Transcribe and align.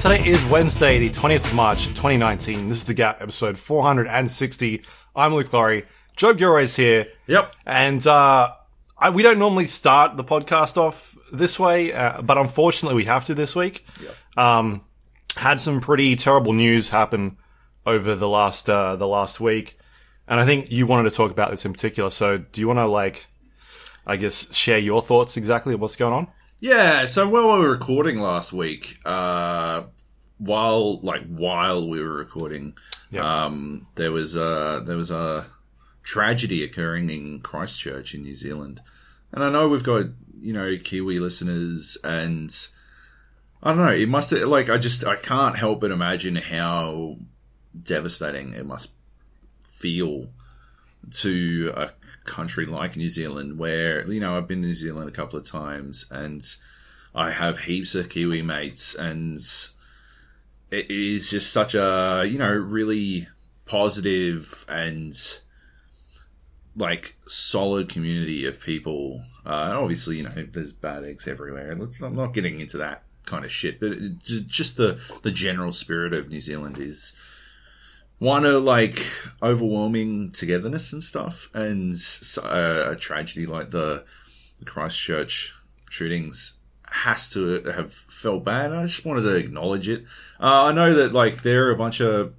Today 0.00 0.26
is 0.26 0.44
Wednesday, 0.44 0.98
the 0.98 1.08
20th 1.08 1.46
of 1.46 1.54
March, 1.54 1.86
2019. 1.86 2.68
This 2.68 2.78
is 2.78 2.84
The 2.84 2.92
Gap, 2.92 3.22
episode 3.22 3.58
460. 3.58 4.82
I'm 5.16 5.34
Luke 5.34 5.50
Lawrie. 5.50 5.86
Joab 6.16 6.36
Gilroy 6.36 6.64
is 6.64 6.76
here. 6.76 7.06
Yep. 7.26 7.56
And, 7.64 8.06
uh, 8.06 8.52
I, 8.98 9.10
we 9.10 9.22
don't 9.22 9.38
normally 9.38 9.66
start 9.66 10.18
the 10.18 10.24
podcast 10.24 10.76
off 10.76 11.16
this 11.32 11.58
way, 11.58 11.92
uh, 11.94 12.20
but 12.20 12.36
unfortunately 12.36 12.96
we 12.96 13.06
have 13.06 13.24
to 13.26 13.34
this 13.34 13.56
week. 13.56 13.86
Um, 14.36 14.82
had 15.36 15.58
some 15.58 15.80
pretty 15.80 16.16
terrible 16.16 16.52
news 16.52 16.90
happen 16.90 17.38
over 17.86 18.14
the 18.14 18.28
last, 18.28 18.68
uh, 18.68 18.96
the 18.96 19.08
last 19.08 19.40
week. 19.40 19.78
And 20.28 20.38
I 20.38 20.44
think 20.44 20.70
you 20.70 20.86
wanted 20.86 21.10
to 21.10 21.16
talk 21.16 21.30
about 21.30 21.50
this 21.50 21.64
in 21.64 21.72
particular. 21.72 22.10
So 22.10 22.38
do 22.38 22.60
you 22.60 22.66
want 22.66 22.78
to, 22.78 22.86
like, 22.86 23.26
I 24.06 24.16
guess, 24.16 24.54
share 24.54 24.78
your 24.78 25.00
thoughts 25.00 25.36
exactly 25.38 25.72
of 25.72 25.80
what's 25.80 25.96
going 25.96 26.12
on? 26.12 26.28
Yeah, 26.64 27.04
so 27.04 27.28
while 27.28 27.42
we 27.42 27.58
were 27.58 27.72
recording 27.72 28.20
last 28.20 28.50
week, 28.50 28.98
uh, 29.04 29.82
while 30.38 30.98
like 31.00 31.26
while 31.26 31.86
we 31.86 32.00
were 32.00 32.14
recording, 32.14 32.74
um, 33.18 33.86
there 33.96 34.10
was 34.10 34.34
a 34.34 34.82
there 34.82 34.96
was 34.96 35.10
a 35.10 35.44
tragedy 36.04 36.64
occurring 36.64 37.10
in 37.10 37.40
Christchurch 37.40 38.14
in 38.14 38.22
New 38.22 38.34
Zealand, 38.34 38.80
and 39.30 39.44
I 39.44 39.50
know 39.50 39.68
we've 39.68 39.84
got 39.84 40.06
you 40.40 40.54
know 40.54 40.74
Kiwi 40.82 41.18
listeners, 41.18 41.98
and 42.02 42.50
I 43.62 43.68
don't 43.68 43.84
know. 43.84 43.92
It 43.92 44.08
must 44.08 44.32
like 44.32 44.70
I 44.70 44.78
just 44.78 45.04
I 45.04 45.16
can't 45.16 45.58
help 45.58 45.82
but 45.82 45.90
imagine 45.90 46.36
how 46.36 47.18
devastating 47.82 48.54
it 48.54 48.64
must 48.64 48.88
feel 49.60 50.28
to 51.10 51.74
a 51.76 51.90
country 52.24 52.66
like 52.66 52.96
New 52.96 53.08
Zealand, 53.08 53.58
where 53.58 54.10
you 54.10 54.20
know 54.20 54.36
I've 54.36 54.48
been 54.48 54.62
to 54.62 54.68
New 54.68 54.74
Zealand 54.74 55.08
a 55.08 55.12
couple 55.12 55.38
of 55.38 55.44
times, 55.44 56.06
and 56.10 56.42
I 57.14 57.30
have 57.30 57.58
heaps 57.60 57.94
of 57.94 58.08
Kiwi 58.08 58.42
mates, 58.42 58.94
and 58.94 59.38
it 60.70 60.90
is 60.90 61.30
just 61.30 61.52
such 61.52 61.74
a 61.74 62.24
you 62.26 62.38
know 62.38 62.50
really 62.50 63.28
positive 63.66 64.64
and 64.68 65.16
like 66.76 67.16
solid 67.26 67.88
community 67.88 68.46
of 68.46 68.60
people. 68.60 69.22
Uh, 69.46 69.64
and 69.66 69.74
obviously, 69.74 70.16
you 70.16 70.22
know, 70.24 70.46
there's 70.52 70.72
bad 70.72 71.04
eggs 71.04 71.28
everywhere. 71.28 71.72
I'm 72.02 72.16
not 72.16 72.32
getting 72.32 72.60
into 72.60 72.78
that 72.78 73.04
kind 73.26 73.44
of 73.44 73.52
shit, 73.52 73.80
but 73.80 73.92
it, 73.92 74.18
just 74.18 74.76
the 74.76 75.00
the 75.22 75.30
general 75.30 75.72
spirit 75.72 76.12
of 76.12 76.28
New 76.28 76.40
Zealand 76.40 76.78
is 76.78 77.14
one 78.24 78.46
of 78.46 78.62
like 78.62 79.06
overwhelming 79.42 80.30
togetherness 80.30 80.94
and 80.94 81.02
stuff, 81.02 81.50
and 81.52 81.94
uh, 82.42 82.92
a 82.92 82.96
tragedy 82.96 83.44
like 83.44 83.70
the, 83.70 84.02
the 84.58 84.64
Christchurch 84.64 85.54
shootings 85.90 86.54
has 86.86 87.30
to 87.30 87.62
have 87.64 87.92
felt 87.92 88.42
bad. 88.42 88.72
I 88.72 88.84
just 88.84 89.04
wanted 89.04 89.22
to 89.22 89.34
acknowledge 89.34 89.90
it. 89.90 90.04
Uh, 90.40 90.64
I 90.64 90.72
know 90.72 90.94
that 90.94 91.12
like 91.12 91.42
there 91.42 91.66
are 91.66 91.72
a 91.72 91.76
bunch 91.76 92.00
of 92.00 92.32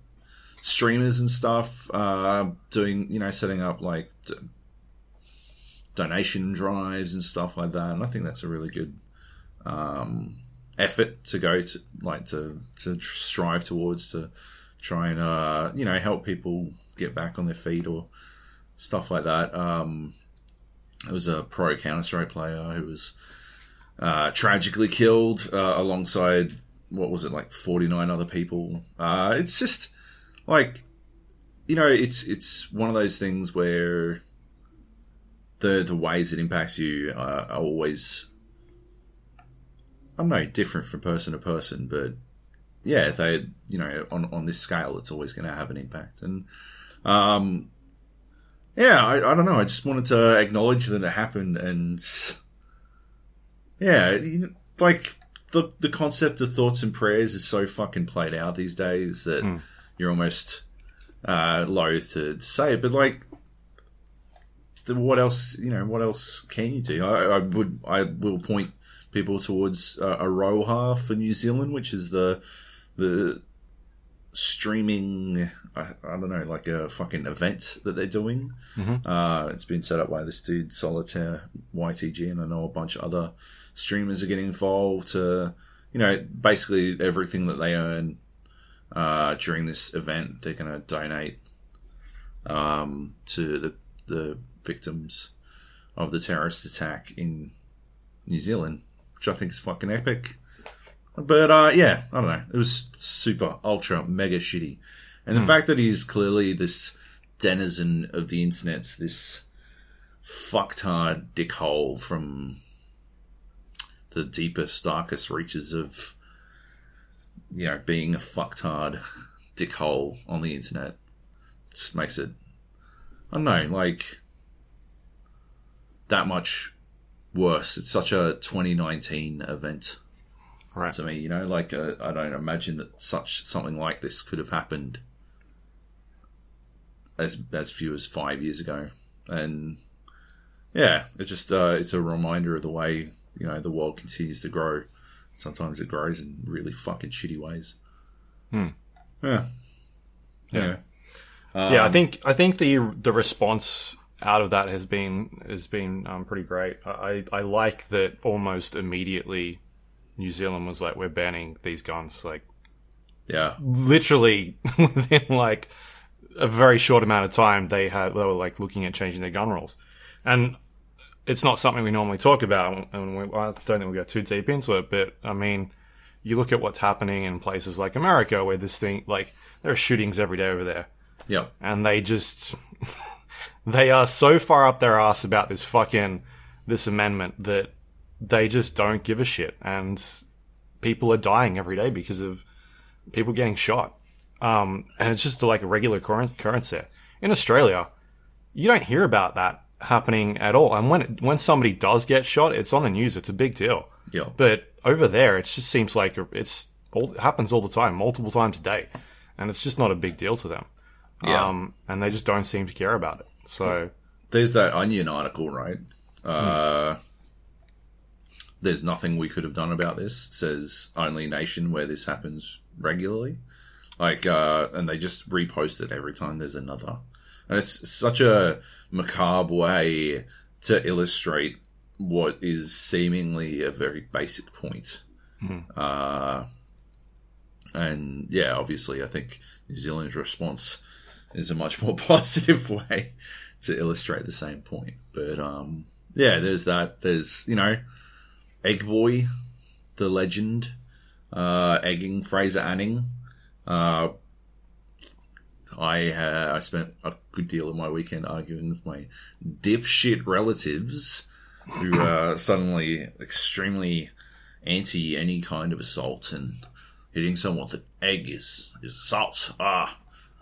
streamers 0.63 1.19
and 1.19 1.29
stuff 1.29 1.87
uh, 1.93 2.49
doing, 2.71 3.11
you 3.11 3.19
know, 3.19 3.29
setting 3.29 3.61
up 3.61 3.79
like 3.79 4.11
d- 4.25 4.33
donation 5.93 6.53
drives 6.53 7.13
and 7.13 7.21
stuff 7.21 7.57
like 7.57 7.73
that, 7.73 7.91
and 7.91 8.01
I 8.01 8.07
think 8.07 8.23
that's 8.25 8.41
a 8.41 8.47
really 8.47 8.69
good 8.69 8.97
um, 9.67 10.37
effort 10.79 11.23
to 11.25 11.37
go 11.37 11.61
to, 11.61 11.79
like 12.01 12.25
to 12.25 12.59
to 12.77 12.99
strive 12.99 13.65
towards 13.65 14.11
to 14.13 14.31
try 14.85 15.09
and 15.09 15.19
uh, 15.19 15.71
you 15.73 15.83
know 15.83 15.97
help 15.97 16.23
people 16.23 16.69
get 16.95 17.15
back 17.15 17.39
on 17.39 17.45
their 17.45 17.55
feet 17.55 17.87
or 17.87 18.05
stuff 18.77 19.09
like 19.09 19.23
that. 19.23 19.53
Um, 19.55 20.13
there 21.03 21.13
was 21.13 21.27
a 21.27 21.41
pro 21.43 21.75
Counter 21.75 22.03
Strike 22.03 22.29
player 22.29 22.61
who 22.61 22.85
was 22.85 23.13
uh, 23.99 24.29
tragically 24.31 24.87
killed 24.87 25.49
uh, 25.51 25.73
alongside 25.77 26.53
what 26.89 27.09
was 27.09 27.23
it 27.23 27.31
like 27.31 27.51
forty 27.51 27.87
nine 27.87 28.11
other 28.11 28.25
people. 28.25 28.83
Uh, 28.99 29.33
it's 29.35 29.57
just 29.57 29.89
like 30.45 30.83
you 31.65 31.75
know 31.75 31.87
it's 31.87 32.23
it's 32.23 32.71
one 32.71 32.87
of 32.87 32.93
those 32.93 33.17
things 33.17 33.55
where 33.55 34.21
the 35.59 35.83
the 35.83 35.95
ways 35.95 36.31
it 36.31 36.37
impacts 36.37 36.77
you 36.77 37.11
are, 37.15 37.41
are 37.49 37.57
always 37.57 38.27
I 39.39 40.21
don't 40.21 40.29
know 40.29 40.45
different 40.45 40.85
from 40.85 40.99
person 40.99 41.33
to 41.33 41.39
person, 41.39 41.87
but 41.87 42.13
yeah, 42.85 43.09
they 43.09 43.47
you 43.67 43.79
know 43.79 44.05
on 44.11 44.31
on 44.31 44.45
this 44.45 44.59
scale, 44.59 44.97
it's 44.97 45.11
always 45.11 45.33
going 45.33 45.47
to 45.47 45.53
have 45.53 45.71
an 45.71 45.77
impact, 45.77 46.21
and 46.21 46.45
um, 47.03 47.71
yeah, 48.75 49.03
I, 49.03 49.15
I 49.31 49.33
don't 49.33 49.45
know. 49.45 49.59
I 49.59 49.63
just 49.63 49.85
wanted 49.85 50.05
to 50.05 50.37
acknowledge 50.37 50.85
that 50.85 51.03
it 51.03 51.09
happened, 51.09 51.57
and 51.57 51.99
yeah, 53.79 54.17
like 54.79 55.15
the 55.51 55.73
the 55.79 55.89
concept 55.89 56.39
of 56.41 56.53
thoughts 56.53 56.83
and 56.83 56.93
prayers 56.93 57.33
is 57.33 57.45
so 57.45 57.65
fucking 57.65 58.05
played 58.05 58.35
out 58.35 58.55
these 58.55 58.75
days 58.75 59.23
that 59.23 59.43
you're 59.97 60.11
almost 60.11 60.61
uh, 61.27 61.65
loath 61.67 62.13
to 62.13 62.39
say 62.39 62.73
it, 62.73 62.81
but 62.81 62.91
like. 62.91 63.25
The, 64.85 64.93
what 64.93 65.17
else? 65.17 65.57
You 65.57 65.71
know, 65.71 65.83
what 65.83 66.03
else 66.03 66.41
can 66.41 66.71
you 66.71 66.79
do? 66.79 67.03
I, 67.03 67.37
I 67.37 67.39
would, 67.39 67.79
I 67.87 68.03
will 68.03 68.37
point 68.37 68.69
people 69.11 69.39
towards 69.39 69.97
uh, 69.97 70.17
Aroha 70.17 70.99
for 70.99 71.15
New 71.15 71.33
Zealand, 71.33 71.73
which 71.73 71.91
is 71.91 72.11
the 72.11 72.43
the 72.97 73.41
streaming 74.33 75.49
I, 75.75 75.81
I 76.03 76.17
don't 76.17 76.29
know 76.29 76.43
like 76.43 76.67
a 76.67 76.89
fucking 76.89 77.25
event 77.25 77.77
that 77.83 77.95
they're 77.95 78.05
doing. 78.05 78.51
Uh, 79.05 79.47
it's 79.53 79.65
been 79.65 79.83
set 79.83 79.99
up 79.99 80.09
by 80.09 80.23
this 80.23 80.41
dude 80.41 80.73
solitaire 80.73 81.49
ytg 81.73 82.31
and 82.31 82.41
i 82.41 82.45
know 82.45 82.65
a 82.65 82.69
bunch 82.69 82.95
of 82.95 83.01
other 83.03 83.31
streamers 83.73 84.21
are 84.23 84.27
getting 84.27 84.45
involved 84.47 85.09
to 85.09 85.53
you 85.93 85.99
know 85.99 86.17
basically 86.41 86.97
everything 86.99 87.45
that 87.47 87.57
they 87.59 87.73
earn 87.75 88.17
uh, 88.95 89.35
during 89.35 89.65
this 89.65 89.93
event 89.93 90.41
they're 90.41 90.53
going 90.53 90.71
to 90.71 90.79
donate 90.79 91.39
um, 92.45 93.15
to 93.25 93.57
the, 93.59 93.73
the 94.07 94.37
victims 94.63 95.31
of 95.97 96.11
the 96.11 96.19
terrorist 96.19 96.65
attack 96.65 97.13
in 97.17 97.51
new 98.27 98.39
zealand 98.39 98.81
which 99.15 99.27
i 99.27 99.33
think 99.33 99.51
is 99.51 99.59
fucking 99.59 99.91
epic 99.91 100.35
but 101.17 101.51
uh, 101.51 101.71
yeah, 101.73 102.03
I 102.11 102.21
don't 102.21 102.29
know. 102.29 102.43
It 102.53 102.57
was 102.57 102.89
super, 102.97 103.55
ultra, 103.63 104.05
mega 104.05 104.39
shitty. 104.39 104.77
And 105.25 105.37
the 105.37 105.41
fact 105.41 105.67
that 105.67 105.79
he's 105.79 106.03
clearly 106.03 106.53
this 106.53 106.95
denizen 107.39 108.09
of 108.13 108.29
the 108.29 108.43
internet, 108.43 108.95
this 108.99 109.43
fucktard 110.23 111.27
dickhole 111.33 111.99
from 111.99 112.57
the 114.11 114.23
deepest, 114.23 114.83
darkest 114.83 115.29
reaches 115.29 115.73
of, 115.73 116.15
you 117.51 117.65
know, 117.65 117.81
being 117.85 118.13
a 118.13 118.19
fucktard 118.19 119.01
dickhole 119.55 120.17
on 120.27 120.41
the 120.41 120.53
internet, 120.53 120.95
just 121.73 121.95
makes 121.95 122.17
it, 122.17 122.29
I 123.31 123.35
don't 123.35 123.43
know, 123.45 123.67
like, 123.75 124.19
that 126.07 126.27
much 126.27 126.73
worse. 127.33 127.77
It's 127.77 127.89
such 127.89 128.11
a 128.11 128.37
2019 128.41 129.41
event 129.41 129.97
Right. 130.75 130.91
to 130.93 131.03
me. 131.03 131.17
You 131.17 131.29
know, 131.29 131.45
like 131.45 131.73
uh, 131.73 131.93
I 132.01 132.11
don't 132.11 132.33
imagine 132.33 132.77
that 132.77 133.01
such 133.01 133.45
something 133.45 133.77
like 133.77 134.01
this 134.01 134.21
could 134.21 134.39
have 134.39 134.49
happened 134.49 134.99
as 137.17 137.41
as 137.53 137.71
few 137.71 137.93
as 137.93 138.05
five 138.05 138.43
years 138.43 138.59
ago, 138.59 138.89
and 139.29 139.77
yeah, 140.73 141.05
it's 141.17 141.29
just 141.29 141.51
uh, 141.51 141.75
it's 141.79 141.93
a 141.93 142.01
reminder 142.01 142.55
of 142.55 142.61
the 142.61 142.69
way 142.69 143.09
you 143.39 143.47
know 143.47 143.59
the 143.59 143.71
world 143.71 143.97
continues 143.97 144.41
to 144.41 144.49
grow. 144.49 144.81
Sometimes 145.33 145.79
it 145.79 145.87
grows 145.87 146.19
in 146.19 146.37
really 146.45 146.71
fucking 146.71 147.09
shitty 147.09 147.39
ways. 147.39 147.75
Hmm. 148.51 148.67
Yeah. 149.23 149.45
Yeah. 150.51 150.77
Yeah. 151.53 151.71
yeah, 151.71 151.85
I 151.85 151.89
think 151.89 152.19
I 152.25 152.33
think 152.33 152.57
the 152.57 152.77
the 152.77 153.13
response 153.13 153.95
out 154.21 154.41
of 154.41 154.49
that 154.49 154.67
has 154.67 154.85
been 154.85 155.41
has 155.47 155.67
been 155.67 156.05
um, 156.07 156.25
pretty 156.25 156.43
great. 156.43 156.77
I 156.85 157.23
I 157.31 157.41
like 157.41 157.87
that 157.89 158.17
almost 158.23 158.75
immediately 158.75 159.59
New 160.17 160.31
Zealand 160.31 160.65
was 160.67 160.81
like 160.81 160.95
we're 160.95 161.09
banning 161.09 161.57
these 161.63 161.81
guns 161.81 162.23
like 162.25 162.43
Yeah. 163.27 163.55
literally 163.59 164.57
within 164.77 165.25
like 165.29 165.67
a 166.37 166.47
very 166.47 166.77
short 166.77 167.03
amount 167.03 167.25
of 167.25 167.31
time 167.33 167.67
they 167.69 167.87
had 167.89 168.09
they 168.09 168.23
were 168.23 168.31
like 168.33 168.59
looking 168.59 168.85
at 168.85 168.93
changing 168.93 169.21
their 169.21 169.29
gun 169.31 169.49
rules 169.49 169.77
and 170.25 170.55
it's 171.25 171.43
not 171.43 171.57
something 171.59 171.83
we 171.83 171.91
normally 171.91 172.17
talk 172.17 172.43
about 172.43 172.87
and 172.93 173.17
we, 173.17 173.23
I 173.23 173.45
don't 173.45 173.57
think 173.59 173.79
we'll 173.83 173.93
go 173.93 174.03
too 174.03 174.21
deep 174.21 174.49
into 174.49 174.73
it 174.75 174.89
but 174.89 175.15
I 175.23 175.33
mean 175.33 175.71
you 176.23 176.35
look 176.37 176.51
at 176.51 176.59
what's 176.59 176.79
happening 176.79 177.23
in 177.23 177.39
places 177.39 177.77
like 177.79 177.95
America 177.95 178.43
where 178.43 178.57
this 178.57 178.77
thing 178.79 179.03
like 179.07 179.33
there 179.61 179.71
are 179.71 179.75
shootings 179.77 180.19
every 180.19 180.37
day 180.37 180.49
over 180.49 180.63
there 180.63 180.87
Yeah. 181.27 181.45
and 181.61 181.85
they 181.85 182.01
just 182.01 182.55
they 183.65 183.91
are 183.91 184.07
so 184.07 184.39
far 184.39 184.67
up 184.67 184.79
their 184.79 184.99
ass 184.99 185.23
about 185.23 185.49
this 185.49 185.63
fucking 185.63 186.23
this 186.67 186.87
amendment 186.87 187.35
that 187.43 187.71
they 188.27 188.47
just 188.47 188.75
don't 188.75 189.03
give 189.03 189.19
a 189.19 189.25
shit 189.25 189.55
and 189.61 190.03
people 190.81 191.11
are 191.11 191.17
dying 191.17 191.57
every 191.57 191.75
day 191.75 191.89
because 191.89 192.21
of 192.21 192.43
people 193.11 193.33
getting 193.33 193.55
shot 193.55 193.97
um, 194.41 194.85
and 194.99 195.11
it's 195.11 195.23
just 195.23 195.41
like 195.43 195.61
a 195.61 195.67
regular 195.67 195.99
current 195.99 196.31
occurrence 196.31 196.73
in 197.21 197.31
australia 197.31 197.87
you 198.53 198.67
don't 198.67 198.83
hear 198.83 199.03
about 199.03 199.35
that 199.35 199.63
happening 199.81 200.37
at 200.37 200.55
all 200.55 200.73
and 200.75 200.89
when 200.89 201.01
it, 201.01 201.21
when 201.21 201.37
somebody 201.37 201.73
does 201.73 202.05
get 202.05 202.25
shot 202.25 202.53
it's 202.55 202.73
on 202.73 202.83
the 202.83 202.89
news 202.89 203.17
it's 203.17 203.29
a 203.29 203.33
big 203.33 203.55
deal 203.55 203.87
Yeah. 204.11 204.29
but 204.37 204.71
over 204.83 205.07
there 205.07 205.37
it 205.37 205.45
just 205.45 205.67
seems 205.69 205.95
like 205.95 206.17
it's 206.31 206.67
all, 206.91 207.11
it 207.13 207.19
happens 207.19 207.51
all 207.51 207.59
the 207.61 207.67
time, 207.67 207.93
multiple 207.95 208.31
times 208.31 208.57
a 208.57 208.61
day, 208.61 208.87
and 209.37 209.49
it's 209.49 209.61
just 209.61 209.77
not 209.77 209.91
a 209.91 209.95
big 209.95 210.15
deal 210.15 210.37
to 210.37 210.47
them. 210.47 210.63
Yeah. 211.21 211.45
Um, 211.45 211.73
and 211.89 212.01
they 212.01 212.09
just 212.09 212.25
don't 212.25 212.45
seem 212.45 212.67
to 212.67 212.73
care 212.73 212.93
about 212.93 213.19
it. 213.19 213.25
So 213.43 213.89
There's 214.31 214.53
that 214.53 214.73
Onion 214.73 215.09
article, 215.09 215.49
right? 215.49 215.77
Uh, 216.23 216.95
there's 218.65 218.83
nothing 218.83 219.17
we 219.17 219.29
could 219.29 219.43
have 219.43 219.53
done 219.53 219.71
about 219.71 219.95
this. 219.95 220.27
Says 220.31 220.89
only 220.95 221.27
nation 221.27 221.71
where 221.71 221.85
this 221.85 222.05
happens 222.05 222.59
regularly. 222.79 223.37
Like, 223.99 224.25
uh, 224.25 224.67
and 224.73 224.89
they 224.89 224.97
just 224.97 225.29
repost 225.29 225.81
it 225.81 225.91
every 225.91 226.13
time 226.13 226.39
there's 226.39 226.55
another. 226.55 226.97
And 227.47 227.59
it's 227.59 227.89
such 227.89 228.21
a 228.21 228.59
macabre 228.91 229.53
way 229.53 230.25
to 230.61 230.85
illustrate 230.85 231.57
what 231.97 232.39
is 232.41 232.75
seemingly 232.75 233.61
a 233.61 233.71
very 233.71 234.01
basic 234.01 234.51
point. 234.51 235.03
Uh, 235.77 236.45
and 237.73 238.27
yeah, 238.31 238.55
obviously, 238.55 239.03
I 239.03 239.07
think 239.07 239.39
New 239.69 239.77
Zealand's 239.77 240.15
response 240.15 240.79
is 241.35 241.51
a 241.51 241.55
much 241.55 241.81
more 241.81 241.95
positive 241.95 242.69
way 242.69 243.13
to 243.61 243.77
illustrate 243.77 244.25
the 244.25 244.31
same 244.31 244.61
point. 244.61 244.95
But 245.13 245.39
um, 245.39 245.85
yeah, 246.15 246.39
there's 246.39 246.65
that. 246.65 247.01
There's 247.01 247.45
you 247.47 247.55
know, 247.55 247.77
Egg 248.65 248.85
Boy, 248.85 249.27
the 249.97 250.09
legend, 250.09 250.71
uh, 251.31 251.79
egging 251.83 252.23
Fraser 252.23 252.61
Anning. 252.61 253.05
Uh, 253.67 254.09
I 255.77 256.11
uh, 256.11 256.53
I 256.55 256.59
spent 256.59 256.93
a 257.03 257.13
good 257.31 257.47
deal 257.47 257.69
of 257.69 257.75
my 257.75 257.89
weekend 257.89 258.25
arguing 258.25 258.69
with 258.69 258.85
my 258.85 259.05
dipshit 259.61 260.25
relatives 260.25 261.27
who 261.73 261.99
are 261.99 262.37
suddenly 262.39 263.07
extremely 263.19 264.09
anti 264.65 265.15
any 265.15 265.41
kind 265.41 265.71
of 265.71 265.79
assault 265.79 266.33
and 266.33 266.65
hitting 267.11 267.35
someone 267.35 267.65
with 267.65 267.75
an 267.75 267.83
egg 268.01 268.29
is 268.29 268.73
is 268.81 268.93
assault. 268.93 269.53
Ah, 269.59 269.99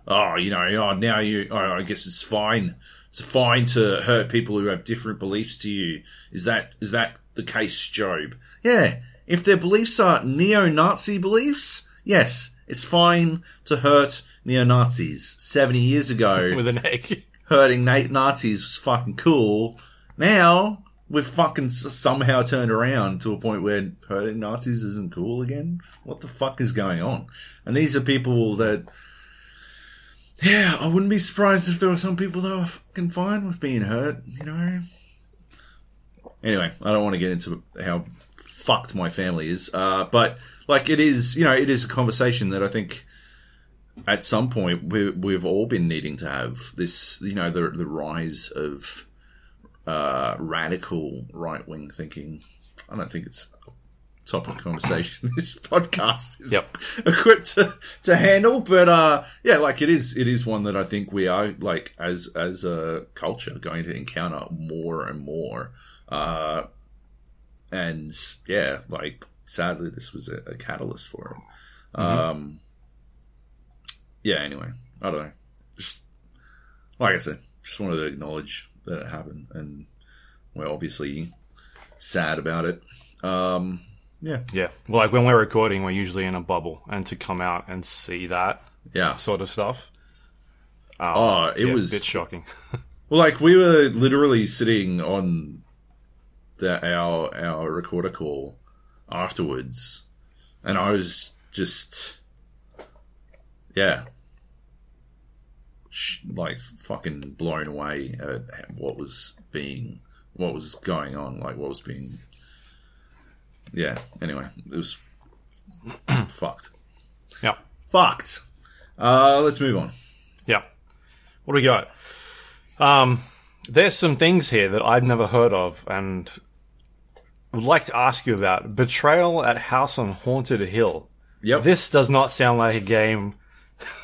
oh, 0.07 0.35
you 0.35 0.49
know, 0.49 0.63
oh, 0.63 0.93
now 0.93 1.19
you, 1.19 1.47
oh, 1.51 1.57
I 1.57 1.81
guess 1.81 2.05
it's 2.05 2.21
fine. 2.21 2.75
It's 3.09 3.21
fine 3.21 3.65
to 3.67 4.01
hurt 4.01 4.29
people 4.29 4.57
who 4.59 4.67
have 4.67 4.85
different 4.85 5.19
beliefs 5.19 5.57
to 5.57 5.69
you. 5.69 6.03
Is 6.31 6.45
that 6.45 6.73
is 6.79 6.91
that 6.91 7.17
the 7.35 7.43
case, 7.43 7.87
Joab? 7.87 8.37
Yeah. 8.61 8.99
If 9.25 9.43
their 9.43 9.57
beliefs 9.57 9.99
are 9.99 10.23
neo-Nazi 10.23 11.17
beliefs, 11.17 11.83
yes, 12.03 12.51
it's 12.67 12.83
fine 12.83 13.43
to 13.65 13.77
hurt 13.77 14.21
neo-Nazis. 14.45 15.35
Seventy 15.39 15.79
years 15.79 16.09
ago, 16.09 16.53
with 16.55 16.67
an 16.67 16.85
egg, 16.85 17.23
hurting 17.45 17.83
Na- 17.85 18.07
Nazis 18.09 18.61
was 18.61 18.75
fucking 18.75 19.15
cool. 19.15 19.79
Now 20.17 20.83
we've 21.09 21.25
fucking 21.25 21.69
somehow 21.69 22.41
turned 22.41 22.71
around 22.71 23.21
to 23.21 23.33
a 23.33 23.39
point 23.39 23.61
where 23.61 23.91
hurting 24.07 24.39
Nazis 24.39 24.83
isn't 24.83 25.13
cool 25.13 25.41
again. 25.41 25.79
What 26.03 26.21
the 26.21 26.27
fuck 26.27 26.59
is 26.59 26.71
going 26.71 27.01
on? 27.01 27.27
And 27.65 27.75
these 27.75 27.95
are 27.95 28.01
people 28.01 28.55
that, 28.55 28.85
yeah, 30.41 30.77
I 30.79 30.87
wouldn't 30.87 31.09
be 31.09 31.19
surprised 31.19 31.69
if 31.69 31.79
there 31.79 31.89
were 31.89 31.97
some 31.97 32.17
people 32.17 32.41
that 32.41 32.57
were 32.57 32.65
fucking 32.65 33.09
fine 33.09 33.47
with 33.47 33.59
being 33.59 33.81
hurt. 33.81 34.23
You 34.25 34.45
know. 34.45 34.81
Anyway, 36.43 36.71
I 36.81 36.91
don't 36.91 37.03
want 37.03 37.13
to 37.13 37.19
get 37.19 37.31
into 37.31 37.63
how 37.83 38.05
fucked 38.37 38.93
my 38.95 39.09
family 39.09 39.49
is, 39.49 39.69
uh, 39.73 40.05
but 40.05 40.37
like 40.67 40.89
it 40.89 40.99
is, 40.99 41.35
you 41.37 41.43
know, 41.43 41.53
it 41.53 41.69
is 41.69 41.83
a 41.85 41.87
conversation 41.87 42.49
that 42.49 42.61
I 42.63 42.67
think 42.67 43.05
at 44.07 44.25
some 44.25 44.49
point 44.49 44.91
we, 44.91 45.09
we've 45.11 45.45
all 45.45 45.65
been 45.67 45.87
needing 45.87 46.17
to 46.17 46.27
have 46.27 46.57
this 46.75 47.21
you 47.21 47.35
know 47.35 47.49
the 47.51 47.69
the 47.69 47.85
rise 47.85 48.49
of 48.55 49.05
uh, 49.87 50.35
radical 50.39 51.25
right 51.33 51.67
wing 51.67 51.89
thinking. 51.89 52.41
I 52.89 52.95
don't 52.95 53.11
think 53.11 53.25
it's 53.25 53.47
a 53.63 54.27
topic 54.29 54.55
of 54.55 54.63
conversation 54.63 55.29
this 55.35 55.57
podcast 55.59 56.41
is 56.41 56.51
Yep. 56.53 56.77
equipped 57.05 57.55
to, 57.55 57.73
to 58.03 58.15
handle, 58.15 58.59
but 58.61 58.89
uh, 58.89 59.23
yeah, 59.43 59.57
like 59.57 59.81
it 59.81 59.89
is 59.89 60.17
it 60.17 60.27
is 60.27 60.45
one 60.45 60.63
that 60.63 60.75
I 60.75 60.83
think 60.83 61.11
we 61.11 61.27
are 61.27 61.53
like 61.59 61.93
as 61.99 62.29
as 62.35 62.65
a 62.65 63.05
culture 63.13 63.57
going 63.59 63.83
to 63.83 63.95
encounter 63.95 64.45
more 64.51 65.05
and 65.07 65.21
more. 65.21 65.71
Uh, 66.09 66.63
and 67.71 68.11
yeah, 68.47 68.79
like 68.89 69.25
sadly, 69.45 69.89
this 69.89 70.13
was 70.13 70.29
a, 70.29 70.37
a 70.51 70.55
catalyst 70.55 71.09
for 71.09 71.37
it. 71.95 71.99
Um, 71.99 72.59
yeah. 74.23 74.37
Anyway, 74.37 74.69
I 75.01 75.09
don't 75.11 75.19
know. 75.23 75.31
Just 75.77 76.01
like 76.99 77.15
I 77.15 77.19
said, 77.19 77.39
just 77.63 77.79
wanted 77.79 77.97
to 77.97 78.05
acknowledge 78.05 78.69
that 78.85 79.01
it 79.01 79.07
happened, 79.07 79.47
and 79.51 79.85
we're 80.53 80.67
obviously 80.69 81.31
sad 81.97 82.39
about 82.39 82.65
it. 82.65 82.83
Um, 83.23 83.81
yeah, 84.21 84.39
yeah. 84.53 84.69
Well, 84.87 85.01
like 85.01 85.11
when 85.11 85.25
we're 85.25 85.39
recording, 85.39 85.83
we're 85.83 85.91
usually 85.91 86.25
in 86.25 86.35
a 86.35 86.41
bubble, 86.41 86.81
and 86.89 87.05
to 87.07 87.15
come 87.15 87.41
out 87.41 87.65
and 87.67 87.83
see 87.83 88.27
that 88.27 88.61
yeah. 88.93 89.15
sort 89.15 89.41
of 89.41 89.49
stuff, 89.49 89.91
um, 90.99 91.13
Oh, 91.15 91.45
it 91.55 91.67
yeah, 91.67 91.73
was- 91.73 91.91
a 91.91 91.95
bit 91.95 92.03
shocking. 92.03 92.45
Well, 93.09 93.19
like 93.19 93.39
we 93.41 93.55
were 93.55 93.89
literally 93.89 94.47
sitting 94.47 94.99
on 94.99 95.61
the 96.57 96.85
our 96.93 97.35
our 97.35 97.71
recorder 97.71 98.09
call 98.09 98.57
afterwards, 99.11 100.03
and 100.63 100.77
I 100.77 100.91
was 100.91 101.33
just 101.51 102.17
yeah, 103.75 104.05
sh- 105.89 106.19
like 106.33 106.59
fucking 106.59 107.35
blown 107.37 107.67
away 107.67 108.15
at 108.19 108.71
what 108.75 108.97
was 108.97 109.33
being 109.51 109.99
what 110.33 110.53
was 110.53 110.75
going 110.75 111.15
on, 111.15 111.39
like 111.39 111.57
what 111.57 111.69
was 111.69 111.81
being 111.81 112.11
yeah. 113.73 113.97
Anyway, 114.21 114.47
it 114.71 114.75
was 114.75 114.97
fucked, 116.27 116.69
yeah, 117.41 117.55
fucked. 117.89 118.41
Uh, 118.97 119.41
let's 119.41 119.59
move 119.59 119.75
on. 119.77 119.91
yeah. 120.45 120.61
What 121.45 121.53
do 121.53 121.55
we 121.55 121.63
got? 121.63 121.89
Um, 122.79 123.21
there's 123.69 123.95
some 123.95 124.15
things 124.15 124.49
here 124.49 124.69
that 124.69 124.83
I've 124.83 125.03
never 125.03 125.27
heard 125.27 125.53
of, 125.53 125.83
and 125.87 126.29
would 127.51 127.63
like 127.63 127.85
to 127.85 127.95
ask 127.95 128.25
you 128.25 128.35
about. 128.35 128.75
Betrayal 128.75 129.43
at 129.43 129.57
House 129.57 129.97
on 129.97 130.13
Haunted 130.13 130.61
Hill. 130.61 131.09
Yep. 131.41 131.63
This 131.63 131.89
does 131.89 132.09
not 132.09 132.31
sound 132.31 132.57
like 132.57 132.75
a 132.75 132.85
game 132.85 133.35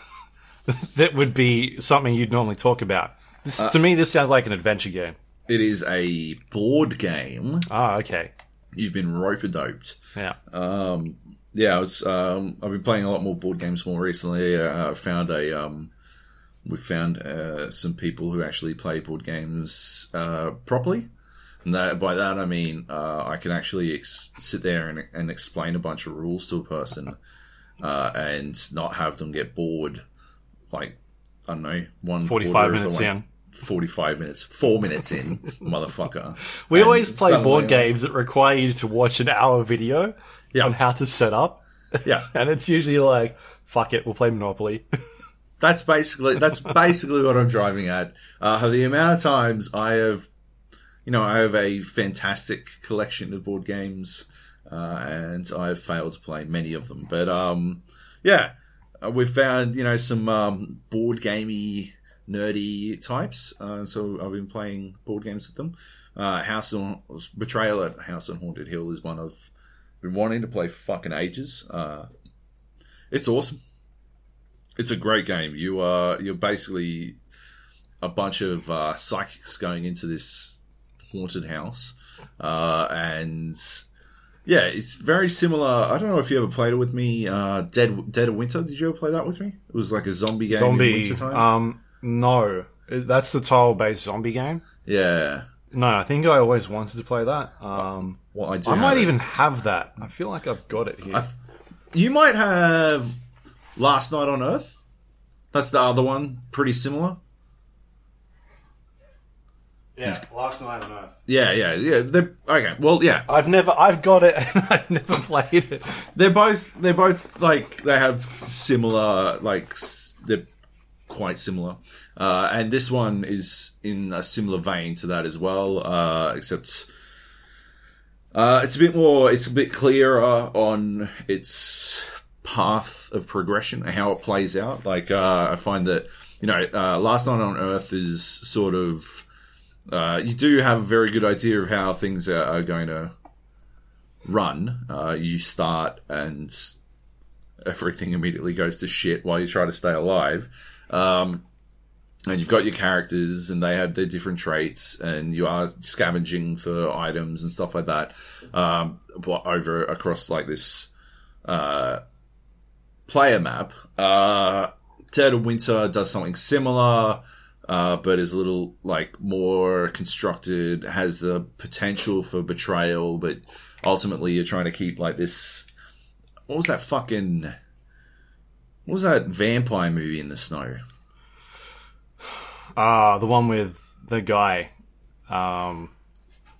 that 0.95 1.13
would 1.13 1.33
be 1.33 1.79
something 1.79 2.13
you'd 2.13 2.31
normally 2.31 2.55
talk 2.55 2.81
about. 2.81 3.13
This, 3.45 3.57
to 3.57 3.79
me, 3.79 3.95
this 3.95 4.11
sounds 4.11 4.29
like 4.29 4.45
an 4.45 4.51
adventure 4.51 4.89
game. 4.89 5.15
It 5.47 5.61
is 5.61 5.83
a 5.83 6.33
board 6.51 6.99
game. 6.99 7.61
Ah, 7.71 7.95
okay. 7.97 8.31
You've 8.75 8.93
been 8.93 9.17
rope 9.17 9.41
doped. 9.49 9.95
Yeah. 10.15 10.33
Yeah, 11.53 11.77
I 11.77 11.79
was. 11.79 12.03
Um, 12.03 12.57
I've 12.61 12.71
been 12.71 12.83
playing 12.83 13.05
a 13.05 13.11
lot 13.11 13.23
more 13.23 13.35
board 13.35 13.57
games 13.57 13.85
more 13.85 13.99
recently. 13.99 14.55
Uh, 14.55 14.91
I 14.91 14.93
found 14.93 15.29
a. 15.31 15.65
Um, 15.65 15.91
we 16.65 16.77
found 16.77 17.17
uh, 17.17 17.71
some 17.71 17.93
people 17.93 18.31
who 18.31 18.43
actually 18.43 18.73
play 18.73 18.99
board 18.99 19.23
games 19.23 20.07
uh, 20.13 20.51
properly. 20.65 21.09
And 21.65 21.73
that, 21.75 21.99
by 21.99 22.15
that 22.15 22.39
I 22.39 22.45
mean 22.45 22.85
uh, 22.89 23.23
I 23.25 23.37
can 23.37 23.51
actually 23.51 23.93
ex- 23.93 24.31
sit 24.39 24.63
there 24.63 24.87
and, 24.89 25.03
and 25.13 25.29
explain 25.29 25.75
a 25.75 25.79
bunch 25.79 26.05
of 26.07 26.13
rules 26.13 26.49
to 26.49 26.57
a 26.57 26.63
person, 26.63 27.15
uh, 27.83 28.11
and 28.15 28.57
not 28.73 28.95
have 28.95 29.17
them 29.17 29.31
get 29.31 29.55
bored. 29.55 30.01
Like 30.71 30.97
I 31.47 31.53
don't 31.53 31.63
know, 31.63 31.85
one 32.01 32.25
45 32.27 32.51
quarter 32.53 32.67
of 32.67 32.73
the 32.73 32.79
minutes 32.79 32.99
in. 33.01 33.23
45 33.51 34.19
minutes, 34.19 34.43
four 34.43 34.79
minutes 34.79 35.11
in, 35.11 35.37
motherfucker. 35.61 36.37
We 36.69 36.79
And 36.79 36.85
always 36.85 37.11
play 37.11 37.31
board 37.43 37.67
games 37.67 38.03
that 38.03 38.11
require 38.11 38.55
you 38.55 38.71
to 38.73 38.87
watch 38.87 39.19
an 39.19 39.27
hour 39.27 39.63
video 39.63 40.13
Yeah. 40.53 40.65
on 40.65 40.73
how 40.73 40.91
to 40.93 41.05
set 41.05 41.33
up. 41.33 41.63
Yeah. 42.05 42.25
And 42.35 42.49
it's 42.49 42.69
usually 42.69 42.99
like, 42.99 43.37
fuck 43.65 43.93
it, 43.93 44.05
we'll 44.05 44.15
play 44.15 44.29
Monopoly. 44.29 44.85
That's 45.59 45.83
basically 45.83 46.39
that's 46.39 46.59
basically 46.59 47.21
what 47.21 47.37
I'm 47.37 47.47
driving 47.47 47.89
at. 47.89 48.13
Uh, 48.41 48.67
the 48.69 48.83
amount 48.83 49.17
of 49.17 49.23
times 49.23 49.69
I 49.73 49.93
have, 49.93 50.27
you 51.05 51.11
know, 51.11 51.21
I 51.21 51.39
have 51.39 51.55
a 51.55 51.81
fantastic 51.81 52.67
collection 52.81 53.33
of 53.33 53.43
board 53.43 53.65
games, 53.65 54.25
uh, 54.71 55.03
and 55.05 55.49
I've 55.57 55.79
failed 55.79 56.13
to 56.13 56.19
play 56.19 56.45
many 56.45 56.73
of 56.73 56.87
them. 56.87 57.05
But 57.09 57.27
um, 57.27 57.83
yeah, 58.23 58.53
uh, 59.03 59.11
we've 59.11 59.29
found 59.29 59.75
you 59.75 59.83
know 59.83 59.97
some 59.97 60.29
um, 60.29 60.81
board 60.89 61.21
gamey, 61.21 61.93
nerdy 62.27 63.05
types. 63.05 63.53
Uh, 63.59 63.83
so 63.83 64.19
I've 64.23 64.31
been 64.31 64.47
playing 64.47 64.95
board 65.05 65.23
games 65.23 65.47
with 65.47 65.57
them. 65.57 65.75
Uh, 66.15 66.41
House 66.41 66.73
on 66.73 67.01
Betrayal 67.37 67.83
at 67.83 67.99
House 67.99 68.29
on 68.29 68.37
Haunted 68.37 68.67
Hill 68.67 68.89
is 68.91 69.03
one 69.03 69.19
I've 69.19 69.51
been 70.01 70.13
wanting 70.13 70.41
to 70.41 70.47
play 70.47 70.69
fucking 70.69 71.13
ages. 71.13 71.67
Uh, 71.69 72.05
it's 73.11 73.27
awesome 73.27 73.61
it's 74.79 74.91
a 74.91 74.95
great 74.95 75.25
game. 75.25 75.53
You 75.55 75.79
are 75.81 76.19
you're 76.21 76.33
basically 76.33 77.15
a 78.01 78.09
bunch 78.09 78.41
of 78.41 78.69
uh, 78.71 78.95
psychics 78.95 79.57
going 79.57 79.85
into 79.85 80.07
this 80.07 80.57
haunted 81.11 81.45
house, 81.45 81.93
uh, 82.39 82.87
and 82.89 83.55
yeah, 84.45 84.65
it's 84.65 84.95
very 84.95 85.29
similar. 85.29 85.67
I 85.67 85.97
don't 85.99 86.09
know 86.09 86.17
if 86.19 86.31
you 86.31 86.37
ever 86.37 86.47
played 86.51 86.73
it 86.73 86.77
with 86.77 86.93
me. 86.93 87.27
Uh, 87.27 87.61
Dead 87.61 88.11
Dead 88.11 88.29
of 88.29 88.35
Winter. 88.35 88.61
Did 88.63 88.79
you 88.79 88.89
ever 88.89 88.97
play 88.97 89.11
that 89.11 89.27
with 89.27 89.39
me? 89.39 89.47
It 89.47 89.75
was 89.75 89.91
like 89.91 90.07
a 90.07 90.13
zombie 90.13 90.47
game 90.47 90.57
zombie. 90.59 91.11
Um, 91.21 91.81
no. 92.01 92.65
That's 92.91 93.31
the 93.31 93.39
tile 93.41 93.75
based 93.75 94.03
zombie 94.03 94.31
game. 94.31 94.61
yeah. 94.85 95.43
No, 95.71 95.85
I 95.87 96.03
think 96.03 96.25
I 96.25 96.39
always 96.39 96.67
wanted 96.67 96.97
to 96.97 97.03
play 97.03 97.23
that. 97.25 97.53
Um, 97.61 98.17
Well, 98.33 98.51
I 98.51 98.57
do. 98.57 98.71
I 98.71 98.75
might 98.75 98.97
it. 98.97 99.01
even 99.01 99.19
have 99.19 99.61
that. 99.65 99.93
I 100.01 100.07
feel 100.07 100.27
like 100.27 100.47
I've 100.47 100.67
got 100.67 100.87
it 100.87 100.99
here. 100.99 101.15
I, 101.15 101.27
you 101.93 102.09
might 102.09 102.33
have 102.33 103.13
Last 103.79 104.11
Night 104.11 104.27
on 104.27 104.43
Earth. 104.43 104.77
That's 105.51 105.71
the 105.71 105.79
other 105.79 106.03
one, 106.03 106.41
pretty 106.51 106.73
similar. 106.73 107.17
Yeah, 109.97 110.23
last 110.33 110.61
night 110.61 110.81
on 110.81 110.91
Earth. 110.91 111.21
Yeah, 111.25 111.51
yeah, 111.51 111.73
yeah. 111.73 111.99
They're, 111.99 112.37
okay, 112.47 112.75
well, 112.79 113.03
yeah, 113.03 113.23
I've 113.27 113.49
never, 113.49 113.73
I've 113.77 114.01
got 114.01 114.23
it, 114.23 114.33
and 114.55 114.65
I've 114.69 114.89
never 114.89 115.15
played 115.15 115.71
it. 115.71 115.83
they're 116.15 116.29
both 116.29 116.73
they're 116.75 116.93
both 116.93 117.41
like 117.41 117.81
they 117.83 117.99
have 117.99 118.23
similar 118.23 119.39
like 119.39 119.75
they're 120.25 120.45
quite 121.09 121.37
similar, 121.37 121.75
uh, 122.15 122.47
and 122.49 122.71
this 122.71 122.89
one 122.89 123.25
is 123.25 123.71
in 123.83 124.13
a 124.13 124.23
similar 124.23 124.57
vein 124.57 124.95
to 124.95 125.07
that 125.07 125.25
as 125.25 125.37
well, 125.37 125.85
uh, 125.85 126.33
except. 126.33 126.85
Uh, 128.33 128.61
it's 128.63 128.75
a 128.75 128.79
bit 128.79 128.95
more. 128.95 129.31
It's 129.31 129.47
a 129.47 129.51
bit 129.53 129.73
clearer 129.73 130.23
on 130.23 131.09
its 131.27 132.07
path 132.49 133.11
of 133.11 133.27
progression 133.27 133.83
and 133.83 133.91
how 133.91 134.11
it 134.11 134.19
plays 134.21 134.57
out. 134.57 134.85
Like 134.85 135.11
uh, 135.11 135.49
I 135.51 135.55
find 135.55 135.85
that 135.87 136.07
you 136.41 136.47
know, 136.47 136.65
uh, 136.73 136.97
Last 136.97 137.27
Night 137.27 137.41
on 137.41 137.57
Earth 137.57 137.93
is 137.93 138.23
sort 138.23 138.73
of 138.73 139.25
uh, 139.91 140.19
you 140.23 140.33
do 140.33 140.57
have 140.57 140.79
a 140.79 140.83
very 140.83 141.11
good 141.11 141.23
idea 141.23 141.61
of 141.61 141.69
how 141.69 141.93
things 141.93 142.27
are, 142.27 142.43
are 142.43 142.63
going 142.63 142.87
to 142.87 143.11
run. 144.27 144.85
Uh, 144.89 145.11
you 145.11 145.37
start 145.37 146.01
and 146.09 146.55
everything 147.65 148.13
immediately 148.13 148.53
goes 148.53 148.77
to 148.77 148.87
shit 148.87 149.23
while 149.23 149.39
you 149.39 149.47
try 149.47 149.65
to 149.65 149.73
stay 149.73 149.93
alive. 149.93 150.47
Um, 150.89 151.45
and 152.27 152.39
you've 152.39 152.49
got 152.49 152.65
your 152.65 152.73
characters 152.73 153.49
and 153.49 153.61
they 153.61 153.75
have 153.77 153.93
their 153.93 154.05
different 154.05 154.39
traits 154.39 154.99
and 154.99 155.35
you 155.35 155.47
are 155.47 155.69
scavenging 155.79 156.57
for 156.57 156.91
items 156.95 157.43
and 157.43 157.51
stuff 157.51 157.75
like 157.75 157.85
that 157.85 158.13
um, 158.53 158.99
over 159.25 159.85
across 159.85 160.29
like 160.29 160.45
this 160.45 160.89
uh, 161.45 161.99
player 163.09 163.39
map 163.39 163.73
uh, 163.97 164.69
dead 165.11 165.33
of 165.33 165.45
winter 165.45 165.87
does 165.87 166.09
something 166.09 166.35
similar 166.35 167.21
uh, 167.67 167.97
but 167.97 168.19
is 168.19 168.33
a 168.33 168.37
little 168.37 168.75
like 168.83 169.19
more 169.19 169.89
constructed 169.89 170.83
has 170.83 171.19
the 171.19 171.41
potential 171.57 172.23
for 172.23 172.41
betrayal 172.41 173.17
but 173.17 173.37
ultimately 173.85 174.33
you're 174.33 174.45
trying 174.45 174.65
to 174.65 174.71
keep 174.71 174.97
like 174.99 175.17
this 175.17 175.65
what 176.47 176.55
was 176.55 176.65
that 176.65 176.81
fucking 176.81 177.41
what 177.41 178.91
was 178.93 179.01
that 179.01 179.27
vampire 179.27 179.91
movie 179.91 180.19
in 180.19 180.29
the 180.29 180.37
snow 180.37 180.77
Ah, 182.81 183.17
the 183.17 183.25
one 183.25 183.49
with 183.49 183.93
the 184.07 184.21
guy. 184.21 184.69
Um, 185.29 185.89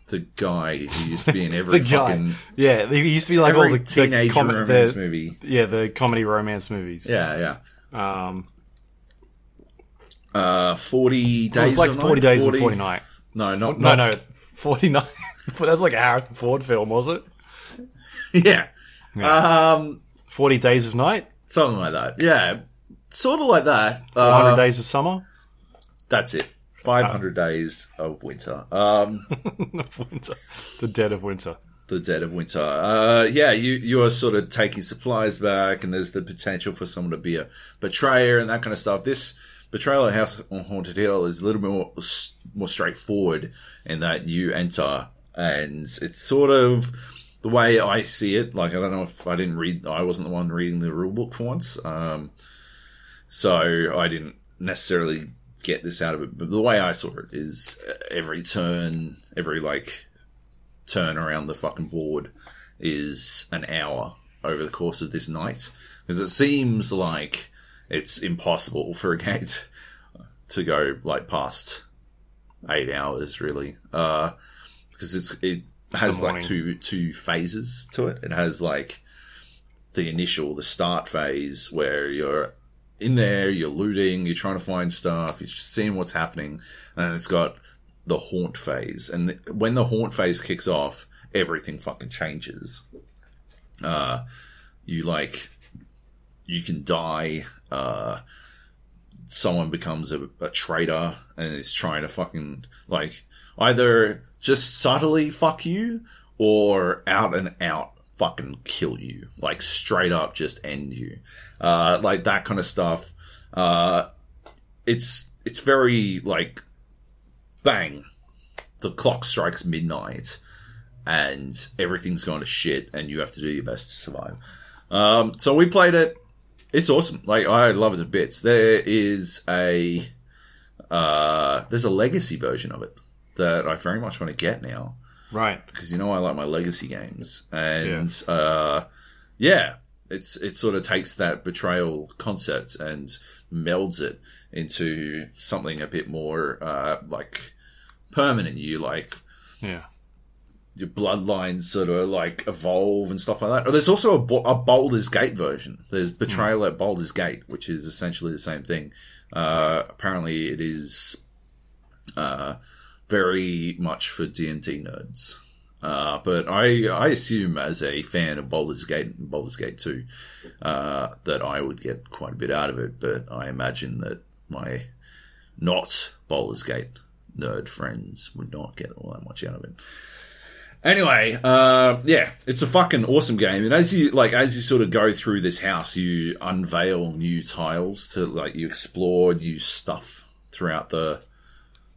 the 0.10 0.20
guy 0.36 0.78
who 0.86 1.10
used 1.10 1.26
to 1.26 1.34
be 1.34 1.46
in 1.46 1.54
every 1.60 1.80
the 1.80 1.88
guy. 1.90 2.08
fucking 2.08 2.36
Yeah, 2.56 2.86
he 2.88 3.10
used 3.14 3.28
to 3.28 3.34
be 3.34 3.40
like 3.40 3.56
all 3.56 3.70
the 3.70 3.80
teenage 3.80 4.30
the 4.30 4.34
com- 4.34 4.50
romance 4.50 4.94
the- 4.94 5.00
movie. 5.00 5.38
Yeah, 5.42 5.66
the 5.66 5.90
comedy 5.90 6.24
romance 6.26 6.70
movies. 6.70 7.06
Yeah, 7.10 7.58
yeah. 7.94 8.28
Um, 8.28 8.44
Uh, 10.34 10.76
forty 10.76 11.50
days. 11.50 11.72
was 11.72 11.78
like 11.78 11.90
of 11.92 11.98
forty 12.00 12.22
night? 12.22 12.34
days 12.36 12.44
and 12.46 12.58
forty 12.58 12.76
night. 12.76 13.02
No, 13.34 13.56
not 13.56 13.80
No, 13.80 13.96
not, 13.96 14.14
no, 14.14 14.20
forty 14.54 14.90
nine. 14.90 15.06
That's 15.60 15.82
like 15.82 15.94
a 15.94 15.98
Harrison 16.00 16.36
Ford 16.36 16.64
film, 16.64 16.90
was 16.90 17.08
it? 17.08 17.24
Yeah. 18.34 18.68
Um, 19.16 20.02
Forty 20.28 20.60
days 20.60 20.86
of 20.86 20.94
night, 20.94 21.28
something 21.48 21.80
like 21.80 21.94
that. 21.94 22.22
Yeah, 22.22 22.60
sort 23.10 23.40
of 23.42 23.48
like 23.48 23.64
that. 23.64 24.04
one 24.14 24.32
hundred 24.32 24.52
Uh, 24.52 24.56
days 24.56 24.78
of 24.78 24.86
summer. 24.86 25.26
that's 26.10 26.36
it. 26.36 26.48
Five 26.90 27.12
hundred 27.12 27.36
days 27.36 27.88
of 28.00 28.24
winter. 28.24 28.66
Um, 28.72 29.28
of 29.78 30.12
winter, 30.12 30.34
the 30.80 30.88
dead 30.88 31.12
of 31.12 31.24
winter. 31.24 31.58
the 31.86 32.00
dead 32.00 32.24
of 32.24 32.34
winter. 32.34 32.64
Uh, 32.64 33.24
yeah, 33.24 33.52
you 33.52 33.74
you 33.74 34.02
are 34.02 34.10
sort 34.10 34.34
of 34.34 34.50
taking 34.50 34.82
supplies 34.82 35.38
back, 35.38 35.84
and 35.84 35.94
there's 35.94 36.12
the 36.12 36.22
potential 36.24 36.74
for 36.74 36.88
someone 36.88 37.12
to 37.12 37.18
be 37.18 37.36
a 37.36 37.48
betrayer 37.80 38.40
and 38.40 38.50
that 38.50 38.64
kind 38.64 38.72
of 38.72 38.80
stuff. 38.80 39.04
This 39.04 39.36
betrayal 39.70 40.08
at 40.08 40.16
House 40.16 40.42
on 40.50 40.64
Haunted 40.64 40.98
Hill 40.98 41.26
is 41.26 41.40
a 41.40 41.46
little 41.46 41.62
bit 41.62 41.70
more 41.70 41.94
more 42.56 42.68
straightforward 42.68 43.54
in 43.86 44.00
that 44.00 44.28
you 44.28 44.52
enter, 44.52 45.10
and 45.36 45.82
it's 46.02 46.20
sort 46.20 46.50
of 46.50 46.92
the 47.44 47.50
way 47.50 47.80
I 47.80 48.02
see 48.02 48.36
it. 48.36 48.56
Like 48.56 48.72
I 48.72 48.76
don't 48.76 48.92
know 48.92 49.04
if 49.04 49.28
I 49.28 49.36
didn't 49.36 49.58
read, 49.58 49.86
I 49.86 50.02
wasn't 50.02 50.28
the 50.28 50.34
one 50.34 50.50
reading 50.52 50.80
the 50.80 50.92
rule 50.92 51.12
book 51.12 51.36
for 51.36 51.44
once, 51.44 51.78
um, 51.86 52.32
so 53.30 53.96
I 53.96 54.08
didn't 54.08 54.38
necessarily 54.60 55.30
get 55.64 55.84
this 55.84 56.02
out 56.02 56.16
of 56.16 56.22
it. 56.22 56.38
But 56.38 56.50
the 56.50 56.62
way 56.62 56.80
I 56.80 56.92
saw 56.92 57.10
it 57.18 57.28
is 57.32 57.80
uh, 57.88 57.94
every 58.12 58.44
turn, 58.44 59.18
every 59.36 59.60
like 59.60 60.06
turn 60.86 61.18
around 61.18 61.48
the 61.48 61.54
fucking 61.54 61.88
board 61.88 62.32
is 62.80 63.46
an 63.52 63.66
hour 63.66 64.16
over 64.44 64.64
the 64.64 64.72
course 64.72 65.02
of 65.02 65.12
this 65.12 65.28
night. 65.28 65.70
Because 66.06 66.20
it 66.20 66.30
seems 66.30 66.92
like 66.92 67.52
it's 67.90 68.18
impossible 68.20 68.94
for 68.96 69.14
a 69.14 69.18
game 69.18 69.46
to, 70.50 70.64
go 70.64 70.98
like 71.04 71.28
past 71.28 71.84
eight 72.70 72.92
hours 72.92 73.40
really. 73.40 73.78
Uh 73.94 74.32
because 74.92 75.16
it's 75.16 75.38
it 75.42 75.64
has 75.94 76.20
like 76.22 76.42
two 76.42 76.76
two 76.76 77.14
phases 77.14 77.88
to 77.94 78.08
it. 78.08 78.24
It 78.24 78.32
has 78.32 78.62
like 78.62 79.02
the 79.94 80.10
initial 80.10 80.56
the 80.56 80.64
start 80.64 81.08
phase 81.08 81.72
where 81.72 82.10
you're 82.10 82.54
in 83.00 83.16
there 83.16 83.50
you're 83.50 83.70
looting 83.70 84.26
you're 84.26 84.36
trying 84.36 84.58
to 84.58 84.64
find 84.64 84.92
stuff 84.92 85.40
you're 85.40 85.48
just 85.48 85.74
seeing 85.74 85.96
what's 85.96 86.12
happening 86.12 86.62
and 86.96 87.16
it's 87.16 87.28
got 87.28 87.56
the 88.06 88.18
haunt 88.18 88.58
phase. 88.58 89.10
And 89.10 89.30
th- 89.30 89.42
when 89.52 89.76
the 89.76 89.86
haunt 89.86 90.14
phase 90.14 90.42
kicks 90.42 90.68
off 90.68 91.08
everything 91.34 91.80
fucking 91.80 92.10
changes. 92.10 92.82
Uh 93.84 94.26
you 94.86 95.04
like 95.04 95.50
you 96.46 96.62
can 96.64 96.84
die 96.84 97.46
uh 97.72 98.20
someone 99.28 99.70
becomes 99.70 100.12
a, 100.12 100.28
a 100.42 100.50
traitor 100.50 101.16
and 101.38 101.54
is 101.56 101.74
trying 101.74 102.02
to 102.02 102.08
fucking 102.08 102.66
like 102.88 103.24
either 103.60 104.24
just 104.40 104.80
subtly 104.80 105.30
fuck 105.30 105.66
you 105.66 106.02
or 106.40 107.04
out 107.06 107.36
and 107.36 107.54
out 107.62 107.99
fucking 108.20 108.60
kill 108.64 109.00
you. 109.00 109.30
Like 109.42 109.62
straight 109.62 110.12
up 110.12 110.36
just 110.36 110.60
end 110.64 110.94
you. 110.94 111.18
Uh 111.60 112.00
like 112.04 112.26
that 112.26 112.46
kind 112.46 112.60
of 112.60 112.66
stuff 112.66 113.14
uh 113.54 114.10
it's 114.86 115.32
it's 115.46 115.62
very 115.62 116.20
like 116.20 116.62
bang. 117.64 118.06
The 118.80 118.92
clock 118.92 119.26
strikes 119.26 119.66
midnight 119.66 120.38
and 121.08 121.68
everything's 121.80 122.24
going 122.24 122.42
to 122.42 122.46
shit 122.46 122.94
and 122.94 123.10
you 123.10 123.22
have 123.22 123.32
to 123.32 123.42
do 123.42 123.50
your 123.50 123.64
best 123.64 123.90
to 123.90 123.96
survive. 123.96 124.38
Um 124.92 125.34
so 125.40 125.56
we 125.56 125.66
played 125.66 125.96
it. 125.96 126.16
It's 126.72 126.92
awesome. 126.92 127.24
Like 127.26 127.48
I 127.48 127.72
love 127.72 127.96
it 127.96 127.98
to 127.98 128.06
bits. 128.06 128.42
There 128.42 128.80
is 128.80 129.42
a 129.50 130.08
uh, 130.92 131.66
there's 131.70 131.86
a 131.86 131.90
legacy 131.90 132.36
version 132.36 132.72
of 132.72 132.82
it 132.84 132.98
that 133.36 133.68
I 133.68 133.76
very 133.76 134.00
much 134.00 134.20
want 134.20 134.36
to 134.36 134.46
get 134.46 134.62
now 134.62 134.96
Right. 135.32 135.66
because 135.68 135.92
you 135.92 135.98
know 135.98 136.12
I 136.12 136.18
like 136.18 136.36
my 136.36 136.46
legacy 136.46 136.88
games, 136.88 137.44
and 137.52 138.10
yeah. 138.28 138.34
uh, 138.34 138.84
yeah, 139.38 139.76
it's 140.10 140.36
it 140.38 140.58
sort 140.58 140.76
of 140.76 140.86
takes 140.86 141.14
that 141.16 141.44
betrayal 141.44 142.12
concept 142.18 142.76
and 142.80 143.10
melds 143.54 144.02
it 144.02 144.20
into 144.52 145.28
something 145.36 145.82
a 145.82 145.88
bit 145.88 146.08
more 146.10 146.58
uh, 146.64 146.98
like 147.08 147.54
permanent. 148.12 148.58
You 148.58 148.80
like 148.80 149.16
Yeah. 149.62 149.84
your 150.76 150.88
bloodlines 150.90 151.66
sort 151.66 151.90
of 151.90 152.10
like 152.10 152.48
evolve 152.48 153.12
and 153.12 153.20
stuff 153.22 153.42
like 153.42 153.52
that. 153.52 153.68
Or 153.68 153.72
there's 153.72 153.90
also 153.90 154.18
a, 154.18 154.36
a 154.50 154.56
Baldur's 154.56 155.10
Gate 155.10 155.34
version. 155.36 155.84
There's 155.92 156.12
Betrayal 156.12 156.66
at 156.66 156.78
Baldur's 156.78 157.12
Gate, 157.12 157.44
which 157.48 157.70
is 157.70 157.86
essentially 157.86 158.32
the 158.32 158.40
same 158.40 158.64
thing. 158.64 158.92
Uh, 159.32 159.84
apparently, 159.90 160.48
it 160.50 160.60
is 160.62 161.16
uh, 162.18 162.56
very 163.10 163.76
much 163.80 164.10
for 164.10 164.26
D 164.26 164.50
and 164.50 164.62
D 164.62 164.82
nerds. 164.84 165.38
Uh, 165.82 166.20
but 166.24 166.50
I, 166.50 166.88
I 166.88 167.08
assume 167.08 167.58
as 167.58 167.82
a 167.82 168.02
fan 168.02 168.38
of 168.38 168.50
Baldur's 168.50 168.84
Gate 168.84 169.16
and 169.18 169.32
Baldur's 169.32 169.56
Gate 169.56 169.78
2, 169.78 170.04
uh, 170.62 171.10
that 171.24 171.42
I 171.42 171.62
would 171.62 171.82
get 171.82 172.10
quite 172.10 172.34
a 172.34 172.36
bit 172.36 172.52
out 172.52 172.70
of 172.70 172.80
it, 172.80 173.00
but 173.00 173.32
I 173.32 173.48
imagine 173.48 174.00
that 174.02 174.22
my 174.50 174.84
not 175.58 176.14
Baldur's 176.28 176.64
Gate 176.64 177.00
nerd 177.38 177.70
friends 177.70 178.36
would 178.36 178.52
not 178.52 178.76
get 178.76 178.92
all 178.92 179.14
that 179.14 179.24
much 179.24 179.44
out 179.46 179.56
of 179.56 179.64
it. 179.64 179.74
Anyway, 180.84 181.38
uh, 181.44 181.98
yeah, 182.06 182.32
it's 182.46 182.62
a 182.62 182.68
fucking 182.68 183.04
awesome 183.04 183.36
game, 183.36 183.66
and 183.66 183.74
as 183.74 183.94
you 183.94 184.12
like, 184.12 184.32
as 184.32 184.56
you 184.56 184.62
sort 184.62 184.82
of 184.82 184.90
go 184.90 185.12
through 185.12 185.42
this 185.42 185.60
house, 185.60 185.98
you 185.98 186.38
unveil 186.40 187.12
new 187.12 187.44
tiles 187.44 188.08
to 188.08 188.26
like 188.26 188.56
you 188.56 188.66
explore 188.66 189.34
new 189.34 189.60
stuff 189.60 190.26
throughout 190.54 190.88
the 190.88 191.22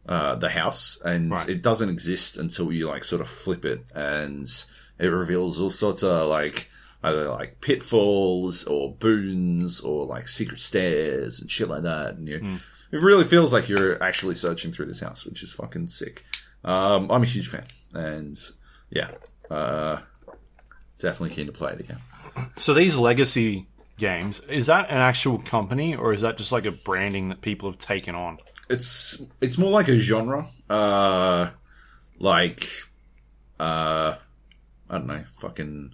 uh, 0.07 0.35
the 0.35 0.49
house, 0.49 0.99
and 1.05 1.31
Right. 1.31 1.49
it 1.49 1.61
doesn't 1.61 1.89
exist 1.89 2.37
until 2.37 2.71
you 2.71 2.87
like 2.87 3.03
sort 3.03 3.21
of 3.21 3.29
flip 3.29 3.63
it, 3.65 3.85
and 3.95 4.47
it 4.99 5.07
reveals 5.07 5.59
all 5.59 5.69
sorts 5.69 6.03
of 6.03 6.27
like 6.29 6.69
either 7.03 7.29
like 7.29 7.59
pitfalls 7.61 8.63
or 8.65 8.93
boons 8.95 9.81
or 9.81 10.05
like 10.05 10.27
secret 10.27 10.59
stairs 10.59 11.39
and 11.41 11.49
shit 11.51 11.67
like 11.69 11.83
that, 11.83 12.15
and 12.15 12.27
you. 12.27 12.59
It 12.91 13.01
really 13.01 13.23
feels 13.23 13.51
like 13.51 13.69
you're 13.69 14.01
actually 14.03 14.35
searching 14.35 14.71
through 14.71 14.85
this 14.85 14.99
house, 14.99 15.25
which 15.25 15.41
is 15.41 15.51
fucking 15.51 15.87
sick. 15.87 16.23
Um, 16.63 17.09
I'm 17.09 17.23
a 17.23 17.25
huge 17.25 17.47
fan, 17.49 17.65
and 17.95 18.37
yeah, 18.91 19.09
uh, 19.49 19.99
definitely 20.99 21.35
keen 21.35 21.47
to 21.47 21.51
play 21.51 21.73
it 21.73 21.79
again. 21.79 21.97
So 22.57 22.73
these 22.73 22.95
legacy 22.95 23.67
games 23.97 24.39
is 24.49 24.65
that 24.67 24.89
an 24.89 24.97
actual 24.97 25.37
company 25.39 25.95
or 25.95 26.13
is 26.13 26.21
that 26.21 26.37
just 26.37 26.51
like 26.51 26.65
a 26.65 26.71
branding 26.71 27.29
that 27.29 27.41
people 27.41 27.69
have 27.69 27.77
taken 27.79 28.15
on? 28.15 28.37
It's 28.69 29.19
it's 29.41 29.57
more 29.57 29.71
like 29.71 29.87
a 29.89 29.97
genre, 29.99 30.47
uh, 30.69 31.49
like 32.19 32.67
uh, 33.59 34.15
I 34.89 34.97
don't 34.97 35.07
know, 35.07 35.23
fucking 35.39 35.93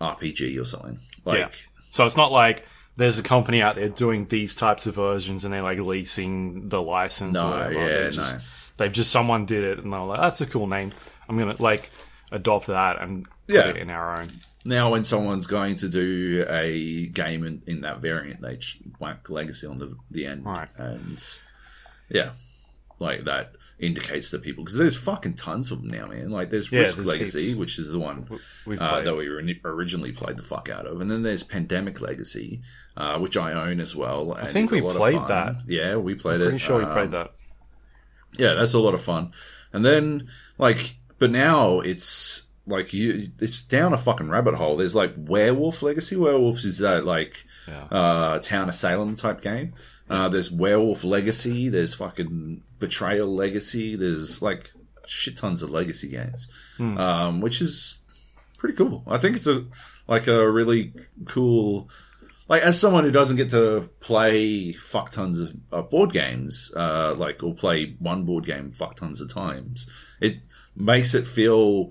RPG 0.00 0.60
or 0.60 0.64
something. 0.64 1.00
Like 1.24 1.38
Yeah. 1.38 1.50
So 1.90 2.04
it's 2.04 2.16
not 2.16 2.32
like 2.32 2.64
there's 2.96 3.18
a 3.18 3.22
company 3.22 3.62
out 3.62 3.76
there 3.76 3.88
doing 3.88 4.26
these 4.26 4.54
types 4.54 4.86
of 4.86 4.94
versions 4.94 5.44
and 5.44 5.52
they're 5.52 5.62
like 5.62 5.78
leasing 5.78 6.68
the 6.68 6.80
license 6.82 7.34
No, 7.34 7.46
or 7.48 7.50
whatever. 7.50 7.72
yeah, 8.04 8.10
just, 8.10 8.34
no. 8.34 8.40
They've 8.78 8.92
just 8.92 9.10
someone 9.10 9.46
did 9.46 9.64
it 9.64 9.78
and 9.78 9.92
they're 9.92 10.00
like, 10.00 10.20
that's 10.20 10.40
a 10.40 10.46
cool 10.46 10.66
name. 10.66 10.92
I'm 11.28 11.38
gonna 11.38 11.56
like 11.58 11.90
adopt 12.32 12.66
that 12.66 13.00
and 13.00 13.24
put 13.46 13.54
Yeah. 13.56 13.68
it 13.68 13.76
in 13.76 13.90
our 13.90 14.20
own. 14.20 14.28
Now 14.66 14.90
when 14.90 15.04
someone's 15.04 15.46
going 15.46 15.76
to 15.76 15.88
do 15.88 16.44
a 16.48 17.06
game 17.06 17.44
in, 17.44 17.62
in 17.66 17.80
that 17.82 18.00
variant, 18.00 18.40
they 18.42 18.56
ch- 18.56 18.80
whack 18.98 19.28
Legacy 19.30 19.66
on 19.66 19.78
the 19.78 19.96
the 20.10 20.26
end, 20.26 20.44
Right. 20.44 20.68
and 20.76 21.24
yeah, 22.08 22.30
like 22.98 23.24
that 23.24 23.52
indicates 23.78 24.30
to 24.30 24.38
people 24.38 24.64
because 24.64 24.76
there's 24.78 24.96
fucking 24.96 25.34
tons 25.34 25.70
of 25.70 25.82
them 25.82 25.90
now, 25.90 26.06
man. 26.06 26.30
Like 26.30 26.48
there's 26.50 26.72
Yeah, 26.72 26.80
Risk 26.80 26.96
there's 26.96 27.06
Legacy, 27.08 27.42
heaps. 27.48 27.58
which 27.58 27.78
is 27.78 27.88
the 27.88 27.98
one 27.98 28.26
uh, 28.78 29.02
that 29.02 29.14
we 29.14 29.28
ori- 29.28 29.60
originally 29.64 30.12
played 30.12 30.36
the 30.38 30.42
fuck 30.42 30.70
out 30.70 30.86
of, 30.86 31.00
and 31.00 31.10
then 31.10 31.22
there's 31.22 31.42
Pandemic 31.42 32.00
Legacy, 32.00 32.62
uh, 32.96 33.18
which 33.18 33.36
I 33.36 33.52
own 33.52 33.80
as 33.80 33.94
well. 33.94 34.32
And 34.32 34.48
I 34.48 34.50
think 34.50 34.70
we 34.70 34.80
played 34.80 35.20
that. 35.28 35.56
Yeah, 35.66 35.96
we 35.96 36.14
played 36.14 36.40
it. 36.40 36.44
Pretty 36.44 36.58
sure 36.58 36.78
we 36.78 36.84
um, 36.84 36.92
played 36.92 37.10
that. 37.10 37.32
yeah, 38.38 38.54
that's 38.54 38.72
a 38.74 38.78
lot 38.80 38.94
of 38.94 39.00
fun. 39.02 39.32
And 39.74 39.84
then 39.84 40.28
like, 40.58 40.96
but 41.18 41.30
now 41.30 41.80
it's 41.80 42.45
like 42.66 42.92
you, 42.92 43.28
it's 43.38 43.62
down 43.62 43.92
a 43.92 43.96
fucking 43.96 44.28
rabbit 44.28 44.54
hole. 44.54 44.76
There's 44.76 44.94
like 44.94 45.14
Werewolf 45.16 45.82
Legacy. 45.82 46.16
Werewolves 46.16 46.64
is 46.64 46.78
that 46.78 47.04
like 47.04 47.44
Yeah. 47.68 47.84
uh, 47.84 48.38
Town 48.40 48.68
of 48.68 48.74
Salem 48.74 49.14
type 49.16 49.40
game. 49.40 49.72
Uh, 50.08 50.28
there's 50.28 50.50
Werewolf 50.50 51.04
Legacy. 51.04 51.68
There's 51.68 51.94
fucking 51.94 52.62
Betrayal 52.78 53.34
Legacy. 53.34 53.96
There's 53.96 54.40
like 54.42 54.70
shit 55.06 55.36
tons 55.36 55.62
of 55.62 55.70
legacy 55.70 56.08
games, 56.08 56.48
um, 56.80 57.40
which 57.40 57.60
is 57.60 57.98
pretty 58.58 58.74
cool. 58.76 59.04
I 59.06 59.18
think 59.18 59.36
it's 59.36 59.46
a 59.46 59.64
like 60.08 60.26
a 60.26 60.50
really 60.50 60.92
cool. 61.26 61.88
Like 62.48 62.62
as 62.62 62.78
someone 62.80 63.02
who 63.02 63.10
doesn't 63.10 63.36
get 63.36 63.50
to 63.50 63.88
play 63.98 64.70
fuck 64.72 65.10
tons 65.10 65.40
of 65.40 65.52
uh, 65.72 65.82
board 65.82 66.12
games, 66.12 66.72
uh, 66.76 67.14
like 67.16 67.42
or 67.42 67.54
play 67.54 67.96
one 67.98 68.24
board 68.24 68.46
game 68.46 68.70
fuck 68.72 68.94
tons 68.94 69.20
of 69.20 69.28
times, 69.32 69.88
it 70.20 70.36
makes 70.76 71.14
it 71.14 71.26
feel 71.26 71.90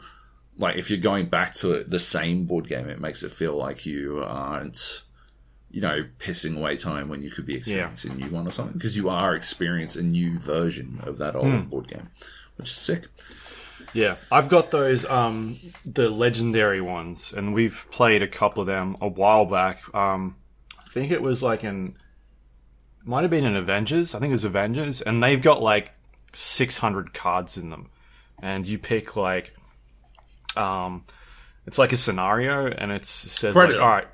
like 0.58 0.78
if 0.78 0.90
you're 0.90 1.00
going 1.00 1.28
back 1.28 1.54
to 1.56 1.74
it, 1.74 1.90
the 1.90 2.00
same 2.00 2.46
board 2.46 2.68
game, 2.68 2.88
it 2.88 3.00
makes 3.00 3.24
it 3.24 3.32
feel 3.32 3.56
like 3.56 3.86
you 3.86 4.24
aren't, 4.26 5.04
you 5.70 5.82
know, 5.82 6.06
pissing 6.20 6.58
away 6.58 6.78
time 6.78 7.10
when 7.10 7.22
you 7.22 7.30
could 7.30 7.46
be 7.46 7.56
experiencing 7.56 8.12
a 8.12 8.16
new 8.16 8.30
one 8.30 8.48
or 8.48 8.52
something 8.52 8.74
because 8.74 8.96
you 8.96 9.10
are 9.10 9.36
experiencing 9.36 10.06
a 10.06 10.10
new 10.10 10.40
version 10.40 11.00
of 11.04 11.18
that 11.18 11.36
old 11.36 11.70
board 11.70 11.88
game, 11.88 12.08
which 12.56 12.70
is 12.70 12.76
sick. 12.76 13.08
Yeah, 13.94 14.16
I've 14.32 14.50
got 14.50 14.72
those 14.72 15.06
um 15.06 15.58
the 15.86 16.10
legendary 16.10 16.82
ones, 16.82 17.34
and 17.34 17.54
we've 17.54 17.88
played 17.92 18.22
a 18.22 18.28
couple 18.28 18.62
of 18.62 18.68
them 18.68 18.96
a 19.02 19.08
while 19.08 19.46
back. 19.46 19.82
Um, 19.96 20.36
I 20.78 20.90
think 20.90 21.12
it 21.12 21.22
was 21.22 21.44
like 21.44 21.64
an 21.64 21.96
might 23.04 23.22
have 23.22 23.32
been 23.32 23.46
an 23.46 23.56
Avengers. 23.56 24.16
I 24.16 24.20
think 24.20 24.32
it 24.32 24.34
was 24.34 24.46
Avengers, 24.46 25.02
and 25.02 25.22
they've 25.22 25.42
got 25.42 25.62
like 25.62 25.94
six 26.34 26.80
hundred 26.80 27.14
cards 27.14 27.58
in 27.58 27.70
them, 27.70 27.90
and 28.40 28.66
you 28.68 28.78
pick 28.78 29.16
like 29.16 29.56
um, 30.58 31.04
it's 31.66 31.78
like 31.78 31.92
a 31.94 31.98
scenario, 31.98 32.68
and 32.68 32.92
it 32.92 33.06
says 33.06 33.54
Predator. 33.54 33.80
like, 33.80 33.84
all 33.88 33.94
right, 33.96 34.08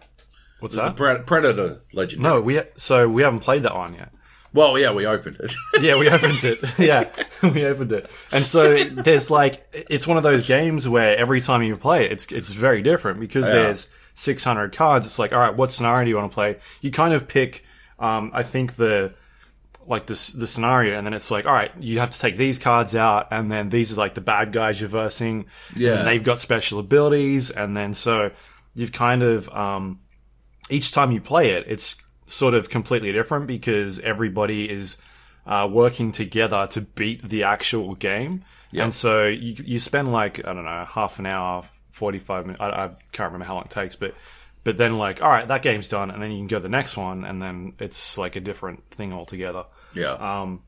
what's 0.60 0.76
that? 0.76 0.96
Pred- 0.96 1.26
Predator 1.26 1.82
Legend. 1.94 2.22
No, 2.22 2.42
we 2.42 2.62
so 2.76 3.08
we 3.10 3.22
haven't 3.24 3.40
played 3.42 3.64
that 3.64 3.76
one 3.76 3.94
yet. 3.94 4.12
Well, 4.54 4.78
yeah, 4.78 4.92
we 4.92 5.06
opened 5.06 5.38
it. 5.40 5.54
Yeah, 5.82 5.98
we 5.98 6.10
opened 6.10 6.44
it. 6.44 6.60
Yeah, 6.78 7.10
we 7.44 7.66
opened 7.66 7.92
it. 7.94 8.10
And 8.34 8.46
so 8.46 8.84
there's 8.84 9.32
like 9.32 9.66
it's 9.90 10.06
one 10.08 10.18
of 10.18 10.24
those 10.24 10.46
games 10.48 10.88
where 10.90 11.16
every 11.18 11.40
time 11.42 11.64
you 11.64 11.76
play 11.78 12.06
it, 12.06 12.12
it's 12.12 12.32
it's 12.32 12.52
very 12.52 12.82
different 12.82 13.20
because 13.22 13.48
Yeah. 13.48 13.54
there's 13.54 13.90
600 14.16 14.76
cards. 14.76 15.06
It's 15.06 15.18
like, 15.18 15.32
all 15.32 15.40
right, 15.40 15.56
what 15.56 15.72
scenario 15.72 16.04
do 16.04 16.10
you 16.10 16.18
want 16.18 16.32
to 16.32 16.36
play? 16.36 16.58
You 16.82 16.92
kind 16.92 17.14
of 17.14 17.28
pick. 17.30 17.64
Um, 17.98 18.32
I 18.34 18.44
think 18.44 18.76
the 18.76 19.14
like 19.88 20.08
this 20.08 20.28
the 20.28 20.48
scenario, 20.48 20.98
and 20.98 21.06
then 21.06 21.14
it's 21.14 21.32
like, 21.32 21.46
all 21.46 21.54
right, 21.54 21.72
you 21.80 22.00
have 22.00 22.10
to 22.12 22.20
take 22.20 22.38
these 22.38 22.60
cards 22.60 22.96
out, 22.96 23.28
and 23.32 23.52
then 23.52 23.70
these 23.70 23.94
are 23.94 23.96
like 23.96 24.14
the 24.14 24.22
bad 24.22 24.52
guys 24.52 24.80
you're 24.80 24.90
versing. 24.90 25.46
Yeah. 25.76 26.00
and 26.00 26.08
they've 26.08 26.24
got 26.24 26.40
special 26.40 26.80
abilities, 26.80 27.52
and 27.52 27.76
then 27.76 27.94
so 27.94 28.32
you've 28.74 28.92
kind 28.92 29.24
of 29.24 29.50
um, 29.50 30.00
each 30.70 30.92
time 30.92 31.12
you 31.12 31.22
play 31.22 31.52
it, 31.52 31.66
it's 31.68 31.98
sort 32.26 32.54
of 32.54 32.70
completely 32.70 33.12
different 33.12 33.48
because 33.48 34.00
everybody 34.00 34.70
is 34.70 34.98
uh, 35.46 35.68
working 35.70 36.12
together 36.12 36.68
to 36.72 36.82
beat 36.82 37.28
the 37.28 37.44
actual 37.44 37.96
game. 37.96 38.44
Yeah. 38.72 38.86
And 38.86 38.96
so 38.96 39.26
you, 39.26 39.56
you 39.66 39.80
spend 39.80 40.12
like, 40.12 40.40
I 40.46 40.54
don't 40.54 40.64
know, 40.64 40.86
half 40.88 41.20
an 41.20 41.26
hour, 41.26 41.64
45 41.90 42.46
minutes. 42.46 42.62
I, 42.62 42.70
I 42.70 42.88
can't 43.12 43.32
remember 43.32 43.46
how 43.46 43.56
long 43.56 43.66
it 43.66 43.70
takes, 43.70 43.96
but, 43.96 44.16
but 44.64 44.78
then 44.78 44.98
like, 44.98 45.22
all 45.22 45.30
right, 45.30 45.48
that 45.48 45.62
game's 45.62 45.90
done. 45.90 46.12
And 46.12 46.22
then 46.22 46.32
you 46.32 46.38
can 46.40 46.48
go 46.48 46.58
to 46.58 46.64
the 46.64 46.70
next 46.70 46.96
one 46.98 47.24
and 47.24 47.42
then 47.42 47.74
it's 47.80 48.18
like 48.18 48.36
a 48.36 48.40
different 48.42 48.90
thing 48.92 49.12
altogether. 49.14 49.66
yeah. 49.94 50.14
Um, 50.42 50.62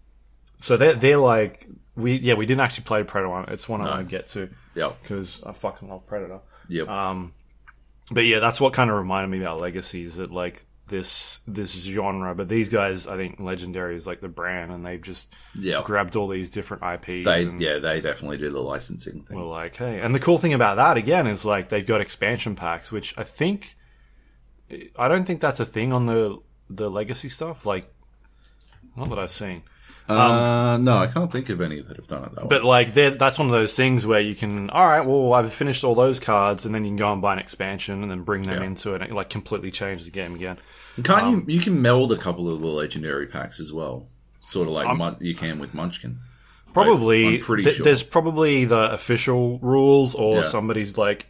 So 0.60 0.78
they're, 0.78 0.96
they're 0.96 1.18
like, 1.18 1.68
we, 1.96 2.16
yeah, 2.18 2.34
we 2.34 2.46
didn't 2.46 2.62
actually 2.62 2.86
play 2.86 3.04
Predator 3.04 3.30
one. 3.30 3.46
It's 3.50 3.68
one 3.70 3.82
I 3.82 3.86
want 3.90 4.06
to 4.08 4.12
get 4.12 4.28
to 4.28 4.50
yeah. 4.76 4.92
because 5.02 5.44
I 5.44 5.52
fucking 5.52 5.90
love 5.90 6.08
Predator. 6.08 6.40
Yep. 6.70 6.88
Um, 6.88 7.34
But 8.12 8.22
yeah, 8.26 8.40
that's 8.40 8.60
what 8.60 8.74
kind 8.74 8.90
of 8.90 8.98
reminded 8.98 9.30
me 9.30 9.42
about 9.42 9.60
Legacy 9.62 10.04
is 10.04 10.16
that 10.16 10.32
like 10.32 10.66
this 10.88 11.40
this 11.48 11.74
genre. 11.84 12.34
But 12.36 12.50
these 12.50 12.70
guys, 12.70 13.08
I 13.08 13.16
think 13.16 13.40
Legendary 13.40 13.96
is 13.96 14.06
like 14.08 14.20
the 14.22 14.28
brand, 14.28 14.72
and 14.72 14.86
they've 14.86 15.02
just 15.02 15.34
Yeah. 15.56 15.82
grabbed 15.84 16.16
all 16.16 16.28
these 16.28 16.50
different 16.50 16.84
IPs. 16.84 17.26
they, 17.26 17.44
and 17.44 17.62
yeah, 17.62 17.78
they 17.80 18.02
definitely 18.02 18.38
do 18.38 18.50
the 18.50 18.60
licensing 18.62 19.22
thing. 19.24 19.38
were 19.38 19.44
like, 19.46 19.76
hey. 19.78 20.00
And 20.02 20.14
the 20.16 20.20
cool 20.20 20.38
thing 20.40 20.54
about 20.54 20.76
that 20.78 20.98
again 20.98 21.28
is 21.28 21.46
like 21.46 21.70
they've 21.70 21.86
got 21.86 22.02
expansion 22.02 22.56
packs, 22.56 22.92
which 22.92 23.14
I 23.18 23.24
think 23.24 23.76
I 24.98 25.08
don't 25.08 25.26
think 25.26 25.42
that's 25.42 25.60
a 25.60 25.66
thing 25.66 25.94
on 25.94 26.06
the 26.06 26.40
the 26.70 26.90
Legacy 26.90 27.30
stuff. 27.30 27.66
Like, 27.66 27.92
not 28.96 29.10
that 29.10 29.20
I've 29.20 29.32
seen. 29.32 29.64
uh, 30.10 30.78
no, 30.82 30.98
I 30.98 31.08
can't 31.08 31.32
think 31.32 31.48
of 31.50 31.62
any 31.62 31.82
that 31.82 31.96
have 31.96 32.08
done 32.08 32.24
it 32.26 32.36
that 32.36 32.44
way. 32.44 32.48
But 32.50 32.64
like 32.66 32.94
that's 32.94 33.40
one 33.40 33.48
of 33.48 33.54
those 33.54 33.76
things 33.76 34.06
where 34.06 34.20
you 34.20 34.36
can, 34.36 34.70
all 34.70 34.86
right, 34.86 35.06
well, 35.06 35.34
I've 35.34 35.54
finished 35.54 35.84
all 35.86 35.96
those 35.96 36.20
cards, 36.20 36.66
and 36.66 36.76
then 36.76 36.84
you 36.84 36.90
can 36.90 36.98
go 36.98 37.14
and 37.14 37.22
buy 37.22 37.34
an 37.34 37.40
expansion 37.40 38.02
and 38.02 38.12
then 38.12 38.24
bring 38.24 38.42
them 38.44 38.62
Yeah. 38.62 38.68
into 38.68 38.94
it, 38.94 39.02
and 39.02 39.12
it 39.12 39.14
like 39.16 39.30
completely 39.30 39.72
change 39.72 40.04
the 40.04 40.12
game 40.12 40.36
again. 40.36 40.58
Can't 41.04 41.24
um, 41.24 41.46
you? 41.48 41.56
You 41.56 41.62
can 41.62 41.82
meld 41.82 42.12
a 42.12 42.18
couple 42.18 42.54
of 42.54 42.60
the 42.62 42.68
legendary 42.68 43.28
packs 43.28 43.60
as 43.62 43.72
well, 43.72 44.08
sort 44.42 44.68
of 44.68 44.74
like 44.74 44.96
Mun- 44.98 45.18
you 45.22 45.36
can 45.36 45.58
with 45.60 45.74
Munchkin. 45.74 46.20
Probably, 46.74 47.38
pretty 47.38 47.64
th- 47.64 47.76
sure. 47.78 47.84
there's 47.84 48.02
probably 48.04 48.66
the 48.66 48.92
official 48.92 49.60
rules, 49.60 50.16
or 50.16 50.38
Yeah. 50.38 50.42
somebody's 50.42 50.98
like 50.98 51.28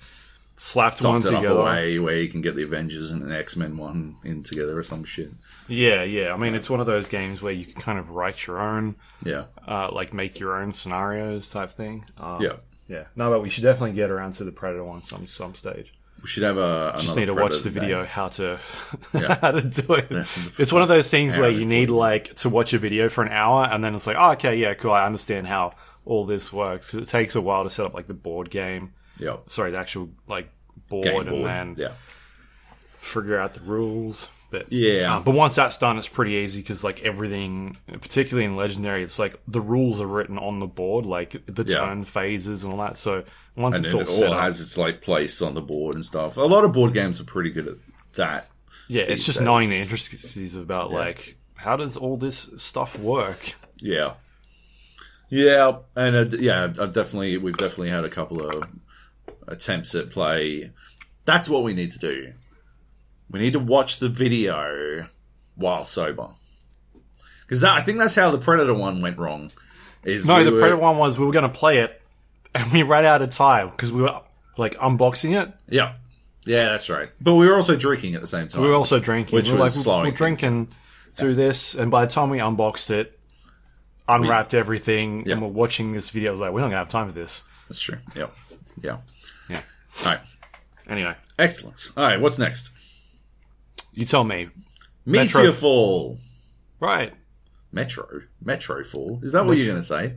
slapped 0.56 1.02
one 1.04 1.22
together. 1.22 1.48
away 1.48 2.00
where 2.00 2.18
you 2.18 2.30
can 2.30 2.42
get 2.42 2.56
the 2.56 2.64
Avengers 2.64 3.12
and 3.12 3.30
the 3.30 3.38
X 3.38 3.56
Men 3.56 3.78
one 3.78 4.18
in 4.24 4.44
together 4.44 4.78
or 4.78 4.84
some 4.84 5.04
shit. 5.04 5.30
Yeah, 5.68 6.04
yeah. 6.04 6.34
I 6.34 6.38
mean, 6.38 6.56
it's 6.56 6.70
one 6.70 6.80
of 6.80 6.86
those 6.88 7.08
games 7.08 7.42
where 7.42 7.54
you 7.54 7.66
can 7.66 7.82
kind 7.82 7.98
of 8.00 8.10
write 8.10 8.46
your 8.48 8.60
own, 8.60 8.96
Yeah, 9.24 9.46
uh, 9.68 9.90
like 9.92 10.14
make 10.14 10.40
your 10.40 10.58
own 10.62 10.72
scenarios 10.72 11.50
type 11.50 11.72
thing. 11.72 12.06
Um, 12.18 12.42
yeah. 12.42 12.54
yeah. 12.88 13.06
No, 13.16 13.30
but 13.30 13.42
we 13.42 13.50
should 13.50 13.64
definitely 13.64 13.94
get 13.94 14.10
around 14.10 14.34
to 14.34 14.44
the 14.44 14.52
Predator 14.52 14.84
one 14.84 15.04
some 15.04 15.28
some 15.28 15.56
stage. 15.56 15.94
We 16.22 16.28
should 16.30 16.44
have 16.44 16.58
a. 16.58 16.96
Just 17.00 17.18
need 17.18 17.26
to 17.26 17.34
watch 17.34 17.60
the 17.62 17.70
video 17.70 18.00
game. 18.02 18.06
how 18.08 18.28
to 18.30 18.58
Yeah. 19.14 19.38
how 19.42 19.52
to 19.52 19.62
do 19.62 19.94
it. 19.96 20.28
It's 20.58 20.72
one 20.72 20.82
of 20.82 20.88
those 20.88 21.10
things 21.10 21.38
where 21.38 21.50
you 21.50 21.66
need 21.66 21.90
like 21.90 22.34
to 22.36 22.50
watch 22.50 22.74
a 22.74 22.78
video 22.78 23.10
for 23.10 23.24
an 23.24 23.32
hour, 23.32 23.66
and 23.66 23.84
then 23.84 23.94
it's 23.96 24.08
like, 24.08 24.16
oh, 24.18 24.32
okay, 24.32 24.56
yeah, 24.56 24.74
cool. 24.74 24.92
I 24.92 25.06
understand 25.06 25.48
how 25.48 25.72
all 26.06 26.26
this 26.26 26.52
works 26.54 26.88
because 26.92 27.08
it 27.08 27.12
takes 27.12 27.36
a 27.36 27.42
while 27.42 27.64
to 27.64 27.70
set 27.70 27.86
up 27.86 27.94
like 27.94 28.08
the 28.08 28.14
board 28.14 28.50
game. 28.50 28.94
Yeah, 29.20 29.38
Sorry, 29.48 29.72
the 29.72 29.78
actual 29.78 30.10
like 30.28 30.50
board, 30.88 31.06
game 31.06 31.28
and 31.28 31.46
then 31.46 31.76
Yeah, 31.78 31.92
figure 32.98 33.38
out 33.40 33.54
the 33.54 33.60
rules. 33.62 34.28
But 34.50 34.72
Yeah. 34.72 35.18
uh, 35.18 35.20
but 35.22 35.34
once 35.34 35.56
that's 35.56 35.78
done, 35.80 35.98
it's 35.98 36.08
pretty 36.08 36.34
easy 36.34 36.62
because 36.62 36.84
like 36.84 37.02
everything, 37.04 37.76
particularly 38.02 38.46
in 38.46 38.56
Legendary, 38.56 39.02
it's 39.04 39.18
like 39.18 39.40
the 39.48 39.62
rules 39.62 40.00
are 40.00 40.06
written 40.08 40.38
on 40.38 40.60
the 40.60 40.68
board, 40.68 41.06
like 41.06 41.32
the 41.48 41.64
Yeah. 41.64 41.80
turn 41.80 42.04
phases 42.04 42.64
and 42.64 42.74
all 42.74 42.80
that. 42.80 42.98
So 42.98 43.24
once 43.56 43.76
and 43.78 43.86
it's 43.86 43.94
all 43.96 44.02
it 44.02 44.08
set 44.08 44.28
all 44.28 44.34
up, 44.36 44.42
has 44.42 44.62
its 44.62 44.78
like 44.78 45.02
place 45.02 45.42
on 45.42 45.54
the 45.56 45.62
board 45.62 45.96
and 45.96 46.06
stuff. 46.06 46.38
A 46.38 46.42
lot 46.42 46.66
of 46.66 46.72
board 46.72 46.94
games 46.94 47.20
are 47.20 47.24
pretty 47.24 47.50
good 47.50 47.68
at 47.68 47.76
that. 48.16 48.50
yeah, 48.88 49.04
it's 49.04 49.26
just 49.26 49.40
days. 49.40 49.46
knowing 49.46 49.70
the 49.70 49.78
intricacies 49.78 50.56
about 50.56 50.92
like 50.92 51.36
how 51.56 51.76
does 51.76 51.98
all 51.98 52.16
this 52.18 52.50
stuff 52.58 52.98
work. 53.00 53.56
Yeah, 53.78 54.14
yeah, 55.30 55.78
and 55.96 56.16
uh, 56.34 56.38
yeah, 56.38 56.66
I've 56.66 56.94
definitely 56.94 57.38
we've 57.38 57.58
definitely 57.58 57.90
had 57.90 58.04
a 58.06 58.10
couple 58.10 58.46
of 58.48 58.64
attempts 59.48 59.94
at 59.96 60.10
play. 60.10 60.72
That's 61.26 61.48
what 61.50 61.64
we 61.64 61.74
need 61.74 61.92
to 61.92 62.00
do. 62.00 62.34
We 63.30 63.40
need 63.40 63.54
to 63.54 63.60
watch 63.60 64.00
the 64.00 64.10
video 64.10 65.08
while 65.56 65.86
sober, 65.86 66.30
because 67.42 67.64
I 67.64 67.82
think 67.82 67.98
that's 68.00 68.16
how 68.16 68.32
the 68.32 68.38
Predator 68.38 68.74
one 68.74 69.02
went 69.02 69.18
wrong. 69.18 69.52
Is 70.04 70.28
No, 70.28 70.38
we 70.38 70.44
the 70.44 70.52
were- 70.52 70.60
Predator 70.60 70.82
one 70.82 70.98
was 70.98 71.18
we 71.18 71.26
were 71.26 71.32
going 71.32 71.50
to 71.50 71.58
play 71.58 71.80
it, 71.80 72.02
and 72.54 72.72
we 72.72 72.84
ran 72.84 73.06
out 73.06 73.22
of 73.22 73.32
time 73.32 73.70
because 73.70 73.92
we 73.92 74.02
were 74.02 74.20
like 74.58 74.76
unboxing 74.76 75.40
it. 75.42 75.52
Yeah, 75.70 75.94
yeah, 76.46 76.66
that's 76.70 76.90
right. 76.90 77.10
But 77.22 77.36
we 77.36 77.48
were 77.48 77.56
also 77.56 77.76
drinking 77.76 78.16
at 78.16 78.22
the 78.22 78.28
same 78.28 78.48
time. 78.48 78.62
We 78.62 78.68
were 78.68 78.76
also 78.76 79.00
drinking. 79.00 79.36
Which 79.36 79.50
we 79.50 79.56
were 79.58 79.62
was 79.64 79.76
like, 79.78 79.84
slowing 79.84 80.04
we'll 80.04 80.12
drink 80.14 80.44
and 80.44 80.68
do 81.16 81.34
this, 81.34 81.74
and 81.76 81.90
by 81.90 82.06
the 82.06 82.12
time 82.12 82.30
we 82.30 82.40
unboxed 82.40 82.90
it, 82.92 83.18
unwrapped 84.08 84.54
everything, 84.54 85.26
Yeah. 85.26 85.34
and 85.34 85.42
we're 85.42 85.48
watching 85.48 85.94
this 85.94 86.10
video, 86.10 86.30
I 86.30 86.32
was 86.32 86.42
like, 86.42 86.52
we're 86.52 86.62
not 86.62 86.68
gonna 86.68 86.78
have 86.78 86.90
time 86.90 87.08
for 87.08 87.14
this. 87.14 87.44
That's 87.70 87.80
true. 87.82 87.98
Yeah, 88.16 88.28
yeah. 88.82 88.98
All 90.00 90.06
right, 90.06 90.20
Anyway, 90.88 91.16
excellent. 91.40 91.92
All 91.96 92.04
right, 92.04 92.20
what's 92.20 92.38
next? 92.38 92.72
you 93.94 94.06
tell 94.06 94.24
me. 94.24 94.50
Fall. 95.54 96.18
Right. 96.80 97.14
Metro. 97.72 98.22
Metro 98.44 98.84
Fall. 98.84 99.20
Is 99.24 99.32
that 99.32 99.46
what 99.46 99.58
you're 99.58 99.68
going 99.68 99.82
to 99.82 99.86
say? 99.86 100.16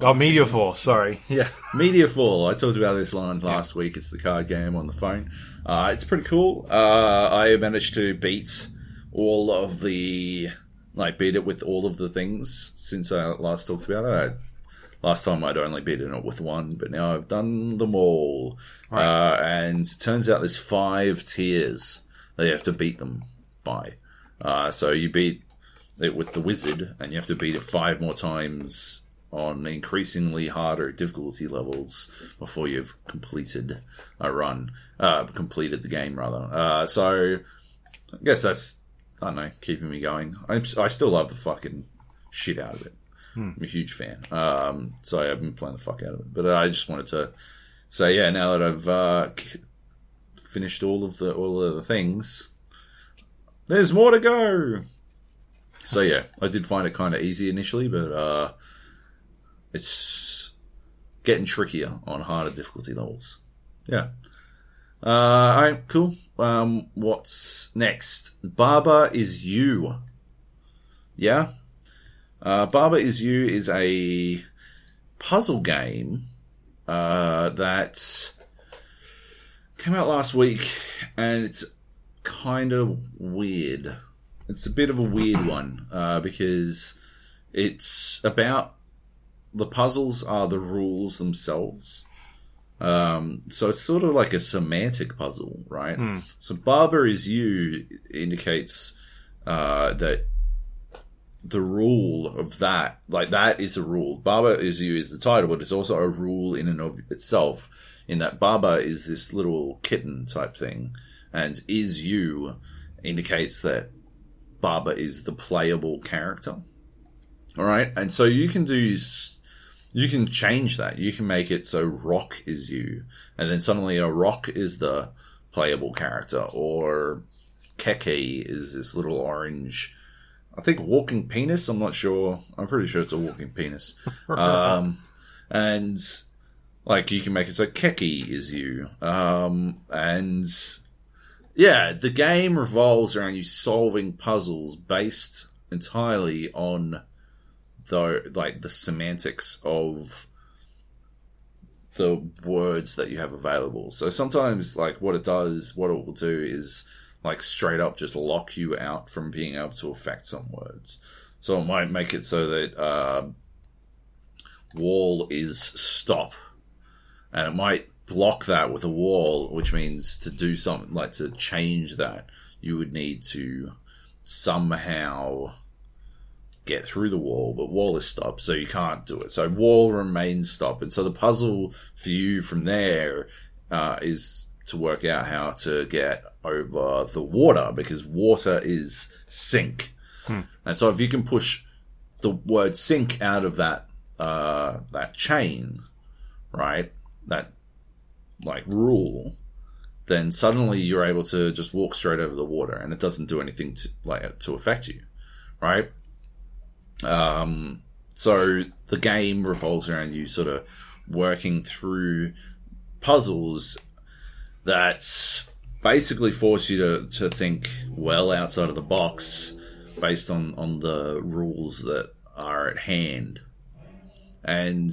Oh, 0.00 0.14
Meteor 0.14 0.46
Force. 0.46 0.80
Sorry. 0.80 1.20
Yeah. 1.28 1.48
Meteor 1.74 2.06
Fall. 2.06 2.48
I 2.48 2.54
talked 2.54 2.76
about 2.78 2.94
this 2.94 3.12
line 3.12 3.40
last 3.40 3.74
week. 3.74 3.96
It's 3.96 4.08
the 4.10 4.18
card 4.18 4.48
game 4.48 4.74
on 4.74 4.86
the 4.86 4.92
phone. 4.92 5.30
Uh, 5.66 5.90
it's 5.92 6.04
pretty 6.04 6.24
cool. 6.24 6.66
Uh, 6.70 7.28
I 7.30 7.56
managed 7.56 7.94
to 7.94 8.14
beat 8.14 8.68
all 9.12 9.50
of 9.52 9.80
the 9.80 10.48
like 10.94 11.18
beat 11.18 11.36
it 11.36 11.44
with 11.44 11.62
all 11.62 11.86
of 11.86 11.98
the 11.98 12.08
things 12.08 12.72
since 12.76 13.12
I 13.12 13.26
last 13.26 13.66
talked 13.66 13.88
about 13.88 14.04
it. 14.06 14.32
I, 14.32 14.34
last 15.02 15.24
time 15.24 15.44
I'd 15.44 15.58
only 15.58 15.80
beaten 15.80 16.14
it 16.14 16.24
with 16.24 16.40
one, 16.40 16.72
but 16.72 16.90
now 16.90 17.14
I've 17.14 17.28
done 17.28 17.78
them 17.78 17.94
all. 17.94 18.58
Uh, 18.90 19.36
and 19.42 19.80
it 19.80 19.96
turns 19.98 20.28
out 20.28 20.40
there's 20.40 20.56
five 20.56 21.24
tiers 21.24 22.00
that 22.36 22.46
you 22.46 22.52
have 22.52 22.62
to 22.64 22.72
beat 22.72 22.98
them 22.98 23.24
by. 23.64 23.94
Uh, 24.40 24.70
so 24.70 24.90
you 24.90 25.10
beat 25.10 25.42
it 25.98 26.14
with 26.14 26.32
the 26.32 26.40
wizard, 26.40 26.94
and 26.98 27.12
you 27.12 27.18
have 27.18 27.26
to 27.26 27.36
beat 27.36 27.54
it 27.54 27.62
five 27.62 28.00
more 28.00 28.14
times 28.14 29.02
on 29.32 29.66
increasingly 29.66 30.48
harder 30.48 30.90
difficulty 30.90 31.46
levels 31.46 32.10
before 32.38 32.66
you've 32.66 32.94
completed 33.06 33.80
a 34.18 34.32
run, 34.32 34.72
uh, 34.98 35.24
completed 35.26 35.82
the 35.82 35.88
game 35.88 36.18
rather. 36.18 36.48
Uh, 36.52 36.86
so 36.86 37.38
I 38.12 38.16
guess 38.24 38.42
that's 38.42 38.74
I 39.22 39.26
don't 39.26 39.36
know, 39.36 39.50
keeping 39.60 39.90
me 39.90 40.00
going. 40.00 40.36
I'm, 40.48 40.62
I 40.78 40.88
still 40.88 41.10
love 41.10 41.28
the 41.28 41.34
fucking 41.34 41.84
shit 42.30 42.58
out 42.58 42.74
of 42.74 42.86
it. 42.86 42.94
I'm 43.36 43.58
a 43.62 43.66
huge 43.66 43.92
fan. 43.92 44.22
Um, 44.30 44.94
so 45.02 45.20
I've 45.20 45.40
been 45.40 45.52
playing 45.52 45.76
the 45.76 45.82
fuck 45.82 46.02
out 46.02 46.14
of 46.14 46.20
it. 46.20 46.34
But 46.34 46.46
I 46.50 46.68
just 46.68 46.88
wanted 46.88 47.06
to 47.08 47.32
say, 47.88 48.16
yeah, 48.16 48.30
now 48.30 48.56
that 48.56 48.62
I've 48.62 48.88
uh, 48.88 49.28
finished 50.42 50.82
all 50.82 51.04
of 51.04 51.18
the 51.18 51.32
all 51.32 51.62
of 51.62 51.74
the 51.74 51.82
things, 51.82 52.50
there's 53.66 53.92
more 53.92 54.10
to 54.10 54.20
go. 54.20 54.80
So 55.84 56.00
yeah, 56.00 56.24
I 56.40 56.48
did 56.48 56.66
find 56.66 56.86
it 56.86 56.94
kind 56.94 57.14
of 57.14 57.22
easy 57.22 57.48
initially, 57.48 57.88
but 57.88 58.12
uh, 58.12 58.52
it's 59.72 60.52
getting 61.24 61.44
trickier 61.44 61.98
on 62.06 62.20
harder 62.22 62.50
difficulty 62.50 62.94
levels. 62.94 63.38
Yeah. 63.86 64.08
Uh, 65.02 65.08
all 65.08 65.62
right, 65.62 65.88
cool. 65.88 66.14
Um, 66.38 66.88
what's 66.94 67.74
next? 67.74 68.32
Baba 68.42 69.10
is 69.12 69.46
you. 69.46 69.96
Yeah. 71.16 71.52
Uh, 72.42 72.66
Baba 72.66 72.96
is 72.96 73.22
you 73.22 73.46
is 73.46 73.68
a 73.68 74.42
puzzle 75.18 75.60
game 75.60 76.24
uh, 76.88 77.50
that 77.50 78.32
came 79.78 79.94
out 79.94 80.08
last 80.08 80.34
week, 80.34 80.70
and 81.16 81.44
it's 81.44 81.64
kind 82.22 82.72
of 82.72 82.98
weird. 83.18 83.96
It's 84.48 84.66
a 84.66 84.70
bit 84.70 84.90
of 84.90 84.98
a 84.98 85.02
weird 85.02 85.46
one 85.46 85.86
uh, 85.92 86.20
because 86.20 86.94
it's 87.52 88.20
about 88.24 88.74
the 89.54 89.66
puzzles 89.66 90.22
are 90.22 90.48
the 90.48 90.58
rules 90.58 91.18
themselves. 91.18 92.04
Um, 92.80 93.42
so 93.50 93.68
it's 93.68 93.80
sort 93.80 94.02
of 94.02 94.14
like 94.14 94.32
a 94.32 94.40
semantic 94.40 95.16
puzzle, 95.18 95.64
right? 95.68 95.98
So 96.38 96.54
Baba 96.54 97.04
is 97.04 97.28
you 97.28 97.86
indicates 98.12 98.94
uh, 99.46 99.92
that 99.94 100.26
the 101.42 101.60
rule 101.60 102.26
of 102.26 102.58
that, 102.58 103.00
like 103.08 103.30
that 103.30 103.60
is 103.60 103.76
a 103.76 103.82
rule. 103.82 104.16
Baba 104.16 104.58
is 104.58 104.82
you 104.82 104.96
is 104.96 105.10
the 105.10 105.18
title, 105.18 105.48
but 105.48 105.62
it's 105.62 105.72
also 105.72 105.96
a 105.96 106.08
rule 106.08 106.54
in 106.54 106.68
and 106.68 106.80
of 106.80 106.98
itself. 107.10 107.70
In 108.06 108.18
that 108.18 108.40
Baba 108.40 108.78
is 108.78 109.06
this 109.06 109.32
little 109.32 109.78
kitten 109.82 110.26
type 110.26 110.56
thing, 110.56 110.94
and 111.32 111.60
is 111.68 112.04
you 112.04 112.56
indicates 113.04 113.62
that 113.62 113.90
Baba 114.60 114.90
is 114.90 115.22
the 115.22 115.32
playable 115.32 116.00
character. 116.00 116.56
All 117.58 117.64
right, 117.64 117.92
and 117.96 118.12
so 118.12 118.24
you 118.24 118.48
can 118.48 118.64
do 118.64 118.96
you 119.92 120.08
can 120.08 120.26
change 120.26 120.76
that. 120.76 120.98
You 120.98 121.12
can 121.12 121.26
make 121.26 121.50
it 121.50 121.66
so 121.66 121.84
Rock 121.84 122.42
is 122.46 122.70
you, 122.70 123.04
and 123.38 123.50
then 123.50 123.60
suddenly 123.60 123.96
a 123.96 124.08
Rock 124.08 124.48
is 124.48 124.78
the 124.78 125.10
playable 125.52 125.92
character, 125.92 126.42
or 126.52 127.22
Keke 127.78 128.44
is 128.44 128.74
this 128.74 128.94
little 128.94 129.16
orange. 129.16 129.94
I 130.60 130.62
think 130.62 130.80
walking 130.80 131.26
penis. 131.26 131.70
I'm 131.70 131.78
not 131.78 131.94
sure. 131.94 132.44
I'm 132.58 132.66
pretty 132.66 132.86
sure 132.86 133.00
it's 133.00 133.14
a 133.14 133.18
walking 133.18 133.50
penis. 133.50 133.94
Um, 134.28 134.98
and 135.50 135.98
like 136.84 137.10
you 137.10 137.22
can 137.22 137.32
make 137.32 137.48
it 137.48 137.54
so 137.54 137.66
Keke 137.66 138.28
is 138.28 138.52
you. 138.52 138.88
Um, 139.00 139.80
and 139.88 140.44
yeah, 141.54 141.92
the 141.92 142.10
game 142.10 142.58
revolves 142.58 143.16
around 143.16 143.36
you 143.36 143.42
solving 143.42 144.12
puzzles 144.12 144.76
based 144.76 145.46
entirely 145.72 146.52
on 146.52 147.02
the 147.88 148.30
like 148.34 148.60
the 148.60 148.68
semantics 148.68 149.60
of 149.64 150.26
the 151.96 152.22
words 152.44 152.96
that 152.96 153.08
you 153.08 153.18
have 153.18 153.32
available. 153.32 153.90
So 153.90 154.10
sometimes 154.10 154.76
like 154.76 155.00
what 155.00 155.14
it 155.14 155.24
does, 155.24 155.74
what 155.74 155.90
it 155.90 155.94
will 155.94 156.12
do 156.12 156.42
is 156.42 156.84
like 157.22 157.42
straight 157.42 157.80
up 157.80 157.96
just 157.96 158.16
lock 158.16 158.56
you 158.56 158.78
out 158.78 159.10
from 159.10 159.30
being 159.30 159.54
able 159.56 159.70
to 159.70 159.90
affect 159.90 160.26
some 160.26 160.50
words. 160.50 160.98
So 161.40 161.60
it 161.60 161.64
might 161.64 161.90
make 161.90 162.14
it 162.14 162.24
so 162.24 162.48
that 162.48 162.78
uh, 162.78 163.26
wall 164.74 165.26
is 165.30 165.60
stop, 165.60 166.34
and 167.32 167.48
it 167.48 167.54
might 167.54 167.88
block 168.06 168.46
that 168.46 168.72
with 168.72 168.84
a 168.84 168.88
wall, 168.88 169.48
which 169.52 169.72
means 169.72 170.16
to 170.18 170.30
do 170.30 170.56
something 170.56 170.92
like 170.92 171.12
to 171.14 171.30
change 171.30 171.96
that, 171.96 172.26
you 172.60 172.76
would 172.76 172.92
need 172.92 173.22
to 173.22 173.72
somehow 174.24 175.52
get 176.66 176.86
through 176.86 177.10
the 177.10 177.18
wall, 177.18 177.54
but 177.56 177.70
wall 177.70 177.96
is 177.96 178.06
stopped, 178.06 178.40
so 178.40 178.52
you 178.52 178.66
can't 178.66 179.06
do 179.06 179.18
it. 179.20 179.32
So 179.32 179.48
wall 179.48 179.92
remains 179.92 180.50
stopped, 180.50 180.82
and 180.82 180.92
so 180.92 181.02
the 181.02 181.10
puzzle 181.10 181.72
for 181.94 182.10
you 182.10 182.42
from 182.42 182.64
there 182.64 183.28
uh, 183.70 183.96
is 184.02 184.46
to 184.66 184.76
work 184.76 185.04
out 185.04 185.26
how 185.26 185.52
to 185.52 185.86
get 185.86 186.24
over 186.44 187.04
the 187.12 187.22
water 187.22 187.72
because 187.74 188.04
water 188.04 188.60
is 188.62 189.08
sink, 189.28 189.92
and 190.64 190.78
so 190.78 190.88
if 190.88 191.00
you 191.00 191.08
can 191.08 191.22
push 191.22 191.62
the 192.22 192.30
word 192.30 192.76
sink 192.76 193.20
out 193.20 193.44
of 193.44 193.56
that 193.56 193.86
uh, 194.18 194.80
that 194.92 195.14
chain, 195.14 195.82
right, 196.52 196.92
that 197.26 197.52
like 198.44 198.64
rule, 198.66 199.36
then 200.06 200.30
suddenly 200.30 200.80
you're 200.80 201.04
able 201.04 201.24
to 201.24 201.52
just 201.52 201.74
walk 201.74 201.94
straight 201.94 202.20
over 202.20 202.34
the 202.34 202.44
water, 202.44 202.74
and 202.74 202.92
it 202.92 202.98
doesn't 202.98 203.28
do 203.28 203.40
anything 203.40 203.74
to 203.74 203.88
like 204.04 204.38
to 204.40 204.54
affect 204.54 204.88
you, 204.88 205.00
right? 205.60 205.90
Um, 207.02 207.82
so 208.14 208.64
the 208.88 208.98
game 208.98 209.46
revolves 209.46 209.88
around 209.88 210.14
you 210.14 210.26
sort 210.26 210.48
of 210.48 210.66
working 211.08 211.62
through 211.62 212.34
puzzles 213.00 213.78
that 214.64 215.02
basically 215.82 216.30
force 216.30 216.68
you 216.70 216.78
to, 216.78 217.06
to 217.08 217.30
think 217.30 217.68
well 217.90 218.30
outside 218.30 218.68
of 218.68 218.74
the 218.74 218.82
box 218.82 219.54
based 219.98 220.30
on, 220.30 220.54
on 220.56 220.80
the 220.80 221.20
rules 221.22 221.80
that 221.82 222.10
are 222.36 222.68
at 222.68 222.78
hand. 222.78 223.40
And 224.44 224.92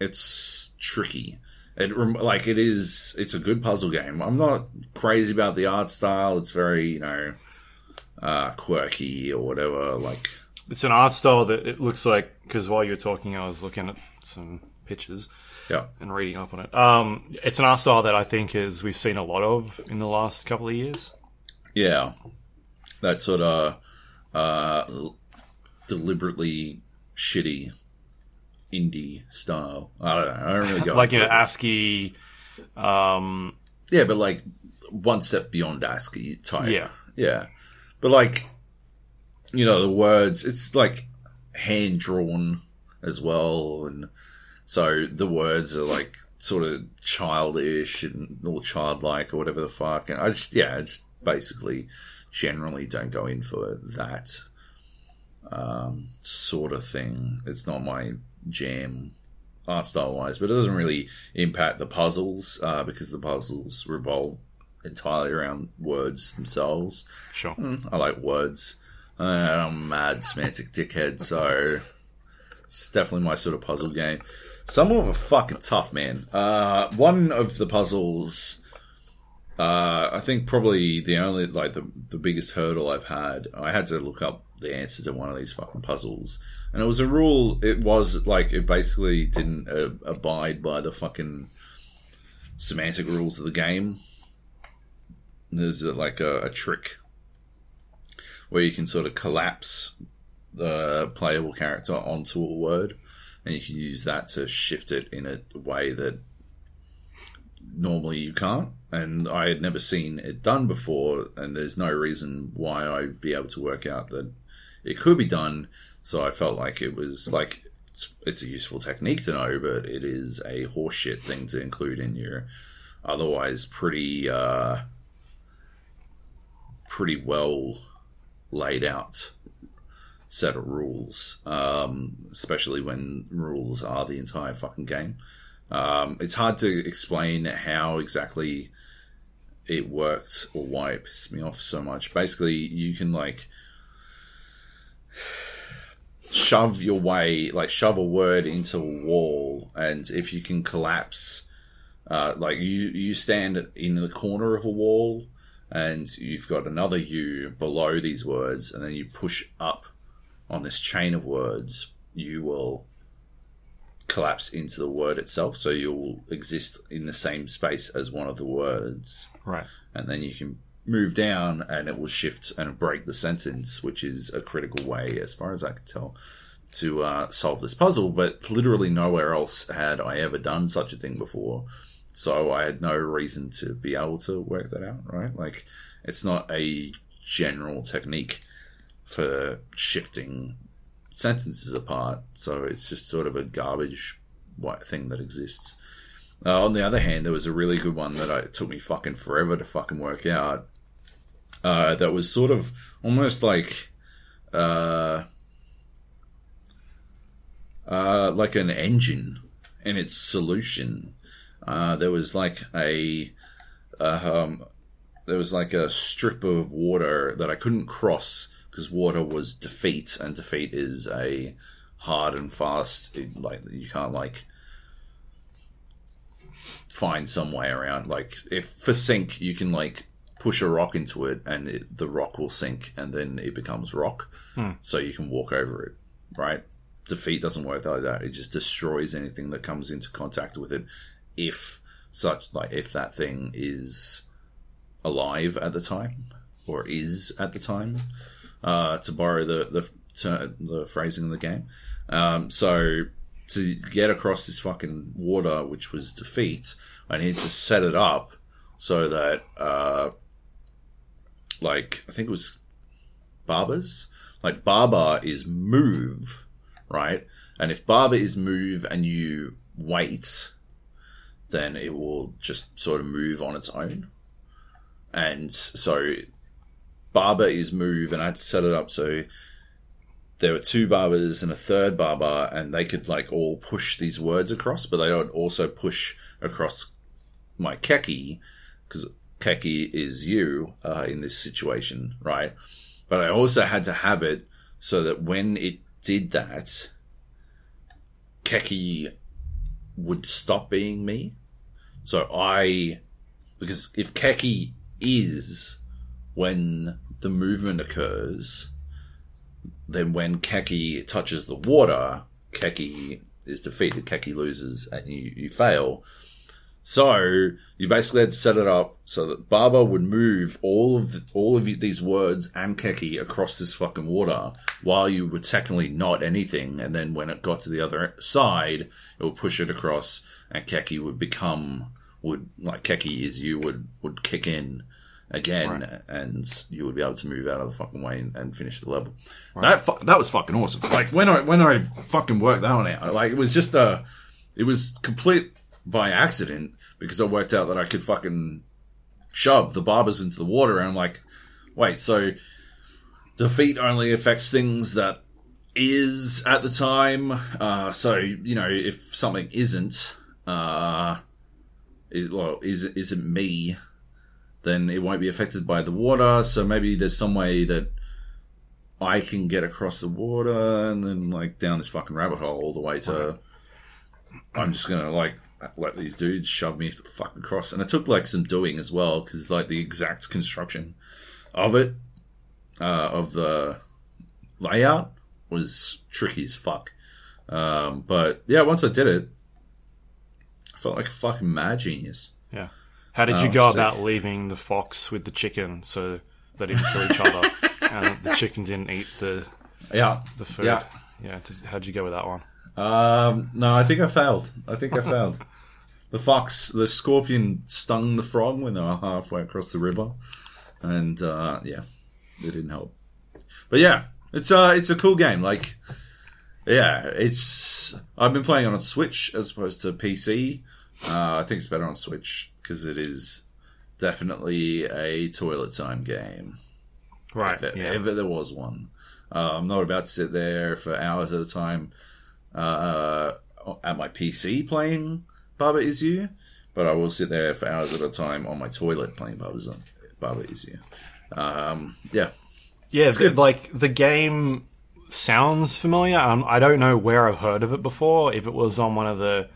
it's 0.00 0.74
tricky. 0.78 1.38
It 1.76 1.96
like 1.96 2.46
it 2.46 2.56
is. 2.56 3.16
It's 3.18 3.34
a 3.34 3.38
good 3.38 3.62
puzzle 3.62 3.90
game. 3.90 4.22
I'm 4.22 4.36
not 4.36 4.68
crazy 4.94 5.32
about 5.32 5.56
the 5.56 5.66
art 5.66 5.90
style. 5.90 6.38
It's 6.38 6.52
very 6.52 6.92
you 6.92 7.00
know 7.00 7.34
uh, 8.22 8.50
quirky 8.52 9.32
or 9.32 9.44
whatever. 9.44 9.96
Like 9.96 10.28
It's 10.70 10.84
an 10.84 10.92
art 10.92 11.14
style 11.14 11.44
that 11.46 11.66
it 11.66 11.80
looks 11.80 12.06
like 12.06 12.42
because 12.44 12.68
while 12.68 12.84
you 12.84 12.92
were 12.92 12.96
talking, 12.96 13.36
I 13.36 13.46
was 13.46 13.62
looking 13.62 13.88
at 13.88 13.96
some 14.22 14.60
pictures 14.86 15.28
yeah, 15.70 15.84
and 16.00 16.14
reading 16.14 16.36
up 16.36 16.52
on 16.54 16.60
it. 16.60 16.74
Um, 16.74 17.34
it's 17.42 17.58
an 17.58 17.64
art 17.64 17.80
style 17.80 18.02
that 18.02 18.14
I 18.14 18.24
think 18.24 18.54
is 18.54 18.82
we've 18.82 18.96
seen 18.96 19.16
a 19.16 19.24
lot 19.24 19.42
of 19.42 19.80
in 19.88 19.98
the 19.98 20.06
last 20.06 20.46
couple 20.46 20.68
of 20.68 20.74
years. 20.74 21.14
yeah. 21.74 22.12
That 23.00 23.20
sort 23.20 23.42
of 23.42 23.76
uh, 24.32 24.84
deliberately 25.88 26.80
shitty 27.16 27.70
indie 28.72 29.22
style. 29.30 29.90
I 30.00 30.14
don't 30.14 30.26
know. 30.26 30.46
I 30.46 30.52
don't 30.54 30.68
really 30.68 30.80
go 30.80 30.94
Like 30.96 31.12
you 31.12 31.18
know. 31.18 31.26
ASCII. 31.30 32.14
Um, 32.76 33.56
Yeah, 33.90 34.04
but 34.04 34.16
like 34.16 34.42
one 34.90 35.20
step 35.20 35.50
beyond 35.50 35.84
ASCII 35.84 36.36
type. 36.36 36.70
Yeah. 36.70 36.88
Yeah. 37.16 37.46
But 38.00 38.10
like, 38.10 38.48
you 39.52 39.64
know, 39.64 39.82
the 39.82 39.90
words, 39.90 40.44
it's 40.44 40.74
like 40.74 41.06
hand 41.54 42.00
drawn 42.00 42.62
as 43.02 43.20
well. 43.20 43.84
And 43.86 44.06
so 44.74 45.06
the 45.06 45.28
words 45.28 45.76
are 45.76 45.84
like 45.84 46.16
sort 46.38 46.64
of 46.64 46.82
childish 47.00 48.02
and 48.02 48.40
all 48.44 48.60
childlike 48.60 49.32
or 49.32 49.36
whatever 49.36 49.60
the 49.60 49.68
fuck. 49.68 50.10
And 50.10 50.18
I 50.18 50.30
just 50.30 50.52
yeah, 50.52 50.78
I 50.78 50.80
just 50.80 51.04
basically 51.22 51.86
generally 52.32 52.84
don't 52.84 53.12
go 53.12 53.26
in 53.26 53.40
for 53.40 53.78
that 53.80 54.30
um, 55.52 56.08
sort 56.22 56.72
of 56.72 56.84
thing. 56.84 57.38
It's 57.46 57.68
not 57.68 57.84
my 57.84 58.14
jam 58.48 59.12
art 59.68 59.86
style 59.86 60.16
wise, 60.16 60.40
but 60.40 60.50
it 60.50 60.54
doesn't 60.54 60.74
really 60.74 61.08
impact 61.36 61.78
the 61.78 61.86
puzzles 61.86 62.58
uh, 62.60 62.82
because 62.82 63.12
the 63.12 63.18
puzzles 63.20 63.86
revolve 63.86 64.38
entirely 64.84 65.30
around 65.30 65.68
words 65.78 66.32
themselves. 66.32 67.04
Sure. 67.32 67.54
Mm, 67.54 67.88
I 67.92 67.96
like 67.96 68.16
words. 68.16 68.74
Uh, 69.20 69.22
I'm 69.22 69.84
a 69.84 69.86
mad 69.86 70.24
semantic 70.24 70.72
dickhead, 70.72 71.22
so 71.22 71.80
it's 72.64 72.90
definitely 72.90 73.24
my 73.24 73.36
sort 73.36 73.54
of 73.54 73.60
puzzle 73.60 73.92
game. 73.92 74.20
Some 74.66 74.92
of 74.92 75.08
are 75.08 75.14
fucking 75.14 75.58
tough, 75.58 75.92
man. 75.92 76.26
Uh, 76.32 76.88
one 76.96 77.32
of 77.32 77.58
the 77.58 77.66
puzzles, 77.66 78.60
uh, 79.58 80.08
I 80.12 80.20
think 80.20 80.46
probably 80.46 81.00
the 81.00 81.18
only 81.18 81.46
like 81.46 81.72
the 81.72 81.86
the 82.08 82.18
biggest 82.18 82.52
hurdle 82.52 82.90
I've 82.90 83.04
had. 83.04 83.48
I 83.54 83.72
had 83.72 83.86
to 83.86 83.98
look 83.98 84.22
up 84.22 84.44
the 84.60 84.74
answer 84.74 85.02
to 85.04 85.12
one 85.12 85.28
of 85.28 85.36
these 85.36 85.52
fucking 85.52 85.82
puzzles, 85.82 86.38
and 86.72 86.82
it 86.82 86.86
was 86.86 87.00
a 87.00 87.06
rule. 87.06 87.58
It 87.62 87.80
was 87.80 88.26
like 88.26 88.52
it 88.52 88.66
basically 88.66 89.26
didn't 89.26 89.68
uh, 89.68 89.90
abide 90.06 90.62
by 90.62 90.80
the 90.80 90.92
fucking 90.92 91.48
semantic 92.56 93.06
rules 93.06 93.38
of 93.38 93.44
the 93.44 93.50
game. 93.50 94.00
There's 95.52 95.84
uh, 95.84 95.92
like 95.92 96.20
a, 96.20 96.40
a 96.40 96.50
trick 96.50 96.96
where 98.48 98.62
you 98.62 98.72
can 98.72 98.86
sort 98.86 99.06
of 99.06 99.14
collapse 99.14 99.92
the 100.52 101.08
playable 101.14 101.52
character 101.52 101.94
onto 101.94 102.42
a 102.42 102.54
word, 102.54 102.96
and 103.44 103.54
you 103.54 103.60
can 103.60 103.76
use 103.76 104.04
that 104.04 104.28
to 104.28 104.46
shift 104.48 104.90
it 104.90 105.08
in 105.12 105.26
a 105.26 105.40
way 105.56 105.92
that 105.92 106.18
normally 107.76 108.18
you 108.18 108.32
can't. 108.32 108.70
And 108.90 109.28
I 109.28 109.48
had 109.48 109.60
never 109.60 109.78
seen 109.78 110.18
it 110.18 110.42
done 110.42 110.66
before, 110.66 111.26
and 111.36 111.56
there's 111.56 111.76
no 111.76 111.90
reason 111.90 112.52
why 112.54 112.86
I'd 112.86 113.20
be 113.20 113.34
able 113.34 113.48
to 113.48 113.62
work 113.62 113.86
out 113.86 114.10
that 114.10 114.30
it 114.84 114.98
could 114.98 115.18
be 115.18 115.24
done. 115.24 115.68
So 116.02 116.24
I 116.24 116.30
felt 116.30 116.58
like 116.58 116.80
it 116.80 116.94
was 116.94 117.32
like 117.32 117.64
it's, 117.88 118.08
it's 118.26 118.42
a 118.42 118.48
useful 118.48 118.78
technique 118.78 119.24
to 119.24 119.32
know, 119.32 119.58
but 119.58 119.86
it 119.86 120.04
is 120.04 120.40
a 120.44 120.66
horseshit 120.66 121.22
thing 121.22 121.46
to 121.48 121.60
include 121.60 121.98
in 121.98 122.16
your 122.16 122.46
otherwise 123.04 123.66
pretty 123.66 124.28
uh, 124.28 124.78
pretty 126.88 127.20
well 127.20 127.78
laid 128.50 128.84
out 128.84 129.32
set 130.34 130.56
of 130.56 130.66
rules, 130.66 131.38
um, 131.46 132.16
especially 132.32 132.80
when 132.80 133.24
rules 133.30 133.84
are 133.84 134.04
the 134.04 134.18
entire 134.18 134.52
fucking 134.52 134.84
game. 134.84 135.16
Um, 135.70 136.16
it's 136.20 136.34
hard 136.34 136.58
to 136.58 136.84
explain 136.84 137.44
how 137.44 137.98
exactly 137.98 138.70
it 139.68 139.88
worked 139.88 140.48
or 140.52 140.64
why 140.64 140.90
it 140.90 141.04
pissed 141.04 141.32
me 141.32 141.40
off 141.40 141.60
so 141.60 141.80
much. 141.80 142.12
Basically, 142.12 142.54
you 142.54 142.94
can 142.94 143.12
like 143.12 143.48
shove 146.32 146.82
your 146.82 146.98
way, 146.98 147.52
like 147.52 147.70
shove 147.70 147.96
a 147.96 148.04
word 148.04 148.44
into 148.44 148.78
a 148.78 149.04
wall, 149.06 149.70
and 149.76 150.10
if 150.10 150.32
you 150.32 150.40
can 150.40 150.64
collapse, 150.64 151.42
uh, 152.10 152.34
like 152.36 152.58
you 152.58 152.88
you 152.88 153.14
stand 153.14 153.68
in 153.76 153.94
the 153.94 154.08
corner 154.08 154.56
of 154.56 154.64
a 154.64 154.68
wall, 154.68 155.28
and 155.70 156.08
you've 156.18 156.48
got 156.48 156.66
another 156.66 156.98
U 156.98 157.50
below 157.56 158.00
these 158.00 158.26
words, 158.26 158.72
and 158.72 158.82
then 158.82 158.94
you 158.94 159.04
push 159.04 159.44
up 159.60 159.84
on 160.48 160.62
this 160.62 160.80
chain 160.80 161.14
of 161.14 161.24
words, 161.24 161.92
you 162.14 162.42
will 162.42 162.86
collapse 164.06 164.50
into 164.50 164.80
the 164.80 164.88
word 164.88 165.18
itself. 165.18 165.56
So 165.56 165.70
you'll 165.70 166.24
exist 166.30 166.78
in 166.90 167.06
the 167.06 167.12
same 167.12 167.48
space 167.48 167.88
as 167.88 168.10
one 168.10 168.28
of 168.28 168.36
the 168.36 168.44
words. 168.44 169.28
Right. 169.44 169.66
And 169.94 170.08
then 170.08 170.22
you 170.22 170.34
can 170.34 170.58
move 170.86 171.14
down 171.14 171.62
and 171.62 171.88
it 171.88 171.98
will 171.98 172.08
shift 172.08 172.52
and 172.58 172.78
break 172.78 173.06
the 173.06 173.14
sentence, 173.14 173.82
which 173.82 174.04
is 174.04 174.32
a 174.32 174.40
critical 174.40 174.84
way, 174.84 175.18
as 175.20 175.32
far 175.32 175.54
as 175.54 175.64
I 175.64 175.72
can 175.72 175.84
tell, 175.86 176.14
to 176.72 177.02
uh, 177.02 177.30
solve 177.30 177.60
this 177.60 177.74
puzzle. 177.74 178.10
But 178.10 178.50
literally 178.50 178.90
nowhere 178.90 179.34
else 179.34 179.68
had 179.68 180.00
I 180.00 180.18
ever 180.18 180.38
done 180.38 180.68
such 180.68 180.92
a 180.92 180.96
thing 180.96 181.16
before. 181.16 181.64
So 182.12 182.52
I 182.52 182.64
had 182.64 182.80
no 182.80 182.94
reason 182.94 183.50
to 183.58 183.74
be 183.74 183.96
able 183.96 184.18
to 184.18 184.40
work 184.40 184.70
that 184.70 184.84
out, 184.84 185.12
right? 185.12 185.34
Like, 185.34 185.64
it's 186.04 186.24
not 186.24 186.48
a 186.50 186.92
general 187.24 187.82
technique 187.82 188.40
for 189.04 189.60
shifting 189.76 190.56
sentences 191.12 191.72
apart. 191.72 192.20
So 192.34 192.64
it's 192.64 192.88
just 192.88 193.08
sort 193.08 193.26
of 193.26 193.36
a 193.36 193.44
garbage 193.44 194.20
white 194.56 194.84
thing 194.86 195.08
that 195.08 195.20
exists. 195.20 195.74
Uh, 196.44 196.64
on 196.64 196.72
the 196.72 196.84
other 196.84 197.00
hand, 197.00 197.24
there 197.24 197.32
was 197.32 197.46
a 197.46 197.52
really 197.52 197.78
good 197.78 197.94
one 197.94 198.14
that 198.16 198.30
I, 198.30 198.40
it 198.40 198.54
took 198.54 198.68
me 198.68 198.78
fucking 198.78 199.14
forever 199.14 199.56
to 199.56 199.64
fucking 199.64 199.98
work 199.98 200.26
out. 200.26 200.68
Uh, 201.62 201.94
that 201.94 202.12
was 202.12 202.30
sort 202.30 202.50
of 202.50 202.72
almost 203.02 203.42
like, 203.42 203.88
uh, 204.52 205.24
uh, 207.88 208.30
like 208.32 208.54
an 208.54 208.68
engine 208.68 209.40
in 209.84 209.96
its 209.96 210.16
solution. 210.16 211.14
Uh, 211.66 211.96
there 211.96 212.10
was 212.10 212.34
like 212.34 212.62
a, 212.74 213.32
um, 213.98 214.64
there 215.24 215.38
was 215.38 215.54
like 215.54 215.72
a 215.72 215.88
strip 215.88 216.44
of 216.44 216.70
water 216.70 217.34
that 217.38 217.50
I 217.50 217.54
couldn't 217.54 217.86
cross 217.86 218.48
because 218.74 218.90
water 218.90 219.22
was 219.22 219.54
defeat, 219.54 220.18
and 220.20 220.34
defeat 220.34 220.74
is 220.74 221.06
a 221.06 221.54
hard 221.98 222.34
and 222.34 222.52
fast. 222.52 223.16
It, 223.16 223.40
like 223.40 223.60
you 223.70 223.88
can't 223.88 224.10
like 224.10 224.46
find 226.88 227.28
some 227.28 227.52
way 227.52 227.68
around. 227.68 228.08
Like 228.08 228.36
if 228.50 228.68
for 228.68 228.92
sink, 228.92 229.40
you 229.40 229.54
can 229.54 229.70
like 229.70 230.06
push 230.40 230.60
a 230.60 230.68
rock 230.68 230.96
into 230.96 231.26
it, 231.26 231.42
and 231.46 231.68
it, 231.68 231.96
the 231.96 232.08
rock 232.08 232.36
will 232.36 232.50
sink, 232.50 232.92
and 232.96 233.14
then 233.14 233.38
it 233.38 233.54
becomes 233.54 233.94
rock, 233.94 234.28
hmm. 234.56 234.72
so 234.82 234.98
you 234.98 235.12
can 235.12 235.30
walk 235.30 235.52
over 235.52 235.84
it. 235.84 235.92
Right? 236.36 236.64
Defeat 237.06 237.42
doesn't 237.42 237.64
work 237.64 237.84
like 237.84 238.02
that. 238.02 238.22
It 238.22 238.30
just 238.30 238.50
destroys 238.50 239.14
anything 239.14 239.50
that 239.50 239.62
comes 239.62 239.92
into 239.92 240.10
contact 240.10 240.58
with 240.58 240.72
it. 240.72 240.84
If 241.36 241.80
such 242.10 242.52
like 242.52 242.72
if 242.72 242.92
that 242.92 243.14
thing 243.14 243.52
is 243.54 244.22
alive 245.04 245.56
at 245.58 245.72
the 245.72 245.80
time 245.80 246.26
or 246.66 246.88
is 246.88 247.32
at 247.38 247.52
the 247.52 247.58
time 247.60 247.98
uh, 248.64 248.98
to 248.98 249.12
borrow 249.12 249.44
the 249.44 249.68
the, 249.70 249.88
to, 250.14 250.54
the 250.58 250.86
phrasing 250.86 251.24
of 251.24 251.30
the 251.30 251.38
game. 251.38 251.66
Um, 252.08 252.50
so 252.50 253.04
to 253.48 253.74
get 253.74 254.10
across 254.10 254.46
this 254.46 254.58
fucking 254.58 255.12
water, 255.14 255.64
which 255.64 255.92
was 255.92 256.12
defeat, 256.12 256.74
I 257.08 257.18
needed 257.18 257.38
to 257.38 257.48
set 257.48 257.82
it 257.82 257.94
up 257.94 258.32
so 258.78 259.08
that, 259.08 259.42
uh, 259.56 260.10
like, 261.60 262.04
I 262.08 262.12
think 262.12 262.28
it 262.28 262.30
was 262.30 262.58
Baba's. 263.46 264.08
Like, 264.42 264.64
Baba 264.64 265.20
is 265.22 265.46
move, 265.46 266.44
right? 266.88 267.26
And 267.58 267.70
if 267.70 267.86
Baba 267.86 268.16
is 268.16 268.36
move 268.36 268.86
and 268.90 269.06
you 269.06 269.56
wait, 269.76 270.52
then 271.50 271.76
it 271.76 271.94
will 271.94 272.34
just 272.40 272.78
sort 272.78 273.00
of 273.00 273.06
move 273.06 273.42
on 273.42 273.56
its 273.56 273.68
own. 273.70 274.08
And 275.12 275.54
so 275.54 276.14
baba 277.14 277.44
is 277.44 277.72
move, 277.72 278.12
and 278.12 278.20
I 278.20 278.26
had 278.26 278.36
to 278.36 278.44
set 278.44 278.64
it 278.64 278.74
up 278.74 278.90
so 278.90 279.24
there 280.40 280.52
were 280.52 280.58
two 280.58 280.86
babas 280.86 281.42
and 281.42 281.50
a 281.50 281.56
third 281.56 281.96
baba, 281.96 282.50
and 282.52 282.74
they 282.74 282.84
could 282.84 283.08
like 283.08 283.32
all 283.32 283.56
push 283.56 283.96
these 283.96 284.20
words 284.20 284.52
across, 284.52 284.84
but 284.84 284.98
they 284.98 285.10
would 285.10 285.30
also 285.30 285.66
push 285.66 286.16
across 286.42 286.92
my 287.56 287.76
keke 287.76 288.40
because 288.86 289.06
keke 289.40 289.90
is 289.94 290.28
you 290.28 290.74
uh, 290.84 291.06
in 291.08 291.22
this 291.22 291.38
situation, 291.38 292.16
right? 292.20 292.52
But 293.08 293.22
I 293.22 293.28
also 293.30 293.62
had 293.62 293.84
to 293.84 293.92
have 293.92 294.22
it 294.22 294.46
so 294.78 295.02
that 295.04 295.22
when 295.22 295.56
it 295.56 295.78
did 296.02 296.32
that, 296.32 296.90
keke 298.44 299.12
would 299.96 300.26
stop 300.26 300.68
being 300.68 301.04
me. 301.04 301.36
So 302.02 302.28
I, 302.34 303.00
because 303.58 303.92
if 303.96 304.12
keke 304.12 304.72
is 305.00 305.78
when 306.34 306.98
the 307.20 307.28
movement 307.28 307.80
occurs, 307.80 308.70
then 309.88 310.12
when 310.12 310.38
Keke 310.38 311.06
touches 311.06 311.46
the 311.46 311.54
water, 311.54 312.22
Keke 312.52 313.20
is 313.46 313.60
defeated. 313.60 314.06
Keke 314.06 314.34
loses 314.34 314.88
and 314.90 315.06
you, 315.06 315.32
you 315.36 315.48
fail. 315.48 316.04
So 316.86 317.50
you 317.78 317.88
basically 317.88 318.20
had 318.20 318.32
to 318.32 318.36
set 318.36 318.58
it 318.58 318.66
up 318.66 318.98
so 319.06 319.26
that 319.26 319.48
Baba 319.48 319.82
would 319.82 320.02
move 320.02 320.58
all 320.60 320.98
of 320.98 321.12
the, 321.12 321.24
all 321.32 321.56
of 321.56 321.64
these 321.64 322.02
words 322.02 322.50
and 322.54 322.76
Keke 322.76 323.20
across 323.20 323.58
this 323.58 323.74
fucking 323.74 324.06
water 324.06 324.52
while 324.82 325.08
you 325.08 325.26
were 325.26 325.38
technically 325.38 325.88
not 325.88 326.22
anything. 326.22 326.80
And 326.80 326.94
then 326.94 327.14
when 327.14 327.30
it 327.30 327.40
got 327.40 327.60
to 327.60 327.70
the 327.70 327.80
other 327.80 328.14
side, 328.18 328.90
it 329.18 329.24
would 329.24 329.36
push 329.36 329.60
it 329.60 329.70
across, 329.70 330.22
and 330.50 330.66
Keke 330.66 331.02
would 331.02 331.18
become 331.18 331.86
would 332.20 332.48
like 332.58 332.82
Keke 332.82 333.22
is 333.22 333.42
you 333.42 333.58
would 333.58 333.88
would 334.02 334.22
kick 334.22 334.46
in 334.46 334.82
again, 335.30 335.68
Right. 335.70 336.00
and 336.08 336.64
you 336.70 336.84
would 336.86 336.94
be 336.94 337.02
able 337.02 337.14
to 337.14 337.26
move 337.28 337.46
out 337.48 337.60
of 337.60 337.70
the 337.70 337.76
fucking 337.76 338.02
way 338.02 338.20
and, 338.20 338.36
and 338.36 338.56
finish 338.56 338.80
the 338.80 338.90
level. 338.90 339.14
That 339.60 339.80
fu- 339.84 340.04
that 340.04 340.18
was 340.18 340.30
fucking 340.30 340.54
awesome. 340.56 340.82
Like 340.90 341.08
when 341.08 341.28
I 341.28 341.40
when 341.40 341.60
I 341.60 341.84
fucking 342.08 342.38
worked 342.40 342.62
that 342.62 342.74
one 342.74 342.86
out, 342.86 343.12
like 343.14 343.32
it 343.32 343.38
was 343.38 343.52
just 343.54 343.74
a, 343.74 344.04
it 344.56 344.64
was 344.64 344.96
complete 345.02 345.52
by 345.86 346.10
accident 346.10 346.72
because 346.98 347.20
I 347.20 347.24
worked 347.24 347.52
out 347.54 347.68
that 347.68 347.78
I 347.78 347.84
could 347.84 348.02
fucking 348.02 348.62
shove 349.32 349.74
the 349.74 349.82
babas 349.82 350.20
into 350.20 350.36
the 350.36 350.44
water, 350.44 350.78
and 350.78 350.88
I'm 350.88 350.94
like, 350.94 351.20
wait, 351.74 351.98
so 352.00 352.30
defeat 353.36 353.78
only 353.78 354.12
affects 354.12 354.50
things 354.50 354.94
that 354.94 355.22
is 355.74 356.44
at 356.46 356.62
the 356.62 356.70
time. 356.70 357.32
Uh, 357.60 357.90
so 357.92 358.16
you 358.16 358.54
know, 358.54 358.68
if 358.70 359.14
something 359.14 359.48
isn't, 359.50 360.14
uh, 360.46 361.16
is, 362.10 362.30
well, 362.30 362.60
is 362.62 362.84
isn't 362.84 363.24
me, 363.24 363.76
then 364.64 364.90
it 364.90 365.02
won't 365.02 365.20
be 365.20 365.28
affected 365.28 365.66
by 365.66 365.82
the 365.82 365.92
water. 365.92 366.42
So 366.42 366.64
maybe 366.64 366.96
there's 366.96 367.16
some 367.16 367.34
way 367.34 367.64
that 367.64 367.92
I 369.00 369.20
can 369.20 369.48
get 369.48 369.64
across 369.64 370.00
the 370.00 370.08
water 370.08 370.90
and 370.90 371.04
then 371.04 371.30
like 371.30 371.58
down 371.58 371.78
this 371.78 371.88
fucking 371.88 372.16
rabbit 372.16 372.38
hole 372.38 372.60
all 372.60 372.72
the 372.72 372.80
way 372.80 373.00
to. 373.00 373.38
I'm 374.54 374.72
just 374.72 374.88
gonna 374.88 375.10
like 375.10 375.36
let 375.76 375.96
these 375.96 376.16
dudes 376.16 376.48
shove 376.48 376.78
me 376.78 376.90
fucking 376.90 377.42
across, 377.42 377.72
and 377.72 377.80
it 377.80 377.88
took 377.88 378.08
like 378.08 378.26
some 378.26 378.44
doing 378.44 378.78
as 378.78 378.90
well 378.90 379.20
because 379.20 379.50
like 379.50 379.68
the 379.68 379.80
exact 379.80 380.28
construction 380.28 380.94
of 381.54 381.74
it, 381.74 381.94
uh, 382.80 382.84
of 383.12 383.32
the 383.32 383.76
layout 384.58 385.12
was 385.50 386.02
tricky 386.10 386.44
as 386.44 386.54
fuck. 386.56 386.92
Um, 387.48 388.02
but 388.06 388.42
yeah, 388.46 388.62
once 388.62 388.82
I 388.82 388.88
did 388.88 389.06
it, 389.06 389.28
I 390.74 390.78
felt 390.78 390.96
like 390.96 391.08
a 391.08 391.12
fucking 391.12 391.52
mad 391.52 391.78
genius. 391.78 392.32
Yeah. 392.52 392.68
How 393.14 393.24
did 393.24 393.40
you 393.40 393.48
Oh, 393.48 393.52
go 393.52 393.68
sick. 393.70 393.74
about 393.76 394.00
leaving 394.00 394.48
the 394.48 394.56
fox 394.56 395.10
with 395.10 395.24
the 395.24 395.30
chicken 395.30 395.82
so 395.82 396.20
they 396.58 396.66
didn't 396.66 396.84
kill 396.92 397.10
each 397.10 397.20
other 397.20 397.48
and 397.90 398.22
the 398.22 398.34
chicken 398.34 398.64
didn't 398.64 398.90
eat 398.90 399.06
the 399.20 399.44
Yeah, 399.92 400.20
the 400.38 400.44
food? 400.44 400.66
Yeah. 400.66 400.84
Yeah. 401.22 401.38
How'd 401.64 401.86
you 401.86 401.92
go 401.92 402.04
with 402.04 402.12
that 402.12 402.26
one? 402.26 402.42
Um, 402.76 403.50
no, 403.54 403.72
I 403.74 403.84
think 403.84 404.00
I 404.00 404.08
failed. 404.08 404.50
I 404.68 404.74
think 404.76 404.92
I 404.94 405.00
failed. 405.12 405.38
The 406.10 406.18
fox, 406.18 406.68
the 406.68 406.86
scorpion 406.86 407.62
stung 407.66 408.16
the 408.16 408.22
frog 408.22 408.60
when 408.60 408.74
they 408.74 408.80
were 408.80 408.96
halfway 408.96 409.42
across 409.42 409.72
the 409.72 409.78
river, 409.80 410.10
and 410.82 411.20
uh, 411.22 411.60
yeah, 411.64 411.80
it 412.40 412.50
didn't 412.52 412.68
help. 412.70 412.94
But 413.68 413.80
yeah, 413.80 414.04
it's 414.32 414.50
uh, 414.52 414.74
it's 414.76 414.90
a 414.90 414.94
cool 414.94 415.16
game. 415.16 415.42
Like, 415.42 415.76
yeah, 416.66 417.04
it's. 417.06 417.94
I've 418.16 418.32
been 418.32 418.44
playing 418.44 418.66
on 418.66 418.74
a 418.74 418.80
Switch 418.80 419.34
as 419.34 419.50
opposed 419.50 419.80
to 419.82 419.92
PC. 419.92 420.60
Uh, 421.04 421.36
I 421.38 421.42
think 421.42 421.58
it's 421.58 421.66
better 421.68 421.84
on 421.84 421.96
Switch 421.96 422.52
because 422.64 422.86
it 422.86 422.96
is 422.96 423.42
definitely 423.98 424.84
a 424.86 425.28
toilet 425.28 425.72
time 425.72 426.02
game. 426.02 426.58
Right. 427.34 427.54
If, 427.54 427.62
it, 427.62 427.76
yeah. 427.76 427.92
if 427.92 428.02
there 428.02 428.24
was 428.24 428.52
one. 428.52 428.88
Uh, 429.30 429.52
I'm 429.54 429.64
not 429.64 429.82
about 429.82 430.04
to 430.04 430.10
sit 430.10 430.32
there 430.32 430.76
for 430.76 430.96
hours 430.96 431.32
at 431.32 431.40
a 431.40 431.44
time 431.44 431.92
uh, 432.54 433.32
at 433.82 433.96
my 433.96 434.08
PC 434.08 434.66
playing 434.66 435.24
Baba 435.58 435.78
Is 435.78 436.02
You, 436.02 436.30
but 436.72 436.86
I 436.86 436.92
will 436.92 437.10
sit 437.10 437.28
there 437.28 437.52
for 437.54 437.68
hours 437.68 437.92
at 437.92 438.00
a 438.00 438.08
time 438.08 438.46
on 438.46 438.58
my 438.58 438.68
toilet 438.68 439.16
playing 439.16 439.36
Baba's 439.36 439.68
Baba 440.20 440.40
Is 440.40 440.66
You. 440.66 440.78
Um, 441.36 441.96
yeah, 442.12 442.30
Yeah, 442.90 443.06
it's 443.06 443.18
good. 443.18 443.36
Like 443.36 443.70
the 443.72 443.88
game 443.88 444.66
sounds 445.08 445.76
familiar. 445.76 446.18
Um, 446.18 446.44
I 446.46 446.58
don't 446.58 446.80
know 446.80 446.96
where 446.96 447.28
I've 447.28 447.38
heard 447.38 447.62
of 447.62 447.72
it 447.72 447.82
before. 447.82 448.32
If 448.32 448.46
it 448.46 448.54
was 448.54 448.78
on 448.78 448.94
one 448.94 449.06
of 449.06 449.18
the 449.18 449.48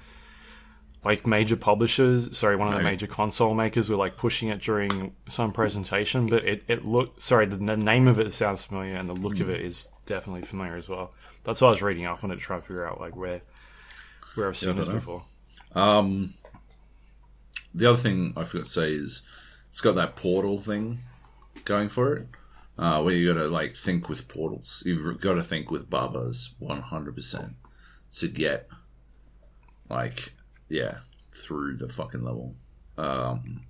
like 1.05 1.27
major 1.27 1.57
publishers, 1.57 2.37
sorry, 2.37 2.57
one 2.57 2.69
of 2.69 2.75
the 2.75 2.83
major 2.83 3.07
console 3.07 3.55
makers 3.55 3.89
were 3.89 3.97
like 3.97 4.17
pushing 4.17 4.49
it 4.49 4.61
during 4.61 5.15
some 5.29 5.53
presentation, 5.53 6.27
but 6.27 6.45
it 6.45 6.65
it 6.67 6.85
looked 6.85 7.23
sorry, 7.23 7.47
the, 7.47 7.57
name 7.57 8.09
of 8.09 8.19
it 8.19 8.33
sounds 8.35 8.65
familiar 8.65 8.97
and 8.97 9.09
the 9.09 9.15
look 9.15 9.41
of 9.41 9.49
it 9.49 9.61
is 9.61 9.89
definitely 10.07 10.43
familiar 10.43 10.77
as 10.77 10.89
well. 10.89 11.13
That's 11.45 11.61
what 11.61 11.69
I 11.69 11.71
was 11.71 11.83
reading 11.83 12.05
up 12.07 12.25
on 12.25 12.31
it 12.31 12.37
to 12.37 12.41
try 12.41 12.57
and 12.57 12.65
figure 12.65 12.87
out 12.87 13.01
like 13.01 13.17
where 13.17 13.43
where 14.35 14.49
I've 14.49 14.57
seen 14.57 14.71
I 14.71 14.73
this 14.73 14.89
know. 14.89 14.95
before. 14.95 15.25
Um, 15.75 16.35
the 17.75 17.87
other 17.87 17.99
thing 17.99 18.33
I 18.37 18.45
forgot 18.45 18.67
to 18.67 18.73
say 18.73 18.93
is 18.93 19.23
it's 19.71 19.81
got 19.81 19.95
that 19.95 20.17
portal 20.17 20.59
thing 20.59 20.99
going 21.65 21.89
for 21.89 22.17
it, 22.17 22.27
uh, 22.77 23.03
where 23.03 23.15
you 23.15 23.33
got 23.33 23.41
to 23.41 23.49
like 23.49 23.77
think 23.77 24.09
with 24.09 24.27
portals. 24.27 24.83
You've 24.85 25.21
got 25.21 25.35
to 25.35 25.43
think 25.45 25.71
with 25.71 25.89
Babas 25.89 26.55
one 26.59 26.83
hundred 26.83 27.15
percent 27.15 27.55
to 28.15 28.27
get 28.27 28.69
like 29.89 30.33
yeah 30.69 30.99
through 31.33 31.77
the 31.77 31.89
fucking 31.89 32.23
level. 32.23 32.55
Um, 32.97 33.63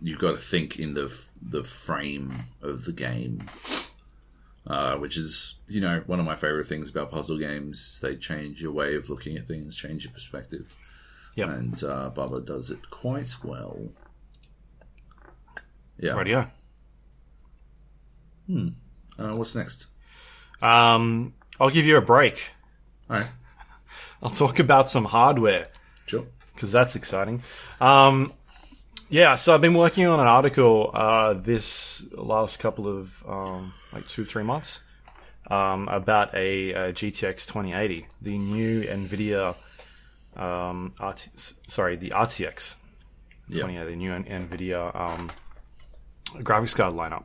you've 0.00 0.18
got 0.18 0.32
to 0.32 0.38
think 0.38 0.78
in 0.78 0.94
the 0.94 1.16
the 1.42 1.64
frame 1.64 2.32
of 2.62 2.84
the 2.84 2.92
game. 2.92 3.40
Uh, 4.66 4.96
which 4.96 5.16
is, 5.16 5.54
you 5.66 5.80
know, 5.80 6.02
one 6.04 6.20
of 6.20 6.26
my 6.26 6.36
favorite 6.36 6.66
things 6.66 6.90
about 6.90 7.10
puzzle 7.10 7.38
games. 7.38 7.98
They 8.02 8.16
change 8.16 8.60
your 8.60 8.72
way 8.72 8.96
of 8.96 9.08
looking 9.08 9.38
at 9.38 9.46
things, 9.46 9.74
change 9.74 10.04
your 10.04 10.12
perspective. 10.12 10.70
Yep. 11.36 11.48
And 11.48 11.84
uh, 11.84 12.10
Baba 12.10 12.42
does 12.42 12.70
it 12.70 12.90
quite 12.90 13.34
well. 13.42 13.88
Yeah. 15.98 16.12
Radio. 16.12 16.50
Uh, 19.18 19.34
what's 19.36 19.54
next? 19.54 19.86
Um, 20.60 21.32
I'll 21.58 21.70
give 21.70 21.86
you 21.86 21.96
a 21.96 22.02
break. 22.02 22.52
All 23.08 23.16
right. 23.16 23.26
I'll 24.22 24.30
talk 24.30 24.58
about 24.58 24.88
some 24.88 25.04
hardware. 25.04 25.68
Sure. 26.06 26.24
because 26.54 26.72
that's 26.72 26.96
exciting. 26.96 27.42
Um, 27.80 28.32
yeah, 29.10 29.36
so 29.36 29.54
I've 29.54 29.60
been 29.60 29.74
working 29.74 30.06
on 30.06 30.20
an 30.20 30.26
article 30.26 30.90
uh, 30.92 31.34
this 31.34 32.04
last 32.12 32.58
couple 32.60 32.86
of 32.88 33.24
um, 33.28 33.72
like 33.92 34.06
two 34.08 34.24
three 34.24 34.42
months 34.42 34.82
um, 35.50 35.88
about 35.88 36.34
a, 36.34 36.74
uh 36.74 36.78
GTX 36.92 37.46
2080, 37.46 38.06
the 38.22 38.36
new 38.38 38.82
NVIDIA. 38.82 39.54
Um, 40.36 40.92
RT, 41.02 41.28
sorry, 41.66 41.96
the 41.96 42.10
RTX 42.10 42.76
Yeah. 43.48 43.62
2080, 43.62 43.90
the 43.90 43.96
new 43.96 44.10
NVIDIA 44.12 44.94
um, 44.94 45.30
graphics 46.44 46.76
card 46.76 46.94
lineup, 46.94 47.24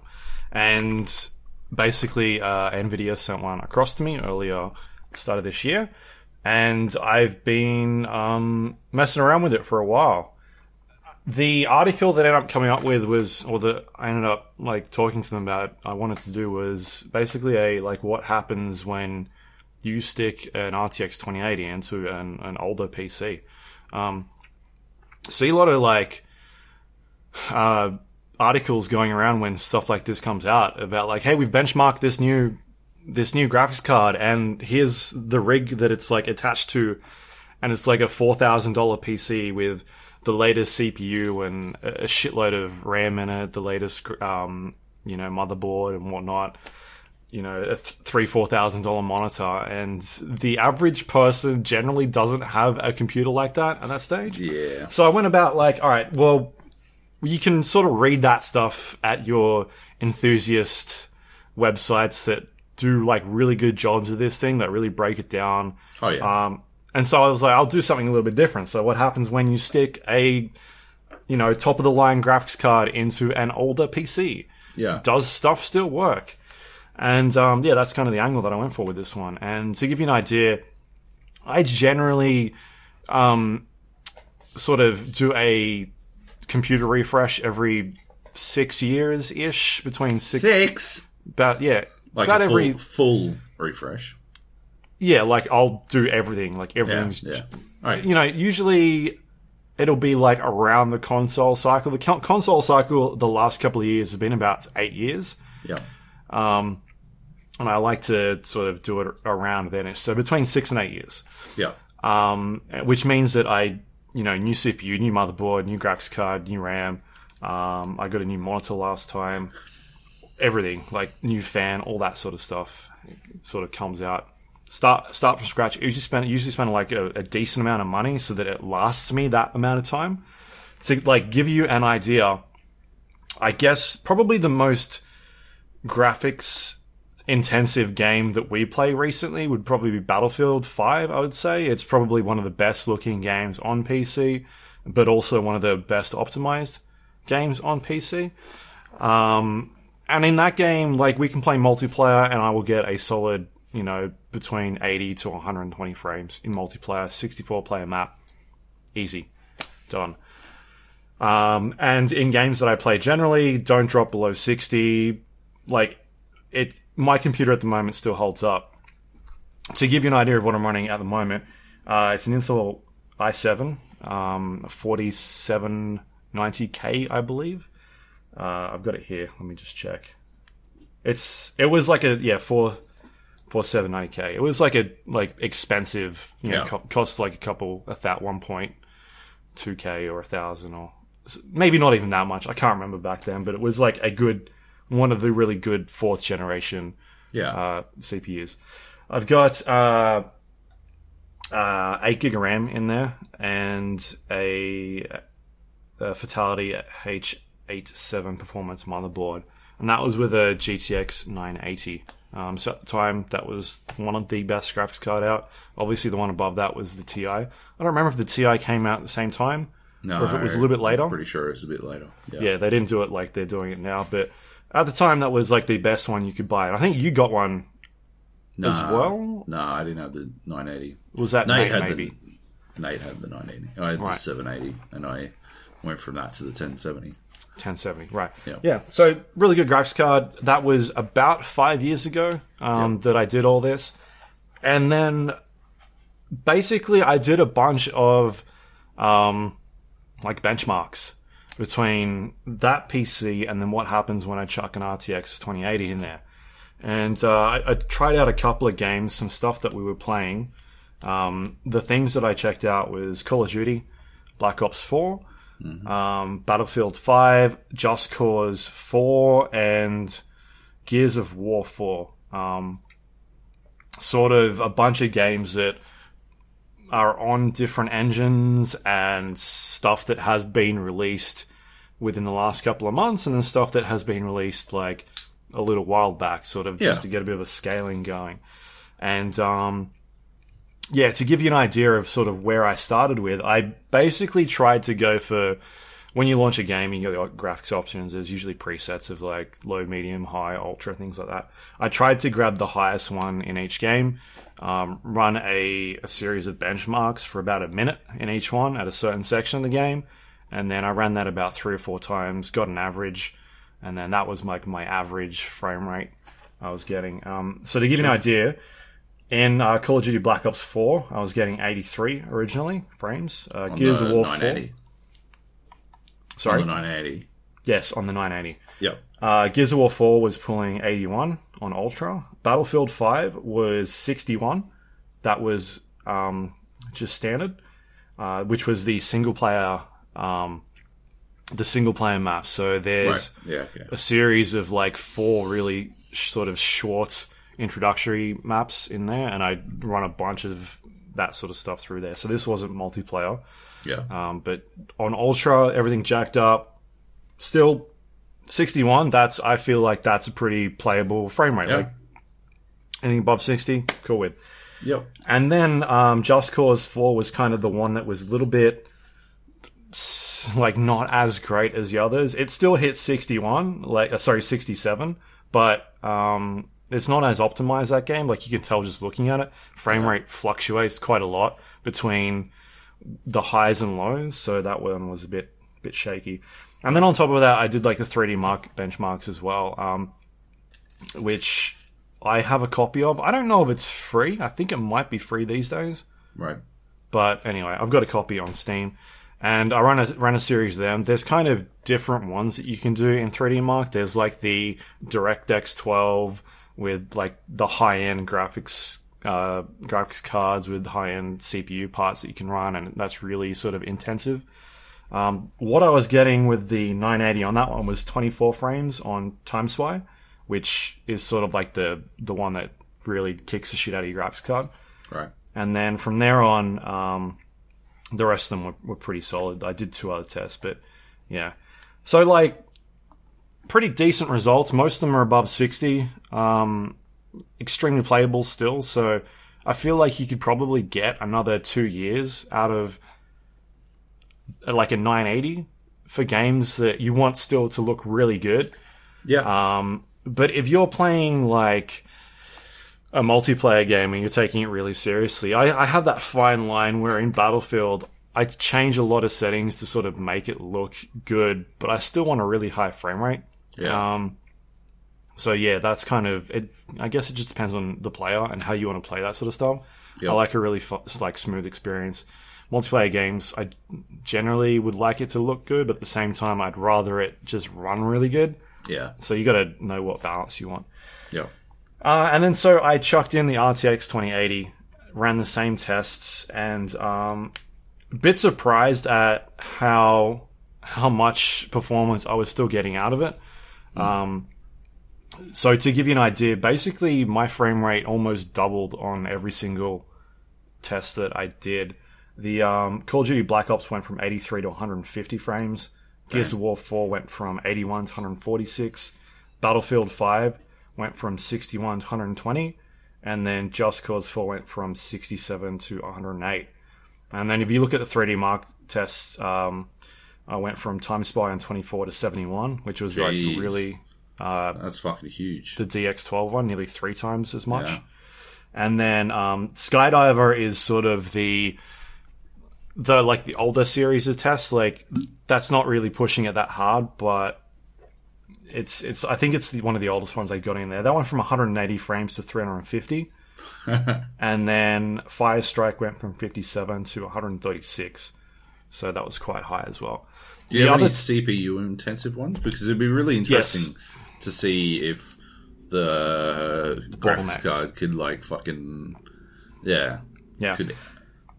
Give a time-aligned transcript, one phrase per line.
[0.51, 1.29] and
[1.73, 4.71] basically uh, NVIDIA sent one across to me earlier,
[5.13, 5.89] start of this year,
[6.45, 10.35] and I've been um, messing around with it for a while.
[11.25, 14.53] The article that I ended up coming up with was, or that I ended up
[14.59, 18.85] like talking to them about, I wanted to do was basically a like what happens
[18.85, 19.29] when
[19.83, 23.41] you stick an RTX 2080 into an, an older PC.
[23.93, 24.29] Um,
[25.29, 26.25] see a lot of like
[27.49, 27.91] uh,
[28.39, 32.19] articles going around when stuff like this comes out about like, hey, we've benchmarked this
[32.19, 32.57] new
[33.05, 36.99] this new graphics card, and here's the rig that it's like attached to,
[37.61, 39.83] and it's like a four thousand dollar PC with
[40.23, 44.75] the latest CPU and a shitload of RAM in it, the latest um,
[45.05, 46.57] you know motherboard and whatnot.
[47.31, 52.41] You know, a th- three four thousand dollar monitor, and the average person generally doesn't
[52.41, 54.37] have a computer like that at that stage.
[54.37, 54.87] Yeah.
[54.89, 56.53] So I went about like, all right, well,
[57.23, 59.67] you can sort of read that stuff at your
[59.99, 61.09] enthusiast
[61.57, 65.75] websites that do like really good jobs of this thing that really break it down.
[66.01, 66.45] Oh yeah.
[66.45, 66.63] Um,
[66.95, 68.69] and so I was like, I'll do something a little bit different.
[68.69, 70.49] So what happens when you stick a,
[71.27, 74.45] you know, top of the line graphics card into an older PC?
[74.75, 74.99] yeah.
[75.03, 76.37] does stuff still work?
[76.95, 79.37] And um, yeah, that's kind of the angle that I went for with this one.
[79.41, 80.59] And to give you an idea,
[81.45, 82.53] I generally
[83.09, 83.67] um,
[84.55, 85.89] sort of do a
[86.47, 87.93] computer refresh every
[88.33, 91.07] six years ish, between six, Six.
[91.27, 91.85] about yeah,
[92.15, 94.15] Like a full, every full refresh.
[94.99, 97.41] yeah, like I'll do everything, like everything's Yeah.
[97.83, 98.03] All right.
[98.05, 99.19] you know, usually
[99.77, 101.91] it'll be like around the console cycle.
[101.91, 105.35] The console cycle, the last couple of years has been about eight years.
[105.67, 105.79] Yeah.
[106.29, 106.81] Um,
[107.59, 109.93] and I like to sort of do it around then.
[109.95, 111.23] So between six and eight years.
[111.57, 111.71] Yeah.
[112.03, 113.79] um, which means that I,
[114.13, 117.01] you know, new CPU, new motherboard, new graphics card, new RAM.
[117.41, 119.51] Um, I got a new monitor last time.
[120.43, 122.91] Everything like new fan, all that sort of stuff,
[123.41, 124.27] sort of comes out.
[124.65, 125.77] Start start from scratch.
[125.79, 129.13] Usually spend usually spend like a, a decent amount of money so that it lasts
[129.13, 130.23] me that amount of time.
[130.81, 132.43] To like give you an idea,
[133.39, 135.01] I guess probably the most
[135.85, 136.77] graphics
[137.27, 141.65] intensive game that we play recently would probably be Battlefield 5, I would say.
[141.65, 144.45] It's probably one of the best looking games on PC,
[144.85, 146.79] but also one of the best optimized
[147.25, 148.31] games on PC.
[148.99, 149.71] Um,
[150.07, 153.47] and in that game, like we can play multiplayer and I will get a solid,
[153.71, 158.17] you know, between 80 to 120 frames in multiplayer, 64 player map.
[158.95, 159.29] Easy.
[159.89, 160.15] Done.
[161.19, 165.23] Um, and in games that I play generally, don't drop below 60.
[165.67, 165.97] Like,
[166.51, 168.75] it, my computer at the moment still holds up.
[169.75, 171.45] To give you an idea of what I'm running at the moment,
[171.87, 172.81] uh, it's an Intel
[173.19, 177.69] i7, um, 4790K, I believe.
[178.37, 179.29] Uh, I've got it here.
[179.39, 180.15] Let me just check.
[181.03, 182.77] It's it was like a yeah four
[183.49, 184.33] four seven ninety k.
[184.35, 186.33] It was like a like expensive.
[186.41, 186.65] You know, Yeah.
[186.65, 188.73] co- costs like a couple a that one point
[189.55, 190.91] two k or a thousand or
[191.51, 192.47] maybe not even that much.
[192.47, 194.49] I can't remember back then, but it was like a good
[194.89, 196.95] one of the really good fourth generation
[197.31, 197.49] Yeah.
[197.49, 198.55] uh, CPUs.
[199.09, 200.23] I've got uh,
[201.51, 205.01] uh, eight gig of RAM in there and a,
[205.99, 206.83] a Fatal1ty
[207.69, 209.43] H87 performance motherboard,
[209.79, 212.03] and that was with a GTX 980.
[212.33, 215.49] Um, so at the time, that was one of the best graphics card out.
[215.77, 217.27] Obviously, the one above that was the TI.
[217.27, 217.47] I
[217.77, 219.69] don't remember if the TI came out at the same time
[220.03, 221.03] no, or if it was a little bit later.
[221.03, 222.07] I'm pretty sure it was a bit later.
[222.31, 222.39] Yeah.
[222.41, 224.31] Yeah, they didn't do it like they're doing it now, but
[224.71, 226.67] at the time, that was like the best one you could buy.
[226.67, 227.65] And I think you got one.
[228.57, 229.43] Nah, as well?
[229.47, 230.97] No, I didn't have the 980.
[231.15, 232.13] Was that Nate Nate, had maybe?
[232.75, 233.81] the Nate had the 980.
[233.81, 235.31] I had the 780, and I
[235.81, 237.13] went from that to the 1070.
[237.55, 238.31] 1070, right.
[238.45, 238.55] Yeah.
[238.63, 238.79] Yeah.
[238.89, 240.33] So, really good graphics card.
[240.41, 243.93] That was about five years ago um, that I did all this.
[244.61, 245.33] And then
[246.45, 248.43] basically, I did a bunch of
[248.97, 249.57] um,
[250.23, 251.13] like benchmarks
[251.57, 256.21] between that PC and then what happens when I chuck an RTX 2080 in there.
[256.81, 259.95] And uh, I, I tried out a couple of games, some stuff that we were
[259.95, 260.51] playing.
[261.01, 263.85] Um, the things that I checked out was Call of Duty,
[264.37, 265.19] Black Ops 4,
[265.87, 270.21] um, Battlefield 5, Just Cause 4, and
[270.85, 272.13] Gears of War 4.
[272.31, 272.81] Um,
[273.99, 275.77] sort of a bunch of games that
[276.91, 281.45] are on different engines and stuff that has been released
[281.99, 285.05] within the last couple of months, and then stuff that has been released like
[285.53, 288.39] a little while back, sort of just to get a bit of a scaling going.
[288.99, 289.91] And um,
[290.91, 294.45] yeah, to give you an idea of sort of where I started with, I basically
[294.45, 295.57] tried to go for
[296.13, 298.13] when you launch a game, and you got the graphics options.
[298.13, 301.49] There's usually presets of like low, medium, high, ultra, things like that.
[301.79, 304.19] I tried to grab the highest one in each game,
[304.59, 308.87] um, run a, a series of benchmarks for about a minute in each one at
[308.87, 310.03] a certain section of the game,
[310.51, 313.35] and then I ran that about three or four times, got an average,
[313.81, 316.11] and then that was like my average frame rate
[316.61, 317.25] I was getting.
[317.25, 318.55] Um, so to give you an idea,
[319.29, 323.47] in uh, Call of Duty Black Ops 4, I was getting 83 originally frames.
[323.53, 324.67] Uh, On Gears of War 980.
[324.67, 326.39] 4.
[326.39, 326.61] Sorry.
[326.61, 327.27] On the 980.
[327.65, 328.59] Yes, on the 980.
[328.79, 329.03] Yep.
[329.21, 332.25] Uh, Gears of War 4 was pulling 81 on Ultra.
[332.43, 334.65] Battlefield 5 was 61.
[335.21, 336.53] That was um,
[336.93, 337.61] just standard,
[338.19, 339.79] uh, which was the single player,
[340.15, 340.63] um,
[341.53, 342.45] the single player map.
[342.45, 343.53] So there's Right.
[343.53, 343.85] Yeah, okay.
[343.91, 347.25] a series of like four really sh- sort of short
[347.57, 350.79] introductory maps in there, and I run a bunch of
[351.15, 352.15] that sort of stuff through there.
[352.15, 353.39] So this wasn't multiplayer.
[353.85, 354.03] Yeah.
[354.09, 354.67] Um, but
[354.99, 356.81] on Ultra, everything jacked up.
[357.37, 357.87] Still,
[358.45, 359.09] 61.
[359.09, 361.69] That's I feel like that's a pretty playable frame rate.
[361.69, 361.75] Yeah.
[361.77, 361.93] Like
[363.03, 364.33] anything above 60, cool with.
[364.83, 365.05] Yep.
[365.27, 368.47] And then um, Just Cause 4 was kind of the one that was a little
[368.47, 368.87] bit
[370.55, 372.35] like not as great as the others.
[372.35, 375.15] It still hit 61, like uh, sorry, 67,
[375.51, 378.27] but um, it's not as optimized that game.
[378.27, 382.51] Like you can tell just looking at it, frame rate fluctuates quite a lot between
[383.25, 384.35] the highs and lows.
[384.35, 386.41] So that one was a bit bit shaky.
[386.83, 389.75] And then on top of that, I did like the 3D mark benchmarks as well,
[389.77, 390.13] um,
[391.15, 391.77] which
[392.21, 393.19] I have a copy of.
[393.19, 394.37] I don't know if it's free.
[394.39, 396.03] I think it might be free these days.
[396.35, 396.57] Right.
[397.11, 398.97] But anyway, I've got a copy on Steam,
[399.39, 401.03] and I run a ran a series of them.
[401.03, 403.91] There's kind of different ones that you can do in 3D Mark.
[403.91, 406.43] There's like the DirectX 12
[406.75, 412.27] with like the high end graphics uh, graphics cards with high end CPU parts that
[412.27, 414.45] you can run, and that's really sort of intensive.
[415.11, 419.37] Um, what I was getting with the 980 on that one was 24 frames on
[419.45, 420.01] TimeSpy,
[420.47, 422.71] which is sort of like the the one that
[423.05, 424.69] really kicks the shit out of your graphics card.
[425.11, 425.29] Right.
[425.55, 427.37] And then from there on, um,
[428.11, 429.63] the rest of them were, were pretty solid.
[429.63, 430.79] I did two other tests, but
[431.29, 431.53] yeah.
[432.03, 432.62] So like
[433.67, 434.73] pretty decent results.
[434.73, 436.09] Most of them are above 60.
[436.31, 436.95] Um,
[437.59, 438.81] extremely playable still.
[438.81, 439.21] So
[439.65, 442.99] I feel like you could probably get another two years out of
[444.67, 445.65] uh, like a 980
[446.07, 448.75] for games that you want still to look really good.
[449.25, 449.77] Yeah.
[449.79, 452.05] Um, but if you're playing like
[453.11, 457.01] a multiplayer game and you're taking it really seriously, I, I have that fine line
[457.01, 460.95] where in Battlefield I change a lot of settings to sort of make it look
[461.25, 463.41] good, but I still want a really high frame rate.
[463.77, 464.15] Yeah.
[464.15, 464.37] Um,
[465.35, 466.73] so yeah, that's kind of it.
[466.99, 469.35] I guess it just depends on the player and how you want to play that
[469.35, 469.81] sort of stuff.
[470.21, 470.31] Yep.
[470.31, 472.25] I like a really fu- like smooth experience.
[472.71, 473.69] Multiplayer games, I
[474.23, 477.43] generally would like it to look good, but at the same time, I'd rather it
[477.43, 478.55] just run really good.
[478.87, 479.11] yeah.
[479.19, 480.85] So you got to know what balance you want.
[481.31, 481.47] Yeah.
[482.03, 484.71] Uh, and then so I chucked in the RTX 2080,
[485.13, 487.53] ran the same tests, and um,
[488.11, 490.47] a bit surprised at how
[490.81, 493.37] how much performance I was still getting out of it.
[493.95, 494.47] Um,
[495.51, 500.05] so to give you an idea, basically my frame rate almost doubled on every single
[500.81, 501.95] test that I did.
[502.37, 505.89] The um, Call of Duty Black Ops went from 83 to 150 frames.
[506.29, 509.13] Gears of War 4 went from 81 to 146.
[509.61, 510.59] Battlefield 5
[510.97, 512.77] went from 61 to 120.
[513.23, 516.67] And then Just Cause 4 went from 67 to 108.
[517.31, 519.89] And then if you look at the 3D Mark tests, um,
[520.47, 523.57] I went from TimeSpy on 24 to 71, which was like Jeez.
[523.57, 523.99] really
[524.81, 525.75] That's fucking huge.
[525.75, 527.89] the DX12 one, nearly three times as much.
[527.89, 527.99] Yeah.
[528.73, 531.77] And then um, Skydiver is sort of the
[532.95, 534.71] the like the older series of tests.
[534.71, 535.07] Like
[535.47, 537.61] that's not really pushing it that hard, but
[538.69, 539.23] it's it's.
[539.23, 541.03] I think it's the, one of the oldest ones they got in there.
[541.03, 543.31] That went from 180 frames to 350,
[544.39, 548.33] and then Fire Strike went from 57 to 136.
[548.89, 550.27] So that was quite high as well.
[550.73, 552.59] Do you The have any CPU intensive ones?
[552.59, 553.95] Because it'd be really interesting
[554.41, 555.37] to see if
[555.89, 559.15] the graphics card could like fucking
[559.83, 560.19] yeah
[560.57, 560.75] Yeah.
[560.75, 560.95] could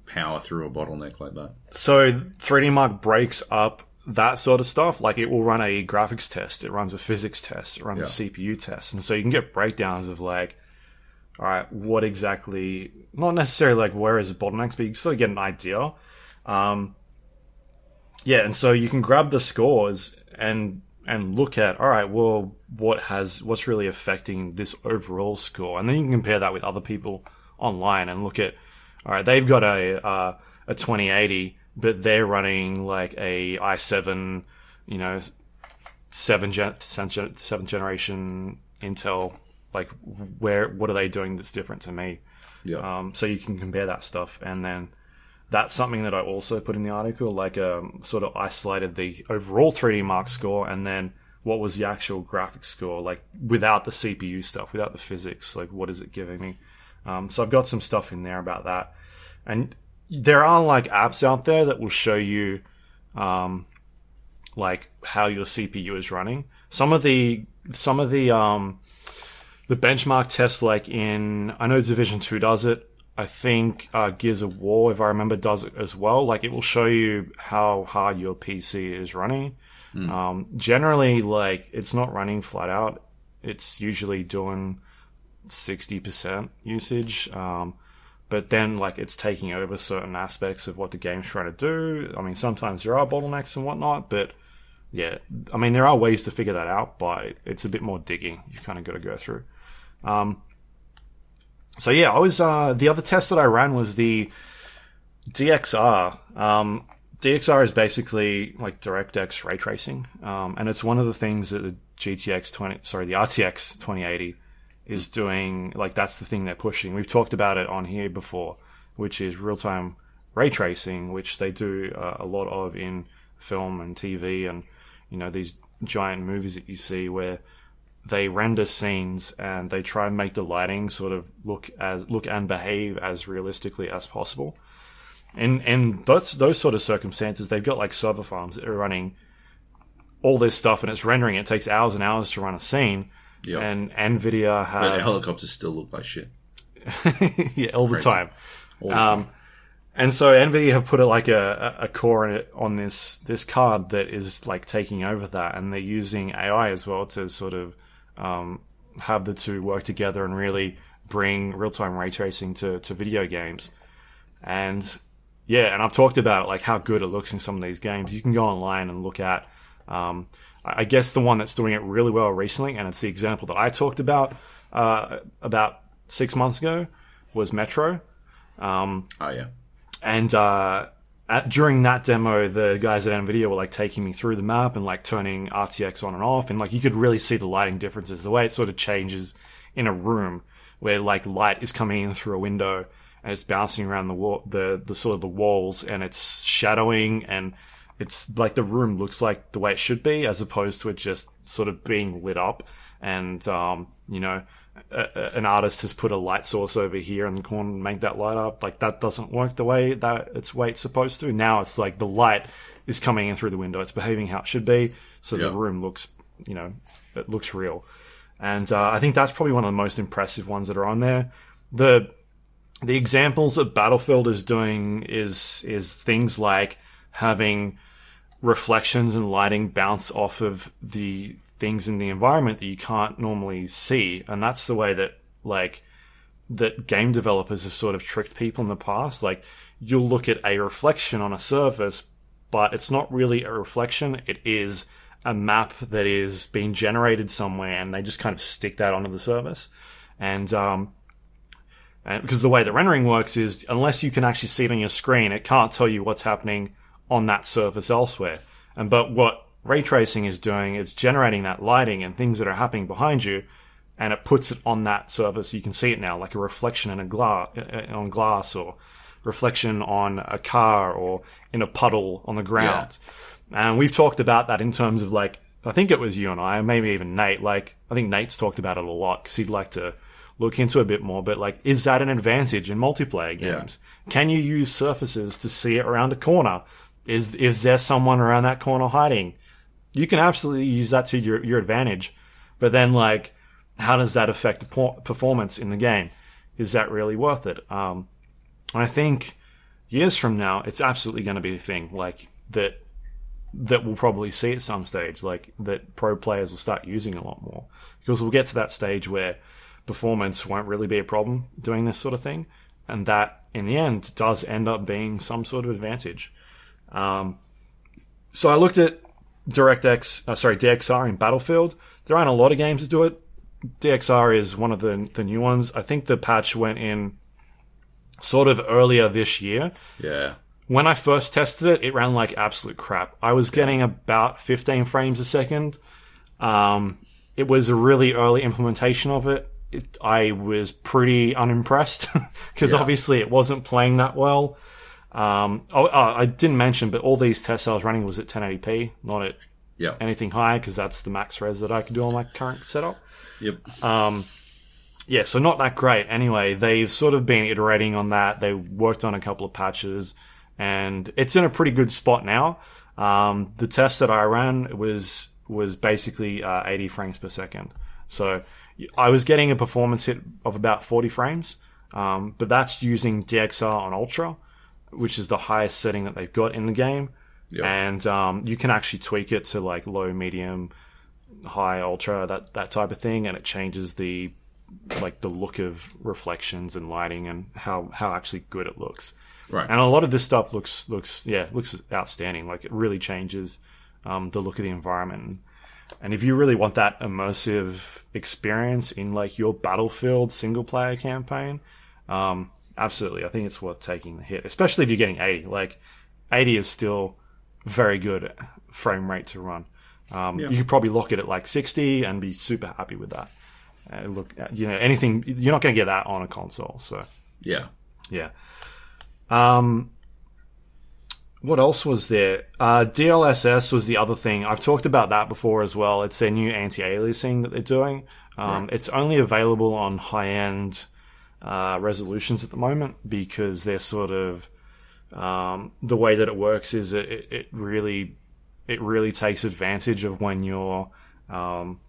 [0.07, 1.55] power through a bottleneck like that.
[1.71, 5.01] So 3D Mark breaks up that sort of stuff.
[5.01, 8.07] Like it will run a graphics test, it runs a physics test, it runs a
[8.25, 10.57] CPU test, and so you can get breakdowns of like,
[11.39, 12.93] all right, what exactly?
[13.13, 15.93] Not necessarily like where is the bottlenecks, but you can sort of get an idea.
[16.47, 16.95] Um,
[18.25, 22.57] yeah, and so you can grab the scores and and look at all right, well,
[22.77, 26.65] what has what's really affecting this overall score, and then you can compare that with
[26.65, 27.25] other people
[27.59, 28.55] online and look at
[29.07, 34.43] all right, they've got a uh, a 2080, but they're running like a i7,
[34.87, 35.21] you know,
[36.09, 39.37] seven gen seven seventh generation Intel.
[39.73, 39.89] Like,
[40.39, 42.21] where what are they doing that's different to me?
[42.65, 44.89] Yeah, Um, so you can compare that stuff, and then
[45.55, 47.31] that's something that I also put in the article.
[47.31, 51.13] Like, um, sort of isolated the overall 3D Mark score, and then
[51.45, 55.55] what was the actual graphics score, like without the CPU stuff, without the physics.
[55.55, 56.57] Like, what is it giving me?
[57.07, 58.95] Um, so I've got some stuff in there about that,
[59.47, 59.77] and
[60.11, 62.61] there are like apps out there that will show you,
[63.15, 63.67] um,
[64.57, 66.47] like how your CPU is running.
[66.69, 68.81] Some of the some of the um,
[69.69, 72.91] the benchmark tests, like in I know Division Two does it.
[73.17, 76.25] I think uh, Gears of War, if I remember, does it as well.
[76.25, 79.57] Like it will show you how hard your PC is running.
[80.11, 83.03] Um, generally, like it's not running flat out.
[83.43, 84.81] It's usually doing
[85.49, 87.31] sixty percent usage.
[87.33, 87.75] Um,
[88.29, 92.13] but then, like, it's taking over certain aspects of what the game's trying to do.
[92.17, 94.33] I mean, sometimes there are bottlenecks and whatnot, but
[94.91, 95.19] yeah,
[95.53, 98.43] I mean, there are ways to figure that out, but it's a bit more digging.
[98.51, 99.45] You've kind of got to go through.
[100.03, 100.43] Um,
[101.79, 104.31] so yeah, I was uh, the other test that I ran was the
[105.31, 106.19] DXR.
[106.39, 106.85] Um,
[107.21, 111.61] DXR is basically like DirectX ray tracing, um, and it's one of the things that
[111.61, 114.37] the GTX 20, sorry, the RTX 2080
[114.87, 115.73] is doing.
[115.75, 116.95] Like that's the thing they're pushing.
[116.95, 118.57] We've talked about it on here before,
[118.97, 119.97] which is real time
[120.35, 123.07] ray tracing, which they do uh, a lot of in
[123.39, 124.65] film and TV, and
[125.11, 127.41] you know these giant movies that you see where
[128.07, 132.27] they render scenes and they try and make the lighting sort of look as look
[132.27, 134.57] and behave as realistically as possible.
[135.37, 139.17] In in those those sort of circumstances, they've got like server farms that are running
[140.23, 141.37] all this stuff and it's rendering.
[141.37, 143.11] It takes hours and hours to run a scene.
[143.45, 143.59] Yeah.
[143.59, 146.29] And Nvidia but have helicopters still look like shit.
[147.57, 148.31] yeah, all the time.
[148.81, 149.19] All the time.
[149.21, 149.29] Um,
[149.97, 153.19] and so Nvidia have put a, like a, a a core in it on this
[153.19, 157.29] this card that is like taking over that, and they're using AI as well to
[157.29, 157.77] sort of
[158.17, 158.61] um,
[158.99, 163.27] have the two work together and really bring real time ray tracing to to video
[163.27, 163.71] games.
[164.43, 164.85] And
[165.47, 168.13] yeah, and I've talked about like how good it looks in some of these games.
[168.15, 169.49] You can go online and look at.
[169.87, 170.29] Um,
[170.65, 173.59] I guess the one that's doing it really well recently, and it's the example that
[173.59, 174.35] I talked about
[174.73, 176.87] uh, about six months ago,
[177.35, 178.01] was Metro.
[179.21, 179.47] oh yeah,
[180.03, 180.87] And uh,
[181.29, 184.77] at, during that demo, the guys at Nvidia were like taking me through the map
[184.77, 187.79] and like turning RTX on and off, and like you could really see the lighting
[187.79, 188.23] differences.
[188.23, 189.35] The way it sort of changes
[189.75, 190.43] in a room
[190.81, 192.87] where like light is coming in through a window
[193.23, 197.25] and it's bouncing around the wall, the the sort of the walls, and it's shadowing
[197.25, 197.55] and
[197.99, 200.97] it's like the room looks like the way it should be, as opposed to it
[200.97, 202.65] just sort of being lit up.
[203.01, 204.43] And um, you know,
[204.91, 208.01] a- an artist has put a light source over here in the corner and make
[208.01, 208.63] that light up.
[208.63, 211.33] Like that doesn't work the way that it's way it's supposed to.
[211.33, 212.47] Now it's like the light
[212.87, 213.81] is coming in through the window.
[213.81, 216.09] It's behaving how it should be, so the room looks,
[216.47, 216.73] you know,
[217.15, 217.85] it looks real.
[218.39, 221.01] And uh, I think that's probably one of the most impressive ones that are on
[221.01, 221.33] there.
[221.73, 222.11] The
[222.83, 226.79] the examples that Battlefield is doing is is things like
[227.13, 227.79] having
[228.43, 233.67] reflections and lighting bounce off of the things in the environment that you can't normally
[233.67, 235.83] see, and that's the way that like
[236.51, 239.23] that game developers have sort of tricked people in the past.
[239.23, 239.45] Like
[239.81, 242.05] you'll look at a reflection on a surface,
[242.51, 244.23] but it's not really a reflection.
[244.27, 244.87] It is
[245.25, 249.11] a map that is being generated somewhere, and they just kind of stick that onto
[249.11, 249.69] the surface.
[250.19, 250.93] And um,
[252.05, 254.79] and because the way the rendering works is unless you can actually see it on
[254.79, 256.75] your screen, it can't tell you what's happening
[257.11, 258.39] on that surface elsewhere.
[258.77, 262.55] And but what ray tracing is doing is generating that lighting and things that are
[262.55, 263.43] happening behind you,
[263.99, 265.55] and it puts it on that surface.
[265.55, 268.77] You can see it now, like a reflection in a glass uh, on glass, or
[269.25, 272.99] reflection on a car, or in a puddle on the ground.
[273.53, 276.41] And we've talked about that in terms of like I think it was you and
[276.41, 277.43] I, maybe even Nate.
[277.43, 279.95] Like I think Nate's talked about it a lot because he'd like to
[280.39, 281.23] look into a bit more.
[281.23, 283.59] But like, is that an advantage in multiplayer Yeah.
[283.61, 283.79] games?
[284.11, 286.63] Can you use surfaces to see it around a corner?
[287.07, 289.35] Is is there someone around that corner hiding?
[289.95, 292.15] You can absolutely use that to your your advantage.
[292.59, 293.35] But then like,
[293.79, 296.11] how does that affect the performance in the game?
[296.59, 297.59] Is that really worth it?
[297.71, 298.09] Um,
[298.73, 299.37] and I think
[299.89, 302.81] years from now, it's absolutely going to be a thing like that
[303.57, 307.25] that we'll probably see at some stage, like that pro players will start using a
[307.25, 307.65] lot more
[308.01, 309.37] because we'll get to that stage where
[309.87, 312.47] performance won't really be a problem doing this sort of thing,
[312.89, 316.33] and that in the end does end up being some sort of advantage.
[316.91, 317.39] Um,
[318.33, 319.01] so I looked at
[319.49, 321.75] DirectX, uh, sorry, DXR in Battlefield.
[322.07, 323.21] There aren't a lot of games that do it.
[323.81, 325.73] DXR is one of the the new ones.
[325.73, 327.17] I think the patch went in
[328.21, 330.35] sort of earlier this year yeah,
[330.67, 333.17] when I first tested it, it ran like absolute crap.
[333.23, 335.79] I was getting about 15 frames a second.
[336.41, 336.99] Um,
[337.37, 339.51] it was a really early implementation of it.
[339.73, 342.09] it I was pretty unimpressed
[342.55, 342.79] because Yeah.
[342.79, 344.57] obviously it wasn't playing that well.
[345.15, 348.27] Um, oh, uh, I didn't mention, but all these tests I was running was at
[348.27, 349.37] 1080p, not at
[349.79, 352.65] yeah, anything higher because that's the max res that I could do on my current
[352.65, 352.99] setup
[353.41, 354.25] yep, Um,
[355.07, 356.07] yeah, so not that great.
[356.09, 358.41] Anyway, they've sort of been iterating on that.
[358.41, 360.15] They worked on a couple of patches,
[360.59, 362.59] and it's in a pretty good spot now.
[362.97, 367.75] Um, the test that I ran was was basically uh, 80 frames per second.
[368.09, 368.43] So
[368.97, 371.57] I was getting a performance hit of about 40 frames,
[371.93, 374.37] um, but that's using DXR on Ultra,
[374.97, 377.11] which is the highest setting that they've got in the game.
[377.51, 377.67] Yeah.
[377.67, 380.71] And um, you can actually tweak it to like low, medium,
[381.45, 384.33] high, ultra, that that type of thing, and it changes the
[385.01, 389.15] like the look of reflections and lighting and how how actually good it looks.
[389.51, 392.47] right, And a lot of this stuff looks looks yeah looks outstanding.
[392.47, 393.59] Like it really changes
[394.05, 395.41] um, the look of the environment.
[396.01, 401.61] And if you really want that immersive experience in like your Battlefield single player campaign,
[402.09, 405.47] um, absolutely, I think it's worth taking the hit, especially if you're getting 80.
[405.47, 405.81] Like
[406.33, 407.17] 80 is still
[407.67, 408.33] very good
[408.71, 409.65] frame rate to run.
[410.13, 413.31] Um, You could probably lock it at like 60 and be super happy with that.
[413.93, 417.05] Uh, look, you know, anything you're not going to get that on a console, so.
[417.43, 417.67] yeah,
[418.11, 418.31] Yeah.
[419.31, 419.91] Um,
[421.41, 422.45] what else was there?
[422.59, 424.47] Uh, DLSS was the other thing.
[424.47, 426.03] I've talked about that before as well.
[426.03, 428.07] It's their new anti-aliasing that they're doing.
[428.39, 430.87] Um, It's only available on high-end
[431.45, 434.49] uh, resolutions at the moment because they're sort of
[435.13, 438.17] um, the way that it works is it, it, really
[438.67, 440.91] it really takes advantage of when you're
[441.29, 441.81] um,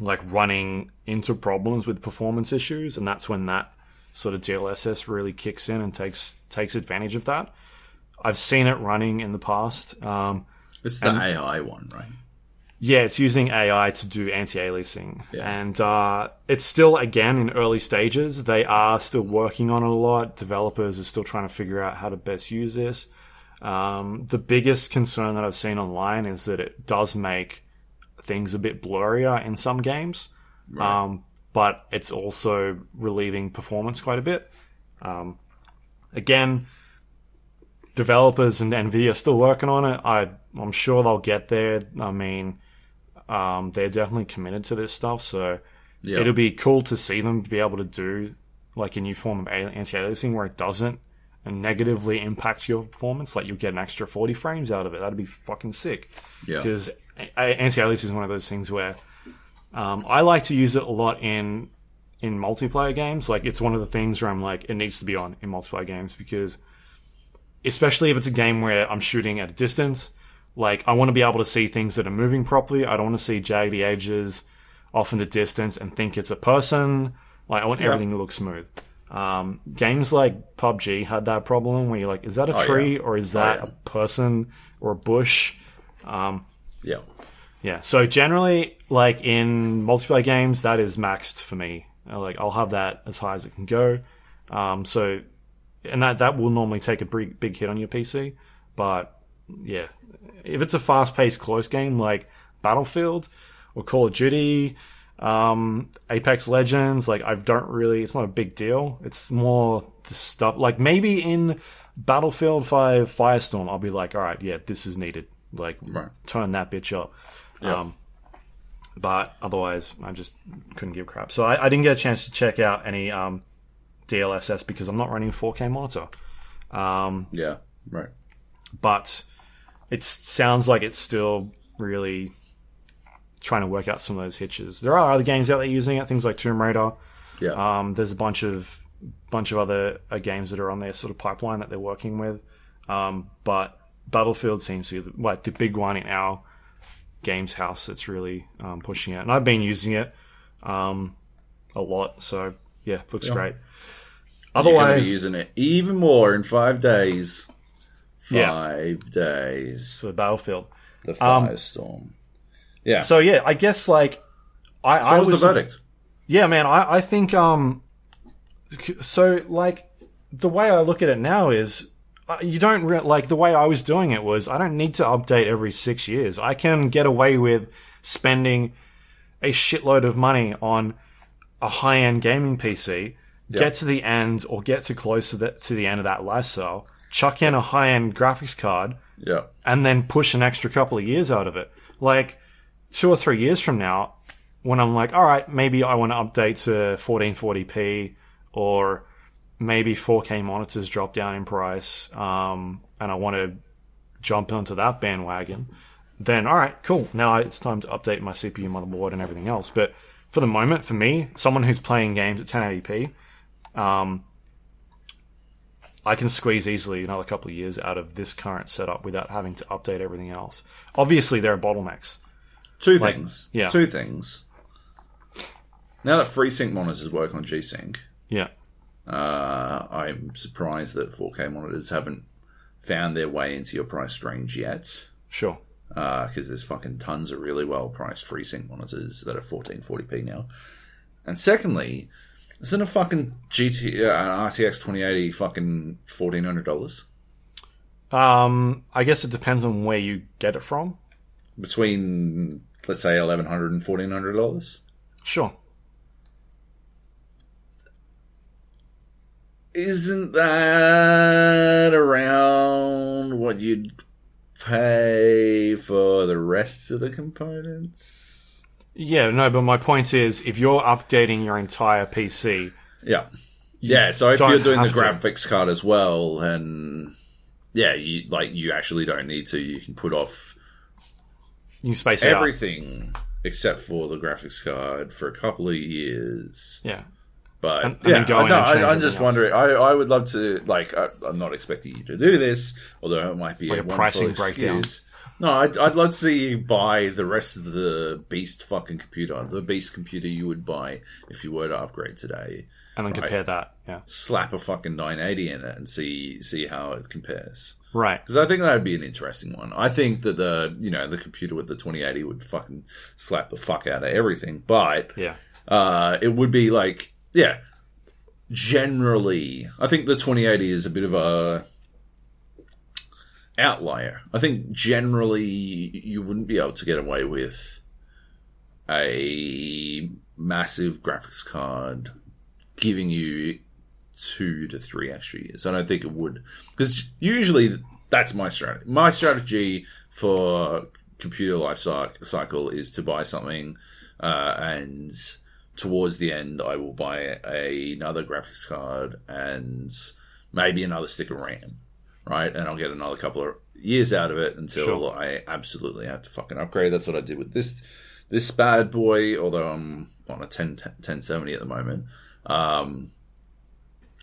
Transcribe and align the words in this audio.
like 0.00 0.20
running 0.32 0.90
into 1.06 1.34
problems 1.34 1.86
with 1.86 2.00
performance 2.00 2.52
issues, 2.52 2.96
and 2.96 3.06
that's 3.06 3.28
when 3.28 3.46
that 3.46 3.72
sort 4.12 4.34
of 4.34 4.40
DLSS 4.40 5.06
really 5.06 5.32
kicks 5.32 5.68
in 5.68 5.80
and 5.80 5.94
takes 5.94 6.34
takes 6.48 6.74
advantage 6.74 7.14
of 7.14 7.26
that. 7.26 7.54
I've 8.22 8.38
seen 8.38 8.66
it 8.66 8.74
running 8.76 9.20
in 9.20 9.32
the 9.32 9.38
past. 9.38 10.02
Um, 10.04 10.46
This 10.82 10.94
is 10.94 11.00
the 11.00 11.10
AI 11.10 11.60
one, 11.60 11.90
right? 11.92 12.08
Yeah, 12.82 13.00
it's 13.00 13.18
using 13.18 13.48
AI 13.48 13.90
to 13.90 14.08
do 14.08 14.30
anti-aliasing, 14.30 15.22
Yeah. 15.32 15.60
and 15.60 15.78
uh, 15.80 16.30
it's 16.48 16.64
still 16.64 16.96
again 16.96 17.36
in 17.36 17.50
early 17.50 17.78
stages. 17.78 18.44
They 18.44 18.64
are 18.64 18.98
still 18.98 19.20
working 19.22 19.70
on 19.70 19.82
it 19.82 19.86
a 19.86 19.90
lot. 19.92 20.36
Developers 20.36 20.98
are 20.98 21.04
still 21.04 21.24
trying 21.24 21.46
to 21.46 21.54
figure 21.54 21.82
out 21.82 21.98
how 21.98 22.08
to 22.08 22.16
best 22.16 22.50
use 22.50 22.74
this. 22.74 23.06
Um, 23.60 24.26
the 24.30 24.38
biggest 24.38 24.90
concern 24.90 25.34
that 25.34 25.44
I've 25.44 25.54
seen 25.54 25.78
online 25.78 26.24
is 26.24 26.46
that 26.46 26.58
it 26.60 26.86
does 26.86 27.14
make 27.14 27.62
things 28.22 28.54
a 28.54 28.58
bit 28.58 28.80
blurrier 28.82 29.44
in 29.44 29.56
some 29.56 29.82
games, 29.82 30.30
um, 30.78 31.24
but 31.52 31.86
it's 31.92 32.10
also 32.10 32.78
relieving 32.94 33.50
performance 33.50 34.00
quite 34.00 34.18
a 34.18 34.22
bit. 34.22 34.50
Um, 35.02 35.38
again, 36.14 36.66
developers 37.94 38.60
and 38.60 38.72
Nvidia 38.72 39.10
are 39.10 39.14
still 39.14 39.38
working 39.38 39.68
on 39.68 39.84
it. 39.84 40.00
I 40.04 40.30
I'm 40.58 40.72
sure 40.72 41.02
they'll 41.02 41.18
get 41.18 41.48
there. 41.48 41.82
I 42.00 42.10
mean, 42.10 42.58
um, 43.30 43.70
they're 43.72 43.88
definitely 43.88 44.24
committed 44.26 44.64
to 44.64 44.74
this 44.74 44.92
stuff, 44.92 45.22
so 45.22 45.60
Yeah. 46.02 46.18
it'll 46.20 46.32
be 46.32 46.50
cool 46.50 46.82
to 46.82 46.96
see 46.96 47.20
them 47.20 47.40
be 47.42 47.60
able 47.60 47.76
to 47.78 47.84
do 47.84 48.34
like 48.76 48.96
a 48.96 49.00
new 49.00 49.14
form 49.14 49.40
of 49.40 49.48
anti-aliasing 49.48 50.32
where 50.34 50.46
it 50.46 50.56
doesn't 50.56 51.00
negatively 51.44 52.20
impact 52.20 52.68
your 52.68 52.82
performance. 52.82 53.34
Like 53.36 53.46
you'll 53.46 53.56
get 53.56 53.72
an 53.72 53.78
extra 53.78 54.06
40 54.06 54.34
frames 54.34 54.70
out 54.70 54.86
of 54.86 54.94
it. 54.94 55.00
That'd 55.00 55.16
be 55.16 55.24
fucking 55.24 55.72
sick. 55.72 56.10
Yeah. 56.46 56.58
Because 56.58 56.90
anti-aliasing 57.36 58.04
is 58.04 58.12
one 58.12 58.22
of 58.24 58.28
those 58.30 58.48
things 58.48 58.70
where 58.70 58.94
um, 59.72 60.04
I 60.08 60.20
like 60.22 60.44
to 60.44 60.54
use 60.54 60.76
it 60.76 60.82
a 60.82 60.90
lot 60.90 61.22
in 61.22 61.70
in 62.20 62.38
multiplayer 62.38 62.94
games. 62.94 63.28
Like 63.28 63.44
it's 63.46 63.60
one 63.60 63.74
of 63.74 63.80
the 63.80 63.86
things 63.86 64.20
where 64.20 64.30
I'm 64.30 64.42
like, 64.42 64.64
it 64.68 64.74
needs 64.74 64.98
to 64.98 65.04
be 65.04 65.16
on 65.16 65.36
in 65.40 65.50
multiplayer 65.50 65.86
games 65.86 66.14
because 66.16 66.58
especially 67.64 68.10
if 68.10 68.16
it's 68.16 68.26
a 68.26 68.30
game 68.32 68.60
where 68.60 68.90
I'm 68.90 69.00
shooting 69.00 69.40
at 69.40 69.50
a 69.50 69.52
distance. 69.52 70.10
Like 70.56 70.84
I 70.86 70.92
want 70.92 71.08
to 71.08 71.12
be 71.12 71.22
able 71.22 71.38
to 71.38 71.44
see 71.44 71.68
things 71.68 71.94
that 71.94 72.06
are 72.06 72.10
moving 72.10 72.44
properly. 72.44 72.84
I 72.84 72.96
don't 72.96 73.06
want 73.06 73.18
to 73.18 73.24
see 73.24 73.40
jaggedy 73.40 73.82
edges 73.82 74.44
off 74.92 75.12
in 75.12 75.18
the 75.18 75.26
distance 75.26 75.76
and 75.76 75.94
think 75.94 76.18
it's 76.18 76.30
a 76.30 76.36
person. 76.36 77.14
Like 77.48 77.62
I 77.62 77.66
want 77.66 77.80
everything 77.80 78.10
to 78.10 78.16
look 78.16 78.32
smooth. 78.32 78.66
Um, 79.10 79.60
games 79.74 80.12
like 80.12 80.56
PUBG 80.56 81.04
had 81.06 81.24
that 81.24 81.44
problem 81.44 81.88
where 81.88 81.98
you're 81.98 82.08
like, 82.08 82.24
is 82.24 82.36
that 82.36 82.48
a 82.48 82.56
Oh, 82.56 82.64
tree 82.64 82.92
yeah. 82.94 82.98
or 83.00 83.16
is 83.16 83.34
Oh, 83.34 83.40
that 83.40 83.58
yeah. 83.58 83.64
a 83.64 83.88
person 83.88 84.52
or 84.80 84.92
a 84.92 84.96
bush? 84.96 85.54
Yeah. 86.06 87.00
Yeah. 87.62 87.80
So 87.82 88.06
generally, 88.06 88.78
like 88.88 89.22
in 89.22 89.84
multiplayer 89.86 90.24
games, 90.24 90.62
that 90.62 90.80
is 90.80 90.96
maxed 90.96 91.40
for 91.42 91.56
me. 91.56 91.86
Uh, 92.10 92.18
Like 92.18 92.38
I'll 92.40 92.50
have 92.52 92.70
that 92.70 93.02
as 93.06 93.18
high 93.18 93.34
as 93.34 93.44
it 93.44 93.54
can 93.54 93.66
go. 93.66 93.98
Um, 94.48 94.84
so, 94.84 95.20
and 95.84 96.02
that 96.02 96.18
that 96.18 96.38
will 96.38 96.50
normally 96.50 96.80
take 96.80 97.00
a 97.02 97.04
big 97.04 97.38
big 97.38 97.56
hit 97.56 97.68
on 97.68 97.76
your 97.76 97.88
PC. 97.88 98.34
But 98.76 99.16
yeah, 99.64 99.88
if 100.44 100.62
it's 100.62 100.74
a 100.74 100.78
fast 100.78 101.14
paced 101.14 101.40
close 101.40 101.68
game 101.68 101.98
like 101.98 102.28
Battlefield 102.62 103.28
or 103.74 103.82
Call 103.82 104.06
of 104.06 104.12
Duty, 104.12 104.76
um, 105.18 105.90
Apex 106.08 106.48
Legends, 106.48 107.06
like 107.08 107.22
I 107.22 107.34
don't 107.34 107.68
really. 107.68 108.02
It's 108.02 108.14
not 108.14 108.24
a 108.24 108.28
big 108.28 108.54
deal. 108.54 108.98
It's 109.04 109.30
more 109.30 109.84
the 110.08 110.14
stuff 110.14 110.56
like 110.56 110.78
maybe 110.78 111.22
in 111.22 111.60
Battlefield 111.96 112.66
Five 112.66 113.08
Firestorm, 113.10 113.68
I'll 113.68 113.78
be 113.78 113.90
like, 113.90 114.14
all 114.14 114.22
right, 114.22 114.40
yeah, 114.40 114.58
this 114.66 114.86
is 114.86 114.96
needed. 114.98 115.26
Like 115.52 115.78
Right. 115.82 116.08
turn 116.26 116.52
that 116.52 116.70
bitch 116.70 116.96
up. 116.96 117.12
Yeah. 117.60 117.74
Um, 117.80 117.94
but 118.96 119.36
otherwise, 119.42 119.96
I 120.02 120.12
just 120.12 120.34
couldn't 120.76 120.94
give 120.94 121.06
crap. 121.06 121.32
So 121.32 121.44
I, 121.44 121.64
I 121.66 121.68
didn't 121.68 121.82
get 121.84 121.96
a 121.96 122.00
chance 122.00 122.24
to 122.26 122.30
check 122.30 122.58
out 122.58 122.86
any 122.86 123.10
um, 123.10 123.42
DLSS 124.08 124.66
because 124.66 124.88
I'm 124.88 124.96
not 124.96 125.10
running 125.10 125.28
a 125.30 125.32
4K 125.32 125.70
monitor. 125.70 126.08
Um, 126.70 127.26
Yeah. 127.30 127.56
Right. 127.90 128.08
but 128.80 129.24
it 129.90 130.02
sounds 130.02 130.68
like 130.68 130.82
it's 130.82 130.98
still 130.98 131.52
really 131.78 132.32
trying 133.40 133.62
to 133.62 133.66
work 133.66 133.88
out 133.88 134.00
some 134.00 134.18
of 134.18 134.24
those 134.24 134.36
hitches. 134.36 134.80
There 134.80 134.96
are 134.96 135.12
other 135.12 135.22
games 135.22 135.50
out 135.50 135.58
there 135.58 135.66
using 135.66 135.96
it, 135.96 136.06
things 136.06 136.24
like 136.24 136.36
Tomb 136.36 136.60
Raider. 136.60 136.92
Yeah. 137.40 137.78
Um, 137.78 137.94
there's 137.94 138.12
a 138.12 138.16
bunch 138.16 138.42
of 138.42 138.80
bunch 139.30 139.50
of 139.52 139.58
other 139.58 140.00
uh, 140.10 140.18
games 140.18 140.50
that 140.50 140.60
are 140.60 140.70
on 140.70 140.78
their 140.78 140.92
sort 140.92 141.10
of 141.10 141.18
pipeline 141.18 141.60
that 141.60 141.70
they're 141.70 141.78
working 141.78 142.18
with. 142.18 142.42
Um, 142.88 143.30
but 143.44 143.78
Battlefield 144.06 144.62
seems 144.62 144.88
to 144.90 145.02
be 145.02 145.22
like 145.22 145.44
the 145.44 145.52
big 145.52 145.76
one 145.76 145.96
in 145.96 146.06
our 146.06 146.42
games 147.22 147.54
house 147.54 147.86
that's 147.86 148.08
really 148.08 148.46
um, 148.60 148.80
pushing 148.80 149.14
it, 149.14 149.18
and 149.18 149.32
I've 149.32 149.44
been 149.44 149.62
using 149.62 149.92
it 149.92 150.14
um, 150.62 151.16
a 151.74 151.80
lot. 151.80 152.22
So 152.22 152.54
yeah, 152.84 153.00
looks 153.12 153.30
great. 153.30 153.54
You're 153.54 153.60
Otherwise, 154.54 155.04
be 155.04 155.12
using 155.12 155.34
it 155.34 155.50
even 155.56 155.96
more 155.96 156.34
in 156.34 156.42
five 156.42 156.80
days. 156.80 157.46
Yeah. 158.30 158.50
Five 158.50 159.10
days. 159.10 159.98
for 160.00 160.12
Battlefield. 160.12 160.66
The 161.04 161.12
firestorm. 161.12 162.10
yeah. 162.84 163.00
So 163.00 163.18
yeah, 163.18 163.42
I 163.44 163.54
guess 163.54 163.88
like 163.88 164.22
I, 164.84 164.98
I 164.98 165.18
was, 165.18 165.28
was 165.28 165.40
the 165.40 165.46
verdict? 165.48 165.78
Yeah, 166.26 166.46
man, 166.46 166.66
I, 166.66 166.94
I 166.94 167.00
think 167.00 167.34
um 167.34 167.82
so 169.00 169.42
like 169.48 169.90
the 170.32 170.48
way 170.48 170.70
I 170.70 170.80
look 170.80 171.02
at 171.02 171.08
it 171.08 171.18
now 171.18 171.50
is 171.50 171.90
uh, 172.28 172.38
you 172.42 172.58
don't 172.60 172.84
re- 172.84 173.00
like 173.00 173.26
the 173.28 173.34
way 173.36 173.54
I 173.54 173.64
was 173.66 173.82
doing 173.82 174.12
it 174.12 174.22
was 174.22 174.46
I 174.46 174.58
don't 174.58 174.76
need 174.76 174.94
to 174.94 175.04
update 175.04 175.46
every 175.46 175.72
6 175.72 176.06
years. 176.08 176.38
I 176.38 176.54
can 176.54 176.88
get 176.88 177.04
away 177.06 177.36
with 177.38 177.68
spending 178.02 178.72
a 179.42 179.50
shitload 179.50 180.04
of 180.04 180.16
money 180.16 180.54
on 180.62 180.94
a 181.60 181.68
high-end 181.68 182.22
gaming 182.22 182.56
PC, 182.58 183.14
get 183.50 183.74
to 183.74 183.84
the 183.84 184.02
end 184.04 184.44
or 184.48 184.62
get 184.62 184.84
to 184.84 184.94
close 184.94 185.30
to 185.30 185.36
the, 185.36 185.50
to 185.52 185.74
the 185.74 185.86
end 185.86 185.98
of 185.98 186.04
that 186.04 186.22
lifestyle, 186.24 186.86
chuck 187.10 187.42
in 187.42 187.54
a 187.54 187.60
high-end 187.60 188.14
graphics 188.14 188.56
card 188.56 188.94
Yeah. 189.18 189.42
and 189.66 189.84
then 189.84 190.04
push 190.04 190.32
an 190.34 190.42
extra 190.42 190.70
couple 190.70 190.96
of 190.98 191.04
years 191.04 191.30
out 191.30 191.46
of 191.46 191.56
it. 191.56 191.70
Like 192.00 192.38
two 192.90 193.10
or 193.10 193.16
three 193.16 193.40
years 193.40 193.60
from 193.60 193.78
now, 193.78 194.14
when 194.62 194.78
I'm 194.80 194.94
like, 194.94 195.14
all 195.14 195.24
right, 195.24 195.48
maybe 195.48 195.82
I 195.82 195.94
want 195.94 196.12
to 196.12 196.16
update 196.16 196.64
to 196.64 196.96
1440p 197.02 198.14
or 198.52 199.04
maybe 199.58 199.94
4K 199.94 200.42
monitors 200.44 200.88
drop 200.88 201.12
down 201.12 201.34
in 201.34 201.44
price, 201.44 202.14
um, 202.16 202.80
and 203.00 203.10
I 203.12 203.14
want 203.16 203.36
to 203.36 203.56
jump 204.22 204.52
onto 204.52 204.74
that 204.76 205.00
bandwagon, 205.00 205.68
then 206.18 206.46
all 206.46 206.54
right, 206.56 206.74
cool. 206.82 207.08
Now 207.14 207.36
it's 207.36 207.60
time 207.60 207.80
to 207.82 207.88
update 207.88 208.20
my 208.20 208.32
CPU, 208.32 208.68
motherboard, 208.70 209.12
and 209.12 209.22
everything 209.22 209.48
else. 209.48 209.70
But 209.70 209.94
for 210.30 210.40
the 210.40 210.46
moment, 210.46 210.84
for 210.84 210.94
me, 210.94 211.28
someone 211.36 211.62
who's 211.62 211.78
playing 211.80 212.14
games 212.14 212.40
at 212.40 212.46
1080p, 212.46 213.12
um, 213.74 214.24
I 216.04 216.14
can 216.14 216.28
squeeze 216.28 216.66
easily 216.66 217.04
another 217.04 217.24
couple 217.24 217.50
of 217.50 217.56
years 217.56 217.78
out 217.78 217.98
of 217.98 218.14
this 218.14 218.32
current 218.32 218.70
setup 218.70 219.04
without 219.04 219.30
having 219.30 219.54
to 219.56 219.64
update 219.66 220.00
everything 220.00 220.30
else. 220.30 220.62
Obviously, 220.96 221.40
there 221.40 221.52
are 221.52 221.58
bottlenecks. 221.58 222.18
Two 222.78 222.98
things. 222.98 223.50
yeah. 223.52 223.68
Two 223.68 223.86
things. 223.86 224.44
Now 226.02 226.16
that 226.16 226.26
FreeSync 226.26 226.72
monitors 226.72 227.12
work 227.12 227.34
on 227.34 227.44
G-Sync, 227.44 228.00
Yeah, 228.30 228.48
uh, 229.06 229.86
I'm 229.90 230.34
surprised 230.34 230.94
that 230.94 231.12
4K 231.12 231.52
monitors 231.52 231.90
haven't 231.90 232.22
found 232.80 233.14
their 233.16 233.28
way 233.28 233.54
into 233.54 233.76
your 233.76 233.84
price 233.84 234.22
range 234.22 234.56
yet. 234.56 235.08
sure. 235.28 235.58
because 235.88 236.48
there's 236.48 236.62
fucking 236.62 236.98
tons 236.98 237.30
of 237.30 237.40
really 237.40 237.64
well 237.66 237.88
priced 237.90 238.24
FreeSync 238.24 238.70
monitors 238.70 239.20
that 239.22 239.36
are 239.36 239.40
1440p 239.40 240.24
now. 240.24 240.46
And 241.26 241.38
secondly, 241.38 242.08
isn't 242.60 242.82
a 242.82 242.86
fucking 242.86 243.34
GT 243.50 244.00
uh, 244.00 244.12
an 244.12 244.48
RTX 244.48 244.80
2080 244.84 245.32
fucking 245.32 245.98
fourteen 246.04 246.44
hundred 246.44 246.64
dollars 246.64 247.04
Um, 248.10 248.82
I 248.92 249.04
guess 249.04 249.24
it 249.24 249.30
depends 249.30 249.64
on 249.64 249.84
where 249.84 249.98
you 249.98 250.22
get 250.38 250.56
it 250.56 250.62
from. 250.62 250.98
between 251.58 252.62
let's 252.88 253.00
say 253.00 253.18
eleven 253.18 253.46
hundred 253.46 253.72
and 253.72 253.82
fourteen 253.84 254.10
hundred 254.10 254.32
dollars? 254.34 254.80
Sure. 255.24 255.52
Isn't 259.72 260.32
that 260.32 261.94
around 261.94 263.38
what 263.38 263.60
you'd 263.60 263.92
pay 264.64 265.76
for 265.76 266.26
the 266.26 266.38
rest 266.38 266.90
of 266.90 266.98
the 267.00 267.08
components? 267.10 268.39
Yeah, 268.94 269.30
no, 269.30 269.48
but 269.50 269.62
my 269.62 269.76
point 269.76 270.12
is, 270.14 270.40
if 270.42 270.58
you're 270.58 270.80
updating 270.82 271.44
your 271.44 271.58
entire 271.58 272.06
PC, 272.06 272.72
Yeah. 273.02 273.26
Yeah, 273.82 274.10
so 274.10 274.28
if 274.30 274.40
you're 274.40 274.58
doing 274.58 274.82
the 274.82 274.88
to. 274.88 274.94
graphics 274.94 275.48
card 275.48 275.68
as 275.70 275.82
well, 275.82 276.38
and 276.40 277.14
yeah, 277.72 277.94
you 277.94 278.28
like 278.28 278.52
you 278.52 278.72
actually 278.72 279.06
don't 279.06 279.26
need 279.26 279.46
to. 279.48 279.58
You 279.58 279.80
can 279.80 279.94
put 279.94 280.12
off 280.14 280.54
you 281.82 281.94
space 281.94 282.22
it 282.22 282.32
out. 282.32 282.36
everything 282.42 283.14
except 283.42 283.80
for 283.80 284.06
the 284.08 284.18
graphics 284.18 284.62
card 284.62 285.14
for 285.14 285.28
a 285.28 285.32
couple 285.34 285.66
of 285.70 285.74
years. 285.76 286.80
Yeah, 286.84 287.04
But 287.62 287.84
And- 287.86 287.96
yeah, 288.04 288.18
I, 288.36 288.48
no, 288.48 288.54
I, 288.56 288.90
I'm 288.92 289.00
just 289.00 289.16
else. 289.16 289.22
wondering. 289.22 289.54
I, 289.54 289.70
I 289.70 289.94
would 289.94 290.10
love 290.10 290.26
to 290.32 290.58
like. 290.66 290.92
I, 290.92 291.08
I'm 291.26 291.38
not 291.38 291.54
expecting 291.54 291.96
you 291.96 292.04
to 292.04 292.18
do 292.18 292.36
this, 292.36 292.74
although 293.02 293.30
it 293.32 293.36
might 293.38 293.58
be 293.58 293.68
Like 293.70 293.78
a, 293.78 293.82
a 293.82 293.86
pricing 293.86 294.34
breakdown. 294.34 294.80
excuse. 294.80 295.00
No, 295.40 295.50
I'd, 295.52 295.76
I'd 295.78 295.94
love 295.94 296.10
to 296.10 296.16
see 296.16 296.50
you 296.50 296.58
buy 296.58 297.08
the 297.08 297.24
rest 297.24 297.56
of 297.56 297.64
the 297.64 298.22
beast 298.28 298.62
fucking 298.62 298.98
computer, 298.98 299.42
the 299.44 299.62
beast 299.62 299.94
computer 299.94 300.28
you 300.28 300.46
would 300.46 300.66
buy 300.66 301.00
if 301.30 301.42
you 301.44 301.50
were 301.50 301.66
to 301.68 301.76
upgrade 301.78 302.18
today. 302.18 302.66
and 302.96 303.06
then 303.06 303.14
compare 303.14 303.42
that. 303.44 303.74
Yeah, 303.88 304.00
slap 304.06 304.52
a 304.52 304.58
fucking 304.58 304.94
980 304.96 305.50
in 305.50 305.64
it 305.64 305.76
and 305.78 305.88
see 305.88 306.42
see 306.42 306.66
how 306.66 306.92
it 306.92 307.08
compares. 307.08 307.74
right. 307.94 308.20
Because 308.22 308.36
I 308.36 308.44
think 308.46 308.60
that 308.60 308.74
would 308.74 308.84
be 308.84 308.94
an 308.94 309.02
interesting 309.02 309.56
one. 309.56 309.72
I 309.72 309.88
think 309.88 310.22
that 310.22 310.36
the 310.36 310.76
you 310.78 310.90
know 310.90 311.06
the 311.06 311.16
computer 311.18 311.54
with 311.54 311.68
the 311.68 311.74
2080 311.74 312.22
would 312.24 312.44
fucking 312.44 312.84
slap 313.16 313.48
the 313.50 313.56
fuck 313.56 313.86
out 313.86 314.04
of 314.04 314.10
everything, 314.10 314.62
but 314.66 315.12
Yeah, 315.16 315.36
uh, 315.68 316.18
it 316.20 316.34
would 316.34 316.50
be 316.50 316.70
like 316.70 317.12
yeah. 317.32 317.58
Generally, 318.52 319.68
I 319.78 319.86
think 319.86 320.06
the 320.06 320.16
2080 320.16 320.70
is 320.72 320.84
a 320.84 320.90
bit 320.90 321.04
of 321.04 321.14
a 321.14 321.64
outlier. 323.60 324.22
I 324.32 324.38
think 324.38 324.72
generally 324.72 325.44
you 325.44 326.22
wouldn't 326.22 326.46
be 326.46 326.58
able 326.58 326.72
to 326.72 326.84
get 326.84 326.98
away 326.98 327.24
with 327.24 327.78
a 328.88 330.10
massive 330.36 331.02
graphics 331.02 331.44
card 331.44 332.10
giving 332.76 333.10
you 333.10 333.58
two 334.16 334.66
to 334.68 334.78
three 334.78 335.10
extra 335.10 335.40
years. 335.40 335.66
I 335.66 335.72
don't 335.72 335.86
think 335.86 336.04
it 336.04 336.12
would 336.12 336.42
because 336.70 337.08
usually 337.20 337.78
that's 338.10 338.34
my 338.34 338.48
strategy. 338.48 338.84
My 338.90 339.10
strategy 339.10 339.86
for 340.08 340.86
computer 341.18 341.56
life 341.56 341.78
cycle 341.78 342.70
is 342.70 342.90
to 342.92 343.02
buy 343.02 343.22
something 343.22 343.76
uh, 344.18 344.54
and 344.58 345.12
towards 345.76 346.18
the 346.18 346.32
end 346.32 346.60
I 346.60 346.76
will 346.76 346.92
buy 346.92 347.38
a, 347.46 347.92
another 347.92 348.24
graphics 348.24 348.66
card 348.68 349.20
and 349.28 349.90
maybe 350.52 350.82
another 350.82 351.06
stick 351.06 351.30
of 351.30 351.40
RAM, 351.40 351.78
right? 352.30 352.54
And 352.54 352.68
I'll 352.68 352.76
get 352.76 352.90
another 352.90 353.16
couple 353.16 353.42
of 353.42 353.56
years 353.74 354.12
out 354.12 354.30
of 354.30 354.38
it 354.38 354.56
until 354.56 354.84
Sure. 354.84 355.16
I 355.16 355.42
absolutely 355.46 356.06
have 356.06 356.22
to 356.22 356.30
fucking 356.30 356.58
upgrade. 356.58 356.92
That's 356.92 357.06
what 357.06 357.16
I 357.16 357.20
did 357.20 357.38
with 357.38 357.52
this 357.52 357.82
this 358.28 358.50
bad 358.52 358.90
boy. 358.90 359.36
Although 359.36 359.68
I'm 359.68 360.10
on 360.28 360.42
a 360.42 360.46
10, 360.46 360.68
1070 360.68 361.52
at 361.52 361.60
the 361.60 361.66
moment. 361.66 362.04
Um, 362.46 363.10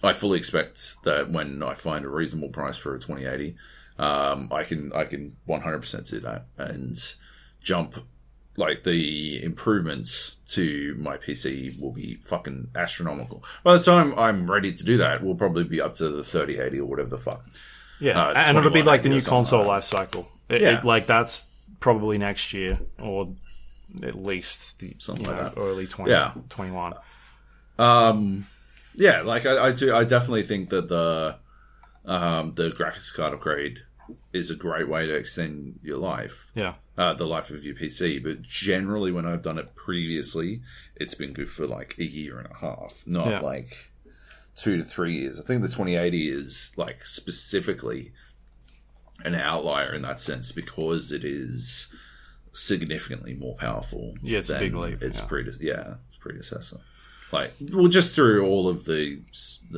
I 0.01 0.13
fully 0.13 0.37
expect 0.37 1.03
that 1.03 1.29
when 1.29 1.61
I 1.61 1.73
find 1.73 2.05
a 2.05 2.09
reasonable 2.09 2.49
price 2.49 2.77
for 2.77 2.95
a 2.95 2.99
2080, 2.99 3.55
um, 3.99 4.47
I 4.51 4.63
can 4.63 4.93
I 4.93 5.03
can 5.05 5.35
100% 5.47 6.09
do 6.09 6.19
that 6.21 6.45
and 6.57 6.97
jump 7.61 7.95
like 8.55 8.83
the 8.83 9.43
improvements 9.43 10.37
to 10.47 10.95
my 10.97 11.17
PC 11.17 11.79
will 11.79 11.91
be 11.91 12.15
fucking 12.15 12.69
astronomical. 12.75 13.43
By 13.63 13.77
the 13.77 13.83
time 13.83 14.17
I'm 14.17 14.49
ready 14.49 14.73
to 14.73 14.83
do 14.83 14.97
that, 14.97 15.23
we'll 15.23 15.35
probably 15.35 15.63
be 15.63 15.79
up 15.79 15.95
to 15.95 16.09
the 16.09 16.23
3080 16.23 16.79
or 16.79 16.85
whatever 16.85 17.09
the 17.09 17.17
fuck. 17.17 17.45
Yeah, 17.99 18.19
Uh, 18.27 18.33
and 18.47 18.57
it'll 18.57 18.71
be 18.71 18.83
like 18.83 19.01
the 19.01 19.09
new 19.09 19.21
console 19.21 19.59
like 19.59 19.67
life 19.67 19.83
cycle. 19.83 20.31
It, 20.49 20.61
Yeah. 20.61 20.79
it- 20.79 20.85
like 20.85 21.07
that's 21.07 21.45
probably 21.79 22.17
next 22.17 22.53
year 22.53 22.79
or 22.99 23.29
at 24.03 24.15
least 24.15 24.79
the 24.79 24.95
Something 24.97 25.25
you 25.25 25.31
like 25.31 25.41
know, 25.41 25.49
that. 25.49 25.59
early 25.59 25.87
20, 25.87 26.11
Yeah. 26.11 26.31
21. 26.49 26.93
Um, 27.79 28.47
yeah, 28.95 29.21
like 29.21 29.45
I, 29.45 29.67
I 29.67 29.71
do. 29.71 29.95
I 29.95 30.03
definitely 30.03 30.43
think 30.43 30.69
that 30.69 30.87
the 30.89 31.35
um, 32.05 32.53
the 32.53 32.69
graphics 32.69 33.13
card 33.13 33.33
upgrade 33.33 33.79
is 34.33 34.49
a 34.49 34.55
great 34.55 34.87
way 34.87 35.05
to 35.05 35.13
extend 35.13 35.79
your 35.83 35.97
life, 35.97 36.49
Yeah, 36.55 36.75
uh, 36.97 37.13
the 37.13 37.25
life 37.25 37.49
of 37.51 37.63
your 37.65 37.75
PC. 37.75 38.23
But 38.23 38.41
generally, 38.41 39.11
when 39.11 39.25
I've 39.25 39.41
done 39.41 39.59
it 39.59 39.75
previously, 39.75 40.61
it's 40.95 41.13
been 41.13 41.33
good 41.33 41.49
for 41.49 41.67
like 41.67 41.95
a 41.99 42.05
year 42.05 42.39
and 42.39 42.47
a 42.49 42.55
half, 42.57 43.03
not 43.05 43.27
Yeah. 43.29 43.39
like 43.41 43.91
two 44.57 44.77
to 44.77 44.83
three 44.83 45.13
years. 45.19 45.39
I 45.39 45.43
think 45.43 45.61
the 45.61 45.67
2080 45.67 46.29
is 46.29 46.71
like 46.75 47.05
specifically 47.05 48.11
an 49.23 49.35
outlier 49.35 49.93
in 49.93 50.01
that 50.01 50.19
sense 50.19 50.51
because 50.51 51.11
it 51.11 51.23
is 51.23 51.87
significantly 52.53 53.33
more 53.35 53.55
powerful. 53.55 54.15
Yeah, 54.21 54.39
it's 54.39 54.49
a 54.49 54.59
big 54.59 54.75
leap, 54.75 55.01
Its 55.01 55.19
yeah. 55.19 55.25
prede- 55.27 55.57
yeah, 55.61 55.93
its 56.09 56.17
predecessor. 56.19 56.79
Like, 57.31 57.53
well, 57.71 57.87
just 57.87 58.15
through 58.15 58.45
all 58.45 58.67
of 58.67 58.85
the 58.85 59.21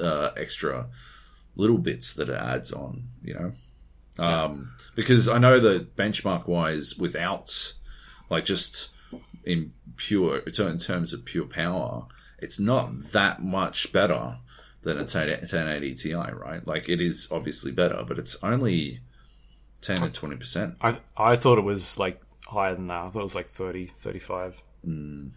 uh, 0.01 0.29
extra 0.37 0.87
little 1.55 1.77
bits 1.77 2.13
that 2.13 2.29
it 2.29 2.35
adds 2.35 2.71
on, 2.71 3.09
you 3.23 3.33
know. 3.33 3.53
Um, 4.23 4.71
because 4.95 5.27
I 5.27 5.37
know 5.39 5.59
that 5.59 5.95
benchmark 5.95 6.47
wise, 6.47 6.95
without 6.97 7.73
like 8.29 8.45
just 8.45 8.89
in 9.45 9.73
pure 9.95 10.39
in 10.39 10.77
terms 10.77 11.13
of 11.13 11.25
pure 11.25 11.45
power, 11.45 12.05
it's 12.37 12.59
not 12.59 12.99
that 13.11 13.41
much 13.41 13.91
better 13.91 14.37
than 14.89 15.03
a 15.03 15.05
10 15.05 15.29
1080 15.29 15.95
Ti, 15.95 16.13
right? 16.13 16.65
Like 16.67 16.89
it 16.89 16.99
is 17.01 17.27
obviously 17.31 17.71
better, 17.71 18.03
but 18.07 18.19
it's 18.19 18.35
only 18.43 18.99
10 19.81 20.01
to 20.01 20.09
20 20.11 20.35
percent. 20.35 20.75
I 20.81 20.99
I 21.15 21.35
thought 21.35 21.57
it 21.57 21.63
was 21.63 21.97
like 21.97 22.21
higher 22.47 22.75
than 22.75 22.87
that. 22.87 23.05
I 23.05 23.09
thought 23.09 23.19
it 23.21 23.23
was 23.23 23.35
like 23.35 23.47
30, 23.47 23.85
35. 23.87 24.63
I'm 24.83 25.33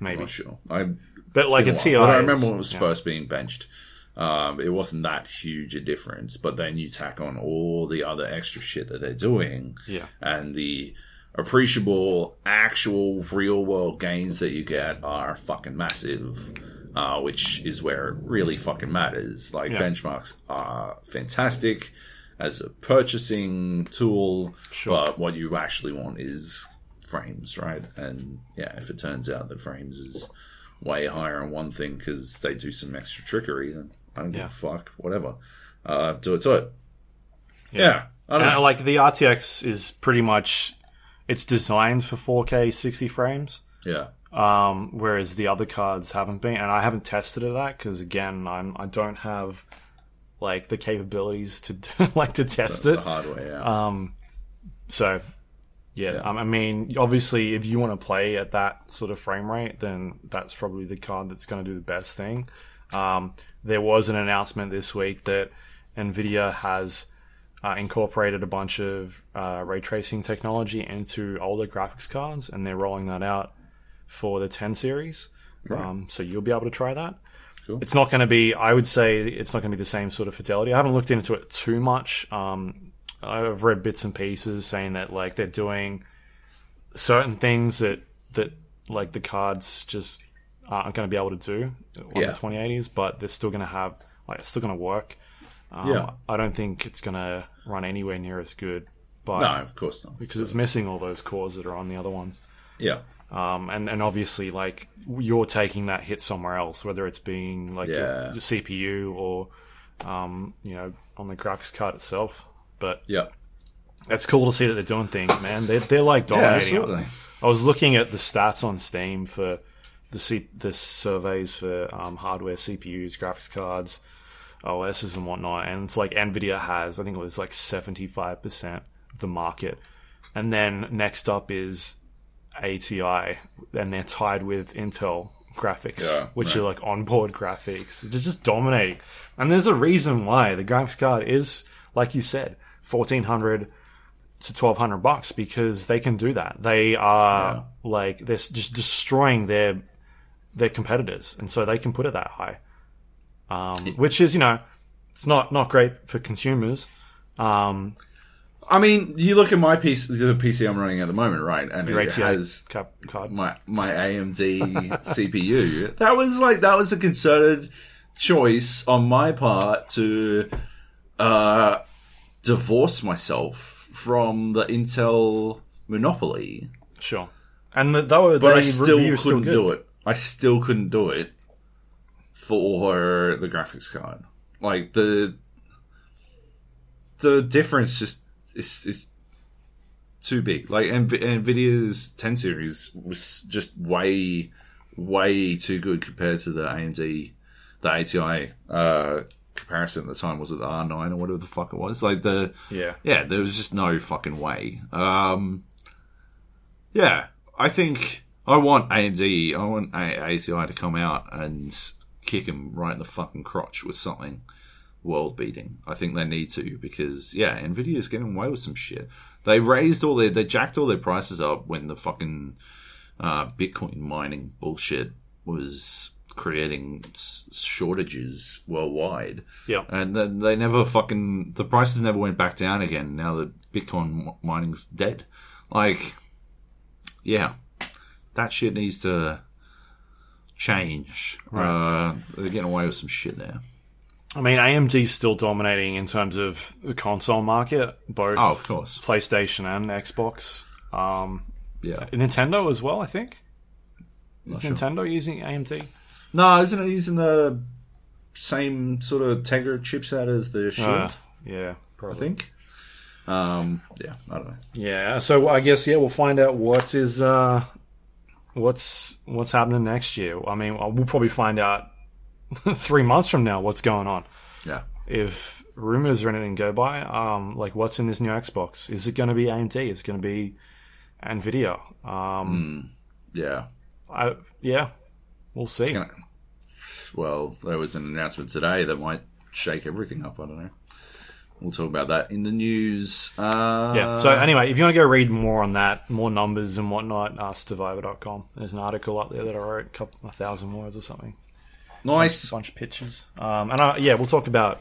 maybe. 0.00 0.20
not 0.20 0.30
sure. 0.30 0.58
I 0.70 0.90
But 1.32 1.48
like 1.50 1.66
a 1.66 1.74
TI. 1.74 1.94
But 1.96 2.10
I 2.10 2.16
remember 2.16 2.46
when 2.46 2.54
it 2.54 2.58
was 2.58 2.72
yeah. 2.72 2.78
first 2.78 3.04
being 3.04 3.26
benched. 3.26 3.66
Um, 4.14 4.60
it 4.60 4.68
wasn't 4.68 5.04
that 5.04 5.26
huge 5.26 5.74
a 5.74 5.80
difference, 5.80 6.36
but 6.36 6.56
then 6.58 6.76
you 6.76 6.90
tack 6.90 7.18
on 7.18 7.38
all 7.38 7.86
the 7.88 8.04
other 8.04 8.26
extra 8.26 8.60
shit 8.60 8.88
that 8.88 9.00
they're 9.00 9.14
doing, 9.14 9.78
Yeah. 9.88 10.04
and 10.20 10.54
the 10.54 10.92
appreciable, 11.34 12.36
actual, 12.44 13.22
real 13.32 13.64
world 13.64 13.98
gains 14.00 14.38
that 14.40 14.50
you 14.52 14.64
get 14.64 15.02
are 15.02 15.34
fucking 15.34 15.74
massive. 15.76 16.52
Uh, 16.94 17.20
which 17.20 17.60
is 17.64 17.82
where 17.82 18.08
it 18.08 18.16
really 18.22 18.56
fucking 18.56 18.92
matters. 18.92 19.54
Like 19.54 19.70
Yeah. 19.72 19.78
benchmarks 19.80 20.34
are 20.48 20.98
fantastic 21.04 21.90
as 22.38 22.60
a 22.60 22.68
purchasing 22.68 23.86
tool, 23.90 24.54
Sure. 24.70 25.06
but 25.06 25.18
what 25.18 25.34
you 25.34 25.56
actually 25.56 25.92
want 25.92 26.20
is 26.20 26.66
frames, 27.06 27.56
right? 27.56 27.84
And 27.96 28.40
yeah, 28.56 28.76
if 28.76 28.90
it 28.90 28.98
turns 28.98 29.30
out 29.30 29.48
that 29.48 29.60
frames 29.60 29.98
is 29.98 30.28
way 30.82 31.06
higher 31.06 31.42
on 31.42 31.50
one 31.50 31.70
thing 31.70 31.96
because 31.96 32.38
they 32.40 32.54
do 32.54 32.70
some 32.72 32.94
extra 32.94 33.24
trickery, 33.24 33.72
then 33.72 33.92
I 34.16 34.20
don't 34.22 34.32
give 34.32 34.44
a 34.44 34.48
fuck. 34.48 34.90
Whatever, 34.98 35.36
uh, 35.86 36.12
do 36.14 36.34
it 36.34 36.42
to 36.42 36.52
it. 36.52 36.72
Yeah, 37.70 38.06
I 38.28 38.32
don't 38.38 38.42
And, 38.48 38.50
know. 38.56 38.60
like 38.62 38.84
the 38.84 38.96
RTX 38.96 39.62
is 39.64 39.92
pretty 39.92 40.20
much 40.22 40.74
it's 41.28 41.44
designed 41.46 42.04
for 42.04 42.16
4K 42.16 42.70
60 42.70 43.08
frames. 43.08 43.62
Yeah, 43.86 44.08
um, 44.32 44.90
whereas 44.96 45.34
the 45.34 45.48
other 45.48 45.66
cards 45.66 46.12
haven't 46.12 46.40
been, 46.40 46.56
and 46.56 46.70
I 46.70 46.82
haven't 46.82 47.04
tested 47.04 47.42
it 47.42 47.52
that 47.52 47.78
because 47.78 48.00
again, 48.00 48.46
I'm 48.46 48.74
I 48.76 48.86
don't 48.86 49.16
have 49.16 49.64
like 50.40 50.68
the 50.68 50.76
capabilities 50.76 51.60
to 51.62 51.76
like 52.14 52.34
to 52.34 52.44
test 52.44 52.84
the 52.84 52.94
it. 52.94 52.98
hardware. 53.00 53.48
Yeah, 53.50 53.86
Um, 53.86 54.14
so 54.88 55.20
yeah, 55.94 56.12
Yeah. 56.14 56.18
um, 56.20 56.38
I 56.38 56.44
mean, 56.44 56.96
obviously, 56.96 57.54
if 57.54 57.64
you 57.66 57.78
want 57.78 57.98
to 57.98 58.04
play 58.04 58.36
at 58.38 58.52
that 58.52 58.90
sort 58.90 59.10
of 59.10 59.18
frame 59.18 59.50
rate, 59.50 59.78
then 59.80 60.18
that's 60.24 60.54
probably 60.54 60.84
the 60.86 60.96
card 60.96 61.28
that's 61.28 61.44
going 61.46 61.64
to 61.64 61.70
do 61.70 61.74
the 61.74 61.82
best 61.84 62.16
thing. 62.16 62.48
Um, 62.92 63.34
there 63.64 63.80
was 63.80 64.08
an 64.08 64.16
announcement 64.16 64.70
this 64.70 64.94
week 64.94 65.24
that 65.24 65.50
Nvidia 65.96 66.52
has 66.54 67.06
uh, 67.62 67.74
incorporated 67.78 68.42
a 68.42 68.46
bunch 68.46 68.80
of 68.80 69.22
uh, 69.34 69.62
ray 69.64 69.80
tracing 69.80 70.22
technology 70.22 70.80
into 70.84 71.38
older 71.40 71.66
graphics 71.66 72.08
cards, 72.08 72.48
and 72.48 72.66
they're 72.66 72.76
rolling 72.76 73.06
that 73.06 73.22
out 73.22 73.52
for 74.12 74.40
the 74.40 74.48
10 74.48 74.74
series. 74.74 75.28
Um, 75.70 76.06
so 76.08 76.22
you'll 76.22 76.42
be 76.42 76.50
able 76.50 76.62
to 76.62 76.70
try 76.70 76.92
that. 76.92 77.14
Cool. 77.66 77.78
It's 77.80 77.94
not 77.94 78.10
going 78.10 78.20
to 78.20 78.26
be. 78.26 78.52
I 78.52 78.72
would 78.74 78.86
say 78.86 79.22
it's 79.22 79.54
not 79.54 79.62
going 79.62 79.70
to 79.70 79.76
be 79.76 79.80
the 79.82 79.88
same 79.88 80.10
sort 80.10 80.28
of 80.28 80.34
fidelity. 80.34 80.72
I 80.72 80.76
haven't 80.76 80.92
looked 80.92 81.10
into 81.10 81.32
it 81.34 81.48
too 81.50 81.80
much. 81.80 82.30
Um, 82.30 82.92
I've 83.22 83.62
read 83.62 83.82
bits 83.82 84.04
and 84.04 84.14
pieces 84.14 84.66
saying 84.66 84.94
that 84.94 85.12
like 85.12 85.36
they're 85.36 85.46
doing 85.46 86.02
certain 86.94 87.36
things 87.36 87.78
that 87.78 88.00
that 88.34 88.52
like 88.88 89.12
the 89.12 89.20
cards 89.20 89.84
just 89.86 90.22
aren't 90.68 90.94
going 90.94 91.08
to 91.08 91.10
be 91.10 91.16
able 91.16 91.30
to 91.30 91.36
do 91.36 91.72
on 92.14 92.20
Yeah. 92.20 92.32
the 92.32 92.38
2080s, 92.38 92.88
but 92.94 93.20
they're 93.20 93.28
still 93.28 93.50
going 93.50 93.60
to 93.60 93.66
have 93.66 93.94
like 94.28 94.40
it's 94.40 94.48
still 94.48 94.62
going 94.62 94.76
to 94.76 94.82
work. 94.82 95.16
Um, 95.70 95.88
Yeah. 95.88 96.10
I 96.28 96.36
don't 96.36 96.54
think 96.54 96.84
it's 96.86 97.00
going 97.00 97.14
to 97.14 97.46
run 97.64 97.84
anywhere 97.84 98.18
near 98.18 98.40
as 98.40 98.54
good, 98.54 98.86
but 99.24 99.40
no, 99.40 99.62
of 99.62 99.74
course 99.74 100.04
not. 100.04 100.18
because 100.18 100.40
it's 100.40 100.54
missing 100.54 100.86
all 100.88 100.98
those 100.98 101.20
cores 101.20 101.54
that 101.54 101.64
are 101.66 101.76
on 101.76 101.88
the 101.88 101.96
other 101.96 102.10
ones. 102.10 102.40
Yeah, 102.78 102.98
Um, 103.32 103.70
and, 103.70 103.88
and 103.88 104.02
obviously, 104.02 104.50
like 104.50 104.88
you're 105.08 105.46
taking 105.46 105.86
that 105.86 106.04
hit 106.04 106.20
somewhere 106.22 106.56
else, 106.56 106.84
whether 106.84 107.06
it's 107.06 107.18
being 107.18 107.74
like 107.74 107.88
your, 107.88 107.98
Yeah. 107.98 108.24
your 108.26 108.34
CPU 108.34 109.14
or 109.14 109.48
um, 110.06 110.52
you 110.64 110.74
know 110.74 110.92
on 111.16 111.28
the 111.28 111.36
graphics 111.36 111.72
card 111.74 111.94
itself. 111.94 112.46
But 112.78 113.02
yeah, 113.06 113.28
that's 114.06 114.26
cool 114.26 114.46
to 114.46 114.52
see 114.52 114.66
that 114.66 114.74
they're 114.74 114.82
doing 114.82 115.08
things, 115.08 115.32
man. 115.40 115.66
They're 115.66 115.80
they're 115.80 116.02
like 116.02 116.26
dominating. 116.26 116.76
absolutely. 116.76 117.06
I 117.42 117.46
was 117.46 117.64
looking 117.64 117.96
at 117.96 118.10
the 118.10 118.18
stats 118.18 118.62
on 118.62 118.78
Steam 118.78 119.24
for 119.26 119.58
the 120.10 120.18
C- 120.18 120.48
the 120.56 120.72
surveys 120.74 121.54
for 121.56 121.88
um, 121.94 122.16
hardware, 122.16 122.56
CPUs, 122.56 123.18
graphics 123.18 123.50
cards, 123.50 124.00
OSs, 124.62 125.16
and 125.16 125.26
whatnot, 125.26 125.68
and 125.68 125.84
it's 125.84 125.96
like 125.96 126.10
Nvidia 126.12 126.60
has, 126.60 127.00
I 127.00 127.04
think 127.04 127.16
it 127.16 127.20
was 127.20 127.38
like 127.38 127.54
seventy 127.54 128.06
five 128.06 128.42
percent 128.42 128.82
of 129.12 129.20
the 129.20 129.26
market, 129.26 129.78
and 130.34 130.52
then 130.52 130.86
next 130.90 131.28
up 131.30 131.50
is 131.50 131.96
ATI, 132.56 133.38
and 133.72 133.92
they're 133.92 134.02
tied 134.02 134.42
with 134.42 134.74
Intel 134.74 135.30
graphics, 135.56 136.06
Yeah, 136.10 136.26
which 136.34 136.48
right. 136.54 136.56
are 136.56 136.62
like 136.64 136.82
onboard 136.82 137.32
graphics. 137.32 138.00
They're 138.02 138.20
just 138.20 138.42
dominating, 138.44 138.98
and 139.38 139.50
there's 139.50 139.66
a 139.66 139.74
reason 139.74 140.24
why 140.26 140.54
the 140.54 140.64
graphics 140.64 140.98
card 140.98 141.28
is, 141.28 141.64
like 141.94 142.14
you 142.14 142.22
said, 142.22 142.56
fourteen 142.80 143.24
hundred 143.24 143.70
to 144.40 144.52
twelve 144.54 144.78
hundred 144.78 144.98
bucks 144.98 145.30
because 145.32 145.86
they 145.86 146.00
can 146.00 146.16
do 146.16 146.32
that. 146.32 146.56
They 146.60 146.96
are 146.96 147.64
like 147.84 148.18
they're 148.18 148.36
just 148.36 148.72
destroying 148.74 149.46
their 149.46 149.82
their 150.54 150.68
competitors, 150.70 151.36
and 151.38 151.50
so 151.50 151.64
they 151.64 151.78
can 151.78 151.92
put 151.92 152.06
it 152.06 152.12
that 152.14 152.28
high. 152.28 152.58
um, 153.50 153.94
which 153.96 154.20
is 154.20 154.34
you 154.34 154.40
know 154.40 154.58
it's 155.10 155.26
not 155.26 155.52
not 155.52 155.68
great 155.68 156.08
for 156.08 156.18
consumers. 156.18 156.86
Um, 157.38 157.96
I 158.68 158.78
mean, 158.78 159.14
you 159.16 159.34
look 159.34 159.52
at 159.52 159.58
my 159.58 159.76
PC, 159.76 160.08
the 160.18 160.34
PC 160.34 160.68
I'm 160.68 160.78
running 160.78 161.00
at 161.00 161.06
the 161.08 161.12
moment, 161.12 161.42
right? 161.42 161.70
And 161.70 161.88
your 161.88 162.00
it 162.00 162.12
ATI 162.12 162.22
has 162.22 162.64
cap 162.68 162.92
card. 163.06 163.30
my 163.30 163.56
my 163.66 163.88
AMD 163.88 164.36
CPU. 165.04 165.96
That 165.96 166.16
was 166.16 166.40
like 166.40 166.60
that 166.60 166.76
was 166.78 166.92
a 166.92 166.96
concerted 166.96 167.70
choice 168.16 168.86
on 168.86 169.08
my 169.08 169.32
part 169.32 169.88
to 169.90 170.48
uh, 171.18 171.78
divorce 172.42 173.02
myself 173.02 173.88
from 173.92 174.52
the 174.52 174.64
Intel 174.64 175.60
monopoly, 175.88 176.70
Sure. 176.98 177.28
And 177.74 177.94
the, 177.94 178.02
though 178.02 178.38
but 178.38 178.56
I 178.56 178.62
still 178.62 178.98
couldn't 178.98 179.16
still 179.18 179.40
do 179.40 179.70
it. 179.70 179.86
I 180.04 180.12
still 180.14 180.60
couldn't 180.60 180.90
do 180.90 181.10
it 181.10 181.32
for 182.32 183.36
the 183.36 183.48
graphics 183.48 183.90
card. 183.90 184.24
Like 184.60 184.92
the 184.92 185.36
the 187.18 187.40
difference 187.42 187.98
just 187.98 188.21
is 188.54 188.84
is 188.86 189.06
too 190.20 190.42
big. 190.42 190.70
Like 190.70 190.86
Nv- 190.86 191.22
Nvidia's 191.22 192.10
10 192.10 192.36
series 192.36 192.90
was 192.94 193.42
just 193.42 193.76
way 193.76 194.52
way 194.96 195.56
too 195.56 195.78
good 195.80 196.00
compared 196.04 196.40
to 196.40 196.50
the 196.50 196.66
AMD 196.66 197.32
the 197.80 197.88
ATI 197.90 198.52
uh, 198.70 199.22
comparison 199.56 200.02
at 200.02 200.08
the 200.08 200.14
time. 200.14 200.38
Was 200.38 200.52
it 200.52 200.58
the 200.60 200.66
R9 200.66 201.10
or 201.10 201.16
whatever 201.16 201.38
the 201.38 201.46
fuck 201.46 201.72
it 201.72 201.78
was? 201.78 202.02
Like 202.02 202.22
the 202.22 202.52
Yeah. 202.70 202.94
yeah, 203.02 203.24
there 203.24 203.40
was 203.40 203.56
just 203.56 203.74
no 203.74 203.98
fucking 203.98 204.38
way. 204.38 204.82
Um, 204.92 205.64
yeah, 206.92 207.26
I 207.58 207.68
think 207.68 208.22
I 208.46 208.56
want 208.58 208.90
AMD, 208.90 209.54
I 209.56 209.64
want 209.64 209.94
ATI 209.94 210.66
to 210.66 210.72
come 210.74 210.94
out 210.94 211.26
and 211.32 211.76
kick 212.24 212.46
him 212.46 212.72
right 212.74 212.92
in 212.92 212.98
the 212.98 213.04
fucking 213.04 213.42
crotch 213.44 213.82
with 213.84 213.96
something 213.96 214.42
world 215.02 215.36
beating. 215.36 215.78
I 215.86 215.94
think 215.94 216.14
they 216.14 216.24
need 216.24 216.50
to 216.50 216.78
because 216.78 217.34
yeah, 217.34 217.60
Nvidia's 217.60 218.08
getting 218.08 218.34
away 218.36 218.48
with 218.48 218.60
some 218.60 218.74
shit. 218.74 219.08
They 219.44 219.60
raised 219.60 220.04
all 220.04 220.16
their, 220.16 220.30
they 220.30 220.44
jacked 220.44 220.78
all 220.78 220.86
their 220.86 220.98
prices 220.98 221.40
up 221.40 221.66
when 221.66 221.88
the 221.88 221.96
fucking 221.96 222.56
uh, 223.18 223.46
Bitcoin 223.50 223.96
mining 223.96 224.52
bullshit 224.60 225.12
was 225.44 226.10
creating 226.34 227.04
s- 227.12 227.48
shortages 227.52 228.60
worldwide. 228.66 229.42
Yeah. 229.66 229.84
And 229.88 230.14
then 230.14 230.38
they 230.38 230.56
never 230.56 230.84
fucking 230.84 231.52
the 231.54 231.64
prices 231.64 232.00
never 232.00 232.18
went 232.18 232.38
back 232.38 232.56
down 232.56 232.80
again. 232.82 233.16
Now 233.16 233.34
that 233.36 233.72
Bitcoin 233.72 234.28
m- 234.28 234.34
mining's 234.42 234.84
dead, 234.86 235.24
like, 235.70 236.14
yeah, 237.24 237.54
that 238.34 238.52
shit 238.52 238.74
needs 238.74 239.00
to 239.00 239.40
change. 240.56 241.38
Uh, 241.52 242.14
they're 242.36 242.44
getting 242.48 242.70
away 242.70 242.86
with 242.86 242.94
some 242.94 243.08
shit 243.08 243.36
there. 243.36 243.60
I 244.34 244.40
mean, 244.40 244.58
AMD's 244.58 245.12
still 245.12 245.34
dominating 245.34 245.96
in 245.96 246.06
terms 246.06 246.36
of 246.36 246.74
the 246.82 246.94
console 246.94 247.42
market, 247.42 247.98
both 248.08 248.36
Oh, 248.38 248.52
of 248.52 248.62
course. 248.66 248.98
PlayStation 248.98 249.64
and 249.66 249.86
Xbox. 249.86 250.64
Um, 250.92 251.44
Yeah. 251.82 251.96
Nintendo 252.12 252.70
as 252.70 252.80
well, 252.82 253.00
I 253.02 253.06
think. 253.06 253.38
Is 254.50 254.60
sure. 254.60 254.70
Nintendo 254.70 255.10
using 255.10 255.40
AMD? 255.40 255.84
No, 256.32 256.60
isn't 256.62 256.82
it 256.82 256.88
using 256.88 257.16
the 257.16 257.60
same 258.34 259.00
sort 259.02 259.22
of 259.22 259.42
Tegra 259.42 259.78
chipset 259.80 260.34
as 260.34 260.52
the 260.52 260.70
Shield? 260.70 260.88
Uh, 260.88 261.10
yeah, 261.44 261.74
I 262.02 262.14
think. 262.14 262.50
Um, 263.26 263.82
yeah, 264.02 264.14
I 264.30 264.34
don't 264.38 264.48
know. 264.48 264.56
Yeah, 264.72 265.18
so 265.18 265.48
I 265.48 265.60
guess 265.60 265.86
yeah, 265.86 265.96
we'll 265.96 266.08
find 266.08 266.40
out 266.40 266.54
what 266.54 266.94
is 266.94 267.20
uh, 267.22 267.62
what's 268.54 269.16
what's 269.26 269.52
happening 269.52 269.84
next 269.84 270.16
year. 270.16 270.40
I 270.44 270.54
mean, 270.56 270.76
we'll 270.78 271.04
probably 271.06 271.28
find 271.28 271.58
out 271.60 271.91
three 272.74 273.02
months 273.02 273.28
from 273.28 273.44
now 273.44 273.60
what's 273.60 273.80
going 273.82 274.06
on. 274.06 274.24
Yeah. 274.64 274.82
If 275.06 275.64
rumors 275.74 276.22
or 276.24 276.28
anything 276.28 276.54
go 276.54 276.72
by, 276.72 277.00
um, 277.02 277.56
like 277.56 277.74
what's 277.74 277.98
in 277.98 278.06
this 278.06 278.20
new 278.20 278.30
Xbox? 278.30 278.90
Is 278.90 279.06
it 279.06 279.14
going 279.14 279.28
to 279.28 279.34
be 279.34 279.46
AMD? 279.46 279.76
Is 279.90 280.00
it 280.00 280.06
going 280.06 280.20
to 280.20 280.26
be 280.26 280.54
Nvidia? 281.22 281.80
Um, 282.06 282.90
Yeah. 283.32 283.64
I, 284.10 284.36
yeah, 284.60 284.90
we'll 285.54 285.66
see. 285.66 285.92
Gonna- 285.92 286.08
well, 287.14 287.56
there 287.64 287.78
was 287.78 287.94
an 287.94 288.04
announcement 288.04 288.50
today 288.50 288.84
that 288.84 288.96
might 288.96 289.22
shake 289.52 289.86
everything 289.86 290.24
up. 290.24 290.38
I 290.40 290.46
don't 290.46 290.58
know. 290.62 290.70
We'll 291.60 291.70
talk 291.72 291.86
about 291.86 292.08
that 292.08 292.30
in 292.30 292.42
the 292.42 292.50
news. 292.50 293.32
Uh, 293.38 293.92
Yeah. 293.94 294.14
So 294.16 294.30
anyway, 294.30 294.70
if 294.70 294.78
you 294.78 294.84
want 294.84 294.94
to 294.94 295.00
go 295.00 295.06
read 295.06 295.30
more 295.30 295.62
on 295.62 295.74
that, 295.74 296.10
more 296.10 296.30
numbers 296.30 296.76
and 296.78 296.90
whatnot, 296.90 297.38
uh, 297.38 297.52
Stevivor.com. 297.52 298.44
There's 298.56 298.72
an 298.72 298.80
article 298.80 299.18
up 299.18 299.30
there 299.30 299.44
that 299.44 299.54
I 299.54 299.58
wrote, 299.58 299.86
a 299.86 299.88
couple, 299.90 300.28
a 300.28 300.32
thousand 300.32 300.72
words 300.72 300.96
or 300.96 301.00
something. 301.02 301.34
Nice. 302.04 302.50
bunch 302.50 302.68
of 302.68 302.74
pictures. 302.74 303.26
Um, 303.38 303.70
and 303.70 303.80
I, 303.80 303.96
yeah, 303.98 304.14
we'll 304.14 304.26
talk 304.26 304.46
about 304.46 304.80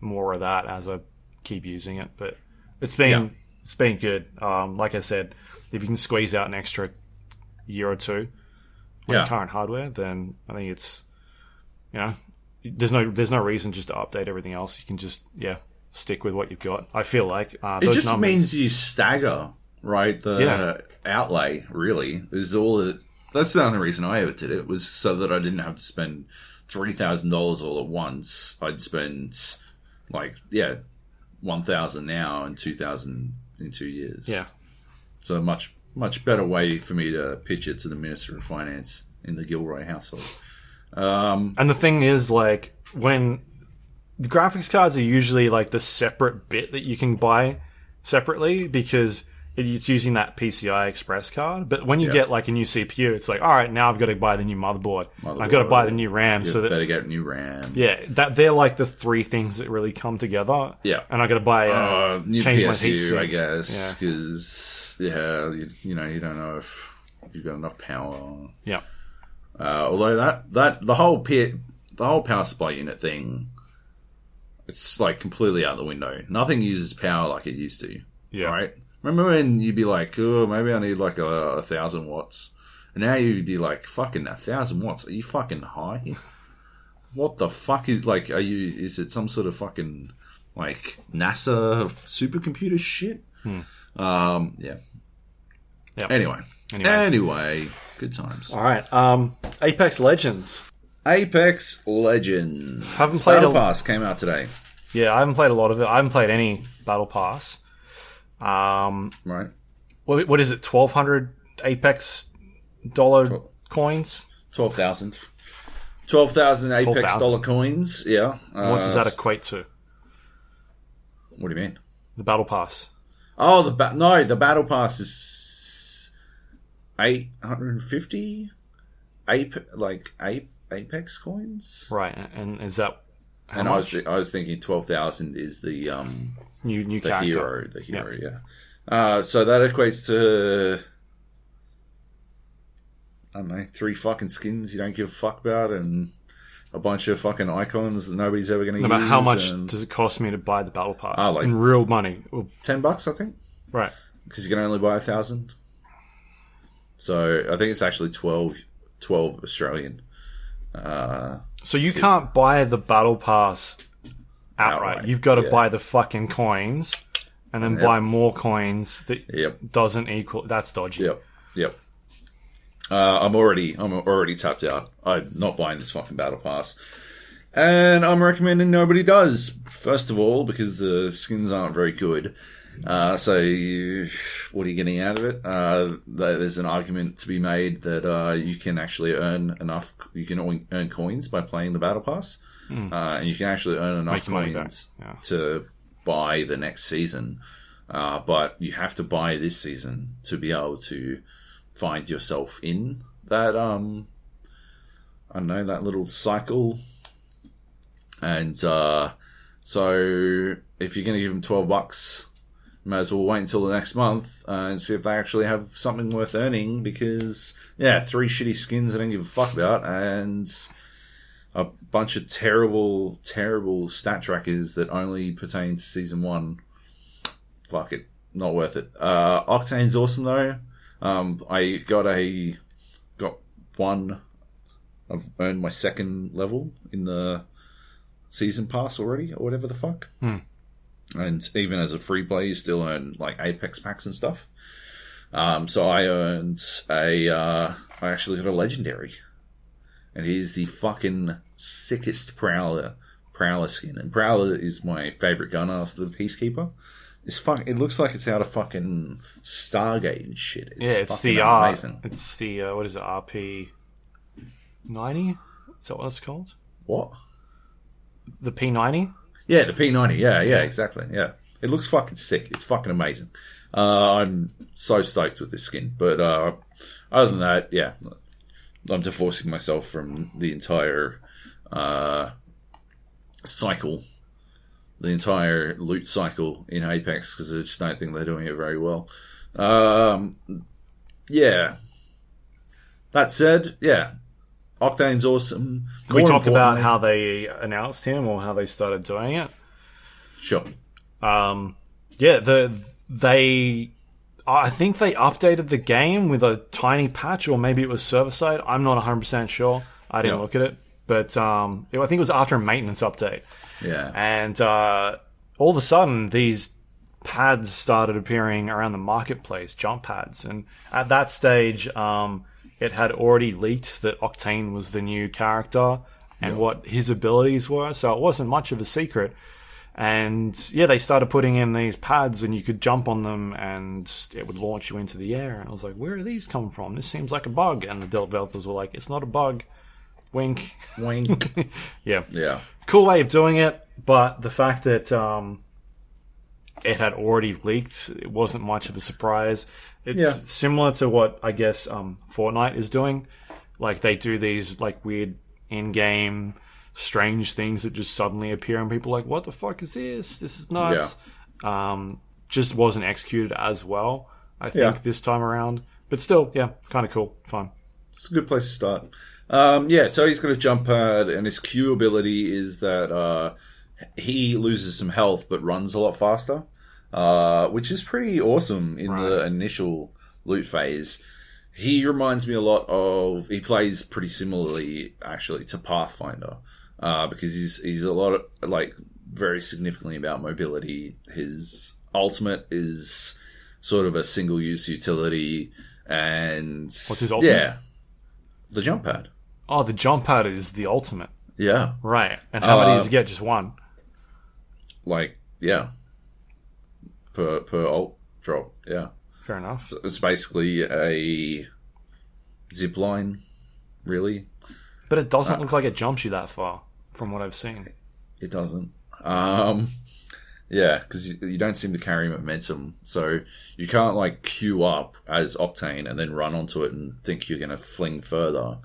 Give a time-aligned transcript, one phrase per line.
[0.00, 1.00] more of that as I
[1.44, 2.10] keep using it.
[2.16, 2.36] But
[2.80, 3.28] it's been Yeah.
[3.62, 4.26] it's been good.
[4.40, 5.34] Um, like I said,
[5.72, 6.90] if you can squeeze out an extra
[7.66, 8.28] year or two
[9.08, 9.26] on Yeah.
[9.26, 11.04] current hardware, then I think it's
[11.92, 12.14] you know
[12.64, 14.78] there's no there's no reason just to update everything else.
[14.80, 15.56] You can just yeah
[15.90, 16.88] stick with what you've got.
[16.94, 19.50] I feel like uh, It just numbers, means you stagger,
[19.82, 20.20] right?
[20.20, 20.76] The Yeah.
[21.10, 22.80] outlay really is all.
[22.80, 23.02] It,
[23.32, 25.82] that's the only reason I ever did it was so that I didn't have to
[25.82, 26.26] spend
[26.68, 28.56] three thousand dollars all at once.
[28.60, 29.34] I'd spend
[30.10, 30.76] like yeah,
[31.40, 34.28] one thousand now and two thousand in two years.
[34.28, 34.46] yeah
[35.30, 39.02] a much much better way for me to pitch it to the Minister of Finance
[39.24, 40.22] in the Gilroy household.
[40.94, 43.40] Um, And the thing is, like, when
[44.18, 47.60] the graphics cards are usually like the separate bit that you can buy
[48.02, 49.24] separately because
[49.66, 51.68] it's using that PCI Express card.
[51.68, 52.12] But when you Yeah.
[52.14, 54.44] get like a new CPU, it's like, all right, now I've got to buy the
[54.44, 55.08] new motherboard.
[55.24, 56.44] I've got to buy the new RAM.
[56.44, 57.72] So that better get new RAM.
[57.74, 60.74] yeah, that they're like the three things that really come together.
[60.82, 61.02] Yeah.
[61.10, 61.74] and I got to buy uh,
[62.18, 63.18] Uh, new change my PSU, heatsink.
[63.18, 63.94] I guess, Yeah.
[63.98, 66.92] because yeah, you, you know, you don't know if
[67.32, 68.48] you've got enough power.
[68.64, 68.80] Yeah,
[69.58, 71.54] Uh, although that that the whole P-
[71.94, 73.48] the whole power supply unit thing,
[74.68, 76.22] it's like completely out the window.
[76.28, 78.00] Nothing uses power like it used to.
[78.30, 78.74] yeah, Right?
[79.08, 82.50] Remember when you'd be like, oh, maybe I need like a, a thousand watts,
[82.94, 85.06] and now you'd be like, fucking a thousand watts?
[85.06, 86.14] Are you fucking high?
[87.14, 88.30] what the fuck is like?
[88.30, 88.84] Are you?
[88.84, 90.12] Is it some sort of fucking
[90.54, 93.24] like NASA supercomputer shit?
[93.96, 94.76] Um, yeah.
[95.96, 96.06] Yeah.
[96.10, 96.38] Anyway.
[96.72, 96.90] Anyway.
[96.90, 98.52] Anyway, good times.
[98.52, 100.62] All right, um, Apex Legends.
[101.06, 102.86] Apex Legends.
[102.92, 104.46] Haven't played Battle a- Pass came out today,
[104.92, 105.86] Yeah, I haven't played a lot of it.
[105.88, 107.58] I haven't played any Battle Pass.
[108.40, 109.48] Um, right?
[110.04, 110.62] what, what is it?
[110.62, 111.34] Twelve hundred
[111.64, 112.28] Apex
[112.94, 114.28] dollar coins.
[114.52, 115.18] Twelve thousand.
[116.06, 117.20] Twelve thousand Apex 12,000.
[117.20, 118.04] dollar coins.
[118.06, 118.38] Yeah.
[118.54, 119.66] Uh, What does that equate to?
[121.30, 121.78] What do you mean?
[122.16, 122.90] The Battle Pass.
[123.36, 126.10] Oh, the ba- no, the battle pass is
[126.98, 128.50] eight hundred and fifty.
[129.28, 131.86] Ape like ape apex coins.
[131.88, 133.00] Right, and is that
[133.48, 136.34] how and I was th- I was thinking twelve thousand is the um
[136.64, 137.26] new new the character.
[137.32, 138.38] hero the hero yeah.
[138.86, 140.80] Uh, so that equates to
[143.34, 146.12] I don't know three fucking skins you don't give a fuck about and
[146.72, 149.08] a bunch of fucking icons that nobody's ever going to No use.
[149.08, 151.54] how much and- does it cost me to buy the battle pass Ah, like- in
[151.54, 152.22] real money?
[152.62, 153.36] Ten bucks, I think,
[153.72, 153.92] right.
[154.26, 155.54] because you can only buy a thousand.
[156.98, 158.56] So I think it's actually 12,
[159.00, 160.02] 12 Australian.
[160.74, 163.76] Uh, So you can't buy the battle pass
[164.58, 164.96] outright.
[164.98, 165.50] Outright, You've got to yeah.
[165.50, 166.94] buy the fucking coins
[167.52, 167.82] and then Yep.
[167.82, 170.42] buy more coins that yep, doesn't equal.
[170.42, 171.04] That's dodgy.
[171.04, 171.22] yep,
[171.54, 171.76] yep.
[172.90, 174.90] Uh, I'm already, I'm already tapped out.
[175.04, 176.78] I'm not buying this fucking battle pass,
[177.52, 179.58] and I'm recommending nobody does.
[179.70, 182.34] First of all, because the skins aren't very good.
[182.86, 184.08] Uh, so, you,
[184.52, 185.40] what are you getting out of it?
[185.44, 189.94] Uh, there's an argument to be made that uh, you can actually earn enough.
[190.14, 192.38] You can earn coins by playing the battle pass,
[192.70, 195.16] uh, and you can actually earn enough Make your money back, coins yeah.
[195.24, 195.66] to
[196.04, 197.40] buy the next season.
[197.90, 201.22] Uh, but you have to buy this season to be able to
[201.74, 203.56] find yourself in that.
[203.56, 204.08] Um,
[205.30, 206.78] I don't know that little cycle.
[208.20, 209.12] And uh,
[209.62, 212.26] so, if you're going to give them twelve bucks,
[212.84, 215.76] might as well wait until the next month uh, and see if they actually have
[215.76, 216.82] something worth earning.
[216.82, 220.50] Because yeah, three shitty skins I don't give a fuck about, and
[221.54, 226.60] a bunch of terrible, terrible stat trackers that only pertain to season one.
[227.68, 228.90] Fuck it, not worth it.
[228.98, 230.56] Uh, Octane's awesome though.
[231.02, 232.56] Um, I got a
[233.18, 233.38] got
[233.76, 234.20] one.
[235.10, 237.44] I've earned my second level in the
[238.30, 240.08] season pass already, or whatever the fuck.
[241.16, 244.46] And even as a free player, you still earn like Apex packs and stuff.
[245.32, 247.28] Um, so I earned a.
[247.28, 249.12] Uh, I actually got a legendary,
[250.14, 252.94] and he's the fucking sickest Prowler
[253.32, 253.98] Prowler skin.
[253.98, 256.70] And Prowler is my favorite gun after the Peacekeeper.
[257.24, 257.66] It's fuck.
[257.66, 260.72] It looks like it's out of fucking Stargate and shit.
[260.76, 262.00] It's Yeah, it's the uh, amazing.
[262.04, 263.02] it's the uh, what is it?
[263.02, 263.68] RP
[264.84, 265.36] ninety?
[265.82, 266.54] Is that what it's called?
[266.86, 267.12] What?
[268.40, 269.10] The P ninety?
[269.48, 270.18] Yeah, the P90.
[270.18, 271.06] Yeah, yeah, exactly.
[271.10, 271.32] Yeah.
[271.60, 272.48] It looks fucking sick.
[272.52, 273.30] It's fucking amazing.
[273.76, 275.92] Uh, I'm so stoked with this skin.
[275.96, 276.52] But uh,
[277.10, 277.94] other than that, yeah,
[278.88, 281.20] I'm divorcing myself from the entire
[281.72, 282.30] uh,
[283.44, 284.04] cycle,
[285.00, 288.78] the entire loot cycle in Apex because I just don't think they're doing it very
[288.78, 289.08] well.
[289.56, 290.36] Um,
[291.28, 291.76] yeah.
[293.12, 294.12] That said, yeah,
[294.80, 295.86] Octane's awesome.
[296.06, 299.50] Can we talk about how they announced him or how they started doing it?
[300.40, 300.64] Sure.
[301.20, 301.76] Um,
[302.18, 302.72] yeah, the
[303.08, 303.90] they.
[304.46, 308.30] I think they updated the game with a tiny patch, or maybe it was server
[308.30, 308.60] side.
[308.66, 309.82] I'm not 100 percent sure.
[310.10, 310.42] I didn't Yeah.
[310.42, 310.76] look at it,
[311.06, 313.42] but um, I think it was after a maintenance update,
[313.84, 314.10] Yeah.
[314.14, 315.16] and uh,
[315.58, 316.70] all of a sudden these
[317.24, 322.44] pads started appearing around the marketplace, jump pads, and at that stage, um,
[322.80, 326.00] it had already leaked that Octane was the new character
[326.40, 329.34] and what his abilities were, so it wasn't much of a secret.
[329.94, 334.10] And yeah, they started putting in these pads, and you could jump on them, and
[334.32, 335.58] it would launch you into the air.
[335.58, 336.94] And I was like, "Where are these coming from?
[336.94, 339.64] This seems like a bug." And the developers were like, "It's not a bug."
[340.32, 340.76] Wink.
[340.98, 341.52] Wink.
[342.04, 342.60] yeah, yeah.
[342.86, 345.64] cool way of doing it, but the fact that um,
[346.84, 349.66] it had already leaked, it wasn't much of a surprise.
[350.08, 350.34] It's Yeah.
[350.44, 353.26] similar to what I guess um, Fortnite is doing.
[353.78, 355.36] Like they do these like weird
[355.70, 356.54] in-game
[356.94, 360.40] strange things that just suddenly appear, and people are like, "What the fuck is this?
[360.40, 361.16] This is nuts."
[361.62, 364.30] Um, just wasn't executed as well,
[364.60, 365.00] I think, Yeah.
[365.02, 365.82] this time around.
[366.08, 367.70] But still, yeah, kind of cool, fun.
[368.10, 369.04] It's a good place to start.
[369.50, 373.54] Um, yeah, so he's got a jump pad, and his Q ability is that uh,
[374.16, 376.62] he loses some health but runs a lot faster,
[377.12, 380.12] uh, which is pretty awesome in the initial
[380.44, 381.22] loot phase.
[381.74, 383.48] He reminds me a lot of.
[383.48, 386.56] He plays pretty similarly, actually, to Pathfinder,
[387.00, 388.94] uh, because he's he's a lot of like
[389.32, 391.16] very significantly about mobility.
[391.32, 393.38] His ultimate is
[393.80, 395.70] sort of a single use utility,
[396.06, 397.52] and What's his ultimate?
[397.52, 397.76] Yeah,
[398.72, 399.28] the jump pad.
[399.68, 402.40] Oh, the jump pad is the ultimate, Yeah, right?
[402.52, 403.28] And how many Uh, does he get?
[403.28, 403.74] Just one.
[405.04, 405.88] like yeah,
[407.38, 408.74] per per alt drop.
[408.86, 409.08] Yeah,
[409.42, 409.86] Fair enough.
[409.88, 411.66] So it's basically a
[412.74, 413.42] zip line,
[414.04, 414.46] really.
[415.08, 416.82] But it doesn't Uh, look like it jumps you that far,
[417.14, 417.88] from what I've seen.
[418.40, 418.92] It doesn't.
[419.22, 419.88] Um,
[420.68, 423.40] yeah, because you, you don't seem to carry momentum, so
[423.76, 427.58] you can't like queue up as Octane and then run onto it and think you're
[427.58, 428.78] going to fling further.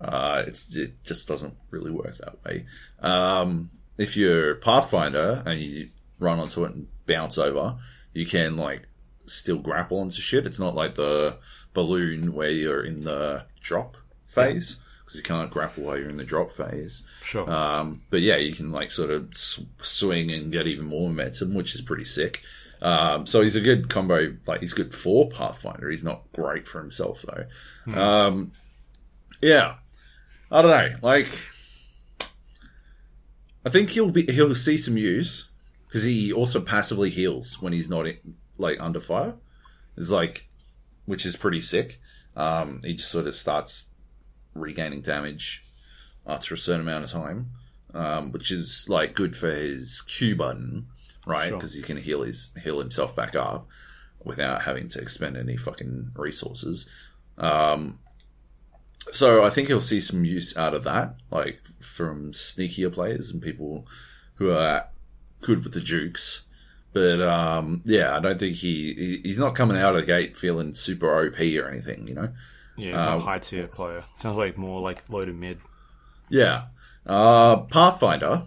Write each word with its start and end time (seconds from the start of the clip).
Uh, 0.00 0.42
it's 0.46 0.74
it 0.74 1.04
just 1.04 1.28
doesn't 1.28 1.54
really 1.70 1.90
work 1.90 2.16
that 2.16 2.42
way. 2.44 2.64
Um, 3.00 3.70
if 3.98 4.16
you're 4.16 4.54
Pathfinder 4.56 5.42
and 5.46 5.60
you 5.60 5.88
run 6.18 6.40
onto 6.40 6.64
it 6.64 6.74
and 6.74 6.88
bounce 7.12 7.36
over, 7.38 7.76
you 8.12 8.26
can 8.26 8.56
like 8.56 8.88
still 9.26 9.58
grapple 9.58 9.98
onto 10.00 10.20
shit. 10.20 10.46
It's 10.46 10.58
not 10.60 10.74
like 10.74 10.94
the 10.94 11.36
balloon 11.74 12.32
where 12.32 12.50
you're 12.50 12.84
in 12.84 13.04
the 13.04 13.44
drop 13.60 13.96
phase. 14.26 14.78
because 15.04 15.16
you 15.18 15.22
can't 15.22 15.50
grapple 15.50 15.84
while 15.84 15.98
you're 15.98 16.08
in 16.08 16.16
the 16.16 16.24
drop 16.24 16.52
phase. 16.52 17.02
Sure. 17.22 17.48
Um, 17.50 18.02
but 18.10 18.20
yeah, 18.20 18.36
you 18.36 18.52
can 18.54 18.72
like 18.72 18.90
sort 18.92 19.10
of 19.10 19.28
s- 19.32 19.62
swing 19.82 20.30
and 20.30 20.52
get 20.52 20.66
even 20.66 20.86
more 20.86 21.08
momentum, 21.08 21.54
which 21.54 21.74
is 21.74 21.80
pretty 21.80 22.04
sick. 22.04 22.42
Um, 22.82 23.26
so 23.26 23.42
he's 23.42 23.56
a 23.56 23.60
good 23.60 23.88
combo. 23.90 24.36
Like 24.46 24.60
he's 24.60 24.72
good 24.72 24.94
for 24.94 25.28
Pathfinder. 25.28 25.90
He's 25.90 26.04
not 26.04 26.22
great 26.32 26.66
for 26.66 26.80
himself 26.80 27.22
though. 27.22 27.92
Um, 28.00 28.52
yeah, 29.42 29.74
I 30.50 30.62
don't 30.62 30.70
know. 30.70 30.96
Like, 31.02 31.28
I 33.64 33.68
think 33.70 33.90
he'll 33.90 34.10
be 34.10 34.24
he'll 34.32 34.54
see 34.54 34.76
some 34.78 34.96
use 34.96 35.49
because 35.90 36.04
he 36.04 36.32
also 36.32 36.60
passively 36.60 37.10
heals 37.10 37.60
when 37.60 37.72
he's 37.72 37.90
not 37.90 38.06
in, 38.06 38.36
like 38.58 38.78
under 38.78 39.00
fire. 39.00 39.34
It's 39.96 40.08
like, 40.08 40.48
which 41.04 41.26
is 41.26 41.34
pretty 41.34 41.60
sick. 41.60 42.00
Um, 42.36 42.80
he 42.84 42.94
just 42.94 43.10
sort 43.10 43.26
of 43.26 43.34
starts 43.34 43.90
regaining 44.54 45.00
damage 45.00 45.64
after 46.24 46.54
a 46.54 46.58
certain 46.58 46.82
amount 46.82 47.06
of 47.06 47.10
time, 47.10 47.50
um, 47.92 48.30
which 48.30 48.52
is 48.52 48.86
like 48.88 49.16
good 49.16 49.36
for 49.36 49.50
his 49.50 50.00
Q 50.02 50.36
button, 50.36 50.86
right? 51.26 51.48
Sure. 51.48 51.56
Because 51.56 51.74
he 51.74 51.82
can 51.82 51.96
heal 51.96 52.22
his 52.22 52.52
heal 52.62 52.78
himself 52.78 53.16
back 53.16 53.34
up 53.34 53.66
without 54.22 54.62
having 54.62 54.86
to 54.90 55.00
expend 55.00 55.36
any 55.36 55.56
fucking 55.56 56.12
resources. 56.14 56.88
Um, 57.36 57.98
so 59.10 59.44
I 59.44 59.50
think 59.50 59.66
he'll 59.66 59.80
see 59.80 59.98
some 59.98 60.24
use 60.24 60.56
out 60.56 60.74
of 60.74 60.84
that, 60.84 61.16
like 61.32 61.62
from 61.80 62.30
sneakier 62.30 62.92
players 62.92 63.32
and 63.32 63.42
people 63.42 63.88
who 64.34 64.52
are 64.52 64.86
good 65.40 65.64
with 65.64 65.72
the 65.72 65.80
jukes. 65.80 66.42
But 66.92 67.20
um, 67.20 67.82
yeah, 67.84 68.16
I 68.16 68.20
don't 68.20 68.38
think 68.38 68.56
he, 68.56 68.94
he 68.94 69.20
he's 69.22 69.38
not 69.38 69.54
coming 69.54 69.76
out 69.76 69.94
of 69.94 70.00
the 70.00 70.06
gate 70.06 70.36
feeling 70.36 70.74
super 70.74 71.08
OP 71.08 71.38
or 71.38 71.68
anything, 71.68 72.08
you 72.08 72.14
know. 72.14 72.30
yeah, 72.76 72.96
he's 72.98 73.06
um, 73.06 73.20
a 73.20 73.24
high 73.24 73.38
tier 73.38 73.68
player. 73.68 74.04
Sounds 74.16 74.36
like 74.36 74.58
more 74.58 74.80
like 74.80 75.08
low 75.08 75.24
to 75.24 75.32
mid. 75.32 75.60
Yeah. 76.28 76.64
Uh, 77.06 77.58
Pathfinder, 77.58 78.42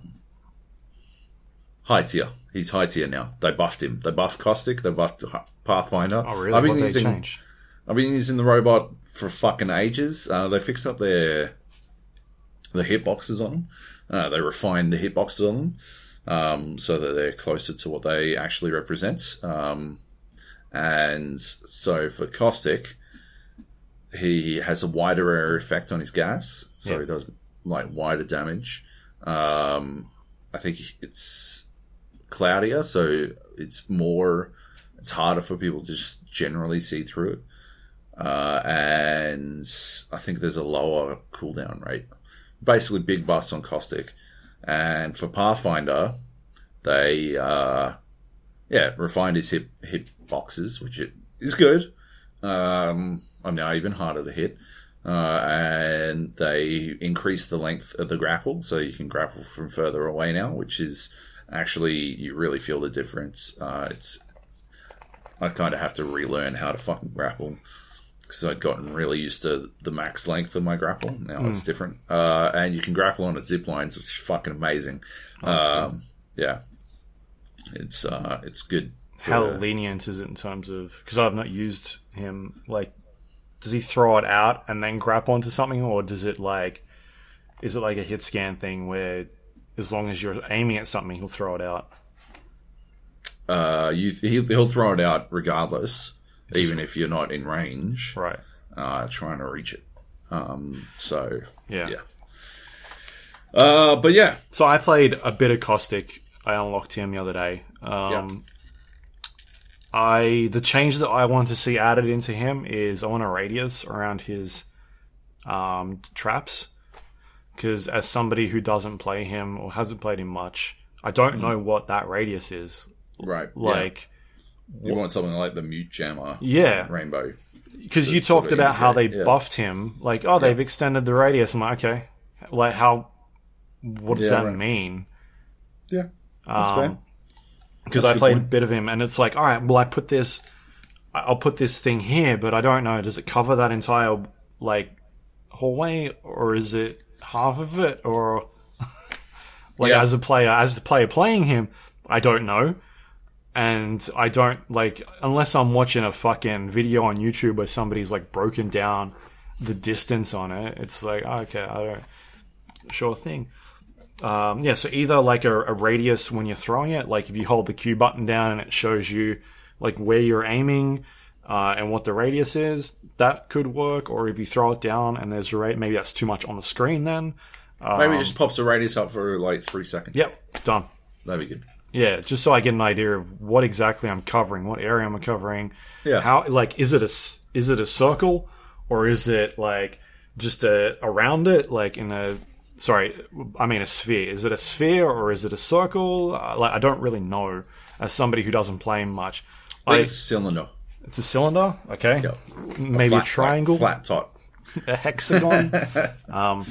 high 1.83 2.03
tier. 2.03 2.29
He's 2.51 2.69
high 2.69 2.85
tier 2.85 3.07
now. 3.07 3.33
They 3.39 3.51
buffed 3.51 3.81
him. 3.81 4.01
They 4.03 4.11
buffed 4.11 4.39
Caustic. 4.39 4.81
They 4.83 4.91
buffed 4.91 5.23
Pathfinder. 5.63 6.23
Oh, 6.25 6.39
really? 6.39 6.53
I've 6.53 6.63
been 6.63 6.71
What 6.75 6.81
using. 6.81 7.03
change? 7.05 7.39
I've 7.87 7.95
been 7.95 8.11
using 8.13 8.37
the 8.37 8.43
robot 8.43 8.91
for 9.07 9.27
fucking 9.29 9.69
ages. 9.69 10.29
Uh, 10.29 10.47
they 10.49 10.59
fixed 10.59 10.85
up 10.85 10.97
their 10.99 11.53
the 12.73 12.83
hitboxes 12.83 13.43
on 13.43 13.51
them. 13.51 13.67
Uh, 14.09 14.29
they 14.29 14.39
refined 14.41 14.91
the 14.93 14.97
hitboxes 14.97 15.47
on 15.47 15.55
them 15.55 15.77
um, 16.27 16.77
so 16.77 16.97
that 16.99 17.13
they're 17.13 17.33
closer 17.33 17.73
to 17.73 17.89
what 17.89 18.03
they 18.03 18.35
actually 18.37 18.71
represent. 18.71 19.37
Um, 19.43 19.99
and 20.71 21.39
so 21.39 22.09
for 22.09 22.25
Caustic, 22.27 22.95
he 24.17 24.57
has 24.57 24.83
a 24.83 24.87
wider 24.87 25.31
area 25.31 25.57
effect 25.57 25.91
on 25.91 25.99
his 25.99 26.11
gas, 26.11 26.65
so 26.77 26.93
Yeah. 26.93 26.99
he 27.01 27.05
does 27.05 27.25
like 27.65 27.87
wider 27.91 28.23
damage. 28.23 28.85
Um, 29.23 30.11
I 30.53 30.57
think 30.57 30.79
it's 31.01 31.65
cloudier, 32.29 32.83
so 32.83 33.29
it's 33.57 33.89
more. 33.89 34.51
It's 34.97 35.11
harder 35.11 35.41
for 35.41 35.57
people 35.57 35.81
to 35.81 35.87
just 35.87 36.25
generally 36.25 36.79
see 36.79 37.03
through 37.03 37.31
it. 37.33 37.39
Uh, 38.17 38.61
and 38.63 39.65
I 40.11 40.17
think 40.17 40.39
there's 40.39 40.55
a 40.57 40.63
lower 40.63 41.19
cooldown 41.31 41.85
rate. 41.85 42.05
Basically, 42.63 42.99
big 42.99 43.25
buffs 43.25 43.51
on 43.51 43.61
Caustic. 43.61 44.13
And 44.63 45.17
for 45.17 45.27
Pathfinder, 45.27 46.15
they, 46.83 47.37
uh, 47.37 47.93
yeah, 48.69 48.93
refined 48.97 49.37
his 49.37 49.49
hit, 49.49 49.67
hit 49.83 50.11
boxes, 50.27 50.81
which 50.81 50.99
it 50.99 51.13
is 51.39 51.53
good. 51.53 51.93
Um, 52.41 53.23
I'm 53.43 53.55
now 53.55 53.73
even 53.73 53.93
harder 53.93 54.23
to 54.23 54.31
hit. 54.31 54.57
Uh, 55.05 55.43
and 55.45 56.33
they 56.37 56.95
increased 57.01 57.49
the 57.49 57.57
length 57.57 57.93
of 57.95 58.07
the 58.07 58.15
grapple, 58.15 58.63
so 58.63 58.77
you 58.77 58.93
can 58.93 59.09
grapple 59.09 59.43
from 59.43 59.67
further 59.67 60.05
away 60.07 60.31
now, 60.31 60.51
which 60.53 60.79
is 60.79 61.09
actually, 61.51 61.95
you 61.95 62.33
really 62.33 62.59
feel 62.59 62.79
the 62.79 62.89
difference. 62.89 63.53
Uh, 63.59 63.89
it's, 63.91 64.17
I 65.41 65.49
kind 65.49 65.73
of 65.73 65.81
have 65.81 65.93
to 65.95 66.05
relearn 66.05 66.55
how 66.55 66.71
to 66.71 66.77
fucking 66.77 67.11
grapple 67.13 67.57
because 68.41 68.43
I'd 68.55 68.59
gotten 68.59 68.93
really 68.93 69.19
used 69.19 69.43
to 69.43 69.69
the 69.83 69.91
max 69.91 70.27
length 70.27 70.55
of 70.55 70.63
my 70.63 70.75
grapple. 70.75 71.15
Now 71.19 71.47
it's 71.47 71.63
different. 71.63 71.97
Uh, 72.09 72.49
and 72.53 72.73
you 72.75 72.81
can 72.81 72.93
grapple 72.93 73.25
on 73.25 73.37
at 73.37 73.43
zip 73.43 73.67
lines, 73.67 73.95
which 73.95 74.05
is 74.05 74.11
fucking 74.25 74.53
amazing. 74.53 75.03
um, 75.43 76.03
yeah. 76.35 76.59
It's, 77.73 78.03
uh, 78.05 78.41
it's 78.43 78.61
good. 78.63 78.91
for- 79.17 79.31
How 79.31 79.45
lenient 79.45 80.07
is 80.07 80.19
it 80.19 80.27
in 80.27 80.35
terms 80.35 80.69
of 80.69 80.99
because 81.05 81.17
I've 81.17 81.33
not 81.35 81.49
used 81.49 81.97
him? 82.11 82.61
Like, 82.67 82.93
does 83.61 83.71
he 83.71 83.79
throw 83.81 84.17
it 84.17 84.25
out 84.25 84.63
and 84.67 84.83
then 84.83 84.97
grab 84.99 85.29
onto 85.29 85.49
something, 85.49 85.81
or 85.81 86.01
does 86.03 86.25
it 86.25 86.39
like, 86.39 86.85
is 87.61 87.75
it 87.75 87.79
like 87.79 87.97
a 87.97 88.03
hit 88.03 88.21
scan 88.21 88.57
thing 88.57 88.87
where 88.87 89.27
as 89.77 89.91
long 89.91 90.09
as 90.09 90.21
you're 90.21 90.41
aiming 90.49 90.77
at 90.77 90.87
something, 90.87 91.15
he'll 91.17 91.27
throw 91.27 91.55
it 91.55 91.61
out? 91.61 91.91
uh, 93.47 93.91
you, 93.93 94.11
he'll, 94.11 94.45
he'll 94.45 94.67
throw 94.67 94.93
it 94.93 94.99
out 94.99 95.27
regardless, 95.31 96.13
even 96.57 96.79
if 96.79 96.95
you're 96.97 97.07
not 97.07 97.31
in 97.31 97.45
range, 97.45 98.13
Right. 98.15 98.39
uh, 98.77 99.07
trying 99.09 99.39
to 99.39 99.45
reach 99.45 99.73
it. 99.73 99.83
Um, 100.31 100.87
so, 100.97 101.41
Yeah. 101.69 101.87
yeah. 101.89 101.97
Uh, 103.53 103.95
but 103.97 104.13
yeah, 104.13 104.37
So 104.49 104.65
I 104.65 104.77
played 104.79 105.13
a 105.23 105.31
bit 105.31 105.51
of 105.51 105.59
Caustic. 105.59 106.23
I 106.45 106.55
unlocked 106.55 106.93
him 106.93 107.11
the 107.11 107.19
other 107.19 107.33
day. 107.33 107.63
Um, 107.81 108.45
I 109.93 110.49
the 110.51 110.59
change 110.61 110.97
that 110.97 111.09
I 111.09 111.25
want 111.25 111.49
to 111.49 111.55
see 111.55 111.77
added 111.77 112.05
into 112.05 112.33
him 112.33 112.65
is 112.65 113.03
I 113.03 113.07
want 113.07 113.21
a 113.23 113.27
radius 113.27 113.85
around 113.85 114.21
his 114.21 114.65
um, 115.45 116.01
traps 116.15 116.69
because 117.55 117.87
as 117.87 118.07
somebody 118.09 118.47
who 118.49 118.59
doesn't 118.59 118.97
play 118.97 119.23
him 119.23 119.59
or 119.59 119.71
hasn't 119.73 120.01
played 120.01 120.19
him 120.19 120.29
much, 120.29 120.77
I 121.03 121.11
don't 121.11 121.39
know 121.39 121.59
what 121.59 121.87
that 121.87 122.07
radius 122.09 122.51
is. 122.51 122.87
right. 123.23 123.55
Like, 123.55 124.09
you 124.81 124.93
want 124.95 125.11
something 125.11 125.33
like 125.33 125.53
the 125.55 125.61
mute 125.61 125.89
jammer 125.89 126.37
yeah, 126.41 126.87
rainbow. 126.89 127.33
because 127.81 128.11
you 128.11 128.21
talked 128.21 128.51
about 128.51 128.75
how 128.75 128.93
they 128.93 129.07
yeah. 129.07 129.23
buffed 129.23 129.53
him. 129.55 129.97
Like, 129.99 130.25
oh, 130.25 130.39
they've 130.39 130.59
extended 130.59 131.05
the 131.05 131.13
radius. 131.13 131.53
I'm 131.53 131.59
like, 131.59 131.83
okay, 131.83 132.05
like 132.51 132.73
how? 132.73 133.09
What 133.81 134.17
does 134.17 134.31
Yeah, 134.31 134.41
that 134.41 134.45
right. 134.47 134.55
mean? 134.55 135.05
Yeah, 135.89 136.07
that's 136.47 136.69
um, 136.69 136.75
fair. 136.79 136.97
because 137.83 138.03
a 138.03 138.09
I 138.09 138.17
played 138.17 138.33
point. 138.35 138.45
a 138.45 138.47
bit 138.47 138.63
of 138.63 138.71
him, 138.71 138.89
and 138.89 139.01
it's 139.01 139.19
like, 139.19 139.35
all 139.35 139.43
right, 139.43 139.61
well, 139.61 139.77
I 139.77 139.83
put 139.83 140.07
this, 140.07 140.41
I'll 141.13 141.35
put 141.35 141.57
this 141.57 141.79
thing 141.79 141.99
here, 141.99 142.37
but 142.37 142.53
I 142.53 142.61
don't 142.61 142.83
know, 142.83 143.01
does 143.01 143.17
it 143.17 143.25
cover 143.27 143.55
that 143.57 143.71
entire 143.71 144.23
like 144.59 144.91
hallway, 145.49 146.15
or 146.23 146.55
is 146.55 146.73
it 146.73 147.01
half 147.21 147.59
of 147.59 147.77
it, 147.79 148.01
or 148.05 148.47
like 149.77 149.91
Yeah. 149.91 150.01
as 150.01 150.13
a 150.13 150.17
player, 150.19 150.49
as 150.49 150.75
the 150.75 150.81
player 150.81 151.07
playing 151.07 151.43
him, 151.45 151.67
I 152.07 152.19
don't 152.19 152.45
know, 152.45 152.75
and 153.55 154.07
I 154.15 154.29
don't 154.29 154.59
like 154.69 155.01
unless 155.21 155.55
I'm 155.55 155.73
watching 155.73 156.03
a 156.03 156.11
fucking 156.11 156.69
video 156.69 157.03
on 157.03 157.17
YouTube 157.17 157.55
where 157.55 157.67
somebody's 157.67 158.11
like 158.11 158.31
broken 158.31 158.69
down 158.69 159.13
the 159.59 159.73
distance 159.73 160.33
on 160.33 160.51
it. 160.51 160.77
It's 160.79 161.03
like 161.03 161.23
oh, 161.25 161.41
okay, 161.41 161.61
I 161.61 161.85
don't, 161.85 162.03
sure 162.91 163.15
thing. 163.15 163.49
Um, 164.21 164.59
yeah, 164.59 164.73
so 164.75 164.89
either 164.91 165.19
like 165.19 165.45
a, 165.45 165.61
a 165.61 165.73
radius 165.73 166.31
when 166.31 166.45
you're 166.45 166.55
throwing 166.55 166.91
it, 166.91 167.07
like 167.07 167.29
if 167.29 167.35
you 167.35 167.45
hold 167.45 167.65
the 167.65 167.73
Q 167.73 167.95
button 167.95 168.25
down 168.25 168.51
and 168.51 168.61
it 168.61 168.71
shows 168.71 169.09
you 169.09 169.39
like 169.79 169.97
where 169.97 170.19
you're 170.19 170.45
aiming 170.45 171.03
uh, 171.47 171.75
and 171.77 171.91
what 171.91 172.03
the 172.05 172.13
radius 172.13 172.55
is, 172.55 172.95
that 173.17 173.49
could 173.49 173.67
work. 173.67 174.09
Or 174.09 174.29
if 174.29 174.39
you 174.39 174.45
throw 174.45 174.71
it 174.71 174.81
down 174.81 175.17
and 175.17 175.31
there's 175.31 175.51
a 175.51 175.57
rate, 175.57 175.77
maybe 175.77 175.95
that's 175.95 176.13
too 176.13 176.25
much 176.25 176.45
on 176.45 176.55
the 176.55 176.61
screen. 176.61 177.03
Then, 177.03 177.33
Maybe 177.81 178.15
it 178.15 178.19
just 178.19 178.35
pops 178.35 178.55
the 178.55 178.63
radius 178.63 178.95
up 178.95 179.11
for 179.11 179.37
like 179.39 179.63
three 179.63 179.83
seconds. 179.83 180.15
yep, 180.15 180.41
done. 180.63 180.85
That'd 181.25 181.49
be 181.49 181.55
good. 181.55 181.63
Yeah, 181.93 182.21
just 182.21 182.43
so 182.43 182.51
I 182.51 182.59
get 182.59 182.73
an 182.73 182.81
idea 182.81 183.15
of 183.15 183.39
what 183.39 183.63
exactly 183.63 184.09
I'm 184.09 184.23
covering, 184.23 184.65
what 184.65 184.81
area 184.81 185.05
I'm 185.05 185.17
covering. 185.19 185.71
Yeah. 186.03 186.21
How 186.21 186.43
like 186.47 186.77
is 186.79 186.91
it 186.91 187.01
a 187.03 187.11
is 187.57 187.69
it 187.69 187.79
a 187.79 187.85
circle 187.85 188.49
or 188.89 189.07
is 189.07 189.27
it 189.27 189.57
like 189.59 189.99
just 190.35 190.63
a 190.63 190.97
around 191.05 191.47
it 191.47 191.71
like 191.71 191.97
in 191.97 192.11
a 192.11 192.35
sorry, 192.77 193.13
I 193.59 193.67
mean 193.67 193.81
a 193.83 193.85
sphere. 193.85 194.31
Is 194.31 194.43
it 194.43 194.51
a 194.51 194.57
sphere 194.57 195.07
or 195.07 195.31
is 195.31 195.45
it 195.45 195.53
a 195.53 195.57
circle? 195.57 196.35
Uh, 196.35 196.57
like 196.57 196.73
I 196.73 196.79
don't 196.79 196.99
really 196.99 197.19
know 197.19 197.63
as 197.99 198.11
somebody 198.11 198.41
who 198.41 198.49
doesn't 198.51 198.79
play 198.79 199.05
much. 199.05 199.45
I 199.85 199.97
it's 199.99 200.13
cylinder. 200.17 200.69
it's 201.05 201.19
a 201.19 201.23
cylinder, 201.23 201.75
okay? 201.91 202.21
Yeah. 202.23 202.31
Maybe 202.79 203.05
a, 203.05 203.09
Flat- 203.09 203.11
like, 203.11 203.25
triangle, 203.25 203.77
flat 203.77 204.03
top. 204.03 204.39
a 204.87 204.95
hexagon. 204.95 205.71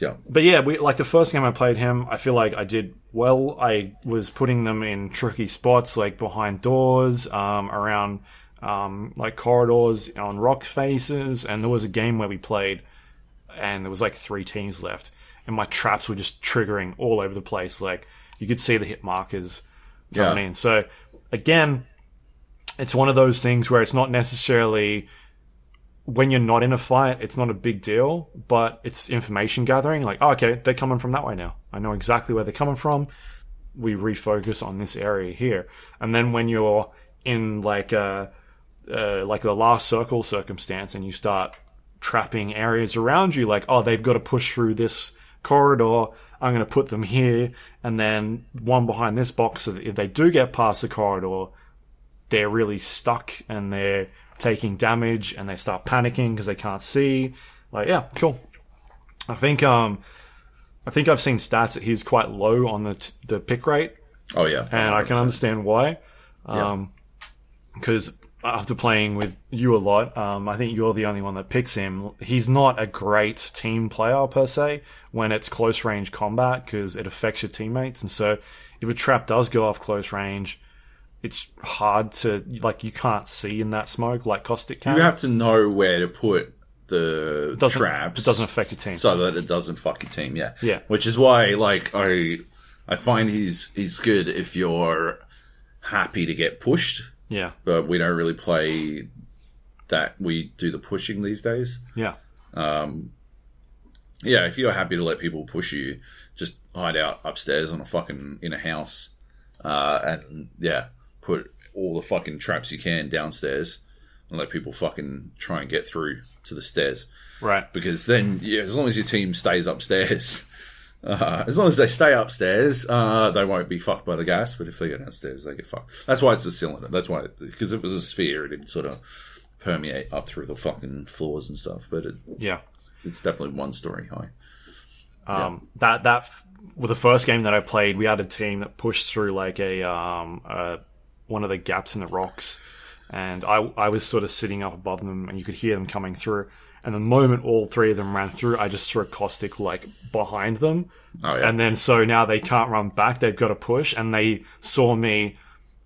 Yeah. 0.00 0.14
But 0.28 0.42
yeah, 0.42 0.60
we 0.60 0.78
like 0.78 0.96
the 0.98 1.04
first 1.04 1.32
game 1.32 1.42
I 1.44 1.50
played 1.52 1.76
him. 1.76 2.06
I 2.10 2.16
feel 2.16 2.34
like 2.34 2.54
I 2.54 2.64
did 2.64 2.94
well. 3.12 3.58
I 3.60 3.94
was 4.04 4.28
putting 4.30 4.64
them 4.64 4.82
in 4.82 5.08
tricky 5.10 5.46
spots, 5.46 5.96
like 5.96 6.18
behind 6.18 6.60
doors, 6.60 7.26
um, 7.28 7.70
around 7.70 8.20
um, 8.62 9.14
like 9.16 9.36
corridors, 9.36 10.10
on 10.16 10.38
rock 10.38 10.64
faces. 10.64 11.44
And 11.44 11.62
there 11.62 11.70
was 11.70 11.84
a 11.84 11.88
game 11.88 12.18
where 12.18 12.28
we 12.28 12.36
played, 12.38 12.82
and 13.56 13.84
there 13.84 13.90
was 13.90 14.00
like 14.02 14.14
three 14.14 14.44
teams 14.44 14.82
left, 14.82 15.10
and 15.46 15.56
my 15.56 15.64
traps 15.64 16.08
were 16.08 16.14
just 16.14 16.42
triggering 16.42 16.94
all 16.98 17.20
over 17.20 17.32
the 17.32 17.40
place. 17.42 17.80
Like 17.80 18.06
you 18.38 18.46
could 18.46 18.60
see 18.60 18.76
the 18.76 18.84
hit 18.84 19.02
markers 19.02 19.62
coming 20.14 20.36
Yeah. 20.38 20.44
in. 20.48 20.54
So 20.54 20.84
again, 21.32 21.86
it's 22.78 22.94
one 22.94 23.08
of 23.08 23.14
those 23.14 23.42
things 23.42 23.70
where 23.70 23.80
it's 23.80 23.94
not 23.94 24.10
necessarily 24.10 25.08
when 26.06 26.30
you're 26.30 26.40
not 26.40 26.62
in 26.62 26.72
a 26.72 26.78
fight, 26.78 27.20
it's 27.20 27.36
not 27.36 27.50
a 27.50 27.54
big 27.54 27.82
deal, 27.82 28.30
but 28.48 28.80
it's 28.84 29.10
information 29.10 29.64
gathering. 29.64 30.02
Like, 30.02 30.18
oh, 30.20 30.30
okay, 30.30 30.60
they're 30.62 30.72
coming 30.72 30.98
from 30.98 31.10
that 31.12 31.26
way 31.26 31.34
now. 31.34 31.56
I 31.72 31.80
know 31.80 31.92
exactly 31.92 32.34
where 32.34 32.44
they're 32.44 32.52
coming 32.52 32.76
from. 32.76 33.08
We 33.74 33.94
refocus 33.94 34.64
on 34.64 34.78
this 34.78 34.96
area 34.96 35.34
here, 35.34 35.68
and 36.00 36.14
then 36.14 36.32
when 36.32 36.48
you're 36.48 36.90
in 37.24 37.60
like 37.60 37.92
a 37.92 38.32
uh, 38.90 39.26
like 39.26 39.42
the 39.42 39.54
last 39.54 39.88
circle 39.88 40.22
circumstance, 40.22 40.94
and 40.94 41.04
you 41.04 41.12
start 41.12 41.58
trapping 42.00 42.54
areas 42.54 42.96
around 42.96 43.34
you, 43.34 43.46
like, 43.46 43.64
oh, 43.68 43.82
they've 43.82 44.02
got 44.02 44.14
to 44.14 44.20
push 44.20 44.54
through 44.54 44.74
this 44.74 45.12
corridor. 45.42 46.06
I'm 46.40 46.54
going 46.54 46.64
to 46.64 46.70
put 46.70 46.88
them 46.88 47.02
here, 47.02 47.50
and 47.82 47.98
then 47.98 48.46
one 48.62 48.86
behind 48.86 49.18
this 49.18 49.30
box, 49.30 49.62
so 49.62 49.74
if 49.74 49.96
they 49.96 50.06
do 50.06 50.30
get 50.30 50.52
past 50.52 50.82
the 50.82 50.88
corridor, 50.88 51.46
they're 52.28 52.48
really 52.48 52.78
stuck 52.78 53.32
and 53.48 53.72
they're 53.72 54.08
taking 54.38 54.76
damage 54.76 55.34
and 55.34 55.48
they 55.48 55.56
start 55.56 55.84
panicking 55.84 56.32
because 56.32 56.46
they 56.46 56.54
can't 56.54 56.82
see. 56.82 57.34
Like, 57.72 57.88
yeah, 57.88 58.08
cool. 58.14 58.38
I 59.28 59.34
think 59.34 59.62
um, 59.62 59.98
I 60.86 60.90
think 60.90 61.08
I've 61.08 61.20
seen 61.20 61.38
stats 61.38 61.74
that 61.74 61.82
he's 61.82 62.02
quite 62.02 62.30
low 62.30 62.68
on 62.68 62.84
the 62.84 62.94
t- 62.94 63.12
the 63.26 63.40
pick 63.40 63.66
rate, 63.66 63.94
Oh 64.34 64.46
yeah, 64.46 64.68
and 64.70 64.94
I 64.94 65.02
can 65.04 65.16
understand 65.16 65.64
why. 65.64 65.98
Um, 66.46 66.92
because 67.74 68.16
after 68.44 68.74
playing 68.76 69.16
with 69.16 69.36
you 69.50 69.74
a 69.74 69.78
lot, 69.78 70.16
um, 70.16 70.48
I 70.48 70.56
think 70.56 70.76
you're 70.76 70.94
the 70.94 71.06
only 71.06 71.20
one 71.22 71.34
that 71.34 71.48
picks 71.48 71.74
him. 71.74 72.12
He's 72.20 72.48
not 72.48 72.80
a 72.80 72.86
great 72.86 73.50
team 73.54 73.88
player 73.88 74.26
per 74.28 74.46
se 74.46 74.82
when 75.10 75.32
it's 75.32 75.48
close 75.48 75.84
range 75.84 76.12
combat 76.12 76.64
because 76.64 76.96
it 76.96 77.06
affects 77.06 77.42
your 77.42 77.50
teammates, 77.50 78.02
and 78.02 78.10
so 78.10 78.38
if 78.80 78.88
a 78.88 78.94
trap 78.94 79.26
does 79.26 79.48
go 79.48 79.66
off 79.66 79.80
close 79.80 80.12
range, 80.12 80.60
it's 81.26 81.50
hard 81.62 82.12
to 82.12 82.44
like 82.62 82.82
you 82.84 82.92
can't 82.92 83.26
see 83.28 83.60
in 83.60 83.70
that 83.70 83.88
smoke 83.88 84.24
like 84.26 84.42
caustic 84.44 84.80
can. 84.80 84.96
You 84.96 85.02
have 85.02 85.16
to 85.20 85.28
know 85.28 85.68
where 85.68 85.98
to 86.00 86.08
put 86.08 86.54
the 86.88 87.56
Doesn't- 87.58 87.80
traps. 87.80 88.22
it 88.22 88.26
doesn't 88.30 88.44
affect 88.44 88.70
your 88.72 88.80
team. 88.80 88.94
so 88.94 89.16
that 89.18 89.36
it 89.36 89.46
doesn't 89.46 89.76
fuck 89.76 90.02
your 90.02 90.10
team. 90.10 90.36
Yeah, 90.36 90.52
Yeah. 90.62 90.80
Which 90.88 91.06
is 91.06 91.18
why, 91.18 91.54
like, 91.54 91.90
I 91.94 92.38
I 92.88 92.96
find 92.96 93.28
he's 93.28 93.70
he's 93.74 93.98
good 93.98 94.28
if 94.28 94.54
you're 94.56 95.18
happy 95.80 96.26
to 96.26 96.34
get 96.34 96.60
pushed, 96.60 97.02
yeah, 97.28 97.50
but 97.64 97.86
we 97.88 97.98
don't 97.98 98.16
really 98.16 98.34
play 98.34 99.08
that. 99.88 100.14
We 100.20 100.52
do 100.58 100.70
the 100.70 100.78
pushing 100.78 101.22
these 101.22 101.42
days. 101.42 101.80
yeah, 101.96 102.14
Um. 102.54 103.10
Yeah, 104.22 104.46
if 104.46 104.56
you're 104.56 104.72
happy 104.72 104.96
to 104.96 105.04
let 105.04 105.18
people 105.18 105.44
push 105.44 105.72
you, 105.72 106.00
just 106.34 106.56
hide 106.74 106.96
out 106.96 107.20
upstairs 107.24 107.70
on 107.70 107.80
a 107.80 107.84
fucking 107.84 108.38
in 108.42 108.52
a 108.52 108.58
house, 108.58 109.10
uh, 109.64 109.98
and 110.04 110.48
yeah, 110.58 110.86
put 111.26 111.50
all 111.74 111.94
the 111.94 112.02
fucking 112.02 112.38
traps 112.38 112.70
you 112.72 112.78
can 112.78 113.08
downstairs, 113.08 113.80
and 114.30 114.38
let 114.38 114.48
people 114.50 114.72
fucking 114.72 115.32
try 115.38 115.60
and 115.60 115.68
get 115.68 115.86
through 115.86 116.20
to 116.44 116.54
the 116.54 116.62
stairs. 116.62 117.06
right. 117.40 117.70
Because 117.72 118.06
then, 118.06 118.38
yeah, 118.42 118.62
as 118.62 118.74
long 118.76 118.88
as 118.88 118.96
your 118.96 119.04
team 119.04 119.34
stays 119.34 119.66
upstairs, 119.66 120.44
uh, 121.04 121.44
as 121.46 121.58
long 121.58 121.68
as 121.68 121.76
they 121.76 121.86
stay 121.86 122.12
upstairs, 122.14 122.86
uh, 122.88 123.30
they 123.30 123.44
won't 123.44 123.68
be 123.68 123.78
fucked 123.78 124.06
by 124.06 124.16
the 124.16 124.24
gas. 124.24 124.56
But 124.56 124.68
if 124.68 124.78
they 124.78 124.88
go 124.88 124.98
downstairs, 124.98 125.44
they 125.44 125.54
get 125.54 125.66
fucked. 125.66 125.90
That's 126.06 126.22
why 126.22 126.32
it's 126.32 126.46
a 126.46 126.50
cylinder. 126.52 126.88
That's 126.88 127.08
why, 127.08 127.26
because 127.38 127.72
if 127.72 127.78
it 127.80 127.82
was 127.82 127.92
a 127.92 128.00
sphere, 128.00 128.46
it'd 128.46 128.68
sort 128.70 128.86
of 128.86 128.98
permeate 129.60 130.12
up 130.12 130.26
through 130.28 130.46
the 130.46 130.56
fucking 130.56 131.06
floors 131.06 131.48
and 131.48 131.58
stuff. 131.58 131.82
But 131.90 132.06
it, 132.06 132.14
Yeah. 132.38 132.60
it's 133.04 133.20
definitely 133.20 133.56
one 133.58 133.72
story 133.72 134.08
high. 134.08 134.30
Um, 135.28 135.68
that 135.76 136.04
that 136.04 136.22
f- 136.22 136.44
with 136.76 136.88
the 136.88 136.94
first 136.94 137.26
game 137.26 137.42
that 137.42 137.52
I 137.54 137.60
played, 137.60 137.96
we 137.96 138.04
had 138.06 138.20
a 138.20 138.24
team 138.24 138.60
that 138.60 138.76
pushed 138.76 139.12
through 139.12 139.32
like 139.32 139.58
a 139.60 139.82
um 139.82 140.40
uh, 140.44 140.76
one 141.26 141.44
of 141.44 141.50
the 141.50 141.56
gaps 141.56 141.94
in 141.94 142.00
the 142.00 142.06
rocks, 142.06 142.58
and 143.10 143.44
I 143.44 143.56
I 143.76 143.88
was 143.88 144.04
sort 144.04 144.24
of 144.24 144.30
sitting 144.30 144.62
up 144.62 144.74
above 144.74 145.00
them, 145.00 145.28
and 145.28 145.38
you 145.38 145.44
could 145.44 145.56
hear 145.56 145.74
them 145.74 145.86
coming 145.86 146.14
through. 146.14 146.48
And 146.84 146.94
the 146.94 147.00
moment 147.00 147.44
all 147.44 147.66
three 147.66 147.90
of 147.90 147.96
them 147.96 148.14
ran 148.14 148.30
through, 148.30 148.58
I 148.58 148.68
just 148.68 148.88
threw 148.88 149.02
a 149.02 149.06
caustic 149.06 149.58
like 149.58 149.88
behind 150.12 150.58
them, 150.58 150.88
Oh 151.24 151.34
yeah. 151.34 151.48
and 151.48 151.58
then 151.58 151.74
so 151.74 152.04
now 152.04 152.24
they 152.24 152.38
can't 152.38 152.70
run 152.70 152.90
back; 152.90 153.18
they've 153.18 153.34
got 153.34 153.48
to 153.48 153.56
push. 153.56 153.94
And 153.96 154.14
they 154.14 154.44
saw 154.60 154.94
me, 154.94 155.36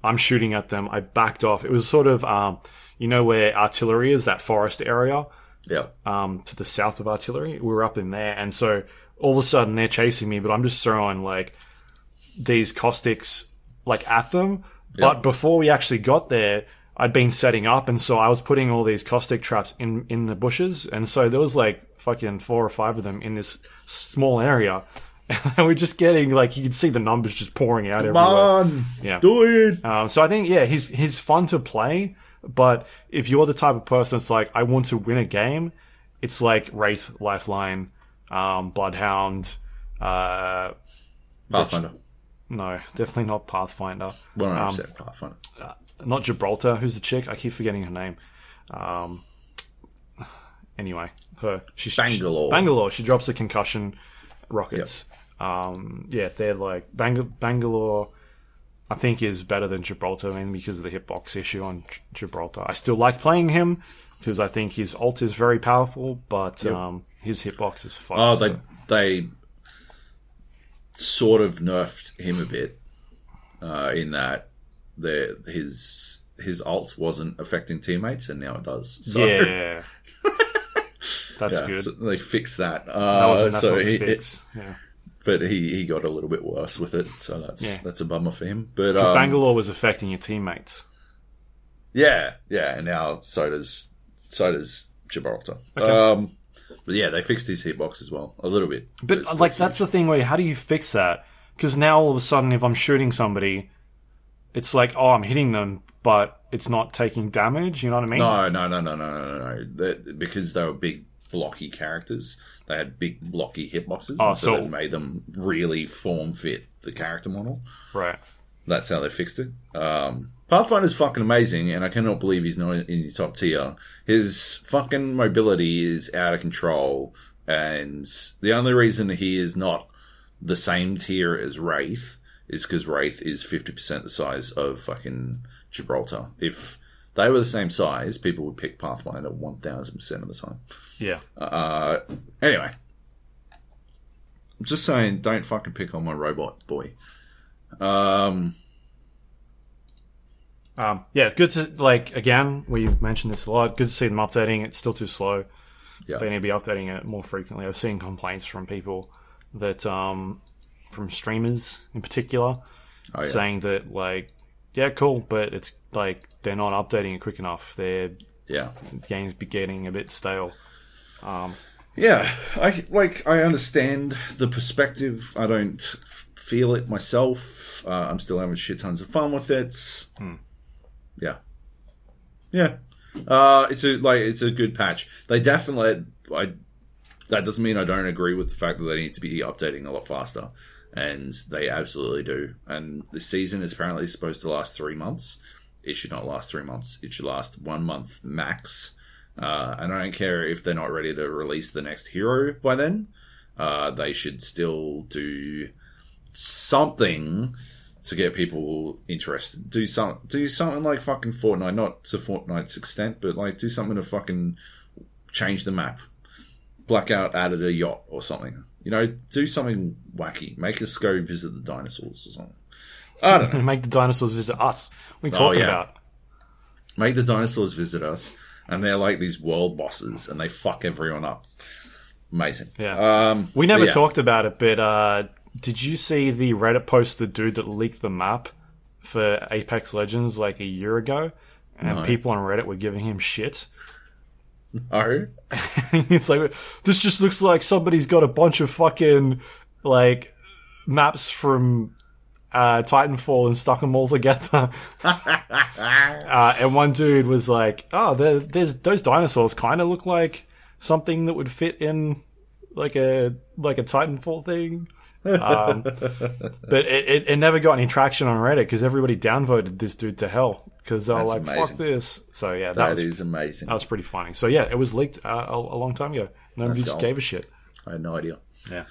I'm 0.04 0.18
shooting 0.18 0.52
at 0.52 0.68
them. 0.68 0.88
I 0.90 1.00
backed 1.00 1.42
off. 1.42 1.64
It 1.64 1.70
was 1.70 1.88
sort 1.88 2.06
of 2.06 2.24
um, 2.24 2.58
you 2.98 3.08
know 3.08 3.24
where 3.24 3.56
artillery 3.56 4.12
is, 4.12 4.26
that 4.26 4.42
forest 4.42 4.82
area 4.82 5.24
yeah. 5.66 5.86
um, 6.04 6.42
to 6.42 6.56
the 6.56 6.64
south 6.64 7.00
of 7.00 7.08
artillery. 7.08 7.52
We 7.54 7.68
were 7.68 7.84
up 7.84 7.96
in 7.98 8.10
there, 8.10 8.34
and 8.34 8.54
so 8.54 8.82
all 9.18 9.32
of 9.32 9.38
a 9.38 9.42
sudden 9.42 9.74
they're 9.74 9.88
chasing 9.88 10.28
me, 10.28 10.38
but 10.38 10.50
I'm 10.50 10.62
just 10.62 10.82
throwing 10.82 11.22
like 11.22 11.54
these 12.38 12.72
caustics 12.72 13.46
like 13.86 14.08
at 14.08 14.30
them. 14.30 14.64
But 14.98 15.22
before 15.22 15.56
we 15.58 15.70
actually 15.70 15.98
got 15.98 16.28
there, 16.28 16.64
I'd 16.96 17.12
been 17.12 17.30
setting 17.30 17.66
up, 17.66 17.88
and 17.88 18.00
so 18.00 18.18
I 18.18 18.28
was 18.28 18.40
putting 18.42 18.70
all 18.70 18.84
these 18.84 19.02
caustic 19.02 19.40
traps 19.42 19.74
in 19.78 20.04
in 20.08 20.26
the 20.26 20.34
bushes, 20.34 20.84
and 20.86 21.08
so 21.08 21.28
there 21.28 21.40
was 21.40 21.56
like 21.56 21.98
fucking 21.98 22.40
four 22.40 22.64
or 22.64 22.68
five 22.68 22.98
of 22.98 23.04
them 23.04 23.22
in 23.22 23.34
this 23.34 23.58
small 23.86 24.40
area. 24.40 24.82
And 25.56 25.64
we're 25.64 25.74
just 25.74 25.96
getting 25.96 26.30
like 26.30 26.56
you 26.56 26.62
could 26.64 26.74
see 26.74 26.88
the 26.90 26.98
numbers 26.98 27.36
just 27.36 27.54
pouring 27.54 27.88
out 27.88 28.00
everywhere. 28.00 28.24
on, 28.24 28.84
Yeah. 29.00 29.20
do 29.20 29.44
it. 29.44 29.84
Um, 29.84 30.08
so 30.08 30.22
I 30.22 30.26
think 30.28 30.48
yeah, 30.48 30.64
he's 30.64 30.88
he's 30.88 31.20
fun 31.20 31.46
to 31.46 31.60
play, 31.60 32.16
but 32.42 32.84
if 33.10 33.28
you're 33.30 33.46
the 33.46 33.54
type 33.54 33.76
of 33.76 33.84
person 33.84 34.18
that's 34.18 34.28
like 34.28 34.50
I 34.56 34.64
want 34.64 34.86
to 34.86 34.96
win 34.98 35.18
a 35.18 35.24
game, 35.24 35.70
it's 36.20 36.42
like 36.42 36.68
Wraith, 36.72 37.12
Lifeline, 37.20 37.92
um, 38.28 38.70
Bloodhound. 38.70 39.54
Uh, 40.00 40.72
Pathfinder. 41.50 41.92
No, 42.50 42.78
definitely 42.96 43.24
not 43.24 43.46
Pathfinder. 43.46 44.12
Well, 44.36 44.54
no, 44.54 44.62
Um, 44.64 44.70
said 44.72 44.94
Pathfinder. 44.96 45.36
Not 46.04 46.22
Gibraltar. 46.24 46.76
Who's 46.76 46.94
the 46.94 47.00
chick? 47.00 47.28
I 47.28 47.34
keep 47.36 47.52
forgetting 47.52 47.82
her 47.84 47.90
name. 47.90 48.16
Um, 48.70 49.24
anyway, 50.78 51.10
her. 51.40 51.62
She's 51.74 51.96
Bangalore. 51.96 52.48
She, 52.48 52.52
Bangalore. 52.52 52.90
She 52.90 53.02
drops 53.02 53.26
the 53.26 53.34
concussion 53.34 53.96
rockets. 54.48 55.04
Um, 55.38 56.08
yeah, 56.10 56.28
they're 56.28 56.54
like 56.54 56.88
Bang- 56.94 57.34
Bangalore. 57.40 58.08
I 58.92 58.96
think 58.96 59.22
is 59.22 59.44
better 59.44 59.68
than 59.68 59.82
Gibraltar, 59.84 60.32
mainly 60.32 60.58
because 60.58 60.78
of 60.78 60.82
the 60.82 60.90
hitbox 60.90 61.36
issue 61.36 61.62
on 61.62 61.84
G- 61.88 62.00
Gibraltar. 62.12 62.64
I 62.66 62.72
still 62.72 62.96
like 62.96 63.20
playing 63.20 63.50
him 63.50 63.82
because 64.18 64.40
I 64.40 64.48
think 64.48 64.72
his 64.72 64.96
ult 64.96 65.22
is 65.22 65.32
very 65.34 65.60
powerful, 65.60 66.16
but 66.28 66.66
um, 66.66 67.04
his 67.22 67.44
hitbox 67.44 67.86
is 67.86 67.96
fucked. 67.96 68.18
Oh, 68.20 68.34
they 68.36 68.48
so- 68.48 68.60
they 68.88 69.28
sort 71.00 71.40
of 71.40 71.60
nerfed 71.60 72.18
him 72.20 72.40
a 72.40 72.44
bit 72.44 72.78
uh, 73.62 73.92
in 73.94 74.10
that 74.12 74.48
the 74.98 75.38
his 75.46 76.18
his 76.38 76.62
ult 76.64 76.96
wasn't 76.98 77.38
affecting 77.40 77.80
teammates, 77.80 78.28
and 78.28 78.40
now 78.40 78.56
it 78.56 78.62
does. 78.62 79.00
So, 79.12 79.24
yeah, 79.24 79.82
that's 81.38 81.60
yeah, 81.60 81.66
good. 81.66 81.82
so 81.82 81.90
they 81.92 82.16
fixed 82.18 82.58
that. 82.58 82.86
that 82.86 82.94
Uh, 82.96 83.28
was 83.28 83.42
a 83.42 83.50
nice 83.50 83.60
so 83.60 83.78
he, 83.78 83.98
fix. 83.98 84.42
yeah. 84.56 84.74
but 85.24 85.42
he, 85.42 85.70
he 85.74 85.86
got 85.86 86.04
a 86.04 86.08
little 86.08 86.28
bit 86.30 86.44
worse 86.44 86.78
with 86.78 86.94
it, 86.94 87.06
so 87.18 87.40
that's 87.40 87.62
Yeah. 87.62 87.78
that's 87.84 88.00
a 88.00 88.04
bummer 88.04 88.30
for 88.30 88.44
him. 88.46 88.70
But 88.74 88.96
um, 88.96 89.14
Bangalore 89.14 89.54
was 89.54 89.68
affecting 89.68 90.10
your 90.10 90.18
teammates. 90.18 90.86
yeah, 91.92 92.34
yeah, 92.48 92.76
and 92.76 92.86
now 92.86 93.20
so 93.20 93.50
does 93.50 93.88
so 94.28 94.52
does 94.52 94.86
Gibraltar. 95.08 95.56
Okay. 95.76 95.90
Um, 95.90 96.36
but 96.86 96.94
yeah, 96.94 97.08
they 97.10 97.22
fixed 97.22 97.46
his 97.46 97.64
hitbox 97.64 98.00
as 98.02 98.10
well 98.10 98.34
a 98.40 98.48
little 98.48 98.68
bit. 98.68 98.88
But 99.02 99.18
it's 99.18 99.40
like 99.40 99.56
that's 99.56 99.78
the 99.78 99.86
thing 99.86 100.06
where 100.06 100.22
how 100.24 100.36
do 100.36 100.42
you 100.42 100.54
fix 100.56 100.92
that? 100.92 101.26
Because 101.56 101.76
now 101.76 102.00
all 102.00 102.10
of 102.10 102.16
a 102.16 102.20
sudden, 102.20 102.52
if 102.52 102.62
I'm 102.64 102.74
shooting 102.74 103.12
somebody, 103.12 103.70
it's 104.54 104.74
like 104.74 104.94
oh 104.96 105.10
I'm 105.10 105.22
hitting 105.22 105.52
them, 105.52 105.82
but 106.02 106.40
it's 106.52 106.68
not 106.68 106.92
taking 106.92 107.30
damage. 107.30 107.82
You 107.82 107.90
know 107.90 107.96
what 108.00 108.04
I 108.04 108.10
mean? 108.10 108.18
No, 108.18 108.48
no, 108.48 108.68
no, 108.68 108.80
no, 108.80 108.96
no, 108.96 109.10
no, 109.12 109.38
no, 109.38 109.54
no. 109.56 109.64
They- 109.94 110.12
because 110.12 110.52
they 110.52 110.64
were 110.64 110.72
big, 110.72 111.04
blocky 111.30 111.68
characters, 111.70 112.36
they 112.66 112.76
had 112.76 112.98
big, 112.98 113.20
blocky 113.20 113.70
hitboxes. 113.70 114.16
Oh, 114.18 114.34
so, 114.34 114.56
so- 114.56 114.60
that 114.62 114.68
made 114.70 114.90
them 114.90 115.24
really 115.36 115.86
form 115.86 116.32
fit 116.32 116.64
the 116.82 116.92
character 116.92 117.28
model. 117.28 117.60
Right. 117.94 118.18
That's 118.66 118.88
how 118.88 119.00
they 119.00 119.08
fixed 119.08 119.38
it. 119.38 119.48
Um, 119.74 120.32
Pathfinder's 120.50 120.94
fucking 120.94 121.22
amazing, 121.22 121.72
and 121.72 121.84
I 121.84 121.88
cannot 121.88 122.20
believe 122.20 122.44
he's 122.44 122.58
not 122.58 122.88
in 122.88 123.00
your 123.00 123.10
top 123.10 123.36
tier. 123.36 123.76
His 124.06 124.58
fucking 124.64 125.14
mobility 125.14 125.84
is 125.84 126.12
out 126.12 126.34
of 126.34 126.40
control, 126.40 127.14
and 127.46 128.06
the 128.40 128.52
only 128.52 128.72
reason 128.72 129.08
he 129.10 129.38
is 129.38 129.56
not 129.56 129.88
the 130.42 130.56
same 130.56 130.96
tier 130.96 131.36
as 131.36 131.58
Wraith 131.58 132.18
is 132.48 132.64
because 132.64 132.86
Wraith 132.86 133.22
is 133.22 133.44
50% 133.44 134.02
the 134.02 134.10
size 134.10 134.50
of 134.52 134.80
fucking 134.80 135.46
Gibraltar. 135.70 136.26
If 136.40 136.78
they 137.14 137.30
were 137.30 137.38
the 137.38 137.44
same 137.44 137.70
size, 137.70 138.18
people 138.18 138.44
would 138.46 138.56
pick 138.56 138.78
Pathfinder 138.78 139.30
1000% 139.30 140.10
of 140.22 140.28
the 140.28 140.34
time. 140.34 140.60
Yeah. 140.98 141.20
Uh, 141.36 142.00
anyway, 142.42 142.70
I'm 143.52 144.64
just 144.64 144.84
saying, 144.84 145.20
don't 145.20 145.46
fucking 145.46 145.74
pick 145.74 145.94
on 145.94 146.04
my 146.04 146.12
robot 146.12 146.66
boy. 146.66 146.92
Um, 147.78 148.56
Um, 150.78 151.04
yeah. 151.12 151.30
Good 151.34 151.50
to 151.52 151.70
like 151.82 152.16
again. 152.16 152.64
We 152.68 152.88
mentioned 153.00 153.32
this 153.32 153.46
a 153.46 153.52
lot. 153.52 153.76
Good 153.76 153.88
to 153.88 153.92
see 153.92 154.08
them 154.08 154.16
updating. 154.16 154.64
It's 154.64 154.76
still 154.78 154.94
too 154.94 155.06
slow. 155.06 155.44
Yeah. 156.06 156.16
They 156.16 156.30
need 156.30 156.36
to 156.36 156.40
be 156.40 156.48
updating 156.48 156.88
it 156.96 157.04
more 157.06 157.20
frequently. 157.22 157.66
I've 157.66 157.76
seen 157.76 157.98
complaints 157.98 158.46
from 158.46 158.66
people 158.66 159.10
that 159.54 159.84
um, 159.84 160.40
from 160.90 161.10
streamers 161.10 161.86
in 161.94 162.00
particular 162.00 162.54
oh, 163.14 163.22
yeah. 163.22 163.28
saying 163.28 163.60
that 163.60 163.92
like 163.92 164.30
yeah 164.74 164.88
cool 164.90 165.20
but 165.28 165.52
it's 165.52 165.72
like 165.92 166.28
they're 166.42 166.56
not 166.56 166.72
updating 166.72 167.16
it 167.16 167.20
quick 167.20 167.38
enough 167.40 167.74
they're 167.76 168.12
Yeah. 168.46 168.70
games 169.08 169.34
be 169.34 169.46
getting 169.46 169.86
a 169.86 169.92
bit 169.92 170.10
stale. 170.10 170.52
Um, 171.22 171.54
Yeah, 171.96 172.30
I 172.54 172.84
like. 172.88 173.26
I 173.26 173.42
understand 173.42 174.16
the 174.38 174.46
perspective. 174.48 175.34
I 175.36 175.46
don't 175.46 175.82
feel 176.50 176.74
it 176.74 176.88
myself. 176.88 177.86
Uh, 177.86 178.08
I'm 178.10 178.18
still 178.18 178.40
having 178.40 178.56
shit 178.56 178.80
tons 178.80 179.00
of 179.00 179.06
fun 179.06 179.30
with 179.30 179.50
it. 179.50 179.76
Yeah, 181.20 181.36
yeah. 182.50 182.76
Uh, 183.26 183.68
it's 183.70 183.84
a 183.84 183.96
like 183.98 184.20
it's 184.20 184.42
a 184.42 184.50
good 184.50 184.74
patch. 184.74 185.08
They 185.28 185.40
definitely. 185.40 186.04
I. 186.34 186.54
That 187.28 187.44
doesn't 187.44 187.62
mean 187.62 187.76
I 187.76 187.84
don't 187.84 188.06
agree 188.06 188.34
with 188.34 188.48
the 188.48 188.56
fact 188.56 188.78
that 188.78 188.84
they 188.86 188.96
need 188.96 189.14
to 189.14 189.20
be 189.20 189.38
updating 189.38 189.86
a 189.86 189.92
lot 189.92 190.08
faster, 190.08 190.48
and 190.92 191.32
they 191.48 191.68
absolutely 191.68 192.24
do. 192.24 192.54
And 192.66 193.04
the 193.12 193.20
season 193.20 193.62
is 193.62 193.72
apparently 193.72 194.08
supposed 194.08 194.40
to 194.40 194.50
last 194.50 194.74
three 194.74 194.96
months. 194.96 195.38
It 195.84 195.94
should 195.94 196.10
not 196.10 196.26
last 196.26 196.50
three 196.50 196.64
months. 196.64 196.98
It 197.02 197.12
should 197.12 197.24
last 197.24 197.62
one 197.62 197.84
month 197.84 198.18
max. 198.24 198.90
Uh, 199.38 199.76
and 199.78 199.94
I 199.94 200.02
don't 200.02 200.12
care 200.12 200.44
if 200.44 200.64
they're 200.64 200.74
not 200.74 200.90
ready 200.90 201.14
to 201.14 201.30
release 201.30 201.70
the 201.70 201.82
next 201.82 202.08
hero 202.08 202.54
by 202.60 202.74
then. 202.74 203.06
Uh, 203.56 203.92
they 203.92 204.12
should 204.12 204.42
still 204.42 205.02
do 205.02 205.68
something 206.32 207.54
to 208.02 208.14
get 208.14 208.34
people 208.34 208.98
interested. 209.08 209.70
Do 209.70 209.86
some, 209.86 210.18
do 210.26 210.48
something 210.48 210.82
like 210.82 211.00
fucking 211.00 211.32
Fortnite, 211.32 211.74
not 211.74 212.04
to 212.04 212.18
Fortnite's 212.18 212.76
extent, 212.76 213.18
but 213.20 213.36
like 213.36 213.58
do 213.58 213.68
something 213.68 213.96
to 213.96 214.02
fucking 214.02 214.56
change 215.32 215.64
the 215.64 215.72
map. 215.72 216.00
Blackout 216.86 217.34
added 217.34 217.62
a 217.62 217.72
yacht 217.72 218.02
or 218.08 218.22
something. 218.22 218.64
You 218.82 218.90
know, 218.90 219.06
do 219.30 219.46
something 219.46 219.96
wacky. 220.16 220.56
Make 220.56 220.80
us 220.80 220.96
go 220.96 221.20
visit 221.22 221.54
the 221.54 221.60
dinosaurs 221.60 222.26
or 222.26 222.30
something. 222.30 222.54
I 223.22 223.38
don't 223.38 223.52
know. 223.52 223.62
Make 223.62 223.82
the 223.82 223.88
dinosaurs 223.88 224.32
visit 224.32 224.60
us. 224.60 224.90
What 225.20 225.28
are 225.28 225.32
you 225.32 225.38
talking 225.38 225.60
yeah. 225.60 225.66
about? 225.66 225.96
Make 226.96 227.14
the 227.14 227.22
dinosaurs 227.22 227.74
visit 227.74 228.02
us, 228.02 228.32
and 228.66 228.82
they're 228.82 228.96
like 228.96 229.18
these 229.18 229.40
world 229.40 229.76
bosses, 229.76 230.28
and 230.28 230.40
they 230.40 230.48
fuck 230.48 230.84
everyone 230.84 231.24
up. 231.24 231.46
Amazing. 232.32 232.68
Yeah. 232.78 233.30
Um, 233.30 233.50
We 233.54 233.66
never 233.66 233.84
yeah. 233.84 233.90
talked 233.90 234.18
about 234.18 234.46
it, 234.46 234.58
but 234.58 234.80
uh, 234.80 235.24
did 235.58 235.82
you 235.82 235.96
see 235.96 236.30
the 236.30 236.52
Reddit 236.54 236.86
post, 236.86 237.18
the 237.18 237.26
dude 237.26 237.54
that 237.56 237.68
leaked 237.68 238.02
the 238.02 238.10
map 238.10 238.48
for 239.00 239.46
Apex 239.50 239.94
Legends 239.94 240.38
like 240.38 240.60
a 240.60 240.64
year 240.64 240.96
ago? 240.96 241.32
And 241.78 241.96
No. 241.98 242.04
people 242.04 242.30
on 242.30 242.38
Reddit 242.38 242.66
were 242.66 242.76
giving 242.76 243.04
him 243.04 243.18
shit. 243.18 243.66
Oh, 244.92 245.26
it's 245.92 246.28
like, 246.28 246.52
this 246.84 247.02
just 247.02 247.20
looks 247.20 247.42
like 247.42 247.64
somebody's 247.64 248.06
got 248.06 248.22
a 248.22 248.28
bunch 248.28 248.60
of 248.60 248.70
fucking, 248.70 249.40
like, 249.82 250.32
maps 250.86 251.28
from 251.28 251.96
uh, 252.52 252.82
Titanfall 252.82 253.48
and 253.48 253.56
stuck 253.56 253.80
them 253.80 253.96
all 253.96 254.06
together. 254.06 254.70
uh, 255.04 256.54
and 256.58 256.74
one 256.74 256.92
dude 256.92 257.26
was 257.26 257.48
like, 257.48 257.86
oh, 257.92 258.14
there's 258.14 258.76
those 258.76 259.02
dinosaurs 259.02 259.54
kind 259.54 259.80
of 259.80 259.88
look 259.88 260.06
like 260.06 260.46
something 260.78 261.26
that 261.26 261.34
would 261.34 261.50
fit 261.50 261.80
in 261.80 262.22
like 262.74 262.96
a 262.96 263.34
like 263.56 263.78
a 263.78 263.82
Titanfall 263.82 264.44
thing. 264.44 264.88
Um, 265.24 265.82
but 265.82 266.86
it, 266.86 267.08
it, 267.08 267.28
it 267.28 267.36
never 267.36 267.58
got 267.60 267.74
any 267.74 267.86
traction 267.86 268.26
on 268.26 268.38
Reddit 268.38 268.56
because 268.56 268.82
everybody 268.82 269.16
downvoted 269.16 269.78
this 269.78 269.94
dude 269.94 270.18
to 270.18 270.28
hell 270.28 270.64
because 270.78 271.06
they 271.06 271.14
were 271.14 271.24
like, 271.24 271.42
amazing. 271.42 271.66
"Fuck 271.66 271.76
this." 271.76 272.22
So 272.32 272.52
yeah, 272.52 272.68
that, 272.68 272.74
that 272.76 272.90
was 272.90 273.00
is 273.00 273.20
amazing. 273.20 273.68
that 273.68 273.74
was 273.74 273.84
pretty 273.84 274.04
funny. 274.04 274.32
So 274.32 274.46
yeah, 274.46 274.62
it 274.70 274.78
was 274.78 274.94
leaked 274.94 275.18
uh, 275.24 275.46
a, 275.48 275.54
a 275.56 275.76
long 275.76 275.94
time 275.94 276.12
ago. 276.12 276.28
Nobody 276.56 276.82
just 276.82 276.98
gave 277.00 277.18
a 277.18 277.20
shit. 277.20 277.50
I 277.86 277.92
had 277.92 278.02
no 278.02 278.16
idea. 278.16 278.38
Yeah. 278.70 278.84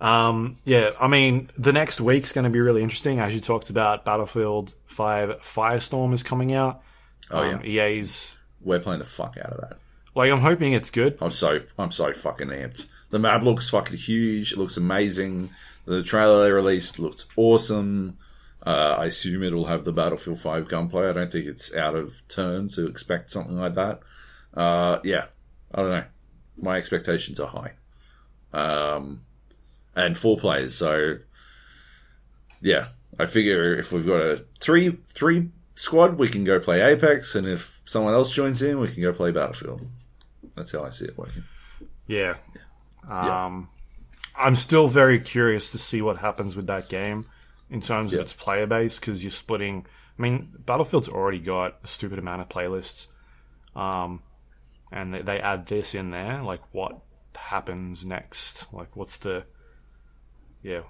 Um, 0.00 0.56
yeah, 0.64 0.90
I 1.00 1.06
mean, 1.06 1.50
the 1.56 1.72
next 1.72 2.00
week's 2.00 2.32
going 2.32 2.44
to 2.44 2.50
be 2.50 2.60
really 2.60 2.82
interesting. 2.82 3.20
As 3.20 3.34
you 3.34 3.40
talked 3.40 3.70
about, 3.70 4.04
Battlefield 4.04 4.74
5 4.86 5.40
Firestorm 5.42 6.12
is 6.12 6.24
coming 6.24 6.52
out. 6.52 6.82
Oh 7.30 7.38
Um, 7.42 7.64
EA's, 7.64 8.36
We're 8.60 8.80
playing 8.80 8.98
the 8.98 9.04
fuck 9.04 9.36
out 9.38 9.52
of 9.52 9.60
that. 9.60 9.78
like, 10.16 10.30
I'm 10.32 10.40
hoping 10.40 10.72
it's 10.72 10.90
good. 10.90 11.18
I'm 11.20 11.30
so 11.30 11.60
I'm 11.78 11.92
so 11.92 12.12
fucking 12.12 12.48
amped. 12.48 12.86
The 13.12 13.18
map 13.18 13.42
looks 13.42 13.68
fucking 13.68 13.98
huge. 13.98 14.52
It 14.52 14.58
looks 14.58 14.78
amazing. 14.78 15.50
The 15.84 16.02
trailer 16.02 16.42
they 16.42 16.50
released 16.50 16.98
looks 16.98 17.26
awesome. 17.36 18.16
Uh, 18.64 18.96
I 18.98 19.06
assume 19.06 19.42
it'll 19.42 19.66
have 19.66 19.84
the 19.84 19.92
Battlefield 19.92 20.40
5 20.40 20.66
gunplay. 20.66 21.10
I 21.10 21.12
don't 21.12 21.30
think 21.30 21.44
it's 21.44 21.74
out 21.74 21.94
of 21.94 22.26
turn 22.28 22.68
to 22.68 22.86
expect 22.86 23.30
something 23.30 23.58
like 23.58 23.74
that. 23.74 24.00
Uh, 24.54 25.00
yeah, 25.04 25.26
I 25.74 25.82
don't 25.82 25.90
know. 25.90 26.04
My 26.56 26.78
expectations 26.78 27.38
are 27.38 27.48
high. 27.48 27.72
Um, 28.54 29.26
and 29.94 30.16
four 30.16 30.38
players, 30.38 30.74
so 30.74 31.18
yeah, 32.62 32.88
I 33.18 33.26
figure 33.26 33.74
if 33.74 33.92
we've 33.92 34.06
got 34.06 34.20
a 34.20 34.44
three 34.60 34.98
three 35.08 35.50
squad, 35.74 36.18
we 36.18 36.28
can 36.28 36.44
go 36.44 36.60
play 36.60 36.80
Apex, 36.80 37.34
and 37.34 37.46
if 37.46 37.82
someone 37.84 38.14
else 38.14 38.30
joins 38.30 38.62
in, 38.62 38.78
we 38.78 38.88
can 38.88 39.02
go 39.02 39.12
play 39.12 39.32
Battlefield. 39.32 39.86
That's 40.54 40.72
how 40.72 40.84
I 40.84 40.90
see 40.90 41.06
it 41.06 41.18
working. 41.18 41.44
Yeah. 42.06 42.34
Um, 43.08 43.68
I'm 44.36 44.56
still 44.56 44.88
very 44.88 45.18
curious 45.18 45.70
to 45.72 45.78
see 45.78 46.00
what 46.02 46.18
happens 46.18 46.56
with 46.56 46.66
that 46.68 46.88
game 46.88 47.26
in 47.70 47.80
terms 47.80 48.12
Yeah. 48.12 48.20
of 48.20 48.24
its 48.26 48.32
player 48.32 48.66
base 48.66 48.98
because 48.98 49.22
you're 49.22 49.30
splitting. 49.30 49.86
I 50.18 50.22
mean, 50.22 50.52
Battlefield's 50.58 51.08
already 51.08 51.38
got 51.38 51.78
a 51.82 51.86
stupid 51.86 52.18
amount 52.18 52.42
of 52.42 52.48
playlists, 52.48 53.08
um, 53.74 54.22
and 54.90 55.12
they, 55.14 55.22
they 55.22 55.40
add 55.40 55.66
this 55.66 55.94
in 55.94 56.10
there. 56.10 56.42
Like, 56.42 56.60
what 56.72 57.00
happens 57.36 58.04
next? 58.04 58.72
Like, 58.72 58.94
what's 58.96 59.16
the 59.16 59.44
yeah? 60.62 60.82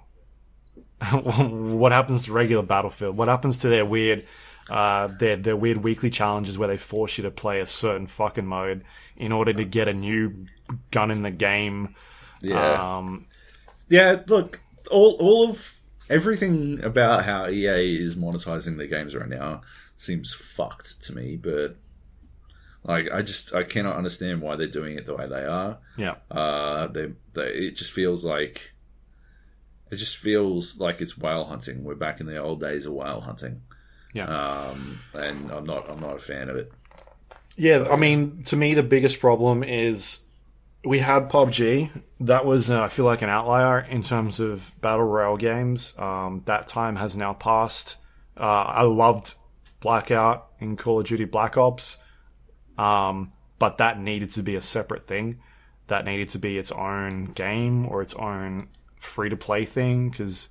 what 1.11 1.91
happens 1.91 2.25
to 2.25 2.33
regular 2.33 2.63
Battlefield? 2.63 3.17
What 3.17 3.27
happens 3.27 3.57
to 3.59 3.69
their 3.69 3.85
weird? 3.85 4.25
Uh, 4.69 5.07
their 5.07 5.35
their 5.35 5.55
weird 5.57 5.83
weekly 5.83 6.09
challenges 6.09 6.57
where 6.57 6.67
they 6.69 6.77
force 6.77 7.17
you 7.17 7.23
to 7.23 7.31
play 7.31 7.59
a 7.59 7.65
certain 7.65 8.07
fucking 8.07 8.45
mode 8.45 8.83
in 9.17 9.31
order 9.31 9.53
to 9.53 9.65
get 9.65 9.87
a 9.87 9.93
new 9.93 10.45
gun 10.91 11.11
in 11.11 11.21
the 11.21 11.31
game. 11.31 11.95
Yeah, 12.41 12.97
Um, 12.97 13.27
yeah. 13.89 14.21
Look, 14.27 14.61
all 14.89 15.17
all 15.19 15.49
of 15.49 15.73
everything 16.09 16.83
about 16.83 17.25
how 17.25 17.47
EA 17.49 17.95
is 17.97 18.15
monetizing 18.15 18.77
their 18.77 18.87
games 18.87 19.15
right 19.15 19.29
now 19.29 19.61
seems 19.97 20.33
fucked 20.33 21.01
to 21.03 21.15
me. 21.15 21.35
But 21.35 21.75
like, 22.83 23.09
I 23.11 23.21
just 23.21 23.53
I 23.53 23.63
cannot 23.63 23.95
understand 23.97 24.41
why 24.41 24.55
they're 24.55 24.67
doing 24.67 24.97
it 24.97 25.05
the 25.05 25.15
way 25.15 25.27
they 25.27 25.45
are. 25.45 25.79
yeah, 25.97 26.15
Uh, 26.31 26.87
they, 26.87 27.13
they 27.33 27.47
it 27.47 27.75
just 27.75 27.91
feels 27.91 28.25
like 28.25 28.73
it 29.91 29.97
just 29.97 30.17
feels 30.17 30.79
like 30.79 31.01
it's 31.01 31.17
whale 31.17 31.45
hunting. 31.45 31.83
We're 31.83 31.95
back 31.95 32.19
in 32.19 32.25
the 32.25 32.37
old 32.37 32.59
days 32.59 32.85
of 32.85 32.93
whale 32.93 33.21
hunting. 33.21 33.61
Yeah. 34.13 34.25
Um, 34.25 34.99
and 35.13 35.51
I'm 35.51 35.65
not 35.65 35.89
I'm 35.89 35.99
not 35.99 36.15
a 36.15 36.19
fan 36.19 36.49
of 36.49 36.55
it. 36.55 36.71
Yeah, 37.55 37.87
I 37.89 37.97
mean, 37.97 38.43
to 38.43 38.55
me, 38.55 38.73
the 38.73 38.83
biggest 38.83 39.19
problem 39.19 39.63
is 39.63 40.21
we 40.83 40.99
had 40.99 41.29
PUBG. 41.29 41.89
That 42.21 42.45
was, 42.45 42.71
uh, 42.71 42.81
I 42.81 42.87
feel 42.87 43.05
like, 43.05 43.21
an 43.21 43.29
outlier 43.29 43.79
in 43.79 44.01
terms 44.01 44.39
of 44.39 44.73
battle 44.81 45.05
royale 45.05 45.37
games. 45.37 45.93
Um, 45.97 46.41
that 46.45 46.67
time 46.67 46.95
has 46.95 47.15
now 47.15 47.33
passed. 47.33 47.97
Uh, 48.35 48.43
I 48.43 48.81
loved 48.83 49.35
Blackout 49.81 50.47
in 50.59 50.77
Call 50.77 50.99
of 50.99 51.05
Duty 51.05 51.25
Black 51.25 51.57
Ops, 51.57 51.97
um, 52.77 53.31
but 53.59 53.77
that 53.77 53.99
needed 53.99 54.31
to 54.31 54.43
be 54.43 54.55
a 54.55 54.61
separate 54.61 55.05
thing. 55.05 55.39
That 55.87 56.05
needed 56.05 56.29
to 56.29 56.39
be 56.39 56.57
its 56.57 56.71
own 56.71 57.25
game 57.25 57.87
or 57.87 58.01
its 58.01 58.15
own 58.15 58.69
free 58.97 59.29
to 59.29 59.37
play 59.37 59.65
thing 59.65 60.09
because 60.09 60.49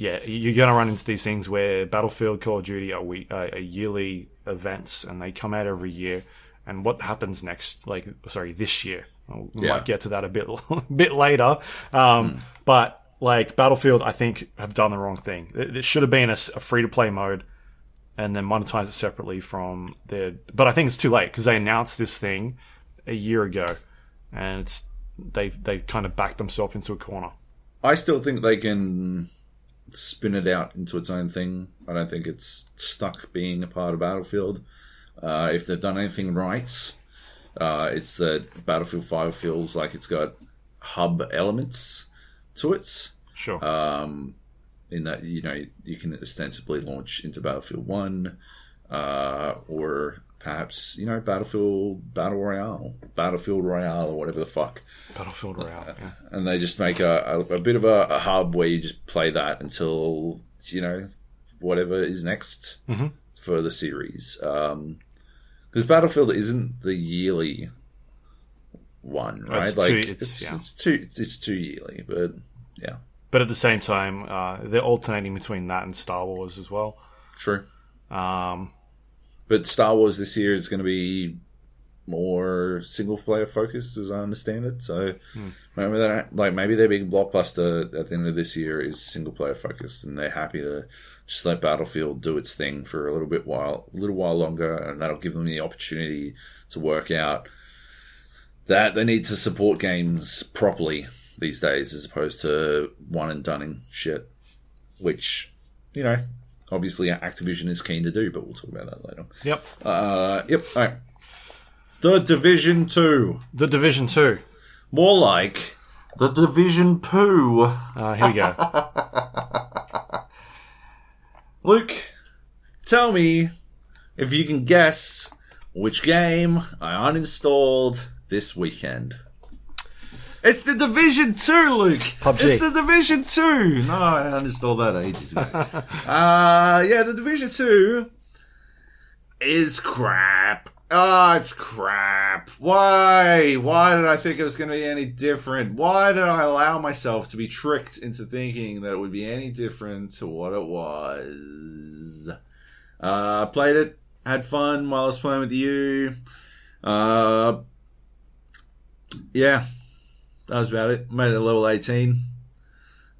yeah, 0.00 0.22
you're 0.24 0.54
going 0.54 0.68
to 0.70 0.74
run 0.74 0.88
into 0.88 1.04
these 1.04 1.22
things 1.22 1.46
where 1.46 1.84
Battlefield, 1.84 2.40
Call 2.40 2.60
of 2.60 2.64
Duty 2.64 2.90
are, 2.90 3.02
we, 3.02 3.26
uh, 3.30 3.48
are 3.52 3.58
yearly 3.58 4.30
events 4.46 5.04
and 5.04 5.20
they 5.20 5.30
come 5.30 5.52
out 5.52 5.66
every 5.66 5.90
year. 5.90 6.22
And 6.66 6.86
what 6.86 7.02
happens 7.02 7.42
next? 7.42 7.86
Like, 7.86 8.06
sorry, 8.26 8.52
this 8.54 8.82
year. 8.82 9.04
We 9.28 9.66
Yeah. 9.66 9.74
might 9.74 9.84
get 9.84 10.00
to 10.02 10.08
that 10.08 10.24
a 10.24 10.30
bit, 10.30 10.48
a 10.48 10.80
bit 10.94 11.12
later. 11.12 11.58
Um, 11.92 12.38
But 12.64 12.98
like 13.20 13.56
Battlefield, 13.56 14.00
I 14.00 14.12
think 14.12 14.50
have 14.56 14.72
done 14.72 14.90
the 14.90 14.96
wrong 14.96 15.18
thing. 15.18 15.52
It, 15.54 15.76
it 15.76 15.84
should 15.84 16.02
have 16.02 16.10
been 16.10 16.30
a, 16.30 16.36
free 16.36 16.80
to 16.80 16.88
play 16.88 17.10
mode 17.10 17.44
and 18.16 18.34
then 18.34 18.46
monetize 18.46 18.88
it 18.88 18.92
separately 18.92 19.40
from 19.40 19.94
their. 20.06 20.32
But 20.54 20.66
I 20.66 20.72
think 20.72 20.86
it's 20.86 20.96
too 20.96 21.10
late 21.10 21.30
because 21.30 21.44
they 21.44 21.56
announced 21.56 21.98
this 21.98 22.16
thing 22.16 22.56
a 23.06 23.12
year 23.14 23.42
ago, 23.42 23.66
and 24.32 24.62
it's 24.62 24.84
they 25.18 25.50
they 25.50 25.80
kind 25.80 26.06
of 26.06 26.16
backed 26.16 26.38
themselves 26.38 26.74
into 26.74 26.94
a 26.94 26.96
corner. 26.96 27.32
I 27.84 27.94
still 27.96 28.18
think 28.20 28.40
they 28.40 28.56
can 28.56 29.28
spin 29.94 30.34
it 30.34 30.46
out 30.46 30.74
into 30.74 30.96
its 30.96 31.10
own 31.10 31.28
thing. 31.28 31.68
I 31.88 31.92
don't 31.92 32.08
think 32.08 32.26
it's 32.26 32.70
stuck 32.76 33.32
being 33.32 33.62
a 33.62 33.66
part 33.66 33.94
of 33.94 34.00
Battlefield. 34.00 34.62
Uh, 35.22 35.50
if 35.52 35.66
they've 35.66 35.80
done 35.80 35.98
anything 35.98 36.34
right, 36.34 36.94
uh, 37.60 37.90
it's 37.92 38.16
that 38.16 38.64
Battlefield 38.64 39.04
5 39.04 39.34
feels 39.34 39.76
like 39.76 39.94
it's 39.94 40.06
got 40.06 40.34
hub 40.78 41.22
elements 41.32 42.06
to 42.56 42.72
it. 42.72 43.10
Sure. 43.34 43.62
Um, 43.64 44.34
in 44.90 45.04
that, 45.04 45.24
you 45.24 45.42
know, 45.42 45.64
you 45.84 45.96
can 45.96 46.18
ostensibly 46.20 46.80
launch 46.80 47.24
into 47.24 47.40
Battlefield 47.40 47.86
1 47.86 48.36
uh, 48.90 49.54
or 49.68 50.22
perhaps, 50.40 50.96
you 50.98 51.06
know, 51.06 51.20
Battlefield 51.20 52.12
Battle 52.12 52.38
Royale, 52.38 52.94
Battlefield 53.14 53.64
Royale, 53.64 54.08
or 54.08 54.18
whatever 54.18 54.40
the 54.40 54.46
fuck 54.46 54.82
Battlefield 55.16 55.58
Royale. 55.58 55.94
Yeah. 56.00 56.10
and 56.32 56.46
they 56.46 56.58
just 56.58 56.78
make 56.80 56.98
a, 57.00 57.44
a, 57.50 57.56
a 57.56 57.60
bit 57.60 57.76
of 57.76 57.84
a, 57.84 58.02
a 58.10 58.18
hub 58.18 58.54
where 58.54 58.66
you 58.68 58.80
just 58.80 59.06
play 59.06 59.30
that 59.30 59.62
until 59.62 60.40
you 60.64 60.80
know 60.80 61.08
whatever 61.60 62.02
is 62.02 62.24
next 62.24 62.78
Mhm. 62.88 63.12
for 63.38 63.60
the 63.62 63.70
series. 63.70 64.38
Um, 64.42 64.98
because 65.70 65.86
Battlefield 65.86 66.34
isn't 66.34 66.80
the 66.82 66.94
yearly 66.94 67.70
one, 69.02 69.44
right? 69.46 69.66
It's 69.66 69.76
like 69.76 69.88
too- 69.88 69.98
it's 69.98 70.10
it's- 70.10 70.42
yeah. 70.42 70.56
it's 70.56 70.72
too 70.72 71.06
it's 71.16 71.38
too 71.38 71.54
yearly, 71.54 72.04
but 72.06 72.32
yeah, 72.76 72.96
But 73.30 73.42
at 73.42 73.48
the 73.48 73.54
same 73.54 73.78
time, 73.80 74.24
uh, 74.28 74.58
they're 74.62 74.80
alternating 74.82 75.34
between 75.34 75.68
that 75.68 75.84
and 75.84 75.94
Star 75.94 76.24
Wars 76.26 76.58
as 76.58 76.70
well. 76.70 76.96
true. 77.38 77.64
Um, 78.10 78.72
But 79.50 79.66
Star 79.66 79.96
Wars 79.96 80.16
this 80.16 80.36
year 80.36 80.54
is 80.54 80.68
going 80.68 80.78
to 80.78 80.84
be 80.84 81.36
more 82.06 82.80
single 82.82 83.18
player 83.18 83.46
focused, 83.46 83.96
as 83.96 84.08
I 84.08 84.20
understand 84.20 84.64
it. 84.64 84.80
So 84.80 85.14
hmm. 85.34 85.48
maybe 85.74 85.98
that, 85.98 86.36
like 86.36 86.54
maybe 86.54 86.76
their 86.76 86.88
big 86.88 87.10
blockbuster 87.10 87.92
at 87.98 88.08
the 88.08 88.14
end 88.14 88.28
of 88.28 88.36
this 88.36 88.56
year 88.56 88.80
is 88.80 89.04
single 89.04 89.32
player 89.32 89.56
focused, 89.56 90.04
and 90.04 90.16
they're 90.16 90.30
happy 90.30 90.60
to 90.60 90.86
just 91.26 91.44
let 91.44 91.60
Battlefield 91.60 92.20
do 92.20 92.38
its 92.38 92.54
thing 92.54 92.84
for 92.84 93.08
a 93.08 93.12
little 93.12 93.26
bit 93.26 93.44
while, 93.44 93.88
a 93.92 93.96
little 93.96 94.14
while 94.14 94.38
longer, 94.38 94.76
and 94.76 95.02
that'll 95.02 95.18
give 95.18 95.32
them 95.32 95.46
the 95.46 95.60
opportunity 95.60 96.34
to 96.68 96.78
work 96.78 97.10
out 97.10 97.48
that 98.68 98.94
they 98.94 99.02
need 99.02 99.24
to 99.24 99.36
support 99.36 99.80
games 99.80 100.44
properly 100.44 101.08
these 101.38 101.58
days, 101.58 101.92
as 101.92 102.04
opposed 102.04 102.40
to 102.42 102.92
one 103.08 103.30
and 103.30 103.42
dunning 103.42 103.82
shit, 103.90 104.30
which 105.00 105.52
you 105.92 106.04
know. 106.04 106.18
Obviously, 106.72 107.08
Activision 107.08 107.68
is 107.68 107.82
keen 107.82 108.02
to 108.04 108.10
do, 108.10 108.30
but 108.30 108.44
we'll 108.44 108.54
talk 108.54 108.70
about 108.70 108.86
that 108.86 109.04
later. 109.08 109.26
yep. 109.44 109.66
Uh, 109.84 110.42
yep. 110.48 110.64
All 110.76 110.82
right. 110.82 110.94
The 112.00 112.18
Division 112.18 112.86
Two, 112.86 113.40
The 113.52 113.66
Division 113.66 114.06
2. 114.06 114.38
more 114.90 115.18
like 115.18 115.76
the 116.18 116.28
Division 116.28 116.98
Poo. 117.00 117.62
Uh, 117.64 118.14
here 118.14 118.26
we 118.28 118.32
go. 118.34 118.54
Luke, 121.62 121.92
tell 122.82 123.12
me 123.12 123.50
if 124.16 124.32
you 124.32 124.44
can 124.44 124.64
guess 124.64 125.30
which 125.74 126.02
game 126.02 126.62
I 126.80 126.92
uninstalled 127.10 128.06
this 128.28 128.56
weekend. 128.56 129.16
It's 130.42 130.62
the 130.62 130.74
Division 130.74 131.34
2, 131.34 131.74
Luke. 131.74 132.00
PUBG. 132.00 132.44
It's 132.44 132.58
the 132.58 132.70
Division 132.70 133.24
2. 133.24 133.82
No, 133.82 133.94
I 133.94 134.22
uninstalled 134.32 134.78
that 134.78 134.98
ages 134.98 135.32
ago. 135.32 135.42
uh, 136.10 136.82
yeah, 136.88 137.02
the 137.02 137.12
Division 137.14 137.50
2 137.50 138.10
is 139.42 139.80
crap. 139.80 140.70
Oh, 140.90 141.34
it's 141.34 141.52
crap. 141.52 142.48
Why? 142.58 143.54
Why 143.54 143.94
did 143.94 144.06
I 144.06 144.16
think 144.16 144.38
it 144.38 144.44
was 144.44 144.56
going 144.56 144.70
to 144.70 144.76
be 144.76 144.84
any 144.84 145.04
different? 145.04 145.74
Why 145.74 146.12
did 146.12 146.22
I 146.22 146.42
allow 146.42 146.78
myself 146.78 147.28
to 147.28 147.36
be 147.36 147.46
tricked 147.46 147.98
into 147.98 148.24
thinking 148.24 148.80
that 148.80 148.92
it 148.92 148.98
would 148.98 149.12
be 149.12 149.30
any 149.30 149.50
different 149.50 150.12
to 150.12 150.26
what 150.26 150.54
it 150.54 150.64
was? 150.64 152.30
Uh, 152.98 153.46
played 153.46 153.76
it, 153.76 153.98
had 154.24 154.44
fun 154.44 154.88
while 154.88 155.02
I 155.02 155.06
was 155.06 155.18
playing 155.18 155.40
with 155.40 155.52
you. 155.52 156.16
Uh, 156.82 157.58
yeah, 159.32 159.66
that 160.50 160.58
was 160.58 160.72
about 160.72 160.90
it. 160.90 161.12
Made 161.12 161.32
it 161.32 161.38
level 161.38 161.68
18. 161.68 162.24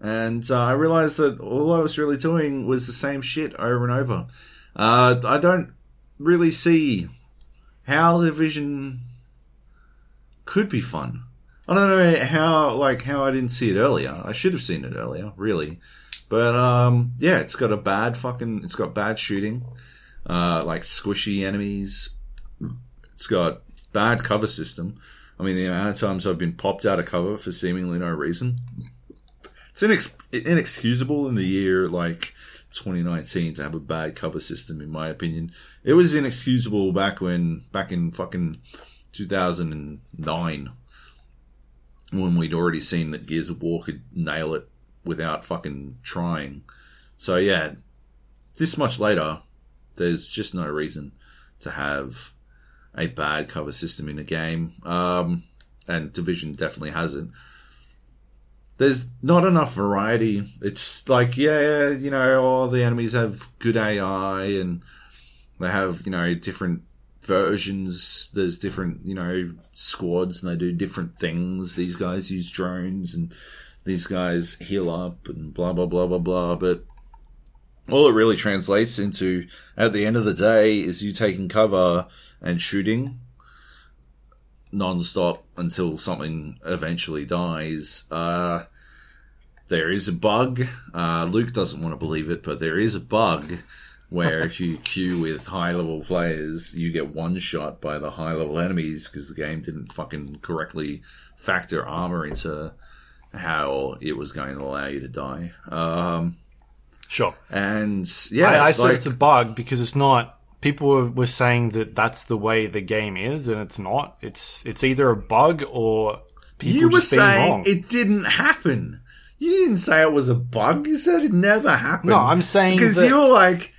And 0.01 0.51
uh, 0.51 0.59
I 0.59 0.73
realized 0.73 1.17
that 1.19 1.39
all 1.39 1.73
I 1.73 1.79
was 1.79 1.97
really 1.97 2.17
doing 2.17 2.67
was 2.67 2.87
the 2.87 2.93
same 2.93 3.23
shit 3.23 3.55
over 3.55 3.85
and 3.85 3.93
over. 3.93 4.27
Uh, 4.75 5.21
I 5.25 5.39
don't 5.39 5.73
really 6.19 6.51
see 6.51 7.09
how 7.85 8.21
Division 8.21 9.03
could 10.45 10.69
be 10.69 10.81
fun. 10.81 11.23
I 11.69 11.75
don't 11.75 11.89
know 11.89 12.25
how 12.25 12.75
like 12.75 13.03
how 13.03 13.25
I 13.25 13.31
didn't 13.31 13.51
see 13.51 13.71
it 13.71 13.79
earlier. 13.79 14.21
I 14.25 14.33
should 14.33 14.53
have 14.53 14.63
seen 14.63 14.85
it 14.85 14.97
earlier, 14.97 15.33
really. 15.37 15.79
But 16.29 16.57
um, 16.57 17.13
yeah, 17.21 17.39
it's 17.39 17.55
got 17.55 17.71
a 17.71 17.77
bad 17.77 18.17
fucking. 18.17 18.63
It's 18.65 18.75
got 18.75 18.93
bad 18.93 19.21
shooting, 19.21 19.65
uh, 20.29 20.65
like 20.65 20.83
squishy 20.83 21.47
enemies. 21.47 22.11
It's 23.13 23.29
got 23.29 23.63
bad 23.93 24.25
cover 24.25 24.49
system. 24.49 25.01
I 25.41 25.43
mean, 25.43 25.57
the 25.57 25.65
amount 25.67 25.89
of 25.89 25.99
times 25.99 26.27
I've 26.27 26.37
been 26.37 26.53
popped 26.53 26.85
out 26.85 26.99
of 26.99 27.07
cover 27.07 27.39
for 27.39 27.51
seemingly 27.51 27.99
no 27.99 28.11
reason. 28.11 28.59
It's 29.71 29.83
inex- 29.83 30.15
inexcusable 30.33 31.27
in 31.29 31.35
the 31.35 31.47
year 31.47 31.89
like 31.89 32.35
2019 32.73 33.55
to 33.55 33.63
have 33.63 33.75
a 33.75 33.81
bad 33.81 34.15
cover 34.15 34.39
system, 34.39 34.83
in 34.83 34.91
my 34.91 35.09
opinion. 35.09 35.51
It 35.83 35.95
was 35.95 36.15
inexcusable 36.15 36.93
back 36.93 37.23
when, 37.23 37.65
back 37.73 37.91
in 37.91 38.13
fucking 38.13 38.61
2009, 39.13 40.73
when 42.13 42.37
we'd 42.37 42.53
already 42.53 42.83
seen 42.83 43.11
that 43.13 43.25
Gears 43.25 43.49
of 43.49 43.63
War 43.63 43.83
could 43.83 44.03
nail 44.13 44.53
it 44.53 44.69
without 45.07 45.43
fucking 45.43 46.01
trying. 46.03 46.65
So 47.17 47.37
yeah, 47.37 47.77
this 48.57 48.77
much 48.77 49.01
later, 49.01 49.41
there's 49.97 50.31
just 50.31 50.55
no 50.55 50.67
reason 50.67 51.13
to 51.61 51.71
have 51.71 52.35
a 52.97 53.07
bad 53.07 53.49
cover 53.49 53.73
system 53.73 54.09
in 54.09 54.19
a 54.19 54.25
game. 54.25 54.73
Um, 54.85 55.45
and 55.87 56.13
Division 56.13 56.53
definitely 56.53 56.91
hasn't. 56.91 57.33
There's 58.79 59.09
not 59.23 59.45
enough 59.45 59.75
variety. 59.75 60.51
It's 60.63 61.09
like, 61.09 61.37
yeah, 61.37 61.91
you 61.91 62.11
know, 62.11 62.43
all 62.43 62.69
the 62.69 62.83
enemies 62.83 63.13
have 63.13 63.49
good 63.59 63.77
AI 63.77 64.45
and 64.45 64.83
they 65.59 65.69
have, 65.69 66.07
you 66.07 66.13
know, 66.13 66.35
different 66.35 66.83
versions. 67.21 68.31
There's 68.33 68.59
different, 68.59 69.05
you 69.05 69.15
know, 69.15 69.53
squads 69.75 70.43
and 70.43 70.51
they 70.51 70.57
do 70.57 70.73
different 70.73 71.19
things. 71.19 71.75
These 71.75 71.97
guys 71.97 72.31
use 72.31 72.51
drones 72.51 73.15
and 73.15 73.35
these 73.85 74.07
guys 74.07 74.55
heal 74.55 74.91
up 74.91 75.29
and 75.29 75.53
blah, 75.53 75.75
blah, 75.75 75.87
blah, 75.87 76.07
blah, 76.07 76.19
blah. 76.19 76.55
But 76.55 76.85
all 77.93 78.09
it 78.09 78.13
really 78.13 78.37
translates 78.37 78.99
into 78.99 79.47
at 79.77 79.93
the 79.93 80.07
end 80.07 80.17
of 80.17 80.25
the 80.25 80.35
day 80.35 80.81
is 80.81 81.03
you 81.03 81.13
taking 81.13 81.49
cover 81.49 82.07
and 82.41 82.61
shooting 82.61 83.21
non-stop 84.73 85.45
until 85.57 85.99
something 85.99 86.59
eventually 86.65 87.25
dies. 87.25 88.05
Uh, 88.11 88.65
there 89.69 89.91
is 89.91 90.09
a 90.09 90.13
bug. 90.13 90.67
Uh, 90.95 91.25
Luke 91.25 91.53
doesn't 91.53 91.83
want 91.83 91.93
to 91.93 91.99
believe 91.99 92.31
it, 92.31 92.43
but 92.43 92.59
there 92.59 92.79
is 92.79 92.95
a 92.95 93.01
bug 93.01 93.59
where 94.09 94.41
if 94.41 94.61
you 94.61 94.77
queue 94.85 95.21
with 95.21 95.47
high-level 95.47 96.03
players, 96.03 96.75
you 96.77 96.91
get 96.91 97.15
one 97.15 97.39
shot 97.39 97.81
by 97.81 97.99
the 97.99 98.11
high-level 98.11 98.59
enemies 98.59 99.09
because 99.09 99.29
the 99.29 99.35
game 99.35 99.63
didn't 99.63 99.93
fucking 99.93 100.39
correctly 100.43 101.03
factor 101.37 101.87
armor 101.87 102.27
into 102.27 102.73
how 103.33 103.97
it 104.01 104.17
was 104.17 104.33
going 104.33 104.57
to 104.57 104.63
allow 104.63 104.87
you 104.87 105.01
to 105.01 105.09
die. 105.09 105.53
Um, 105.69 106.37
Sure. 107.11 107.35
and 107.51 108.09
yeah, 108.31 108.47
I, 108.63 108.69
I 108.69 108.71
said 108.73 108.83
like- 108.85 108.95
it's 108.95 109.07
a 109.07 109.11
bug 109.11 109.57
because 109.57 109.81
it's 109.81 109.97
not. 109.97 110.39
People 110.61 110.89
were, 110.91 111.11
were 111.11 111.27
saying 111.27 111.71
that 111.71 111.97
that's 111.97 112.25
the 112.25 112.37
way 112.37 112.67
the 112.69 112.81
game 112.83 113.17
is, 113.17 113.49
and 113.49 113.61
it's 113.63 113.79
not. 113.81 114.17
It's 114.21 114.65
it's 114.65 114.85
either 114.85 115.11
a 115.11 115.17
bug 115.17 115.65
or 115.69 116.21
people 116.59 116.79
You 116.81 116.89
were 116.91 117.01
saying 117.01 117.51
wrong. 117.51 117.65
it 117.67 117.89
didn't 117.89 118.25
happen. 118.27 119.01
You 119.39 119.51
didn't 119.53 119.79
say 119.79 120.03
it 120.03 120.13
was 120.13 120.29
a 120.29 120.35
bug. 120.37 120.87
You 120.87 120.99
said 120.99 121.23
it 121.25 121.33
never 121.33 121.71
happened. 121.77 122.11
No, 122.11 122.19
I'm 122.19 122.43
saying 122.43 122.77
because 122.77 122.97
that- 122.97 123.09
you 123.09 123.17
were 123.17 123.29
like, 123.33 123.73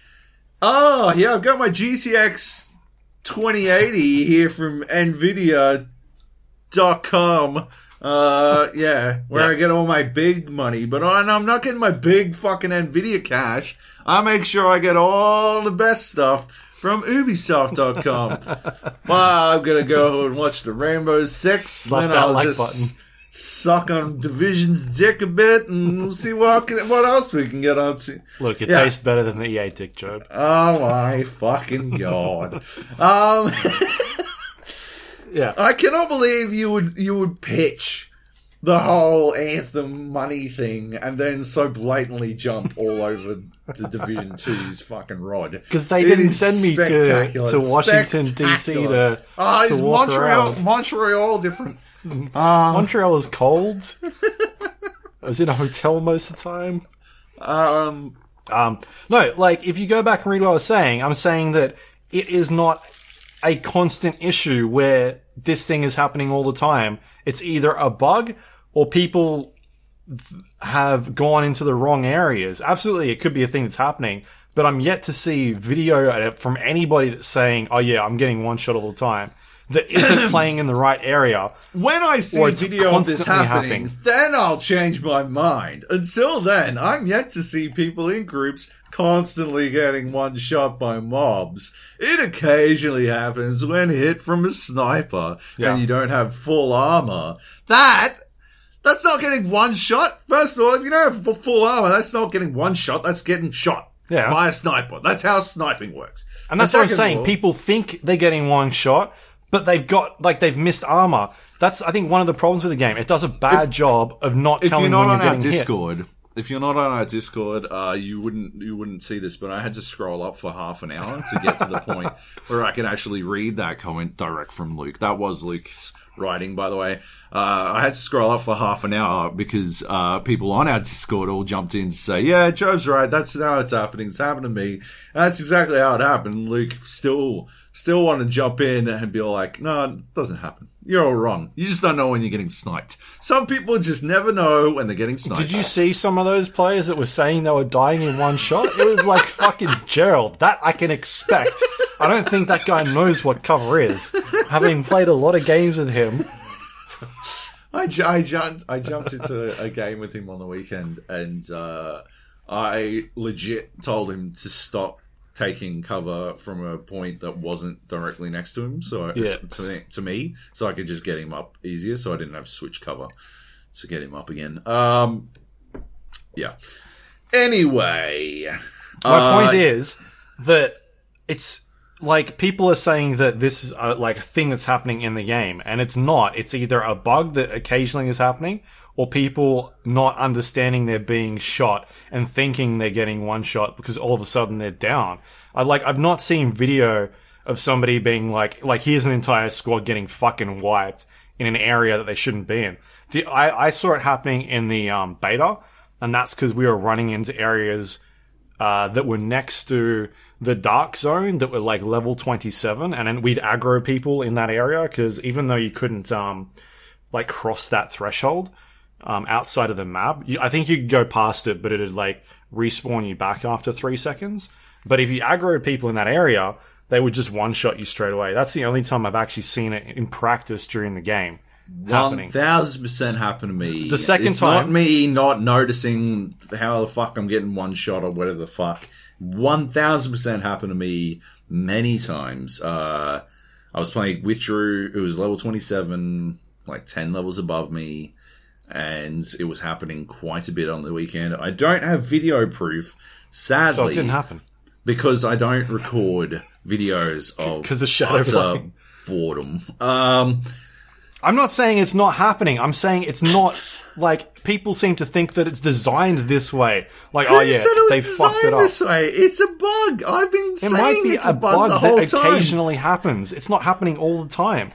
"Oh, 0.62 1.14
yeah, 1.14 1.36
I've 1.36 1.44
got 1.44 1.58
my 1.60 1.70
GTX 1.70 2.66
2080 3.24 4.26
here 4.26 4.49
from 4.49 4.84
Nvidia.com. 4.86 5.88
Uh, 8.02 8.69
yeah, 8.73 9.19
where 9.28 9.44
Yeah. 9.52 9.56
I 9.56 9.60
get 9.60 9.72
all 9.72 9.86
my 9.86 10.02
big 10.03 10.49
money, 10.49 10.86
but 10.86 11.03
I, 11.03 11.19
I'm 11.22 11.45
not 11.45 11.61
getting 11.61 11.80
my 11.80 11.91
big 11.91 12.34
fucking 12.36 12.72
Nvidia 12.72 13.23
cash. 13.23 13.78
I 14.06 14.22
make 14.22 14.44
sure 14.45 14.68
I 14.68 14.80
get 14.80 14.98
all 14.98 15.61
the 15.61 15.69
best 15.72 16.10
stuff 16.10 16.52
from 16.52 17.03
Ubisoft.com. 17.03 18.40
well, 19.07 19.52
I'm 19.57 19.61
gonna 19.61 19.84
go 19.84 20.26
and 20.26 20.36
watch 20.36 20.64
the 20.64 20.73
Rainbow 20.73 21.26
Six, 21.26 21.69
Slap 21.69 22.10
then 22.10 22.18
I'll 22.18 22.32
like 22.34 22.48
just 22.48 22.57
button. 22.60 23.03
suck 23.30 23.91
on 23.91 24.19
Division's 24.19 24.86
dick 24.98 25.22
a 25.22 25.28
bit, 25.28 25.68
and 25.69 25.99
we'll 26.02 26.11
see 26.11 26.34
what 26.34 26.65
can, 26.65 26.90
what 26.90 27.06
else 27.06 27.32
we 27.34 27.48
can 27.48 27.61
get 27.61 27.78
up 27.78 27.99
to. 27.99 28.19
Look, 28.40 28.64
it 28.64 28.69
Yeah. 28.72 28.84
tastes 28.84 28.99
better 29.02 29.22
than 29.22 29.38
the 29.38 29.45
EA 29.45 29.69
dick 29.69 29.95
joke. 29.95 30.26
Oh 30.32 30.80
my 30.80 31.23
fucking 31.23 31.91
god! 31.91 32.64
Um, 32.99 33.52
Yeah. 35.32 35.53
I 35.58 35.74
cannot 35.74 36.10
believe 36.10 36.53
you 36.53 36.72
would 36.72 36.98
you 36.98 37.18
would 37.18 37.41
pitch 37.41 38.10
the 38.64 38.78
whole 38.78 39.34
anthem 39.34 40.10
money 40.12 40.48
thing 40.48 40.94
and 40.94 41.18
then 41.18 41.44
so 41.44 41.68
blatantly 41.68 42.34
jump 42.36 42.74
all 42.78 43.02
over 43.02 43.41
the 43.76 43.88
Division 43.88 44.32
2's 44.34 44.82
fucking 44.82 45.20
rod. 45.20 45.52
Because 45.52 45.88
they 45.88 46.02
It 46.02 46.08
didn't 46.10 46.30
send 46.32 46.62
me 46.62 46.76
to, 46.76 47.32
to 47.34 47.60
Washington, 47.60 48.26
D.C. 48.36 48.74
To, 48.74 49.20
Ah, 49.38 49.66
to 49.68 49.74
is 49.74 49.82
walk 49.82 50.10
Montreal 50.10 50.48
around. 50.49 50.64
Montreal 50.64 51.40
different? 51.40 51.78
Montreal 52.34 53.18
is 53.18 53.26
cold. 53.28 53.95
I 55.24 55.28
was 55.28 55.40
in 55.40 55.49
a 55.49 55.53
hotel 55.53 55.99
most 56.02 56.30
of 56.30 56.36
the 56.38 56.41
time. 56.44 56.86
Um, 57.40 58.16
Um, 58.52 58.80
no, 59.10 59.34
like 59.38 59.64
if 59.66 59.80
you 59.80 59.88
go 59.88 60.03
back 60.03 60.24
and 60.26 60.32
read 60.32 60.41
what 60.41 60.49
I 60.49 60.53
was 60.53 60.66
saying, 60.66 61.02
I'm 61.02 61.14
saying 61.14 61.53
that 61.53 61.76
it 62.12 62.30
is 62.30 62.52
not 62.52 62.84
a 63.43 63.55
constant 63.57 64.18
issue 64.22 64.68
where 64.68 65.22
this 65.35 65.65
thing 65.65 65.84
is 65.84 65.95
happening 65.95 66.31
all 66.31 66.43
the 66.43 66.57
time. 66.57 66.99
It's 67.26 67.41
either 67.41 67.72
a 67.72 67.89
bug 67.89 68.35
or 68.73 68.85
people 68.85 69.55
have 70.61 71.15
gone 71.15 71.43
into 71.43 71.63
the 71.63 71.73
wrong 71.73 72.05
areas. 72.05 72.61
Absolutely, 72.61 73.09
it 73.09 73.19
could 73.19 73.34
be 73.34 73.43
a 73.43 73.47
thing 73.47 73.63
that's 73.63 73.77
happening, 73.77 74.23
but 74.55 74.65
I'm 74.65 74.80
yet 74.80 75.03
to 75.03 75.13
see 75.13 75.53
video 75.53 76.31
from 76.31 76.57
anybody 76.57 77.09
that's 77.09 77.27
saying, 77.27 77.68
"Oh 77.72 77.80
yeah, 77.80 78.03
I'm 78.03 78.18
getting 78.18 78.43
one 78.43 78.57
shot 78.57 78.76
all 78.76 78.91
the 78.91 78.97
time." 78.97 79.31
That 79.69 79.89
isn't 79.89 80.30
playing 80.31 80.57
in 80.57 80.68
the 80.68 80.76
right 80.76 80.99
area. 81.01 81.53
When 81.72 82.03
I 82.03 82.19
see 82.19 82.51
video 82.51 82.93
of 82.93 83.05
this 83.05 83.26
happening, 83.26 83.88
happening. 83.88 83.91
then 84.03 84.35
I'll 84.35 84.57
change 84.57 85.01
my 85.01 85.23
mind. 85.23 85.85
Until 85.89 86.41
then, 86.41 86.77
I'm 86.77 87.07
yet 87.07 87.30
to 87.31 87.43
see 87.43 87.69
people 87.69 88.09
in 88.09 88.26
groups 88.26 88.69
constantly 88.91 89.69
getting 89.69 90.11
one 90.11 90.38
shot 90.38 90.77
by 90.80 90.99
mobs. 90.99 91.73
It 91.99 92.19
occasionally 92.19 93.07
happens 93.07 93.65
when 93.65 93.89
hit 93.89 94.22
from 94.22 94.45
a 94.45 94.51
sniper 94.51 95.35
Yeah. 95.57 95.72
and 95.72 95.81
you 95.81 95.88
don't 95.88 96.09
have 96.09 96.35
full 96.35 96.73
armor. 96.73 97.38
That 97.68 98.15
that's 98.84 99.03
not 99.03 99.22
getting 99.22 99.49
one 99.49 99.73
shot. 99.76 100.22
First 100.27 100.57
of 100.57 100.65
all, 100.65 100.73
if 100.73 100.84
you 100.84 100.89
don't 100.89 101.13
have 101.26 101.38
full 101.38 101.63
armor, 101.65 101.89
that's 101.89 102.13
not 102.13 102.31
getting 102.31 102.53
one 102.53 102.73
shot. 102.73 103.03
That's 103.03 103.22
getting 103.22 103.51
shot 103.51 103.91
Yeah. 104.09 104.30
by 104.31 104.49
a 104.49 104.53
sniper. 104.53 104.99
That's 105.03 105.22
how 105.23 105.39
sniping 105.39 105.93
works. 105.95 106.26
And 106.49 106.59
that's 106.59 106.73
what 106.73 106.84
I'm 106.84 106.88
saying. 106.89 107.18
all- 107.19 107.23
People 107.26 107.53
think 107.53 107.99
they're 108.03 108.18
getting 108.18 108.49
one 108.49 108.72
shot, 108.72 109.13
but 109.51 109.65
they've 109.65 109.85
got 109.85 110.22
like 110.22 110.39
they've 110.39 110.57
missed 110.57 110.84
armor. 110.84 111.30
That's 111.59 111.81
I 111.84 111.91
think 111.91 112.09
one 112.09 112.22
of 112.22 112.27
the 112.27 112.34
problems 112.34 112.63
with 112.63 112.72
the 112.72 112.76
game. 112.76 112.97
It 112.97 113.05
does 113.07 113.23
a 113.23 113.27
bad 113.27 113.69
job 113.69 114.18
of 114.23 114.35
not 114.35 114.63
telling 114.63 114.89
not 114.91 115.01
when 115.01 115.07
you're 115.09 115.18
our 115.30 115.35
getting 115.35 115.41
hit. 115.51 115.51
Discord, 115.59 116.05
if 116.36 116.49
you're 116.49 116.60
not 116.60 116.78
on 116.78 116.91
our 116.91 117.06
Discord, 117.06 117.68
uh, 117.70 117.95
you 117.98 118.22
wouldn't 118.22 118.62
you 118.62 118.78
wouldn't 118.78 119.03
see 119.03 119.20
this, 119.20 119.38
but 119.38 119.52
I 119.52 119.60
had 119.60 119.74
to 119.74 119.82
scroll 119.82 120.24
up 120.24 120.38
for 120.38 120.53
half 120.53 120.82
an 120.84 120.91
hour 120.91 121.24
to 121.34 121.40
get 121.40 121.60
to 121.60 121.66
the 121.66 121.80
point 121.80 122.08
where 122.48 122.64
I 122.64 122.72
could 122.72 122.86
actually 122.86 123.24
read 123.24 123.58
that 123.58 123.80
comment 123.80 124.18
direct 124.18 124.52
from 124.52 124.78
Luke. 124.78 124.99
That 124.99 125.18
was 125.18 125.44
Luke's 125.44 125.91
writing, 126.18 126.56
by 126.56 126.70
the 126.70 126.78
way. 126.78 127.02
Uh, 127.34 127.72
I 127.76 127.82
had 127.82 127.94
to 127.94 127.99
scroll 127.99 128.32
up 128.32 128.41
for 128.41 128.56
half 128.56 128.84
an 128.84 128.94
hour 128.94 129.32
because 129.32 129.84
uh, 129.88 130.20
people 130.20 130.52
on 130.52 130.68
our 130.68 130.80
Discord 130.80 131.30
all 131.30 131.44
jumped 131.44 131.76
in 131.76 131.90
to 131.90 131.98
say, 131.98 132.22
"Yeah, 132.22 132.52
Joab's 132.52 132.88
right. 132.88 133.10
That's 133.10 133.38
how 133.38 133.60
it's 133.60 133.74
happening. 133.74 134.08
It's 134.08 134.18
happened 134.18 134.44
to 134.44 134.49
me. 134.49 134.76
And 134.76 134.82
that's 135.14 135.40
exactly 135.41 135.78
how 135.78 135.95
it 135.95 136.02
happened." 136.02 136.49
Luke 136.49 136.74
still 136.82 137.49
still 137.74 138.03
want 138.03 138.22
to 138.22 138.30
jump 138.30 138.62
in 138.62 138.88
and 138.88 139.12
be 139.12 139.22
like, 139.22 139.60
"No, 139.60 139.84
it 139.86 140.14
doesn't 140.14 140.38
happen." 140.38 140.70
You're 140.84 141.06
all 141.06 141.16
wrong. 141.16 141.52
You 141.56 141.68
just 141.68 141.82
don't 141.82 141.95
know 141.95 142.08
when 142.10 142.22
you're 142.22 142.32
getting 142.32 142.49
sniped. 142.49 142.98
Some 143.22 143.45
people 143.45 143.78
just 143.78 144.03
never 144.03 144.34
know 144.34 144.72
when 144.72 144.88
they're 144.88 144.95
getting 144.95 145.18
sniped. 145.18 145.41
Did 145.41 145.52
you 145.52 145.62
see 145.62 145.94
some 145.94 146.18
of 146.18 146.26
those 146.26 146.49
players 146.49 146.88
that 146.88 146.98
were 146.98 147.06
saying 147.06 147.44
they 147.44 147.52
were 147.52 147.64
dying 147.64 148.02
in 148.02 148.18
one 148.18 148.38
shot? 148.38 148.68
It 148.80 148.86
was 148.86 149.06
like 149.06 149.22
fucking 149.26 149.70
Gerald. 149.86 150.40
That 150.40 150.60
I 150.64 150.72
can 150.72 150.90
expect. 150.90 151.53
I 151.99 152.08
don't 152.08 152.28
think 152.28 152.48
that 152.48 152.66
guy 152.66 152.82
knows 152.84 153.24
what 153.24 153.44
cover 153.44 153.80
is. 153.80 154.12
Having 154.49 154.84
played 154.86 155.08
a 155.08 155.14
lot 155.14 155.36
of 155.36 155.45
games 155.45 155.78
with 155.78 155.94
him, 155.94 156.26
I, 157.74 157.88
I 158.03 158.22
jumped 158.24 158.64
I 158.68 158.80
jumped 158.80 159.14
into 159.14 159.62
a 159.62 159.70
game 159.70 159.99
with 159.99 160.14
him 160.14 160.30
on 160.30 160.40
the 160.40 160.48
weekend, 160.48 160.99
and 161.08 161.49
uh, 161.52 162.02
I 162.49 163.10
legit 163.16 163.84
told 163.84 164.10
him 164.10 164.34
to 164.34 164.49
stop 164.49 164.99
taking 165.41 165.81
cover 165.81 166.35
from 166.38 166.65
a 166.65 166.77
point 166.77 167.19
that 167.22 167.38
wasn't 167.38 167.88
directly 167.88 168.30
next 168.30 168.53
to 168.55 168.63
him, 168.63 168.81
so 168.81 169.05
I, 169.09 169.13
Yeah. 169.15 169.35
to, 169.35 169.61
me, 169.61 169.84
to 169.91 170.01
me, 170.01 170.35
so 170.53 170.68
I 170.68 170.73
could 170.73 170.88
just 170.88 171.03
get 171.03 171.18
him 171.18 171.34
up 171.34 171.57
easier, 171.63 171.97
so 171.97 172.13
I 172.13 172.18
didn't 172.18 172.34
have 172.34 172.45
to 172.45 172.51
switch 172.51 172.81
cover 172.81 173.07
to 173.76 173.88
get 173.88 174.01
him 174.01 174.13
up 174.13 174.30
again. 174.30 174.61
Um, 174.65 175.30
yeah. 176.35 176.53
Anyway, 177.34 178.49
my 179.03 179.09
uh, 179.09 179.41
point 179.41 179.53
is 179.53 179.95
that 180.39 180.76
it's 181.27 181.61
like 182.01 182.38
people 182.38 182.69
are 182.69 182.76
saying 182.76 183.18
that 183.18 183.39
this 183.39 183.63
is 183.63 183.73
a, 183.80 183.95
like 183.95 184.18
a 184.18 184.22
thing 184.22 184.49
that's 184.49 184.65
happening 184.65 185.01
in 185.01 185.13
the 185.13 185.23
game, 185.23 185.61
and 185.65 185.80
it's 185.80 185.95
not. 185.95 186.38
It's 186.38 186.53
either 186.53 186.81
a 186.81 186.95
bug 186.95 187.35
that 187.35 187.51
occasionally 187.53 188.09
is 188.09 188.18
happening, 188.18 188.61
or 188.95 189.07
people 189.07 189.73
not 189.85 190.18
understanding 190.18 190.85
they're 190.85 190.99
being 190.99 191.38
shot 191.38 191.89
and 192.11 192.30
thinking 192.30 192.77
they're 192.77 192.89
getting 192.89 193.26
one 193.26 193.43
shot 193.43 193.77
because 193.77 193.97
all 193.97 194.13
of 194.13 194.22
a 194.22 194.26
sudden 194.26 194.57
they're 194.57 194.72
down. 194.72 195.19
I 195.55 195.63
like 195.63 195.84
I've 195.84 195.99
not 195.99 196.22
seen 196.22 196.51
video 196.51 197.09
of 197.45 197.59
somebody 197.59 197.99
being 197.99 198.31
like 198.31 198.63
like 198.63 198.81
here's 198.84 199.05
an 199.05 199.11
entire 199.11 199.49
squad 199.49 199.85
getting 199.85 200.07
fucking 200.07 200.61
wiped 200.61 201.05
in 201.39 201.47
an 201.47 201.55
area 201.55 201.97
that 201.97 202.05
they 202.05 202.15
shouldn't 202.15 202.47
be 202.47 202.63
in. 202.63 202.77
The, 203.11 203.26
I, 203.26 203.68
I 203.68 203.69
saw 203.72 203.93
it 203.93 204.01
happening 204.01 204.43
in 204.43 204.68
the 204.68 204.89
um, 204.89 205.18
beta, 205.19 205.57
and 205.99 206.13
that's 206.13 206.34
because 206.34 206.53
we 206.53 206.65
were 206.65 206.77
running 206.77 207.09
into 207.09 207.35
areas 207.38 207.99
uh, 208.59 208.88
that 208.89 209.05
were 209.07 209.18
next 209.18 209.65
to 209.69 210.09
the 210.39 210.55
dark 210.55 210.95
zone 210.95 211.38
that 211.38 211.51
were 211.51 211.59
like 211.59 211.84
level 211.84 212.15
27 212.15 212.93
and 212.93 213.07
then 213.07 213.22
we'd 213.22 213.38
aggro 213.38 213.84
people 213.84 214.23
in 214.23 214.34
that 214.34 214.49
area 214.49 214.81
because 214.84 215.19
even 215.22 215.45
though 215.45 215.55
you 215.55 215.69
couldn't 215.69 216.11
um 216.11 216.49
like 217.13 217.27
cross 217.27 217.69
that 217.69 217.91
threshold 217.91 218.49
um 219.03 219.26
outside 219.28 219.69
of 219.69 219.78
the 219.78 219.86
map 219.86 220.23
you, 220.26 220.40
i 220.41 220.49
think 220.49 220.69
you 220.69 220.78
could 220.78 220.90
go 220.90 221.06
past 221.06 221.48
it 221.48 221.61
but 221.61 221.72
it'd 221.72 221.94
like 221.94 222.23
respawn 222.53 223.07
you 223.07 223.15
back 223.15 223.45
after 223.45 223.72
three 223.72 223.98
seconds 223.98 224.49
but 224.86 224.99
if 224.99 225.10
you 225.10 225.22
aggro 225.22 225.64
people 225.64 225.90
in 225.90 225.95
that 225.95 226.07
area 226.07 226.56
they 226.90 226.99
would 226.99 227.14
just 227.14 227.32
one 227.32 227.53
shot 227.53 227.80
you 227.80 227.86
straight 227.86 228.14
away 228.14 228.34
that's 228.34 228.53
the 228.53 228.65
only 228.65 228.82
time 228.82 229.06
i've 229.06 229.15
actually 229.15 229.44
seen 229.44 229.73
it 229.73 229.95
in 229.98 230.07
practice 230.07 230.68
during 230.68 230.95
the 230.95 231.02
game 231.02 231.40
thousand 232.32 232.82
percent 232.82 233.18
happened 233.18 233.49
to 233.49 233.72
me. 233.72 233.88
The 233.90 233.98
second 233.98 234.28
it's 234.28 234.41
not 234.41 234.69
me 234.69 235.07
not 235.07 235.41
noticing 235.41 236.36
how 236.56 236.82
the 236.82 236.88
fuck 236.88 237.18
I'm 237.18 237.28
getting 237.28 237.56
one 237.56 237.73
shot 237.73 238.03
or 238.03 238.11
whatever 238.11 238.40
the 238.40 238.48
fuck. 238.48 238.88
One 239.19 239.69
thousand 239.69 240.11
percent 240.11 240.44
happened 240.44 240.72
to 240.72 240.76
me 240.76 241.22
many 241.49 241.98
times. 241.98 242.61
Uh, 242.61 243.23
I 243.73 243.80
was 243.80 243.91
playing 243.91 244.23
with 244.23 244.40
Drew. 244.40 244.91
It 244.94 244.99
was 244.99 245.18
level 245.18 245.38
twenty 245.38 245.60
seven, 245.60 246.40
like 246.68 246.86
ten 246.86 247.14
levels 247.14 247.38
above 247.38 247.72
me, 247.72 248.15
and 248.72 249.26
it 249.39 249.43
was 249.45 249.60
happening 249.61 250.06
quite 250.06 250.48
a 250.48 250.52
bit 250.52 250.69
on 250.69 250.81
the 250.84 250.93
weekend. 250.93 251.35
I 251.35 251.52
don't 251.52 251.84
have 251.84 252.03
video 252.03 252.48
proof, 252.48 252.95
sadly, 253.30 253.76
so 253.76 253.88
it 253.88 253.93
didn't 253.93 254.10
happen 254.10 254.41
because 254.85 255.23
I 255.26 255.35
don't 255.35 255.68
record 255.69 256.43
videos 256.68 257.38
of 257.39 257.65
'Cause 257.65 257.81
of 257.81 257.89
shadow 257.89 258.72
boredom. 259.06 259.64
Um. 259.80 260.41
I'm 261.23 261.35
not 261.35 261.52
saying 261.52 261.77
it's 261.77 261.93
not 261.93 262.15
happening. 262.15 262.60
I'm 262.60 262.73
saying 262.73 263.03
it's 263.03 263.22
not 263.22 263.53
like 263.95 264.43
people 264.43 264.73
seem 264.73 264.95
to 264.95 265.06
think 265.06 265.34
that 265.34 265.45
it's 265.48 265.60
designed 265.60 266.18
this 266.18 266.52
way. 266.52 266.88
Like, 267.14 267.27
oh 267.30 267.41
yeah, 267.41 267.57
said 267.60 267.68
it 267.76 267.81
was 267.81 267.89
they 267.91 268.02
fucked 268.02 268.43
it 268.43 268.53
up. 268.56 268.60
This 268.61 268.81
way? 268.81 269.06
It's 269.06 269.39
a 269.39 269.45
bug. 269.45 270.02
I've 270.03 270.31
been 270.31 270.53
It 270.53 270.60
saying 270.61 270.73
might 270.73 271.03
be 271.03 271.10
it's 271.10 271.26
a 271.27 271.34
bug, 271.34 271.56
bug 271.56 271.69
the 271.69 271.77
whole 271.77 271.98
that 271.98 272.07
time. 272.10 272.26
occasionally 272.34 272.76
happens. 272.76 273.34
It's 273.34 273.49
not 273.49 273.61
happening 273.61 273.98
all 273.98 274.23
the 274.23 274.30
time. 274.30 274.72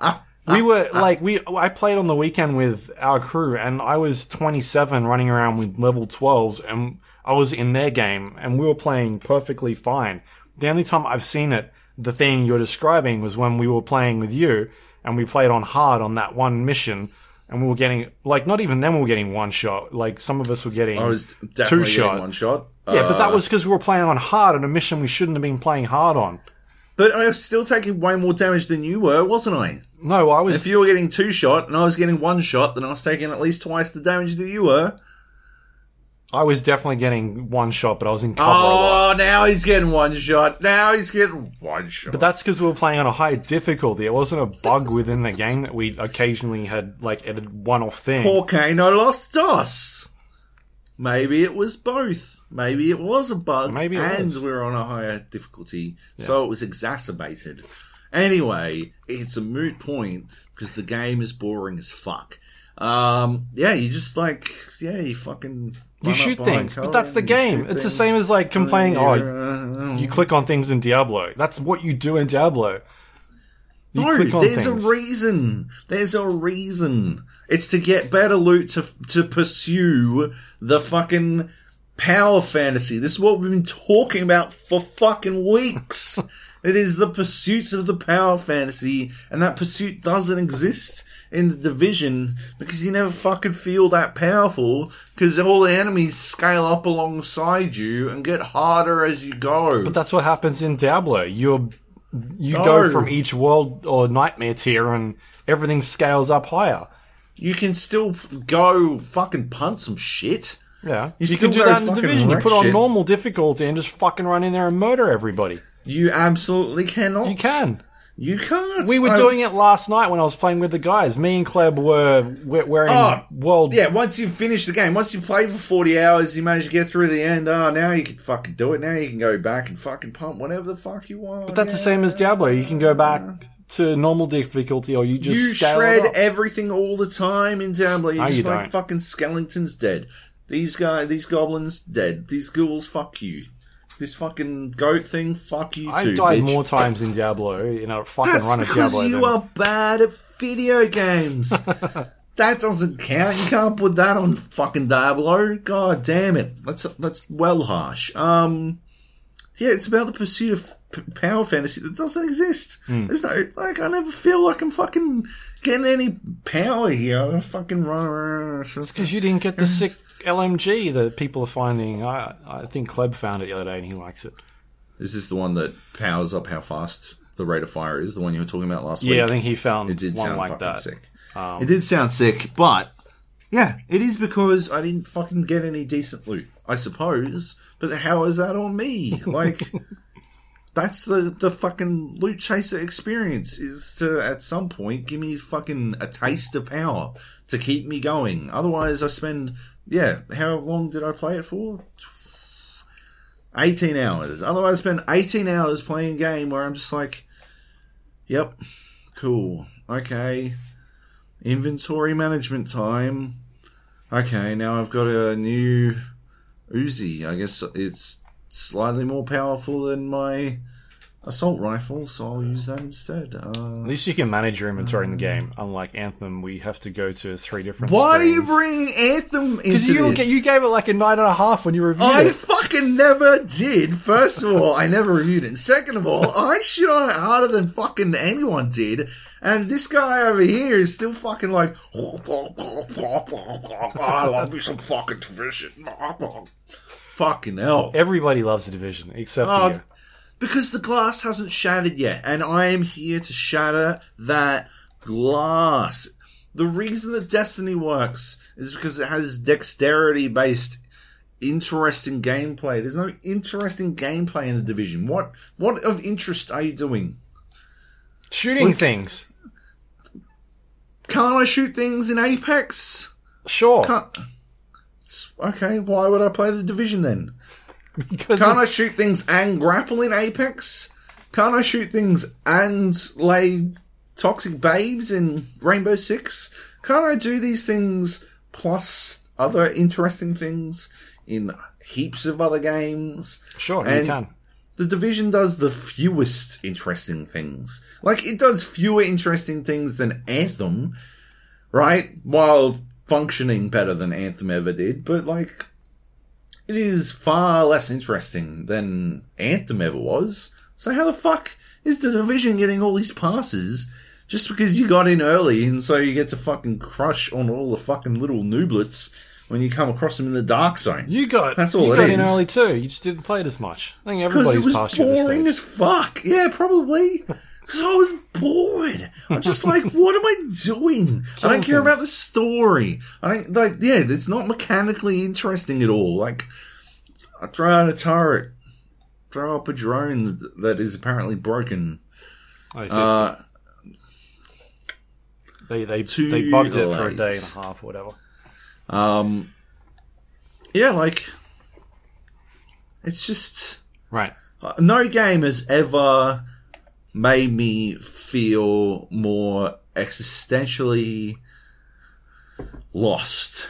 Ah, 0.00 0.24
we 0.46 0.62
were 0.62 0.88
like 0.92 1.20
we 1.20 1.40
I 1.46 1.68
played 1.68 1.98
on 1.98 2.06
the 2.06 2.16
weekend 2.16 2.56
with 2.56 2.90
our 2.98 3.20
crew 3.20 3.56
and 3.56 3.80
I 3.80 3.96
was 3.96 4.26
27 4.26 5.06
running 5.06 5.30
around 5.30 5.56
with 5.58 5.78
level 5.78 6.06
12s 6.06 6.60
and 6.70 6.98
I 7.24 7.32
was 7.34 7.52
in 7.52 7.72
their 7.72 7.90
game 7.90 8.36
and 8.40 8.58
we 8.58 8.66
were 8.66 8.74
playing 8.74 9.20
perfectly 9.20 9.74
fine. 9.74 10.22
The 10.58 10.68
only 10.68 10.84
time 10.84 11.06
I've 11.06 11.22
seen 11.22 11.52
it 11.52 11.72
the 11.96 12.12
thing 12.12 12.44
you're 12.44 12.58
describing 12.58 13.20
was 13.20 13.36
when 13.36 13.58
we 13.58 13.68
were 13.68 13.82
playing 13.82 14.18
with 14.18 14.32
you 14.32 14.68
and 15.04 15.16
we 15.16 15.24
played 15.24 15.50
on 15.50 15.62
hard 15.62 16.00
on 16.02 16.14
that 16.16 16.34
one 16.34 16.64
mission 16.64 17.10
and 17.48 17.60
we 17.62 17.68
were 17.68 17.74
getting 17.74 18.10
like 18.24 18.46
not 18.46 18.60
even 18.60 18.80
then 18.80 18.94
we 18.94 19.00
were 19.00 19.06
getting 19.06 19.32
one 19.32 19.50
shot. 19.50 19.94
Like 19.94 20.18
some 20.18 20.40
of 20.40 20.50
us 20.50 20.64
were 20.64 20.70
getting 20.70 20.98
I 20.98 21.04
was 21.04 21.34
definitely 21.54 21.84
two 21.86 21.90
shot. 21.90 22.18
one 22.18 22.32
shot. 22.32 22.66
Yeah, 22.88 23.06
but 23.06 23.18
that 23.18 23.28
Uh, 23.28 23.32
was 23.32 23.44
because 23.44 23.64
we 23.64 23.70
were 23.70 23.78
playing 23.78 24.02
on 24.04 24.16
hard 24.16 24.56
on 24.56 24.64
a 24.64 24.68
mission 24.68 25.00
we 25.00 25.06
shouldn't 25.06 25.36
have 25.36 25.42
been 25.42 25.58
playing 25.58 25.84
hard 25.84 26.16
on. 26.16 26.40
But 26.96 27.12
I 27.12 27.26
was 27.26 27.42
still 27.42 27.64
taking 27.64 28.00
way 28.00 28.16
more 28.16 28.34
damage 28.34 28.66
than 28.66 28.84
you 28.84 29.00
were, 29.00 29.24
wasn't 29.24 29.56
I? 29.56 29.80
No, 30.02 30.30
I 30.30 30.40
was 30.40 30.56
If 30.56 30.66
you 30.66 30.78
were 30.78 30.86
getting 30.86 31.08
two 31.08 31.32
shot 31.32 31.68
and 31.68 31.76
I 31.76 31.84
was 31.84 31.96
getting 31.96 32.20
one 32.20 32.42
shot, 32.42 32.74
then 32.74 32.84
I 32.84 32.90
was 32.90 33.02
taking 33.02 33.30
at 33.30 33.40
least 33.40 33.62
twice 33.62 33.90
the 33.90 34.00
damage 34.00 34.36
that 34.36 34.48
you 34.48 34.64
were. 34.64 34.96
I 36.34 36.44
was 36.44 36.62
definitely 36.62 36.96
getting 36.96 37.50
one 37.50 37.72
shot, 37.72 37.98
but 37.98 38.08
I 38.08 38.10
was 38.10 38.24
in 38.24 38.34
cover 38.34 38.50
a 38.50 38.54
oh, 38.54 38.56
lot. 38.56 39.14
Oh, 39.14 39.18
now 39.18 39.44
he's 39.44 39.64
getting 39.64 39.90
one 39.90 40.14
shot. 40.14 40.62
Now 40.62 40.94
he's 40.94 41.10
getting 41.10 41.54
one 41.60 41.90
shot. 41.90 42.12
But 42.12 42.20
that's 42.20 42.42
because 42.42 42.58
we 42.58 42.68
were 42.68 42.74
playing 42.74 43.00
on 43.00 43.06
a 43.06 43.12
high 43.12 43.34
difficulty. 43.34 44.06
It 44.06 44.14
wasn't 44.14 44.40
a 44.40 44.46
bug 44.46 44.88
within 44.88 45.22
the 45.24 45.32
game 45.32 45.60
that 45.62 45.74
we 45.74 45.94
occasionally 45.98 46.64
had 46.64 47.02
like 47.02 47.26
a 47.28 47.34
one-off 47.34 47.98
thing. 47.98 48.22
Poor 48.22 48.46
Kano 48.46 48.90
lost 48.90 49.36
us. 49.36 50.08
Maybe 50.96 51.42
it 51.42 51.54
was 51.54 51.76
both. 51.76 52.40
Maybe 52.52 52.90
it 52.90 53.00
was 53.00 53.30
a 53.30 53.36
bug. 53.36 53.72
Maybe 53.72 53.96
it 53.96 54.02
and 54.02 54.24
was. 54.24 54.38
we 54.40 54.50
were 54.50 54.62
on 54.62 54.74
a 54.74 54.84
higher 54.84 55.18
difficulty, 55.30 55.96
so 56.18 56.44
it 56.44 56.48
was 56.48 56.62
exacerbated. 56.62 57.64
Anyway, 58.12 58.92
it's 59.08 59.36
a 59.36 59.40
moot 59.40 59.78
point 59.78 60.26
because 60.54 60.74
the 60.74 60.82
game 60.82 61.22
is 61.22 61.32
boring 61.32 61.78
as 61.78 61.90
fuck. 61.90 62.38
Um, 62.78 63.46
yeah, 63.54 63.72
you 63.72 63.88
just 63.88 64.16
like 64.16 64.48
yeah, 64.80 64.98
you 65.00 65.14
fucking 65.14 65.76
You 66.02 66.12
shoot 66.12 66.38
things, 66.38 66.76
but 66.76 66.92
that's 66.92 67.12
the 67.12 67.22
game. 67.22 67.66
It's 67.68 67.82
the 67.82 67.90
same 67.90 68.16
as 68.16 68.28
like 68.28 68.50
complaining. 68.50 68.96
Oh, 68.98 69.12
Uh, 69.14 69.96
you 69.96 70.08
click 70.08 70.32
on 70.32 70.44
things 70.46 70.70
in 70.70 70.80
Diablo. 70.80 71.32
That's 71.36 71.58
what 71.60 71.82
you 71.82 71.94
do 71.94 72.16
in 72.16 72.26
Diablo. 72.26 72.80
You 73.94 74.00
No, 74.02 74.16
there's 74.40 74.64
things. 74.64 74.66
a 74.66 74.72
reason. 74.88 75.68
There's 75.88 76.14
a 76.14 76.26
reason. 76.26 77.24
It's 77.48 77.68
to 77.68 77.78
get 77.78 78.10
better 78.10 78.36
loot 78.36 78.70
to 78.70 78.84
to 79.08 79.24
pursue 79.24 80.32
the 80.60 80.80
fucking 80.80 81.50
power 81.96 82.40
fantasy. 82.40 82.98
This 82.98 83.12
is 83.12 83.20
what 83.20 83.38
we've 83.40 83.50
been 83.50 83.62
talking 83.62 84.22
about 84.22 84.52
for 84.52 84.80
fucking 84.80 85.46
weeks. 85.46 86.18
It 86.64 86.76
is 86.76 86.94
the 86.96 87.10
pursuits 87.10 87.72
of 87.72 87.86
the 87.86 87.96
power 87.96 88.38
fantasy, 88.38 89.10
and 89.32 89.42
that 89.42 89.56
pursuit 89.56 90.00
doesn't 90.00 90.38
exist 90.38 91.02
in 91.32 91.48
the 91.48 91.56
division 91.56 92.36
because 92.56 92.84
you 92.86 92.92
never 92.92 93.10
fucking 93.10 93.54
feel 93.54 93.88
that 93.88 94.14
powerful 94.14 94.92
because 95.12 95.40
all 95.40 95.62
the 95.62 95.72
enemies 95.76 96.16
scale 96.16 96.64
up 96.64 96.86
alongside 96.86 97.74
you 97.74 98.08
and 98.08 98.24
get 98.24 98.40
harder 98.40 99.04
as 99.04 99.26
you 99.26 99.34
go. 99.34 99.82
But 99.82 99.92
that's 99.92 100.12
what 100.12 100.22
happens 100.22 100.62
in 100.62 100.76
Diablo. 100.76 101.22
You're 101.22 101.68
you 102.38 102.58
No. 102.58 102.64
go 102.64 102.90
from 102.92 103.08
each 103.08 103.34
world 103.34 103.84
or 103.84 104.06
nightmare 104.06 104.54
tier, 104.54 104.94
and 104.94 105.16
everything 105.48 105.82
scales 105.82 106.30
up 106.30 106.46
higher. 106.46 106.86
you 107.34 107.54
can 107.54 107.74
still 107.74 108.14
go 108.46 108.98
fucking 108.98 109.48
punt 109.48 109.80
some 109.80 109.96
shit. 109.96 110.58
Yeah, 110.84 111.12
You 111.18 111.26
you, 111.28 111.36
can 111.36 111.50
do 111.50 111.64
that 111.64 111.82
in 111.82 111.86
the 111.94 112.00
division. 112.00 112.30
You 112.30 112.38
put 112.38 112.52
on 112.52 112.64
shit. 112.64 112.72
normal 112.72 113.04
difficulty 113.04 113.64
and 113.66 113.76
just 113.76 113.88
fucking 113.90 114.26
run 114.26 114.42
in 114.44 114.52
there 114.52 114.66
and 114.68 114.78
murder 114.78 115.10
everybody. 115.10 115.60
You 115.84 116.10
absolutely 116.10 116.84
cannot. 116.84 117.28
You 117.28 117.36
can. 117.36 117.82
You 118.16 118.38
can't. 118.38 118.86
We 118.88 118.98
were 118.98 119.08
I 119.08 119.16
doing 119.16 119.38
was- 119.38 119.46
it 119.46 119.54
last 119.54 119.88
night 119.88 120.08
when 120.10 120.20
I 120.20 120.22
was 120.22 120.36
playing 120.36 120.60
with 120.60 120.70
the 120.70 120.78
guys. 120.78 121.16
Me 121.18 121.36
and 121.36 121.46
Kleb 121.46 121.76
were 121.76 122.22
we- 122.44 122.62
wearing 122.62 122.90
Oh, 122.92 123.22
world. 123.30 123.72
Yeah, 123.74 123.88
once 123.88 124.18
you 124.18 124.28
finish 124.28 124.66
the 124.66 124.72
game, 124.72 124.92
once 124.94 125.14
you 125.14 125.20
play 125.20 125.46
for 125.46 125.56
40 125.56 125.98
hours, 125.98 126.36
you 126.36 126.42
manage 126.42 126.64
to 126.66 126.70
get 126.70 126.88
through 126.90 127.06
the 127.08 127.22
end. 127.22 127.48
Oh, 127.48 127.70
now 127.70 127.92
you 127.92 128.02
can 128.02 128.18
fucking 128.18 128.54
do 128.54 128.74
it. 128.74 128.80
Now 128.82 128.92
you 128.92 129.08
can 129.08 129.18
go 129.18 129.38
back 129.38 129.68
and 129.70 129.78
fucking 129.78 130.12
pump 130.12 130.36
whatever 130.36 130.64
the 130.64 130.76
fuck 130.76 131.08
you 131.08 131.18
want. 131.20 131.46
But 131.46 131.54
that's 131.54 131.72
the 131.72 131.78
same 131.78 132.04
as 132.04 132.14
Diablo. 132.14 132.48
You 132.48 132.64
can 132.64 132.78
go 132.78 132.92
back 132.92 133.22
to 133.70 133.96
normal 133.96 134.26
difficulty, 134.26 134.94
or 134.94 135.04
you 135.06 135.16
just 135.18 135.40
You 135.40 135.54
shred 135.54 136.04
everything 136.14 136.70
all 136.70 136.98
the 136.98 137.08
time 137.08 137.62
in 137.62 137.72
Diablo. 137.72 138.10
You're 138.10 138.24
No, 138.24 138.28
just 138.28 138.44
you 138.44 138.50
like 138.50 138.60
don't. 138.62 138.70
fucking 138.72 139.00
skeletons 139.00 139.74
dead. 139.74 140.06
These 140.52 140.76
guys, 140.76 141.08
these 141.08 141.24
goblins 141.24 141.80
dead. 141.80 142.28
These 142.28 142.50
ghouls, 142.50 142.86
fuck 142.86 143.22
you. 143.22 143.44
This 143.98 144.14
fucking 144.14 144.72
goat 144.72 145.08
thing, 145.08 145.34
fuck 145.34 145.78
you 145.78 145.84
too. 145.84 145.90
I 145.96 146.04
too. 146.04 146.14
died 146.14 146.42
bitch. 146.42 146.52
more 146.52 146.62
times 146.62 147.00
in 147.00 147.12
Diablo 147.12 147.66
in 147.66 147.90
a 147.90 148.04
fucking 148.04 148.34
That's 148.34 148.46
run 148.46 148.60
of 148.60 148.66
because 148.68 148.92
Diablo. 148.92 149.08
you 149.08 149.14
than- 149.14 149.24
are 149.24 149.48
bad 149.54 150.02
at 150.02 150.12
video 150.12 150.86
games. 150.86 151.48
that 152.36 152.60
doesn't 152.60 152.98
count. 152.98 153.38
You 153.38 153.46
can't 153.46 153.78
put 153.78 153.94
that 153.94 154.18
on 154.18 154.36
fucking 154.36 154.88
Diablo. 154.88 155.56
God 155.56 156.02
damn 156.04 156.36
it. 156.36 156.62
That's 156.64 156.82
that's 156.98 157.30
well 157.30 157.62
harsh. 157.62 158.14
Um, 158.14 158.80
yeah, 159.56 159.70
it's 159.70 159.86
about 159.86 160.04
the 160.04 160.12
pursuit 160.12 160.52
of 160.52 160.74
p- 160.92 161.12
power 161.14 161.44
fantasy 161.44 161.80
that 161.80 161.96
doesn't 161.96 162.24
exist. 162.28 162.76
Hmm. 162.86 163.06
There's 163.06 163.22
no 163.22 163.48
like. 163.56 163.80
I 163.80 163.88
never 163.88 164.10
feel 164.10 164.44
like 164.44 164.60
I'm 164.60 164.70
fucking 164.70 165.24
getting 165.62 165.86
any 165.86 166.18
power 166.44 166.90
here. 166.90 167.36
I 167.36 167.40
fucking 167.40 167.84
run 167.84 168.04
around. 168.04 168.64
because 168.74 169.14
you 169.14 169.20
didn't 169.22 169.42
get 169.42 169.56
the 169.56 169.66
sick 169.66 169.94
LMG 170.24 170.92
that 170.94 171.16
people 171.16 171.42
are 171.42 171.46
finding. 171.46 172.04
I 172.04 172.34
I 172.46 172.66
think 172.66 172.88
Kleb 172.90 173.14
found 173.14 173.42
it 173.42 173.46
the 173.46 173.52
other 173.54 173.64
day 173.64 173.78
and 173.78 173.86
he 173.86 173.94
likes 173.94 174.24
it. 174.24 174.34
Is 174.98 175.14
this 175.14 175.26
the 175.28 175.36
one 175.36 175.54
that 175.54 175.74
powers 175.94 176.32
up 176.34 176.46
how 176.46 176.60
fast 176.60 177.16
the 177.36 177.44
rate 177.46 177.62
of 177.62 177.70
fire 177.70 178.00
is? 178.00 178.14
The 178.14 178.20
one 178.20 178.34
you 178.34 178.40
were 178.40 178.46
talking 178.46 178.70
about 178.70 178.84
last 178.84 179.02
week? 179.02 179.14
Yeah, 179.14 179.24
I 179.24 179.26
think 179.26 179.42
he 179.44 179.54
found 179.54 179.90
It 179.90 179.98
did 179.98 180.16
one 180.16 180.26
sound 180.26 180.38
like 180.38 180.58
that. 180.60 180.76
sick. 180.78 180.98
Um, 181.34 181.62
it 181.62 181.66
did 181.66 181.82
sound 181.82 182.10
sick, 182.10 182.50
but 182.56 182.92
yeah, 183.50 183.78
it 183.88 184.00
is 184.02 184.16
because 184.18 184.70
I 184.70 184.80
didn't 184.82 185.08
fucking 185.08 185.42
get 185.42 185.64
any 185.64 185.84
decent 185.84 186.28
loot, 186.28 186.46
I 186.68 186.74
suppose. 186.76 187.56
But 187.78 187.92
how 187.98 188.24
is 188.24 188.36
that 188.36 188.54
on 188.56 188.76
me? 188.76 189.22
Like, 189.26 189.62
that's 190.74 191.04
the 191.04 191.34
the 191.38 191.50
fucking 191.50 192.16
loot 192.20 192.38
chaser 192.38 192.80
experience 192.80 193.58
is 193.58 193.94
to 193.98 194.20
at 194.20 194.40
some 194.42 194.68
point 194.68 195.06
give 195.06 195.20
me 195.20 195.36
fucking 195.36 195.96
a 196.00 196.06
taste 196.06 196.54
of 196.54 196.66
power 196.66 197.12
to 197.48 197.58
keep 197.58 197.86
me 197.86 198.00
going. 198.00 198.48
Otherwise, 198.50 199.02
I 199.02 199.08
spend 199.08 199.52
yeah. 199.86 200.20
How 200.34 200.56
long 200.56 200.90
did 200.90 201.02
I 201.02 201.12
play 201.12 201.38
it 201.38 201.44
for? 201.44 201.84
18 203.56 203.96
hours. 203.96 204.42
Otherwise, 204.42 204.78
I 204.78 204.80
spend 204.80 205.04
18 205.08 205.48
hours 205.48 205.82
playing 205.82 206.14
a 206.14 206.18
game 206.18 206.50
where 206.50 206.64
I'm 206.64 206.74
just 206.74 206.92
like, 206.92 207.26
yep, 208.26 208.58
cool, 209.14 209.66
okay. 209.88 210.54
Inventory 211.44 212.14
management 212.14 212.70
time. 212.70 213.34
Okay, 214.12 214.54
now 214.54 214.78
I've 214.78 214.90
got 214.90 215.06
a 215.06 215.36
new 215.36 215.96
Uzi. 216.70 217.26
I 217.26 217.34
guess 217.34 217.62
it's 217.74 218.20
slightly 218.48 219.04
more 219.04 219.24
powerful 219.24 219.84
than 219.84 220.08
my 220.08 220.58
assault 221.24 221.60
rifle, 221.60 222.06
so 222.08 222.32
I'll 222.34 222.42
use 222.42 222.66
that 222.66 222.80
instead. 222.80 223.34
Uh, 223.34 223.70
At 223.72 223.84
least 223.84 224.06
you 224.06 224.14
can 224.14 224.28
manage 224.28 224.60
your 224.60 224.70
inventory 224.70 225.04
in 225.04 225.10
the 225.10 225.16
game. 225.16 225.52
Unlike 225.56 225.94
Anthem, 225.94 226.42
we 226.42 226.58
have 226.58 226.80
to 226.80 226.90
go 226.90 227.12
to 227.12 227.36
three 227.36 227.62
different. 227.62 227.92
why 227.92 228.18
are 228.18 228.24
you 228.24 228.42
bringing 228.42 228.92
Anthem 228.94 229.56
Because 229.56 229.88
into 229.88 230.08
you, 230.08 230.14
this? 230.14 230.28
you 230.28 230.42
gave 230.42 230.62
it 230.64 230.68
like 230.68 230.88
a 230.88 230.92
nine 230.94 231.18
and 231.18 231.28
a 231.28 231.34
half 231.34 231.64
when 231.64 231.74
you 231.74 231.84
reviewed 231.84 232.10
I 232.10 232.22
it. 232.24 232.34
fucking 232.34 232.96
never 232.96 233.42
did. 233.44 233.96
First 233.96 234.42
of 234.42 234.60
all, 234.60 234.74
I 234.74 234.86
never 234.88 235.12
reviewed 235.12 235.44
it. 235.44 235.56
Second 235.58 235.96
of 235.96 236.06
all, 236.06 236.28
I 236.30 236.60
shit 236.62 236.88
on 236.90 237.10
it 237.10 237.16
harder 237.16 237.48
than 237.48 237.68
fucking 237.68 238.14
anyone 238.14 238.70
did. 238.70 239.08
And 239.40 239.68
this 239.68 239.86
guy 239.88 240.22
over 240.22 240.40
here 240.40 240.78
is 240.78 240.94
still 240.94 241.12
fucking 241.12 241.50
like, 241.50 241.74
I 241.94 244.26
love 244.28 244.52
me 244.52 244.60
some 244.60 244.78
fucking 244.78 245.20
division. 245.20 245.72
fucking 247.14 247.58
hell. 247.58 247.90
Everybody 247.94 248.42
loves 248.42 248.66
the 248.66 248.72
division 248.72 249.12
except 249.14 249.48
Oh, 249.50 249.68
for 249.70 249.74
you. 249.76 249.82
Because 250.42 250.72
the 250.72 250.80
glass 250.80 251.22
hasn't 251.22 251.52
shattered 251.52 251.96
yet, 251.96 252.20
and 252.24 252.42
I 252.42 252.66
am 252.66 252.82
here 252.82 253.20
to 253.20 253.32
shatter 253.32 254.00
that 254.18 254.68
glass. 255.00 256.08
The 256.52 256.66
reason 256.66 257.12
that 257.12 257.30
Destiny 257.30 257.76
works 257.76 258.38
is 258.56 258.74
because 258.74 258.98
it 258.98 259.06
has 259.06 259.38
dexterity 259.38 260.26
based 260.26 260.78
interesting 261.40 262.20
gameplay. 262.20 262.80
There's 262.80 262.96
no 262.96 263.12
interesting 263.22 263.94
gameplay 263.94 264.48
in 264.48 264.56
the 264.56 264.62
division. 264.62 265.06
What 265.06 265.30
what 265.58 265.78
of 265.84 266.04
interest 266.04 266.50
are 266.50 266.60
you 266.60 266.72
doing? 266.72 267.18
Shooting 268.32 268.66
Look- 268.70 268.76
things. 268.76 269.32
Can't 271.06 271.36
I 271.36 271.44
shoot 271.44 271.76
things 271.76 272.10
in 272.10 272.18
Apex? 272.18 273.14
Sure. 273.46 273.84
Can't. 273.84 274.18
Okay, 275.38 275.78
why 275.78 276.08
would 276.08 276.20
I 276.20 276.30
play 276.30 276.50
the 276.50 276.64
division 276.64 277.02
then? 277.02 277.32
because 278.10 278.38
Can't 278.38 278.58
I 278.58 278.66
shoot 278.66 278.92
things 278.92 279.26
and 279.28 279.60
grapple 279.60 280.02
in 280.02 280.12
Apex? 280.12 280.88
Can't 281.32 281.54
I 281.54 281.62
shoot 281.62 281.90
things 281.90 282.34
and 282.44 282.94
lay 283.16 283.70
toxic 284.16 284.60
babes 284.60 285.10
in 285.10 285.46
Rainbow 285.60 285.96
Six? 285.96 286.50
Can't 286.82 287.04
I 287.04 287.14
do 287.14 287.40
these 287.40 287.64
things 287.64 288.24
plus 288.52 289.20
other 289.38 289.70
interesting 289.70 290.34
things 290.34 290.88
in 291.26 291.52
heaps 291.84 292.26
of 292.26 292.40
other 292.40 292.58
games? 292.58 293.42
sure, 293.58 293.86
and- 293.86 294.06
you 294.06 294.12
can. 294.12 294.28
The 294.76 294.86
Division 294.86 295.30
does 295.30 295.58
the 295.58 295.70
fewest 295.70 296.64
interesting 296.64 297.26
things. 297.26 297.82
Like, 298.02 298.24
it 298.26 298.38
does 298.38 298.64
fewer 298.64 299.02
interesting 299.02 299.64
things 299.64 299.96
than 299.96 300.22
Anthem, 300.26 300.96
right? 301.70 302.12
While 302.24 302.78
functioning 303.06 303.68
better 303.68 303.92
than 303.92 304.14
Anthem 304.14 304.50
ever 304.50 304.72
did, 304.72 305.04
but 305.04 305.26
like, 305.26 305.66
it 306.72 306.76
is 306.76 307.12
far 307.12 307.64
less 307.64 307.90
interesting 307.90 308.66
than 308.66 309.24
Anthem 309.38 309.82
ever 309.82 309.98
was. 309.98 310.50
So 310.76 310.92
how 310.92 311.04
the 311.04 311.12
fuck 311.12 311.56
is 311.84 311.98
the 311.98 312.10
Division 312.10 312.56
getting 312.56 312.82
all 312.82 312.94
these 312.94 313.12
passes 313.12 313.88
just 314.26 314.48
because 314.48 314.78
you 314.78 314.88
got 314.88 315.06
in 315.08 315.20
early 315.20 315.64
and 315.66 315.82
so 315.82 315.96
you 315.96 316.14
get 316.14 316.28
to 316.28 316.36
fucking 316.36 316.78
crush 316.78 317.30
on 317.32 317.50
all 317.50 317.70
the 317.70 317.76
fucking 317.76 318.14
little 318.14 318.42
nooblets 318.42 319.12
when 319.48 319.60
you 319.60 319.70
come 319.70 319.90
across 319.90 320.16
them 320.16 320.26
in 320.26 320.32
the 320.32 320.42
dark 320.42 320.78
zone? 320.78 321.04
You 321.08 321.26
got 321.26 321.56
That's 321.56 321.74
all 321.74 321.86
you 321.86 321.92
it 321.92 321.96
got 321.96 322.10
in 322.10 322.20
early 322.20 322.46
too. 322.46 322.74
You 322.74 322.88
just 322.88 323.02
didn't 323.02 323.22
play 323.24 323.40
it 323.40 323.46
as 323.46 323.60
much. 323.60 323.94
I 324.06 324.10
think 324.10 324.24
everybody's 324.24 324.62
it 324.62 324.64
was 324.64 324.74
past 324.74 324.96
you 324.96 325.04
at 325.04 325.08
this 325.08 325.24
boring 325.24 325.40
stage. 325.42 325.48
as 325.50 325.58
fuck. 325.58 326.24
Yeah, 326.24 326.48
probably. 326.50 327.24
Because 327.62 327.80
I 327.80 327.94
was 327.94 328.12
bored. 328.34 329.10
I'm 329.30 329.40
just 329.40 329.64
like, 329.64 329.84
what 329.92 330.14
am 330.14 330.26
I 330.26 330.48
doing? 330.64 331.24
I 331.42 331.48
don't 331.48 331.62
care 331.64 331.80
about 331.80 331.98
the 331.98 332.06
story. 332.06 333.00
I 333.22 333.34
don't 333.34 333.52
like. 333.52 333.76
Yeah, 333.80 334.02
it's 334.06 334.28
not 334.28 334.46
mechanically 334.46 335.24
interesting 335.24 335.82
at 335.82 335.88
all. 335.88 336.16
Like, 336.16 336.44
I 337.40 337.46
throw 337.46 337.72
out 337.72 337.88
a 337.88 337.92
turret, 337.94 338.50
throw 339.30 339.56
up 339.56 339.68
a 339.68 339.72
drone 339.72 340.40
that 340.58 340.80
is 340.80 340.94
apparently 340.94 341.36
broken. 341.36 342.00
I 342.74 342.86
Uh. 342.86 343.36
They 345.68 345.84
they 345.84 346.02
they 346.02 346.50
bugged 346.50 346.74
it 346.74 346.94
for 346.94 347.08
a 347.08 347.14
day 347.14 347.36
and 347.36 347.42
a 347.42 347.60
half 347.62 347.82
or 347.82 347.86
whatever. 347.86 348.10
um, 348.90 349.54
yeah, 350.74 350.90
like, 350.90 351.24
it's 353.04 353.26
just. 353.26 353.80
Right. 354.10 354.34
Uh, 354.60 354.74
no 354.78 355.08
game 355.08 355.42
has 355.42 355.66
ever 355.68 356.44
made 357.14 357.52
me 357.52 357.96
feel 357.96 359.06
more 359.10 359.76
existentially 359.94 361.36
lost 362.92 363.68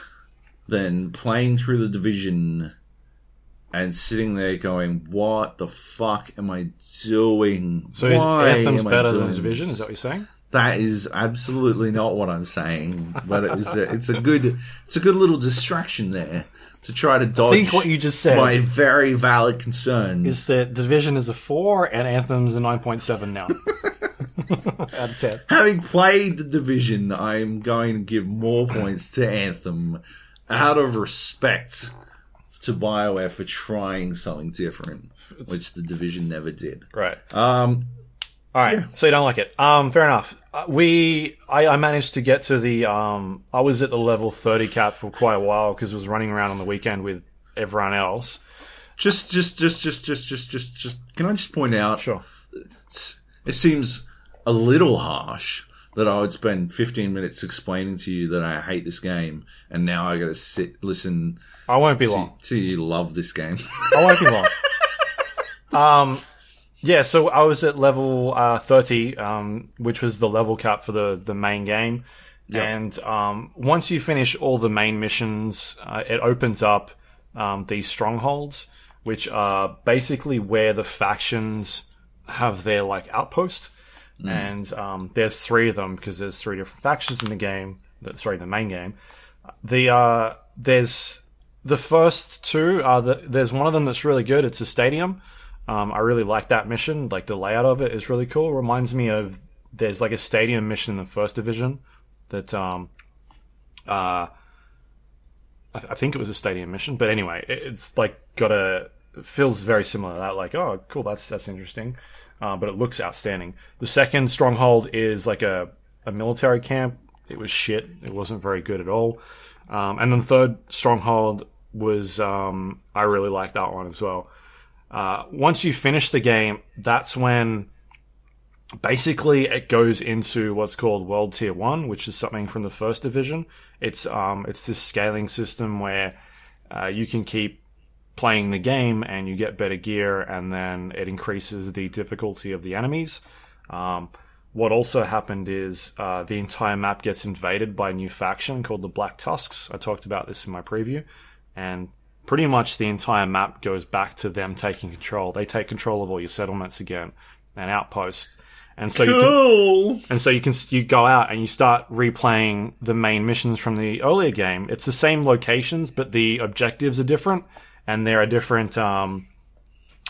than 0.69 1.10
playing 1.10 1.59
through 1.59 1.78
the 1.78 1.89
division 1.89 2.73
and 3.73 3.94
sitting 3.94 4.35
there 4.35 4.56
going, 4.56 5.06
"What 5.10 5.59
the 5.59 5.69
fuck 5.69 6.32
am 6.36 6.51
I 6.51 6.69
doing? 7.02 7.89
So 7.93 8.14
Why 8.16 8.48
Anthem's 8.48 8.85
better 8.85 9.12
than 9.12 9.35
division? 9.35 9.69
Is 9.69 9.78
that 9.78 9.85
what 9.85 9.90
you're 9.90 9.97
saying? 9.97 10.28
That 10.51 10.81
is 10.81 11.09
absolutely 11.12 11.90
not 11.90 12.14
what 12.14 12.28
I'm 12.28 12.44
saying, 12.44 13.14
but 13.27 13.44
a, 13.74 13.94
it's 13.94 14.10
a 14.10 14.20
good 14.20 14.59
it's 14.85 14.97
a 14.97 15.01
good 15.01 15.16
little 15.16 15.39
distraction 15.39 16.10
there. 16.10 16.44
To 16.82 16.92
try 16.92 17.18
to 17.18 17.26
dodge 17.26 17.52
think 17.54 17.72
what 17.72 17.86
you 17.86 17.96
just 17.96 18.20
said 18.20 18.36
my 18.36 18.59
very 18.59 19.12
valid 19.14 19.59
concerns. 19.60 20.26
is 20.26 20.46
that 20.46 20.74
Division 20.74 21.16
is 21.16 21.28
a 21.28 21.34
four 21.34 21.84
and 21.84 22.06
Anthem's 22.09 22.54
a 22.56 22.60
nine 22.60 22.80
point 22.80 23.02
seven 23.02 23.32
now. 23.32 23.48
Out 24.50 25.10
of 25.10 25.18
ten. 25.18 25.40
Having 25.48 25.82
played 25.82 26.36
the 26.38 26.44
division, 26.44 27.12
I'm 27.12 27.60
going 27.60 27.94
to 27.94 28.00
give 28.00 28.26
more 28.26 28.66
points 28.66 29.10
to 29.12 29.28
Anthem 29.28 30.02
out 30.50 30.76
of 30.78 30.96
respect 30.96 31.90
to 32.62 32.72
BioWare 32.74 33.30
for 33.30 33.44
trying 33.44 34.14
something 34.14 34.50
different, 34.50 35.10
which 35.46 35.72
the 35.72 35.82
division 35.82 36.28
never 36.28 36.50
did. 36.50 36.84
Right. 36.94 37.16
Um, 37.34 37.82
All 38.54 38.62
right. 38.62 38.84
So 38.96 39.06
you 39.06 39.10
don't 39.12 39.24
like 39.24 39.38
it. 39.38 39.59
Um, 39.59 39.90
fair 39.92 40.04
enough. 40.04 40.36
Uh, 40.55 40.65
we, 40.69 41.39
I, 41.49 41.66
I 41.66 41.77
managed 41.77 42.15
to 42.15 42.20
get 42.20 42.43
to 42.43 42.59
the, 42.59 42.87
um, 42.87 43.45
I 43.55 43.62
was 43.62 43.81
at 43.81 43.91
the 43.91 43.99
level 43.99 44.31
30 44.31 44.69
cap 44.69 44.93
for 44.93 45.11
quite 45.11 45.35
a 45.35 45.41
while 45.41 45.73
because 45.73 45.93
I 45.93 45.97
was 45.97 46.09
running 46.09 46.31
around 46.31 46.51
on 46.51 46.59
the 46.59 46.65
weekend 46.65 47.05
with 47.05 47.24
everyone 47.57 47.95
else. 47.95 48.39
just, 48.99 49.31
just, 49.31 49.59
just, 49.59 49.83
just, 49.83 50.05
just, 50.05 50.29
just, 50.29 50.51
just, 50.51 50.77
just. 50.77 50.99
Can 51.16 51.27
I 51.27 51.33
just 51.33 51.53
point 51.53 51.74
out? 51.74 52.01
Sure. 52.01 52.23
It 53.47 53.55
seems 53.55 54.07
a 54.47 54.53
little 54.53 54.99
harsh 54.99 55.62
that 55.95 56.09
I 56.09 56.20
would 56.20 56.33
spend 56.33 56.73
15 56.73 57.12
minutes 57.12 57.43
explaining 57.43 57.97
to 57.99 58.12
you 58.12 58.29
that 58.29 58.43
I 58.43 58.61
hate 58.61 58.85
this 58.85 58.99
game, 58.99 59.45
and 59.70 59.85
now 59.85 60.09
I 60.09 60.19
got 60.19 60.27
to 60.27 60.35
sit, 60.35 60.83
listen 60.83 61.39
I 61.69 61.77
won't 61.77 61.99
be 61.99 62.07
to, 62.07 62.12
long. 62.12 62.39
to 62.43 62.59
you 62.59 62.83
love 62.85 63.15
this 63.15 63.33
game. 63.33 63.57
I 63.97 64.05
won't 64.05 64.20
be 64.20 64.31
long. 64.31 64.47
Um, 65.73 66.20
yeah, 66.82 67.02
so 67.02 67.28
I 67.28 67.42
was 67.42 67.62
at 67.64 67.78
level 67.78 68.34
uh, 68.34 68.59
30, 68.59 69.16
um, 69.16 69.70
which 69.78 70.02
was 70.02 70.18
the 70.18 70.28
level 70.28 70.56
cap 70.56 70.84
for 70.84 70.92
the, 70.92 71.20
the 71.22 71.34
main 71.34 71.64
game. 71.64 72.04
And 72.52 72.98
um, 73.00 73.52
once 73.54 73.90
you 73.90 74.00
finish 74.00 74.34
all 74.36 74.59
the 74.59 74.68
main 74.68 75.00
missions, 75.00 75.76
uh, 75.82 76.02
it 76.06 76.20
opens 76.20 76.62
up 76.62 76.90
um, 77.34 77.64
these 77.66 77.88
strongholds, 77.88 78.66
which 79.04 79.28
are 79.28 79.78
basically 79.84 80.38
where 80.38 80.72
the 80.72 80.84
factions 80.84 81.84
have 82.28 82.64
their 82.64 82.82
like 82.82 83.09
outpost. 83.12 83.70
And 84.24 84.72
um, 84.74 85.10
there's 85.14 85.40
three 85.40 85.68
of 85.68 85.76
them 85.76 85.96
because 85.96 86.18
there's 86.18 86.38
three 86.38 86.56
different 86.56 86.82
factions 86.82 87.22
in 87.22 87.30
the 87.30 87.36
game. 87.36 87.80
Sorry, 88.16 88.36
the 88.36 88.46
main 88.46 88.68
game. 88.68 88.94
The 89.64 89.90
uh, 89.90 90.34
there's 90.56 91.22
the 91.64 91.76
first 91.76 92.44
two 92.44 92.82
are 92.82 93.02
the, 93.02 93.14
there's 93.24 93.52
one 93.52 93.66
of 93.66 93.72
them 93.72 93.84
that's 93.84 94.04
really 94.04 94.24
good. 94.24 94.44
It's 94.44 94.60
a 94.60 94.66
stadium. 94.66 95.22
Um, 95.73 95.90
I 95.90 96.01
really 96.01 96.23
like 96.23 96.49
that 96.49 96.69
mission. 96.69 97.09
Like 97.09 97.24
the 97.24 97.36
layout 97.36 97.65
of 97.65 97.81
it 97.81 97.93
is 97.93 98.11
really 98.11 98.27
cool. 98.27 98.53
Reminds 98.53 98.94
me 98.94 99.09
of 99.09 99.40
there's 99.73 100.03
like 100.03 100.12
a 100.12 100.19
stadium 100.19 100.69
mission 100.69 100.93
in 100.93 100.99
the 100.99 101.11
first 101.11 101.35
division 101.36 101.78
that 102.28 102.53
um 102.53 102.90
uh 103.89 104.27
I, 105.74 105.78
I 105.93 105.94
think 105.94 106.15
it 106.15 106.19
was 106.19 106.28
a 106.28 106.35
stadium 106.35 106.70
mission, 106.70 106.97
but 106.97 107.09
anyway, 107.09 107.43
it, 107.49 107.62
it's 107.62 107.97
like 107.97 108.20
got 108.36 108.53
a 108.53 108.90
feels 109.23 109.62
very 109.62 109.82
similar 109.82 110.12
to 110.12 110.20
that. 110.20 110.36
Like 110.36 110.55
oh 110.55 110.81
cool, 110.89 111.05
that's 111.05 111.27
that's 111.31 111.49
interesting, 111.49 111.97
uh, 112.43 112.57
but 112.57 112.69
it 112.69 112.77
looks 112.77 113.01
outstanding. 113.01 113.55
The 113.78 113.86
second 113.86 114.31
stronghold 114.31 114.90
is 114.93 115.27
like 115.27 115.40
a 115.40 115.70
a 116.05 116.12
military 116.12 116.61
camp. 116.61 116.99
It 117.31 117.39
was 117.39 117.51
shit. 117.51 117.89
It 118.03 118.11
wasn't 118.11 118.43
very 118.43 118.61
good 118.61 118.82
at 118.82 118.89
all. 118.89 119.20
Um, 119.70 119.99
and 119.99 120.12
then 120.12 120.20
the 120.20 120.27
third 120.27 120.59
stronghold 120.69 121.47
was 121.73 122.20
um, 122.20 122.82
I 122.94 123.03
really 123.05 123.31
liked 123.31 123.55
that 123.55 123.73
one 123.73 123.86
as 123.86 124.03
well. 124.03 124.28
Uh, 124.93 125.24
once 125.32 125.64
you 125.64 125.73
finish 125.73 126.10
the 126.10 126.20
game, 126.20 126.60
that's 126.77 127.16
when 127.16 127.70
basically 128.82 129.47
it 129.47 129.69
goes 129.69 130.01
into 130.01 130.55
what's 130.55 130.77
called 130.77 131.06
World 131.06 131.32
Tier 131.32 131.52
One, 131.52 131.89
which 131.89 132.06
is 132.09 132.14
something 132.14 132.47
from 132.47 132.62
the 132.62 132.70
first 132.70 133.02
division. 133.02 133.47
It's 133.81 134.06
um, 134.06 134.44
it's 134.48 134.66
this 134.66 134.78
scaling 134.78 135.28
system 135.28 135.81
where 135.81 136.20
uh, 136.74 136.86
you 136.86 137.06
can 137.06 137.24
keep 137.24 137.62
playing 138.16 138.51
the 138.51 138.59
game 138.59 139.02
and 139.02 139.27
you 139.27 139.35
get 139.35 139.56
better 139.56 139.77
gear, 139.77 140.20
and 140.20 140.52
then 140.52 140.93
it 140.94 141.09
increases 141.09 141.73
the 141.73 141.89
difficulty 141.89 142.52
of 142.52 142.62
the 142.62 142.74
enemies. 142.74 143.23
Um, 143.70 144.10
what 144.52 144.73
also 144.73 145.05
happened 145.05 145.48
is 145.48 145.93
uh, 145.98 146.24
the 146.24 146.39
entire 146.39 146.77
map 146.77 147.01
gets 147.01 147.24
invaded 147.24 147.74
by 147.74 147.90
a 147.90 147.94
new 147.94 148.10
faction 148.10 148.62
called 148.62 148.82
the 148.82 148.89
Black 148.89 149.16
Tusks. 149.16 149.70
I 149.73 149.78
talked 149.78 150.05
about 150.05 150.28
this 150.28 150.47
in 150.47 150.52
my 150.52 150.60
preview, 150.60 151.05
and 151.56 151.89
pretty 152.27 152.47
much 152.47 152.78
the 152.78 152.89
entire 152.89 153.27
map 153.27 153.62
goes 153.62 153.85
back 153.85 154.15
to 154.16 154.28
them 154.28 154.55
taking 154.55 154.90
control. 154.90 155.32
They 155.32 155.44
take 155.44 155.69
control 155.69 156.03
of 156.03 156.11
all 156.11 156.20
your 156.20 156.28
settlements 156.28 156.81
again 156.81 157.12
and 157.57 157.70
outposts, 157.70 158.36
and 158.77 158.93
so 158.93 159.03
you 159.03 160.01
can, 160.01 160.05
and 160.11 160.20
so 160.20 160.31
you 160.31 160.40
can 160.40 160.55
you 160.70 160.82
go 160.85 161.07
out 161.07 161.31
and 161.31 161.40
you 161.40 161.47
start 161.47 161.89
replaying 161.89 162.73
the 162.81 162.94
main 162.94 163.27
missions 163.27 163.59
from 163.59 163.77
the 163.77 164.03
earlier 164.03 164.31
game. 164.31 164.69
It's 164.70 164.86
the 164.86 164.93
same 164.93 165.23
locations, 165.23 165.90
but 165.90 166.12
the 166.12 166.39
objectives 166.39 166.99
are 166.99 167.05
different, 167.05 167.44
and 167.86 168.07
there 168.07 168.20
are 168.20 168.27
different 168.27 168.78
um, 168.78 169.27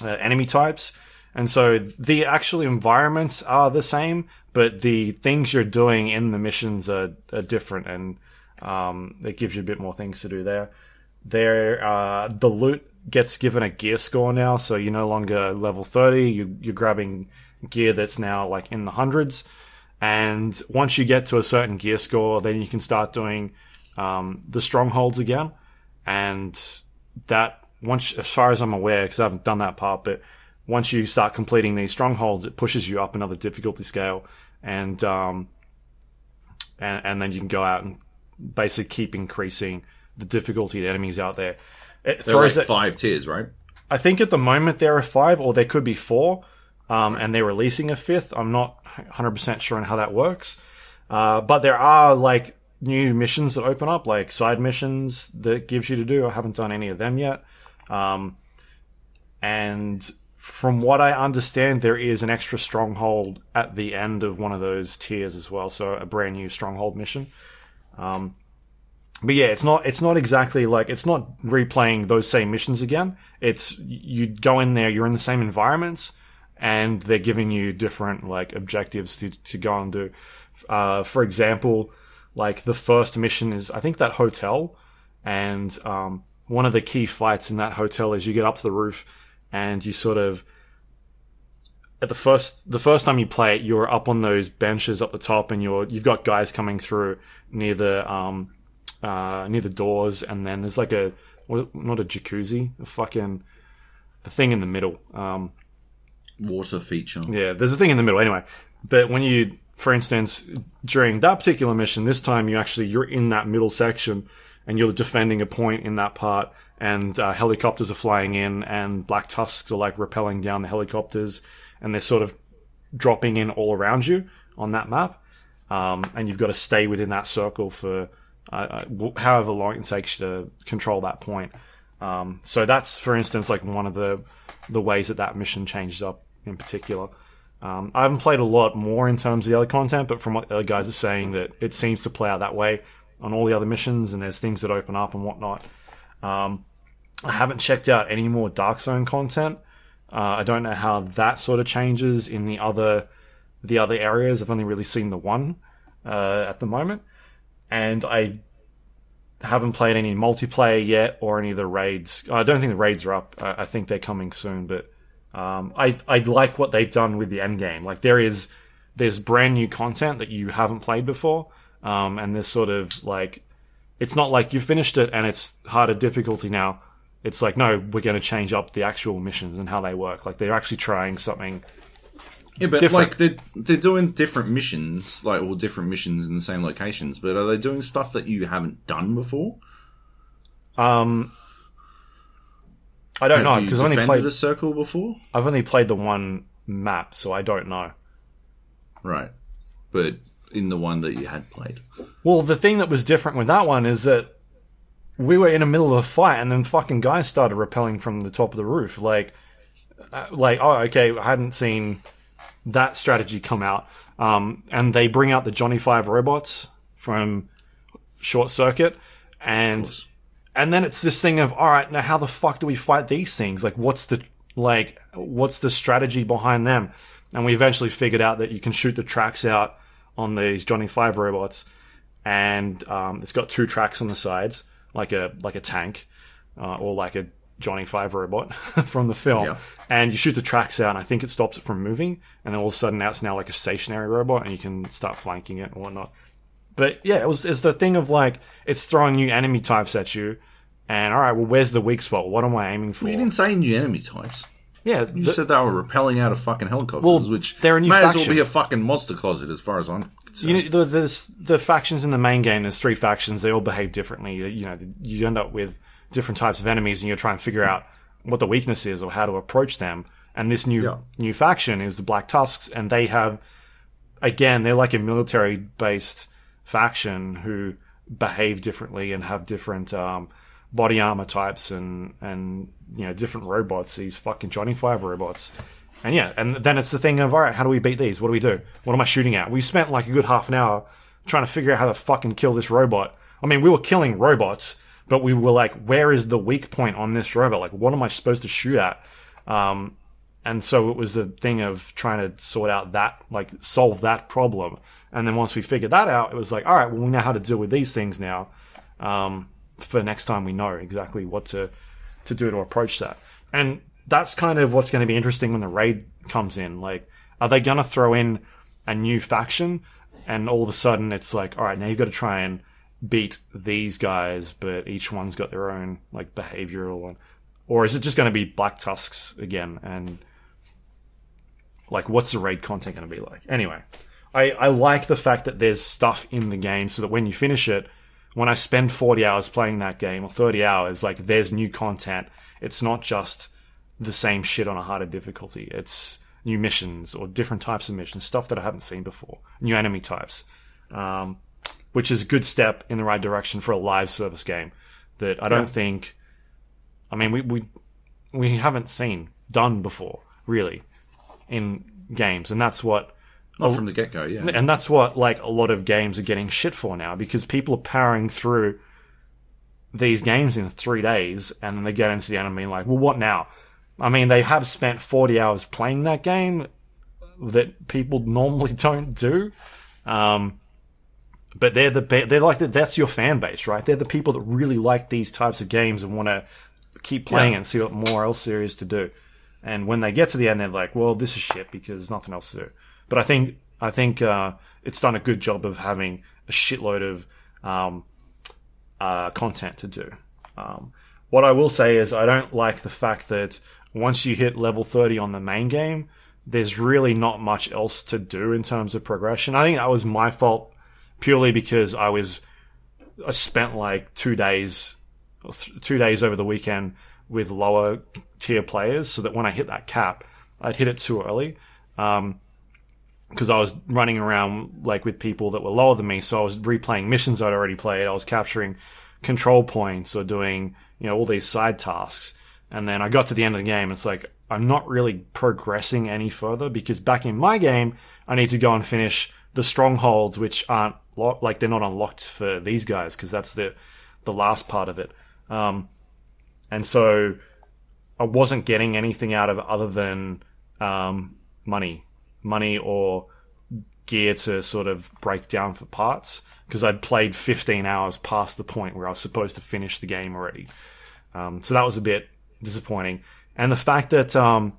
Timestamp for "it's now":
243.11-243.35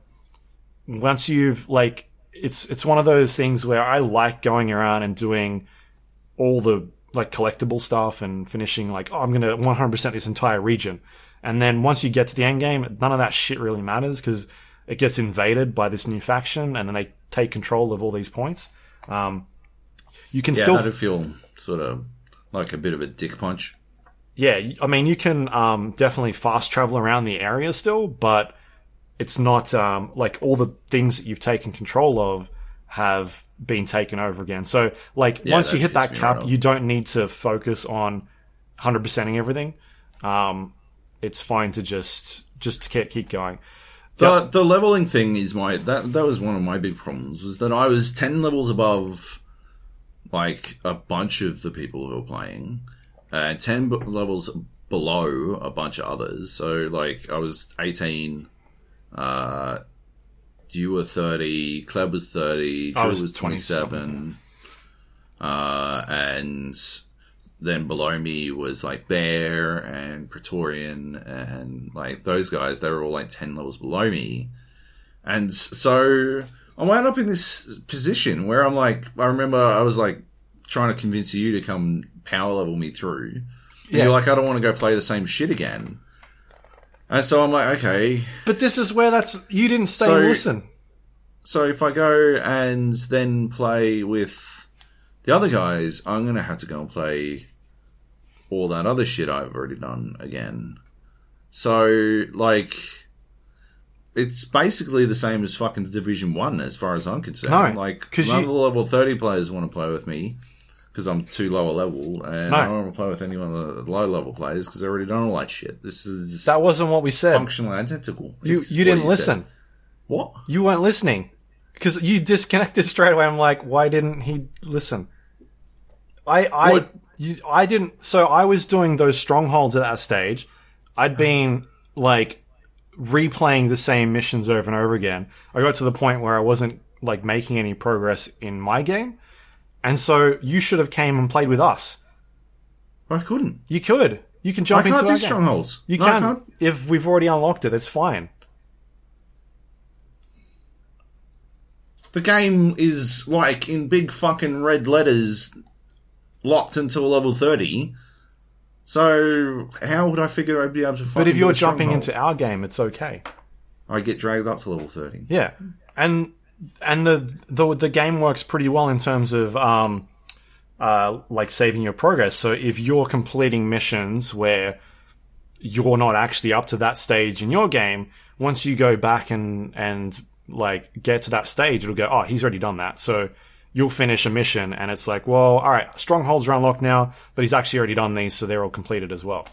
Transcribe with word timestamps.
once 0.87 1.29
you've 1.29 1.69
like, 1.69 2.09
it's 2.31 2.65
it's 2.65 2.85
one 2.85 2.97
of 2.97 3.05
those 3.05 3.35
things 3.35 3.65
where 3.65 3.83
I 3.83 3.99
like 3.99 4.41
going 4.41 4.71
around 4.71 5.03
and 5.03 5.15
doing 5.15 5.67
all 6.37 6.61
the 6.61 6.87
like 7.13 7.31
collectible 7.31 7.79
stuff 7.79 8.21
and 8.21 8.49
finishing 8.49 8.91
like, 8.91 9.11
oh, 9.11 9.19
I'm 9.19 9.31
gonna 9.31 9.57
100% 9.57 10.11
this 10.11 10.27
entire 10.27 10.59
region. 10.59 11.01
And 11.43 11.61
then 11.61 11.83
once 11.83 12.03
you 12.03 12.09
get 12.09 12.27
to 12.29 12.35
the 12.35 12.43
end 12.43 12.59
game, 12.61 12.97
none 12.99 13.11
of 13.11 13.19
that 13.19 13.33
shit 13.33 13.59
really 13.59 13.81
matters 13.81 14.19
because 14.19 14.47
it 14.87 14.97
gets 14.97 15.19
invaded 15.19 15.75
by 15.75 15.89
this 15.89 16.07
new 16.07 16.19
faction, 16.19 16.75
and 16.75 16.87
then 16.87 16.93
they 16.93 17.13
take 17.31 17.51
control 17.51 17.93
of 17.93 18.01
all 18.01 18.11
these 18.11 18.29
points. 18.29 18.69
Um, 19.07 19.47
you 20.31 20.41
can 20.41 20.55
Yeah, 20.55 20.63
still 20.63 20.75
that'd 20.77 20.93
feel 20.93 21.25
sort 21.55 21.79
of 21.79 22.05
like 22.51 22.73
a 22.73 22.77
bit 22.77 22.93
of 22.93 23.01
a 23.01 23.07
dick 23.07 23.37
punch. 23.37 23.75
Yeah, 24.35 24.59
I 24.81 24.87
mean, 24.87 25.05
you 25.05 25.15
can 25.15 25.47
um, 25.53 25.91
definitely 25.91 26.31
fast 26.33 26.71
travel 26.71 26.97
around 26.97 27.25
the 27.25 27.39
area 27.39 27.71
still, 27.71 28.07
but 28.07 28.55
it's 29.19 29.37
not 29.37 29.73
um, 29.73 30.11
like 30.15 30.39
all 30.41 30.55
the 30.55 30.73
things 30.87 31.17
that 31.17 31.27
you've 31.27 31.39
taken 31.39 31.71
control 31.71 32.19
of 32.19 32.49
have 32.87 33.43
been 33.65 33.85
taken 33.85 34.19
over 34.19 34.41
again. 34.41 34.65
So, 34.65 34.91
like, 35.15 35.43
Yeah, 35.45 35.53
once 35.53 35.73
you 35.73 35.79
hit 35.79 35.93
that 35.93 36.15
cap, 36.15 36.37
right 36.37 36.47
you 36.47 36.57
don't 36.57 36.85
need 36.85 37.07
to 37.07 37.27
focus 37.27 37.85
on 37.85 38.27
100%ing 38.79 39.37
everything. 39.37 39.73
Um, 40.23 40.73
it's 41.21 41.41
fine 41.41 41.71
to 41.73 41.81
just 41.83 42.47
just 42.59 42.83
to 42.83 42.89
keep, 42.89 43.09
keep 43.09 43.29
going. 43.29 43.59
The 44.17 44.41
the 44.45 44.63
leveling 44.63 45.05
thing 45.05 45.35
is 45.35 45.55
my 45.55 45.77
that 45.77 46.13
that 46.13 46.25
was 46.25 46.39
one 46.39 46.55
of 46.55 46.61
my 46.61 46.77
big 46.77 46.95
problems 46.95 47.43
was 47.43 47.57
that 47.57 47.71
I 47.73 47.87
was 47.87 48.13
ten 48.13 48.41
levels 48.41 48.69
above 48.69 49.41
like 50.31 50.79
a 50.85 50.93
bunch 50.93 51.41
of 51.41 51.61
the 51.61 51.71
people 51.71 52.07
who 52.07 52.15
were 52.17 52.21
playing, 52.25 52.81
and 53.31 53.59
ten 53.59 53.89
b- 53.89 53.97
levels 53.97 54.49
below 54.89 55.55
a 55.55 55.71
bunch 55.71 55.97
of 55.97 56.05
others. 56.05 56.51
So 56.53 56.87
like 56.91 57.29
I 57.29 57.37
was 57.39 57.67
eighteen, 57.79 58.47
uh, 59.15 59.79
you 60.75 60.91
were 60.91 61.03
thirty, 61.03 61.85
Kleb 61.85 62.11
was 62.11 62.27
thirty, 62.27 62.93
I 62.95 63.05
was 63.05 63.21
was 63.21 63.31
twenty 63.31 63.57
seven, 63.57 64.37
uh, 65.41 66.03
and 66.07 66.75
then 67.61 67.87
below 67.87 68.17
me 68.17 68.51
was 68.51 68.83
like 68.83 69.07
Bear 69.07 69.77
and 69.77 70.29
Praetorian 70.29 71.15
and 71.15 71.91
like 71.93 72.23
those 72.23 72.49
guys. 72.49 72.79
They 72.79 72.89
were 72.89 73.03
all 73.03 73.11
like 73.11 73.29
ten 73.29 73.55
levels 73.55 73.77
below 73.77 74.09
me, 74.09 74.49
and 75.23 75.53
so 75.53 76.43
I 76.77 76.83
wound 76.83 77.07
up 77.07 77.17
in 77.17 77.27
this 77.27 77.79
position 77.87 78.47
where 78.47 78.65
I'm 78.65 78.75
like, 78.75 79.05
I 79.17 79.25
remember 79.25 79.57
I 79.57 79.81
was 79.81 79.97
like 79.97 80.21
trying 80.67 80.93
to 80.93 80.99
convince 80.99 81.33
you 81.33 81.51
to 81.53 81.61
come 81.61 82.05
power 82.25 82.53
level 82.53 82.75
me 82.75 82.91
through. 82.91 83.29
And 83.35 83.43
Yeah. 83.89 84.03
You're 84.03 84.11
like, 84.11 84.27
I 84.27 84.35
don't 84.35 84.45
want 84.45 84.57
to 84.57 84.61
go 84.61 84.73
play 84.73 84.95
the 84.95 85.01
same 85.01 85.25
shit 85.25 85.51
again. 85.51 85.99
And 87.13 87.23
so 87.23 87.43
I'm 87.43 87.51
like, 87.51 87.77
okay, 87.77 88.23
But 88.45 88.57
this 88.59 88.77
is 88.79 88.91
where 88.91 89.11
that's 89.11 89.45
you 89.49 89.67
didn't 89.67 89.87
stay 89.87 90.05
So- 90.07 90.17
and 90.17 90.27
listen. 90.27 90.63
so 91.43 91.63
if 91.65 91.83
I 91.83 91.91
go 91.91 92.35
and 92.43 92.93
then 92.93 93.49
play 93.49 94.03
with 94.03 94.67
the 95.23 95.35
other 95.35 95.47
guys, 95.47 96.01
I'm 96.05 96.25
gonna 96.25 96.41
have 96.43 96.57
to 96.59 96.65
go 96.65 96.81
and 96.81 96.89
play 96.89 97.47
all 98.49 98.67
that 98.69 98.85
other 98.87 99.05
shit 99.05 99.29
I've 99.29 99.53
already 99.55 99.75
done 99.75 100.15
again. 100.19 100.77
So 101.51 102.25
like, 102.33 102.75
it's 104.15 104.45
basically 104.45 105.05
the 105.05 105.15
same 105.15 105.43
as 105.43 105.55
fucking 105.55 105.91
Division 105.91 106.33
One 106.33 106.59
as 106.61 106.75
far 106.75 106.95
as 106.95 107.05
I'm 107.07 107.21
concerned. 107.21 107.51
No, 107.51 107.79
like 107.79 108.15
none 108.17 108.27
you- 108.27 108.33
of 108.39 108.45
the 108.45 108.51
level 108.51 108.85
thirty 108.85 109.15
players 109.15 109.51
want 109.51 109.65
to 109.69 109.73
play 109.73 109.89
with 109.91 110.07
me 110.07 110.37
because 110.93 111.07
I'm 111.07 111.25
too 111.25 111.49
lower 111.49 111.71
level, 111.71 112.23
and 112.23 112.51
No. 112.51 112.57
I 112.57 112.65
don't 112.69 112.81
want 112.83 112.93
to 112.93 112.95
play 112.95 113.07
with 113.09 113.21
any 113.23 113.35
of 113.35 113.41
the 113.51 113.91
low 113.91 114.05
level 114.07 114.31
players 114.31 114.67
because 114.67 114.79
they 114.81 114.87
already 114.87 115.07
done 115.07 115.23
all 115.23 115.39
that 115.39 115.49
shit. 115.49 115.81
This 115.83 116.05
is 116.05 116.45
That 116.45 116.61
wasn't 116.61 116.91
what 116.91 117.01
we 117.03 117.09
said. 117.11 117.33
functionally 117.33 117.75
identical. 117.75 118.35
You 118.43 118.59
It's 118.59 118.71
you 118.71 118.83
didn't 118.83 118.99
said. 119.01 119.07
listen. 119.09 119.45
What? 120.07 120.33
You 120.47 120.63
weren't 120.63 120.81
listening 120.81 121.31
because 121.73 122.01
you 122.01 122.19
disconnected 122.19 122.85
straight 122.93 123.11
away. 123.13 123.25
I'm 123.25 123.37
like, 123.39 123.63
why 123.63 123.89
didn't 123.89 124.21
he 124.21 124.47
listen? 124.61 125.07
I 126.27 126.47
I 126.47 126.85
you, 127.17 127.37
I 127.49 127.65
didn't. 127.65 128.03
So 128.05 128.25
I 128.27 128.45
was 128.45 128.65
doing 128.65 128.97
those 128.97 129.17
strongholds 129.19 129.75
at 129.75 129.81
that 129.81 129.99
stage. 129.99 130.47
I'd 130.95 131.17
been 131.17 131.65
like 131.95 132.43
replaying 132.99 133.69
the 133.69 133.77
same 133.77 134.13
missions 134.13 134.49
over 134.49 134.69
and 134.69 134.75
over 134.75 134.93
again. 134.93 135.27
I 135.53 135.61
got 135.61 135.75
to 135.75 135.83
the 135.83 135.91
point 135.91 136.21
where 136.21 136.35
I 136.37 136.39
wasn't 136.39 136.81
like 137.01 137.23
making 137.23 137.57
any 137.57 137.73
progress 137.73 138.31
in 138.39 138.61
my 138.61 138.81
game, 138.83 139.17
and 139.83 139.99
so 139.99 140.37
you 140.41 140.59
should 140.59 140.79
have 140.79 140.89
came 140.89 141.17
and 141.19 141.29
played 141.29 141.47
with 141.49 141.59
us. 141.59 141.99
I 143.09 143.19
couldn't. 143.19 143.61
You 143.67 143.81
could. 143.81 144.19
You 144.41 144.53
can 144.53 144.65
jump 144.65 144.85
into. 144.85 144.97
I 144.97 145.01
can't 145.01 145.09
into 145.09 145.19
do 145.21 145.25
strongholds. 145.25 145.81
You 145.87 145.97
No, 145.97 146.05
I 146.05 146.09
can 146.11 146.21
can't. 146.21 146.53
if 146.59 146.87
we've 146.89 147.07
already 147.07 147.27
unlocked 147.27 147.65
it. 147.65 147.73
It's 147.73 147.87
fine. 147.87 148.29
The 152.13 152.21
game 152.21 152.75
is 152.77 153.27
like 153.27 153.67
in 153.67 153.87
big 153.87 154.11
fucking 154.11 154.61
red 154.63 154.87
letters, 154.87 155.51
locked 156.43 156.77
until 156.77 157.09
level 157.09 157.33
thirty. 157.33 157.95
So 158.85 159.69
how 159.81 160.09
would 160.09 160.19
I 160.19 160.27
figure 160.27 160.61
I'd 160.61 160.73
be 160.73 160.83
able 160.83 160.97
to? 160.97 161.05
But 161.05 161.27
if 161.27 161.35
you're 161.35 161.53
jumping 161.53 161.91
into 161.91 162.15
our 162.15 162.35
game, 162.35 162.63
it's 162.63 162.79
okay. 162.79 163.23
I 163.89 163.99
get 164.01 164.19
dragged 164.19 164.47
up 164.47 164.59
to 164.59 164.69
level 164.69 164.87
thirty. 164.87 165.25
Yeah, 165.27 165.51
and 165.97 166.33
and 166.81 167.05
the 167.05 167.33
the 167.47 167.73
the 167.75 167.89
game 167.89 168.21
works 168.21 168.43
pretty 168.43 168.69
well 168.69 168.89
in 168.89 168.99
terms 168.99 169.33
of 169.33 169.55
um, 169.57 170.07
uh, 170.79 171.19
like 171.29 171.51
saving 171.51 171.81
your 171.81 171.93
progress. 171.93 172.35
So 172.35 172.51
if 172.51 172.79
you're 172.79 173.05
completing 173.05 173.69
missions 173.69 174.33
where 174.33 174.79
you're 175.59 175.97
not 175.97 176.15
actually 176.15 176.53
up 176.53 176.67
to 176.67 176.77
that 176.77 176.97
stage 176.97 177.41
in 177.41 177.51
your 177.51 177.67
game, 177.67 178.09
once 178.37 178.65
you 178.65 178.75
go 178.75 178.95
back 178.95 179.31
and 179.31 179.73
and 179.75 180.21
like 180.47 180.91
get 181.01 181.21
to 181.23 181.29
that 181.31 181.47
stage, 181.47 181.83
it'll 181.83 181.95
go, 181.95 182.07
oh, 182.11 182.23
he's 182.23 182.43
already 182.43 182.59
done 182.59 182.77
that. 182.77 182.99
So 182.99 183.29
you'll 183.71 183.89
finish 183.89 184.25
a 184.25 184.29
mission, 184.29 184.73
and 184.73 184.91
it's 184.91 185.07
like, 185.07 185.25
well, 185.25 185.57
all 185.57 185.71
right, 185.71 185.87
strongholds 185.99 186.47
are 186.47 186.53
unlocked 186.53 186.81
now, 186.81 187.13
but 187.33 187.41
he's 187.41 187.53
actually 187.53 187.79
already 187.79 187.95
done 187.95 188.13
these, 188.13 188.33
so 188.33 188.45
they're 188.45 188.63
all 188.63 188.69
completed 188.69 189.11
as 189.11 189.25
well. 189.25 189.47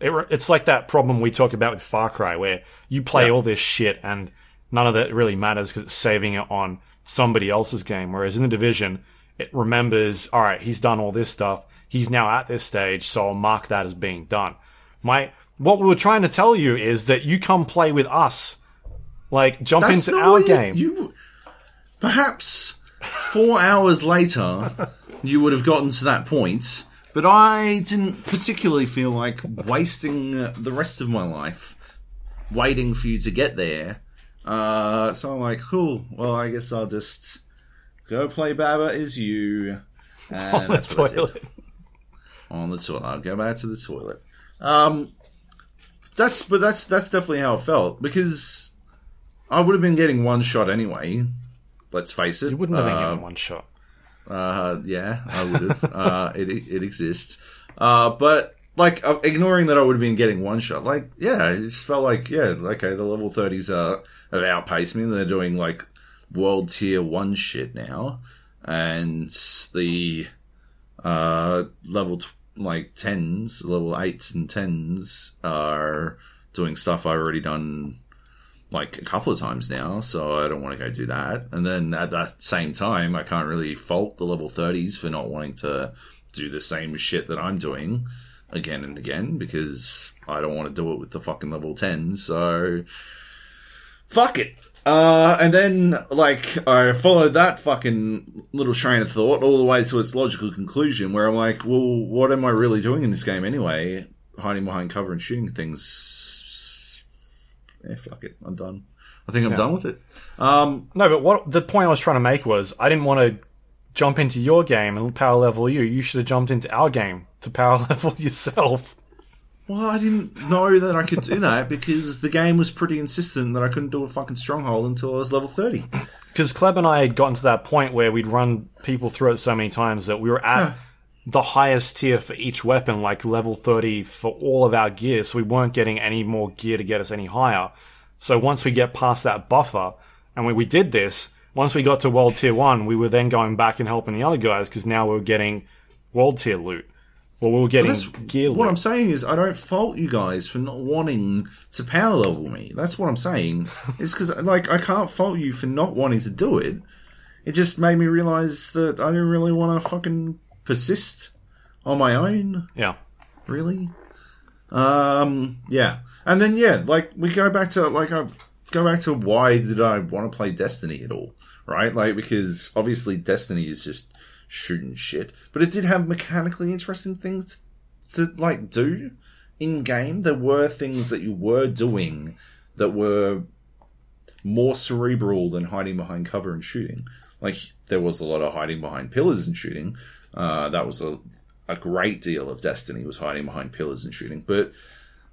It, 0.00 0.10
it's 0.30 0.48
like 0.48 0.64
that 0.64 0.88
problem 0.88 1.20
we 1.20 1.30
talk 1.30 1.52
about 1.52 1.74
with 1.74 1.82
Far 1.82 2.08
Cry, 2.08 2.36
where 2.36 2.62
you 2.88 3.02
play 3.02 3.30
all 3.30 3.42
this 3.42 3.58
shit 3.58 4.00
and 4.02 4.30
none 4.70 4.86
of 4.86 4.94
that 4.94 5.14
really 5.14 5.36
matters 5.36 5.70
because 5.70 5.84
it's 5.84 5.94
saving 5.94 6.34
it 6.34 6.50
on 6.50 6.78
somebody 7.02 7.50
else's 7.50 7.82
game. 7.82 8.12
Whereas 8.12 8.36
in 8.36 8.42
the 8.42 8.48
division, 8.48 9.04
it 9.38 9.52
remembers, 9.52 10.28
all 10.28 10.42
right, 10.42 10.60
he's 10.62 10.80
done 10.80 11.00
all 11.00 11.12
this 11.12 11.30
stuff. 11.30 11.66
He's 11.88 12.10
now 12.10 12.30
at 12.38 12.46
this 12.46 12.62
stage, 12.62 13.08
so 13.08 13.28
I'll 13.28 13.34
mark 13.34 13.66
that 13.68 13.86
as 13.86 13.94
being 13.94 14.26
done. 14.26 14.54
My 15.02 15.32
what 15.58 15.78
we 15.78 15.86
were 15.86 15.94
trying 15.94 16.22
to 16.22 16.28
tell 16.28 16.54
you 16.56 16.76
is 16.76 17.06
that 17.06 17.24
you 17.24 17.38
come 17.38 17.66
play 17.66 17.92
with 17.92 18.06
us, 18.06 18.58
like 19.30 19.62
jump 19.62 19.86
That's 19.86 20.08
into 20.08 20.20
our 20.20 20.40
you- 20.40 20.46
game. 20.46 20.74
You, 20.74 21.14
perhaps 22.00 22.74
four 23.00 23.60
hours 23.60 24.02
later, 24.02 24.90
you 25.22 25.40
would 25.40 25.52
have 25.52 25.64
gotten 25.64 25.90
to 25.90 26.04
that 26.04 26.26
point. 26.26 26.84
But 27.12 27.26
I 27.26 27.80
didn't 27.80 28.24
particularly 28.24 28.86
feel 28.86 29.10
like 29.10 29.40
wasting 29.66 30.30
the 30.52 30.72
rest 30.72 31.00
of 31.00 31.08
my 31.08 31.24
life 31.24 31.76
waiting 32.52 32.94
for 32.94 33.08
you 33.08 33.18
to 33.20 33.30
get 33.32 33.56
there. 33.56 34.00
Uh, 34.44 35.12
so 35.14 35.34
I'm 35.34 35.40
like, 35.40 35.60
cool. 35.60 36.04
Well, 36.10 36.34
I 36.34 36.48
guess 36.50 36.72
I'll 36.72 36.86
just 36.86 37.40
go 38.08 38.28
play 38.28 38.52
Baba 38.52 38.86
is 38.86 39.18
you. 39.18 39.80
And 40.30 40.54
on 40.56 40.62
the 40.68 40.74
that's 40.74 40.96
what 40.96 41.10
I 41.10 41.14
did. 41.14 41.16
toilet. 41.16 41.44
on 42.50 42.70
the 42.70 42.78
toilet. 42.78 43.02
I'll 43.04 43.20
go 43.20 43.36
back 43.36 43.56
to 43.58 43.66
the 43.66 43.76
toilet. 43.76 44.22
Um, 44.60 45.12
that's 46.16 46.42
but 46.42 46.60
that's 46.60 46.84
that's 46.84 47.08
definitely 47.10 47.38
how 47.40 47.54
it 47.54 47.60
felt 47.60 48.02
because 48.02 48.72
I 49.50 49.60
would 49.60 49.72
have 49.74 49.80
been 49.82 49.94
getting 49.94 50.24
one 50.24 50.42
shot 50.42 50.68
anyway. 50.68 51.24
Let's 51.92 52.12
face 52.12 52.42
it. 52.42 52.50
You 52.50 52.56
wouldn't 52.56 52.76
have 52.76 52.86
been 52.86 52.94
Uh, 52.96 53.08
given 53.10 53.22
one 53.22 53.34
shot. 53.36 53.66
uh, 54.28 54.78
yeah, 54.84 55.22
I 55.26 55.44
would 55.44 55.60
have. 55.62 55.84
uh, 55.94 56.32
it 56.34 56.48
it 56.50 56.82
exists. 56.82 57.38
Uh, 57.78 58.10
but 58.10 58.54
like 58.80 59.04
uh, 59.06 59.20
ignoring 59.22 59.66
that, 59.66 59.78
I 59.78 59.82
would 59.82 59.94
have 59.94 60.00
been 60.00 60.16
getting 60.16 60.42
one 60.42 60.58
shot. 60.58 60.84
Like, 60.84 61.10
yeah, 61.18 61.50
it 61.50 61.60
just 61.60 61.86
felt 61.86 62.02
like 62.02 62.30
yeah, 62.30 62.54
okay, 62.74 62.94
the 62.94 63.04
level 63.04 63.30
thirties 63.30 63.70
are 63.70 64.02
have 64.32 64.42
outpaced 64.42 64.96
me. 64.96 65.04
and 65.04 65.12
They're 65.12 65.24
doing 65.24 65.56
like 65.56 65.86
world 66.32 66.70
tier 66.70 67.02
one 67.02 67.34
shit 67.34 67.74
now, 67.74 68.20
and 68.64 69.30
the 69.74 70.26
uh, 71.04 71.64
level 71.84 72.18
t- 72.18 72.28
like 72.56 72.94
tens, 72.94 73.64
level 73.64 74.00
eights 74.00 74.32
and 74.32 74.48
tens 74.48 75.34
are 75.44 76.18
doing 76.52 76.74
stuff 76.74 77.06
I've 77.06 77.18
already 77.18 77.40
done 77.40 78.00
like 78.72 78.98
a 78.98 79.04
couple 79.04 79.32
of 79.32 79.38
times 79.38 79.68
now, 79.68 80.00
so 80.00 80.38
I 80.38 80.48
don't 80.48 80.62
want 80.62 80.78
to 80.78 80.84
go 80.84 80.90
do 80.90 81.06
that. 81.06 81.46
And 81.52 81.66
then 81.66 81.92
at 81.92 82.12
that 82.12 82.42
same 82.42 82.72
time, 82.72 83.14
I 83.16 83.24
can't 83.24 83.48
really 83.48 83.74
fault 83.74 84.16
the 84.16 84.24
level 84.24 84.48
30s 84.48 84.96
for 84.96 85.10
not 85.10 85.28
wanting 85.28 85.54
to 85.54 85.92
do 86.32 86.48
the 86.48 86.60
same 86.60 86.96
shit 86.96 87.26
that 87.28 87.38
I'm 87.38 87.58
doing. 87.58 88.06
Again 88.52 88.84
and 88.84 88.98
again 88.98 89.38
because 89.38 90.12
I 90.26 90.40
don't 90.40 90.56
want 90.56 90.68
to 90.68 90.82
do 90.82 90.92
it 90.92 90.98
with 90.98 91.10
the 91.10 91.20
fucking 91.20 91.50
level 91.50 91.74
10. 91.74 92.16
So 92.16 92.84
fuck 94.08 94.38
it. 94.38 94.56
Uh, 94.86 95.36
and 95.40 95.52
then, 95.52 95.98
like, 96.10 96.66
I 96.66 96.92
followed 96.92 97.34
that 97.34 97.58
fucking 97.58 98.46
little 98.52 98.72
train 98.72 99.02
of 99.02 99.12
thought 99.12 99.42
all 99.42 99.58
the 99.58 99.64
way 99.64 99.84
to 99.84 100.00
its 100.00 100.14
logical 100.14 100.50
conclusion, 100.50 101.12
where 101.12 101.26
I'm 101.26 101.34
like, 101.34 101.66
well, 101.66 102.04
what 102.06 102.32
am 102.32 102.46
I 102.46 102.50
really 102.50 102.80
doing 102.80 103.02
in 103.04 103.10
this 103.10 103.22
game 103.22 103.44
anyway? 103.44 104.06
Hiding 104.38 104.64
behind 104.64 104.88
cover 104.88 105.12
and 105.12 105.20
shooting 105.20 105.52
things. 105.52 107.02
Yeah, 107.86 107.96
fuck 107.96 108.24
it. 108.24 108.36
I'm 108.44 108.54
done. 108.54 108.84
I 109.28 109.32
think 109.32 109.44
I'm 109.46 109.52
done 109.54 109.72
with 109.74 109.84
it. 109.84 110.00
Um, 110.38 110.88
No, 110.94 111.08
but 111.10 111.22
what 111.22 111.50
the 111.50 111.60
point 111.62 111.86
I 111.86 111.90
was 111.90 112.00
trying 112.00 112.16
to 112.16 112.20
make 112.20 112.46
was 112.46 112.72
I 112.80 112.88
didn't 112.88 113.04
want 113.04 113.40
to 113.42 113.48
jump 114.00 114.18
into 114.18 114.40
your 114.40 114.64
game 114.64 114.96
and 114.96 115.14
power 115.14 115.36
level 115.36 115.68
you. 115.68 115.82
You 115.82 116.00
should 116.00 116.20
have 116.20 116.26
jumped 116.26 116.50
into 116.50 116.74
our 116.74 116.88
game 116.88 117.24
to 117.42 117.50
power 117.50 117.76
level 117.90 118.14
yourself. 118.16 118.96
well, 119.68 119.90
I 119.90 119.98
didn't 119.98 120.48
know 120.48 120.78
that 120.80 120.96
I 120.96 121.02
could 121.02 121.20
do 121.20 121.38
that 121.40 121.68
because 121.68 122.22
the 122.22 122.30
game 122.30 122.56
was 122.56 122.70
pretty 122.70 122.98
insistent 122.98 123.52
that 123.52 123.62
I 123.62 123.68
couldn't 123.68 123.90
do 123.90 124.02
a 124.02 124.08
fucking 124.08 124.36
stronghold 124.36 124.86
until 124.86 125.14
I 125.14 125.18
was 125.18 125.34
level 125.34 125.48
30. 125.48 125.84
Because 126.32 126.54
Kleb 126.54 126.78
and 126.78 126.86
I 126.86 127.00
had 127.00 127.14
gotten 127.14 127.34
to 127.34 127.42
that 127.42 127.64
point 127.64 127.92
where 127.92 128.10
we'd 128.10 128.26
run 128.26 128.70
people 128.82 129.10
through 129.10 129.32
it 129.32 129.38
so 129.38 129.54
many 129.54 129.68
times 129.68 130.06
that 130.06 130.18
we 130.18 130.30
were 130.30 130.42
at 130.42 130.78
the 131.26 131.42
highest 131.42 131.98
tier 131.98 132.18
for 132.18 132.32
each 132.32 132.64
weapon, 132.64 133.02
like 133.02 133.26
level 133.26 133.54
30 133.54 134.04
for 134.04 134.30
all 134.30 134.64
of 134.64 134.72
our 134.72 134.88
gear, 134.88 135.24
so 135.24 135.36
we 135.36 135.42
weren't 135.42 135.74
getting 135.74 136.00
any 136.00 136.24
more 136.24 136.52
gear 136.52 136.78
to 136.78 136.84
get 136.84 137.02
us 137.02 137.10
any 137.10 137.26
higher. 137.26 137.70
So 138.16 138.38
once 138.38 138.64
we 138.64 138.70
get 138.70 138.94
past 138.94 139.24
that 139.24 139.50
buffer, 139.50 139.92
and 140.34 140.46
when 140.46 140.56
we 140.56 140.64
did 140.64 140.90
this, 140.90 141.32
once 141.54 141.74
we 141.74 141.82
got 141.82 142.00
to 142.00 142.10
world 142.10 142.36
tier 142.36 142.54
1, 142.54 142.86
we 142.86 142.96
were 142.96 143.08
then 143.08 143.28
going 143.28 143.56
back 143.56 143.80
and 143.80 143.88
helping 143.88 144.14
the 144.14 144.22
other 144.22 144.36
guys 144.36 144.68
because 144.68 144.86
now 144.86 145.06
we 145.06 145.12
were 145.12 145.20
getting 145.20 145.66
world 146.12 146.38
tier 146.38 146.56
loot. 146.56 146.86
Well, 147.40 147.52
we 147.52 147.60
were 147.60 147.68
getting 147.68 147.94
gear 148.26 148.52
What. 148.52 148.68
I'm 148.68 148.76
saying 148.76 149.10
is, 149.10 149.24
I 149.24 149.34
don't 149.34 149.56
fault 149.56 149.96
you 149.96 150.10
guys 150.10 150.46
for 150.46 150.58
not 150.58 150.78
wanting 150.80 151.48
to 151.72 151.84
power 151.84 152.14
level 152.14 152.50
me. 152.50 152.72
That's 152.76 152.98
what 152.98 153.08
I'm 153.08 153.16
saying. 153.16 153.68
It's 153.98 154.12
because, 154.12 154.30
like, 154.42 154.70
I 154.70 154.76
can't 154.78 155.10
fault 155.10 155.38
you 155.38 155.50
for 155.52 155.66
not 155.66 155.96
wanting 155.96 156.20
to 156.20 156.30
do 156.30 156.58
it. 156.58 156.76
It 157.46 157.52
just 157.52 157.78
made 157.78 157.96
me 157.96 158.06
realize 158.06 158.72
that 158.72 159.00
I 159.00 159.06
didn't 159.06 159.28
really 159.28 159.52
want 159.52 159.82
to 159.82 159.88
fucking 159.88 160.38
persist 160.64 161.30
on 161.86 161.96
my 161.98 162.14
own. 162.14 162.68
yeah. 162.74 162.96
Really? 163.46 163.88
Um, 164.70 165.60
yeah. 165.70 166.00
And 166.26 166.40
then, 166.40 166.56
yeah, 166.56 166.82
like, 166.86 167.10
we 167.16 167.32
go 167.32 167.48
back 167.48 167.70
to, 167.70 167.88
like, 167.88 168.12
I 168.12 168.26
go 168.70 168.84
back 168.84 169.00
to 169.00 169.14
why 169.14 169.58
did 169.58 169.80
I 169.80 169.98
want 169.98 170.30
to 170.30 170.36
play 170.36 170.50
Destiny 170.52 171.02
at 171.02 171.10
all, 171.10 171.34
right? 171.66 171.94
Like, 171.94 172.16
because 172.16 172.72
obviously 172.76 173.16
Destiny 173.16 173.68
is 173.68 173.84
just 173.84 174.12
shooting 174.48 174.94
shit, 174.94 175.32
but 175.52 175.62
it 175.62 175.70
did 175.70 175.84
have 175.84 176.08
mechanically 176.08 176.72
interesting 176.72 177.16
things 177.16 177.60
to, 178.14 178.32
like, 178.36 178.70
do 178.70 179.12
in 179.58 179.82
game. 179.82 180.22
There 180.22 180.34
were 180.34 180.68
things 180.68 181.10
that 181.10 181.22
you 181.22 181.32
were 181.32 181.66
doing 181.66 182.36
that 182.76 182.90
were 182.90 183.42
more 184.42 184.74
cerebral 184.74 185.50
than 185.50 185.64
hiding 185.64 185.96
behind 185.96 186.26
cover 186.26 186.52
and 186.52 186.64
shooting. 186.64 187.06
Like, 187.40 187.56
there 187.88 188.00
was 188.00 188.20
a 188.20 188.26
lot 188.26 188.42
of 188.42 188.54
hiding 188.54 188.80
behind 188.80 189.12
pillars 189.12 189.46
and 189.46 189.56
shooting. 189.56 189.96
Uh, 190.32 190.68
that 190.70 190.86
was 190.86 191.02
a, 191.02 191.18
a 191.68 191.76
great 191.76 192.20
deal 192.20 192.48
of 192.48 192.60
Destiny 192.60 193.04
was 193.04 193.18
hiding 193.18 193.44
behind 193.44 193.72
pillars 193.72 194.04
and 194.04 194.14
shooting. 194.14 194.40
But 194.40 194.72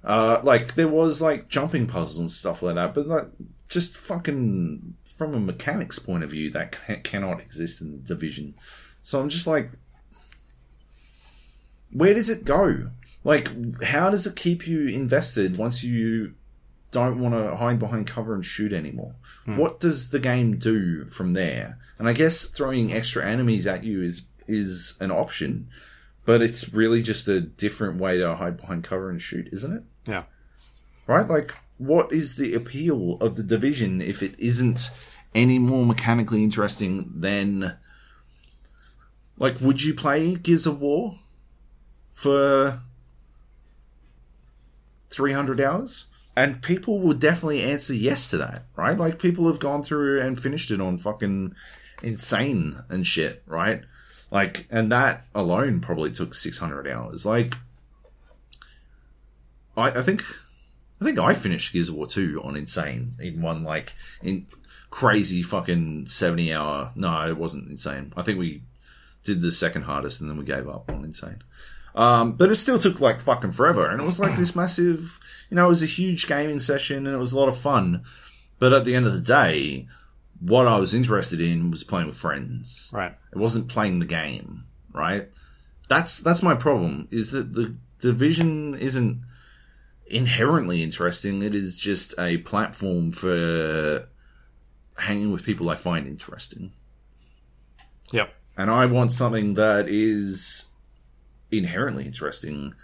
uh, 0.04 0.40
like 0.42 0.74
there 0.74 0.88
was 0.88 1.20
like 1.20 1.48
jumping 1.48 1.86
puzzles 1.86 2.18
and 2.18 2.30
stuff 2.30 2.62
like 2.62 2.76
that. 2.76 2.94
But 2.94 3.06
like 3.06 3.28
just 3.68 3.96
fucking 3.96 4.94
from 5.18 5.34
a 5.34 5.40
mechanics 5.40 5.98
point 5.98 6.22
of 6.22 6.30
view, 6.30 6.48
that 6.52 6.72
ca- 6.72 7.00
cannot 7.02 7.40
exist 7.40 7.80
in 7.80 7.90
the 7.90 7.98
division. 7.98 8.54
So 9.02 9.20
I'm 9.20 9.28
just 9.28 9.48
like, 9.48 9.70
where 11.92 12.14
does 12.14 12.30
it 12.30 12.44
go? 12.44 12.90
Like, 13.24 13.82
how 13.82 14.10
does 14.10 14.26
it 14.28 14.36
keep 14.36 14.68
you 14.68 14.86
invested 14.86 15.58
once 15.58 15.82
you 15.82 16.34
don't 16.92 17.18
want 17.18 17.34
to 17.34 17.56
hide 17.56 17.80
behind 17.80 18.06
cover 18.06 18.32
and 18.32 18.46
shoot 18.46 18.72
anymore? 18.72 19.16
Hmm. 19.44 19.56
What 19.56 19.80
does 19.80 20.10
the 20.10 20.20
game 20.20 20.56
do 20.56 21.04
from 21.06 21.32
there? 21.32 21.78
And 21.98 22.08
I 22.08 22.12
guess 22.12 22.46
throwing 22.46 22.92
extra 22.92 23.26
enemies 23.26 23.66
at 23.66 23.82
you 23.82 24.02
is 24.02 24.24
is 24.46 24.96
an 25.00 25.10
option, 25.10 25.68
but 26.24 26.40
it's 26.40 26.72
really 26.72 27.02
just 27.02 27.26
a 27.28 27.40
different 27.40 28.00
way 28.00 28.18
to 28.18 28.36
hide 28.36 28.56
behind 28.56 28.84
cover 28.84 29.10
and 29.10 29.20
shoot, 29.20 29.48
isn't 29.52 29.72
it? 29.76 29.82
Yeah. 30.06 30.22
Right? 31.06 31.28
Like, 31.28 31.54
what 31.78 32.12
is 32.12 32.36
the 32.36 32.54
appeal 32.54 33.16
of 33.20 33.36
the 33.36 33.42
division 33.42 34.02
if 34.02 34.22
it 34.22 34.34
isn't 34.38 34.90
any 35.34 35.58
more 35.58 35.84
mechanically 35.84 36.42
interesting 36.42 37.10
than. 37.14 37.76
Like, 39.38 39.60
would 39.60 39.84
you 39.84 39.94
play 39.94 40.34
Gears 40.34 40.66
of 40.66 40.80
War 40.80 41.18
for 42.12 42.80
300 45.10 45.60
hours? 45.60 46.06
And 46.36 46.62
people 46.62 47.00
will 47.00 47.14
definitely 47.14 47.62
answer 47.62 47.94
yes 47.94 48.30
to 48.30 48.38
that, 48.38 48.64
right? 48.76 48.98
Like, 48.98 49.20
people 49.20 49.46
have 49.46 49.60
gone 49.60 49.82
through 49.82 50.20
and 50.20 50.38
finished 50.38 50.70
it 50.70 50.80
on 50.80 50.96
fucking 50.96 51.54
insane 52.02 52.82
and 52.88 53.06
shit, 53.06 53.42
right? 53.46 53.82
Like, 54.30 54.66
and 54.70 54.90
that 54.90 55.26
alone 55.34 55.80
probably 55.80 56.10
took 56.10 56.34
600 56.34 56.86
hours. 56.88 57.24
Like, 57.24 57.54
I, 59.76 59.90
I 59.90 60.02
think 60.02 60.24
I 61.00 61.04
think 61.04 61.18
I 61.18 61.34
finished 61.34 61.72
Gears 61.72 61.88
of 61.88 61.94
War 61.94 62.06
2 62.06 62.42
on 62.42 62.56
Insane 62.56 63.12
in 63.20 63.40
one, 63.40 63.62
like, 63.62 63.94
in 64.22 64.46
crazy 64.90 65.42
fucking 65.42 66.06
70 66.06 66.52
hour. 66.52 66.92
No, 66.94 67.28
it 67.28 67.36
wasn't 67.36 67.70
Insane. 67.70 68.12
I 68.16 68.22
think 68.22 68.38
we 68.38 68.62
did 69.22 69.40
the 69.40 69.52
second 69.52 69.82
hardest 69.82 70.20
and 70.20 70.28
then 70.28 70.38
we 70.38 70.44
gave 70.44 70.68
up 70.68 70.90
on 70.90 71.04
Insane. 71.04 71.42
Um, 71.94 72.32
but 72.32 72.50
it 72.50 72.56
still 72.56 72.78
took, 72.78 73.00
like, 73.00 73.20
fucking 73.20 73.52
forever. 73.52 73.88
And 73.88 74.00
it 74.00 74.04
was 74.04 74.18
like 74.18 74.36
this 74.36 74.56
massive, 74.56 75.18
you 75.50 75.56
know, 75.56 75.66
it 75.66 75.68
was 75.68 75.82
a 75.82 75.86
huge 75.86 76.26
gaming 76.26 76.60
session 76.60 77.06
and 77.06 77.14
it 77.14 77.18
was 77.18 77.32
a 77.32 77.38
lot 77.38 77.48
of 77.48 77.56
fun. 77.56 78.02
But 78.58 78.72
at 78.72 78.84
the 78.84 78.94
end 78.94 79.06
of 79.06 79.12
the 79.12 79.20
day, 79.20 79.86
what 80.40 80.66
I 80.66 80.78
was 80.78 80.94
interested 80.94 81.40
in 81.40 81.70
was 81.70 81.84
playing 81.84 82.06
with 82.06 82.16
friends. 82.16 82.90
Right. 82.92 83.14
It 83.32 83.38
wasn't 83.38 83.68
playing 83.68 83.98
the 83.98 84.06
game, 84.06 84.64
right? 84.92 85.28
That's 85.88 86.18
that's 86.20 86.42
my 86.42 86.54
problem. 86.54 87.08
Is 87.10 87.30
that 87.30 87.54
the 87.54 87.76
division 88.00 88.74
isn't 88.74 89.22
inherently 90.10 90.82
interesting. 90.82 91.42
It 91.42 91.54
is 91.54 91.78
just 91.78 92.14
a 92.18 92.38
platform 92.38 93.10
for 93.12 94.08
hanging 94.96 95.32
with 95.32 95.44
people 95.44 95.70
I 95.70 95.74
find 95.76 96.06
interesting, 96.06 96.72
Yep. 98.12 98.34
and 98.56 98.70
I 98.70 98.86
want 98.86 99.12
something 99.12 99.54
that 99.54 99.88
is 99.88 100.68
inherently 101.50 102.04
interesting, 102.04 102.74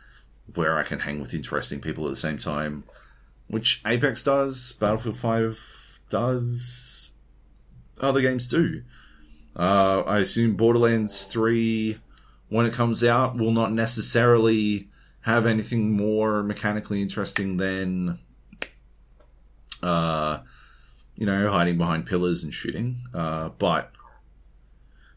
where 0.54 0.78
I 0.78 0.84
can 0.84 1.00
hang 1.00 1.20
with 1.20 1.34
interesting 1.34 1.80
people 1.80 2.06
at 2.06 2.10
the 2.10 2.16
same 2.16 2.38
time, 2.38 2.84
which 3.48 3.82
Apex 3.86 4.22
does, 4.24 4.72
Battlefield 4.72 5.16
Five 5.16 6.00
does, 6.08 7.10
other 8.00 8.20
games 8.20 8.46
do. 8.46 8.82
Uh, 9.56 10.02
I 10.02 10.18
assume 10.20 10.56
Borderlands 10.56 11.24
3, 11.24 11.98
when 12.48 12.66
it 12.66 12.72
comes 12.72 13.02
out, 13.04 13.36
will 13.36 13.52
not 13.52 13.72
necessarily 13.72 14.88
have 15.24 15.46
anything 15.46 15.90
more 15.90 16.42
mechanically 16.42 17.00
interesting 17.00 17.56
than, 17.56 18.18
uh, 19.82 20.38
you 21.16 21.24
know, 21.24 21.50
hiding 21.50 21.78
behind 21.78 22.04
pillars 22.04 22.44
and 22.44 22.52
shooting. 22.52 22.98
Uh, 23.14 23.48
but 23.58 23.90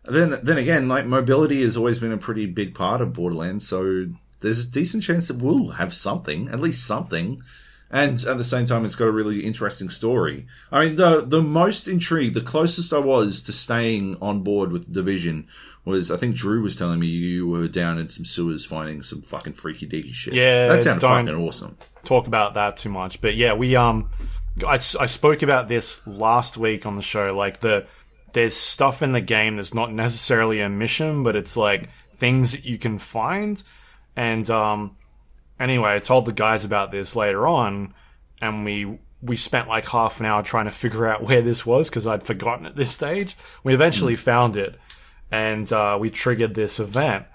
then, 0.05 0.39
then 0.41 0.57
again, 0.57 0.88
like 0.88 1.05
mobility 1.05 1.61
has 1.61 1.75
always 1.75 1.99
been 1.99 2.13
a 2.13 2.17
pretty 2.17 2.45
big 2.45 2.73
part 2.73 3.01
of 3.01 3.11
Borderlands, 3.11 3.67
so 3.67 4.07
there's 4.39 4.65
a 4.65 4.71
decent 4.71 5.03
chance 5.03 5.27
that 5.27 5.38
we'll 5.38 5.71
have 5.71 5.93
something, 5.93 6.47
at 6.47 6.61
least 6.61 6.88
something. 6.88 7.41
And 7.89 8.21
at 8.25 8.38
the 8.38 8.43
same 8.43 8.65
time, 8.65 8.85
it's 8.85 8.95
got 8.95 9.07
a 9.07 9.11
really 9.11 9.45
interesting 9.45 9.89
story. 9.89 10.45
I 10.71 10.85
mean, 10.85 10.95
the 10.97 11.21
the 11.21 11.41
most 11.41 11.88
intrigued, 11.88 12.35
the 12.35 12.41
closest 12.41 12.91
I 12.91 12.99
was 12.99 13.41
to 13.43 13.53
staying 13.53 14.17
on 14.21 14.41
board 14.41 14.73
with 14.73 14.88
the 14.88 14.93
division 14.93 15.47
was, 15.88 16.11
I 16.11 16.18
think 16.18 16.35
Drew 16.35 16.61
was 16.61 16.76
telling 16.76 16.99
me 16.99 17.07
you 17.07 17.47
were 17.47 17.68
down 17.68 17.97
in 17.97 18.09
some 18.09 18.26
sewers 18.26 18.65
finding 18.65 19.01
some 19.01 19.22
fucking 19.22 19.53
freaky 19.53 19.88
deaky 19.88 20.14
shit. 20.14 20.34
Yeah, 20.34 20.68
that 20.68 20.81
sounded 20.81 21.01
don't- 21.01 21.26
fucking 21.26 21.41
awesome. 21.41 21.77
talk 22.03 22.27
about 22.27 22.53
that 22.53 22.77
too 22.77 22.89
much. 22.89 23.19
But 23.22 23.35
yeah, 23.35 23.53
we 23.53 23.76
um, 23.76 24.09
I, 24.65 24.73
I 24.76 24.77
spoke 25.05 25.41
about 25.41 25.68
this 25.68 26.05
last 26.05 26.57
week 26.57 26.85
on 26.85 26.95
the 26.95 27.01
show. 27.01 27.35
Like 27.35 27.59
the 27.61 27.88
there's 28.34 28.55
stuff 28.55 29.01
in 29.01 29.14
the 29.14 29.22
game 29.22 29.55
that's 29.55 29.73
not 29.73 29.91
necessarily 29.91 30.61
a 30.61 30.69
mission, 30.69 31.23
but 31.23 31.35
it's 31.35 31.57
like 31.57 31.89
things 32.14 32.51
that 32.51 32.65
you 32.65 32.77
can 32.77 32.99
find. 32.99 33.64
And 34.15 34.49
um, 34.49 34.97
anyway, 35.59 35.95
I 35.95 35.99
told 35.99 36.26
the 36.26 36.34
guys 36.34 36.65
about 36.65 36.91
this 36.91 37.15
later 37.15 37.47
on, 37.47 37.93
and 38.41 38.65
we 38.65 38.99
we 39.22 39.35
spent 39.35 39.68
like 39.68 39.88
half 39.89 40.19
an 40.19 40.26
hour 40.26 40.43
trying 40.43 40.65
to 40.65 40.72
figure 40.72 41.07
out 41.07 41.23
where 41.27 41.41
this 41.41 41.65
was 41.65 41.89
because 41.89 42.05
I'd 42.07 42.23
forgotten 42.23 42.65
at 42.65 42.76
this 42.76 42.91
stage. 42.91 43.35
We 43.64 43.73
eventually 43.73 44.15
found 44.15 44.55
it, 44.55 44.80
and 45.31 45.71
uh, 45.71 45.97
we 45.99 46.09
triggered 46.09 46.53
this 46.55 46.79
event, 46.79 47.25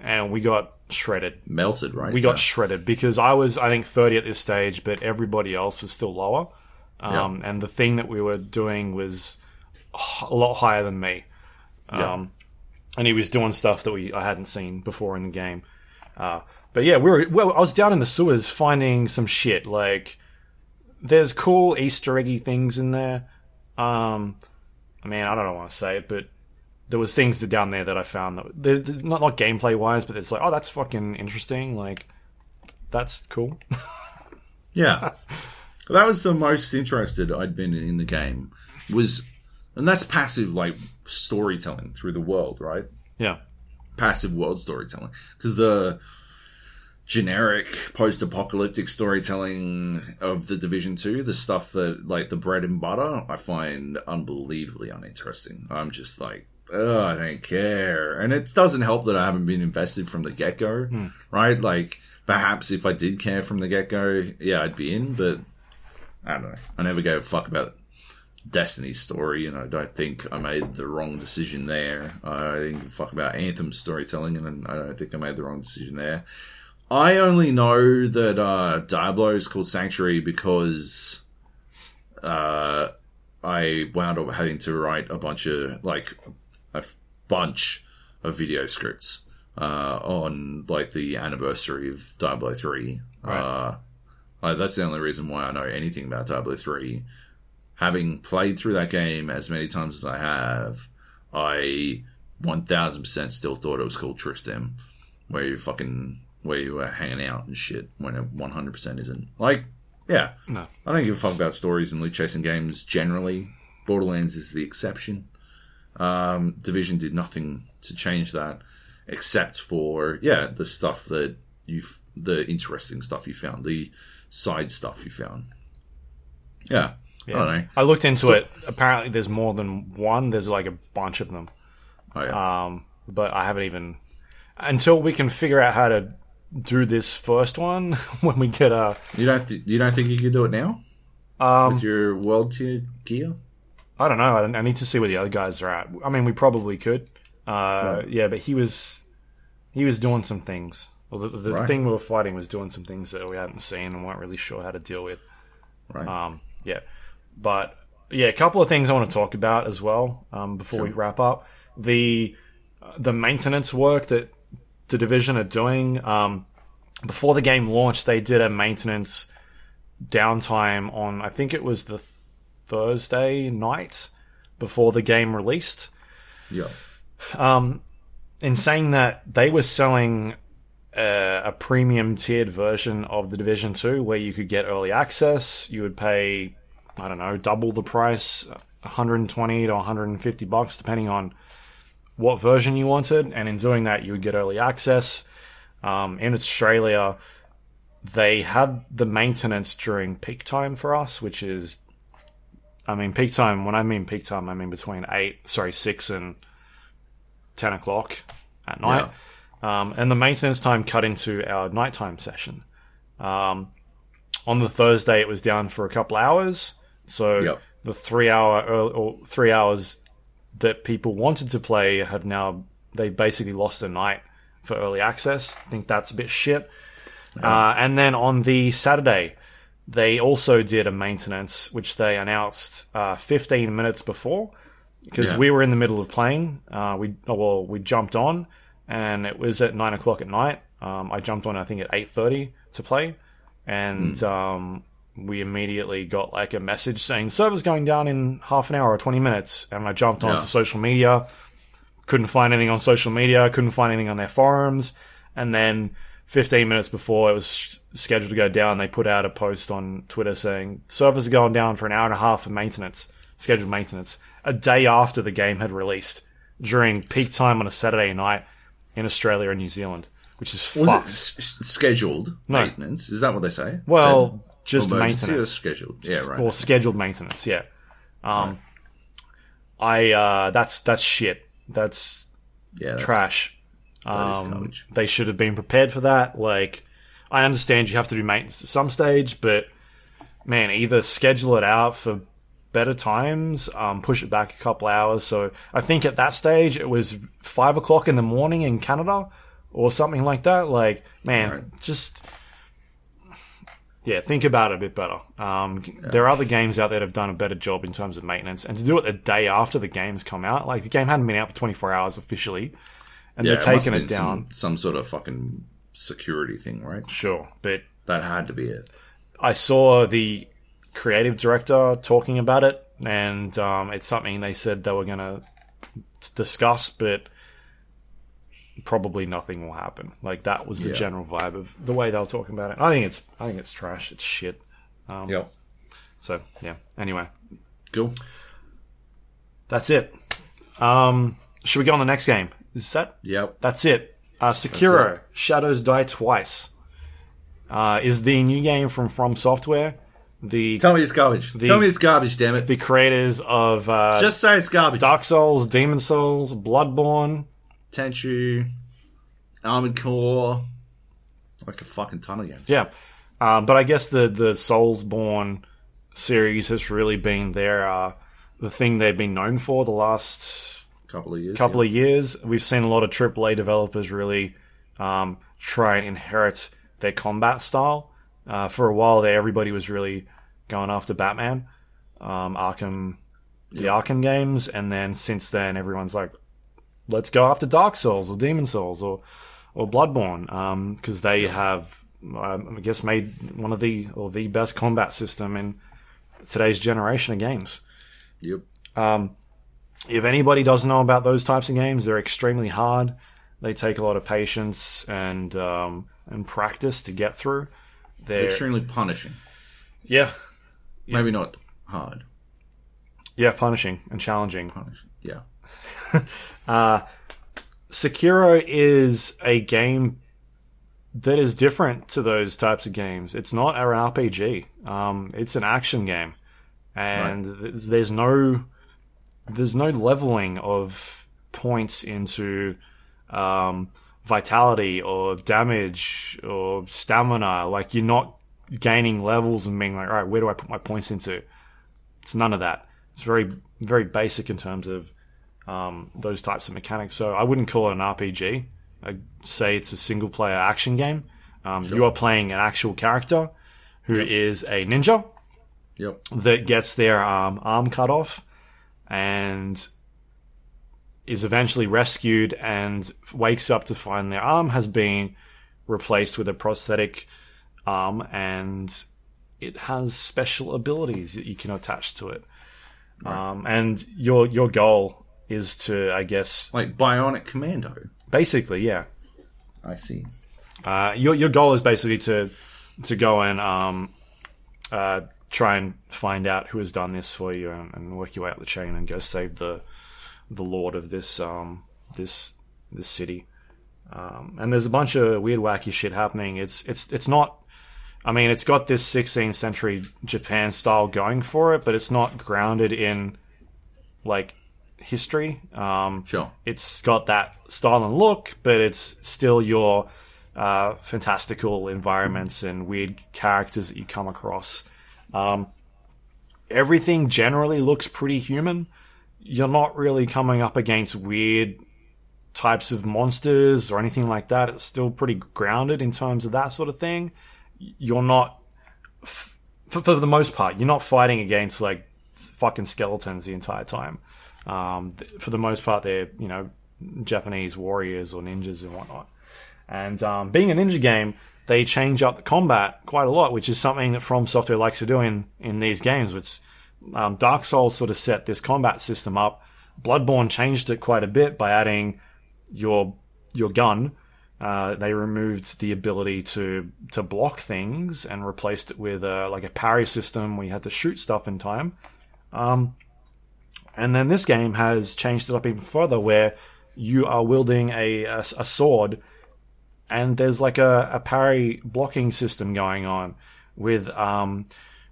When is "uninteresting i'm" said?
54.88-55.90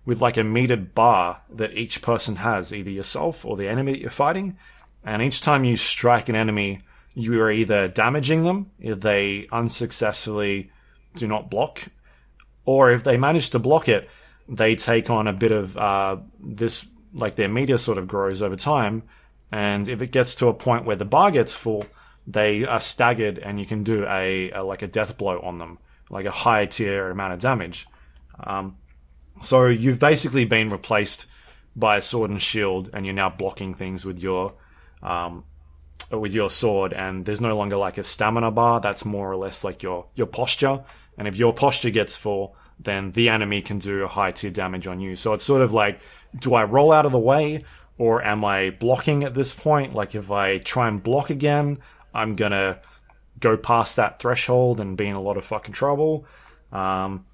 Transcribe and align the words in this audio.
with 0.05 0.21
like 0.21 0.37
a 0.37 0.43
metered 0.43 0.95
bar 0.95 1.41
that 1.51 1.75
each 1.75 2.03
person 2.03 2.37
has, 2.37 2.73
either 2.73 2.91
yourself 2.91 3.45
or 3.45 3.57
the 3.57 3.69
enemy 3.69 3.93
that 3.93 4.01
you're 4.01 4.11
fighting. 4.11 4.57
And 5.05 5.23
each 5.23 5.41
time 5.41 5.65
you 5.65 5.77
strike 5.77 6.29
an 6.29 6.35
enemy, 6.37 6.81
you 7.15 7.41
are 7.41 7.51
either 7.51 7.89
damaging 7.89 8.45
them 8.45 8.71
if 8.79 9.01
they 9.01 9.47
unsuccessfully 9.51 10.71
do 11.15 11.27
not 11.27 11.51
block, 11.51 11.89
or 12.65 12.91
if 12.91 13.05
they 13.05 13.17
manage 13.17 13.51
to 13.51 13.59
block 13.59 13.89
it, 13.89 14.09
they 14.49 14.75
take 14.75 15.11
on 15.11 15.27
a 15.27 15.33
bit 15.33 15.53
of 15.53 15.77
uh, 15.77 16.17
this, 16.39 16.87
like 17.15 17.37
their 17.37 17.49
meter 17.49 17.79
sort 17.79 17.99
of 17.99 18.07
grows 18.07 18.43
over 18.43 18.57
time. 18.57 19.03
And 19.53 19.89
if 19.89 20.03
it 20.03 20.13
gets 20.13 20.35
to 20.37 20.49
a 20.49 20.55
point 20.55 20.85
where 20.85 20.97
the 20.97 21.05
bar 21.05 21.31
gets 21.31 21.55
full, 21.55 21.85
they 22.27 22.65
are 22.65 22.81
staggered, 22.81 23.39
and 23.39 23.59
you 23.59 23.67
can 23.67 23.83
do 23.83 24.05
a, 24.07 24.51
a 24.51 24.63
like 24.63 24.83
a 24.83 24.87
death 24.87 25.17
blow 25.17 25.39
on 25.41 25.59
them, 25.59 25.79
like 26.11 26.27
a 26.27 26.31
high 26.31 26.67
tier 26.67 27.11
amount 27.11 27.35
of 27.35 27.41
damage. 27.41 27.87
Um, 28.43 28.77
so 29.41 29.67
you've 29.67 29.99
basically 29.99 30.45
been 30.45 30.69
replaced 30.69 31.27
by 31.75 31.97
a 31.97 32.03
sword 32.03 32.31
and 32.31 32.41
shield, 32.41 32.91
and 32.93 33.05
you're 33.05 33.15
now 33.15 33.31
blocking 33.31 33.75
things 33.75 34.05
with 34.05 34.19
your 34.19 34.55
um, 35.03 35.45
with 36.11 36.33
your 36.33 36.51
sword, 36.51 36.93
and 36.93 37.25
there's 37.25 37.41
no 37.41 37.57
longer 37.57 37.77
like 37.77 37.99
a 37.99 38.05
stamina 38.05 38.51
bar. 38.51 38.81
That's 38.81 39.05
more 39.05 39.31
or 39.31 39.37
less 39.37 39.65
like 39.65 39.83
your 39.83 40.07
your 40.15 40.27
posture. 40.27 40.85
And 41.17 41.29
if 41.29 41.37
your 41.37 41.53
posture 41.53 41.91
gets 41.91 42.17
full, 42.17 42.57
then 42.79 43.13
the 43.13 43.29
enemy 43.29 43.61
can 43.61 43.79
do 43.79 44.05
a 44.05 44.09
high 44.09 44.33
tier 44.33 44.51
damage 44.51 44.87
on 44.87 45.01
you. 45.01 45.17
So 45.17 45.35
it's 45.35 45.45
sort 45.45 45.61
of 45.61 45.73
like, 45.73 46.01
do 46.39 46.55
I 46.55 46.65
roll 46.65 46.93
out 46.93 47.05
of 47.05 47.13
the 47.13 47.19
way 47.19 47.63
or 47.99 48.25
am 48.25 48.45
I 48.45 48.71
blocking 48.71 49.25
at 49.25 49.35
this 49.35 49.53
point? 49.53 49.95
Like 49.95 50.15
if 50.15 50.31
I 50.31 50.59
try 50.59 50.89
and 50.89 51.03
block 51.03 51.29
again, 51.29 51.79
I'm 52.15 52.37
gonna 52.37 52.81
go 53.39 53.57
past 53.57 53.97
that 53.97 54.19
threshold 54.19 54.81
and 54.81 54.97
be 54.97 55.07
in 55.07 55.17
a 55.17 55.21
lot 55.21 55.37
of 55.37 55.45
fucking 55.45 55.75
trouble. 55.75 56.27
Um, 56.73 57.27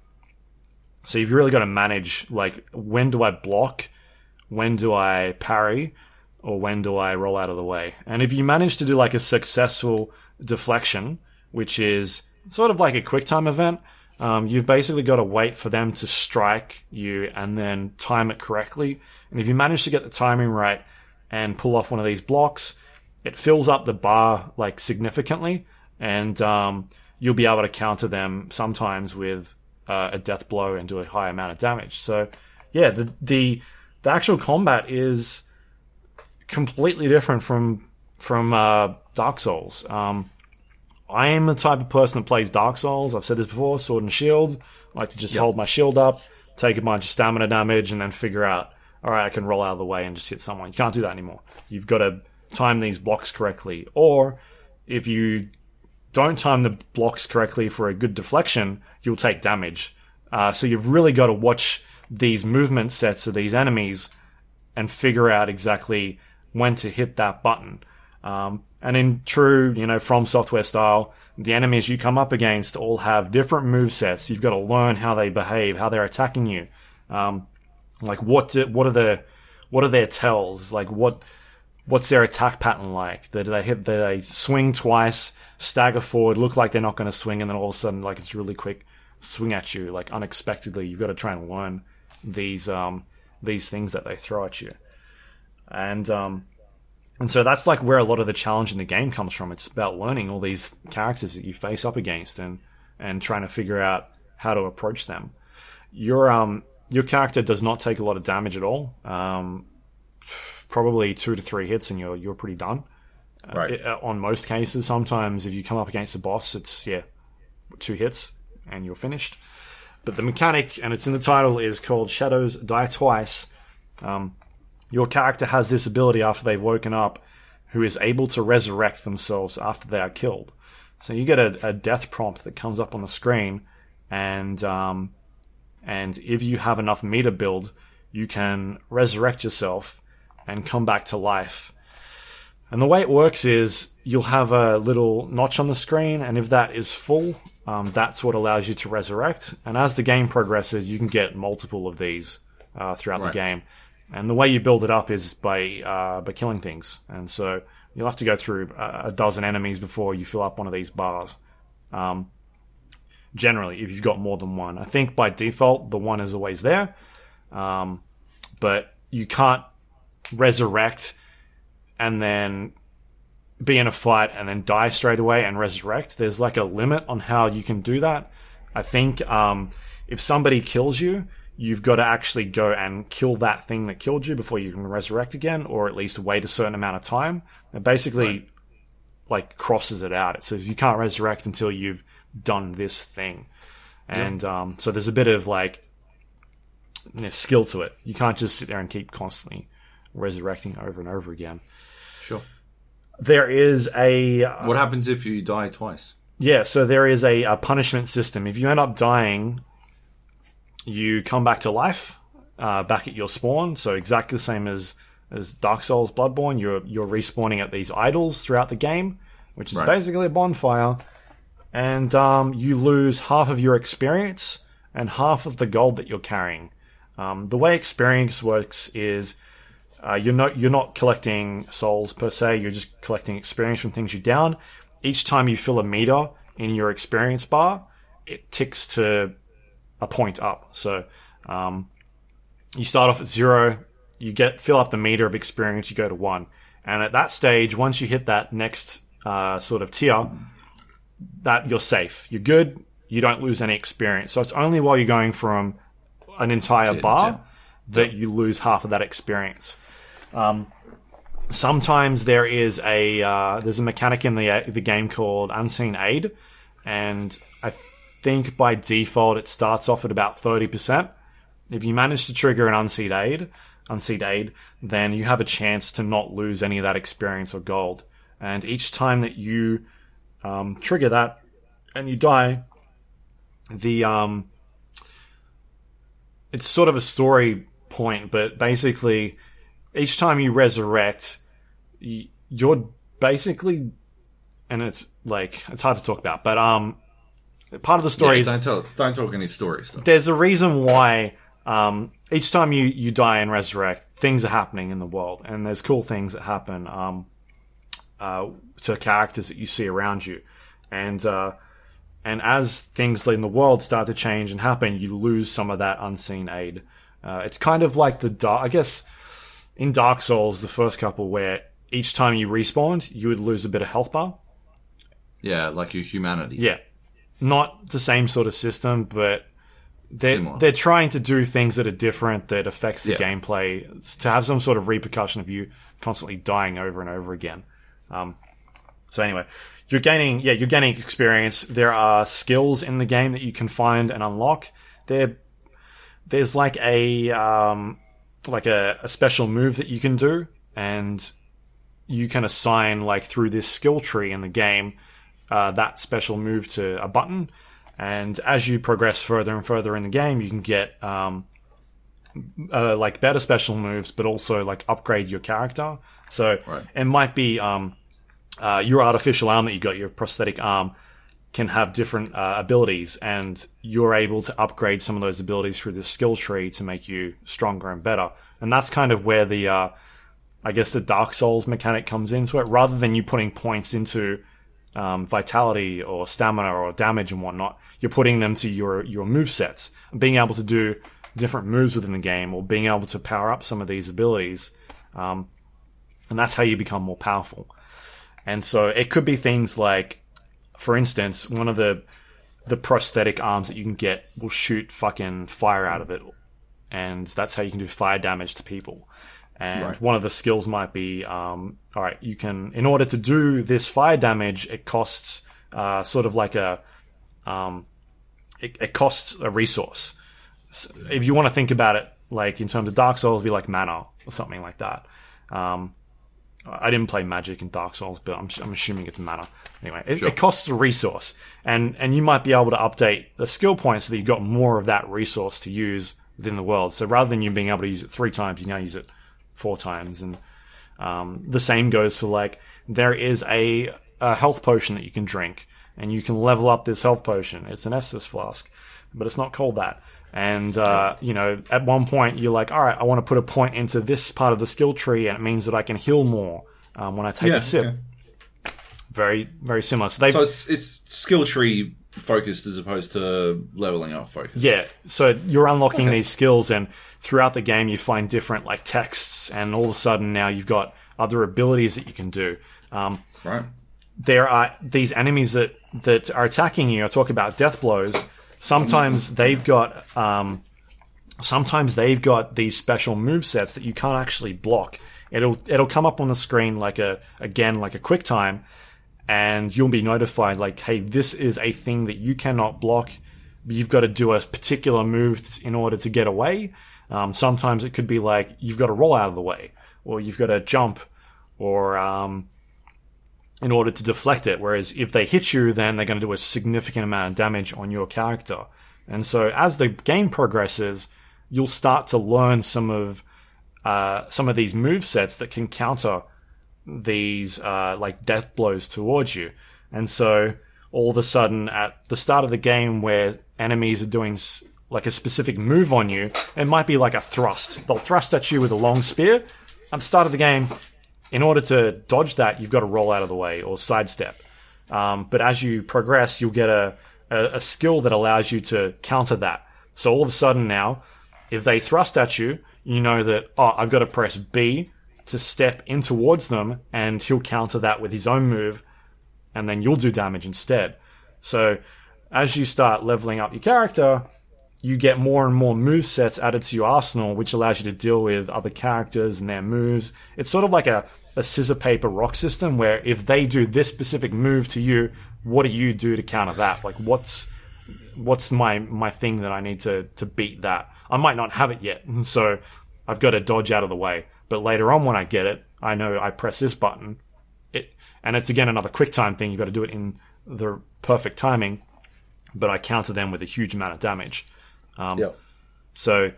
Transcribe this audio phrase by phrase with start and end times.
[1.03, 3.89] so you've really got to manage like when do I block,
[4.49, 5.95] when do I parry,
[6.39, 7.95] or when do I roll out of the way.
[8.05, 11.19] And if you manage to do like a successful deflection,
[11.51, 13.79] which is sort of like a quick time event,
[14.19, 18.39] um, you've basically got to wait for them to strike you and then time it
[18.39, 18.99] correctly.
[19.29, 20.81] And if you manage to get the timing right
[21.29, 22.75] and pull off one of these blocks,
[23.27, 25.65] it fills up the bar like significantly,
[25.99, 26.87] and um,
[27.19, 29.55] you'll be able to counter them sometimes with
[29.87, 31.95] uh, a death blow and do a high amount of damage.
[31.99, 32.27] So,
[32.71, 33.61] yeah, the the
[34.03, 35.43] the actual combat is
[36.47, 37.83] completely different from
[38.17, 39.85] from uh, Dark Souls.
[39.89, 40.29] Um,
[41.09, 43.15] I am the type of person that plays Dark Souls.
[43.15, 44.61] I've said this before, Sword and Shield.
[44.95, 45.41] I like to just Yep.
[45.41, 46.21] hold my shield up,
[46.55, 48.71] take a bunch of stamina damage, and then figure out,
[49.03, 50.67] all right, I can roll out of the way and just hit someone.
[50.69, 51.41] You can't do that anymore.
[51.69, 52.21] You've got to
[52.51, 53.87] time these blocks correctly.
[53.93, 54.39] Or
[54.85, 55.49] if you
[56.13, 59.95] don't time the blocks correctly for a good deflection, you'll take damage.
[60.31, 64.09] Uh, so you've really got to watch these movement sets of these enemies
[64.75, 66.19] and figure out exactly
[66.53, 67.79] when to hit that button.
[68.23, 72.75] Um, and in true, you know, from software style, the enemies you come up against
[72.75, 74.29] all have different move sets.
[74.29, 76.67] You've got to learn how they behave, how they're attacking you.
[77.09, 77.47] Um,
[78.01, 79.23] like what do, what are the
[79.69, 80.71] what are their tells?
[80.71, 81.21] Like what
[81.87, 83.31] what's their attack pattern like?
[83.31, 83.83] Do they hit?
[83.83, 87.57] Do they swing twice, stagger forward, look like they're not going to swing, and then
[87.57, 88.85] all of a sudden, like it's really quick,
[89.19, 90.87] swing at you like unexpectedly?
[90.87, 91.81] You've got to try and learn
[92.23, 93.05] these um,
[93.41, 94.73] these things that they throw at you,
[95.69, 96.45] and um,
[97.19, 99.51] and so that's like where a lot of the challenge in the game comes from.
[99.51, 102.59] It's about learning all these characters that you face up against and
[102.99, 105.31] and trying to figure out how to approach them.
[105.91, 108.93] Your um your character does not take a lot of damage at all.
[109.03, 109.65] Um,
[110.69, 112.83] probably two to three hits and you're you're pretty done.
[113.53, 113.71] Right.
[113.71, 117.01] It- uh, on most cases, sometimes if you come up against a boss, it's yeah,
[117.79, 118.33] two hits
[118.69, 119.37] and you're finished.
[120.05, 123.47] But the mechanic, and it's in the title, is called Shadows Die Twice.
[124.01, 124.35] Um,
[124.89, 127.19] your character has this ability after they've woken up,
[127.71, 130.53] who is able to resurrect themselves after they are killed.
[131.01, 133.61] So you get a, a death prompt that comes up on the screen,
[134.09, 135.13] and um,
[135.85, 137.73] and if you have enough meter build,
[138.11, 140.01] you can resurrect yourself
[140.47, 141.73] and come back to life.
[142.71, 146.37] And the way it works is you'll have a little notch on the screen, and
[146.37, 149.53] if that is full, um, that's what allows you to resurrect.
[149.65, 152.39] And as the game progresses, you can get multiple of these
[152.75, 153.33] uh, throughout Right.
[153.33, 153.61] the game.
[154.13, 157.01] And the way you build it up is by uh, by killing things.
[157.09, 157.61] And so
[157.93, 160.71] you'll have to go through a, a dozen enemies before you fill up one of
[160.73, 161.35] these bars.
[161.91, 162.31] Um,
[163.35, 166.61] generally, if you've got more than one, I think by default the one is always
[166.61, 166.95] there,
[167.51, 168.01] um,
[168.61, 169.63] but you can't
[170.33, 171.13] resurrect
[171.99, 172.73] and then
[173.63, 176.17] be in a fight and then die straight away and resurrect.
[176.17, 178.31] There's like a limit on how you can do that.
[178.75, 179.71] I think um,
[180.07, 184.27] if somebody kills you, you've got to actually go and kill that thing that killed
[184.27, 187.41] you before you can resurrect again, or at least wait a certain amount of time.
[187.73, 188.47] It basically
[189.29, 190.35] like crosses it out.
[190.35, 192.03] It says you can't resurrect until you've
[192.39, 193.47] done this thing,
[194.07, 195.83] and um, so there's a bit of like
[197.15, 197.93] you know, skill to it.
[198.03, 199.67] You can't just sit there and keep constantly
[200.13, 201.59] resurrecting over and over again.
[202.21, 202.41] Sure.
[203.19, 206.15] There is a uh, What happens if you die twice?
[206.39, 208.45] yeah, so there is a, a punishment system.
[208.45, 209.61] If you end up dying,
[210.85, 212.19] you come back to life,
[212.59, 213.75] uh, back at your spawn.
[213.75, 214.95] So exactly the same as
[215.31, 216.59] as Dark Souls Bloodborne.
[216.59, 219.19] You're you're respawning at these idols throughout the game,
[219.55, 219.87] which is Right.
[219.87, 220.97] basically a bonfire,
[221.73, 224.63] and um, you lose half of your experience
[224.93, 226.71] and half of the gold that you're carrying.
[227.17, 229.35] Um, the way experience works is
[230.05, 232.57] uh, you're not you're not collecting souls per se.
[232.57, 234.57] You're just collecting experience from things you down.
[235.03, 237.87] Each time you fill a meter in your experience bar,
[238.25, 239.33] it ticks to
[240.01, 240.69] a point up.
[240.71, 241.05] So
[241.47, 241.89] um,
[242.75, 243.79] you start off at zero.
[244.19, 245.89] You get fill up the meter of experience.
[245.89, 246.47] You go to one,
[246.85, 250.29] and at that stage, once you hit that next uh, sort of tier,
[251.43, 252.27] that you're safe.
[252.29, 252.83] You're good.
[253.07, 254.33] You don't lose any experience.
[254.33, 255.75] So it's only while you're going from
[256.39, 257.41] an entire bar
[257.87, 259.77] that you lose half of that experience.
[260.33, 260.67] Um,
[261.49, 266.31] sometimes there is a uh, there's a mechanic in the the game called Unseen Aid,
[266.85, 267.71] and I
[268.23, 271.09] think by default it starts off at about thirty percent.
[271.69, 273.49] If you manage to trigger an unseen aid,
[273.89, 277.59] unseen aid, then you have a chance to not lose any of that experience or
[277.59, 278.03] gold.
[278.39, 279.85] and each time that you
[280.43, 281.39] um, trigger that
[281.95, 282.63] and you die,
[283.71, 284.49] the um,
[286.51, 289.37] it's sort of a story point, but basically,
[289.97, 291.39] each time you resurrect,
[291.99, 293.91] you're basically,
[294.69, 296.97] and it's like it's hard to talk about, but um,
[297.81, 299.91] part of the story Yeah, is don't tell, don't talk any stories.
[299.91, 300.01] Though.
[300.01, 304.91] there's a reason why um, each time you, you die and resurrect, things are happening
[304.91, 307.25] in the world, and there's cool things that happen um,
[308.19, 308.47] uh,
[308.81, 310.41] to characters that you see around you,
[310.91, 311.51] and uh,
[312.23, 315.79] and as things in the world start to change and happen, you lose some of
[315.79, 316.83] that unseen aid.
[317.23, 319.03] Uh, it's kind of like the dark, I guess,
[319.77, 323.69] in Dark Souls, the first couple where each time you respawned, you would lose a
[323.69, 324.37] bit of health bar.
[325.41, 326.57] Yeah, like your humanity.
[326.57, 326.77] Yeah,
[327.39, 329.45] not the same sort of system, but
[330.09, 330.59] they're Similar.
[330.59, 333.17] they're trying to do things that are different that affects the Yeah.
[333.17, 335.69] gameplay It's to have some sort of repercussion of you
[336.01, 337.63] constantly dying over and over again.
[338.09, 338.35] Um,
[339.09, 339.45] so anyway,
[339.89, 341.61] you're gaining yeah you're gaining experience.
[341.61, 344.67] There are skills in the game that you can find and unlock.
[345.07, 345.37] There
[346.25, 347.99] there's like a um,
[348.47, 351.31] like a, a special move that you can do and
[352.07, 354.93] you can assign like through this skill tree in the game
[355.51, 357.49] uh, that special move to a button.
[357.97, 361.45] And as you progress further and further in the game, you can get um,
[362.71, 365.97] uh, like better special moves, but also like upgrade your character.
[366.29, 366.83] So Right.
[366.95, 367.95] it might be um,
[368.59, 370.91] uh, your artificial arm that you got, your prosthetic arm,
[371.53, 375.93] can have different uh, abilities, and you're able to upgrade some of those abilities through
[375.93, 378.29] the skill tree to make you stronger and better.
[378.61, 379.89] And that's kind of where the, uh,
[380.63, 382.67] I guess, the Dark Souls mechanic comes into it.
[382.67, 384.43] Rather than you putting points into
[384.95, 389.49] um, vitality or stamina or damage and whatnot, you're putting them to your your move
[389.49, 389.91] sets.
[390.17, 390.95] Being able to do
[391.35, 394.71] different moves within the game, or being able to power up some of these abilities,
[395.15, 395.47] um,
[396.29, 397.67] and that's how you become more powerful.
[398.45, 400.21] And so it could be things like,
[400.77, 402.03] for instance, one of the
[402.67, 406.21] the prosthetic arms that you can get will shoot fucking fire out of it,
[406.91, 409.07] and that's how you can do fire damage to people.
[409.59, 410.01] And Right.
[410.01, 413.63] one of the skills might be, um, all right, you can, in order to do
[413.63, 415.41] this fire damage, it costs
[415.73, 416.79] uh, sort of like a,
[417.45, 417.85] um,
[418.59, 420.13] it, it costs a resource.
[420.69, 423.45] So if you want to think about it, like in terms of Dark Souls, it'd
[423.45, 425.05] be like mana or something like that.
[425.49, 425.95] Um,
[426.69, 429.47] I didn't play Magic in Dark Souls, but I'm, I'm assuming it's mana.
[429.81, 430.27] Anyway, it, Sure.
[430.27, 434.05] it costs a resource, and and you might be able to update the skill points
[434.05, 436.93] so that you've got more of that resource to use within the world.
[436.93, 439.07] So rather than you being able to use it three times, you now use it
[439.53, 440.37] four times, and
[440.99, 445.25] um, the same goes for like there is a, a health potion that you can
[445.25, 447.65] drink, and you can level up this health potion.
[447.67, 448.69] It's an Estus flask,
[449.13, 450.01] but it's not called that.
[450.37, 453.39] And uh, you know, at one point you're like, all right, I want to put
[453.39, 455.95] a point into this part of the skill tree, and it means that I can
[455.95, 456.61] heal more
[456.95, 457.85] um, when I take Yeah, a sip.
[457.85, 458.71] yeah.
[459.11, 460.09] Very, very similar.
[460.09, 464.57] So So it's, it's skill tree focused as opposed to leveling up focused.
[464.57, 466.87] Yeah, so you're unlocking these skills, and
[467.19, 470.67] throughout the game, you find different like texts, and all of a sudden now you've
[470.67, 472.57] got other abilities that you can do.
[472.91, 473.63] Um, Right.
[474.19, 477.03] there are these enemies that that are attacking you.
[477.03, 478.23] I talk about death blows.
[478.57, 480.63] Sometimes they've got um,
[481.41, 484.99] sometimes they've got these special move sets that you can't actually block.
[485.31, 488.63] It'll it'll come up on the screen like a again like a quick time,
[489.27, 493.11] and you'll be notified like, hey, this is a thing that you cannot block.
[493.67, 496.73] You've got to do a particular move in order to get away.
[497.09, 499.71] Um, sometimes it could be like you've got to roll out of the way,
[500.05, 500.99] or you've got to jump,
[501.59, 502.49] or um,
[503.61, 504.59] in order to deflect it.
[504.59, 507.75] Whereas if they hit you, then they're going to do a significant amount of damage
[507.75, 508.65] on your character.
[509.07, 511.07] And so as the game progresses,
[511.49, 513.23] you'll start to learn some of
[513.85, 516.23] uh, some of these move sets that can counter
[516.85, 519.51] these uh, like death blows towards you.
[519.91, 520.55] And so
[520.91, 524.37] all of a sudden, at the start of the game, where enemies are doing
[524.89, 527.87] like a specific move on you, it might be like a thrust.
[527.87, 529.43] They'll thrust at you with a long spear.
[529.91, 530.67] At the start of the game,
[531.31, 534.35] in order to dodge that, you've got to roll out of the way or sidestep.
[534.89, 536.95] Um, but as you progress, you'll get a,
[537.29, 539.67] a, a skill that allows you to counter that.
[539.93, 541.03] So all of a sudden now,
[541.51, 544.91] if they thrust at you, you know that, oh, I've got to press B
[545.25, 548.81] to step in towards them, and he'll counter that with his own move,
[549.53, 550.95] and then you'll do damage instead.
[551.41, 551.79] So
[552.31, 554.23] as you start leveling up your character,
[554.81, 557.97] you get more and more move sets added to your arsenal, which allows you to
[557.97, 560.13] deal with other characters and their moves.
[560.35, 563.89] It's sort of like a, a scissor paper rock system where if they do this
[563.89, 565.11] specific move to you,
[565.43, 566.83] what do you do to counter that?
[566.83, 567.47] Like what's
[568.15, 570.89] what's my my thing that I need to to beat that?
[571.09, 572.59] I might not have it yet, so
[573.07, 574.25] I've got to dodge out of the way.
[574.49, 577.19] But later on when I get it, I know I press this button
[577.73, 579.51] it, and it's again another quick time thing.
[579.51, 581.81] You've got to do it in the perfect timing.
[582.55, 584.47] But I counter them with a huge amount of damage.
[584.97, 585.29] Um, Yeah.
[585.93, 586.31] So,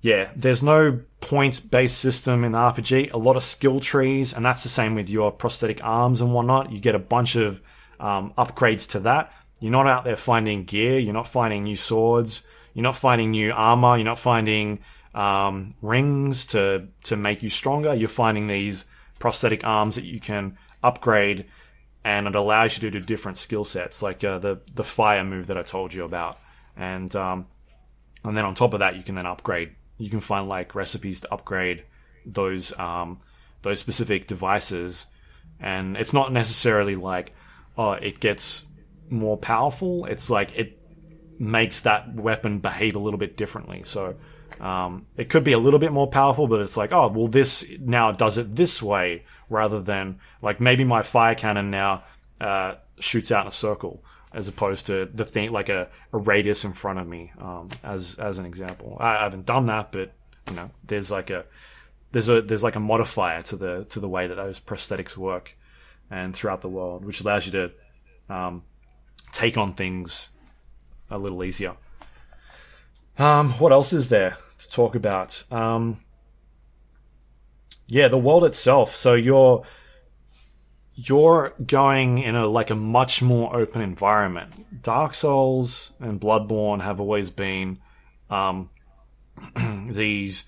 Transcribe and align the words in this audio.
yeah, 0.00 0.30
there's 0.36 0.62
no 0.62 1.00
point 1.20 1.70
based 1.70 1.98
system 1.98 2.44
in 2.44 2.52
the 2.52 2.58
RPG. 2.58 3.12
A 3.12 3.18
lot 3.18 3.36
of 3.36 3.42
skill 3.42 3.80
trees, 3.80 4.32
and 4.32 4.44
that's 4.44 4.62
the 4.62 4.68
same 4.68 4.94
with 4.94 5.08
your 5.08 5.32
prosthetic 5.32 5.82
arms 5.84 6.20
and 6.20 6.32
whatnot. 6.32 6.70
You 6.70 6.80
get 6.80 6.94
a 6.94 7.00
bunch 7.00 7.34
of 7.34 7.60
um, 7.98 8.32
upgrades 8.38 8.88
to 8.90 9.00
that. 9.00 9.32
You're 9.60 9.72
not 9.72 9.88
out 9.88 10.04
there 10.04 10.16
finding 10.16 10.64
gear. 10.64 10.98
You're 10.98 11.14
not 11.14 11.28
finding 11.28 11.62
new 11.62 11.76
swords. 11.76 12.42
You're 12.74 12.84
not 12.84 12.96
finding 12.96 13.32
new 13.32 13.52
armor. 13.52 13.96
You're 13.96 14.04
not 14.04 14.18
finding 14.20 14.80
um, 15.14 15.70
rings 15.82 16.46
to 16.46 16.88
to 17.04 17.16
make 17.16 17.42
you 17.42 17.50
stronger. 17.50 17.94
You're 17.94 18.08
finding 18.08 18.46
these 18.46 18.84
prosthetic 19.18 19.64
arms 19.66 19.96
that 19.96 20.04
you 20.04 20.20
can 20.20 20.56
upgrade, 20.84 21.46
and 22.04 22.28
it 22.28 22.36
allows 22.36 22.76
you 22.76 22.88
to 22.88 22.98
do 22.98 23.04
different 23.04 23.36
skill 23.36 23.64
sets, 23.64 24.00
like 24.00 24.22
uh, 24.22 24.38
the 24.38 24.60
the 24.74 24.84
fire 24.84 25.24
move 25.24 25.48
that 25.48 25.58
I 25.58 25.62
told 25.62 25.92
you 25.92 26.04
about, 26.04 26.38
and 26.76 27.14
um, 27.16 27.46
and 28.24 28.36
then 28.36 28.44
on 28.44 28.54
top 28.54 28.72
of 28.72 28.80
that, 28.80 28.96
you 28.96 29.02
can 29.02 29.14
then 29.14 29.26
upgrade. 29.26 29.74
You 29.96 30.10
can 30.10 30.20
find 30.20 30.48
like 30.48 30.74
recipes 30.74 31.20
to 31.20 31.32
upgrade 31.32 31.84
those 32.24 32.76
um, 32.78 33.20
those 33.62 33.80
specific 33.80 34.26
devices, 34.26 35.06
and 35.60 35.96
it's 35.96 36.12
not 36.12 36.32
necessarily 36.32 36.96
like 36.96 37.32
oh 37.76 37.92
it 37.92 38.20
gets 38.20 38.66
more 39.08 39.36
powerful. 39.36 40.04
It's 40.06 40.30
like 40.30 40.52
it 40.56 40.78
makes 41.38 41.82
that 41.82 42.14
weapon 42.14 42.58
behave 42.58 42.96
a 42.96 42.98
little 42.98 43.18
bit 43.18 43.36
differently. 43.36 43.82
So 43.84 44.16
um, 44.60 45.06
it 45.16 45.28
could 45.28 45.44
be 45.44 45.52
a 45.52 45.58
little 45.58 45.78
bit 45.78 45.92
more 45.92 46.08
powerful, 46.08 46.46
but 46.46 46.60
it's 46.60 46.76
like 46.76 46.92
oh 46.92 47.08
well 47.08 47.28
this 47.28 47.64
now 47.80 48.12
does 48.12 48.38
it 48.38 48.56
this 48.56 48.82
way 48.82 49.24
rather 49.48 49.80
than 49.80 50.18
like 50.42 50.60
maybe 50.60 50.84
my 50.84 51.02
fire 51.02 51.34
cannon 51.34 51.70
now 51.70 52.04
uh, 52.40 52.74
shoots 53.00 53.32
out 53.32 53.42
in 53.42 53.48
a 53.48 53.52
circle 53.52 54.02
as 54.34 54.48
opposed 54.48 54.86
to 54.86 55.06
the 55.06 55.24
thing 55.24 55.50
like 55.52 55.68
a, 55.68 55.88
a 56.12 56.18
radius 56.18 56.64
in 56.64 56.72
front 56.72 56.98
of 56.98 57.06
me 57.06 57.32
um, 57.40 57.68
as 57.82 58.18
as 58.18 58.38
an 58.38 58.46
example. 58.46 58.96
I, 59.00 59.16
I 59.16 59.22
haven't 59.22 59.46
done 59.46 59.66
that 59.66 59.92
but 59.92 60.12
you 60.48 60.56
know 60.56 60.70
there's 60.84 61.10
like 61.10 61.30
a 61.30 61.44
there's 62.12 62.28
a 62.28 62.42
there's 62.42 62.62
like 62.62 62.76
a 62.76 62.80
modifier 62.80 63.42
to 63.44 63.56
the 63.56 63.84
to 63.90 64.00
the 64.00 64.08
way 64.08 64.26
that 64.26 64.34
those 64.34 64.60
prosthetics 64.60 65.16
work 65.16 65.56
and 66.10 66.34
throughout 66.34 66.60
the 66.60 66.68
world 66.68 67.04
which 67.04 67.20
allows 67.20 67.46
you 67.46 67.52
to 67.52 67.70
um, 68.34 68.62
take 69.32 69.56
on 69.56 69.74
things 69.74 70.30
a 71.10 71.18
little 71.18 71.42
easier. 71.42 71.74
Um, 73.18 73.50
what 73.54 73.72
else 73.72 73.92
is 73.92 74.10
there 74.10 74.36
to 74.58 74.70
talk 74.70 74.94
about? 74.94 75.44
Um, 75.50 75.98
yeah 77.86 78.08
the 78.08 78.18
world 78.18 78.44
itself. 78.44 78.94
So 78.94 79.14
you're 79.14 79.64
you're 81.00 81.54
going 81.64 82.18
in 82.18 82.34
a 82.34 82.44
like 82.44 82.70
a 82.70 82.74
much 82.74 83.22
more 83.22 83.54
open 83.54 83.82
environment. 83.82 84.82
Dark 84.82 85.14
Souls 85.14 85.92
and 86.00 86.20
Bloodborne 86.20 86.82
have 86.82 87.00
always 87.00 87.30
been 87.30 87.78
um, 88.28 88.68
these 89.86 90.44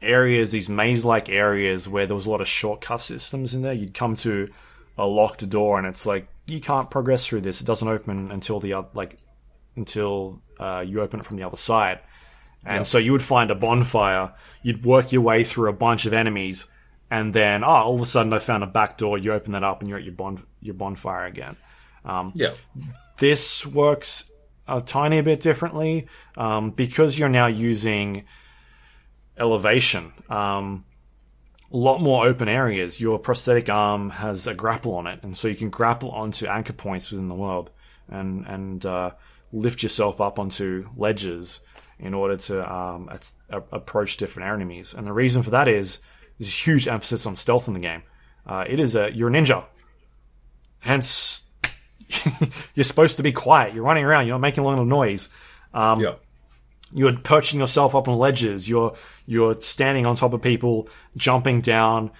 areas, 0.00 0.52
these 0.52 0.68
maze-like 0.68 1.28
areas 1.28 1.88
where 1.88 2.06
there 2.06 2.14
was 2.14 2.26
a 2.26 2.30
lot 2.30 2.40
of 2.40 2.46
shortcut 2.46 3.00
systems 3.00 3.52
in 3.52 3.62
there. 3.62 3.72
You'd 3.72 3.94
come 3.94 4.14
to 4.16 4.48
a 4.96 5.06
locked 5.06 5.48
door, 5.50 5.76
and 5.76 5.88
it's 5.88 6.06
like 6.06 6.28
you 6.46 6.60
can't 6.60 6.88
progress 6.88 7.26
through 7.26 7.40
this. 7.40 7.60
It 7.60 7.64
doesn't 7.64 7.88
open 7.88 8.30
until 8.30 8.60
the 8.60 8.86
like 8.94 9.18
until 9.74 10.40
uh, 10.60 10.84
you 10.86 11.02
open 11.02 11.18
it 11.18 11.26
from 11.26 11.36
the 11.36 11.42
other 11.42 11.56
side. 11.56 12.00
And 12.64 12.86
so 12.86 12.98
you 12.98 13.10
would 13.10 13.24
find 13.24 13.50
a 13.50 13.56
bonfire. 13.56 14.34
You'd 14.62 14.84
work 14.84 15.10
your 15.10 15.22
way 15.22 15.42
through 15.42 15.68
a 15.68 15.72
bunch 15.72 16.06
of 16.06 16.12
enemies 16.12 16.68
and 17.12 17.34
then 17.34 17.62
oh, 17.62 17.68
all 17.68 17.94
of 17.94 18.00
a 18.00 18.06
sudden 18.06 18.32
I 18.32 18.38
found 18.38 18.64
a 18.64 18.66
back 18.66 18.96
door. 18.96 19.18
You 19.18 19.34
open 19.34 19.52
that 19.52 19.62
up, 19.62 19.82
and 19.82 19.88
you're 19.88 19.98
at 19.98 20.04
your 20.04 20.14
bon 20.14 20.42
your 20.62 20.74
bonfire 20.74 21.26
again. 21.26 21.56
Yeah. 22.34 22.54
This 23.18 23.66
works 23.66 24.32
a 24.66 24.80
tiny 24.80 25.20
bit 25.20 25.40
differently 25.40 26.08
um, 26.38 26.70
because 26.70 27.18
you're 27.18 27.28
now 27.28 27.48
using 27.48 28.24
elevation. 29.36 30.14
Um, 30.30 30.86
a 31.70 31.76
lot 31.76 32.00
more 32.00 32.26
open 32.26 32.48
areas. 32.48 32.98
Your 32.98 33.18
prosthetic 33.18 33.68
arm 33.68 34.08
has 34.08 34.46
a 34.46 34.54
grapple 34.54 34.94
on 34.94 35.06
it, 35.06 35.22
and 35.22 35.36
so 35.36 35.48
you 35.48 35.54
can 35.54 35.68
grapple 35.68 36.12
onto 36.12 36.46
anchor 36.46 36.72
points 36.72 37.10
within 37.10 37.28
the 37.28 37.34
world 37.34 37.68
and 38.08 38.46
and 38.46 38.86
uh, 38.86 39.10
lift 39.52 39.82
yourself 39.82 40.18
up 40.22 40.38
onto 40.38 40.88
ledges 40.96 41.60
in 41.98 42.14
order 42.14 42.38
to 42.38 42.72
um, 42.72 43.10
a- 43.50 43.62
approach 43.70 44.16
different 44.16 44.50
enemies. 44.50 44.94
And 44.94 45.06
the 45.06 45.12
reason 45.12 45.42
for 45.42 45.50
that 45.50 45.68
is 45.68 46.00
there's 46.42 46.52
a 46.52 46.56
huge 46.56 46.88
emphasis 46.88 47.24
on 47.24 47.36
stealth 47.36 47.68
in 47.68 47.74
the 47.74 47.80
game. 47.80 48.02
Uh, 48.44 48.64
it 48.68 48.80
is 48.80 48.96
a 48.96 49.12
you're 49.14 49.28
a 49.28 49.32
ninja, 49.32 49.64
hence 50.80 51.44
you're 52.74 52.84
supposed 52.84 53.16
to 53.18 53.22
be 53.22 53.30
quiet. 53.30 53.74
You're 53.74 53.84
running 53.84 54.04
around. 54.04 54.26
You're 54.26 54.34
not 54.34 54.40
making 54.40 54.64
a 54.64 54.66
lot 54.66 54.78
of 54.78 54.86
noise. 54.86 55.28
yeah. 55.72 56.14
You're 56.94 57.12
perching 57.12 57.60
yourself 57.60 57.94
up 57.94 58.08
on 58.08 58.18
ledges. 58.18 58.68
You're 58.68 58.96
you're 59.24 59.54
standing 59.60 60.04
on 60.04 60.16
top 60.16 60.32
of 60.32 60.42
people, 60.42 60.88
jumping 61.16 61.60
down, 61.60 62.10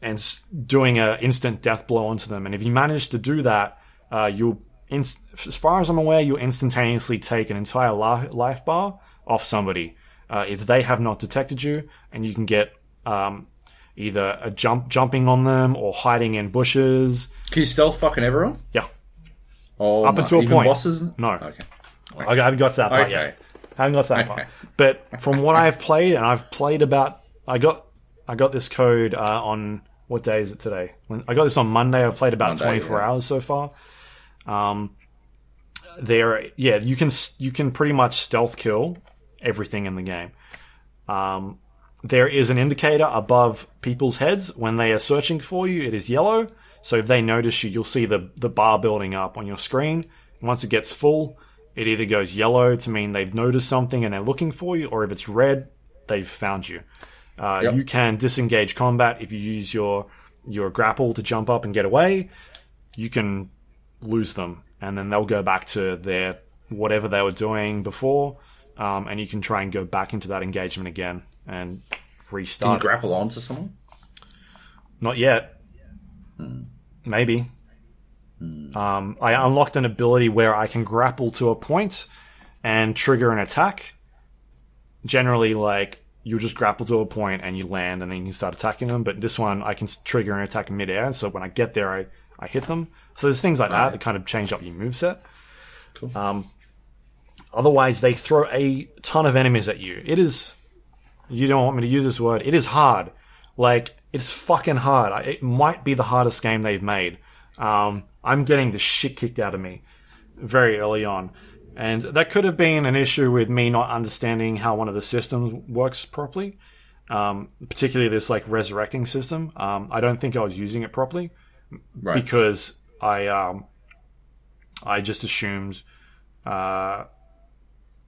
and 0.00 0.24
doing 0.66 0.98
a 0.98 1.18
instant 1.20 1.60
death 1.60 1.88
blow 1.88 2.06
onto 2.06 2.28
them. 2.28 2.46
And 2.46 2.54
if 2.54 2.62
you 2.62 2.70
manage 2.70 3.08
to 3.08 3.18
do 3.18 3.42
that, 3.42 3.78
uh, 4.12 4.26
you'll, 4.26 4.62
inst- 4.88 5.20
as 5.46 5.56
far 5.56 5.80
as 5.80 5.90
I'm 5.90 5.98
aware, 5.98 6.20
you'll 6.20 6.38
instantaneously 6.38 7.18
take 7.18 7.50
an 7.50 7.56
entire 7.56 7.92
li- 7.92 8.28
life 8.28 8.64
bar 8.64 9.00
off 9.26 9.42
somebody 9.42 9.96
uh, 10.30 10.44
if 10.48 10.64
they 10.64 10.82
have 10.82 11.00
not 11.00 11.18
detected 11.18 11.62
you, 11.62 11.88
and 12.12 12.24
you 12.24 12.32
can 12.32 12.46
get 12.46 12.72
um, 13.04 13.48
either 13.96 14.38
a 14.42 14.50
jump 14.50 14.88
jumping 14.88 15.28
on 15.28 15.44
them 15.44 15.76
or 15.76 15.92
hiding 15.92 16.34
in 16.34 16.48
bushes. 16.50 17.28
Can 17.50 17.60
you 17.60 17.66
stealth 17.66 18.00
fucking 18.00 18.24
everyone? 18.24 18.58
Yeah, 18.72 18.86
Oh, 19.78 20.04
Up 20.04 20.18
until 20.18 20.40
a 20.40 20.42
Even 20.42 20.54
point. 20.56 20.68
bosses? 20.68 21.10
No. 21.18 21.32
Okay. 21.32 21.64
I 22.16 22.34
haven't 22.36 22.58
got 22.58 22.70
to 22.70 22.76
that 22.76 22.90
part 22.90 23.02
Okay. 23.02 23.10
yet. 23.10 23.38
Haven't 23.76 23.94
got 23.94 24.02
to 24.02 24.08
that 24.14 24.28
part. 24.28 24.46
But 24.76 25.20
from 25.20 25.42
what 25.42 25.56
I've 25.56 25.80
played, 25.80 26.14
and 26.14 26.24
I've 26.24 26.50
played 26.50 26.80
about, 26.82 27.20
I 27.46 27.58
got, 27.58 27.86
I 28.28 28.36
got 28.36 28.52
this 28.52 28.68
code 28.68 29.14
uh, 29.14 29.44
on 29.44 29.82
what 30.06 30.22
day 30.22 30.40
is 30.40 30.52
it 30.52 30.60
today? 30.60 30.92
When 31.08 31.24
I 31.26 31.34
got 31.34 31.44
this 31.44 31.56
on 31.56 31.66
Monday. 31.66 32.04
I've 32.04 32.16
played 32.16 32.34
about 32.34 32.50
Monday, 32.50 32.64
twenty 32.64 32.80
four 32.80 32.98
yeah. 32.98 33.08
hours 33.08 33.24
so 33.24 33.40
far. 33.40 33.70
Um, 34.46 34.94
there, 35.98 36.46
yeah, 36.56 36.76
you 36.76 36.94
can 36.94 37.10
you 37.38 37.50
can 37.50 37.70
pretty 37.72 37.92
much 37.92 38.16
stealth 38.20 38.56
kill 38.56 38.98
everything 39.42 39.86
in 39.86 39.94
the 39.96 40.02
game. 40.02 40.30
Um, 41.08 41.58
there 42.04 42.28
is 42.28 42.50
an 42.50 42.58
indicator 42.58 43.08
above 43.10 43.66
people's 43.80 44.18
heads 44.18 44.54
when 44.54 44.76
they 44.76 44.92
are 44.92 44.98
searching 44.98 45.40
for 45.40 45.66
you. 45.66 45.82
It 45.82 45.94
is 45.94 46.10
yellow. 46.10 46.46
So 46.82 46.96
if 46.96 47.06
they 47.06 47.22
notice 47.22 47.64
you, 47.64 47.70
you'll 47.70 47.82
see 47.82 48.04
the 48.04 48.30
the 48.36 48.50
bar 48.50 48.78
building 48.78 49.14
up 49.14 49.38
on 49.38 49.46
your 49.46 49.56
screen. 49.56 50.04
Once 50.42 50.62
it 50.62 50.68
gets 50.68 50.92
full, 50.92 51.38
it 51.74 51.88
either 51.88 52.04
goes 52.04 52.36
yellow 52.36 52.76
to 52.76 52.90
mean 52.90 53.12
they've 53.12 53.34
noticed 53.34 53.68
something 53.70 54.04
and 54.04 54.12
they're 54.12 54.20
looking 54.20 54.52
for 54.52 54.76
you, 54.76 54.86
or 54.88 55.02
if 55.02 55.10
it's 55.10 55.28
red, 55.30 55.70
they've 56.06 56.28
found 56.28 56.68
you. 56.68 56.82
Uh, 57.38 57.60
Yep. 57.64 57.74
You 57.74 57.84
can 57.84 58.16
disengage 58.16 58.74
combat 58.74 59.22
if 59.22 59.32
you 59.32 59.38
use 59.38 59.72
your 59.72 60.06
your 60.46 60.68
grapple 60.68 61.14
to 61.14 61.22
jump 61.22 61.48
up 61.48 61.64
and 61.64 61.72
get 61.72 61.86
away. 61.86 62.28
You 62.96 63.08
can 63.08 63.48
lose 64.02 64.34
them, 64.34 64.62
and 64.78 64.98
then 64.98 65.08
they'll 65.08 65.24
go 65.24 65.42
back 65.42 65.64
to 65.68 65.96
their 65.96 66.40
whatever 66.68 67.08
they 67.08 67.22
were 67.22 67.32
doing 67.32 67.82
before, 67.82 68.36
um, 68.76 69.08
and 69.08 69.18
you 69.18 69.26
can 69.26 69.40
try 69.40 69.62
and 69.62 69.72
go 69.72 69.86
back 69.86 70.12
into 70.12 70.28
that 70.28 70.42
engagement 70.42 70.86
again 70.86 71.22
and 71.46 71.80
Can 71.90 71.98
you 72.30 72.36
restart. 72.38 72.80
grapple 72.80 73.12
onto 73.14 73.40
someone? 73.40 73.74
Not 75.00 75.18
yet. 75.18 75.60
Maybe. 77.04 77.50
Um, 78.40 79.16
I 79.20 79.32
unlocked 79.32 79.76
an 79.76 79.84
ability 79.84 80.28
where 80.28 80.54
I 80.54 80.66
can 80.66 80.84
grapple 80.84 81.30
to 81.32 81.50
a 81.50 81.54
point 81.54 82.06
and 82.62 82.94
trigger 82.96 83.30
an 83.30 83.38
attack. 83.38 83.94
Generally, 85.06 85.54
like 85.54 86.04
you 86.22 86.38
just 86.38 86.54
grapple 86.54 86.86
to 86.86 87.00
a 87.00 87.06
point 87.06 87.42
and 87.44 87.56
you 87.56 87.66
land, 87.66 88.02
and 88.02 88.10
then 88.10 88.18
you 88.18 88.24
can 88.24 88.32
start 88.32 88.54
attacking 88.54 88.88
them. 88.88 89.02
But 89.02 89.20
this 89.20 89.38
one, 89.38 89.62
I 89.62 89.74
can 89.74 89.86
trigger 90.04 90.32
an 90.34 90.40
attack 90.40 90.70
midair, 90.70 91.12
so 91.12 91.28
when 91.28 91.42
I 91.42 91.48
get 91.48 91.74
there, 91.74 91.92
I, 91.92 92.06
I 92.38 92.46
hit 92.46 92.64
them. 92.64 92.88
So 93.14 93.26
there's 93.26 93.40
things 93.40 93.60
like 93.60 93.70
that 93.70 93.92
that 93.92 94.00
kind 94.00 94.16
of 94.16 94.24
change 94.26 94.52
up 94.52 94.62
your 94.62 94.74
moveset. 94.74 95.18
Cool. 95.94 96.10
Um, 96.16 96.44
otherwise, 97.52 98.00
they 98.00 98.14
throw 98.14 98.46
a 98.50 98.88
ton 99.02 99.26
of 99.26 99.36
enemies 99.36 99.68
at 99.68 99.78
you. 99.78 100.02
It 100.04 100.18
is. 100.18 100.56
You 101.28 101.46
don't 101.46 101.64
want 101.64 101.76
me 101.76 101.82
to 101.82 101.88
use 101.88 102.04
this 102.04 102.20
word. 102.20 102.42
It 102.44 102.54
is 102.54 102.66
hard. 102.66 103.10
Like 103.56 103.96
it's 104.12 104.32
fucking 104.32 104.76
hard. 104.76 105.12
I- 105.12 105.22
It 105.22 105.42
might 105.42 105.84
be 105.84 105.94
the 105.94 106.02
hardest 106.04 106.42
game 106.42 106.62
they've 106.62 106.82
made. 106.82 107.18
Um, 107.58 108.02
I'm 108.22 108.44
getting 108.44 108.70
the 108.72 108.78
shit 108.78 109.16
kicked 109.16 109.38
out 109.38 109.54
of 109.54 109.60
me 109.60 109.82
very 110.36 110.78
early 110.80 111.04
on, 111.04 111.30
and 111.76 112.02
that 112.02 112.30
could 112.30 112.44
have 112.44 112.56
been 112.56 112.84
an 112.86 112.96
issue 112.96 113.30
with 113.30 113.48
me 113.48 113.70
not 113.70 113.90
understanding 113.90 114.56
how 114.56 114.74
one 114.74 114.88
of 114.88 114.94
the 114.94 115.02
systems 115.02 115.52
works 115.68 116.04
properly. 116.04 116.58
Um, 117.10 117.50
particularly 117.68 118.08
this 118.08 118.30
like 118.30 118.48
resurrecting 118.48 119.04
system. 119.04 119.52
Um, 119.56 119.88
I 119.92 120.00
don't 120.00 120.18
think 120.20 120.36
I 120.36 120.40
was 120.40 120.58
using 120.58 120.82
it 120.82 120.90
properly 120.92 121.30
Right. 122.00 122.14
because 122.14 122.78
I 123.00 123.26
um, 123.26 123.66
I 124.82 125.00
just 125.02 125.22
assumed 125.22 125.82
uh, 126.46 127.04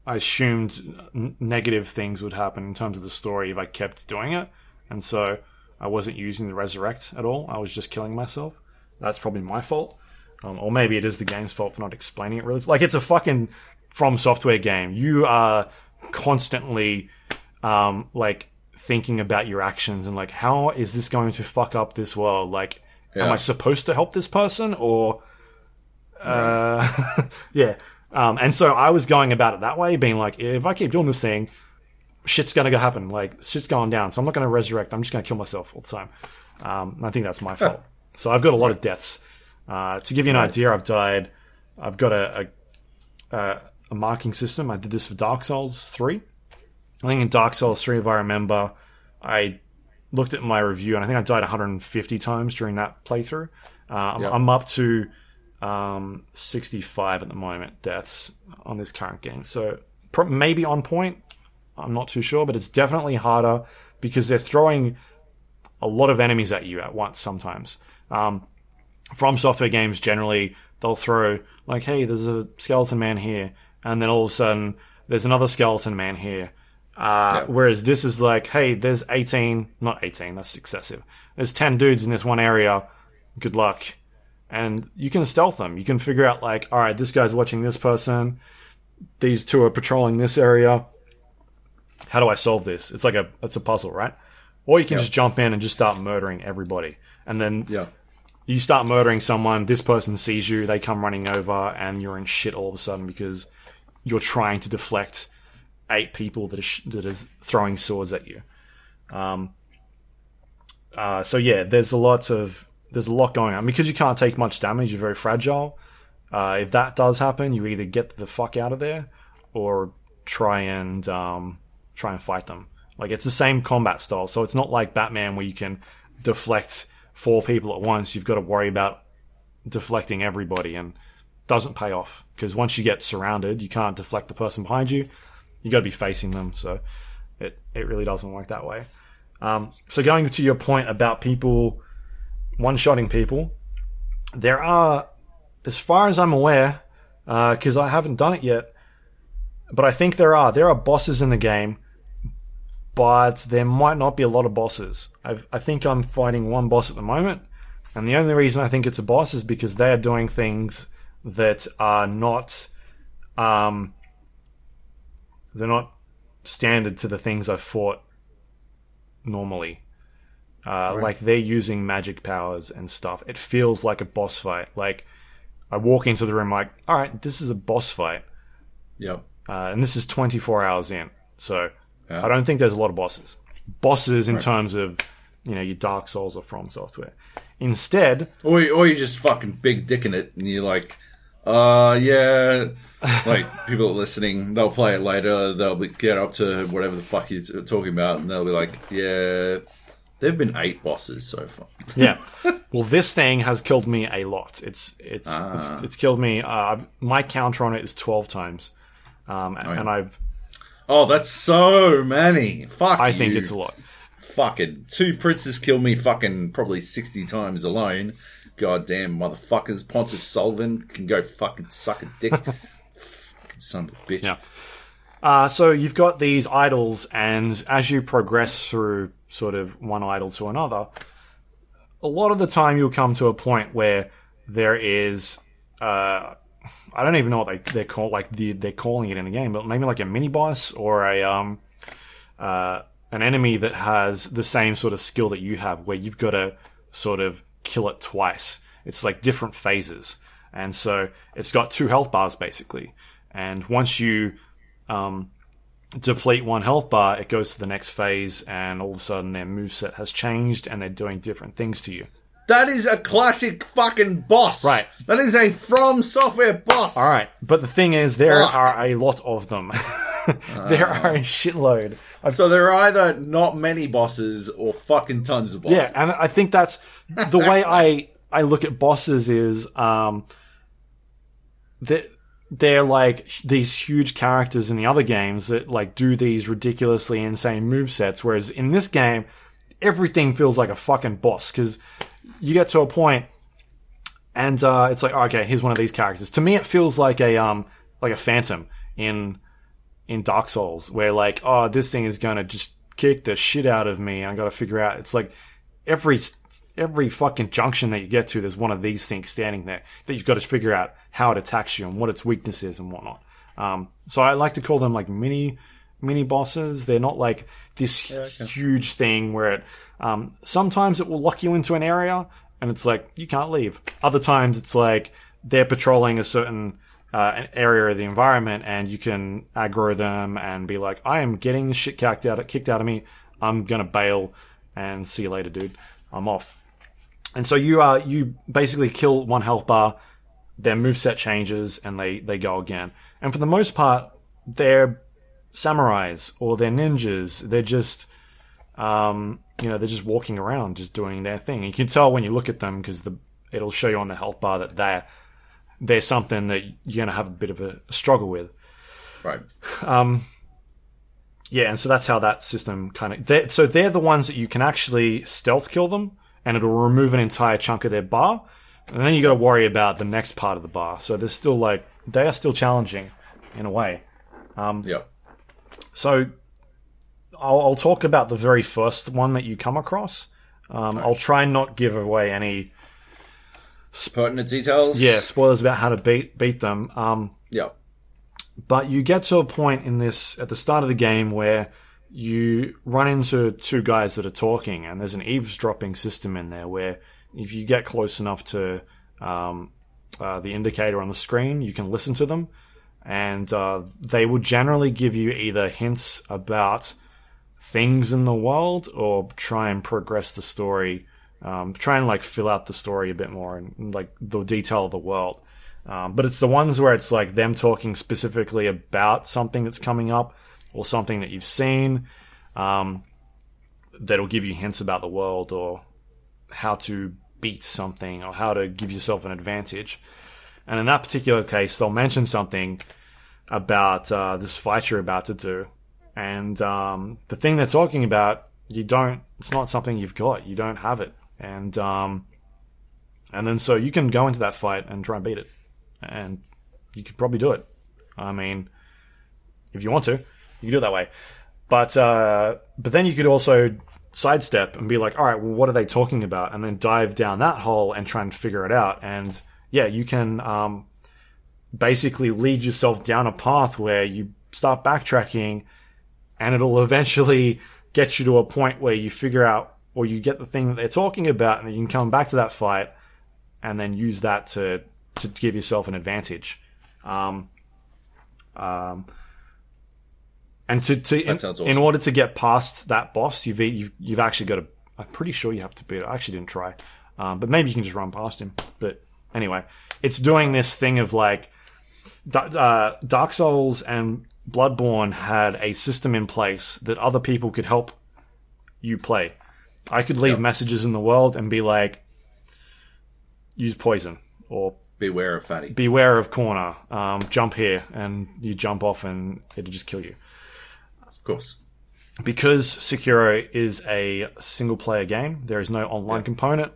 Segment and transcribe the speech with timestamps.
[0.06, 4.06] I assumed n- negative things would happen in terms of the story if I kept
[4.06, 4.48] doing it,
[4.88, 5.38] and so
[5.80, 7.46] I wasn't using the resurrect at all.
[7.48, 8.60] I was just killing myself.
[9.00, 9.98] That's probably my fault.
[10.44, 12.60] Um, or maybe it is the game's fault for not explaining it really.
[12.60, 13.48] Like it's a fucking
[13.90, 14.92] from software game.
[14.92, 15.68] You are
[16.12, 17.08] constantly
[17.62, 21.94] um, like thinking about your actions and like how is this going to fuck up
[21.94, 22.50] this world?
[22.50, 22.82] Like,
[23.14, 25.22] am I supposed to help this person or?
[26.20, 26.86] Uh,
[27.52, 27.76] yeah.
[28.12, 30.90] Um, and so I was going about it that way, being like, if I keep
[30.92, 31.48] doing this thing,
[32.24, 33.08] shit's gonna go happen.
[33.08, 34.10] Like shit's going down.
[34.12, 34.94] So I'm not gonna resurrect.
[34.94, 36.08] I'm just gonna kill myself all the time.
[36.60, 37.82] Um, I think that's my fault.
[38.16, 39.24] So I've got a lot of deaths.
[39.68, 41.30] Uh, to give you an idea, I've died.
[41.78, 42.48] I've got a,
[43.32, 43.60] a, a,
[43.90, 44.70] a marking system.
[44.70, 46.22] I did this for Dark Souls three.
[47.02, 48.72] I think in Dark Souls three, if I remember,
[49.20, 49.60] I
[50.12, 53.48] looked at my review and I think I died 150 times during that playthrough.
[53.90, 54.32] Uh, I'm, Yep.
[54.32, 55.06] I'm up to
[55.62, 58.32] um, 65 at the moment deaths
[58.64, 59.44] on this current game.
[59.44, 59.78] So
[60.12, 61.18] pro- maybe on point.
[61.78, 63.64] I'm not too sure, but it's definitely harder
[64.00, 64.96] because they're throwing
[65.82, 67.76] a lot of enemies at you at once sometimes.
[68.10, 68.46] Um,
[69.14, 73.52] from software games, generally, they'll throw, like, hey, there's a skeleton man here,
[73.84, 74.74] and then all of a sudden,
[75.08, 76.50] there's another skeleton man here.
[76.96, 77.44] Uh, Yeah.
[77.48, 81.02] Whereas this is like, hey, there's 18, not 18, that's excessive.
[81.36, 82.84] There's 10 dudes in this one area.
[83.38, 83.84] Good luck.
[84.50, 85.76] And you can stealth them.
[85.76, 88.38] You can figure out, like, all right, this guy's watching this person.
[89.20, 90.84] These two are patrolling this area.
[92.08, 92.92] How do I solve this?
[92.92, 94.14] It's like a, it's a puzzle, right?
[94.64, 96.96] Or you can just jump in and just start murdering everybody.
[97.26, 97.86] And then Yeah.
[98.46, 102.24] you start murdering someone, this person sees you, they come running over, and you're in
[102.24, 103.46] shit all of a sudden because
[104.04, 105.28] you're trying to deflect
[105.90, 108.42] eight people that are, sh- that are throwing swords at you.
[109.10, 109.50] Um,
[110.96, 114.18] uh, so yeah, there's a lot of there's a lot going on because you can't
[114.18, 114.92] take much damage.
[114.92, 115.78] You're very fragile.
[116.32, 119.08] Uh, if that does happen, you either get the fuck out of there
[119.52, 119.92] or
[120.24, 121.58] try and um,
[121.94, 122.66] try and fight them.
[122.98, 125.80] Like it's the same combat style, so it's not like Batman where you can
[126.22, 128.14] deflect four people at once.
[128.14, 129.02] You've got to worry about
[129.68, 130.94] deflecting everybody, and
[131.46, 135.08] doesn't pay off because once you get surrounded, you can't deflect the person behind you.
[135.62, 136.80] You got to be facing them, so
[137.38, 138.84] it it really doesn't work that way.
[139.40, 141.82] Um, so going to your point about people
[142.56, 143.52] one-shotting people,
[144.34, 145.08] there are,
[145.64, 146.82] as far as I'm aware,
[147.24, 148.72] because I haven't done it yet,
[149.72, 151.78] but I think there are there are bosses in the game,
[152.94, 155.08] but there might not be a lot of bosses.
[155.24, 157.42] I've, I think I'm fighting one boss at the moment,
[157.94, 160.88] and the only reason I think it's a boss is because they are doing things
[161.24, 162.68] that are not,
[163.36, 163.94] um,
[165.54, 165.92] they're not
[166.44, 168.00] standard to the things I've fought
[169.24, 169.82] normally.
[170.66, 173.22] Uh, Like they're using magic powers and stuff.
[173.26, 174.68] It feels like a boss fight.
[174.76, 175.04] Like
[175.70, 178.24] I walk into the room, like, all right, this is a boss fight,
[178.98, 179.22] Yep.
[179.48, 181.10] uh, and this is 24 hours in.
[181.38, 181.70] So
[182.10, 182.24] Yeah.
[182.24, 183.36] I don't think there's a lot of bosses.
[183.80, 184.96] Bosses in terms of
[185.44, 187.12] you know your Dark Souls or From Software.
[187.60, 190.96] Instead, Or, you- or you just fucking big dicking it, and you're like,
[191.46, 192.66] uh, yeah.
[193.26, 195.52] like people listening, they'll play it later.
[195.52, 198.72] They'll be, get up to whatever the fuck you're talking about, and they'll be like,
[198.90, 199.58] yeah.
[200.18, 201.66] There've been eight bosses so far.
[201.94, 202.18] yeah.
[202.72, 204.62] well, this thing has killed me a lot.
[204.62, 206.40] It's it's it's, it's killed me.
[206.42, 208.72] Uh, my counter on it is 12 times,
[209.28, 210.18] um, and I've
[210.88, 212.66] Oh, that's so many.
[212.66, 213.00] Fuck.
[213.00, 213.74] I think it's a lot.
[214.20, 218.12] fucking two princes kill me fucking probably 60 times alone.
[218.56, 219.86] Goddamn motherfuckers.
[219.86, 222.32] Pontiff Sulyvahn can go fucking suck a dick.
[222.96, 224.22] fucking son of a bitch.
[224.22, 224.36] Yeah.
[225.26, 230.30] Uh, so you've got these idols, and as you progress through sort of one idol
[230.30, 230.86] to another,
[232.00, 234.12] a lot of the time you'll come to a point where
[234.46, 235.40] there is,
[235.80, 236.32] uh,
[236.94, 239.32] I don't even know what they they're called, like the, they're calling it in the
[239.32, 241.58] game, but maybe like a mini boss or a um,
[242.38, 246.18] uh, an enemy that has the same sort of skill that you have, where you've
[246.18, 246.54] got to
[246.92, 248.60] sort of kill it twice.
[248.84, 250.18] It's like different phases,
[250.52, 252.94] and so it's got two health bars basically.
[253.32, 254.34] And once you
[254.88, 255.30] um,
[255.98, 259.32] deplete one health bar, it goes to the next phase, and all of a sudden
[259.32, 262.06] their moveset has changed, and they're doing different things to you.
[262.48, 264.64] That is a classic fucking boss.
[264.64, 264.86] Right.
[265.06, 266.96] That is a From Software boss.
[266.96, 268.54] All right, but the thing is, there Fuck.
[268.54, 269.72] are a lot of them.
[270.68, 271.96] there are a shitload.
[272.30, 275.76] So there are either not many bosses or fucking tons of bosses.
[275.76, 276.78] Yeah, and I think that's
[277.30, 280.24] the way I I look at bosses is um
[281.82, 282.10] that
[282.50, 287.68] they're like these huge characters in the other games that like do these ridiculously insane
[287.68, 289.24] move sets, whereas in this game
[289.82, 291.78] everything feels like a fucking boss because
[292.40, 293.26] you get to a point
[294.34, 296.30] and uh, it's like okay, here's one of these characters.
[296.32, 297.66] To me, it feels like a um
[298.02, 299.38] like a phantom in
[300.06, 303.86] in Dark Souls, where like oh this thing is gonna just kick the shit out
[303.86, 304.24] of me.
[304.24, 304.98] I got to figure out.
[304.98, 305.32] It's like
[305.86, 306.20] every
[306.76, 310.14] every fucking junction that you get to, there's one of these things standing there that
[310.14, 312.92] you've got to figure out how it attacks you and what its weakness is and
[312.92, 313.22] whatnot.
[313.56, 315.58] Um, so I like to call them like mini
[316.00, 316.86] mini bosses.
[316.86, 317.46] They're not like
[317.76, 318.12] this
[318.54, 319.64] huge thing where it.
[319.98, 322.26] Um, sometimes it will lock you into an area
[322.60, 323.80] and it's like you can't leave.
[324.02, 326.78] Other times it's like they're patrolling a certain
[327.14, 331.20] uh, an area of the environment and you can aggro them and be like, I
[331.20, 333.04] am getting the shit kicked out kicked out of me.
[333.40, 334.34] I'm gonna bail
[334.74, 335.76] and see you later, dude.
[336.12, 336.62] I'm off.
[337.36, 339.96] And so you uh you basically kill one health bar,
[340.58, 342.90] their moveset changes and they they go again.
[343.20, 344.10] And for the most part,
[344.46, 345.02] they're
[345.52, 347.40] samurais or they're ninjas.
[347.40, 348.06] They're just
[348.76, 351.62] um you know they're just walking around, just doing their thing.
[351.62, 353.16] You can tell when you look at them because the
[353.52, 355.06] it'll show you on the health bar that they're
[355.80, 358.50] they're something that you're gonna have a bit of a struggle with.
[359.22, 359.40] Right.
[359.82, 360.24] Um,
[361.50, 363.50] Yeah, and so that's how that system kind of.
[363.52, 366.12] So they're the ones that you can actually stealth kill them,
[366.46, 368.42] and it'll remove an entire chunk of their bar,
[368.88, 371.00] and then you got to worry about the next part of the bar.
[371.00, 373.10] So they're still like they are still challenging,
[373.58, 374.02] in a way.
[374.56, 375.02] Yeah.
[375.92, 376.26] So
[377.38, 380.28] I'll, I'll talk about the very first one that you come across.
[380.70, 382.72] Um, I'll try and not give away any
[384.12, 385.00] Pertinent details.
[385.00, 386.90] yeah spoilers about how to beat beat them.
[386.96, 387.70] Um, Yeah.
[388.68, 391.72] but you get to a point in this at the start of the game where
[392.10, 396.68] you run into two guys that are talking and there's an eavesdropping system in there
[396.68, 397.00] where
[397.34, 398.80] if you get close enough to
[399.20, 399.70] um,
[400.20, 402.48] uh, the indicator on the screen you can listen to them.
[403.04, 406.92] And uh, they will generally give you either hints about
[407.60, 411.06] things in the world or try and progress the story
[411.42, 414.86] um, try and like fill out the story a bit more and, like the detail
[414.86, 415.40] of the world.
[415.86, 420.10] Um, but it's the ones where it's like them talking specifically about something that's coming
[420.10, 420.34] up
[420.76, 422.06] or something that you've seen
[422.54, 423.02] um,
[423.98, 425.80] that'll give you hints about the world or
[426.50, 430.00] how to beat something or how to give yourself an advantage.
[430.66, 432.80] And in that particular case, they'll mention something
[433.48, 435.66] about uh, this fight you're about to do.
[436.14, 440.46] And um, the thing they're talking about, you don't, it's not something you've got.
[440.46, 441.14] You don't have it.
[441.38, 442.26] And, um,
[443.32, 445.48] and then so you can go into that fight and try and beat it
[446.02, 446.42] and
[446.94, 447.66] you could probably do it.
[448.16, 448.68] I mean,
[449.72, 450.20] if you want to,
[450.60, 451.08] you do it that way.
[451.68, 453.76] But uh, but then you could also
[454.12, 456.54] sidestep and be like, all right, well, what are they talking about?
[456.54, 459.00] And then dive down that hole and try and figure it out.
[459.02, 459.38] And
[459.70, 460.86] yeah, you can um,
[461.76, 465.64] basically lead yourself down a path where you start backtracking,
[466.40, 467.60] and it'll eventually
[467.92, 470.76] get you to a point where you figure out or you get the thing that
[470.76, 472.90] they're talking about, and you can come back to that fight
[473.62, 474.82] and then use that to
[475.16, 476.60] to give yourself an advantage.
[477.02, 477.48] Um,
[478.54, 479.06] um,
[480.68, 484.20] and to, to in, sounds in order to get past that boss, you've you've, you've
[484.20, 484.66] actually got to.
[484.98, 486.04] I'm pretty sure you have to beat it.
[486.04, 486.74] I actually didn't try,
[487.18, 488.54] um, but maybe you can just run past him.
[488.78, 489.02] But
[489.34, 489.64] anyway,
[490.02, 491.50] it's doing this thing of like
[492.34, 497.92] uh, Dark Souls and Bloodborne had a system in place that other people could help
[498.80, 499.32] you play.
[499.90, 502.04] I could leave messages in the world and be like,
[503.54, 505.72] use poison or Beware of fatty.
[505.72, 510.14] beware of corner, um, jump here, and you jump off and it'll just kill you.
[511.26, 511.56] Of course.
[512.22, 516.72] Because Sekiro is a single player game, there is no online component.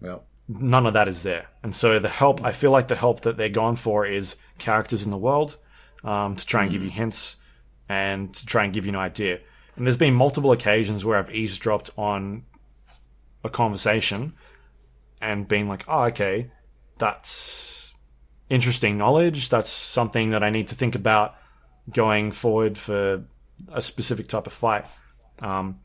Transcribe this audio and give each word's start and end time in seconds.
Well, 0.00 0.24
None 0.48 0.86
of 0.86 0.94
that 0.94 1.08
is 1.08 1.22
there. 1.22 1.46
And 1.62 1.74
so 1.74 1.98
the 1.98 2.08
help, 2.08 2.44
I 2.44 2.52
feel 2.52 2.70
like 2.70 2.88
the 2.88 2.96
help 2.96 3.22
that 3.22 3.36
they're 3.36 3.48
going 3.48 3.76
for 3.76 4.06
is 4.06 4.36
characters 4.58 5.04
in 5.04 5.10
the 5.10 5.18
world 5.18 5.56
um, 6.04 6.36
to 6.36 6.44
try 6.46 6.62
and 6.62 6.72
give 6.72 6.82
you 6.82 6.90
hints 6.90 7.36
and 7.88 8.34
to 8.34 8.46
try 8.46 8.64
and 8.64 8.72
give 8.72 8.84
you 8.84 8.90
an 8.90 8.96
idea. 8.96 9.38
And 9.76 9.86
there's 9.86 9.96
been 9.96 10.14
multiple 10.14 10.52
occasions 10.52 11.04
where 11.04 11.18
I've 11.18 11.34
eavesdropped 11.34 11.90
on 11.96 12.44
a 13.44 13.48
conversation 13.48 14.34
and 15.20 15.46
been 15.48 15.68
like, 15.68 15.84
oh, 15.88 16.04
okay, 16.04 16.50
that's 16.98 17.94
interesting 18.50 18.98
knowledge. 18.98 19.48
That's 19.48 19.70
something 19.70 20.30
that 20.30 20.42
I 20.42 20.50
need 20.50 20.68
to 20.68 20.74
think 20.74 20.94
about 20.94 21.36
going 21.90 22.32
forward 22.32 22.76
for 22.76 23.24
a 23.70 23.82
specific 23.82 24.28
type 24.28 24.46
of 24.46 24.52
fight. 24.52 24.84
Um, 25.40 25.80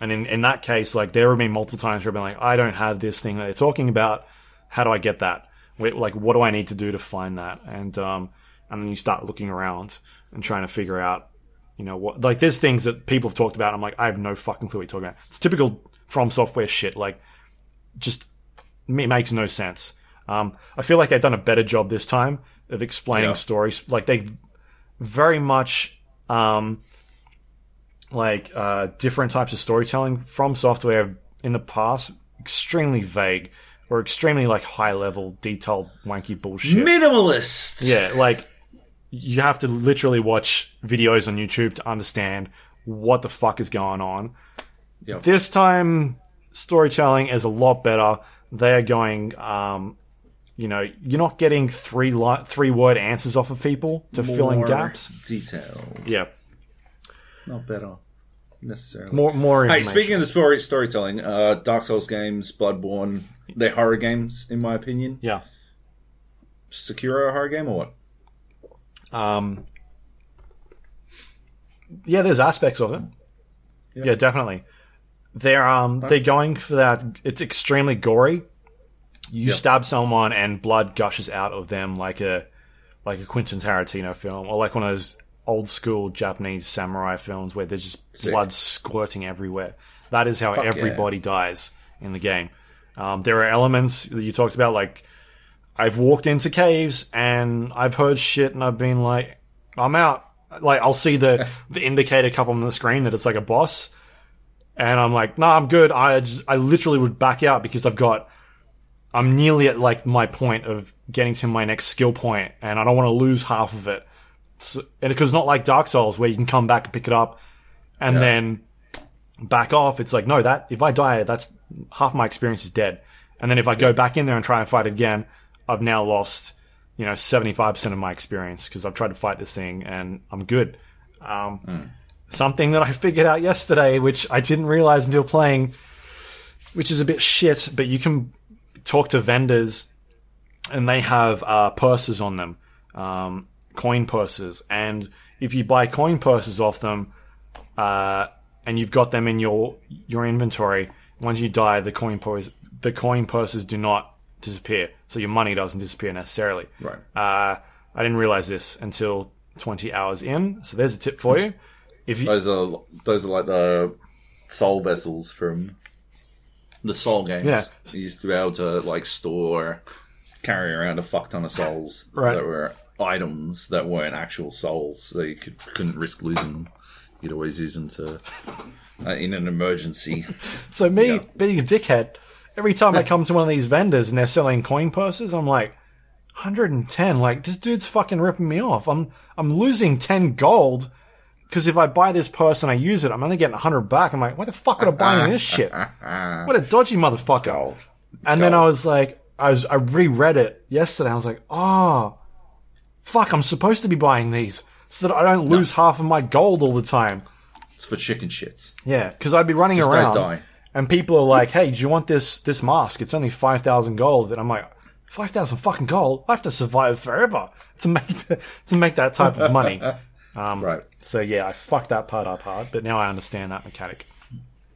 and 0.00 0.12
in, 0.12 0.26
in 0.26 0.40
that 0.42 0.62
case, 0.62 0.94
like 0.94 1.12
there 1.12 1.28
have 1.30 1.38
been 1.38 1.52
multiple 1.52 1.78
times 1.78 2.04
where 2.04 2.10
I've 2.10 2.14
been 2.14 2.22
like, 2.22 2.42
I 2.42 2.56
don't 2.56 2.74
have 2.74 3.00
this 3.00 3.20
thing 3.20 3.36
that 3.36 3.44
they're 3.44 3.54
talking 3.54 3.88
about. 3.88 4.26
How 4.68 4.84
do 4.84 4.90
I 4.90 4.98
get 4.98 5.20
that? 5.20 5.48
Like, 5.78 6.14
what 6.14 6.34
do 6.34 6.42
I 6.42 6.50
need 6.50 6.68
to 6.68 6.74
do 6.74 6.92
to 6.92 6.98
find 6.98 7.38
that? 7.38 7.60
And 7.66 7.96
um, 7.98 8.30
and 8.70 8.82
then 8.82 8.88
you 8.90 8.96
start 8.96 9.24
looking 9.26 9.48
around 9.50 9.98
and 10.32 10.42
trying 10.42 10.62
to 10.62 10.68
figure 10.68 10.98
out, 10.98 11.28
you 11.76 11.84
know, 11.84 11.96
what 11.96 12.20
like 12.20 12.38
there's 12.40 12.58
things 12.58 12.84
that 12.84 13.06
people 13.06 13.30
have 13.30 13.36
talked 13.36 13.56
about. 13.56 13.74
I'm 13.74 13.80
like, 13.80 13.94
I 13.98 14.06
have 14.06 14.18
no 14.18 14.34
fucking 14.34 14.68
clue 14.68 14.80
what 14.80 14.82
you're 14.84 14.88
talking 15.00 15.08
about. 15.08 15.18
It's 15.28 15.38
typical 15.38 15.90
From 16.06 16.30
Software 16.30 16.66
shit. 16.68 16.96
Like, 16.96 17.20
just 17.98 18.24
it 18.88 18.92
makes 19.08 19.32
no 19.32 19.46
sense. 19.46 19.94
Um, 20.28 20.56
I 20.76 20.82
feel 20.82 20.98
like 20.98 21.08
they've 21.10 21.20
done 21.20 21.34
a 21.34 21.38
better 21.38 21.62
job 21.62 21.88
this 21.90 22.04
time 22.06 22.40
of 22.68 22.82
explaining 22.82 23.30
Yeah. 23.30 23.34
stories. 23.34 23.82
Like 23.88 24.06
they 24.06 24.26
very 24.98 25.38
much 25.38 26.00
um, 26.28 26.82
like 28.10 28.50
uh, 28.54 28.88
different 28.98 29.32
types 29.32 29.52
of 29.52 29.58
storytelling 29.58 30.18
From 30.18 30.54
Software 30.54 31.16
in 31.42 31.52
the 31.52 31.58
past 31.58 32.12
extremely 32.40 33.02
vague 33.02 33.50
or 33.88 34.00
extremely 34.00 34.46
like 34.46 34.62
high 34.62 34.92
level 34.92 35.36
detailed 35.40 35.90
wanky 36.04 36.40
bullshit. 36.40 36.84
minimalist. 36.84 37.86
Yeah, 37.86 38.12
like 38.14 38.46
you 39.10 39.40
have 39.40 39.60
to 39.60 39.68
literally 39.68 40.20
watch 40.20 40.76
videos 40.84 41.28
on 41.28 41.36
YouTube 41.36 41.74
to 41.76 41.88
understand 41.88 42.50
what 42.84 43.22
the 43.22 43.28
fuck 43.28 43.60
is 43.60 43.70
going 43.70 44.00
on. 44.00 44.34
Yep. 45.04 45.22
This 45.22 45.48
time, 45.48 46.16
storytelling 46.52 47.28
is 47.28 47.44
a 47.44 47.48
lot 47.48 47.84
better. 47.84 48.18
They 48.52 48.72
are 48.72 48.82
going, 48.82 49.36
um, 49.38 49.96
you 50.56 50.68
know, 50.68 50.84
you're 51.02 51.18
not 51.18 51.38
getting 51.38 51.68
three 51.68 52.10
li- 52.10 52.44
three 52.44 52.70
word 52.70 52.96
answers 52.96 53.36
off 53.36 53.50
of 53.50 53.60
people 53.62 54.06
to 54.14 54.22
fill 54.24 54.50
in 54.50 54.64
gaps. 54.64 55.08
Detail. 55.24 55.80
Yeah, 56.06 56.26
Not 57.46 57.66
better. 57.66 57.96
necessarily. 58.62 59.12
More 59.14 59.32
more 59.34 59.66
Hey, 59.66 59.82
speaking 59.82 60.14
of 60.14 60.20
the 60.20 60.26
story 60.26 60.58
storytelling, 60.60 61.20
uh, 61.20 61.54
Dark 61.56 61.82
Souls 61.84 62.06
games, 62.06 62.50
Bloodborne, 62.52 63.22
they're 63.54 63.70
horror 63.74 63.96
games, 63.96 64.46
in 64.50 64.60
my 64.60 64.74
opinion. 64.74 65.18
yeah. 65.20 65.42
Sekiro 66.70 67.28
a 67.28 67.32
horror 67.32 67.48
game 67.48 67.68
or 67.68 67.86
what? 69.12 69.18
Um, 69.18 69.66
yeah, 72.04 72.22
there's 72.22 72.40
aspects 72.40 72.80
of 72.80 72.92
it. 72.92 73.02
Yeah, 73.94 74.14
definitely. 74.14 74.64
They're 75.34 75.66
um 75.66 76.00
they're 76.00 76.20
going 76.20 76.56
for 76.56 76.76
that. 76.76 77.04
It's 77.24 77.40
extremely 77.40 77.94
gory. 77.94 78.42
You 79.30 79.46
Yep. 79.48 79.54
stab 79.54 79.84
someone 79.84 80.32
and 80.32 80.60
blood 80.60 80.94
gushes 80.96 81.28
out 81.30 81.52
of 81.52 81.68
them 81.68 81.96
like 81.96 82.20
a 82.20 82.46
like 83.04 83.20
a 83.20 83.24
Quentin 83.24 83.60
Tarantino 83.60 84.14
film 84.14 84.48
or 84.48 84.56
like 84.56 84.74
one 84.74 84.84
of 84.84 84.90
those 84.90 85.18
old 85.46 85.68
school 85.68 86.10
Japanese 86.10 86.66
samurai 86.66 87.16
films 87.16 87.54
where 87.54 87.66
there's 87.66 87.84
just 87.84 88.16
Sick. 88.16 88.32
blood 88.32 88.52
squirting 88.52 89.24
everywhere. 89.24 89.74
That 90.10 90.26
is 90.28 90.40
how 90.40 90.54
yeah. 90.54 90.68
everybody 90.68 91.18
dies 91.18 91.72
in 92.00 92.12
the 92.12 92.18
game. 92.18 92.50
Um, 92.96 93.22
there 93.22 93.38
are 93.40 93.48
elements 93.48 94.04
that 94.04 94.22
you 94.22 94.32
talked 94.32 94.54
about 94.54 94.72
like 94.72 95.04
I've 95.76 95.98
walked 95.98 96.26
into 96.26 96.50
caves 96.50 97.06
and 97.12 97.72
I've 97.74 97.94
heard 97.94 98.18
shit 98.18 98.54
and 98.54 98.64
I've 98.64 98.78
been 98.78 99.02
like, 99.02 99.38
I'm 99.76 99.94
out. 99.94 100.24
Like 100.60 100.80
I'll 100.80 100.94
see 100.94 101.16
the 101.16 101.48
the 101.70 101.84
indicator 101.84 102.30
come 102.30 102.48
on 102.48 102.60
the 102.60 102.72
screen 102.72 103.02
that 103.02 103.14
it's 103.14 103.26
like 103.26 103.34
a 103.34 103.40
boss, 103.40 103.90
and 104.76 104.98
I'm 104.98 105.12
like, 105.12 105.38
nah, 105.38 105.56
I'm 105.56 105.68
good. 105.68 105.92
I 105.92 106.20
just, 106.20 106.42
I 106.48 106.56
literally 106.56 106.98
would 106.98 107.18
back 107.18 107.42
out 107.42 107.62
because 107.62 107.84
I've 107.84 107.96
got 107.96 108.30
I'm 109.12 109.34
nearly 109.34 109.68
at 109.68 109.78
like 109.78 110.06
my 110.06 110.26
point 110.26 110.66
of 110.66 110.94
getting 111.10 111.34
to 111.34 111.46
my 111.46 111.64
next 111.64 111.86
skill 111.86 112.12
point, 112.12 112.52
and 112.62 112.78
I 112.78 112.84
don't 112.84 112.96
want 112.96 113.06
to 113.06 113.12
lose 113.12 113.42
half 113.42 113.72
of 113.72 113.88
it. 113.88 114.06
So, 114.58 114.82
and 115.02 115.10
because 115.10 115.28
it's 115.28 115.34
not 115.34 115.46
like 115.46 115.64
Dark 115.64 115.88
Souls 115.88 116.18
where 116.18 116.28
you 116.28 116.34
can 116.34 116.46
come 116.46 116.66
back 116.66 116.84
and 116.84 116.92
pick 116.92 117.06
it 117.06 117.12
up, 117.12 117.40
and 118.00 118.14
Yeah. 118.16 118.20
then 118.20 118.60
back 119.40 119.72
off. 119.72 120.00
It's 120.00 120.12
like 120.12 120.26
no, 120.26 120.42
that 120.42 120.66
if 120.70 120.82
I 120.82 120.90
die, 120.92 121.22
that's 121.24 121.52
half 121.92 122.14
my 122.14 122.24
experience 122.26 122.64
is 122.64 122.70
dead. 122.70 123.00
And 123.40 123.50
then 123.50 123.58
if 123.58 123.68
I 123.68 123.74
go 123.74 123.92
back 123.92 124.16
in 124.16 124.24
there 124.26 124.34
and 124.36 124.44
try 124.44 124.60
and 124.60 124.68
fight 124.68 124.86
again, 124.86 125.26
I've 125.68 125.82
now 125.82 126.02
lost 126.04 126.54
you 126.96 127.04
know 127.04 127.14
seventy 127.14 127.52
five 127.52 127.74
percent 127.74 127.92
of 127.92 127.98
my 127.98 128.10
experience 128.12 128.66
because 128.68 128.86
I've 128.86 128.94
tried 128.94 129.08
to 129.08 129.14
fight 129.14 129.38
this 129.38 129.54
thing 129.54 129.82
and 129.84 130.20
I'm 130.30 130.44
good. 130.44 130.78
Um, 131.20 131.90
Something 132.28 132.72
that 132.72 132.82
I 132.82 132.90
figured 132.92 133.24
out 133.24 133.40
yesterday, 133.40 134.00
which 134.00 134.26
I 134.32 134.40
didn't 134.40 134.66
realize 134.66 135.06
until 135.06 135.22
playing, 135.22 135.74
which 136.74 136.90
is 136.90 137.00
a 137.00 137.04
bit 137.04 137.22
shit, 137.22 137.68
but 137.72 137.86
you 137.86 138.00
can 138.00 138.32
talk 138.82 139.10
to 139.10 139.20
vendors 139.20 139.86
and 140.72 140.88
they 140.88 141.02
have 141.02 141.44
uh, 141.44 141.70
purses 141.70 142.20
on 142.20 142.34
them, 142.34 142.56
um, 142.96 143.46
coin 143.76 144.06
purses. 144.06 144.62
And 144.68 145.08
if 145.40 145.54
you 145.54 145.64
buy 145.64 145.86
coin 145.86 146.18
purses 146.18 146.60
off 146.60 146.80
them, 146.80 147.12
uh, 147.78 148.26
and 148.66 148.78
you've 148.78 148.90
got 148.90 149.10
them 149.10 149.28
in 149.28 149.38
your 149.38 149.76
your 150.06 150.26
inventory, 150.26 150.90
once 151.20 151.38
you 151.40 151.48
die, 151.48 151.80
the 151.80 151.92
coin 151.92 152.18
purse 152.18 152.50
the 152.80 152.92
coin 152.92 153.26
purses 153.26 153.64
do 153.64 153.78
not 153.78 154.14
disappear, 154.40 154.90
so 155.08 155.18
your 155.18 155.28
money 155.28 155.54
doesn't 155.54 155.80
disappear 155.80 156.12
necessarily. 156.12 156.66
Right. 156.80 156.98
Uh, 157.14 157.56
I 157.94 158.02
didn't 158.02 158.18
realize 158.18 158.48
this 158.48 158.76
until 158.80 159.32
20 159.58 159.92
hours 159.92 160.22
in, 160.22 160.62
so 160.62 160.76
there's 160.76 160.94
a 160.94 160.98
tip 160.98 161.18
for 161.18 161.38
you. 161.38 161.54
If 162.06 162.20
you, 162.20 162.26
Those 162.26 162.46
are 162.46 162.82
those 163.04 163.24
are 163.24 163.28
like 163.28 163.46
the 163.46 163.94
soul 164.48 164.80
vessels 164.82 165.32
from 165.32 165.76
the 166.84 166.94
soul 166.94 167.24
games. 167.24 167.46
Yeah. 167.46 167.62
So 167.84 167.96
You 167.96 168.04
used 168.04 168.20
to 168.20 168.26
be 168.28 168.32
able 168.34 168.52
to 168.52 168.80
like 168.80 169.06
store, 169.06 169.82
carry 170.42 170.72
around 170.72 170.98
a 170.98 171.02
fuck 171.02 171.30
ton 171.30 171.44
of 171.44 171.50
souls 171.50 172.06
Right. 172.12 172.34
that 172.34 172.44
were 172.44 172.72
items 173.00 173.68
that 173.68 173.86
weren't 173.86 174.14
actual 174.14 174.50
souls, 174.50 175.02
so 175.02 175.20
you 175.22 175.36
could, 175.36 175.58
couldn't 175.58 175.96
risk 175.96 176.22
losing 176.22 176.52
them. 176.52 176.68
You'd 177.20 177.32
always 177.32 177.58
use 177.60 177.74
them 177.74 177.88
to 177.90 178.20
uh, 179.06 179.10
in 179.10 179.34
an 179.34 179.48
emergency. 179.48 180.24
So 180.70 180.88
me 180.90 181.06
Yeah. 181.14 181.18
being 181.36 181.58
a 181.58 181.62
dickhead, 181.62 182.16
every 182.56 182.74
time 182.74 182.94
I 182.94 183.02
come 183.02 183.24
to 183.24 183.32
one 183.34 183.42
of 183.42 183.48
these 183.48 183.66
vendors 183.66 184.08
and 184.10 184.18
they're 184.18 184.26
selling 184.26 184.62
coin 184.62 184.90
purses, 184.90 185.32
I'm 185.34 185.46
like, 185.46 185.74
110. 186.34 187.16
Like 187.16 187.44
this 187.44 187.56
dude's 187.56 187.86
fucking 187.86 188.20
ripping 188.20 188.48
me 188.48 188.60
off. 188.62 188.88
I'm 188.88 189.10
I'm 189.38 189.52
losing 189.54 189.96
10 189.98 190.34
gold 190.34 190.90
because 191.48 191.66
if 191.66 191.76
I 191.78 191.86
buy 191.86 192.12
this 192.12 192.28
purse 192.28 192.62
and 192.62 192.70
I 192.70 192.74
use 192.74 193.04
it, 193.04 193.12
I'm 193.12 193.22
only 193.22 193.36
getting 193.36 193.52
100 193.52 193.82
back. 193.82 194.12
I'm 194.12 194.20
like, 194.20 194.36
why 194.36 194.44
the 194.44 194.52
fuck 194.52 194.80
would 194.80 194.88
I 194.88 194.90
buy 194.90 195.30
this 195.30 195.40
shit? 195.54 195.72
What 195.72 196.56
a 196.56 196.60
dodgy 196.60 196.96
motherfucker. 196.96 197.44
Gold. 197.44 197.84
and 198.26 198.42
then 198.42 198.52
I 198.52 198.62
was 198.62 198.84
like, 198.84 199.22
I 199.38 199.50
was 199.50 199.64
I 199.66 199.76
reread 199.76 200.36
it 200.36 200.64
yesterday. 200.68 201.10
I 201.10 201.14
was 201.14 201.24
like, 201.26 201.40
oh, 201.48 202.18
fuck, 203.06 203.32
I'm 203.32 203.42
supposed 203.42 203.82
to 203.82 203.88
be 203.88 203.96
buying 203.96 204.30
these 204.32 204.62
so 204.88 205.08
that 205.08 205.14
I 205.16 205.22
don't 205.22 205.48
lose 205.48 205.72
half 205.72 205.98
of 206.00 206.04
my 206.06 206.20
gold 206.20 206.62
all 206.62 206.74
the 206.74 206.82
time. 206.82 207.22
It's 207.74 207.84
for 207.86 207.96
chicken 207.96 208.28
shits. 208.28 208.72
Yeah, 208.84 209.10
because 209.10 209.32
I'd 209.32 209.46
be 209.46 209.54
running 209.54 209.78
Just 209.78 209.90
don't 209.90 209.96
around 209.98 210.14
die. 210.14 210.42
and 210.74 210.88
people 210.88 211.16
are 211.16 211.26
like, 211.26 211.50
"Hey, 211.50 211.70
do 211.70 211.78
you 211.78 211.88
want 211.88 212.06
this 212.06 212.40
this 212.40 212.62
mask? 212.62 213.00
It's 213.00 213.14
only 213.14 213.30
five 213.30 213.62
thousand 213.62 213.96
gold." 213.96 214.30
And 214.32 214.40
I'm 214.40 214.48
like, 214.48 214.70
five 215.10 215.30
thousand 215.30 215.58
fucking 215.58 215.86
gold? 215.86 216.24
I 216.28 216.32
have 216.32 216.42
to 216.42 216.50
survive 216.50 216.98
forever 217.00 217.50
to 217.80 217.88
make 217.88 218.06
the, 218.06 218.38
to 218.66 218.76
make 218.76 218.94
that 218.96 219.14
type 219.14 219.38
of 219.38 219.50
money." 219.52 219.80
Um, 220.36 220.62
Right. 220.62 220.82
So 221.00 221.20
yeah, 221.20 221.46
I 221.46 221.54
fucked 221.54 221.88
that 221.88 222.08
part 222.08 222.26
up 222.26 222.42
hard, 222.42 222.68
but 222.70 222.84
now 222.84 222.98
I 222.98 223.08
understand 223.08 223.52
that 223.52 223.64
mechanic. 223.64 224.04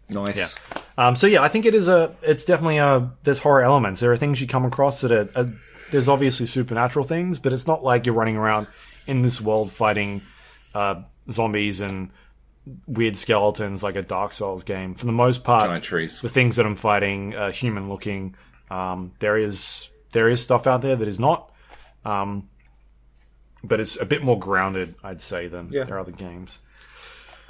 Nice. 0.08 0.34
Yeah. 0.34 0.48
Um, 0.96 1.14
so 1.16 1.26
yeah, 1.26 1.42
I 1.42 1.48
think 1.48 1.66
it 1.66 1.74
is 1.74 1.86
a. 1.86 2.14
It's 2.22 2.46
definitely 2.46 2.78
a. 2.78 3.10
There's 3.24 3.40
horror 3.40 3.60
elements. 3.60 4.00
There 4.00 4.10
are 4.10 4.16
things 4.16 4.40
you 4.40 4.46
come 4.46 4.64
across 4.64 5.02
that 5.02 5.12
are. 5.12 5.28
are 5.36 5.52
there's 5.90 6.08
obviously 6.08 6.46
supernatural 6.46 7.04
things, 7.04 7.38
but 7.38 7.52
it's 7.52 7.66
not 7.66 7.82
like 7.82 8.06
you're 8.06 8.14
running 8.14 8.36
around 8.36 8.66
in 9.06 9.22
this 9.22 9.40
world 9.40 9.72
fighting 9.72 10.22
uh, 10.74 11.02
zombies 11.30 11.80
and 11.80 12.10
weird 12.86 13.16
skeletons 13.16 13.82
like 13.82 13.96
a 13.96 14.02
Dark 14.02 14.32
Souls 14.32 14.64
game. 14.64 14.94
For 14.94 15.06
the 15.06 15.12
most 15.12 15.44
part, 15.44 15.66
Giant 15.68 15.84
trees. 15.84 16.20
the 16.20 16.28
things 16.28 16.56
that 16.56 16.66
I'm 16.66 16.76
fighting 16.76 17.34
are 17.34 17.50
human 17.50 17.88
looking. 17.88 18.34
Um, 18.70 19.12
there 19.18 19.36
is 19.36 19.90
there 20.12 20.28
is 20.28 20.42
stuff 20.42 20.66
out 20.66 20.82
there 20.82 20.96
that 20.96 21.08
is 21.08 21.18
not, 21.20 21.50
um, 22.04 22.48
but 23.64 23.80
it's 23.80 24.00
a 24.00 24.04
bit 24.06 24.22
more 24.22 24.38
grounded, 24.38 24.94
I'd 25.02 25.20
say, 25.20 25.46
than 25.48 25.68
Yeah. 25.72 25.84
their 25.84 25.98
other 25.98 26.12
games. 26.12 26.60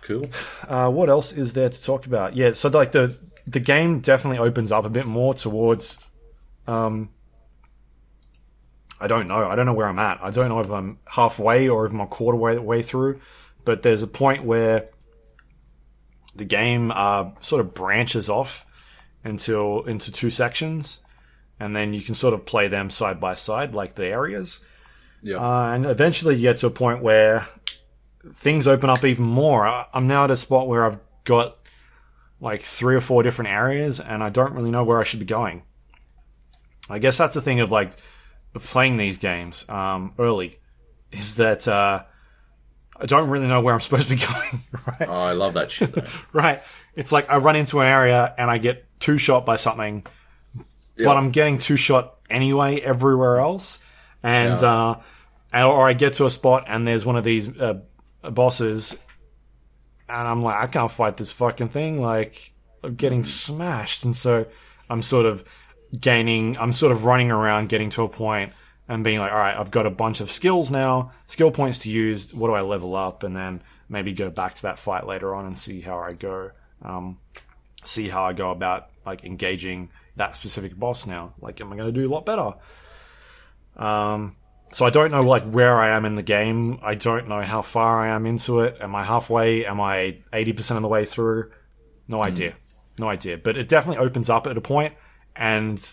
Cool. 0.02 0.28
Uh, 0.66 0.88
what 0.90 1.08
else 1.08 1.32
is 1.32 1.52
there 1.52 1.68
to 1.68 1.82
talk 1.84 2.06
about? 2.06 2.34
Yeah, 2.36 2.52
so 2.52 2.68
like 2.70 2.92
the 2.92 3.16
the 3.46 3.60
game 3.60 4.00
definitely 4.00 4.38
opens 4.38 4.70
up 4.72 4.84
a 4.84 4.88
bit 4.90 5.06
more 5.06 5.34
towards. 5.34 5.98
Um, 6.66 7.10
I 9.00 9.06
don't 9.06 9.26
know. 9.28 9.48
I 9.48 9.54
don't 9.56 9.66
know 9.66 9.72
where 9.72 9.88
I'm 9.88 9.98
at. 9.98 10.18
I 10.22 10.30
don't 10.30 10.48
know 10.48 10.60
if 10.60 10.70
I'm 10.70 10.98
halfway 11.06 11.68
or 11.68 11.86
if 11.86 11.92
I'm 11.92 12.00
a 12.00 12.06
quarter 12.06 12.36
way, 12.36 12.58
way 12.58 12.82
through. 12.82 13.20
But 13.64 13.82
there's 13.82 14.02
a 14.02 14.06
point 14.06 14.44
where 14.44 14.88
the 16.34 16.44
game 16.44 16.90
uh, 16.94 17.30
sort 17.40 17.60
of 17.60 17.74
branches 17.74 18.28
off 18.28 18.66
until 19.24 19.84
into 19.84 20.12
two 20.12 20.30
sections, 20.30 21.00
and 21.58 21.74
then 21.74 21.92
you 21.94 22.00
can 22.02 22.14
sort 22.14 22.34
of 22.34 22.46
play 22.46 22.68
them 22.68 22.90
side 22.90 23.20
by 23.20 23.34
side, 23.34 23.74
like 23.74 23.94
the 23.94 24.06
areas. 24.06 24.60
Yeah. 25.22 25.36
Uh, 25.36 25.72
and 25.72 25.84
eventually 25.86 26.36
you 26.36 26.42
get 26.42 26.58
to 26.58 26.66
a 26.66 26.70
point 26.70 27.02
where 27.02 27.46
things 28.34 28.66
open 28.66 28.88
up 28.90 29.04
even 29.04 29.24
more. 29.26 29.66
I- 29.66 29.86
I'm 29.92 30.06
now 30.06 30.24
at 30.24 30.30
a 30.30 30.36
spot 30.36 30.68
where 30.68 30.84
I've 30.84 30.98
got 31.24 31.56
like 32.40 32.62
three 32.62 32.94
or 32.94 33.00
four 33.02 33.22
different 33.22 33.50
areas 33.50 34.00
and 34.00 34.22
I 34.22 34.30
don't 34.30 34.54
really 34.54 34.70
know 34.70 34.82
where 34.84 34.98
I 34.98 35.04
should 35.04 35.20
be 35.20 35.26
going. 35.26 35.62
I 36.88 36.98
guess 36.98 37.18
that's 37.18 37.34
the 37.34 37.42
thing 37.42 37.60
of 37.60 37.70
like 37.70 37.92
of 38.54 38.64
playing 38.64 38.96
these 38.96 39.18
games 39.18 39.68
um, 39.68 40.12
early 40.18 40.58
is 41.12 41.36
that 41.36 41.66
uh, 41.68 42.02
I 42.96 43.06
don't 43.06 43.28
really 43.30 43.46
know 43.46 43.60
where 43.60 43.74
I'm 43.74 43.80
supposed 43.86 44.08
to 44.08 44.14
be 44.16 44.20
going. 44.20 44.60
Right? 44.86 45.08
oh, 45.08 45.12
I 45.12 45.32
love 45.32 45.54
that 45.54 45.70
shit. 45.70 45.92
Though. 45.92 46.04
Right. 46.32 46.62
It's 46.96 47.12
like 47.12 47.30
I 47.30 47.36
run 47.38 47.56
into 47.56 47.80
an 47.80 47.86
area 47.86 48.34
and 48.36 48.50
I 48.50 48.58
get 48.58 48.84
two 49.00 49.16
shot 49.18 49.46
by 49.46 49.56
something, 49.56 50.04
but 50.96 51.16
I'm 51.16 51.30
getting 51.30 51.58
two 51.58 51.76
shot 51.76 52.16
anyway 52.28 52.80
everywhere 52.80 53.38
else. 53.38 53.78
And, 54.22 54.60
Yeah. 54.60 54.96
uh, 55.54 55.64
or 55.66 55.88
I 55.88 55.92
get 55.94 56.14
to 56.14 56.26
a 56.26 56.30
spot 56.30 56.64
and 56.66 56.86
there's 56.86 57.06
one 57.06 57.16
of 57.16 57.24
these, 57.24 57.48
uh, 57.58 57.80
bosses 58.22 58.96
and 60.08 60.28
I'm 60.28 60.42
like, 60.42 60.56
I 60.56 60.66
can't 60.66 60.90
fight 60.90 61.16
this 61.16 61.30
fucking 61.32 61.68
thing. 61.68 62.00
Like, 62.02 62.52
I'm 62.82 62.96
getting 62.96 63.22
smashed. 63.24 64.04
And 64.04 64.14
so 64.16 64.46
I'm 64.90 65.02
sort 65.02 65.24
of 65.24 65.44
gaining, 65.98 66.56
I'm 66.58 66.72
sort 66.72 66.92
of 66.92 67.04
running 67.04 67.30
around 67.30 67.68
getting 67.68 67.90
to 67.90 68.02
a 68.02 68.08
point 68.08 68.52
and 68.88 69.04
being 69.04 69.18
like, 69.18 69.32
all 69.32 69.38
right, 69.38 69.56
I've 69.56 69.70
got 69.70 69.86
a 69.86 69.90
bunch 69.90 70.20
of 70.20 70.30
skills 70.30 70.70
now, 70.70 71.12
skill 71.26 71.50
points 71.50 71.78
to 71.80 71.90
use. 71.90 72.34
What 72.34 72.48
do 72.48 72.54
I 72.54 72.60
level 72.60 72.94
up? 72.96 73.22
And 73.22 73.36
then 73.36 73.62
maybe 73.88 74.12
go 74.12 74.30
back 74.30 74.54
to 74.54 74.62
that 74.62 74.78
fight 74.78 75.06
later 75.06 75.34
on 75.34 75.46
and 75.46 75.56
see 75.56 75.80
how 75.80 75.98
I 75.98 76.12
go. 76.12 76.50
Um, 76.82 77.18
see 77.84 78.08
how 78.08 78.24
I 78.24 78.32
go 78.32 78.50
about 78.50 78.90
like 79.06 79.24
engaging 79.24 79.90
that 80.16 80.36
specific 80.36 80.76
boss 80.76 81.06
now. 81.06 81.34
Like, 81.40 81.60
am 81.60 81.72
I 81.72 81.76
going 81.76 81.92
to 81.92 82.00
do 82.00 82.08
a 82.08 82.12
lot 82.12 82.26
better? 82.26 82.54
Um, 83.76 84.36
so 84.72 84.86
I 84.86 84.90
don't 84.90 85.10
know 85.10 85.22
like 85.22 85.48
where 85.50 85.78
I 85.78 85.90
am 85.90 86.04
in 86.04 86.14
the 86.14 86.22
game. 86.22 86.78
I 86.82 86.94
don't 86.94 87.28
know 87.28 87.42
how 87.42 87.62
far 87.62 88.00
I 88.00 88.08
am 88.08 88.26
into 88.26 88.60
it. 88.60 88.76
Am 88.80 88.94
I 88.94 89.04
halfway? 89.04 89.66
Am 89.66 89.80
I 89.80 90.18
eighty 90.32 90.52
percent 90.52 90.76
of 90.76 90.82
the 90.82 90.88
way 90.88 91.04
through? 91.04 91.50
No 92.06 92.22
idea. 92.22 92.54
No 92.98 93.08
idea. 93.08 93.38
But 93.38 93.56
it 93.56 93.68
definitely 93.68 94.04
opens 94.04 94.28
up 94.28 94.46
at 94.46 94.56
a 94.56 94.60
point 94.60 94.94
and 95.40 95.84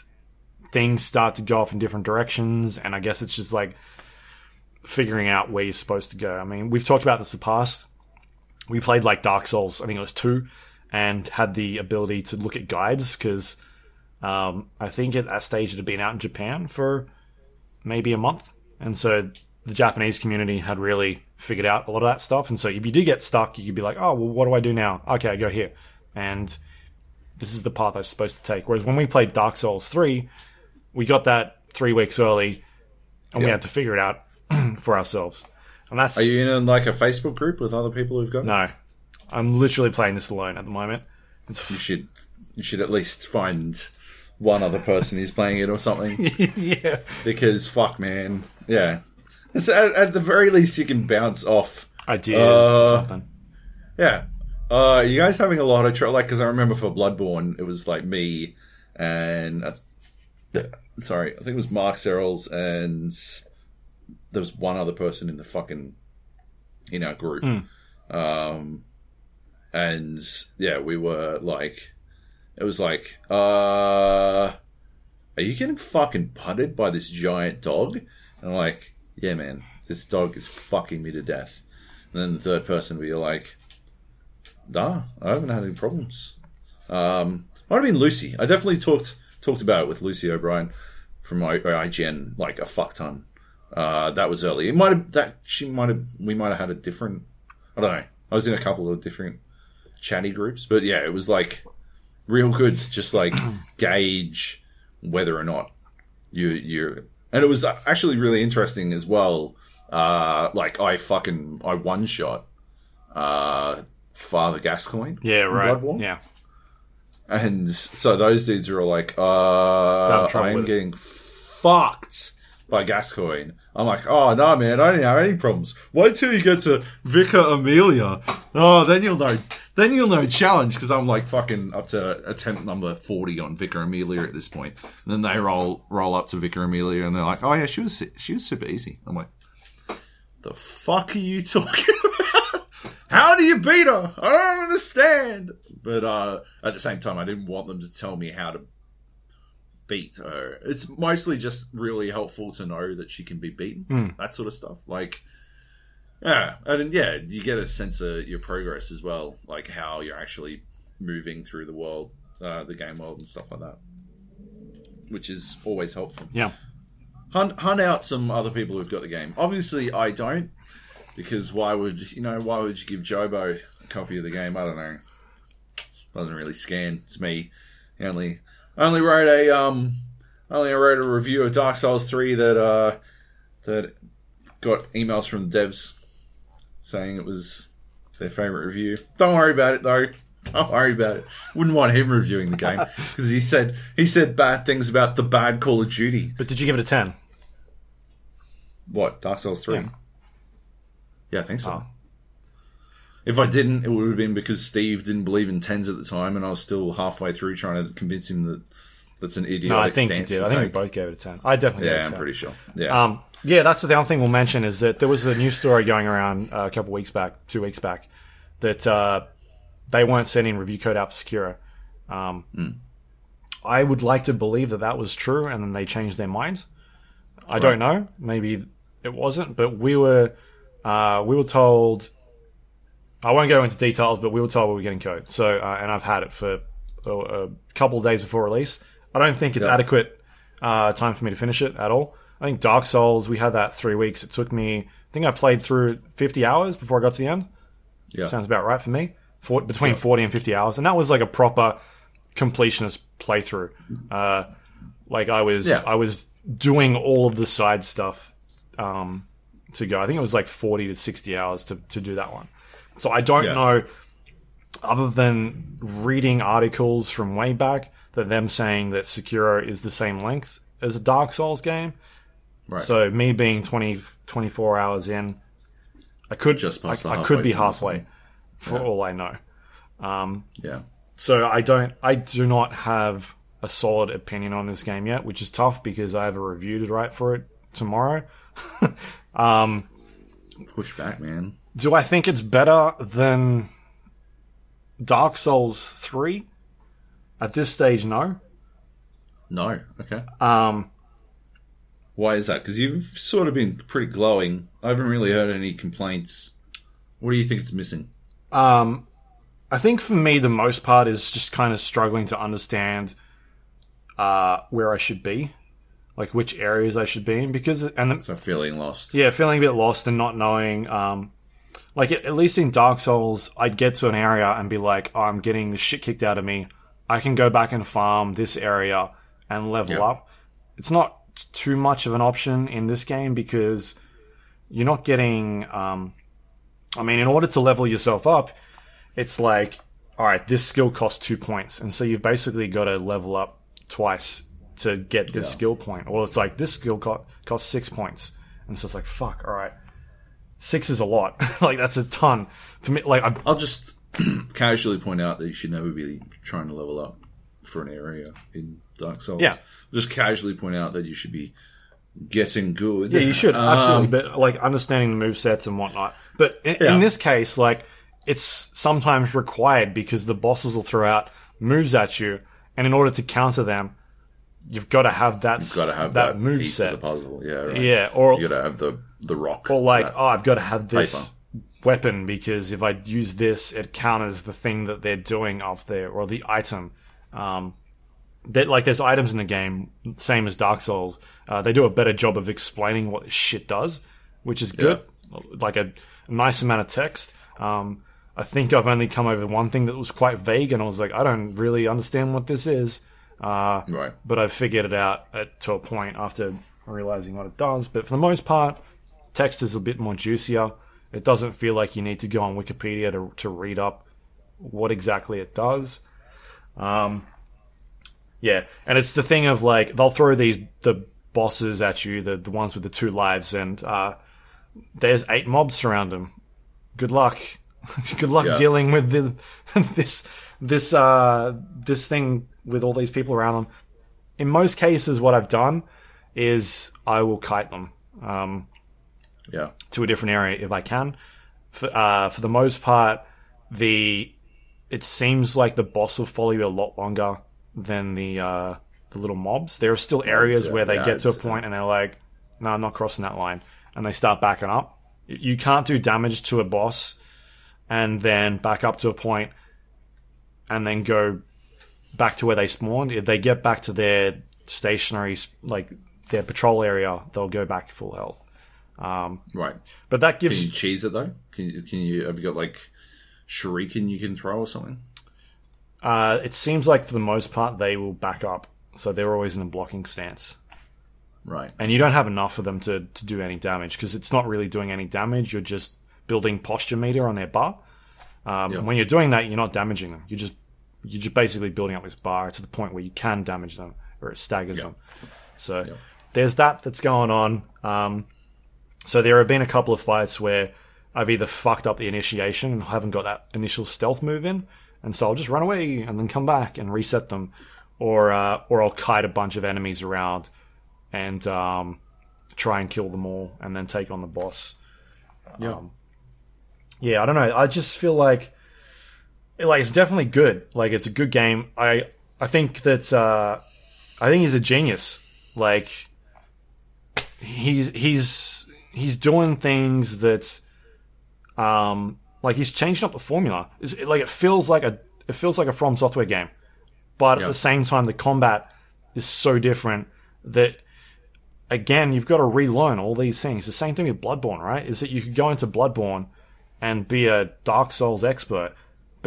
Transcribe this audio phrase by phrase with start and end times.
[0.71, 2.77] things start to go off in different directions.
[2.77, 3.75] And I guess it's just like
[4.85, 6.37] figuring out where you're supposed to go.
[6.37, 7.87] I mean, we've talked about this in the past.
[8.69, 10.47] we played like Dark Souls, I think it was two,
[10.91, 13.55] and had the ability to look at guides because
[14.21, 17.07] um, I think at that stage it had been out in Japan for
[17.85, 19.29] maybe a month, and so
[19.65, 22.49] the Japanese community had really figured out a lot of that stuff.
[22.49, 24.53] And so if you do get stuck, you could be like, oh, well, what do
[24.53, 25.01] I do now?
[25.07, 25.71] Okay, I go here,
[26.15, 26.57] and
[27.37, 28.67] this is the path I'm supposed to take.
[28.67, 30.29] Whereas when we played Dark Souls three,
[30.93, 32.63] we got that three weeks early,
[33.33, 34.23] and we had to figure it out
[34.79, 35.45] for ourselves.
[35.89, 38.39] And that's Are you in like a Facebook group with other people who've got?
[38.39, 38.45] it?
[38.45, 38.69] no,
[39.29, 41.03] I'm literally playing this alone at the moment.
[41.49, 42.07] It's You should
[42.55, 43.87] you should at least find
[44.39, 46.17] one other person who's playing it or something.
[46.55, 48.99] yeah, because fuck, man, yeah.
[49.53, 51.87] It's at, at the very least you can bounce off.
[52.07, 53.27] ideas Uh, or something.
[53.97, 54.25] Yeah.
[54.69, 56.13] Uh, you guys having a lot of trouble?
[56.13, 58.55] Like, because I remember for Bloodborne, it was like me
[58.95, 59.73] and uh,
[61.01, 63.13] sorry, I think it was Mark Serrels and
[64.31, 65.95] there was one other person in the fucking
[66.91, 67.43] in our group.
[68.09, 68.83] Um,
[69.73, 70.19] and
[70.57, 71.93] yeah, we were like,
[72.57, 74.53] it was like, uh,
[75.37, 77.97] are you getting fucking punted by this giant dog?
[78.41, 81.61] And I'm like, yeah, man, this dog is fucking me to death.
[82.11, 83.55] And then the third person would be like,
[84.69, 86.37] nah, I haven't had any problems.
[86.89, 88.35] Um, might have been Lucy.
[88.37, 90.71] I definitely talked talked about it with Lucy O'Brien
[91.21, 93.25] from IGN like a fuck ton.
[93.73, 94.69] Uh, that was early.
[94.69, 97.23] It might have that she might have we might have had a different.
[97.75, 98.03] I don't know.
[98.31, 99.39] I was in a couple of different
[99.99, 101.63] chatty groups, but yeah, it was like
[102.27, 103.33] real good to just like
[103.77, 104.63] gauge
[105.01, 105.71] whether or not
[106.31, 109.55] you you and it was actually really interesting as well.
[109.91, 112.45] Uh, like I fucking I one shot
[113.15, 113.83] uh
[114.17, 115.17] Father Gascoigne.
[115.21, 115.79] Yeah, right.
[115.99, 116.17] Yeah,
[117.29, 120.67] And so those dudes are all like, uh, I'm with it.
[120.67, 122.33] getting fucked
[122.67, 123.51] by Gascoigne.
[123.75, 125.75] I'm like, oh, no, man, I don't have any problems.
[125.93, 128.19] Wait till you get to Vicar Amelia.
[128.55, 129.37] Oh, then you'll know.
[129.75, 133.83] Then you'll know challenge because I'm like fucking up to attempt number 40 on Vicar
[133.83, 134.73] Amelia at this point.
[135.05, 137.81] And then they roll roll up to Vicar Amelia and they're like, oh, yeah, she
[137.81, 138.99] was she was super easy.
[139.05, 139.29] I'm like,
[140.41, 142.43] the fuck are you talking about?
[143.09, 144.13] How do you beat her?
[144.17, 145.51] I don't understand.
[145.81, 148.61] But uh, at the same time, I didn't want them to tell me how to
[149.87, 150.59] beat her.
[150.65, 154.53] It's mostly just really helpful to know that she can be beaten, that sort of
[154.53, 154.79] stuff.
[154.85, 155.21] Like,
[156.21, 160.19] yeah, and yeah, you get a sense of your progress as well, like how you're
[160.19, 160.63] actually
[160.99, 163.77] moving through the world, uh, the game world, and stuff like that,
[165.09, 166.51] which is always helpful yeah.
[167.33, 169.33] hunt hunt out some other people who've got the game.
[169.37, 170.51] Obviously, I don't,
[171.17, 172.39] because why would you know?
[172.39, 174.55] Why would you give Jobo a copy of the game?
[174.55, 174.99] I don't know.
[176.13, 177.01] Doesn't really scan.
[177.03, 177.51] It's me.
[177.99, 178.39] I only
[178.77, 179.95] I only wrote a um
[180.49, 182.97] I only wrote a review of Dark Souls three that uh
[183.63, 183.95] that
[184.61, 185.95] got emails from the devs
[186.81, 187.67] saying it was
[188.19, 188.97] their favorite review.
[189.17, 190.05] Don't worry about it though.
[190.45, 191.25] Don't worry about it.
[191.55, 195.23] Wouldn't want him reviewing the game because he said he said bad things about the
[195.23, 196.31] bad Call of Duty.
[196.37, 197.13] But did you give it a ten?
[198.89, 199.77] What Dark Souls three?
[199.79, 199.89] Yeah.
[201.31, 201.71] Yeah, I think so.
[201.71, 201.83] Oh.
[203.25, 206.05] If I didn't, it would have been because Steve didn't believe in tens at the
[206.05, 208.61] time, and I was still halfway through trying to convince him that
[209.19, 210.43] that's an idiotic No, I think you did.
[210.43, 211.41] I think we both gave it a ten.
[211.43, 212.17] I definitely yeah, I'm 10.
[212.17, 212.53] pretty sure.
[212.75, 215.57] Yeah, Um, yeah, that's the other thing we'll mention is that there was a news
[215.57, 218.07] story going around uh, a couple weeks back, two weeks back,
[218.61, 219.25] that uh,
[219.89, 221.55] they weren't sending review code out for Sekiro.
[222.07, 222.69] Um, Hmm.
[223.65, 226.67] I would like to believe that that was true, and then they changed their minds.
[227.49, 228.07] I don't know.
[228.17, 228.65] Maybe
[229.03, 230.33] it wasn't, but we were
[230.87, 232.09] uh, we were told.
[233.23, 235.27] I won't go into details, but we were told we were getting code.
[235.27, 236.59] So, uh, and I've had it for
[237.05, 238.79] a, a couple of days before release.
[239.13, 239.73] I don't think it's Yeah.
[239.73, 240.21] adequate
[240.61, 242.15] uh, time for me to finish it at all.
[242.39, 244.23] I think Dark Souls, we had that three weeks.
[244.23, 247.27] It took me, I think I played through 50 hours before I got to the
[247.27, 247.47] end.
[248.09, 249.15] yeah, Sounds about right for me.
[249.41, 250.77] For, between 40 and 50 hours.
[250.77, 251.79] And that was like a proper
[252.35, 253.69] completionist playthrough.
[254.11, 254.45] Uh,
[255.09, 255.81] like I was, Yeah.
[255.85, 258.31] I was doing all of the side stuff
[258.77, 259.26] um,
[259.77, 259.99] to go.
[260.01, 262.47] I think it was like 40 to 60 hours to, to do that one.
[262.97, 263.53] So I don't Yeah.
[263.53, 263.83] know,
[264.83, 270.19] other than reading articles from way back, that them saying that Sekiro is the same
[270.19, 271.93] length as a Dark Souls game.
[272.69, 272.81] right.
[272.81, 275.39] So me being 20, 24 hours in,
[276.29, 278.05] I could Just I, I could be halfway,
[278.57, 279.37] for all I know.
[279.99, 280.81] Um, yeah,
[281.15, 283.33] So I don't, I do not have
[283.63, 286.85] a solid opinion on this game yet, which is tough because I have a review
[286.85, 288.23] to write for it tomorrow.
[290.73, 291.55] push back, man.
[291.75, 293.69] Do I think it's better than
[295.03, 296.47] Dark Souls three?
[297.39, 298.39] At this stage, no.
[299.49, 300.23] No, okay.
[300.41, 300.89] Um,
[302.15, 302.63] Why is that?
[302.63, 304.67] Because you've sort of been pretty glowing.
[304.81, 306.53] I haven't really heard any complaints.
[307.19, 308.09] What do you think it's missing?
[308.51, 309.07] Um,
[309.71, 313.13] I think for me, the most part is just kind of struggling to understand
[314.17, 315.53] uh, where I should be,
[316.17, 319.13] like which areas I should be in, because and the, So feeling lost.
[319.13, 320.87] yeah, feeling a bit lost and not knowing.
[320.87, 321.31] Um,
[321.95, 325.11] like at at least in Dark Souls, I'd get to an area and be like,
[325.15, 326.67] oh, "I'm getting the shit kicked out of me.
[327.09, 329.11] I can go back and farm this area
[329.49, 330.03] and level Yeah.
[330.03, 330.27] up."
[330.77, 331.13] It's not
[331.53, 333.95] too much of an option in this game because
[334.69, 335.65] you're not getting.
[335.71, 336.13] Um,
[336.97, 338.51] I mean, in order to level yourself up,
[339.15, 339.77] it's like,
[340.17, 343.59] all right, this skill costs two points, and so you've basically got to level up
[343.87, 344.43] twice
[344.77, 345.51] to get this Yeah.
[345.55, 346.07] skill point.
[346.07, 348.31] Or it's like this skill co- costs six points,
[348.67, 349.73] and so it's like, fuck, all right,
[350.57, 351.41] six is a lot.
[351.61, 352.47] like that's a ton
[352.81, 353.01] for me.
[353.01, 353.93] Like, I'm, I'll just
[354.53, 357.19] casually point out that you should never be trying to level up
[357.63, 359.41] for an area in Dark Souls.
[359.41, 359.57] Yeah.
[359.93, 361.53] Just casually point out that you should be
[362.29, 363.11] getting good.
[363.11, 366.15] yeah, you should Um, absolutely, but like understanding the move sets and whatnot.
[366.37, 366.93] But in, Yeah.
[366.93, 367.85] in this case, like
[368.25, 372.39] it's sometimes required because the bosses will throw out moves at you,
[372.75, 373.95] and in order to counter them,
[374.69, 376.93] you've got to have that You've Got to have that, move piece set.
[376.93, 377.41] of the puzzle.
[377.45, 377.81] Yeah, right.
[377.81, 379.69] Yeah, or You got to have the the rock.
[379.69, 381.31] or like, oh, I've got to have this
[381.83, 386.09] weapon because if I use this, it counters the thing that they're doing up there
[386.09, 386.91] or the item.
[387.33, 387.73] Um,
[388.49, 391.19] that like there's items in the game, same as Dark Souls.
[391.47, 394.01] Uh, they do a better job of explaining what shit does,
[394.43, 395.01] which is good.
[395.51, 395.91] Like a,
[396.27, 397.33] a nice amount of text.
[397.59, 398.03] Um,
[398.37, 400.99] I think I've only come over one thing that was quite vague, and I was
[400.99, 403.01] like, I don't really understand what this is.
[403.39, 404.13] Uh, right.
[404.25, 406.53] but I've figured it out at, to a point after
[406.85, 407.87] realizing what it does.
[407.87, 408.79] But for the most part,
[409.33, 410.71] text is a bit more juicier.
[411.11, 414.07] It doesn't feel like you need to go on Wikipedia to, to read up
[414.57, 415.99] what exactly it does.
[416.75, 417.25] Um,
[418.41, 422.37] yeah, and it's the thing of like they'll throw these the bosses at you, the
[422.37, 424.15] the ones with the two lives, and uh,
[424.95, 426.33] there's eight mobs surround them.
[426.97, 427.39] Good luck.
[428.19, 428.57] Good luck Yeah.
[428.57, 429.33] dealing with the,
[429.95, 430.27] this
[430.61, 433.73] this uh, this thing with all these people around them.
[434.37, 435.83] In most cases, what I've done
[436.35, 438.67] is I will kite them um,
[439.51, 439.69] Yeah.
[439.91, 441.17] to a different area if I can.
[441.71, 443.21] For, uh, for the most part,
[443.71, 444.31] the
[444.89, 447.37] it seems like the boss will follow you a lot longer
[447.75, 448.75] than the uh,
[449.09, 449.79] the little mobs.
[449.79, 452.17] There are still areas yeah, where they yeah, get to a point and they're like,
[452.59, 453.61] "No, I'm not crossing that line,"
[453.95, 454.97] and they start backing up.
[455.27, 457.15] You can't do damage to a boss
[457.89, 459.51] and then back up to a point
[460.69, 461.41] and then go
[462.17, 463.11] back to where they spawned.
[463.11, 465.89] If they get back to their stationary, like
[466.29, 468.43] their patrol area, they'll go back full health.
[468.99, 469.75] Um, Right.
[470.09, 470.55] but that gives.
[470.57, 471.31] Can you cheese it though?
[471.51, 471.81] Can you?
[471.83, 472.25] Can you?
[472.25, 472.89] Have you got like
[473.47, 474.99] shuriken you can throw or something?
[476.01, 479.55] Uh, it seems like for the most part they will back up, so they're always
[479.55, 480.57] in a blocking stance,
[481.43, 481.71] Right.
[481.79, 484.47] and you don't have enough for them to, to do any damage because it's not
[484.47, 485.53] really doing any damage.
[485.53, 485.95] You're just
[486.27, 487.79] building posture meter on their bar.
[488.45, 488.79] Um, Yeah.
[488.79, 490.23] When you're doing that, you're not damaging them.
[490.27, 490.53] You're just
[491.07, 493.95] you're just basically building up this bar to the point where you can damage them
[494.21, 494.95] or it staggers them.
[495.57, 495.97] So
[496.33, 497.63] there's that that's going on.
[497.83, 498.25] Um,
[499.05, 500.71] so there have been a couple of fights where
[501.15, 504.67] I've either fucked up the initiation and haven't got that initial stealth move in,
[505.01, 507.53] and so I'll just run away and then come back and reset them,
[507.99, 510.49] or uh, or I'll kite a bunch of enemies around
[511.13, 511.99] and um,
[512.55, 514.75] try and kill them all and then take on the boss.
[515.59, 515.73] Yeah.
[515.73, 515.91] Um,
[516.99, 517.55] yeah, I don't know.
[517.55, 518.53] I just feel like
[519.59, 520.67] like it's definitely good.
[520.73, 521.71] Like it's a good game.
[521.77, 522.07] I
[522.39, 523.59] I think that uh,
[524.19, 525.23] I think he's a genius.
[525.55, 526.07] Like
[527.39, 530.59] he's he's he's doing things that
[531.57, 533.69] um like he's changing up the formula.
[533.79, 536.49] It's, it, like it feels like a it feels like a From Software game,
[537.17, 538.73] but at the same time the combat
[539.15, 540.07] is so different
[540.43, 540.77] that
[541.69, 543.65] again you've got to relearn all these things.
[543.65, 544.85] The same thing with Bloodborne, right?
[544.85, 546.27] Is that you could go into Bloodborne
[546.79, 548.73] and be a Dark Souls expert,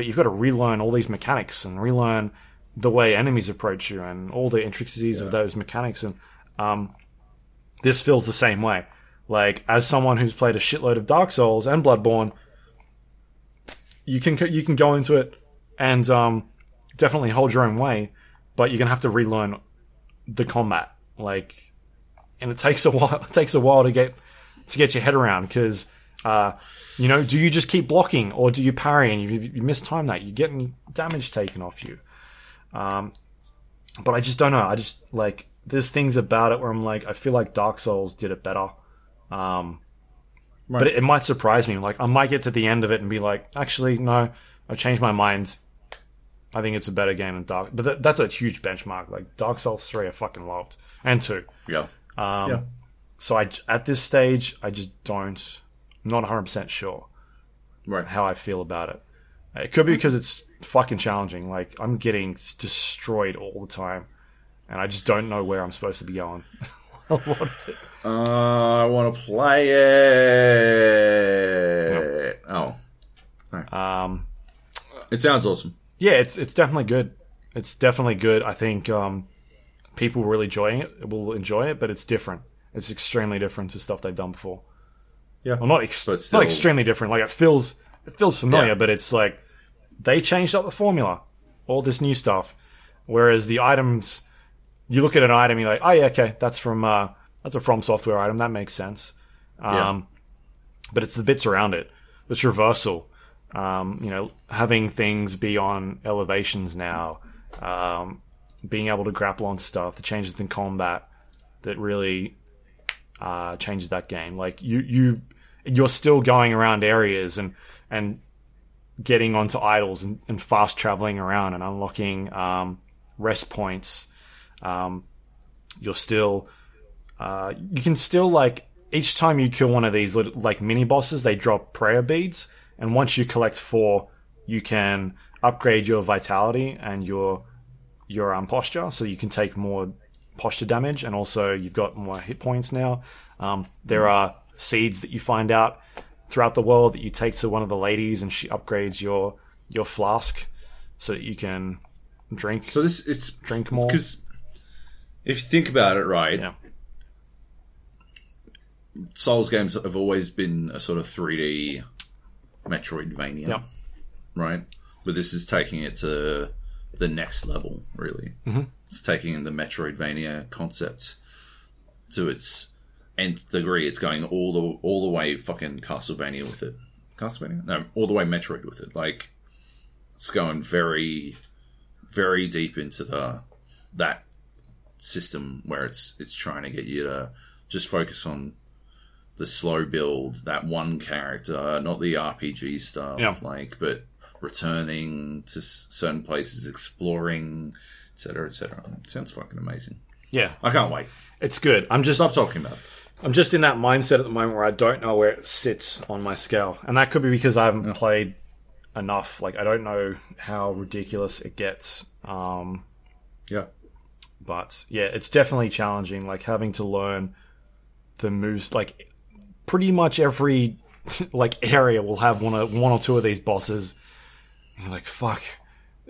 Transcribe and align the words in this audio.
but 0.01 0.07
you've 0.07 0.17
got 0.17 0.23
to 0.23 0.31
relearn 0.31 0.81
all 0.81 0.91
these 0.91 1.11
mechanics 1.11 1.63
and 1.63 1.79
relearn 1.79 2.31
the 2.75 2.89
way 2.89 3.15
enemies 3.15 3.51
approach 3.51 3.91
you 3.91 4.03
and 4.03 4.31
all 4.31 4.49
the 4.49 4.65
intricacies 4.65 5.21
of 5.21 5.31
those 5.31 5.55
mechanics. 5.55 6.03
And 6.03 6.15
um, 6.59 6.95
this 7.83 8.01
feels 8.01 8.25
the 8.25 8.33
same 8.33 8.63
way. 8.63 8.87
Like 9.29 9.63
as 9.69 9.87
someone 9.87 10.17
who's 10.17 10.33
played 10.33 10.57
a 10.57 10.59
shitload 10.59 10.97
of 10.97 11.05
Dark 11.05 11.31
Souls 11.31 11.67
and 11.67 11.85
Bloodborne, 11.85 12.33
you 14.07 14.21
can 14.21 14.39
you 14.51 14.63
can 14.63 14.75
go 14.75 14.95
into 14.95 15.19
it 15.19 15.35
and 15.79 16.09
um, 16.09 16.49
definitely 16.97 17.29
hold 17.29 17.53
your 17.53 17.65
own 17.65 17.77
way, 17.77 18.11
but 18.57 18.71
you're 18.71 18.79
gonna 18.79 18.89
have 18.89 19.01
to 19.01 19.11
relearn 19.11 19.61
the 20.27 20.47
combat. 20.47 20.93
Like, 21.19 21.75
and 22.41 22.51
it 22.51 22.57
takes 22.57 22.87
a 22.87 22.91
while. 22.97 23.17
It 23.17 23.35
takes 23.35 23.53
a 23.53 23.61
while 23.61 23.83
to 23.83 23.93
get 23.93 24.15
to 24.69 24.79
get 24.79 24.95
your 24.95 25.03
head 25.03 25.13
around 25.13 25.49
because. 25.49 25.89
Uh, 26.25 26.53
you 26.99 27.09
know, 27.09 27.23
do 27.23 27.39
you 27.39 27.49
just 27.51 27.69
keep 27.69 27.89
blocking 27.89 28.31
or 28.33 28.51
do 28.51 28.63
you 28.63 28.73
parry 28.73 29.13
and 29.13 29.23
you, 29.23 29.41
you 29.41 29.63
miss 29.63 29.81
time 29.81 30.07
that 30.07 30.23
you're 30.23 30.33
getting 30.35 30.75
damage 30.93 31.31
taken 31.31 31.63
off 31.63 31.83
you? 31.83 31.99
Um, 32.73 33.13
but 34.05 34.13
I 34.13 34.21
just 34.21 34.39
don't 34.39 34.53
know. 34.53 34.59
I 34.67 34.77
just 34.77 35.03
like 35.13 35.47
there's 35.67 35.91
things 35.91 36.17
about 36.17 36.53
it 36.53 36.61
where 36.61 36.71
I'm 36.71 36.83
like 36.85 37.07
I 37.07 37.13
feel 37.15 37.33
like 37.33 37.55
Dark 37.55 37.79
Souls 37.81 38.15
did 38.15 38.31
it 38.31 38.43
better. 38.43 38.69
Um, 39.31 39.81
But 40.69 40.87
it, 40.89 40.97
it 40.97 41.03
might 41.03 41.25
surprise 41.25 41.67
me. 41.69 41.79
Like 41.79 41.99
I 42.01 42.07
might 42.07 42.31
get 42.31 42.43
to 42.43 42.51
the 42.51 42.67
end 42.67 42.85
of 42.85 42.91
it 42.93 43.01
and 43.01 43.09
be 43.11 43.19
like, 43.19 43.49
actually, 43.57 43.99
no, 43.99 44.31
I 44.69 44.75
changed 44.75 45.01
my 45.03 45.13
mind. 45.13 45.57
I 46.55 46.63
think 46.63 46.77
it's 46.77 46.89
a 46.89 46.93
better 46.93 47.15
game 47.15 47.35
than 47.35 47.45
Dark. 47.45 47.71
But 47.73 47.85
that, 47.85 48.03
that's 48.03 48.21
a 48.21 48.27
huge 48.27 48.61
benchmark. 48.63 49.09
Like 49.11 49.37
Dark 49.37 49.59
Souls 49.59 49.89
three, 49.89 50.07
I 50.07 50.11
fucking 50.11 50.47
loved, 50.47 50.77
and 51.03 51.23
two. 51.23 51.45
Yeah. 51.69 51.87
Um, 52.19 52.51
Yeah. 52.51 52.61
So 53.19 53.39
I 53.39 53.49
at 53.69 53.85
this 53.85 54.01
stage, 54.03 54.57
I 54.63 54.71
just 54.71 55.03
don't. 55.05 55.61
I'm 56.05 56.11
not 56.11 56.23
100 56.23 56.43
percent 56.43 56.71
sure 56.71 57.07
Right. 57.87 58.07
how 58.07 58.25
I 58.25 58.35
feel 58.35 58.61
about 58.61 58.89
it. 58.91 59.03
It 59.57 59.73
could 59.73 59.87
be 59.87 59.95
because 59.95 60.15
it's 60.15 60.45
fucking 60.63 60.99
challenging. 60.99 61.51
Like 61.51 61.75
I'm 61.81 61.97
getting 61.97 62.35
destroyed 62.35 63.37
all 63.37 63.61
the 63.61 63.67
time, 63.73 64.07
and 64.69 64.81
I 64.81 64.87
just 64.87 65.07
don't 65.07 65.29
know 65.29 65.43
where 65.45 65.63
I'm 65.63 65.73
supposed 65.73 65.99
to 65.99 66.05
be 66.05 66.13
going. 66.15 66.45
a 67.11 67.15
lot 67.15 67.27
of 67.41 67.51
it. 67.69 67.77
Uh, 68.05 68.83
I 68.83 68.87
want 68.87 69.15
to 69.15 69.21
play 69.23 69.71
it. 71.11 72.43
Oh, 72.49 72.75
Um, 73.73 74.27
it 75.11 75.21
sounds 75.21 75.45
awesome. 75.45 75.77
yeah, 75.99 76.13
it's 76.13 76.39
it's 76.39 76.55
definitely 76.55 76.85
good. 76.85 77.13
It's 77.55 77.75
definitely 77.75 78.15
good. 78.15 78.43
I 78.43 78.55
think 78.55 78.89
um, 78.89 79.27
people 79.97 80.25
really 80.25 80.45
enjoying 80.47 80.81
it 80.81 81.09
will 81.09 81.33
enjoy 81.33 81.69
it, 81.71 81.81
but 81.81 81.91
it's 81.91 82.05
different. 82.05 82.43
It's 82.75 82.91
extremely 82.91 83.39
different 83.41 83.73
to 83.73 83.81
stuff 83.81 84.01
they've 84.03 84.15
done 84.15 84.33
before. 84.33 84.63
Yeah. 85.43 85.55
Well, 85.55 85.67
not 85.67 85.83
ex- 85.83 86.05
But 86.07 86.21
still- 86.23 86.41
not 86.41 86.47
extremely 86.47 86.85
different. 86.85 87.11
Like 87.11 87.23
it 87.23 87.31
feels 87.31 87.77
it 88.07 88.17
feels 88.19 88.39
familiar, 88.39 88.69
Yeah. 88.69 88.75
but 88.75 88.91
it's 88.91 89.13
like 89.13 89.39
they 89.99 90.21
changed 90.21 90.55
up 90.55 90.65
the 90.65 90.71
formula, 90.71 91.21
all 91.67 91.83
this 91.83 92.01
new 92.01 92.15
stuff. 92.15 92.55
Whereas 93.07 93.47
the 93.47 93.61
items, 93.61 94.23
you 94.89 95.03
look 95.03 95.17
at 95.17 95.23
an 95.23 95.31
item, 95.31 95.59
you're 95.59 95.69
like, 95.71 95.81
oh 95.83 95.91
yeah, 95.91 96.07
okay, 96.07 96.37
that's 96.39 96.59
from 96.59 96.85
uh, 96.85 97.09
that's 97.43 97.55
a 97.55 97.61
From 97.61 97.83
Software 97.83 98.19
item. 98.19 98.39
That 98.39 98.51
makes 98.51 98.75
sense. 98.75 99.15
Um, 99.59 99.75
Yeah. 99.75 100.01
But 100.93 101.03
it's 101.05 101.15
the 101.15 101.23
bits 101.23 101.47
around 101.47 101.75
it, 101.75 101.91
the 102.29 102.35
traversal. 102.35 103.05
Um, 103.55 103.99
you 104.03 104.11
know, 104.11 104.31
having 104.49 104.89
things 104.89 105.37
be 105.37 105.57
on 105.59 106.01
elevations 106.05 106.77
now, 106.77 107.21
um, 107.61 108.23
being 108.69 108.89
able 108.89 109.05
to 109.05 109.11
grapple 109.13 109.47
on 109.47 109.59
stuff, 109.59 109.97
the 109.97 110.03
changes 110.03 110.39
in 110.39 110.49
combat 110.49 111.09
that 111.63 111.77
really 111.79 112.37
uh, 113.21 113.57
changes 113.57 113.89
that 113.91 114.09
game. 114.09 114.35
Like 114.37 114.63
you, 114.63 114.79
you, 114.81 115.17
you're 115.65 115.89
still 115.89 116.21
going 116.21 116.53
around 116.53 116.85
areas 116.85 117.39
and 117.39 117.55
and 117.91 118.21
getting 119.03 119.35
onto 119.35 119.59
idols 119.59 120.03
and, 120.03 120.21
and 120.29 120.41
fast 120.41 120.77
traveling 120.77 121.19
around 121.19 121.55
and 121.55 121.63
unlocking 121.63 122.33
um, 122.33 122.79
rest 123.19 123.51
points. 123.51 124.09
Um, 124.63 125.05
you're 125.81 125.95
still, 125.95 126.49
uh, 127.19 127.55
you 127.57 127.83
can 127.83 127.97
still 127.97 128.31
like 128.31 128.67
each 128.93 129.17
time 129.17 129.39
you 129.39 129.49
kill 129.49 129.69
one 129.69 129.85
of 129.85 129.93
these 129.93 130.15
little, 130.17 130.39
like 130.41 130.61
mini 130.61 130.85
bosses, 130.85 131.23
they 131.23 131.35
drop 131.35 131.73
prayer 131.73 132.03
beads, 132.03 132.49
and 132.79 132.95
once 132.95 133.17
you 133.17 133.25
collect 133.25 133.59
four, 133.59 134.09
you 134.47 134.61
can 134.61 135.15
upgrade 135.43 135.87
your 135.87 136.03
vitality 136.03 136.77
and 136.79 137.07
your 137.07 137.45
your 138.07 138.35
um, 138.35 138.47
posture, 138.47 138.91
so 138.91 139.05
you 139.05 139.17
can 139.17 139.29
take 139.29 139.57
more 139.57 139.93
posture 140.37 140.67
damage, 140.67 141.05
and 141.05 141.15
also 141.15 141.53
you've 141.53 141.73
got 141.73 141.97
more 141.97 142.21
hit 142.21 142.41
points 142.41 142.73
now. 142.73 143.03
Um, 143.39 143.65
there 143.85 144.09
are 144.09 144.35
seeds 144.61 145.01
that 145.01 145.11
you 145.11 145.19
find 145.21 145.51
out 145.51 145.81
throughout 146.29 146.55
the 146.55 146.63
world 146.63 146.93
that 146.93 147.01
you 147.01 147.11
take 147.11 147.35
to 147.37 147.49
one 147.49 147.63
of 147.63 147.69
the 147.69 147.77
ladies, 147.77 148.23
and 148.23 148.33
she 148.33 148.49
upgrades 148.49 149.01
your 149.01 149.35
your 149.69 149.85
flask 149.85 150.47
so 150.99 151.13
that 151.13 151.23
you 151.23 151.35
can 151.35 151.79
drink 152.35 152.71
So 152.71 152.83
this 152.83 153.07
it's 153.07 153.31
drink 153.31 153.71
more. 153.73 153.87
because 153.87 154.23
if 155.25 155.43
you 155.43 155.49
think 155.49 155.69
about 155.69 155.97
it, 155.97 156.05
right, 156.05 156.39
Yeah, 156.41 156.53
Souls 159.15 159.49
games 159.49 159.75
have 159.75 159.97
always 159.97 160.31
been 160.31 160.71
a 160.75 160.81
sort 160.81 160.99
of 160.99 161.07
3D 161.07 161.83
Metroidvania, 162.67 163.49
yeah, 163.49 163.63
right? 164.35 164.63
But 165.05 165.15
this 165.15 165.33
is 165.33 165.47
taking 165.47 165.83
it 165.83 165.97
to 165.97 166.51
the 166.99 167.09
next 167.09 167.47
level, 167.47 167.83
really. 167.97 168.33
Mm-hmm. 168.47 168.63
It's 168.89 169.01
taking 169.01 169.45
the 169.45 169.51
Metroidvania 169.51 170.51
concept 170.51 171.15
to 172.13 172.29
its 172.29 172.69
nth 173.21 173.51
degree. 173.51 173.87
It's 173.87 173.99
going 173.99 174.25
all 174.25 174.53
the 174.53 174.79
all 174.83 175.03
the 175.03 175.11
way 175.11 175.37
fucking 175.37 175.81
Castlevania 175.81 176.43
with 176.43 176.63
it. 176.63 176.75
Castlevania? 177.17 177.65
No, 177.65 177.85
all 177.95 178.07
the 178.07 178.13
way 178.15 178.25
Metroid 178.25 178.65
with 178.65 178.81
it. 178.81 178.95
Like 178.97 179.31
it's 180.17 180.31
going 180.31 180.63
very, 180.63 181.37
very 182.11 182.47
deep 182.49 182.77
into 182.79 183.05
the 183.05 183.41
that 183.95 184.25
system 184.99 185.63
where 185.67 185.85
it's 185.85 186.17
it's 186.19 186.35
trying 186.35 186.63
to 186.65 186.71
get 186.71 186.85
you 186.85 187.05
to 187.05 187.31
just 187.69 187.89
focus 187.89 188.27
on 188.27 188.55
the 189.37 189.47
slow 189.47 189.87
build, 189.87 190.45
that 190.45 190.65
one 190.65 190.99
character, 190.99 191.81
not 191.81 191.99
the 192.01 192.15
RPG 192.15 192.79
stuff, 192.81 193.19
Yeah. 193.19 193.37
like, 193.41 193.77
but 193.79 194.05
returning 194.43 195.43
to 195.45 195.63
certain 195.63 196.23
places, 196.23 196.67
exploring, 196.67 197.73
etc., 198.13 198.49
etc. 198.49 198.83
Sounds 199.07 199.31
fucking 199.31 199.59
amazing. 199.59 200.01
yeah. 200.31 200.53
I 200.63 200.71
can't 200.71 200.93
wait. 200.93 201.07
It's 201.41 201.59
good. 201.59 201.87
I'm 201.91 202.03
just 202.03 202.19
Stop 202.19 202.33
talking 202.35 202.61
about 202.61 202.75
it. 202.77 202.79
I'm 203.23 203.33
just 203.33 203.53
in 203.53 203.61
that 203.63 203.77
mindset 203.77 204.19
at 204.19 204.25
the 204.25 204.31
moment 204.31 204.55
where 204.55 204.65
I 204.65 204.71
don't 204.71 205.03
know 205.03 205.17
where 205.17 205.29
it 205.31 205.47
sits 205.47 206.03
on 206.09 206.23
my 206.23 206.35
scale, 206.35 206.79
and 206.85 206.97
that 206.97 207.11
could 207.11 207.23
be 207.23 207.31
because 207.31 207.57
I 207.57 207.67
haven't 207.67 207.93
played 207.95 208.35
enough. 208.97 209.43
Like 209.43 209.59
I 209.59 209.65
don't 209.65 209.85
know 209.85 210.15
how 210.39 210.73
ridiculous 210.73 211.41
it 211.41 211.55
gets. 211.57 212.07
Um, 212.25 212.85
Yeah. 213.51 213.67
but 214.41 214.87
yeah, 214.89 215.05
it's 215.05 215.29
definitely 215.29 215.69
challenging. 215.69 216.27
Like 216.27 216.45
having 216.45 216.73
to 216.73 216.85
learn 216.85 217.35
the 218.19 218.31
moves. 218.31 218.73
Like 218.75 219.11
pretty 219.67 219.93
much 219.93 220.19
every 220.19 220.79
like 221.33 221.55
area 221.63 222.03
will 222.03 222.17
have 222.19 222.41
one 222.41 222.55
or 222.55 222.67
one 222.67 222.93
or 222.93 222.99
two 222.99 223.17
of 223.19 223.23
these 223.23 223.41
bosses. 223.41 223.95
And 224.77 224.87
you're 224.87 224.95
like 224.95 225.05
fuck. 225.07 225.43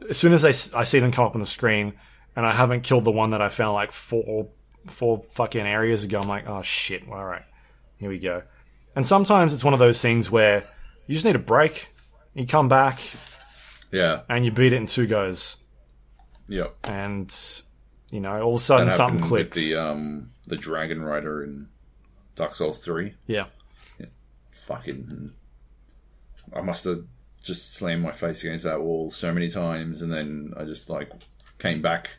As 0.09 0.17
soon 0.17 0.33
as 0.33 0.45
I, 0.45 0.79
I 0.79 0.85
see 0.85 1.01
them 1.01 1.13
come 1.13 1.27
up 1.27 1.35
on 1.35 1.41
the 1.41 1.47
screen, 1.47 1.93
and 2.37 2.47
I 2.47 2.53
haven't 2.53 2.83
killed 2.83 3.05
the 3.05 3.11
one 3.11 3.31
that 3.33 3.43
I 3.43 3.49
found 3.49 3.75
like 3.75 3.91
four 3.93 4.49
four 4.87 5.23
fucking 5.23 5.67
areas 5.67 6.05
ago, 6.05 6.21
I'm 6.21 6.29
like, 6.29 6.49
oh 6.49 6.63
shit. 6.63 7.03
All 7.09 7.25
right, 7.25 7.45
here 7.99 8.09
we 8.11 8.19
go. 8.19 8.43
And 8.97 9.07
sometimes 9.07 9.53
it's 9.53 9.65
one 9.65 9.73
of 9.75 9.79
those 9.81 10.01
things 10.03 10.31
where 10.31 10.65
you 11.07 11.15
just 11.15 11.25
need 11.25 11.37
a 11.37 11.41
break. 11.41 11.89
You 12.35 12.47
come 12.47 12.69
back 12.69 13.01
Yeah. 13.93 14.23
and 14.29 14.45
you 14.45 14.51
beat 14.53 14.73
it 14.73 14.77
in 14.77 14.87
two 14.87 15.07
goes, 15.07 15.57
Yep. 16.49 16.75
and 16.85 17.63
you 18.11 18.21
know 18.21 18.41
all 18.43 18.55
of 18.55 18.61
a 18.61 18.63
sudden 18.63 18.89
That 18.89 18.95
something 18.95 19.25
clicks. 19.27 19.57
the 19.57 19.77
um 19.77 20.31
the 20.47 20.57
Dragon 20.57 21.01
Rider 21.03 21.43
in 21.45 21.69
Dark 22.35 22.57
Souls 22.57 22.79
three. 22.81 23.15
yeah. 23.27 23.47
Fucking 24.51 25.33
I 26.55 26.61
must 26.61 26.85
have 26.85 27.05
just 27.43 27.75
slammed 27.75 28.03
my 28.03 28.13
face 28.13 28.43
against 28.45 28.65
that 28.65 28.81
wall 28.83 29.11
so 29.11 29.33
many 29.33 29.49
times 29.49 30.03
and 30.03 30.13
then 30.13 30.53
I 30.57 30.65
just 30.65 30.91
like 30.91 31.11
came 31.59 31.81
back 31.83 32.11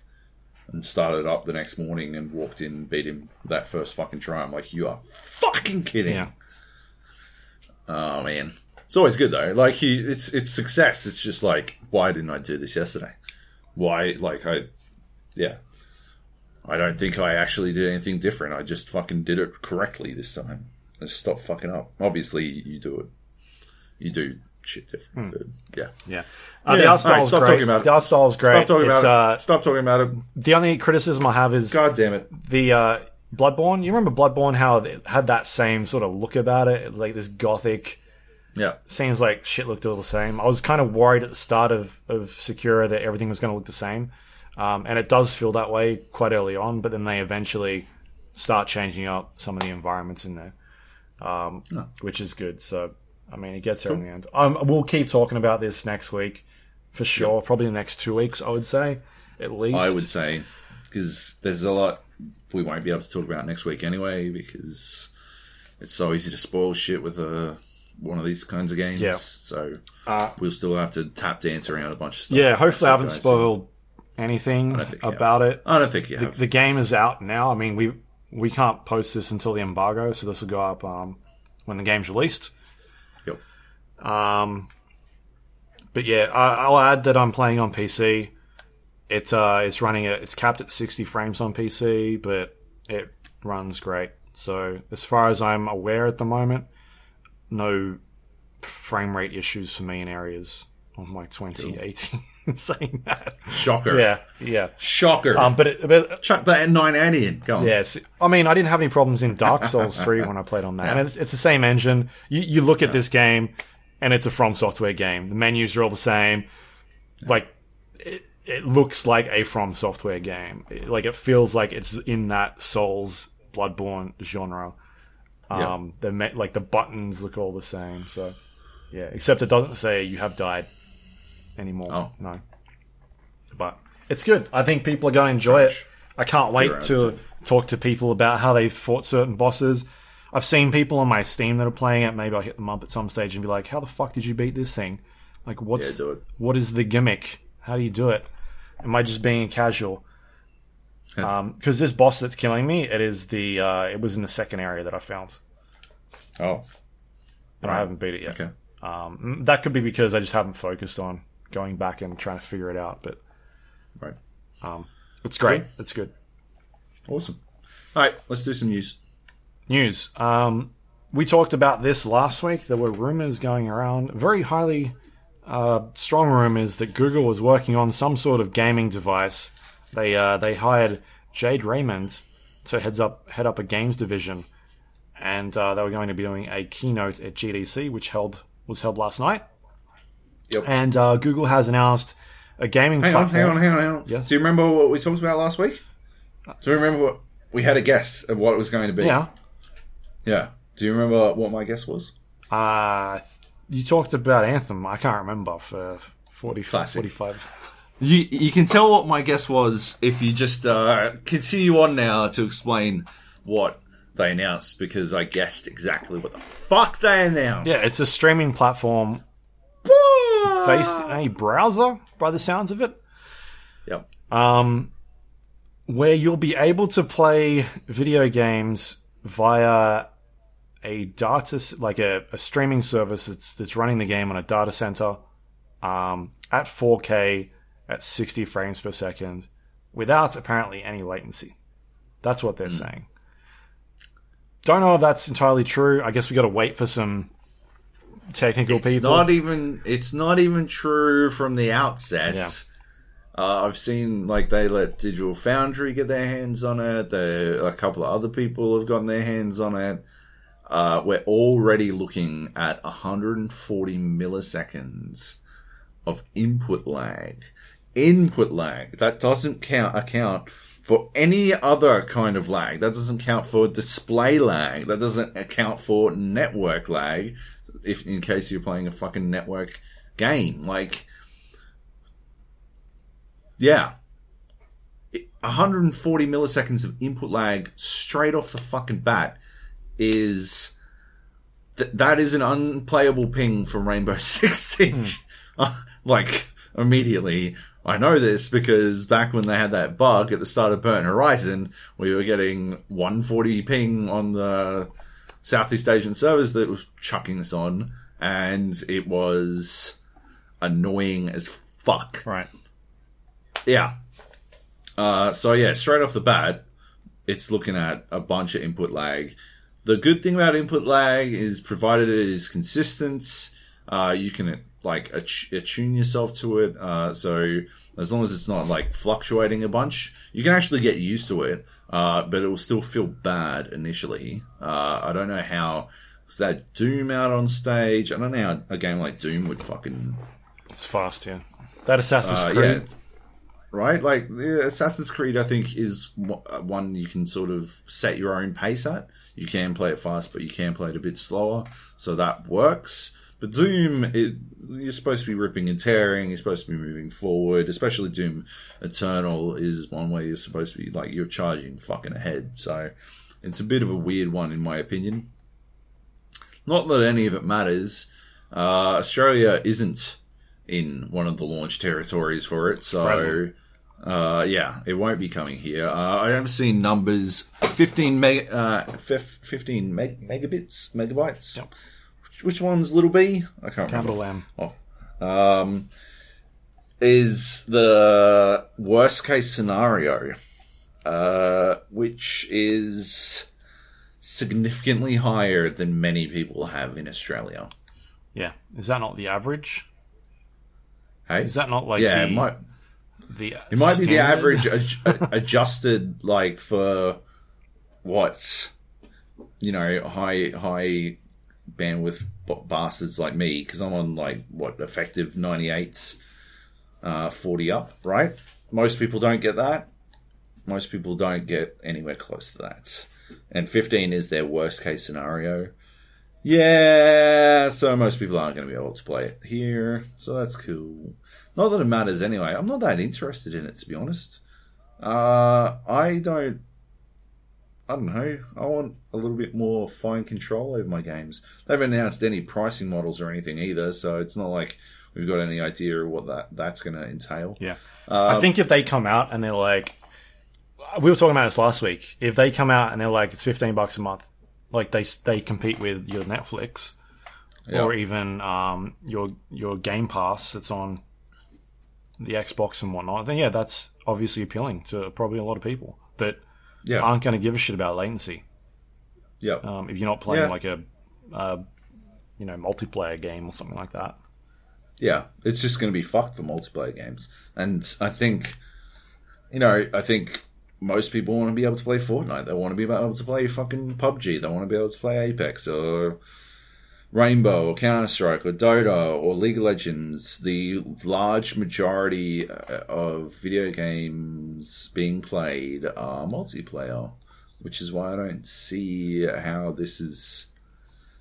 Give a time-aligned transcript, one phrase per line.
[0.71, 4.19] and started up the next morning and walked in and beat him that first fucking
[4.19, 4.41] try.
[4.41, 6.15] I'm like, you are fucking kidding.
[6.15, 6.31] Yeah.
[7.87, 8.53] Oh man.
[8.85, 9.53] It's always good though.
[9.53, 11.05] Like he it's it's success.
[11.05, 13.13] It's just like, why didn't I do this yesterday?
[13.75, 14.65] Why like I
[15.35, 15.55] yeah.
[16.65, 18.53] I don't think I actually did anything different.
[18.53, 20.67] I just fucking did it correctly this time.
[21.01, 21.91] I just stopped fucking up.
[21.99, 23.05] Obviously you do it.
[23.97, 25.31] You do shit different.
[25.33, 25.41] But
[25.77, 25.87] yeah.
[26.07, 26.23] Yeah.
[26.65, 27.49] Uh, the Yeah, art style's alright, stop great.
[27.51, 27.83] talking about it.
[27.85, 28.51] the art style's great.
[28.51, 29.41] Stop talking it's, about uh, it.
[29.41, 30.09] Stop talking about it.
[30.35, 32.49] The only criticism I have is God damn it.
[32.49, 32.99] the uh,
[33.35, 33.83] Bloodborne.
[33.83, 34.55] You remember Bloodborne?
[34.55, 37.99] How it had that same sort of look about it, like this gothic.
[38.55, 38.73] Yeah.
[38.85, 40.41] Seems like shit looked all the same.
[40.41, 43.51] I was kind of worried at the start of of Sekiro that everything was going
[43.51, 44.11] to look the same,
[44.57, 46.81] um, and it does feel that way quite early on.
[46.81, 47.87] But then they eventually
[48.33, 50.53] start changing up some of the environments in there,
[51.21, 51.63] um,
[52.01, 52.59] which is good.
[52.59, 52.91] So
[53.31, 54.27] I mean, it gets there in the end.
[54.33, 56.45] Um, we'll keep talking about this next week
[56.91, 57.41] for sure.
[57.41, 58.99] Probably the next two weeks, I would say,
[59.39, 59.77] at least.
[59.77, 60.41] I would say
[60.83, 62.03] because there's a lot
[62.51, 65.09] we won't be able to talk about next week anyway because
[65.79, 67.55] it's so easy to spoil shit with a
[67.99, 69.01] one of these kinds of games.
[69.01, 69.13] Yeah.
[69.15, 69.77] So
[70.07, 72.37] Uh, we'll still have to tap dance around a bunch of stuff.
[72.37, 73.15] Yeah, hopefully I haven't guys.
[73.15, 73.67] spoiled
[74.17, 75.61] anything don't think you about it.
[75.65, 76.37] I don't think you have.
[76.37, 77.51] The game is out now.
[77.51, 77.93] I mean, we
[78.31, 81.17] we can't post this until the embargo, so this will go up um,
[81.65, 82.51] when the game's released.
[84.01, 84.67] Um,
[85.93, 88.29] but yeah, I, I'll add that I'm playing on PC.
[89.09, 92.57] It uh, it's running at it's capped at 60 frames on PC, but
[92.87, 93.13] it
[93.43, 94.11] runs great.
[94.33, 96.65] So as far as I'm aware at the moment,
[97.49, 97.97] no
[98.61, 100.65] frame rate issues for me in areas
[100.97, 102.19] on my 2018
[102.55, 103.35] saying that.
[103.51, 103.99] Shocker.
[103.99, 104.69] Yeah, yeah.
[104.77, 105.37] Shocker.
[105.37, 107.39] Um, but it, but Chuck that 980 in.
[107.39, 107.65] Go on.
[107.65, 110.63] Yes, I mean, I didn't have any problems in Dark Souls 3 when I played
[110.63, 110.91] on that.
[110.91, 112.09] And it's, it's the same engine.
[112.29, 113.55] You, you look at this game,
[114.01, 115.29] and it's a From Software game.
[115.29, 116.45] The menus are all the same.
[117.25, 117.47] Like,
[117.99, 120.65] it, it looks like a From Software game.
[120.69, 124.73] It- like, it feels like it's in that Souls Bloodborne genre.
[125.49, 128.07] Um, the me- like the buttons look all the same.
[128.07, 128.33] So,
[128.91, 130.65] yeah, except it doesn't say you have died
[131.57, 131.89] anymore.
[131.91, 132.11] Oh.
[132.19, 132.39] No,
[133.57, 133.77] but
[134.09, 134.47] it's good.
[134.53, 135.85] I think people are going to enjoy it.
[136.17, 139.83] I can't wait of to talk to people about how they fought certain bosses.
[140.33, 142.15] I've seen people on my Steam that are playing it.
[142.15, 144.25] Maybe I'll hit them up at some stage and be like, "How the fuck did
[144.25, 144.99] you beat this thing?
[145.45, 147.39] Like, what's Yeah, what is the gimmick?
[147.59, 148.25] How do you do it?
[148.83, 150.05] Am I just being casual?"
[151.15, 154.61] Because this boss that's killing me, it is the uh, it was in the second
[154.61, 155.37] area that I found,
[156.39, 156.63] Oh.
[157.61, 158.39] and I haven't beat it yet.
[158.39, 158.51] Okay.
[158.81, 162.45] Um, that could be because I just haven't focused on going back and trying to
[162.45, 163.03] figure it out.
[163.03, 163.21] But
[163.99, 164.15] Right.
[165.25, 165.63] it's great.
[165.77, 166.13] It's good.
[167.09, 167.39] Awesome.
[167.95, 168.15] All right.
[168.29, 168.97] Let's do some news.
[169.71, 170.09] News.
[170.17, 170.71] Um,
[171.13, 172.67] we talked about this last week.
[172.67, 174.93] There were rumors going around, very highly
[175.47, 179.51] uh, strong rumors that Google was working on some sort of gaming device.
[179.93, 181.01] They uh, they hired
[181.33, 182.19] Jade Raymond
[182.65, 184.43] to heads up head up a games division,
[185.19, 188.81] and uh, they were going to be doing a keynote at GDC, which held was
[188.81, 189.43] held last night.
[190.49, 190.63] Yep.
[190.67, 192.13] And uh, Google has announced
[192.59, 193.41] a gaming Hang on, platform.
[193.41, 194.03] hang on, hang on, hang on.
[194.05, 194.27] Yes.
[194.27, 195.81] Do you remember what we talked about last week?
[196.59, 197.19] Do you remember what
[197.53, 199.05] we had a guess of what it was going to be?
[199.05, 199.27] Yeah.
[200.25, 200.49] Yeah.
[200.75, 202.11] Do you remember what my guess was?
[202.49, 203.19] Uh,
[203.69, 204.85] you talked about Anthem.
[204.85, 205.97] I can't remember for
[206.31, 207.11] 40, Classic.
[207.11, 207.97] 45.
[208.01, 212.27] You you can tell what my guess was if you just uh, continue on now
[212.29, 213.05] to explain
[213.43, 213.79] what
[214.15, 217.69] they announced because I guessed exactly what the fuck they announced.
[217.69, 219.23] Yeah, it's a streaming platform
[220.65, 222.99] based in a browser, by the sounds of it,
[223.87, 224.09] Yep.
[224.31, 224.91] um,
[225.85, 230.05] where you'll be able to play video games via
[230.83, 234.71] a data, like a, a streaming service that's, that's running the game on a data
[234.71, 235.17] center
[235.83, 237.49] um, at 4K
[237.87, 239.47] at 60 frames per second
[239.93, 241.55] without apparently any latency.
[242.21, 243.07] That's what they're saying.
[244.63, 246.03] Don't know if that's entirely true.
[246.03, 247.31] I guess we got to wait for some
[248.33, 249.09] technical It's people.
[249.09, 252.35] not even it's not even true from the outset.
[252.35, 252.49] Yeah.
[253.37, 257.09] Uh, I've seen like they let Digital Foundry get their hands on it.
[257.09, 260.03] There, a couple of other people have gotten their hands on it.
[260.71, 265.39] Uh, we're already looking at 140 milliseconds
[266.07, 267.43] of input lag.
[267.93, 270.49] Input lag that doesn't count account
[270.81, 272.79] for any other kind of lag.
[272.79, 274.87] That doesn't count for display lag.
[274.87, 277.35] That doesn't account for network lag.
[277.83, 279.81] If in case you're playing a fucking network
[280.15, 281.05] game, like
[283.57, 283.95] yeah.
[285.41, 289.37] 140 milliseconds of input lag straight off the fucking bat
[289.97, 290.73] is
[291.77, 295.21] th- that is an unplayable ping from Rainbow Six Siege.
[295.57, 296.47] Uh, like
[296.77, 297.55] immediately,
[297.85, 301.05] I know this because back when they had that bug at the start of Burnt
[301.05, 304.89] Horizon, we were getting 140 ping on the
[305.41, 309.95] Southeast Asian servers that was chucking us on, and it was
[310.61, 312.23] annoying as fuck.
[312.25, 312.47] right.
[313.65, 313.95] Yeah.
[314.97, 316.63] Uh, so yeah, straight off the bat,
[317.25, 319.35] it's looking at a bunch of input lag.
[319.83, 323.49] The good thing about input lag is, provided it is consistent,
[323.89, 326.77] uh, you can like att- attune yourself to it.
[326.77, 327.59] Uh, so
[327.97, 331.41] as long as it's not like fluctuating a bunch, you can actually get used to
[331.43, 331.65] it.
[331.89, 334.41] Uh, but it will still feel bad initially.
[334.61, 335.89] Uh, I don't know how.
[336.29, 338.13] Is that Doom out on stage?
[338.13, 340.15] I don't know how a game like Doom would fucking
[340.69, 341.39] It's fast, yeah.
[341.85, 342.83] That Assassin's uh, Creed.
[342.87, 342.95] yeah.
[343.71, 344.01] Right?
[344.01, 348.17] Like, the Assassin's Creed, I think, is w- uh, one you can sort of set
[348.17, 349.07] your own pace at.
[349.35, 351.63] You can play it fast, but you can play it a bit slower.
[351.97, 353.13] So that works.
[353.39, 354.35] But Doom, it,
[354.69, 356.29] you're supposed to be ripping and tearing.
[356.29, 357.69] You're supposed to be moving forward.
[357.69, 358.45] Especially Doom
[358.81, 362.51] Eternal is one where you're supposed to be, like, you're charging fucking ahead.
[362.55, 362.91] So
[363.41, 365.31] it's a bit of a weird one, in my opinion.
[366.65, 368.07] Not that any of it matters.
[368.55, 370.17] Uh, Australia isn't
[370.67, 372.83] in one of the launch territories for it.
[372.83, 373.53] So.
[374.03, 375.87] Uh, yeah, it won't be coming here.
[375.87, 381.57] Uh, I have seen numbers 15 meg, uh, fif- 15 meg- megabits, megabytes.
[381.57, 381.73] Yep.
[382.23, 383.43] Which, which one's little b?
[383.61, 384.13] I can't remember.
[384.13, 384.45] Capital M.
[384.59, 384.73] Oh,
[385.25, 385.89] Um,
[386.99, 390.33] is the worst case scenario,
[391.05, 393.47] uh, which is
[394.19, 397.69] significantly higher than many people have in Australia.
[398.33, 398.51] Yeah.
[398.77, 399.85] Is that not the average?
[401.27, 402.57] Hey, Is that not like yeah, the, it might
[403.37, 404.67] the it might be the average
[405.05, 407.19] ad- adjusted like for
[408.03, 408.71] what
[409.59, 411.17] you know high high
[411.75, 416.17] bandwidth b- bastards like me because I'm on like what effective 98s,
[417.03, 418.33] uh, 40 up, right?
[418.71, 419.89] Most people don't get that.
[420.65, 423.07] Most people don't get anywhere close to that.
[423.51, 425.69] And 15 is their worst case scenario.
[426.43, 430.05] Yeah, so most people aren't going to be able to play it here.
[430.17, 431.13] So that's cool.
[431.55, 432.53] Not that it matters anyway.
[432.57, 434.39] I'm not that interested in it, to be honest.
[435.01, 436.61] Uh, I don't.
[437.89, 438.39] I don't know.
[438.55, 441.41] I want a little bit more fine control over my games.
[441.65, 444.77] They haven't announced any pricing models or anything either, so it's not like
[445.13, 447.57] we've got any idea of what that that's going to entail.
[447.59, 447.75] Yeah.
[448.07, 449.95] Um, I think if they come out and they're like,
[451.01, 452.15] we were talking about this last week.
[452.21, 454.25] If they come out and they're like, it's fifteen bucks a month,
[454.71, 456.93] like they they compete with your Netflix
[457.67, 457.81] Yeah.
[457.81, 461.01] or even um, your your Game Pass that's on
[462.23, 463.25] the Xbox and whatnot.
[463.25, 466.35] Then yeah, that's obviously appealing to probably a lot of people that
[466.83, 468.43] Yeah, aren't going to give a shit about latency.
[469.39, 470.49] yeah, Um, if you're not playing Yeah.
[470.49, 470.79] like a,
[471.33, 471.57] uh,
[472.37, 474.17] you know, multiplayer game or something like that.
[474.99, 475.23] yeah.
[475.43, 478.55] It's just going to be fucked for multiplayer games, and I think,
[479.51, 480.43] you know, I think
[480.79, 482.45] most people want to be able to play Fortnite.
[482.45, 484.41] They want to be able to play fucking PUBG.
[484.41, 486.19] They want to be able to play Apex or
[487.11, 490.39] Rainbow or Counter Strike or Dota or League of Legends.
[490.39, 497.11] The large majority uh, of video games being played are multiplayer,
[497.59, 500.47] which is why I don't see how this is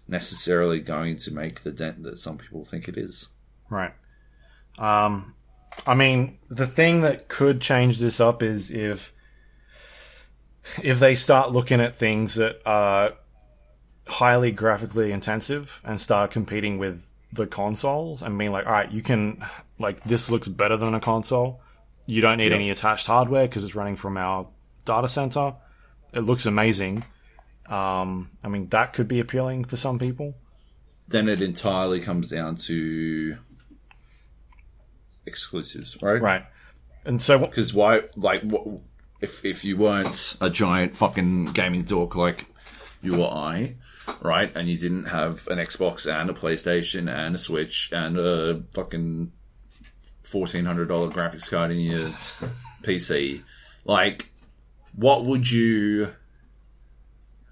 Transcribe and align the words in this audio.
necessarily 0.07 0.81
going 0.81 1.17
to 1.17 1.35
make 1.35 1.63
the 1.63 1.73
dent 1.73 2.03
that 2.05 2.19
some 2.19 2.39
people 2.39 2.65
think 2.65 2.89
it 2.89 2.97
is. 2.97 3.29
Right. 3.69 3.95
Um, 4.79 5.35
I 5.87 5.95
mean, 5.95 6.39
the 6.49 6.67
thing 6.67 7.01
that 7.01 7.29
could 7.29 7.61
change 7.61 7.99
this 7.99 8.21
up 8.21 8.43
is 8.43 8.71
if 8.71 9.13
if 10.83 11.01
they 11.01 11.15
start 11.15 11.53
looking 11.53 11.81
at 11.81 11.97
things 11.97 12.35
that 12.35 12.61
are 12.67 13.15
highly 14.11 14.51
graphically 14.51 15.13
intensive 15.13 15.81
and 15.85 16.01
start 16.01 16.31
competing 16.31 16.79
with 16.79 17.07
the 17.33 17.47
consoles 17.47 18.23
and 18.23 18.37
being 18.37 18.51
like, 18.53 18.67
all 18.67 18.73
right, 18.73 18.91
you 18.91 19.03
can 19.03 19.45
like 19.79 20.03
this 20.03 20.31
looks 20.31 20.49
better 20.49 20.77
than 20.77 20.95
a 20.95 21.01
console. 21.01 21.61
You 22.07 22.21
don't 22.21 22.39
need 22.39 22.49
Yeah. 22.51 22.57
any 22.57 22.71
attached 22.71 23.07
hardware 23.07 23.47
because 23.47 23.63
it's 23.65 23.75
running 23.77 23.97
from 23.97 24.17
our 24.17 24.49
data 24.85 25.09
center. 25.09 25.55
It 26.13 26.21
looks 26.21 26.45
amazing. 26.45 27.05
Um, 27.67 28.31
I 28.43 28.49
mean, 28.49 28.69
that 28.71 28.93
could 28.95 29.07
be 29.07 29.21
appealing 29.21 29.65
for 29.65 29.77
some 29.77 29.99
people. 29.99 30.35
Then 31.07 31.29
it 31.29 31.41
entirely 31.41 32.01
comes 32.01 32.29
down 32.31 32.57
to 32.57 33.37
exclusives, 35.27 36.01
right? 36.03 36.21
Right. 36.21 36.45
And 37.05 37.21
so, 37.23 37.39
what- 37.39 37.51
Because 37.51 37.73
why? 37.73 38.03
Like, 38.17 38.43
what, 38.43 38.67
if 39.21 39.45
if 39.45 39.65
you 39.65 39.77
weren't 39.77 40.37
a 40.41 40.51
giant 40.51 40.95
fucking 40.97 41.47
gaming 41.47 41.83
dork 41.83 42.17
like 42.17 42.47
you 43.03 43.23
or 43.23 43.33
I, 43.33 43.77
right, 44.21 44.51
and 44.55 44.69
you 44.69 44.77
didn't 44.77 45.07
have 45.07 45.47
an 45.49 45.59
Xbox 45.59 46.11
and 46.13 46.31
a 46.31 46.33
PlayStation 46.33 47.13
and 47.13 47.35
a 47.35 47.39
Switch 47.39 47.91
and 47.93 48.19
a 48.19 48.63
fucking 48.75 49.33
fourteen 50.23 50.65
hundred 50.65 50.89
dollar 50.89 51.09
graphics 51.09 51.51
card 51.51 51.71
in 51.71 51.79
your 51.79 52.09
PC, 52.83 53.43
like, 53.85 54.29
what 54.95 55.25
would 55.25 55.51
you? 55.51 56.15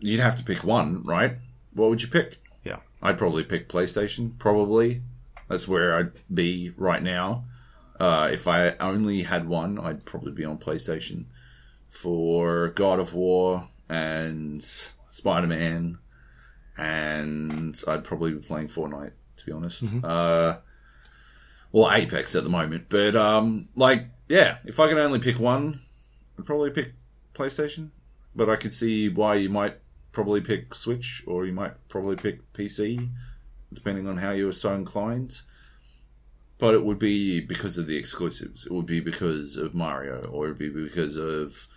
You'd 0.00 0.20
have 0.20 0.36
to 0.36 0.44
pick 0.44 0.62
one, 0.62 1.02
right? 1.02 1.36
What 1.74 1.90
would 1.90 2.02
you 2.02 2.08
pick? 2.08 2.38
yeah. 2.64 2.78
I'd 3.02 3.18
probably 3.18 3.44
pick 3.44 3.68
PlayStation. 3.68 4.38
Probably 4.38 5.02
that's 5.48 5.66
where 5.66 5.96
I'd 5.96 6.12
be 6.32 6.72
right 6.76 7.02
now. 7.02 7.44
Uh, 7.98 8.28
if 8.32 8.46
I 8.46 8.70
only 8.78 9.22
had 9.22 9.48
one, 9.48 9.78
I'd 9.78 10.04
probably 10.04 10.30
be 10.32 10.44
on 10.44 10.58
PlayStation 10.58 11.24
for 11.88 12.68
God 12.68 13.00
of 13.00 13.14
War 13.14 13.68
and 13.88 14.62
Spider 14.62 15.46
Man, 15.48 15.98
and 16.78 17.76
I'd 17.88 18.04
probably 18.04 18.32
be 18.32 18.38
playing 18.38 18.68
Fortnite. 18.68 19.12
To 19.38 19.46
be 19.46 19.52
honest, 19.52 19.92
uh, 20.02 20.56
well, 21.70 21.92
Apex 21.92 22.34
at 22.34 22.44
the 22.44 22.50
moment. 22.50 22.86
But 22.88 23.14
um, 23.14 23.68
like, 23.76 24.06
yeah, 24.28 24.58
if 24.64 24.80
I 24.80 24.88
could 24.88 24.98
only 24.98 25.18
pick 25.18 25.38
one, 25.38 25.80
I'd 26.38 26.46
probably 26.46 26.70
pick 26.70 26.94
PlayStation. 27.34 27.90
But 28.34 28.48
I 28.48 28.56
could 28.56 28.74
see 28.74 29.08
why 29.08 29.34
you 29.34 29.48
might 29.48 29.78
probably 30.12 30.40
pick 30.40 30.74
Switch 30.74 31.22
or 31.26 31.46
you 31.46 31.52
might 31.52 31.72
probably 31.88 32.16
pick 32.16 32.52
PC, 32.52 33.08
depending 33.72 34.06
on 34.06 34.18
how 34.18 34.30
you 34.30 34.46
were 34.46 34.52
so 34.52 34.74
inclined. 34.74 35.42
But 36.58 36.74
it 36.74 36.84
would 36.84 36.98
be 36.98 37.40
because 37.40 37.78
of 37.78 37.86
the 37.86 37.96
exclusives. 37.96 38.66
It 38.66 38.72
would 38.72 38.86
be 38.86 39.00
because 39.00 39.56
of 39.56 39.74
Mario, 39.74 40.22
or 40.24 40.46
it 40.46 40.48
would 40.48 40.58
be 40.58 40.68
because 40.70 41.16
of 41.16 41.68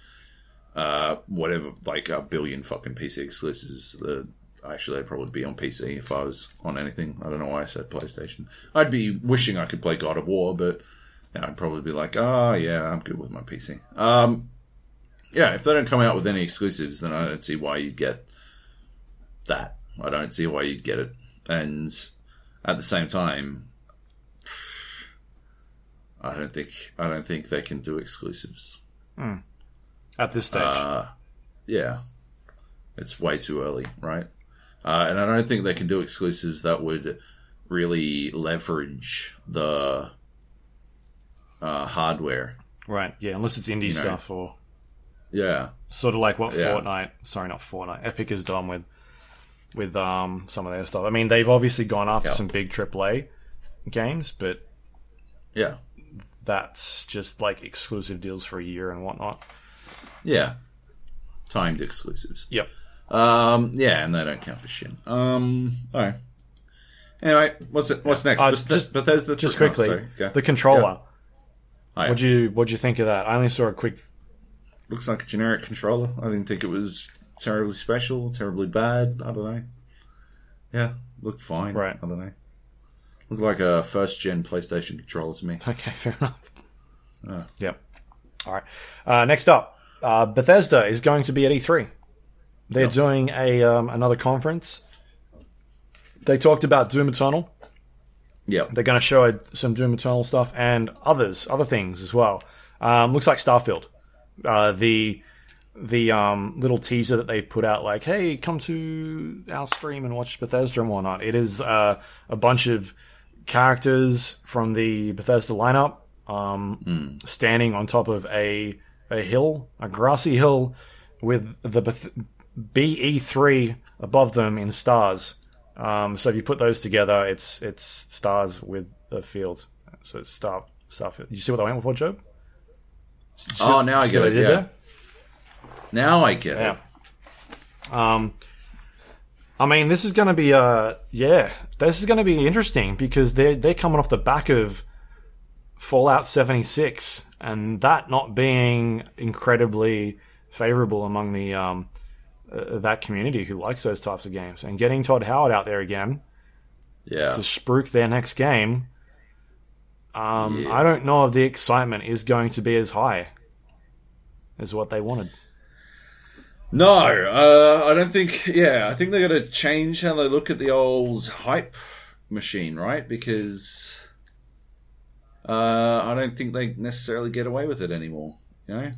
uh, 0.75 1.17
whatever, 1.27 1.73
like 1.85 2.09
a 2.09 2.21
billion 2.21 2.63
fucking 2.63 2.95
PC 2.95 3.23
exclusives. 3.23 3.93
The, 3.93 4.27
actually, 4.67 4.99
I'd 4.99 5.07
probably 5.07 5.31
be 5.31 5.43
on 5.43 5.55
PC 5.55 5.97
if 5.97 6.11
I 6.11 6.23
was 6.23 6.49
on 6.63 6.77
anything. 6.77 7.19
I 7.21 7.29
don't 7.29 7.39
know 7.39 7.47
why 7.47 7.63
I 7.63 7.65
said 7.65 7.89
PlayStation. 7.89 8.45
I'd 8.75 8.91
be 8.91 9.11
wishing 9.17 9.57
I 9.57 9.65
could 9.65 9.81
play 9.81 9.95
God 9.95 10.17
of 10.17 10.27
War, 10.27 10.55
but 10.55 10.81
yeah, 11.35 11.45
I'd 11.45 11.57
probably 11.57 11.81
be 11.81 11.91
like, 11.91 12.15
oh 12.17 12.53
yeah, 12.53 12.83
I'm 12.83 12.99
good 12.99 13.17
with 13.17 13.31
my 13.31 13.41
PC. 13.41 13.79
Um, 13.97 14.49
yeah, 15.33 15.53
if 15.53 15.63
they 15.63 15.73
don't 15.73 15.87
come 15.87 16.01
out 16.01 16.15
with 16.15 16.27
any 16.27 16.41
exclusives, 16.41 16.99
then 16.99 17.13
I 17.13 17.25
don't 17.25 17.43
see 17.43 17.55
why 17.55 17.77
you'd 17.77 17.95
get 17.95 18.25
that. 19.47 19.77
I 20.01 20.09
don't 20.09 20.33
see 20.33 20.47
why 20.47 20.63
you'd 20.63 20.83
get 20.83 20.99
it. 20.99 21.13
And 21.47 21.91
at 22.65 22.77
the 22.77 22.83
same 22.83 23.07
time, 23.07 23.69
I 26.21 26.35
don't 26.35 26.53
think 26.53 26.69
I 26.99 27.07
don't 27.07 27.25
think 27.25 27.49
they 27.49 27.61
can 27.61 27.79
do 27.79 27.97
exclusives. 27.97 28.79
At 30.19 30.33
this 30.33 30.47
stage. 30.47 30.61
Uh, 30.61 31.05
yeah, 31.65 31.99
it's 32.97 33.19
way 33.19 33.37
too 33.37 33.63
early, 33.63 33.85
right? 33.99 34.27
Uh, 34.83 35.07
and 35.09 35.19
I 35.19 35.25
don't 35.25 35.47
think 35.47 35.63
they 35.63 35.73
can 35.73 35.87
do 35.87 36.01
exclusives 36.01 36.63
that 36.63 36.81
would 36.83 37.19
really 37.69 38.31
leverage 38.31 39.35
the 39.47 40.09
uh, 41.61 41.85
hardware. 41.85 42.55
Right. 42.87 43.15
Yeah, 43.19 43.35
unless 43.35 43.57
it's 43.57 43.67
indie 43.67 43.83
know. 43.83 44.01
stuff 44.01 44.29
or 44.31 44.55
Yeah, 45.31 45.69
sort 45.89 46.15
of 46.15 46.19
like 46.21 46.39
what 46.39 46.53
Yeah. 46.53 46.65
Fortnite, 46.73 47.11
sorry, 47.23 47.47
not 47.49 47.59
Fortnite, 47.59 48.05
Epic 48.05 48.29
has 48.29 48.43
done 48.43 48.67
with 48.67 48.83
with 49.75 49.95
um 49.95 50.45
some 50.47 50.65
of 50.65 50.73
their 50.73 50.85
stuff. 50.85 51.05
I 51.05 51.09
mean, 51.11 51.27
they've 51.29 51.47
obviously 51.47 51.85
gone 51.85 52.09
after 52.09 52.29
Yeah. 52.29 52.33
some 52.35 52.47
big 52.47 52.71
AAA 52.71 53.27
games, 53.89 54.31
but 54.33 54.67
yeah, 55.53 55.75
that's 56.43 57.05
just 57.05 57.39
like 57.39 57.63
exclusive 57.63 58.19
deals 58.19 58.43
for 58.43 58.59
a 58.59 58.63
year 58.63 58.91
and 58.91 59.03
whatnot. 59.05 59.45
yeah. 60.23 60.55
Timed 61.49 61.81
exclusives. 61.81 62.47
Yep. 62.49 62.67
Um, 63.11 63.73
yeah, 63.75 64.03
and 64.03 64.15
they 64.15 64.23
don't 64.23 64.41
count 64.41 64.61
for 64.61 64.67
shit. 64.67 64.91
Um, 65.05 65.75
all 65.93 66.01
right. 66.01 66.15
Anyway, 67.21 67.53
what's 67.69 67.91
it? 67.91 68.03
What's 68.03 68.25
next? 68.25 68.41
Uh, 68.41 68.51
Beth- 68.51 68.67
just- 68.67 68.93
Bethesda. 68.93 69.35
Just 69.35 69.55
oh, 69.55 69.69
quickly, 69.69 70.07
go. 70.17 70.29
the 70.29 70.41
controller. 70.41 70.99
Oh, 71.95 72.03
yeah. 72.03 72.09
What 72.09 72.17
do 72.17 72.27
you 72.27 72.49
what'd 72.49 72.71
you 72.71 72.77
think 72.77 72.99
of 72.99 73.05
that? 73.07 73.27
I 73.27 73.35
only 73.35 73.49
saw 73.49 73.67
a 73.67 73.73
quick. 73.73 73.99
Looks 74.89 75.07
like 75.07 75.23
a 75.23 75.25
generic 75.25 75.63
controller. 75.63 76.09
I 76.19 76.25
didn't 76.25 76.45
think 76.45 76.63
it 76.63 76.67
was 76.67 77.11
terribly 77.39 77.73
special, 77.75 78.31
terribly 78.31 78.67
bad. 78.67 79.21
I 79.23 79.31
don't 79.31 79.43
know. 79.43 79.63
Yeah, 80.73 80.93
looked 81.21 81.41
fine. 81.41 81.73
Right. 81.73 81.97
I 82.01 82.07
don't 82.07 82.19
know. 82.19 82.31
Looked 83.29 83.43
like 83.43 83.59
a 83.59 83.83
first 83.83 84.19
gen 84.19 84.43
PlayStation 84.43 84.97
controller 84.97 85.33
to 85.35 85.45
me. 85.45 85.59
Okay, 85.67 85.91
fair 85.91 86.15
enough. 86.19 86.51
Ah. 87.29 87.45
Yep. 87.59 87.79
All 88.47 88.53
right. 88.53 88.63
Uh, 89.05 89.25
next 89.25 89.47
up, 89.47 89.77
uh, 90.01 90.25
Bethesda 90.25 90.87
is 90.87 91.01
going 91.01 91.23
to 91.23 91.33
be 91.33 91.45
at 91.45 91.51
E3. 91.51 91.87
They're 92.71 92.87
doing 92.87 93.29
a 93.29 93.63
um, 93.63 93.89
another 93.89 94.15
conference. 94.15 94.81
They 96.25 96.37
talked 96.37 96.63
about 96.63 96.89
Doom 96.89 97.09
Eternal, 97.09 97.51
Yeah. 98.45 98.65
They're 98.71 98.83
going 98.83 98.99
to 98.99 99.05
show 99.05 99.31
some 99.53 99.73
Doom 99.73 99.93
Eternal 99.93 100.23
stuff 100.23 100.53
and 100.55 100.89
others, 101.03 101.47
other 101.49 101.65
things 101.65 102.01
as 102.01 102.13
well. 102.13 102.43
Um, 102.79 103.11
looks 103.13 103.27
like 103.27 103.37
Starfield. 103.39 103.85
Uh, 104.45 104.71
the 104.71 105.21
the 105.75 106.11
um, 106.11 106.59
little 106.59 106.77
teaser 106.77 107.17
that 107.17 107.27
they 107.27 107.41
put 107.41 107.63
out, 107.65 107.83
like, 107.83 108.03
"Hey, 108.03 108.37
come 108.37 108.59
to 108.59 109.43
our 109.51 109.67
stream 109.67 110.05
and 110.05 110.15
watch 110.15 110.39
Bethesda 110.39 110.81
and 110.81 110.89
whatnot." 110.89 111.23
It 111.23 111.35
is 111.35 111.59
uh, 111.61 111.99
a 112.29 112.35
bunch 112.35 112.67
of 112.67 112.93
characters 113.45 114.37
from 114.45 114.73
the 114.73 115.11
Bethesda 115.13 115.53
lineup 115.53 115.97
um, 116.27 117.17
standing 117.25 117.73
on 117.73 117.85
top 117.87 118.07
of 118.07 118.25
a 118.27 118.79
a 119.09 119.21
hill, 119.21 119.69
a 119.79 119.89
grassy 119.89 120.37
hill, 120.37 120.73
with 121.21 121.55
the 121.63 121.81
Beth- 121.81 122.09
BE3 122.59 123.75
above 123.99 124.33
them 124.33 124.57
in 124.57 124.71
stars. 124.71 125.35
Um, 125.77 126.17
so 126.17 126.29
if 126.29 126.35
you 126.35 126.43
put 126.43 126.57
those 126.57 126.79
together, 126.79 127.25
it's 127.25 127.61
it's 127.61 127.83
stars 128.09 128.61
with 128.61 128.93
a 129.09 129.21
field. 129.21 129.67
So 130.03 130.19
it's 130.19 130.31
star 130.31 130.65
Starfield. 130.89 131.29
Did 131.29 131.37
you 131.37 131.41
see 131.41 131.51
what 131.51 131.61
I 131.61 131.63
went 131.63 131.81
for, 131.81 131.93
Joe? 131.93 132.15
Oh, 133.61 133.81
now 133.81 134.01
I 134.01 134.07
get 134.07 134.25
it. 134.25 134.33
Yeah. 134.33 134.41
there? 134.43 134.69
Now 135.91 136.23
I 136.25 136.33
get 136.35 136.57
Yeah. 136.57 136.77
it. 137.89 137.93
Um, 137.93 138.33
I 139.59 139.65
mean, 139.65 139.87
this 139.87 140.05
is 140.05 140.11
going 140.11 140.27
to 140.27 140.33
be 140.33 140.53
uh, 140.53 140.95
yeah, 141.11 141.51
this 141.77 141.99
is 141.99 142.05
going 142.05 142.17
to 142.17 142.23
be 142.23 142.45
interesting 142.45 142.95
because 142.95 143.33
they're 143.35 143.55
they're 143.55 143.73
coming 143.73 143.99
off 143.99 144.09
the 144.09 144.17
back 144.17 144.49
of 144.49 144.83
Fallout 145.77 146.27
76, 146.27 147.25
and 147.39 147.81
that 147.81 148.09
not 148.09 148.35
being 148.35 149.03
incredibly 149.17 150.19
favorable 150.49 151.05
among 151.05 151.33
the 151.33 151.53
um 151.55 151.89
uh, 152.51 152.79
that 152.79 153.01
community 153.01 153.45
who 153.45 153.59
likes 153.59 153.83
those 153.83 154.01
types 154.01 154.25
of 154.25 154.31
games, 154.31 154.63
and 154.63 154.77
getting 154.77 155.03
Todd 155.03 155.23
Howard 155.23 155.51
out 155.51 155.65
there 155.65 155.79
again 155.79 156.21
Yeah. 157.05 157.29
to 157.31 157.41
spruik 157.41 157.91
their 157.91 158.07
next 158.07 158.33
game. 158.35 158.87
Um, 160.13 160.63
Yeah. 160.63 160.73
I 160.73 160.83
don't 160.83 161.05
know 161.05 161.25
if 161.25 161.33
the 161.33 161.43
excitement 161.43 162.03
is 162.03 162.23
going 162.23 162.49
to 162.51 162.61
be 162.61 162.75
as 162.75 162.91
high 162.91 163.29
as 164.59 164.73
what 164.73 164.89
they 164.89 164.99
wanted. 165.01 165.29
No, 166.73 166.89
uh, 166.89 167.89
I 167.89 167.93
don't 167.93 168.11
think. 168.11 168.47
Yeah, 168.47 168.87
I 168.89 168.93
think 168.93 169.11
they're 169.11 169.27
going 169.27 169.41
to 169.41 169.49
change 169.49 170.01
how 170.01 170.15
they 170.15 170.27
look 170.29 170.49
at 170.49 170.57
the 170.57 170.71
old 170.71 171.27
hype 171.27 171.75
machine, 172.29 172.77
right? 172.77 173.07
Because 173.07 173.99
uh, 175.47 176.01
I 176.03 176.13
don't 176.15 176.37
think 176.37 176.53
they 176.53 176.73
necessarily 176.75 177.29
get 177.29 177.45
away 177.47 177.67
with 177.67 177.81
it 177.81 177.91
anymore. 177.91 178.37
You 178.67 178.75
know, 178.75 178.91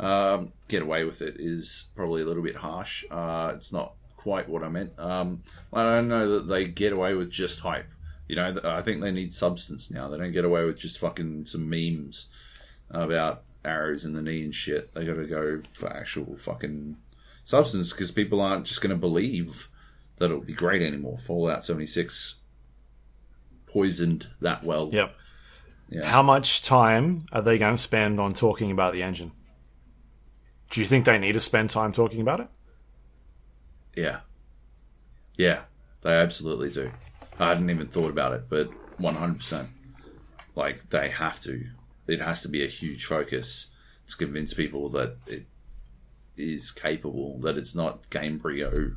um, 0.00 0.52
get 0.68 0.82
away 0.82 1.04
with 1.04 1.22
it 1.22 1.36
is 1.38 1.86
probably 1.94 2.22
a 2.22 2.24
little 2.24 2.42
bit 2.42 2.56
harsh. 2.56 3.04
Uh, 3.10 3.52
it's 3.54 3.72
not 3.72 3.94
quite 4.16 4.48
what 4.48 4.62
I 4.62 4.68
meant. 4.68 4.98
Um, 4.98 5.42
I 5.72 5.82
don't 5.82 6.08
know 6.08 6.32
that 6.32 6.48
they 6.48 6.64
get 6.64 6.92
away 6.92 7.14
with 7.14 7.30
just 7.30 7.60
hype. 7.60 7.90
You 8.26 8.36
know, 8.36 8.58
I 8.64 8.80
think 8.82 9.02
they 9.02 9.10
need 9.10 9.34
substance 9.34 9.90
now. 9.90 10.08
They 10.08 10.16
don't 10.16 10.32
get 10.32 10.46
away 10.46 10.64
with 10.64 10.78
just 10.78 10.98
fucking 10.98 11.44
some 11.44 11.68
memes 11.68 12.26
about 12.90 13.42
arrows 13.64 14.04
in 14.04 14.14
the 14.14 14.22
knee 14.22 14.42
and 14.42 14.54
shit. 14.54 14.94
They 14.94 15.04
got 15.04 15.14
to 15.14 15.26
go 15.26 15.62
for 15.74 15.90
actual 15.90 16.36
fucking 16.36 16.96
substance 17.44 17.92
because 17.92 18.10
people 18.10 18.40
aren't 18.40 18.66
just 18.66 18.80
going 18.80 18.90
to 18.90 18.96
believe 18.96 19.68
that 20.16 20.26
it'll 20.26 20.40
be 20.40 20.54
great 20.54 20.82
anymore. 20.82 21.18
Fallout 21.18 21.64
76 21.64 22.36
poisoned 23.66 24.28
that 24.40 24.64
well. 24.64 24.88
Yep. 24.92 25.14
Yeah. 25.90 26.06
How 26.06 26.22
much 26.22 26.62
time 26.62 27.26
are 27.30 27.42
they 27.42 27.58
going 27.58 27.76
to 27.76 27.82
spend 27.82 28.18
on 28.18 28.32
talking 28.32 28.70
about 28.70 28.94
the 28.94 29.02
engine? 29.02 29.32
Do 30.70 30.80
you 30.80 30.86
think 30.86 31.04
they 31.04 31.18
need 31.18 31.32
to 31.32 31.40
spend 31.40 31.70
time 31.70 31.92
talking 31.92 32.20
about 32.20 32.40
it? 32.40 32.48
Yeah. 33.96 34.20
Yeah, 35.36 35.62
they 36.02 36.12
absolutely 36.12 36.70
do. 36.70 36.90
I 37.38 37.48
hadn't 37.48 37.70
even 37.70 37.88
thought 37.88 38.10
about 38.10 38.32
it, 38.32 38.44
but 38.48 38.70
100%. 38.98 39.66
Like, 40.54 40.90
they 40.90 41.10
have 41.10 41.40
to. 41.40 41.66
It 42.06 42.20
has 42.20 42.42
to 42.42 42.48
be 42.48 42.64
a 42.64 42.68
huge 42.68 43.06
focus 43.06 43.68
to 44.06 44.16
convince 44.16 44.54
people 44.54 44.88
that 44.90 45.16
it 45.26 45.46
is 46.36 46.70
capable, 46.70 47.38
that 47.40 47.58
it's 47.58 47.74
not 47.74 48.08
Gamebryo 48.10 48.96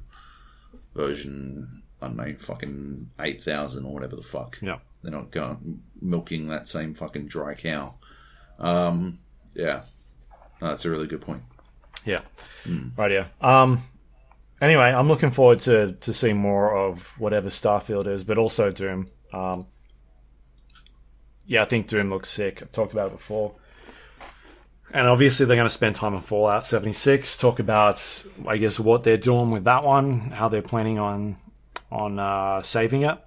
version, 0.94 1.84
I 2.02 2.08
don't 2.08 2.18
know, 2.18 2.36
fucking 2.38 3.10
8000 3.20 3.86
or 3.86 3.94
whatever 3.94 4.16
the 4.16 4.22
fuck. 4.22 4.58
Yeah. 4.62 4.80
They're 5.02 5.12
not 5.12 5.32
going 5.32 5.82
milking 6.02 6.48
that 6.48 6.68
same 6.68 6.94
fucking 6.94 7.28
dry 7.28 7.54
cow. 7.54 7.96
Um, 8.60 9.20
yeah. 9.54 9.82
No, 10.62 10.70
that's 10.70 10.86
a 10.86 10.90
really 10.90 11.08
good 11.08 11.22
point. 11.22 11.44
Yeah. 12.06 12.22
Right, 12.96 13.12
yeah. 13.12 13.28
Um, 13.42 13.82
anyway, 14.62 14.86
I'm 14.86 15.08
looking 15.08 15.32
forward 15.32 15.60
to, 15.60 15.94
to 15.94 16.14
seeing 16.14 16.38
more 16.38 16.76
of 16.76 17.20
whatever 17.20 17.50
Starfield 17.50 18.08
is, 18.08 18.24
but 18.24 18.38
also 18.38 18.72
Doom. 18.72 19.08
Um, 19.34 19.68
yeah, 21.46 21.62
I 21.64 21.66
think 21.66 21.88
Doom 21.88 22.10
looks 22.10 22.30
sick. 22.30 22.62
I've 22.62 22.72
talked 22.72 22.94
about 22.94 23.08
it 23.08 23.14
before. 23.14 23.56
And 24.94 25.08
obviously, 25.08 25.46
they're 25.46 25.58
going 25.58 25.66
to 25.66 25.74
spend 25.74 25.96
time 25.96 26.16
on 26.16 26.22
Fallout 26.22 26.66
76, 26.66 27.36
talk 27.38 27.60
about, 27.60 28.26
I 28.48 28.58
guess, 28.58 28.80
what 28.80 29.04
they're 29.04 29.18
doing 29.18 29.52
with 29.52 29.66
that 29.66 29.84
one, 29.84 30.32
how 30.32 30.48
they're 30.48 30.62
planning 30.62 30.98
on 30.98 31.38
on 31.92 32.20
uh, 32.20 32.62
saving 32.62 33.04
it. 33.04 33.18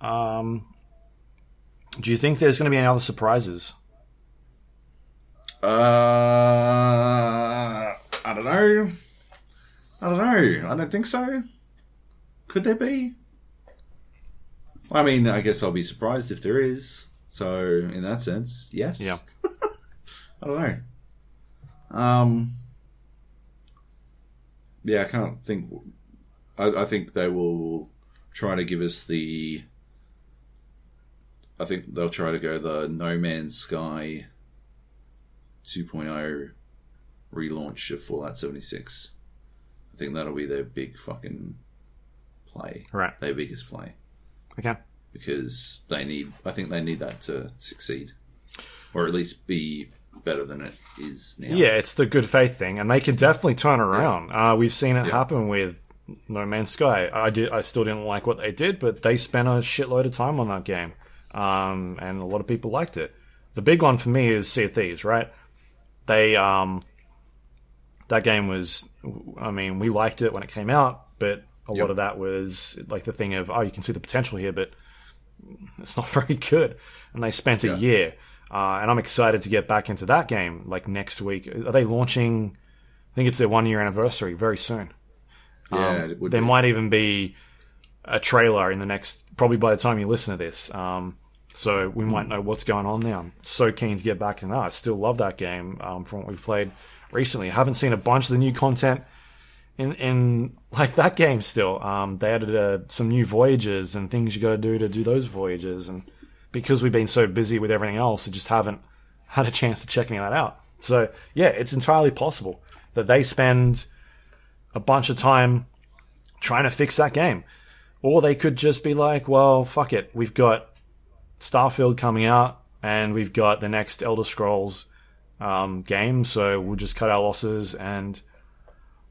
Um, 0.00 0.66
do 2.00 2.10
you 2.10 2.16
think 2.16 2.38
there's 2.38 2.58
going 2.58 2.64
to 2.66 2.70
be 2.70 2.78
any 2.78 2.86
other 2.86 3.00
surprises? 3.00 3.74
Uh, 5.62 5.66
don't 8.42 8.44
know. 8.44 8.92
I 10.02 10.08
don't 10.08 10.18
know. 10.18 10.70
I 10.70 10.76
don't 10.76 10.90
think 10.90 11.06
so. 11.06 11.42
Could 12.48 12.64
there 12.64 12.74
be? 12.74 13.14
I 14.92 15.02
mean, 15.02 15.28
I 15.28 15.40
guess 15.40 15.62
I'll 15.62 15.70
be 15.70 15.82
surprised 15.82 16.30
if 16.30 16.42
there 16.42 16.60
is. 16.60 17.06
So, 17.28 17.60
in 17.64 18.02
that 18.02 18.22
sense, 18.22 18.70
yes. 18.72 19.00
Yeah. 19.00 19.18
I 20.42 20.46
don't 20.46 20.58
know. 20.58 21.98
Um. 21.98 22.56
Yeah, 24.84 25.02
I 25.02 25.04
can't 25.04 25.44
think. 25.44 25.70
I, 26.58 26.68
I 26.68 26.84
think 26.86 27.12
they 27.12 27.28
will 27.28 27.90
try 28.32 28.54
to 28.54 28.64
give 28.64 28.80
us 28.80 29.04
the. 29.04 29.62
I 31.58 31.66
think 31.66 31.94
they'll 31.94 32.08
try 32.08 32.32
to 32.32 32.38
go 32.38 32.58
the 32.58 32.88
No 32.88 33.18
Man's 33.18 33.56
Sky 33.56 34.26
2.0 35.66 36.52
relaunch 37.32 37.90
of 37.92 38.02
Fallout 38.02 38.38
76. 38.38 39.10
I 39.92 39.96
think 39.96 40.14
that'll 40.14 40.34
be 40.34 40.46
their 40.46 40.64
big 40.64 40.98
fucking 40.98 41.56
play. 42.46 42.86
Right. 42.92 43.18
Their 43.20 43.34
biggest 43.34 43.68
play. 43.68 43.94
Okay. 44.58 44.76
Because 45.12 45.80
they 45.88 46.04
need, 46.04 46.32
I 46.44 46.50
think 46.52 46.68
they 46.70 46.80
need 46.80 47.00
that 47.00 47.20
to 47.22 47.50
succeed. 47.58 48.12
Or 48.94 49.06
at 49.06 49.14
least 49.14 49.46
be 49.46 49.90
better 50.24 50.44
than 50.44 50.60
it 50.62 50.74
is 51.00 51.36
now. 51.38 51.54
Yeah, 51.54 51.76
it's 51.76 51.94
the 51.94 52.06
good 52.06 52.26
faith 52.28 52.56
thing, 52.58 52.78
and 52.78 52.90
they 52.90 53.00
can 53.00 53.14
definitely 53.14 53.54
turn 53.54 53.80
around. 53.80 54.30
Uh, 54.32 54.56
we've 54.56 54.72
seen 54.72 54.96
it 54.96 55.06
Yeah. 55.06 55.12
happen 55.12 55.48
with 55.48 55.86
No 56.28 56.44
Man's 56.44 56.70
Sky. 56.70 57.08
I 57.12 57.30
did, 57.30 57.50
I 57.50 57.60
still 57.60 57.84
didn't 57.84 58.04
like 58.04 58.26
what 58.26 58.38
they 58.38 58.50
did, 58.52 58.80
but 58.80 59.02
they 59.02 59.16
spent 59.16 59.46
a 59.48 59.52
shitload 59.62 60.06
of 60.06 60.12
time 60.12 60.40
on 60.40 60.48
that 60.48 60.64
game, 60.64 60.92
um, 61.32 61.96
and 62.02 62.20
a 62.20 62.24
lot 62.24 62.40
of 62.40 62.46
people 62.48 62.70
liked 62.72 62.96
it. 62.96 63.14
The 63.54 63.62
big 63.62 63.82
one 63.82 63.98
for 63.98 64.08
me 64.10 64.32
is 64.32 64.50
Sea 64.50 64.64
of 64.64 64.72
Thieves, 64.72 65.04
right? 65.04 65.32
They, 66.06 66.34
um, 66.36 66.82
that 68.10 68.22
game 68.24 68.46
was, 68.46 68.88
I 69.40 69.50
mean, 69.50 69.78
we 69.80 69.88
liked 69.90 70.22
it 70.22 70.32
when 70.32 70.42
it 70.42 70.50
came 70.50 70.70
out, 70.70 71.06
but 71.18 71.42
a 71.68 71.72
Yep. 71.74 71.78
lot 71.80 71.90
of 71.90 71.96
that 71.96 72.18
was 72.18 72.78
like 72.88 73.04
the 73.04 73.12
thing 73.12 73.34
of, 73.34 73.50
oh, 73.50 73.60
you 73.62 73.70
can 73.70 73.82
see 73.82 73.92
the 73.92 74.00
potential 74.00 74.38
here, 74.38 74.52
but 74.52 74.70
it's 75.78 75.96
not 75.96 76.08
very 76.18 76.34
good. 76.34 76.76
And 77.14 77.22
they 77.22 77.30
spent 77.30 77.64
a 77.64 77.76
year. 77.76 78.14
Uh, 78.52 78.80
and 78.82 78.90
I'm 78.90 78.98
excited 78.98 79.42
to 79.42 79.48
get 79.48 79.68
back 79.68 79.88
into 79.88 80.06
that 80.06 80.26
game 80.28 80.64
like 80.66 80.88
next 80.88 81.22
week. 81.22 81.46
Are 81.46 81.72
they 81.72 81.84
launching? 81.84 82.56
I 83.12 83.14
think 83.14 83.28
it's 83.28 83.38
their 83.38 83.48
one 83.48 83.66
year 83.66 83.80
anniversary 83.80 84.34
very 84.34 84.58
soon. 84.58 84.92
Yeah, 85.72 85.88
Um, 85.88 86.10
it 86.10 86.20
would 86.20 86.32
there 86.32 86.40
be. 86.40 86.46
might 86.46 86.64
even 86.64 86.90
be 86.90 87.36
a 88.04 88.18
trailer 88.18 88.72
in 88.72 88.80
the 88.80 88.86
next, 88.86 89.36
probably 89.36 89.56
by 89.56 89.70
the 89.70 89.80
time 89.80 89.98
you 90.00 90.08
listen 90.08 90.32
to 90.36 90.44
this. 90.44 90.74
Um, 90.74 91.16
so 91.54 91.88
we 91.90 92.04
might 92.04 92.26
know 92.28 92.40
what's 92.40 92.64
going 92.64 92.86
on 92.86 93.00
now. 93.00 93.20
I'm 93.20 93.32
so 93.42 93.70
keen 93.70 93.96
to 93.96 94.02
get 94.02 94.18
back 94.18 94.42
in 94.42 94.48
that. 94.50 94.58
I 94.58 94.68
still 94.70 94.96
love 94.96 95.18
that 95.18 95.36
game 95.36 95.78
um, 95.80 96.04
from 96.04 96.20
what 96.20 96.28
we've 96.28 96.42
played 96.42 96.72
recently. 97.12 97.50
I 97.50 97.54
haven't 97.54 97.74
seen 97.74 97.92
a 97.92 97.96
bunch 97.96 98.26
of 98.26 98.32
the 98.32 98.38
new 98.38 98.52
content 98.52 99.02
in 99.78 99.94
in 99.94 100.56
like 100.70 100.94
that 100.94 101.16
game 101.16 101.40
still. 101.40 101.82
Um, 101.82 102.18
they 102.18 102.32
added 102.32 102.54
uh, 102.54 102.78
some 102.88 103.08
new 103.08 103.24
voyages 103.24 103.96
and 103.96 104.10
things 104.10 104.34
you 104.34 104.42
got 104.42 104.50
to 104.50 104.58
do 104.58 104.78
to 104.78 104.88
do 104.88 105.02
those 105.02 105.26
voyages, 105.26 105.88
and 105.88 106.02
because 106.52 106.82
we've 106.82 106.92
been 106.92 107.06
so 107.06 107.26
busy 107.26 107.58
with 107.58 107.70
everything 107.70 107.96
else, 107.96 108.28
I 108.28 108.30
just 108.30 108.48
haven't 108.48 108.80
had 109.26 109.46
a 109.46 109.50
chance 109.50 109.80
to 109.80 109.86
check 109.86 110.10
any 110.10 110.18
of 110.18 110.28
that 110.28 110.36
out. 110.36 110.60
So 110.80 111.08
yeah, 111.34 111.48
it's 111.48 111.72
entirely 111.72 112.10
possible 112.10 112.62
that 112.94 113.06
they 113.06 113.22
spend 113.22 113.86
a 114.74 114.80
bunch 114.80 115.10
of 115.10 115.16
time 115.16 115.66
trying 116.40 116.64
to 116.64 116.70
fix 116.70 116.96
that 116.96 117.12
game, 117.12 117.44
or 118.02 118.20
they 118.20 118.34
could 118.34 118.56
just 118.56 118.84
be 118.84 118.94
like, 118.94 119.28
well, 119.28 119.64
fuck 119.64 119.92
it, 119.92 120.10
we've 120.14 120.34
got 120.34 120.68
Starfield 121.38 121.96
coming 121.96 122.24
out, 122.24 122.60
and 122.82 123.14
we've 123.14 123.32
got 123.32 123.60
the 123.60 123.68
next 123.68 124.02
Elder 124.02 124.24
Scrolls 124.24 124.86
um, 125.40 125.82
game, 125.82 126.24
so 126.24 126.60
we'll 126.60 126.76
just 126.76 126.96
cut 126.96 127.10
our 127.10 127.20
losses 127.20 127.74
and 127.74 128.20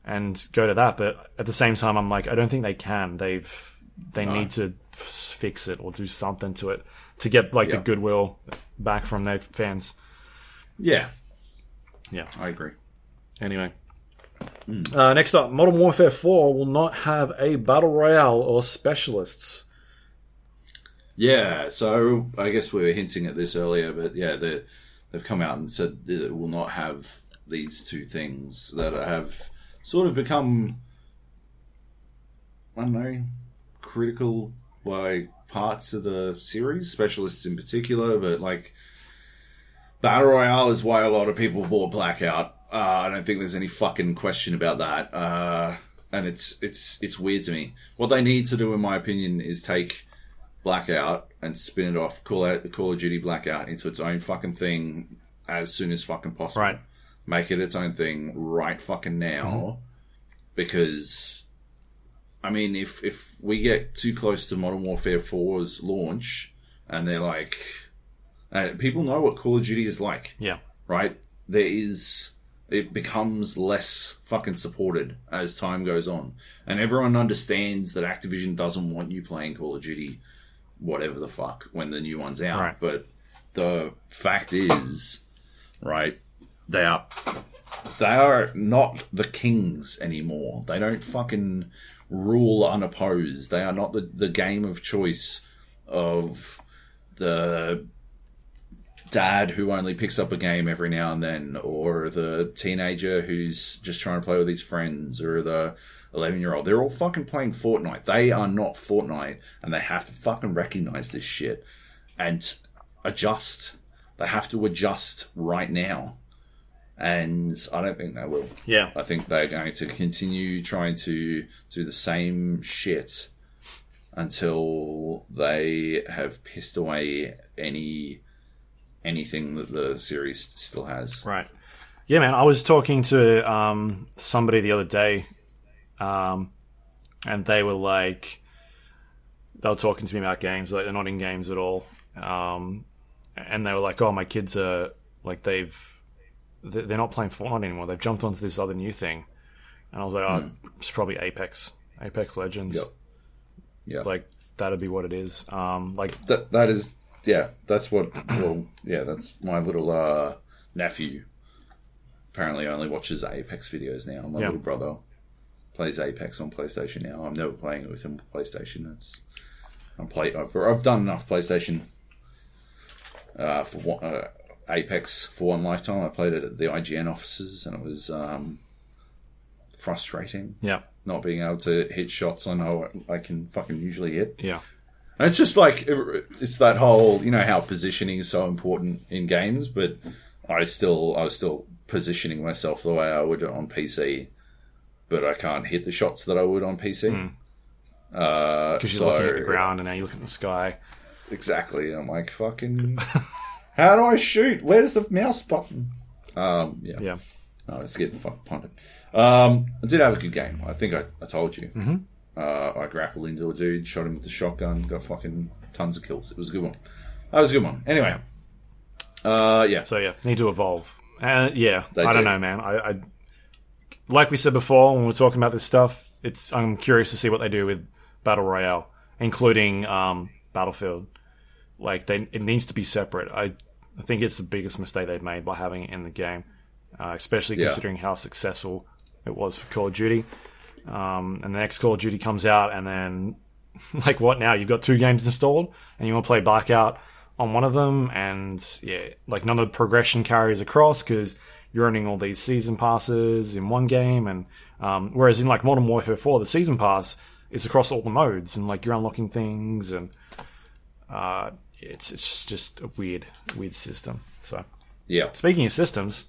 and 0.05 0.47
go 0.53 0.67
to 0.67 0.73
that. 0.75 0.97
But 0.97 1.31
at 1.37 1.45
the 1.45 1.53
same 1.53 1.75
time, 1.75 1.97
I'm 1.97 2.09
like, 2.09 2.27
I 2.27 2.35
don't 2.35 2.49
think 2.49 2.63
they 2.63 2.73
can. 2.73 3.17
They've 3.17 3.75
they 4.13 4.25
need 4.25 4.51
to 4.51 4.73
f- 4.93 5.35
fix 5.37 5.67
it 5.67 5.79
or 5.81 5.91
do 5.91 6.05
something 6.05 6.53
to 6.55 6.69
it 6.69 6.85
to 7.19 7.29
get 7.29 7.53
like 7.53 7.69
the 7.69 7.77
goodwill 7.77 8.39
back 8.77 9.05
from 9.05 9.25
their 9.25 9.39
fans. 9.39 9.93
Yeah, 10.77 11.09
Yeah. 12.11 12.25
I 12.39 12.47
agree. 12.47 12.71
Anyway. 13.41 13.73
Uh, 14.93 15.13
next 15.13 15.33
up, 15.35 15.51
Modern 15.51 15.77
Warfare 15.77 16.11
4 16.11 16.53
will 16.53 16.65
not 16.65 16.93
have 16.99 17.33
a 17.39 17.57
battle 17.57 17.91
royale 17.91 18.35
or 18.39 18.61
specialists. 18.63 19.65
Yeah, 21.17 21.67
so 21.69 22.31
I 22.37 22.49
guess 22.51 22.71
we 22.71 22.83
were 22.83 22.93
hinting 22.93 23.25
at 23.25 23.35
this 23.35 23.55
earlier, 23.57 23.91
but 23.91 24.15
yeah, 24.15 24.37
they 24.37 24.61
they've 25.11 25.23
come 25.23 25.41
out 25.41 25.57
and 25.57 25.71
said 25.71 26.05
that 26.05 26.25
it 26.25 26.35
will 26.35 26.47
not 26.47 26.71
have 26.71 27.21
these 27.47 27.87
two 27.87 28.05
things 28.05 28.71
that 28.71 28.93
have 28.93 29.49
sort 29.81 30.07
of 30.07 30.15
become, 30.15 30.79
I 32.77 32.81
don't 32.81 32.93
know, 32.93 33.23
critical 33.81 34.53
by 34.85 35.27
parts 35.47 35.93
of 35.93 36.03
the 36.03 36.35
series, 36.37 36.91
specialists 36.91 37.45
in 37.45 37.55
particular, 37.55 38.17
but 38.19 38.39
like 38.39 38.73
Battle 40.01 40.29
Royale 40.29 40.69
is 40.69 40.83
why 40.83 41.03
a 41.03 41.09
lot 41.09 41.27
of 41.27 41.35
people 41.35 41.63
bought 41.65 41.91
Blackout. 41.91 42.55
Uh, 42.71 42.77
I 42.77 43.09
don't 43.09 43.25
think 43.25 43.39
there's 43.39 43.55
any 43.55 43.67
fucking 43.67 44.15
question 44.15 44.53
about 44.53 44.77
that. 44.77 45.13
Uh, 45.13 45.75
and 46.11 46.25
it's 46.25 46.55
it's 46.61 46.99
it's 47.01 47.19
weird 47.19 47.43
to 47.43 47.51
me. 47.51 47.73
What 47.97 48.07
they 48.07 48.21
need 48.21 48.47
to 48.47 48.57
do, 48.57 48.73
in 48.73 48.81
my 48.81 48.95
opinion, 48.95 49.41
is 49.41 49.61
take 49.61 50.07
Blackout 50.63 51.31
and 51.41 51.57
spin 51.57 51.95
it 51.95 51.97
off, 51.97 52.23
call 52.23 52.45
out 52.45 52.69
Call 52.71 52.93
of 52.93 52.99
Duty 52.99 53.17
Blackout 53.17 53.69
into 53.69 53.87
its 53.87 53.99
own 53.99 54.19
fucking 54.19 54.55
thing 54.55 55.17
as 55.47 55.73
soon 55.73 55.91
as 55.91 56.03
fucking 56.03 56.31
possible. 56.31 56.63
Right. 56.63 56.79
Make 57.25 57.49
it 57.51 57.59
its 57.59 57.75
own 57.75 57.93
thing 57.93 58.33
right 58.35 58.79
fucking 58.81 59.17
now, 59.19 59.77
because 60.55 61.43
I 62.43 62.49
mean, 62.49 62.75
if 62.75 63.03
if 63.03 63.35
we 63.39 63.61
get 63.61 63.95
too 63.95 64.15
close 64.15 64.49
to 64.49 64.57
Modern 64.57 64.83
Warfare 64.83 65.19
4's 65.19 65.83
launch, 65.83 66.53
and 66.87 67.07
they're 67.07 67.19
like, 67.19 67.57
uh, 68.51 68.69
people 68.77 69.03
know 69.03 69.21
what 69.21 69.35
Call 69.35 69.57
of 69.57 69.65
Duty 69.65 69.85
is 69.85 69.99
like 70.01 70.35
Yeah. 70.39 70.57
right? 70.87 71.19
There 71.47 71.61
is 71.61 72.31
it 72.69 72.93
becomes 72.93 73.57
less 73.57 74.17
fucking 74.23 74.55
supported 74.55 75.17
as 75.31 75.57
time 75.57 75.83
goes 75.83 76.07
on. 76.07 76.33
And 76.67 76.79
everyone 76.79 77.15
understands 77.15 77.93
that 77.93 78.03
Activision 78.03 78.55
doesn't 78.55 78.93
want 78.93 79.11
you 79.11 79.23
playing 79.23 79.55
Call 79.55 79.75
of 79.75 79.81
Duty 79.81 80.19
whatever 80.79 81.19
the 81.19 81.27
fuck 81.27 81.69
when 81.71 81.91
the 81.91 82.01
new 82.01 82.17
one's 82.19 82.41
out. 82.41 82.59
Right. 82.59 82.79
But 82.79 83.07
the 83.53 83.93
fact 84.09 84.53
is, 84.53 85.23
right, 85.81 86.19
they 86.67 86.83
are 86.83 87.05
they 87.97 88.05
are 88.05 88.51
not 88.53 89.03
the 89.11 89.23
kings 89.23 89.99
anymore. 90.01 90.63
They 90.67 90.79
don't 90.79 91.03
fucking 91.03 91.71
rule 92.09 92.65
unopposed. 92.65 93.51
They 93.51 93.63
are 93.63 93.73
not 93.73 93.93
the, 93.93 94.09
the 94.13 94.29
game 94.29 94.65
of 94.65 94.81
choice 94.81 95.41
of 95.87 96.61
the 97.15 97.85
dad 99.11 99.51
who 99.51 99.71
only 99.71 99.93
picks 99.93 100.19
up 100.19 100.31
a 100.31 100.37
game 100.37 100.67
every 100.67 100.89
now 100.89 101.11
and 101.11 101.23
then, 101.23 101.57
or 101.57 102.09
the 102.09 102.51
teenager 102.55 103.21
who's 103.21 103.77
just 103.77 103.99
trying 103.99 104.21
to 104.21 104.25
play 104.25 104.37
with 104.37 104.47
his 104.47 104.61
friends, 104.61 105.21
or 105.21 105.41
the 105.41 105.75
11 106.13 106.39
year 106.39 106.55
old. 106.55 106.65
They're 106.65 106.81
all 106.81 106.89
fucking 106.89 107.25
playing 107.25 107.51
Fortnite. 107.51 108.05
They 108.05 108.31
are 108.31 108.47
not 108.47 108.73
Fortnite, 108.73 109.39
and 109.61 109.73
they 109.73 109.79
have 109.79 110.05
to 110.05 110.13
fucking 110.13 110.53
recognize 110.53 111.09
this 111.09 111.23
shit 111.23 111.65
and 112.17 112.53
adjust. 113.03 113.73
They 114.17 114.27
have 114.27 114.49
to 114.49 114.65
adjust 114.65 115.27
right 115.35 115.71
now. 115.71 116.17
And 116.97 117.57
I 117.71 117.81
don't 117.81 117.97
think 117.97 118.15
they 118.15 118.25
will. 118.25 118.49
Yeah. 118.65 118.91
I 118.93 119.03
think 119.03 119.27
they're 119.27 119.47
going 119.47 119.71
to 119.71 119.85
continue 119.85 120.61
trying 120.61 120.95
to 120.95 121.45
do 121.69 121.85
the 121.85 121.93
same 121.93 122.61
shit 122.61 123.29
until 124.13 125.25
they 125.29 126.03
have 126.09 126.43
pissed 126.43 126.75
away 126.75 127.35
any 127.57 128.19
anything 129.05 129.55
that 129.55 129.69
the 129.69 129.97
series 129.97 130.51
still 130.55 130.85
has. 130.85 131.25
Right. 131.25 131.47
Yeah, 132.07 132.19
man. 132.19 132.33
I 132.33 132.43
was 132.43 132.63
talking 132.63 133.03
to 133.03 133.49
um, 133.49 134.07
somebody 134.17 134.59
the 134.61 134.73
other 134.73 134.83
day, 134.83 135.27
um, 135.99 136.51
and 137.27 137.43
they 137.45 137.63
were 137.63 137.73
like, 137.73 138.41
they 139.59 139.69
were 139.69 139.75
talking 139.75 140.07
to 140.07 140.15
me 140.15 140.19
about 140.21 140.39
games. 140.39 140.71
Like 140.71 140.85
they're 140.85 140.93
not 140.93 141.07
in 141.07 141.17
games 141.17 141.49
at 141.51 141.57
all, 141.57 141.85
um, 142.15 142.85
and 143.35 143.65
they 143.65 143.73
were 143.73 143.79
like, 143.79 144.01
"Oh, 144.01 144.11
my 144.11 144.25
kids 144.25 144.55
are 144.57 144.91
like 145.23 145.43
they've 145.43 145.77
they- 146.63 146.81
they're 146.81 146.97
not 146.97 147.11
playing 147.11 147.31
Fortnite 147.31 147.63
anymore. 147.65 147.87
They've 147.87 147.99
jumped 147.99 148.23
onto 148.23 148.39
this 148.39 148.57
other 148.59 148.73
new 148.73 148.91
thing." 148.91 149.25
And 149.91 150.01
I 150.01 150.05
was 150.05 150.13
like, 150.13 150.23
"Oh, 150.23 150.51
it's 150.77 150.91
probably 150.91 151.17
Apex, 151.17 151.73
Apex 152.01 152.37
Legends. 152.37 152.75
Yep. 152.77 152.85
Yeah, 153.85 154.01
Like 154.01 154.29
that'd 154.57 154.79
be 154.79 154.87
what 154.87 155.03
it 155.05 155.13
is. 155.13 155.45
Um, 155.49 155.95
like 155.95 156.19
that 156.27 156.51
that 156.51 156.69
is 156.69 156.95
yeah, 157.25 157.49
that's 157.67 157.91
what 157.91 158.11
well 158.29 158.65
yeah, 158.83 159.03
that's 159.03 159.35
my 159.41 159.59
little 159.59 159.89
uh 159.91 160.35
nephew 160.75 161.23
apparently 162.31 162.67
only 162.67 162.87
watches 162.87 163.23
Apex 163.23 163.69
videos 163.69 164.07
now. 164.07 164.27
My 164.27 164.39
Yeah. 164.39 164.45
little 164.47 164.61
brother 164.61 164.95
plays 165.79 165.97
Apex 165.97 166.41
on 166.41 166.51
PlayStation 166.51 167.03
now. 167.03 167.23
I'm 167.23 167.33
never 167.33 167.53
playing 167.53 167.83
it 167.83 167.89
with 167.89 168.01
him 168.01 168.19
on 168.19 168.41
PlayStation. 168.41 168.93
It's 168.97 169.21
I'm 169.97 170.07
play 170.07 170.35
I've, 170.35 170.53
I've 170.53 170.83
done 170.83 170.99
enough 170.99 171.29
PlayStation 171.29 171.83
uh, 173.37 173.63
for 173.63 173.77
one, 173.77 174.03
uh, 174.03 174.27
Apex 174.69 175.25
for 175.27 175.51
one 175.51 175.63
lifetime. 175.63 176.03
I 176.03 176.09
played 176.09 176.33
it 176.33 176.43
at 176.43 176.57
the 176.57 176.65
IGN 176.65 177.09
offices 177.09 177.65
and 177.65 177.77
it 177.77 177.81
was 177.81 178.09
um, 178.09 178.59
frustrating 179.77 180.55
yeah, 180.59 180.81
not 181.05 181.21
being 181.21 181.41
able 181.41 181.55
to 181.59 181.87
hit 181.87 182.11
shots 182.11 182.45
I 182.45 182.55
know 182.55 182.89
I 183.07 183.19
can 183.19 183.47
fucking 183.47 183.79
usually 183.79 184.11
hit. 184.15 184.35
yeah, 184.39 184.59
And 185.17 185.27
it's 185.27 185.37
just 185.37 185.55
like 185.55 185.85
it's 185.87 186.57
that 186.57 186.75
whole, 186.75 187.23
you 187.23 187.31
know, 187.31 187.41
how 187.41 187.61
positioning 187.61 188.19
is 188.19 188.27
so 188.27 188.47
important 188.47 189.03
in 189.09 189.27
games, 189.27 189.69
but 189.69 189.95
I 190.49 190.65
still, 190.65 191.15
I 191.15 191.23
was 191.23 191.37
still 191.37 191.67
positioning 191.87 192.43
myself 192.43 192.83
the 192.83 192.91
way 192.91 193.07
I 193.07 193.21
would 193.21 193.43
on 193.43 193.69
PC, 193.69 194.27
but 195.09 195.25
I 195.25 195.33
can't 195.33 195.65
hit 195.67 195.85
the 195.85 195.91
shots 195.91 196.23
that 196.25 196.37
I 196.37 196.43
would 196.43 196.63
on 196.63 196.77
PC. 196.77 197.31
Uh, 198.13 198.73
because 198.73 198.93
you're 198.93 198.99
so- 198.99 199.07
looking 199.11 199.27
at 199.27 199.35
the 199.35 199.41
ground 199.41 199.79
and 199.79 199.87
now 199.87 199.93
you 199.93 200.03
look 200.03 200.13
at 200.13 200.21
the 200.21 200.27
sky. 200.27 200.77
Exactly. 201.31 201.93
I'm 201.93 202.07
like, 202.07 202.31
fucking, 202.31 202.97
how 203.75 203.95
do 203.95 204.05
I 204.05 204.15
shoot? 204.17 204.63
Where's 204.63 204.93
the 204.93 205.05
mouse 205.11 205.43
button? 205.43 205.91
Um, 206.35 206.79
yeah. 206.81 206.97
Yeah, 206.99 207.17
I 207.67 207.79
it's 207.81 207.95
getting 207.97 208.17
fucking 208.17 208.39
punted. 208.45 208.71
Um, 209.13 209.67
I 209.83 209.87
did 209.87 209.99
have 209.99 210.17
a 210.17 210.19
good 210.19 210.31
game. 210.31 210.63
I 210.65 210.73
think 210.73 210.93
I, 210.93 211.03
I 211.21 211.25
told 211.25 211.55
you. 211.57 211.67
Mm-hmm. 211.75 211.95
Uh, 212.37 212.79
I 212.79 212.87
grappled 212.87 213.27
into 213.27 213.49
a 213.49 213.53
dude, 213.53 213.85
shot 213.85 214.05
him 214.07 214.15
with 214.15 214.23
the 214.23 214.29
shotgun, 214.29 214.83
got 214.83 215.03
fucking 215.03 215.51
tons 215.73 215.97
of 215.97 216.03
kills. 216.03 216.31
It 216.31 216.37
was 216.37 216.49
a 216.49 216.51
good 216.53 216.63
one. 216.63 216.73
That 217.31 217.39
was 217.41 217.51
a 217.51 217.53
good 217.53 217.63
one. 217.63 217.83
Anyway, 217.85 218.15
uh, 219.23 219.67
yeah, 219.69 219.83
So 219.83 219.97
yeah, 219.97 220.13
need 220.23 220.37
to 220.39 220.49
evolve. 220.49 220.95
Uh, 221.21 221.49
yeah, 221.53 221.83
They 221.93 222.03
I 222.05 222.13
don't 222.13 222.23
know, 222.23 222.39
man. 222.39 222.59
I, 222.61 222.77
I 222.77 222.95
like 224.09 224.29
we 224.31 224.37
said 224.37 224.53
before 224.53 224.95
when 224.95 225.05
we're 225.05 225.11
talking 225.13 225.37
about 225.39 225.51
this 225.51 225.63
stuff. 225.63 226.09
It's 226.23 226.51
I'm 226.51 226.75
curious 226.75 227.11
to 227.11 227.17
see 227.17 227.29
what 227.29 227.39
they 227.39 227.47
do 227.49 227.65
with 227.65 227.87
battle 228.25 228.43
royale, 228.43 228.89
including 229.19 229.85
um, 229.85 230.29
Battlefield. 230.51 231.07
Like 231.77 232.07
they, 232.07 232.27
it 232.33 232.41
needs 232.41 232.65
to 232.67 232.73
be 232.73 232.83
separate. 232.83 233.31
I, 233.31 233.53
I 233.97 234.01
think 234.01 234.21
it's 234.21 234.35
the 234.37 234.43
biggest 234.43 234.79
mistake 234.79 235.07
they've 235.07 235.21
made 235.21 235.45
by 235.45 235.55
having 235.55 235.83
it 235.85 235.91
in 235.91 236.03
the 236.03 236.09
game, 236.09 236.43
uh, 236.99 237.13
especially 237.15 237.57
Yeah. 237.57 237.67
considering 237.67 237.95
how 237.95 238.15
successful 238.15 238.85
it 239.25 239.35
was 239.35 239.57
for 239.57 239.73
Call 239.73 239.87
of 239.87 239.93
Duty. 239.93 240.25
Um, 240.87 241.39
and 241.43 241.53
the 241.55 241.59
next 241.59 241.77
Call 241.77 241.93
of 241.93 241.99
Duty 241.99 242.17
comes 242.17 242.45
out, 242.45 242.73
and 242.73 242.85
then 242.85 243.35
like 244.05 244.19
what 244.19 244.39
now? 244.39 244.53
You've 244.53 244.67
got 244.69 244.81
two 244.81 244.97
games 244.97 245.25
installed, 245.25 245.73
and 245.99 246.07
you 246.07 246.13
want 246.13 246.25
to 246.25 246.27
play 246.27 246.41
Blackout 246.41 246.99
on 247.37 247.53
one 247.53 247.63
of 247.63 247.73
them, 247.73 248.09
and 248.13 248.65
yeah, 248.83 249.09
like 249.27 249.45
none 249.45 249.59
of 249.59 249.67
the 249.67 249.71
progression 249.73 250.23
carries 250.25 250.59
across 250.59 251.01
because 251.03 251.37
you're 251.71 251.85
earning 251.85 252.07
all 252.07 252.17
these 252.17 252.39
season 252.39 252.77
passes 252.77 253.55
in 253.55 253.69
one 253.69 253.87
game, 253.87 254.27
and 254.27 254.45
um, 254.79 255.11
whereas 255.11 255.39
in 255.39 255.47
like 255.47 255.63
Modern 255.63 255.87
Warfare 255.87 256.17
4, 256.17 256.39
the 256.39 256.45
season 256.45 256.77
pass 256.77 257.17
is 257.51 257.65
across 257.65 257.91
all 257.91 258.01
the 258.01 258.09
modes, 258.09 258.55
and 258.55 258.67
like 258.67 258.85
you're 258.85 258.95
unlocking 258.95 259.29
things, 259.29 259.91
and 259.91 260.09
uh, 261.09 261.51
it's 261.79 262.11
it's 262.11 262.45
just 262.45 262.81
a 262.81 262.87
weird 262.97 263.25
weird 263.55 263.75
system. 263.75 264.21
So 264.41 264.65
yeah. 265.07 265.31
speaking 265.33 265.65
of 265.65 265.71
systems, 265.71 266.25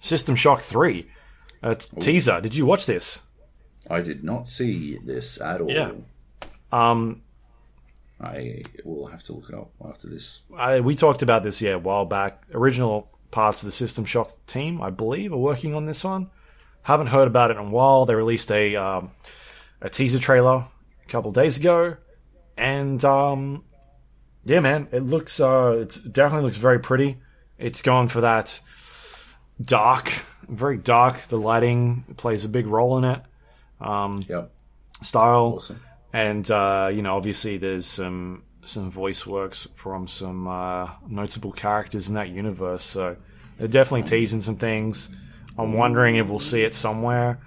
System 0.00 0.36
Shock 0.36 0.62
3 0.62 1.08
uh, 1.62 1.74
t- 1.74 2.00
teaser. 2.00 2.40
Did 2.40 2.56
you 2.56 2.66
watch 2.66 2.86
this? 2.86 3.22
I 3.88 4.00
did 4.00 4.24
not 4.24 4.48
see 4.48 4.98
this 4.98 5.40
at 5.40 5.60
all. 5.60 5.70
Yeah. 5.70 5.92
Um, 6.72 7.22
I 8.20 8.62
will 8.84 9.06
have 9.06 9.22
to 9.24 9.32
look 9.32 9.48
it 9.48 9.54
up 9.54 9.70
after 9.84 10.08
this. 10.08 10.40
I, 10.56 10.80
we 10.80 10.96
talked 10.96 11.22
about 11.22 11.42
this 11.42 11.60
yeah 11.60 11.72
a 11.72 11.78
while 11.78 12.04
back. 12.04 12.42
Original 12.52 13.08
parts 13.30 13.62
of 13.62 13.66
the 13.66 13.72
System 13.72 14.04
Shock 14.04 14.30
team, 14.46 14.80
I 14.82 14.90
believe, 14.90 15.32
are 15.32 15.36
working 15.38 15.74
on 15.74 15.86
this 15.86 16.04
one. 16.04 16.30
Haven't 16.82 17.08
heard 17.08 17.26
about 17.28 17.50
it 17.50 17.56
in 17.56 17.66
a 17.66 17.68
while. 17.70 18.06
They 18.06 18.14
released 18.14 18.50
a 18.52 18.76
um, 18.76 19.10
a 19.80 19.90
teaser 19.90 20.18
trailer 20.18 20.66
a 21.04 21.08
couple 21.08 21.32
days 21.32 21.58
ago, 21.58 21.96
and 22.56 23.04
um, 23.04 23.64
yeah, 24.44 24.60
man, 24.60 24.88
it 24.92 25.02
looks 25.02 25.40
uh, 25.40 25.78
it 25.80 25.98
definitely 26.12 26.44
looks 26.46 26.58
very 26.58 26.78
pretty. 26.78 27.18
It's 27.58 27.82
gone 27.82 28.08
for 28.08 28.20
that 28.20 28.60
dark, 29.60 30.12
very 30.48 30.76
dark. 30.76 31.18
The 31.22 31.38
lighting 31.38 32.04
plays 32.16 32.44
a 32.44 32.48
big 32.48 32.66
role 32.66 32.98
in 32.98 33.04
it. 33.04 33.22
Yep. 34.28 34.52
Style 35.02 35.54
Awesome. 35.56 35.80
and 36.12 36.50
uh, 36.50 36.90
you 36.92 37.02
know, 37.02 37.16
obviously, 37.16 37.58
there's 37.58 37.86
some 37.86 38.44
some 38.66 38.90
voice 38.90 39.26
works 39.26 39.68
from 39.74 40.06
some 40.06 40.46
uh, 40.48 40.90
notable 41.08 41.52
characters 41.52 42.08
in 42.08 42.14
that 42.14 42.28
universe. 42.30 42.82
So 42.84 43.16
they're 43.58 43.68
definitely 43.68 44.02
teasing 44.04 44.42
some 44.42 44.56
things. 44.56 45.08
I'm 45.58 45.72
wondering 45.72 46.16
if 46.16 46.28
we'll 46.28 46.38
see 46.38 46.62
it 46.62 46.74
somewhere 46.74 47.40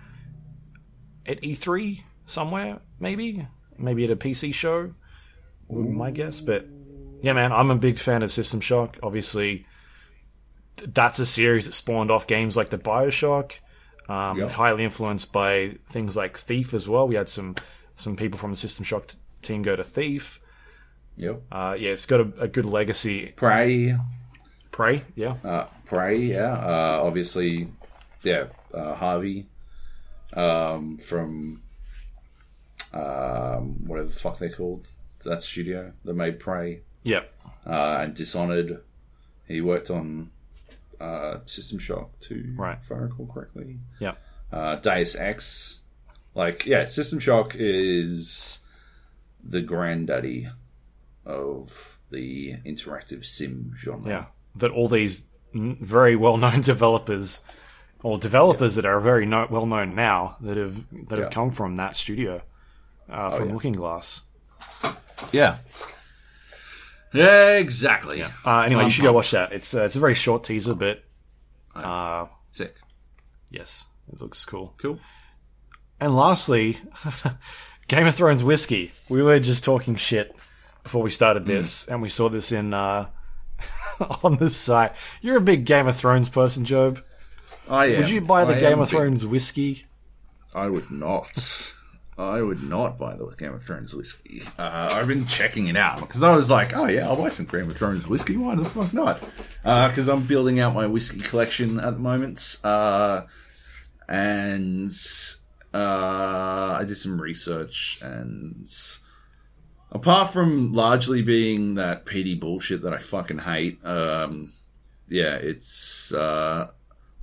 at 1.26 1.42
E3 1.42 2.02
somewhere, 2.26 2.80
maybe, 3.00 3.46
maybe 3.78 4.04
at 4.06 4.12
a 4.12 4.16
PC 4.16 4.54
show. 4.54 4.94
would 5.68 5.86
be 5.86 5.92
My 5.92 6.12
guess, 6.12 6.42
but 6.42 6.66
yeah, 7.22 7.34
man, 7.34 7.52
I'm 7.52 7.70
a 7.70 7.76
big 7.76 8.00
fan 8.00 8.24
of 8.24 8.32
System 8.32 8.62
Shock. 8.62 8.98
Obviously, 9.04 9.66
that's 10.78 11.20
a 11.20 11.26
series 11.26 11.66
that 11.66 11.74
spawned 11.74 12.10
off 12.10 12.26
games 12.28 12.56
like 12.58 12.70
the 12.70 12.78
Bioshock. 12.78 13.60
Um, 14.08 14.40
Yep. 14.40 14.50
Highly 14.50 14.84
influenced 14.86 15.32
by 15.32 15.76
things 15.88 16.16
like 16.16 16.38
Thief 16.38 16.74
as 16.74 16.88
well. 16.88 17.08
We 17.08 17.16
had 17.16 17.30
some 17.30 17.56
some 17.96 18.16
people 18.16 18.40
from 18.40 18.52
the 18.52 18.58
System 18.58 18.86
Shock 18.86 19.08
t- 19.08 19.18
team 19.44 19.62
go 19.62 19.76
to 19.76 19.84
Thief. 19.84 20.40
Yep. 21.20 21.42
Uh, 21.52 21.76
yeah, 21.78 21.92
it's 21.92 22.06
got 22.06 22.22
a, 22.22 22.34
a 22.42 22.48
good 22.48 22.66
legacy. 22.66 23.28
Prey. 23.36 23.96
Prey, 24.72 25.04
yeah, 25.16 25.36
Uh, 25.44 25.68
Prey. 25.86 26.18
Yeah. 26.18 26.54
Uh, 26.54 27.02
obviously, 27.04 27.68
yeah. 28.24 28.46
Uh, 28.74 28.96
Harvey. 28.96 29.46
Um, 30.36 30.98
from 30.98 31.62
um, 32.94 33.86
whatever 33.88 34.08
the 34.10 34.14
fuck 34.14 34.38
they're 34.40 34.50
called. 34.50 34.88
That 35.26 35.44
studio 35.44 35.92
that 36.06 36.14
made 36.14 36.40
Prey 36.40 36.82
yeah, 37.04 37.24
uh, 37.68 37.98
and 38.02 38.14
Dishonored. 38.16 38.82
He 39.48 39.60
worked 39.60 39.90
on 39.90 40.30
uh, 41.02 41.40
System 41.46 41.78
Shock 41.80 42.18
too, 42.22 42.54
Right. 42.58 42.78
if 42.82 42.90
I 42.92 42.96
recall 42.96 43.26
correctly. 43.28 43.80
yeah, 44.00 44.14
uh, 44.54 44.76
Deus 44.78 45.16
Ex. 45.16 45.82
Like, 46.36 46.66
yeah, 46.66 46.86
System 46.86 47.20
Shock 47.20 47.56
is 47.58 48.60
the 49.44 49.62
granddaddy 49.62 50.48
of 51.30 51.98
the 52.12 52.56
interactive 52.66 53.26
sim 53.26 53.74
genre. 53.78 54.10
yeah. 54.10 54.26
That 54.56 54.72
all 54.72 54.88
these 54.88 55.26
very 55.54 56.16
well 56.16 56.38
known 56.38 56.62
developers, 56.74 57.42
or 58.04 58.18
developers 58.18 58.76
that 58.76 58.86
are 58.86 59.00
very 59.00 59.26
no- 59.26 59.48
well 59.50 59.66
known 59.66 59.96
now, 59.96 60.38
that 60.42 60.58
have 60.58 60.84
that 61.10 61.20
have 61.20 61.32
come 61.32 61.52
from 61.52 61.76
that 61.78 61.96
studio, 61.96 62.42
uh, 63.10 63.38
from 63.38 63.48
yeah. 63.50 63.54
Looking 63.54 63.74
Glass. 63.74 64.24
Yeah. 65.32 65.58
Yeah, 67.12 67.58
exactly. 67.58 68.22
Uh, 68.22 68.60
anyway, 68.62 68.84
you 68.84 68.90
should 68.92 69.04
go 69.04 69.14
watch 69.14 69.32
that. 69.32 69.52
It's 69.52 69.74
uh, 69.74 69.84
it's 69.84 69.96
a 69.96 70.00
very 70.00 70.14
short 70.16 70.44
teaser, 70.44 70.76
but 70.76 71.04
uh, 71.76 72.28
Sick. 72.52 72.76
yes, 73.50 73.88
it 74.12 74.22
looks 74.22 74.46
cool. 74.46 74.76
Cool. 74.78 75.00
And 76.00 76.16
lastly, 76.16 76.78
Game 77.88 78.06
of 78.08 78.16
Thrones 78.16 78.44
whiskey. 78.44 78.92
We 79.10 79.24
were 79.24 79.40
just 79.40 79.64
talking 79.64 79.96
shit 79.96 80.36
before 80.90 81.04
we 81.04 81.12
started 81.12 81.46
this, 81.46 81.88
and 81.88 82.02
we 82.02 82.10
saw 82.10 82.30
this 82.30 82.52
in 82.52 82.74
uh, 82.74 83.06
on 84.24 84.38
this 84.38 84.56
site. 84.56 84.92
You're 85.22 85.38
a 85.38 85.42
big 85.42 85.64
Game 85.64 85.86
of 85.86 85.96
Thrones 85.96 86.30
person, 86.30 86.66
Joab. 86.66 87.04
Oh, 87.68 87.84
yeah. 87.84 88.00
Would 88.00 88.10
you 88.10 88.22
buy 88.22 88.44
the 88.44 88.56
I 88.56 88.60
Game 88.60 88.72
am 88.74 88.80
of 88.80 88.90
big- 88.90 88.98
Thrones 88.98 89.24
whiskey? 89.24 89.86
I 90.56 90.68
would 90.68 90.90
not. 90.90 91.74
I 92.18 92.42
would 92.42 92.64
not 92.64 92.98
buy 92.98 93.16
the 93.16 93.28
Game 93.38 93.54
of 93.54 93.64
Thrones 93.64 93.94
whiskey. 93.94 94.42
Uh, 94.58 94.90
I've 94.94 95.08
been 95.08 95.28
checking 95.28 95.68
it 95.68 95.78
out 95.78 96.00
because 96.00 96.24
I 96.24 96.36
was 96.36 96.50
like, 96.50 96.76
oh 96.76 96.88
yeah, 96.88 97.08
I'll 97.08 97.16
buy 97.16 97.30
some 97.30 97.46
Game 97.46 97.70
of 97.70 97.78
Thrones 97.78 98.08
whiskey. 98.08 98.36
Why 98.36 98.56
the 98.56 98.66
fuck 98.66 98.92
not? 98.92 99.22
Because 99.62 100.08
I'm 100.10 100.24
building 100.24 100.60
out 100.60 100.74
my 100.74 100.88
whiskey 100.88 101.20
collection 101.20 101.80
at 101.80 101.94
the 101.94 102.00
moment. 102.00 102.58
Uh, 102.64 103.22
and 104.08 104.92
uh, 105.72 105.78
I 106.80 106.84
did 106.88 106.98
some 106.98 107.22
research 107.22 108.00
and. 108.02 108.68
Apart 109.92 110.30
from 110.30 110.72
largely 110.72 111.24
being 111.24 111.76
that 111.76 112.06
peaty 112.06 112.36
bullshit 112.36 112.84
that 112.84 112.94
I 112.94 113.00
fucking 113.00 113.40
hate, 113.40 113.84
um, 113.84 114.54
yeah, 115.08 115.34
it's 115.36 116.14
uh, 116.14 116.70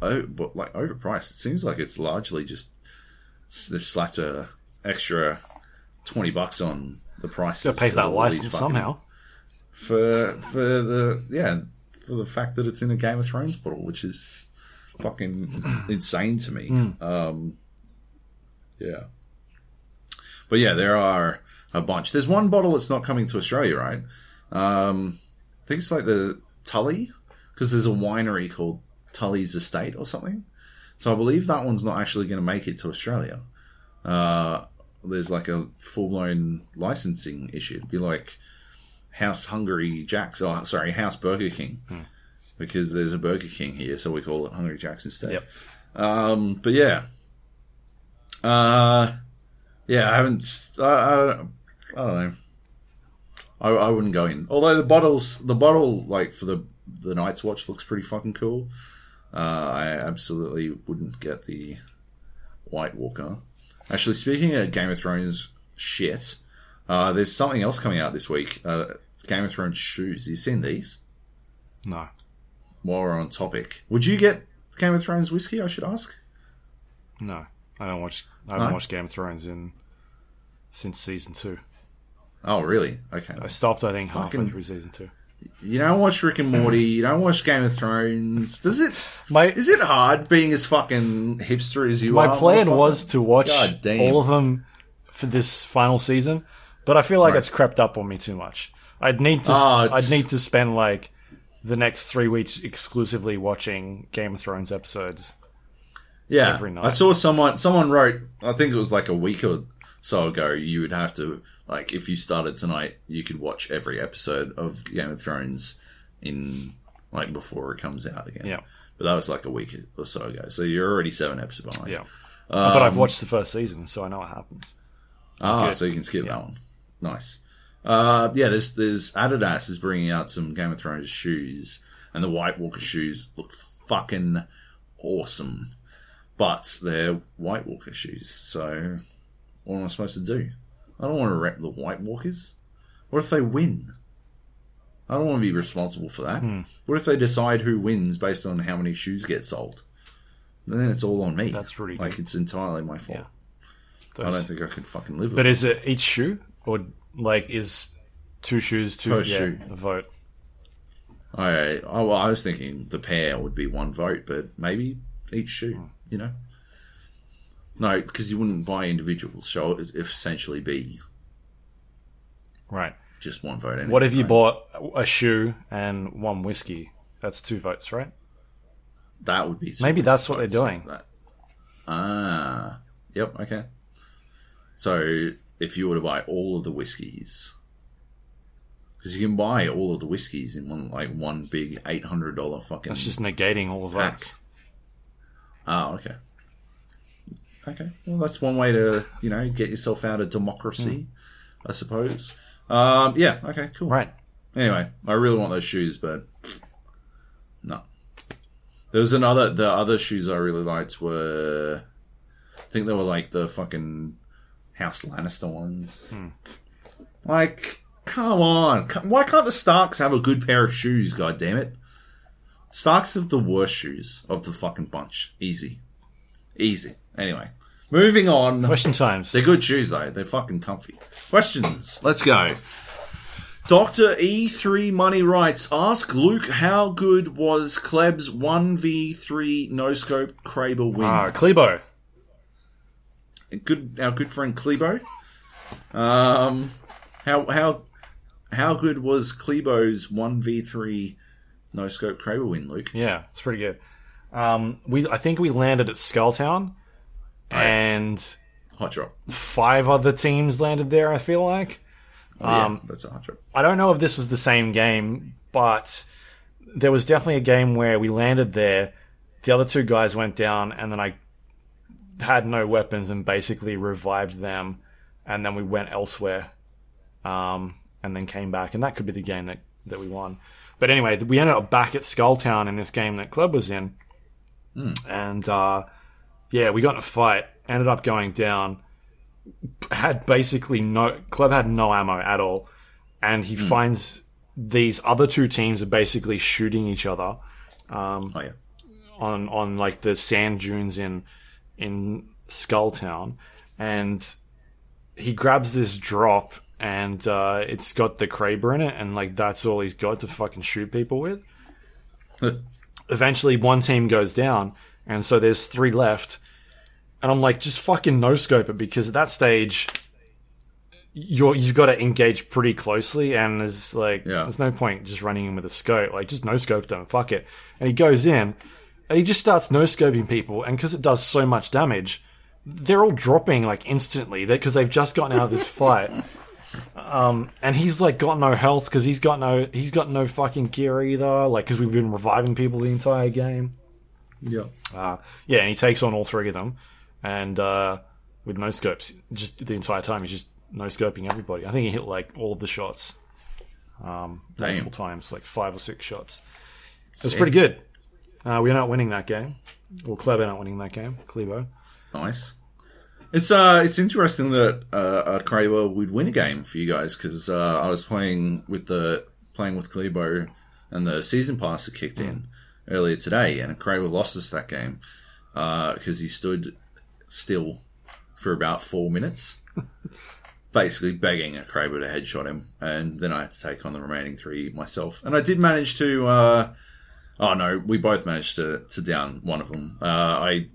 oh, 0.03 0.23
but 0.23 0.57
like 0.57 0.73
overpriced. 0.73 1.31
It 1.31 1.36
seems 1.36 1.65
like 1.65 1.78
it's 1.78 1.99
largely 1.99 2.45
just 2.45 2.70
they've 3.70 3.83
slapped 3.83 4.19
a 4.19 4.49
extra 4.85 5.39
twenty 6.05 6.31
bucks 6.33 6.61
on 6.61 6.97
the 7.20 7.28
price. 7.28 7.62
Got 7.62 7.75
to 7.75 7.81
pay 7.81 7.91
for 7.91 7.97
that 7.97 8.09
license 8.09 8.53
somehow. 8.53 8.99
for 9.70 10.33
for 10.33 10.59
the 10.83 11.23
yeah 11.31 11.61
for 12.07 12.17
the 12.17 12.25
fact 12.25 12.57
that 12.57 12.67
it's 12.67 12.83
in 12.83 12.91
a 12.91 12.97
Game 12.97 13.20
of 13.20 13.27
Thrones 13.27 13.55
bottle, 13.55 13.85
which 13.85 14.03
is 14.03 14.49
fucking 15.01 15.62
insane 15.89 16.39
to 16.39 16.53
me. 16.53 16.69
Hmm. 16.69 16.91
Um, 17.01 17.59
yeah, 18.81 19.05
but 20.49 20.59
yeah, 20.59 20.75
there 20.75 20.97
are 20.97 21.41
a 21.76 21.82
bunch. 21.82 22.12
There's 22.12 22.26
one 22.26 22.48
bottle 22.48 22.72
that's 22.72 22.90
not 22.90 23.05
coming 23.05 23.26
to 23.26 23.36
Australia, 23.36 23.76
right? 23.76 24.02
Um, 24.50 25.18
I 25.64 25.68
think 25.68 25.78
it's 25.78 25.90
like 25.90 26.05
the 26.05 26.40
Tully 26.64 27.10
because 27.55 27.70
there's 27.70 27.86
a 27.86 27.90
winery 27.90 28.50
called 28.50 28.80
Tully's 29.12 29.55
Estate 29.55 29.94
or 29.96 30.06
something. 30.06 30.44
So 30.96 31.12
I 31.12 31.14
believe 31.14 31.46
that 31.46 31.64
one's 31.64 31.84
not 31.84 32.00
actually 32.00 32.26
going 32.26 32.38
to 32.38 32.42
make 32.42 32.66
it 32.66 32.78
to 32.78 32.88
Australia. 32.88 33.40
Uh, 34.05 34.64
there's 35.05 35.30
like 35.30 35.48
a 35.48 35.66
full 35.78 36.08
blown 36.08 36.62
licensing 36.74 37.50
issue. 37.52 37.76
It'd 37.76 37.90
be 37.90 37.98
like 37.98 38.38
House 39.12 39.46
Hungry 39.46 40.05
Jack's, 40.05 40.40
oh, 40.40 40.64
sorry, 40.64 40.92
House 40.92 41.16
Burger 41.16 41.50
King, 41.50 41.82
because 42.58 42.92
there's 42.92 43.12
a 43.12 43.18
Burger 43.18 43.48
King 43.48 43.76
here, 43.76 43.98
so 43.98 44.10
we 44.10 44.22
call 44.22 44.46
it 44.46 44.52
Hungry 44.52 44.78
Jack's 44.78 45.05
instead. 45.05 45.32
Yep. 45.32 45.44
Um, 45.96 46.55
but 46.55 46.72
yeah, 46.72 47.02
uh, 48.42 49.12
yeah, 49.86 50.10
I 50.10 50.16
haven't. 50.16 50.44
I, 50.78 50.82
I, 50.82 51.44
I 51.97 52.07
don't 52.07 52.16
know. 52.28 52.33
I, 53.60 53.70
I 53.70 53.89
wouldn't 53.89 54.12
go 54.12 54.26
in. 54.26 54.47
Although 54.50 54.75
the 54.76 54.83
bottles, 54.83 55.39
the 55.39 55.55
bottle 55.55 56.05
like 56.05 56.33
for 56.33 56.44
the 56.47 56.65
the 57.02 57.15
Night's 57.15 57.42
Watch 57.42 57.68
looks 57.68 57.83
pretty 57.84 58.02
fucking 58.02 58.34
cool. 58.34 58.68
Uh, 59.34 59.39
I 59.39 59.86
absolutely 59.89 60.70
wouldn't 60.86 61.18
get 61.20 61.47
the 61.47 61.78
White 62.65 62.94
Walker. 62.94 63.39
Actually, 63.91 64.15
speaking 64.15 64.55
of 64.55 64.70
Game 64.70 64.91
of 64.91 64.99
Thrones 64.99 65.49
shit, 65.75 66.36
uh, 66.89 67.12
there's 67.12 67.34
something 67.34 67.62
else 67.62 67.78
coming 67.81 67.99
out 67.99 68.12
this 68.12 68.28
week. 68.31 68.60
Uh, 68.65 68.86
Game 69.26 69.44
of 69.44 69.50
Thrones 69.50 69.76
shoes. 69.78 70.28
you 70.28 70.36
seen 70.36 70.60
these? 70.60 70.99
No, 71.84 72.08
While 72.83 73.00
we're 73.02 73.18
on 73.20 73.28
topic, 73.31 73.83
would 73.89 74.05
you 74.07 74.16
get 74.16 74.42
Game 74.78 74.94
of 74.94 75.02
Thrones 75.02 75.31
whiskey? 75.33 75.60
I 75.62 75.66
should 75.68 75.84
ask. 75.84 76.15
no, 77.20 77.47
I 77.81 77.86
don't 77.86 78.00
watch. 78.00 78.26
I 78.49 78.52
haven't 78.52 78.68
No? 78.68 78.73
watched 78.75 78.91
Game 78.91 79.05
of 79.07 79.10
Thrones 79.10 79.47
in 79.47 79.73
since 80.70 80.99
season 81.00 81.33
two. 81.34 81.58
Oh, 82.47 82.60
really? 82.60 83.00
Okay. 83.12 83.34
I 83.41 83.49
stopped. 83.49 83.83
I 83.84 83.92
think 83.92 84.10
halfway 84.10 84.39
Fucking- 84.39 84.50
through 84.50 84.62
season 84.62 84.91
two. 84.91 85.10
You 85.62 85.78
don't 85.78 86.00
watch 86.00 86.23
Rick 86.23 86.39
and 86.39 86.50
Morty. 86.50 86.83
You 86.83 87.02
don't 87.02 87.20
watch 87.20 87.44
Game 87.44 87.62
of 87.62 87.73
Thrones. 87.75 88.58
Does 88.58 88.81
it? 88.81 88.94
My 89.28 89.47
Is 89.50 89.68
it 89.68 89.81
hard 89.81 90.28
being 90.28 90.52
as 90.52 90.65
fucking 90.66 91.39
hipster 91.41 91.91
as 91.91 92.02
you 92.02 92.18
are? 92.18 92.26
my 92.26 92.33
are? 92.33 92.39
plan 92.39 92.66
motherfucker? 92.66 92.76
was 92.76 93.05
to 93.07 93.20
watch 93.23 93.49
God 93.49 93.81
damn. 93.83 94.00
all 94.00 94.20
of 94.20 94.26
them 94.28 94.65
for 95.05 95.26
this 95.26 95.65
final 95.65 95.99
season, 95.99 96.44
but 96.84 96.97
I 96.97 97.02
feel 97.02 97.20
like 97.20 97.34
it's 97.34 97.49
crept 97.50 97.78
up 97.81 97.99
on 97.99 98.08
me 98.08 98.16
too 98.18 98.34
much. 98.34 98.73
I'd 99.00 99.20
need 99.20 99.44
to. 99.44 99.52
Oh, 99.52 99.89
I'd 99.92 100.10
need 100.10 100.31
to 100.31 100.39
spend 100.39 100.75
like 100.75 101.10
the 101.62 101.76
next 101.76 102.07
three 102.10 102.28
weeks 102.28 102.60
exclusively 102.60 103.36
watching 103.36 104.07
Game 104.12 104.34
of 104.34 104.41
Thrones 104.41 104.73
episodes. 104.73 105.33
Yeah, 106.28 106.55
every 106.55 106.70
night. 106.70 106.84
I 106.86 106.89
saw 106.89 107.12
someone. 107.12 107.58
Someone 107.58 107.91
wrote. 107.91 108.23
I 108.42 108.52
think 108.55 108.73
it 108.73 108.76
was 108.76 108.91
like 108.91 109.08
a 109.08 109.15
week 109.15 109.44
or 109.44 109.65
so 110.00 110.28
ago. 110.28 110.50
You 110.52 110.81
would 110.81 110.92
have 110.92 111.12
to 111.15 111.42
like 111.69 111.93
if 111.93 112.09
you 112.09 112.17
started 112.17 112.57
tonight, 112.57 112.97
you 113.09 113.23
could 113.25 113.41
watch 113.41 113.70
every 113.70 114.01
episode 114.01 114.53
of 114.57 114.85
Game 114.85 115.11
of 115.11 115.20
Thrones 115.20 115.78
in 116.23 116.75
like 117.12 117.33
before 117.33 117.73
it 117.73 117.81
comes 117.81 118.07
out 118.07 118.28
again. 118.28 118.47
Yeah, 118.47 118.61
but 118.99 119.05
that 119.05 119.15
was 119.15 119.28
like 119.28 119.45
a 119.45 119.51
week 119.51 119.75
or 119.97 120.05
so 120.07 120.23
ago. 120.23 120.49
So 120.49 120.62
you're 120.62 120.91
already 120.91 121.11
seven 121.11 121.41
episodes 121.41 121.77
behind. 121.77 121.93
yeah. 121.93 122.05
but 122.49 122.77
Um, 122.77 122.83
I've 122.83 122.97
watched 122.97 123.20
the 123.20 123.27
first 123.27 123.53
season, 123.53 123.86
so 123.86 124.05
I 124.05 124.09
know 124.09 124.19
what 124.19 124.28
happens. 124.28 124.75
Ah, 125.41 125.67
Good. 125.67 125.75
so 125.75 125.85
you 125.85 125.93
can 125.95 126.05
skip 126.05 126.27
that 126.27 126.43
one. 126.43 126.59
Nice. 127.01 127.41
Uh, 127.85 128.31
yeah, 128.35 128.49
there's 128.49 128.75
there's 128.75 129.12
Adidas 129.12 129.69
is 129.70 129.78
bringing 129.78 130.11
out 130.11 130.31
some 130.31 130.55
Game 130.55 130.73
of 130.73 130.81
Thrones 130.81 131.09
shoes, 131.09 131.81
and 132.15 132.25
the 132.25 132.31
White 132.31 132.59
Walker 132.59 132.81
shoes 132.81 133.28
look 133.36 133.53
fucking 133.53 134.43
awesome. 134.99 135.73
But 136.36 136.78
they're 136.83 137.20
White 137.36 137.67
Walker 137.67 137.93
shoes, 137.93 138.28
so 138.31 138.99
what 139.65 139.77
am 139.78 139.85
I 139.85 139.89
supposed 139.89 140.15
to 140.15 140.20
do? 140.20 140.51
I 141.00 141.07
don't 141.07 141.16
want 141.18 141.31
to 141.31 141.36
rep 141.36 141.60
the 141.60 141.68
White 141.68 142.00
Walkers. 142.00 142.55
What 143.10 143.23
if 143.23 143.31
they 143.31 143.41
win? 143.41 143.92
I 145.08 145.15
don't 145.15 145.26
want 145.26 145.39
to 145.42 145.49
be 145.49 145.52
responsible 145.52 146.08
for 146.08 146.23
that. 146.23 146.41
Hmm. 146.42 146.62
What 146.86 146.97
if 146.99 147.05
they 147.05 147.16
decide 147.16 147.60
who 147.60 147.78
wins 147.78 148.18
based 148.18 148.44
on 148.47 148.58
how 148.60 148.76
many 148.76 148.92
shoes 148.92 149.25
get 149.25 149.47
sold? 149.47 149.83
And 150.66 150.81
Then 150.81 150.91
it's 150.91 151.05
all 151.05 151.23
on 151.23 151.36
me. 151.36 151.50
That's 151.50 151.73
pretty 151.75 151.97
like 151.97 152.18
it's 152.18 152.34
entirely 152.34 152.83
my 152.83 152.99
fault. 152.99 153.18
Yeah. 154.18 154.26
I 154.26 154.31
don't 154.31 154.42
think 154.42 154.62
I 154.62 154.66
could 154.66 154.86
fucking 154.86 155.16
live 155.18 155.31
with 155.31 155.33
it. 155.34 155.36
but 155.36 155.47
is 155.47 155.62
it 155.62 155.83
each 155.84 156.00
shoe 156.00 156.39
or 156.65 156.86
like 157.16 157.50
is 157.50 157.94
two 158.42 158.58
shoes 158.60 158.97
two 158.97 159.10
Per 159.10 159.20
yeah, 159.23 159.36
shoe. 159.39 159.58
a 159.70 159.76
vote? 159.76 160.07
I, 161.34 161.81
oh, 161.84 162.07
well, 162.07 162.16
I 162.16 162.28
was 162.31 162.42
thinking 162.42 162.86
the 162.89 162.99
pair 162.99 163.39
would 163.39 163.55
be 163.55 163.66
one 163.66 163.92
vote, 163.92 164.23
but 164.26 164.58
maybe 164.58 164.97
each 165.33 165.50
shoe, 165.50 165.75
Hmm. 165.75 165.84
you 166.08 166.18
know? 166.18 166.31
No, 167.78 168.00
because 168.00 168.30
you 168.30 168.38
wouldn't 168.38 168.64
buy 168.64 168.86
individuals, 168.86 169.48
so 169.48 169.72
it 169.72 169.76
would 169.76 169.96
essentially 169.96 170.60
be 170.60 171.00
Right. 172.70 172.94
Just 173.20 173.42
one 173.44 173.58
vote. 173.58 173.78
Anyway. 173.78 173.92
What 173.92 174.02
if 174.02 174.14
you 174.14 174.24
bought 174.24 174.64
a 174.94 175.06
shoe 175.06 175.55
and 175.70 176.20
one 176.20 176.42
whiskey? 176.42 176.90
That's 177.20 177.40
two 177.40 177.58
votes, 177.58 177.92
right? 177.92 178.12
That 179.22 179.48
would 179.48 179.58
be 179.58 179.74
Maybe 179.80 180.02
that's 180.02 180.28
what 180.28 180.38
they're 180.38 180.46
doing. 180.46 180.82
That. 180.86 181.06
Ah, 181.88 182.80
yep. 183.14 183.38
Okay. 183.40 183.64
So 184.76 185.30
if 185.58 185.76
you 185.76 185.88
were 185.88 185.94
to 185.94 186.00
buy 186.00 186.20
all 186.22 186.58
of 186.58 186.64
the 186.64 186.70
whiskies, 186.70 187.52
because 188.98 189.16
you 189.16 189.26
can 189.26 189.36
buy 189.36 189.68
all 189.68 189.94
of 189.94 190.00
the 190.00 190.06
whiskies 190.06 190.56
in 190.56 190.68
one 190.68 190.90
like 190.90 191.14
one 191.14 191.46
big 191.46 191.80
eight 191.86 192.05
hundred 192.05 192.36
dollar 192.36 192.60
fucking. 192.60 192.90
That's 192.90 193.05
just 193.05 193.20
negating 193.20 193.70
all 193.70 193.86
of 193.86 193.92
votes. 193.92 194.34
Ah, 195.66 195.94
okay. 195.94 196.16
Okay. 197.69 197.89
Well, 198.07 198.19
that's 198.19 198.41
one 198.41 198.57
way 198.57 198.73
to 198.73 199.05
you 199.20 199.31
know 199.31 199.49
get 199.49 199.70
yourself 199.70 200.05
out 200.05 200.20
of 200.20 200.31
democracy, 200.31 201.07
I 201.67 201.73
suppose. 201.73 202.35
Um, 202.69 203.15
yeah. 203.17 203.41
Okay. 203.45 203.70
Cool. 203.77 203.89
Right. 203.89 204.12
Anyway, 204.55 204.89
I 205.07 205.12
really 205.12 205.36
want 205.36 205.51
those 205.51 205.65
shoes, 205.65 205.99
but 205.99 206.27
no. 207.62 207.83
There 208.93 209.01
was 209.01 209.12
another. 209.12 209.51
The 209.53 209.70
other 209.70 209.99
shoes 209.99 210.28
I 210.31 210.36
really 210.36 210.62
liked 210.62 211.01
were, 211.01 211.83
I 212.57 212.62
think 212.70 212.86
they 212.86 212.95
were 212.95 213.03
like 213.03 213.31
the 213.31 213.49
fucking 213.49 214.17
House 214.75 215.05
Lannister 215.05 215.49
ones. 215.53 216.07
Like, 217.25 217.81
come 218.05 218.41
on, 218.41 218.89
why 219.03 219.25
can't 219.25 219.45
the 219.45 219.53
Starks 219.53 219.99
have 219.99 220.12
a 220.12 220.20
good 220.20 220.47
pair 220.47 220.65
of 220.65 220.73
shoes? 220.73 221.12
God 221.12 221.39
damn 221.39 221.57
it! 221.57 221.75
Starks 222.70 223.15
have 223.15 223.28
the 223.28 223.39
worst 223.39 223.75
shoes 223.75 224.25
of 224.28 224.45
the 224.45 224.53
fucking 224.53 224.86
bunch. 224.86 225.35
Easy, 225.41 225.81
easy. 226.57 226.95
Anyway, 227.19 227.49
moving 227.90 228.28
on. 228.28 228.65
Question 228.65 228.92
times. 228.92 229.32
They're 229.32 229.42
good 229.42 229.62
shoes 229.62 229.89
though. 229.89 230.10
They're 230.10 230.24
fucking 230.24 230.60
comfy. 230.60 230.98
Questions. 231.31 232.02
Let's 232.02 232.23
go. 232.23 232.55
Doctor 233.66 234.15
E3 234.15 234.92
Money 234.92 235.23
writes, 235.23 235.68
ask 235.73 236.15
Luke 236.15 236.47
how 236.47 236.90
good 236.90 237.36
was 237.36 237.78
Kleb's 237.78 238.31
1v3 238.31 239.70
no 239.73 239.92
scope 239.92 240.34
Kraber 240.44 240.92
win? 240.92 241.05
Ah, 241.05 241.31
Klebo. 241.31 241.81
good 243.65 243.98
our 244.00 244.12
good 244.12 244.31
friend 244.31 244.55
Klebo. 244.56 245.00
Um 245.92 246.70
how 247.24 247.47
how 247.47 247.82
how 248.52 248.74
good 248.74 248.98
was 248.98 249.32
Klebo's 249.32 250.06
1v3 250.08 251.16
no 251.73 251.89
scope 251.89 252.20
Kraber 252.20 252.48
win, 252.48 252.68
Luke? 252.68 252.90
Yeah, 252.94 253.24
it's 253.32 253.42
pretty 253.42 253.58
good. 253.58 253.78
Um, 254.32 254.81
we 254.86 255.08
I 255.08 255.18
think 255.18 255.39
we 255.39 255.50
landed 255.50 255.89
at 255.89 255.97
Skulltown, 255.97 256.74
and 257.50 258.36
Hot 258.78 258.91
drop. 258.91 259.16
five 259.28 259.89
other 259.89 260.12
teams 260.12 260.60
landed 260.60 260.91
there. 260.91 261.12
I 261.12 261.18
feel 261.18 261.44
like. 261.44 261.81
Oh, 262.41 262.49
yeah, 262.50 262.65
Um, 262.66 262.81
that's 262.84 263.05
a 263.05 263.10
hot 263.10 263.23
drop. 263.23 263.39
I 263.55 263.62
don't 263.62 263.78
know 263.78 263.91
if 263.92 263.99
this 263.99 264.18
is 264.18 264.28
the 264.28 264.36
same 264.36 264.73
game, 264.73 265.34
but 265.52 266.05
there 266.75 266.92
was 266.92 267.07
definitely 267.07 267.36
a 267.36 267.41
game 267.41 267.75
where 267.75 267.99
we 267.99 268.08
landed 268.10 268.52
there. 268.52 268.92
The 269.44 269.52
other 269.52 269.65
two 269.65 269.84
guys 269.84 270.15
went 270.15 270.36
down, 270.36 270.73
and 270.73 270.92
then 270.92 271.00
I 271.00 271.15
had 272.20 272.47
no 272.47 272.66
weapons 272.66 273.08
and 273.10 273.25
basically 273.25 273.76
revived 273.76 274.39
them, 274.41 274.81
and 275.25 275.47
then 275.47 275.55
we 275.55 275.62
went 275.62 275.91
elsewhere, 275.92 276.50
um, 277.25 277.76
and 278.02 278.15
then 278.15 278.26
came 278.26 278.50
back, 278.50 278.75
and 278.75 278.83
that 278.83 278.97
could 278.97 279.07
be 279.07 279.12
the 279.12 279.23
game 279.23 279.47
that, 279.47 279.60
that 279.86 279.99
we 279.99 280.08
won. 280.08 280.36
But 280.78 280.91
anyway, 280.91 281.16
we 281.16 281.39
ended 281.39 281.57
up 281.57 281.70
back 281.70 281.94
at 281.94 282.02
Skulltown 282.02 282.68
in 282.68 282.76
this 282.76 282.91
game 282.91 283.16
that 283.16 283.31
Club 283.31 283.55
was 283.55 283.70
in, 283.70 283.94
and 285.08 285.49
uh, 285.49 285.84
yeah, 286.50 286.70
we 286.70 286.81
got 286.81 286.94
in 286.94 286.99
a 286.99 287.02
fight, 287.02 287.44
ended 287.68 287.89
up 287.89 288.02
going 288.02 288.33
down, 288.33 288.78
had 289.91 290.26
basically 290.26 290.81
no 290.81 291.20
Club 291.31 291.52
had 291.52 291.68
no 291.68 291.92
ammo 291.92 292.18
at 292.18 292.41
all, 292.41 292.68
and 293.23 293.44
he 293.44 293.57
finds 293.57 294.23
these 294.57 295.00
other 295.05 295.26
two 295.26 295.47
teams 295.47 295.83
are 295.83 295.86
basically 295.86 296.39
shooting 296.39 296.86
each 296.89 297.05
other 297.07 297.36
Oh 297.91 298.20
yeah. 298.36 298.50
on 299.18 299.49
on 299.49 299.76
like 299.76 300.00
the 300.00 300.16
sand 300.16 300.60
dunes 300.60 300.99
in 300.99 301.25
in 301.76 302.28
Skulltown, 302.49 303.34
and 303.78 304.34
he 305.15 305.33
grabs 305.33 305.75
this 305.75 305.97
drop 305.99 306.55
and 306.78 307.26
uh, 307.26 307.62
it's 307.66 307.92
got 307.92 308.18
the 308.18 308.26
Kraber 308.26 308.75
in 308.75 308.81
it, 308.81 308.94
and 308.97 309.15
like 309.15 309.34
that's 309.34 309.65
all 309.65 309.81
he's 309.81 309.94
got 309.94 310.20
to 310.20 310.26
fucking 310.26 310.62
shoot 310.62 310.92
people 310.92 311.20
with. 311.20 311.42
Eventually, 313.08 313.57
one 313.57 313.81
team 313.81 314.08
goes 314.08 314.34
down, 314.34 314.73
and 315.07 315.25
so 315.25 315.39
there's 315.39 315.67
three 315.67 315.91
left, 315.91 316.39
and 317.23 317.31
I'm 317.33 317.41
like, 317.41 317.60
just 317.60 317.81
fucking 317.81 318.18
no 318.20 318.35
scope 318.35 318.68
it 318.68 318.76
because 318.78 319.09
at 319.09 319.15
that 319.15 319.31
stage. 319.31 319.89
You're, 321.18 321.57
you've 321.57 321.75
got 321.75 321.86
to 321.86 321.99
engage 321.99 322.51
pretty 322.51 322.75
closely, 322.75 323.35
and 323.35 323.59
there's 323.59 323.94
like, 323.94 324.26
Yeah. 324.26 324.43
there's 324.43 324.59
no 324.59 324.70
point 324.70 325.05
just 325.05 325.23
running 325.23 325.47
in 325.47 325.57
with 325.57 325.65
a 325.65 325.70
scope. 325.70 326.12
Like, 326.12 326.28
just 326.28 326.44
no 326.44 326.59
scope 326.59 326.89
them, 326.89 327.07
fuck 327.07 327.33
it. 327.33 327.47
And 327.81 327.86
he 327.86 327.94
goes 327.94 328.26
in, 328.26 328.55
and 329.09 329.17
he 329.17 329.23
just 329.25 329.41
starts 329.41 329.70
no 329.70 329.85
scoping 329.85 330.28
people, 330.28 330.62
and 330.62 330.76
because 330.76 330.93
it 330.93 331.01
does 331.01 331.25
so 331.25 331.47
much 331.47 331.70
damage, 331.70 332.23
they're 332.67 333.02
all 333.02 333.12
dropping 333.12 333.65
like 333.65 333.86
instantly 333.89 334.44
because 334.44 334.75
they've 334.75 334.91
just 334.91 335.15
gotten 335.15 335.39
out 335.39 335.44
of 335.44 335.51
this 335.51 335.67
fight. 335.81 336.10
Um, 336.94 337.49
and 337.62 337.76
he's 337.76 337.99
like 337.99 338.18
got 338.18 338.39
no 338.39 338.55
health 338.55 338.85
because 338.85 339.05
he's 339.05 339.20
got 339.20 339.41
no 339.41 339.68
he's 339.73 339.91
got 339.93 340.10
no 340.10 340.26
fucking 340.26 340.67
gear 340.67 341.01
either. 341.01 341.47
Like 341.47 341.65
because 341.65 341.78
we've 341.81 341.93
been 341.93 342.12
reviving 342.12 342.55
people 342.55 342.81
the 342.81 342.91
entire 342.91 343.31
game. 343.31 343.76
Yeah. 344.49 344.65
Uh, 344.94 345.16
yeah, 345.47 345.60
and 345.60 345.68
he 345.68 345.75
takes 345.75 346.02
on 346.02 346.15
all 346.15 346.25
three 346.25 346.49
of 346.49 346.55
them, 346.55 346.76
and 347.23 347.58
uh, 347.58 347.99
with 348.44 348.58
no 348.58 348.70
scopes, 348.70 349.12
just 349.33 349.65
the 349.66 349.75
entire 349.75 350.02
time 350.02 350.23
he's 350.23 350.31
just 350.31 350.49
no 350.73 350.84
scoping 350.84 351.31
everybody. 351.31 351.66
I 351.66 351.70
think 351.70 351.84
he 351.84 351.91
hit 351.91 352.05
like 352.05 352.33
all 352.39 352.52
of 352.52 352.58
the 352.60 352.66
shots, 352.66 353.15
um, 354.02 354.42
Damn. 354.57 354.68
multiple 354.68 354.92
times, 354.92 355.33
like 355.33 355.42
five 355.42 355.75
or 355.75 355.78
six 355.78 356.05
shots. 356.05 356.41
It 357.18 357.25
was 357.25 357.34
pretty 357.34 357.52
good. 357.52 357.81
Uh, 358.44 358.60
we're 358.62 358.75
not 358.75 358.89
winning 358.89 359.08
that 359.10 359.26
game. 359.26 359.57
Well, 360.05 360.16
Kleb 360.16 360.34
ended 360.34 360.49
up 360.50 360.58
winning 360.58 360.78
that 360.78 360.92
game. 360.92 361.18
Klebo. 361.26 361.66
Nice. 362.15 362.55
It's 363.33 363.50
uh, 363.50 363.83
it's 363.84 363.99
interesting 363.99 364.50
that 364.50 364.84
uh, 364.92 365.23
a 365.26 365.41
Kraber 365.41 365.92
would 365.92 366.10
win 366.10 366.28
a 366.28 366.31
game 366.31 366.62
for 366.62 366.78
you 366.78 366.86
guys 366.86 367.16
because 367.16 367.49
uh, 367.49 367.81
I 367.81 367.89
was 367.89 368.05
playing 368.05 368.62
with 368.68 368.86
the 368.86 369.25
playing 369.52 369.76
with 369.76 369.91
Klebo 369.91 370.49
and 370.91 371.07
the 371.07 371.23
season 371.23 371.58
pass 371.58 371.86
had 371.86 371.94
kicked 371.94 372.20
in 372.20 372.47
earlier 372.90 373.16
today, 373.16 373.60
and 373.60 373.70
a 373.73 373.74
Kraber 373.74 374.10
lost 374.10 374.36
us 374.36 374.48
that 374.50 374.68
game 374.68 375.00
because 375.52 376.20
he 376.20 376.28
stood 376.28 376.76
still 377.28 377.81
for 378.34 378.52
about 378.52 378.82
four 378.82 379.10
minutes, 379.10 379.56
basically 380.73 381.12
begging 381.12 381.56
a 381.56 381.62
Kraber 381.62 382.00
to 382.00 382.06
headshot 382.06 382.47
him, 382.47 382.68
and 382.81 383.18
then 383.20 383.32
I 383.32 383.42
had 383.42 383.50
to 383.52 383.60
take 383.60 383.84
on 383.86 383.92
the 383.92 384.00
remaining 384.00 384.36
three 384.36 384.70
myself, 384.70 385.23
and 385.24 385.36
I 385.36 385.40
did 385.40 385.58
manage 385.58 385.97
to. 385.98 386.26
Uh, 386.26 386.74
oh 387.40 387.55
no, 387.55 387.82
we 387.84 387.98
both 387.98 388.26
managed 388.26 388.56
to 388.56 388.82
to 388.90 389.00
down 389.02 389.40
one 389.42 389.60
of 389.60 389.68
them. 389.68 389.98
Uh, 390.00 390.06
I 390.06 390.66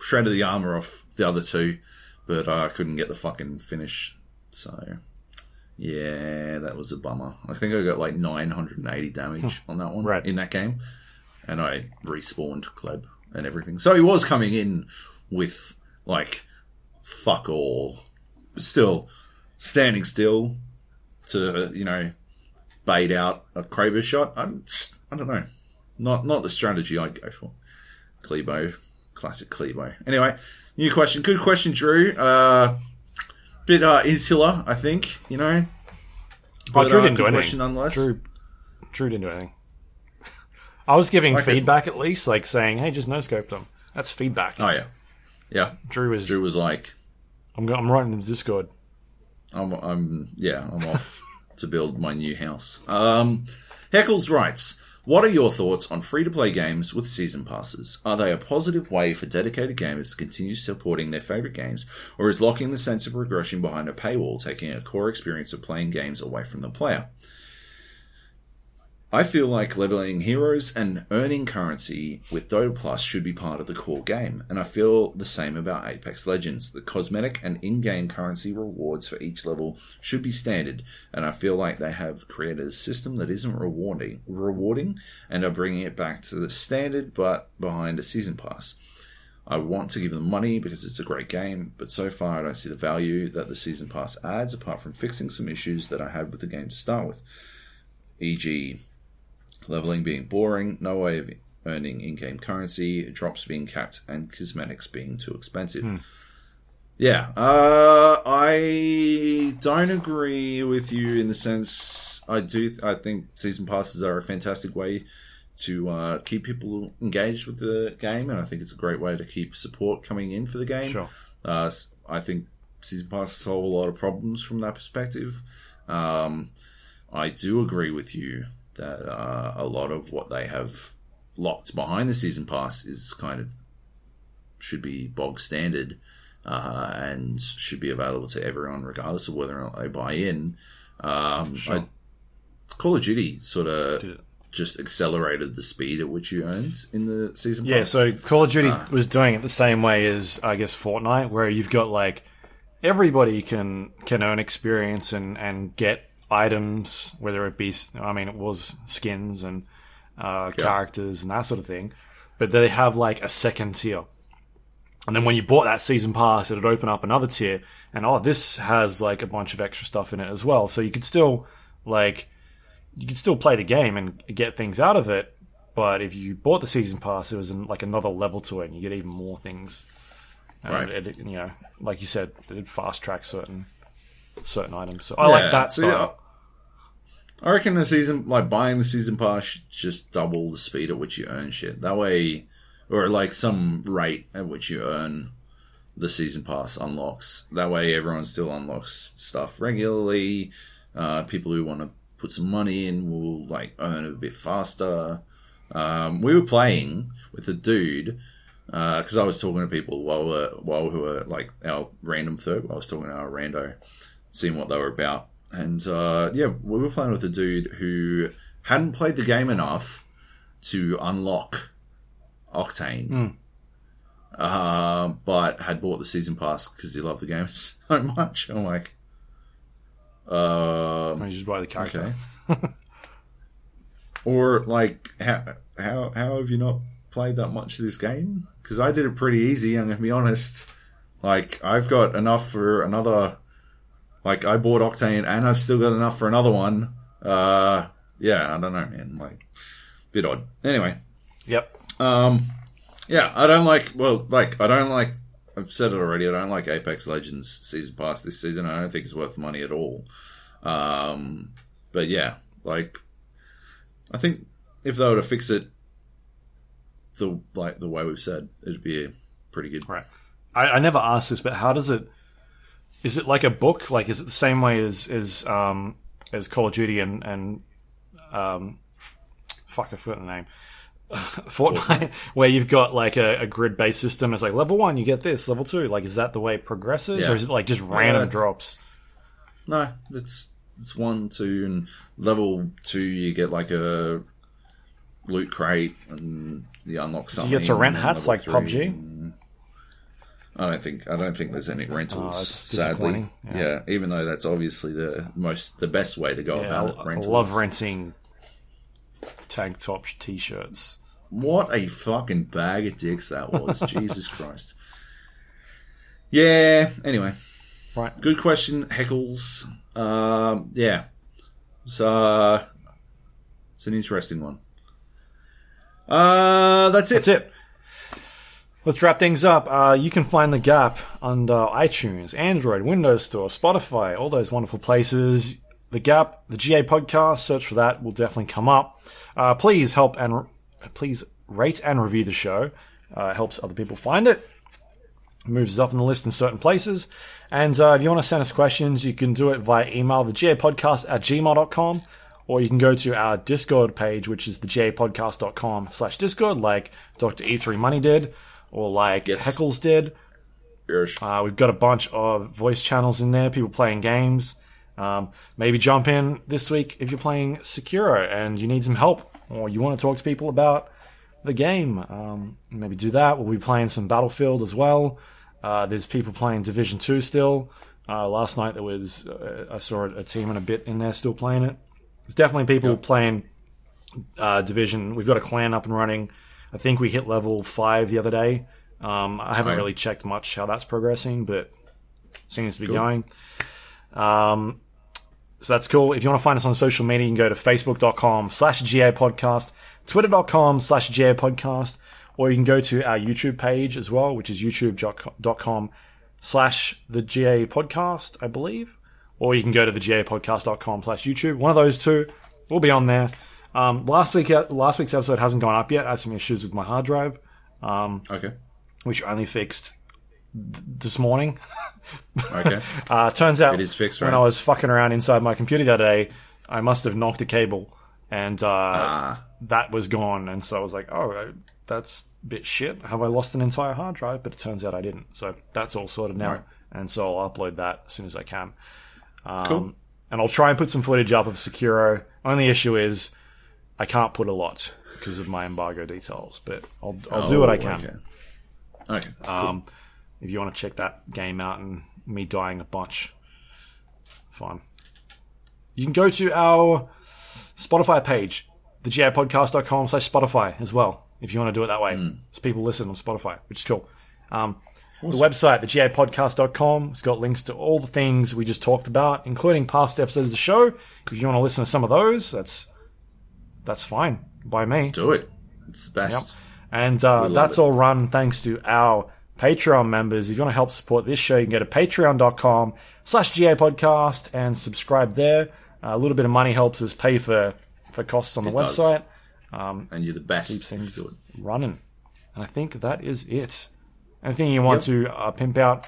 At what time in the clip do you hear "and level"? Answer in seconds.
291.64-292.70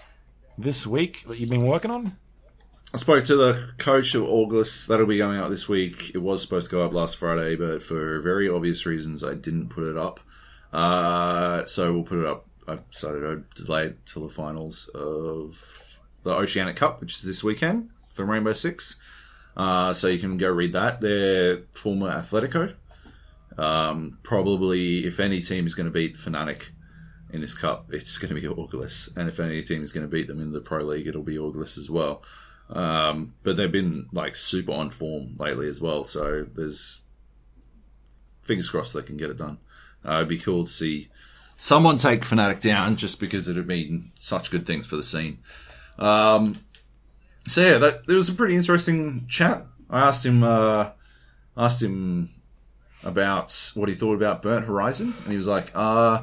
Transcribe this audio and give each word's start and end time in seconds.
this 0.57 0.87
week 0.87 1.25
that 1.27 1.39
you've 1.39 1.51
been 1.51 1.67
working 1.67 1.91
on? 1.91 2.17
I 2.93 2.97
spoke 2.97 3.25
to 3.25 3.37
the 3.37 3.73
coach 3.77 4.15
of 4.15 4.23
August. 4.25 4.89
That'll 4.89 5.05
be 5.05 5.19
going 5.19 5.39
out 5.39 5.51
this 5.51 5.69
week. 5.69 6.13
It 6.15 6.19
was 6.19 6.41
supposed 6.41 6.71
to 6.71 6.77
go 6.77 6.87
up 6.87 6.95
last 6.95 7.19
Friday, 7.19 7.55
but 7.55 7.83
for 7.83 8.19
very 8.21 8.49
obvious 8.49 8.87
reasons, 8.87 9.23
I 9.23 9.35
didn't 9.35 9.69
put 9.69 9.85
it 9.85 9.99
up. 9.99 10.21
Uh, 10.73 11.67
so 11.67 11.93
we'll 11.93 12.03
put 12.03 12.19
it 12.19 12.27
up. 12.27 12.47
I 12.67 12.79
decided 12.91 13.25
I'd 13.27 13.51
delay 13.55 13.87
it 13.87 14.07
till 14.07 14.23
the 14.23 14.33
finals 14.33 14.89
of 14.95 15.99
the 16.23 16.31
Oceanic 16.31 16.77
Cup, 16.77 17.03
which 17.03 17.15
is 17.15 17.23
this 17.23 17.45
weekend 17.45 17.91
for 18.15 18.25
Rainbow 18.25 18.55
Six. 18.55 18.97
Uh, 19.55 19.93
so 19.93 20.09
you 20.09 20.19
can 20.19 20.39
go 20.39 20.49
read 20.49 20.73
that. 20.73 21.03
They're 21.03 21.65
former 21.73 22.11
Atletico. 22.11 22.75
Um, 23.59 24.19
probably, 24.23 25.05
if 25.05 25.21
any 25.21 25.43
team 25.43 25.67
is 25.67 25.75
going 25.75 25.87
to 25.87 25.93
beat 25.93 26.17
Fnatic 26.17 26.71
in 27.35 27.43
this 27.43 27.55
cup, 27.55 27.93
it's 27.93 28.17
going 28.17 28.35
to 28.35 28.41
be 28.41 28.49
August. 28.49 29.11
And 29.15 29.29
if 29.29 29.41
any 29.41 29.63
team 29.63 29.83
is 29.83 29.93
going 29.93 30.07
to 30.07 30.11
beat 30.11 30.27
them 30.27 30.41
in 30.41 30.53
the 30.53 30.61
Pro 30.61 30.79
League, 30.79 31.07
it'll 31.07 31.23
be 31.23 31.39
August 31.39 31.77
as 31.77 31.91
well. 31.91 32.23
Um, 32.71 33.35
but 33.43 33.57
they've 33.57 33.73
been 33.73 34.09
like 34.13 34.37
super 34.37 34.73
on 34.73 34.91
form 34.91 35.37
lately 35.39 35.69
as 35.69 35.81
well. 35.81 36.05
So 36.05 36.47
there's 36.53 37.01
fingers 38.43 38.69
crossed 38.71 38.95
they 38.95 39.03
can 39.03 39.17
get 39.17 39.31
it 39.31 39.39
done. 39.39 39.59
Uh, 40.05 40.17
it'd 40.17 40.29
be 40.29 40.39
cool 40.39 40.65
to 40.65 40.71
see 40.71 41.09
someone 41.57 41.97
take 41.97 42.23
Fnatic 42.23 42.61
down 42.61 42.97
just 42.97 43.21
because 43.21 43.49
it 43.49 43.57
would 43.57 43.67
mean 43.67 44.13
such 44.15 44.51
good 44.51 44.67
things 44.67 44.87
for 44.87 44.97
the 44.97 45.03
scene. 45.03 45.39
Um, 45.99 46.61
so 47.47 47.63
yeah, 47.63 47.79
that 47.79 48.03
it 48.09 48.13
was 48.13 48.29
a 48.29 48.35
pretty 48.35 48.55
interesting 48.55 49.27
chat. 49.29 49.67
I 49.91 50.01
asked 50.01 50.25
him, 50.25 50.43
uh, 50.43 50.91
asked 51.57 51.83
him 51.83 52.31
about 53.03 53.73
what 53.75 53.89
he 53.89 53.95
thought 53.95 54.15
about 54.15 54.43
Burnt 54.43 54.67
Horizon, 54.67 55.15
and 55.23 55.31
he 55.31 55.37
was 55.37 55.47
like, 55.47 55.71
"Uh, 55.75 56.23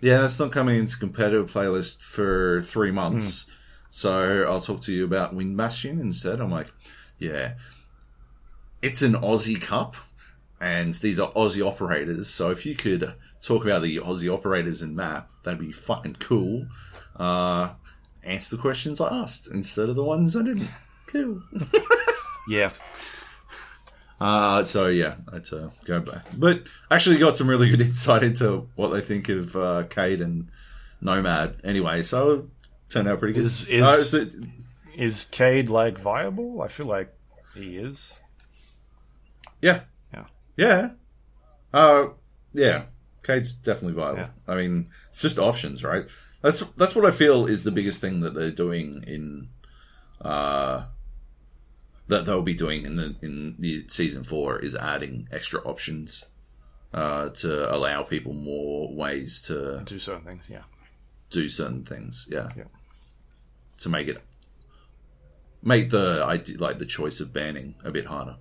yeah, 0.00 0.24
it's 0.24 0.40
not 0.40 0.52
coming 0.52 0.78
into 0.78 0.96
competitive 0.98 1.50
playlist 1.50 2.02
for 2.02 2.62
three 2.62 2.90
months, 2.90 3.46
so 3.90 4.44
I'll 4.48 4.60
talk 4.60 4.80
to 4.82 4.92
you 4.92 5.04
about 5.04 5.34
Wind 5.34 5.56
Bastion 5.56 6.00
instead." 6.00 6.40
I'm 6.40 6.50
like, 6.50 6.68
"Yeah, 7.18 7.54
it's 8.82 9.02
an 9.02 9.14
Aussie 9.14 9.60
Cup, 9.60 9.96
and 10.60 10.94
these 10.94 11.18
are 11.20 11.32
Aussie 11.32 11.66
operators. 11.66 12.28
So 12.28 12.50
if 12.50 12.64
you 12.66 12.74
could 12.74 13.14
talk 13.40 13.64
about 13.64 13.82
the 13.82 13.96
Aussie 13.96 14.32
operators 14.32 14.82
in 14.82 14.94
map, 14.94 15.30
that'd 15.42 15.60
be 15.60 15.72
fucking 15.72 16.16
cool. 16.20 16.66
Uh, 17.16 17.70
answer 18.22 18.56
the 18.56 18.62
questions 18.62 19.00
I 19.00 19.14
asked 19.22 19.50
instead 19.50 19.88
of 19.88 19.96
the 19.96 20.04
ones 20.04 20.36
I 20.36 20.42
didn't. 20.42 20.68
Cool." 21.08 21.42
Yeah. 22.48 22.70
Uh, 24.20 24.64
so 24.64 24.88
yeah, 24.88 25.14
I 25.30 25.34
had 25.34 25.44
to 25.44 25.70
go 25.84 26.00
back. 26.00 26.24
But 26.36 26.62
actually 26.90 27.18
got 27.18 27.36
some 27.36 27.48
really 27.48 27.70
good 27.70 27.80
insight 27.88 28.24
into 28.24 28.68
what 28.74 28.88
they 28.88 29.00
think 29.00 29.28
of 29.28 29.54
uh, 29.54 29.84
Kaid 29.84 30.20
and 30.20 30.48
Nomad 31.00 31.60
anyway, 31.62 32.02
so 32.02 32.48
turned 32.88 33.08
out 33.08 33.18
pretty 33.18 33.34
good. 33.34 33.44
Is- 33.44 33.66
is- 33.68 34.14
Uh, 34.14 34.18
is 34.18 34.36
Is 34.96 35.24
Kaid 35.26 35.68
like 35.68 35.98
viable? 35.98 36.60
I 36.62 36.68
feel 36.68 36.86
like 36.86 37.14
he 37.54 37.76
is. 37.76 38.20
yeah. 39.62 39.82
Yeah. 40.12 40.24
Yeah. 40.56 40.90
Uh, 41.72 42.08
yeah. 42.52 42.86
Kaid's 43.22 43.52
definitely 43.52 43.94
viable. 43.94 44.20
Yeah. 44.22 44.30
I 44.46 44.56
mean, 44.56 44.88
it's 45.10 45.20
just 45.22 45.38
options, 45.38 45.84
right? 45.84 46.06
That's 46.42 46.60
that's 46.76 46.94
what 46.94 47.04
I 47.04 47.10
feel 47.10 47.46
is 47.46 47.62
the 47.64 47.70
biggest 47.70 48.00
thing 48.00 48.20
that 48.20 48.34
they're 48.34 48.50
doing 48.50 49.04
in 49.06 49.48
uh 50.20 50.86
that 52.08 52.24
they'll 52.24 52.42
be 52.42 52.54
doing 52.54 52.84
in 52.86 52.96
the 52.96 53.14
in 53.22 53.56
the 53.58 53.84
season 53.88 54.24
four 54.24 54.58
is 54.58 54.74
adding 54.74 55.28
extra 55.30 55.60
options 55.62 56.24
uh 56.94 57.28
to 57.30 57.72
allow 57.74 58.02
people 58.02 58.32
more 58.32 58.92
ways 58.94 59.42
to 59.42 59.82
Do 59.84 59.98
certain 59.98 60.24
things, 60.24 60.48
yeah. 60.48 60.62
do 61.30 61.48
certain 61.48 61.84
things. 61.84 62.26
Yeah. 62.30 62.48
Yeah. 62.56 62.64
To 63.78 63.88
make 63.88 64.08
it 64.08 64.22
make 65.62 65.90
the 65.90 66.24
ide- 66.26 66.60
like 66.60 66.78
the 66.78 66.86
choice 66.86 67.20
of 67.20 67.32
banning 67.32 67.74
a 67.84 67.90
bit 67.90 68.06
harder. 68.06 68.36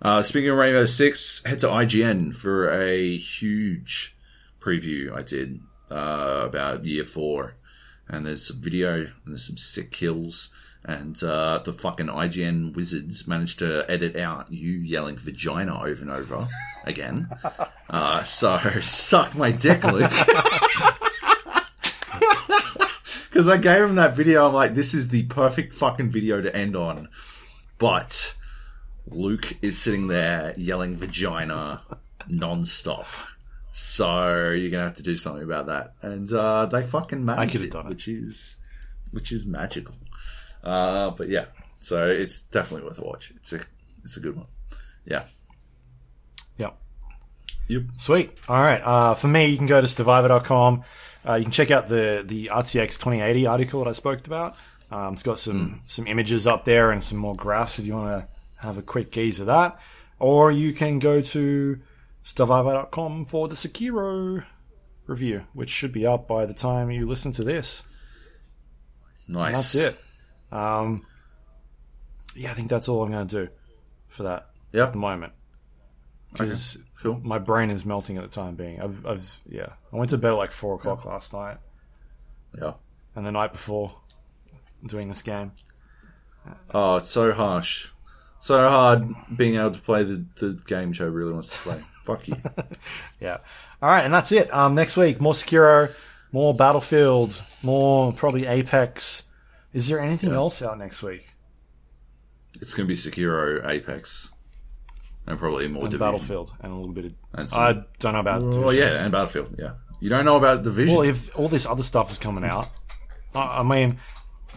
Uh, 0.00 0.22
speaking 0.22 0.50
of 0.50 0.56
Rainbow 0.56 0.84
Six, 0.84 1.42
head 1.44 1.60
to 1.60 1.68
IGN 1.68 2.34
for 2.34 2.68
a 2.70 3.16
huge 3.16 4.16
preview 4.60 5.14
I 5.16 5.22
did 5.22 5.60
uh, 5.90 6.42
about 6.44 6.84
year 6.84 7.04
four, 7.04 7.54
and 8.08 8.26
there's 8.26 8.48
some 8.48 8.60
video 8.60 8.94
and 8.96 9.10
there's 9.26 9.46
some 9.46 9.56
sick 9.56 9.92
kills. 9.92 10.50
And 10.84 11.22
uh, 11.22 11.58
the 11.58 11.72
fucking 11.72 12.08
IGN 12.08 12.74
wizards 12.74 13.28
managed 13.28 13.60
to 13.60 13.88
edit 13.88 14.16
out 14.16 14.52
you 14.52 14.72
yelling 14.80 15.16
vagina 15.16 15.78
over 15.80 16.02
and 16.02 16.10
over 16.10 16.48
again. 16.84 17.28
Uh, 17.90 18.22
so 18.22 18.58
suck 18.80 19.34
my 19.34 19.52
dick, 19.52 19.84
Luke. 19.84 20.10
Because 23.32 23.48
I 23.48 23.56
gave 23.56 23.82
him 23.82 23.94
that 23.94 24.14
video, 24.14 24.46
I'm 24.46 24.52
like, 24.52 24.74
this 24.74 24.92
is 24.92 25.08
the 25.08 25.22
perfect 25.22 25.74
fucking 25.74 26.10
video 26.10 26.42
to 26.42 26.54
end 26.54 26.76
on. 26.76 27.08
But 27.78 28.34
Luke 29.06 29.56
is 29.62 29.78
sitting 29.78 30.08
there 30.08 30.52
yelling 30.58 30.96
vagina 30.96 31.82
non-stop. 32.28 33.06
So 33.72 34.50
you're 34.50 34.70
gonna 34.70 34.82
have 34.82 34.96
to 34.96 35.02
do 35.02 35.16
something 35.16 35.42
about 35.42 35.66
that. 35.68 35.94
And 36.02 36.30
uh, 36.30 36.66
they 36.66 36.82
fucking 36.82 37.24
managed 37.24 37.56
it, 37.56 37.70
done 37.70 37.86
it. 37.86 37.88
which 37.88 38.06
is 38.06 38.58
which 39.12 39.32
is 39.32 39.46
magical. 39.46 39.94
Uh, 40.62 41.08
but 41.10 41.30
yeah, 41.30 41.46
So 41.80 42.10
it's 42.10 42.42
definitely 42.42 42.86
worth 42.86 42.98
a 42.98 43.02
watch. 43.02 43.32
It's 43.36 43.54
a 43.54 43.60
it's 44.04 44.18
a 44.18 44.20
good 44.20 44.36
one. 44.36 44.48
Yeah. 45.06 45.24
Yep. 46.58 46.76
Yep. 47.68 47.82
Sweet. 47.96 48.36
All 48.46 48.60
right. 48.60 48.82
Uh, 48.82 49.14
for 49.14 49.28
me, 49.28 49.46
you 49.46 49.56
can 49.56 49.66
go 49.66 49.80
to 49.80 49.88
Stevivor.com. 49.88 50.84
Uh, 51.26 51.34
you 51.34 51.44
can 51.44 51.52
check 51.52 51.70
out 51.70 51.88
the 51.88 52.22
the 52.26 52.50
RTX 52.52 52.98
2080 52.98 53.46
article 53.46 53.84
that 53.84 53.90
I 53.90 53.92
spoke 53.92 54.26
about. 54.26 54.56
Um, 54.90 55.14
it's 55.14 55.22
got 55.22 55.38
some 55.38 55.82
some 55.86 56.06
images 56.06 56.46
up 56.46 56.64
there 56.64 56.90
and 56.90 57.02
some 57.02 57.18
more 57.18 57.34
graphs 57.34 57.78
if 57.78 57.86
you 57.86 57.94
want 57.94 58.22
to 58.22 58.28
have 58.56 58.78
a 58.78 58.82
quick 58.82 59.10
gaze 59.10 59.40
at 59.40 59.46
that. 59.46 59.78
Or 60.18 60.50
you 60.50 60.72
can 60.72 60.98
go 60.98 61.20
to 61.20 61.80
Stevivor.com 62.24 63.24
for 63.26 63.48
the 63.48 63.54
Sekiro 63.54 64.44
review, 65.06 65.44
which 65.52 65.70
should 65.70 65.92
be 65.92 66.06
up 66.06 66.28
by 66.28 66.46
the 66.46 66.54
time 66.54 66.90
you 66.90 67.08
listen 67.08 67.32
to 67.32 67.44
this. 67.44 67.84
Nice. 69.26 69.54
That's 69.54 69.74
it. 69.74 70.00
Um, 70.52 71.06
yeah, 72.34 72.50
I 72.50 72.54
think 72.54 72.68
that's 72.68 72.88
all 72.88 73.02
I'm 73.02 73.10
going 73.10 73.26
to 73.26 73.46
do 73.46 73.52
for 74.08 74.24
that 74.24 74.48
at 74.74 74.92
the 74.92 74.98
moment. 74.98 75.32
Because 76.32 76.78
Cool. 77.02 77.20
my 77.22 77.38
brain 77.38 77.70
is 77.70 77.84
melting 77.84 78.16
at 78.16 78.22
the 78.22 78.28
time 78.28 78.54
being. 78.54 78.80
I've, 78.80 79.04
I've, 79.04 79.40
yeah. 79.48 79.70
I 79.92 79.96
went 79.96 80.10
to 80.10 80.18
bed 80.18 80.30
at 80.32 80.36
like 80.36 80.52
four 80.52 80.76
o'clock 80.76 81.04
last 81.04 81.32
night, 81.32 81.58
Yeah. 82.58 82.74
and 83.16 83.26
the 83.26 83.32
night 83.32 83.52
before 83.52 83.94
doing 84.86 85.08
this 85.08 85.22
game. 85.22 85.52
Oh, 86.72 86.96
it's 86.96 87.10
so 87.10 87.32
harsh. 87.32 87.88
So 88.40 88.68
hard 88.68 89.08
being 89.36 89.54
able 89.56 89.70
to 89.70 89.80
play 89.80 90.02
the, 90.02 90.24
the 90.36 90.60
game 90.66 90.92
Joe 90.92 91.06
really 91.08 91.32
wants 91.32 91.50
to 91.50 91.56
play. 91.58 91.78
Fuck 92.04 92.26
you. 92.26 92.36
Yeah. 93.20 93.38
All 93.80 93.88
right, 93.88 94.04
and 94.04 94.12
that's 94.12 94.32
it. 94.32 94.52
Um, 94.52 94.74
next 94.74 94.96
week, 94.96 95.20
more 95.20 95.32
Sekiro, 95.34 95.92
more 96.32 96.52
Battlefield, 96.52 97.40
more 97.62 98.12
probably 98.12 98.46
Apex. 98.46 99.24
Is 99.72 99.86
there 99.88 100.00
anything 100.00 100.32
else 100.32 100.60
out 100.62 100.78
next 100.78 101.02
week? 101.02 101.28
It's 102.60 102.74
going 102.74 102.88
to 102.88 102.92
be 102.92 102.96
Sekiro, 102.98 103.64
Apex, 103.68 104.31
and 105.26 105.38
probably 105.38 105.68
more 105.68 105.82
And 105.84 105.90
Division. 105.90 106.12
Battlefield, 106.12 106.52
and 106.60 106.72
a 106.72 106.76
little 106.76 106.92
bit 106.92 107.04
of. 107.06 107.12
And 107.34 107.48
some- 107.48 107.62
I 107.62 107.72
don't 107.98 108.12
know 108.14 108.20
about. 108.20 108.42
Oh 108.42 108.50
Division. 108.50 108.82
yeah, 108.82 109.02
and 109.04 109.12
Battlefield. 109.12 109.54
Yeah, 109.58 109.72
you 110.00 110.08
don't 110.10 110.24
know 110.24 110.36
about 110.36 110.62
Division. 110.62 110.96
Well, 110.96 111.08
if 111.08 111.30
all 111.38 111.48
this 111.48 111.66
other 111.66 111.82
stuff 111.82 112.10
is 112.10 112.18
coming 112.18 112.44
out, 112.44 112.68
I, 113.34 113.60
I 113.60 113.62
mean, 113.62 113.98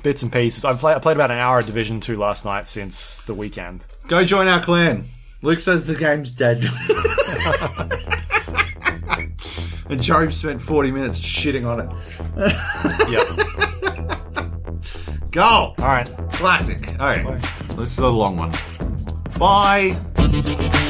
bits 0.04 0.24
and 0.24 0.32
pieces. 0.32 0.66
I 0.66 0.74
played. 0.74 0.96
I 0.96 1.00
played 1.00 1.18
about 1.18 1.32
an 1.32 1.38
hour 1.38 1.60
of 1.60 1.66
Division 1.66 2.00
Two 2.00 2.18
last 2.18 2.46
night 2.46 2.68
since 2.68 3.18
the 3.24 3.34
weekend. 3.34 3.84
Go 4.08 4.24
join 4.26 4.48
our 4.48 4.62
clan. 4.62 5.08
Luke 5.42 5.60
says 5.60 5.86
the 5.86 5.96
game's 5.96 6.32
dead. 6.32 6.66
and 9.90 10.02
Joab 10.02 10.32
spent 10.34 10.62
40 10.62 10.92
minutes 10.92 11.20
shitting 11.20 11.66
on 11.68 11.82
it. 11.82 11.90
Yep. 13.12 13.28
Go! 15.32 15.42
all 15.44 15.76
right. 15.80 16.08
Classic. 16.32 17.00
Okay. 17.00 17.40
This 17.76 17.92
is 17.92 18.00
a 18.00 18.08
long 18.08 18.38
one. 18.38 18.52
Bye. 19.38 19.94
Thank 20.42 20.76
you. 20.76 20.85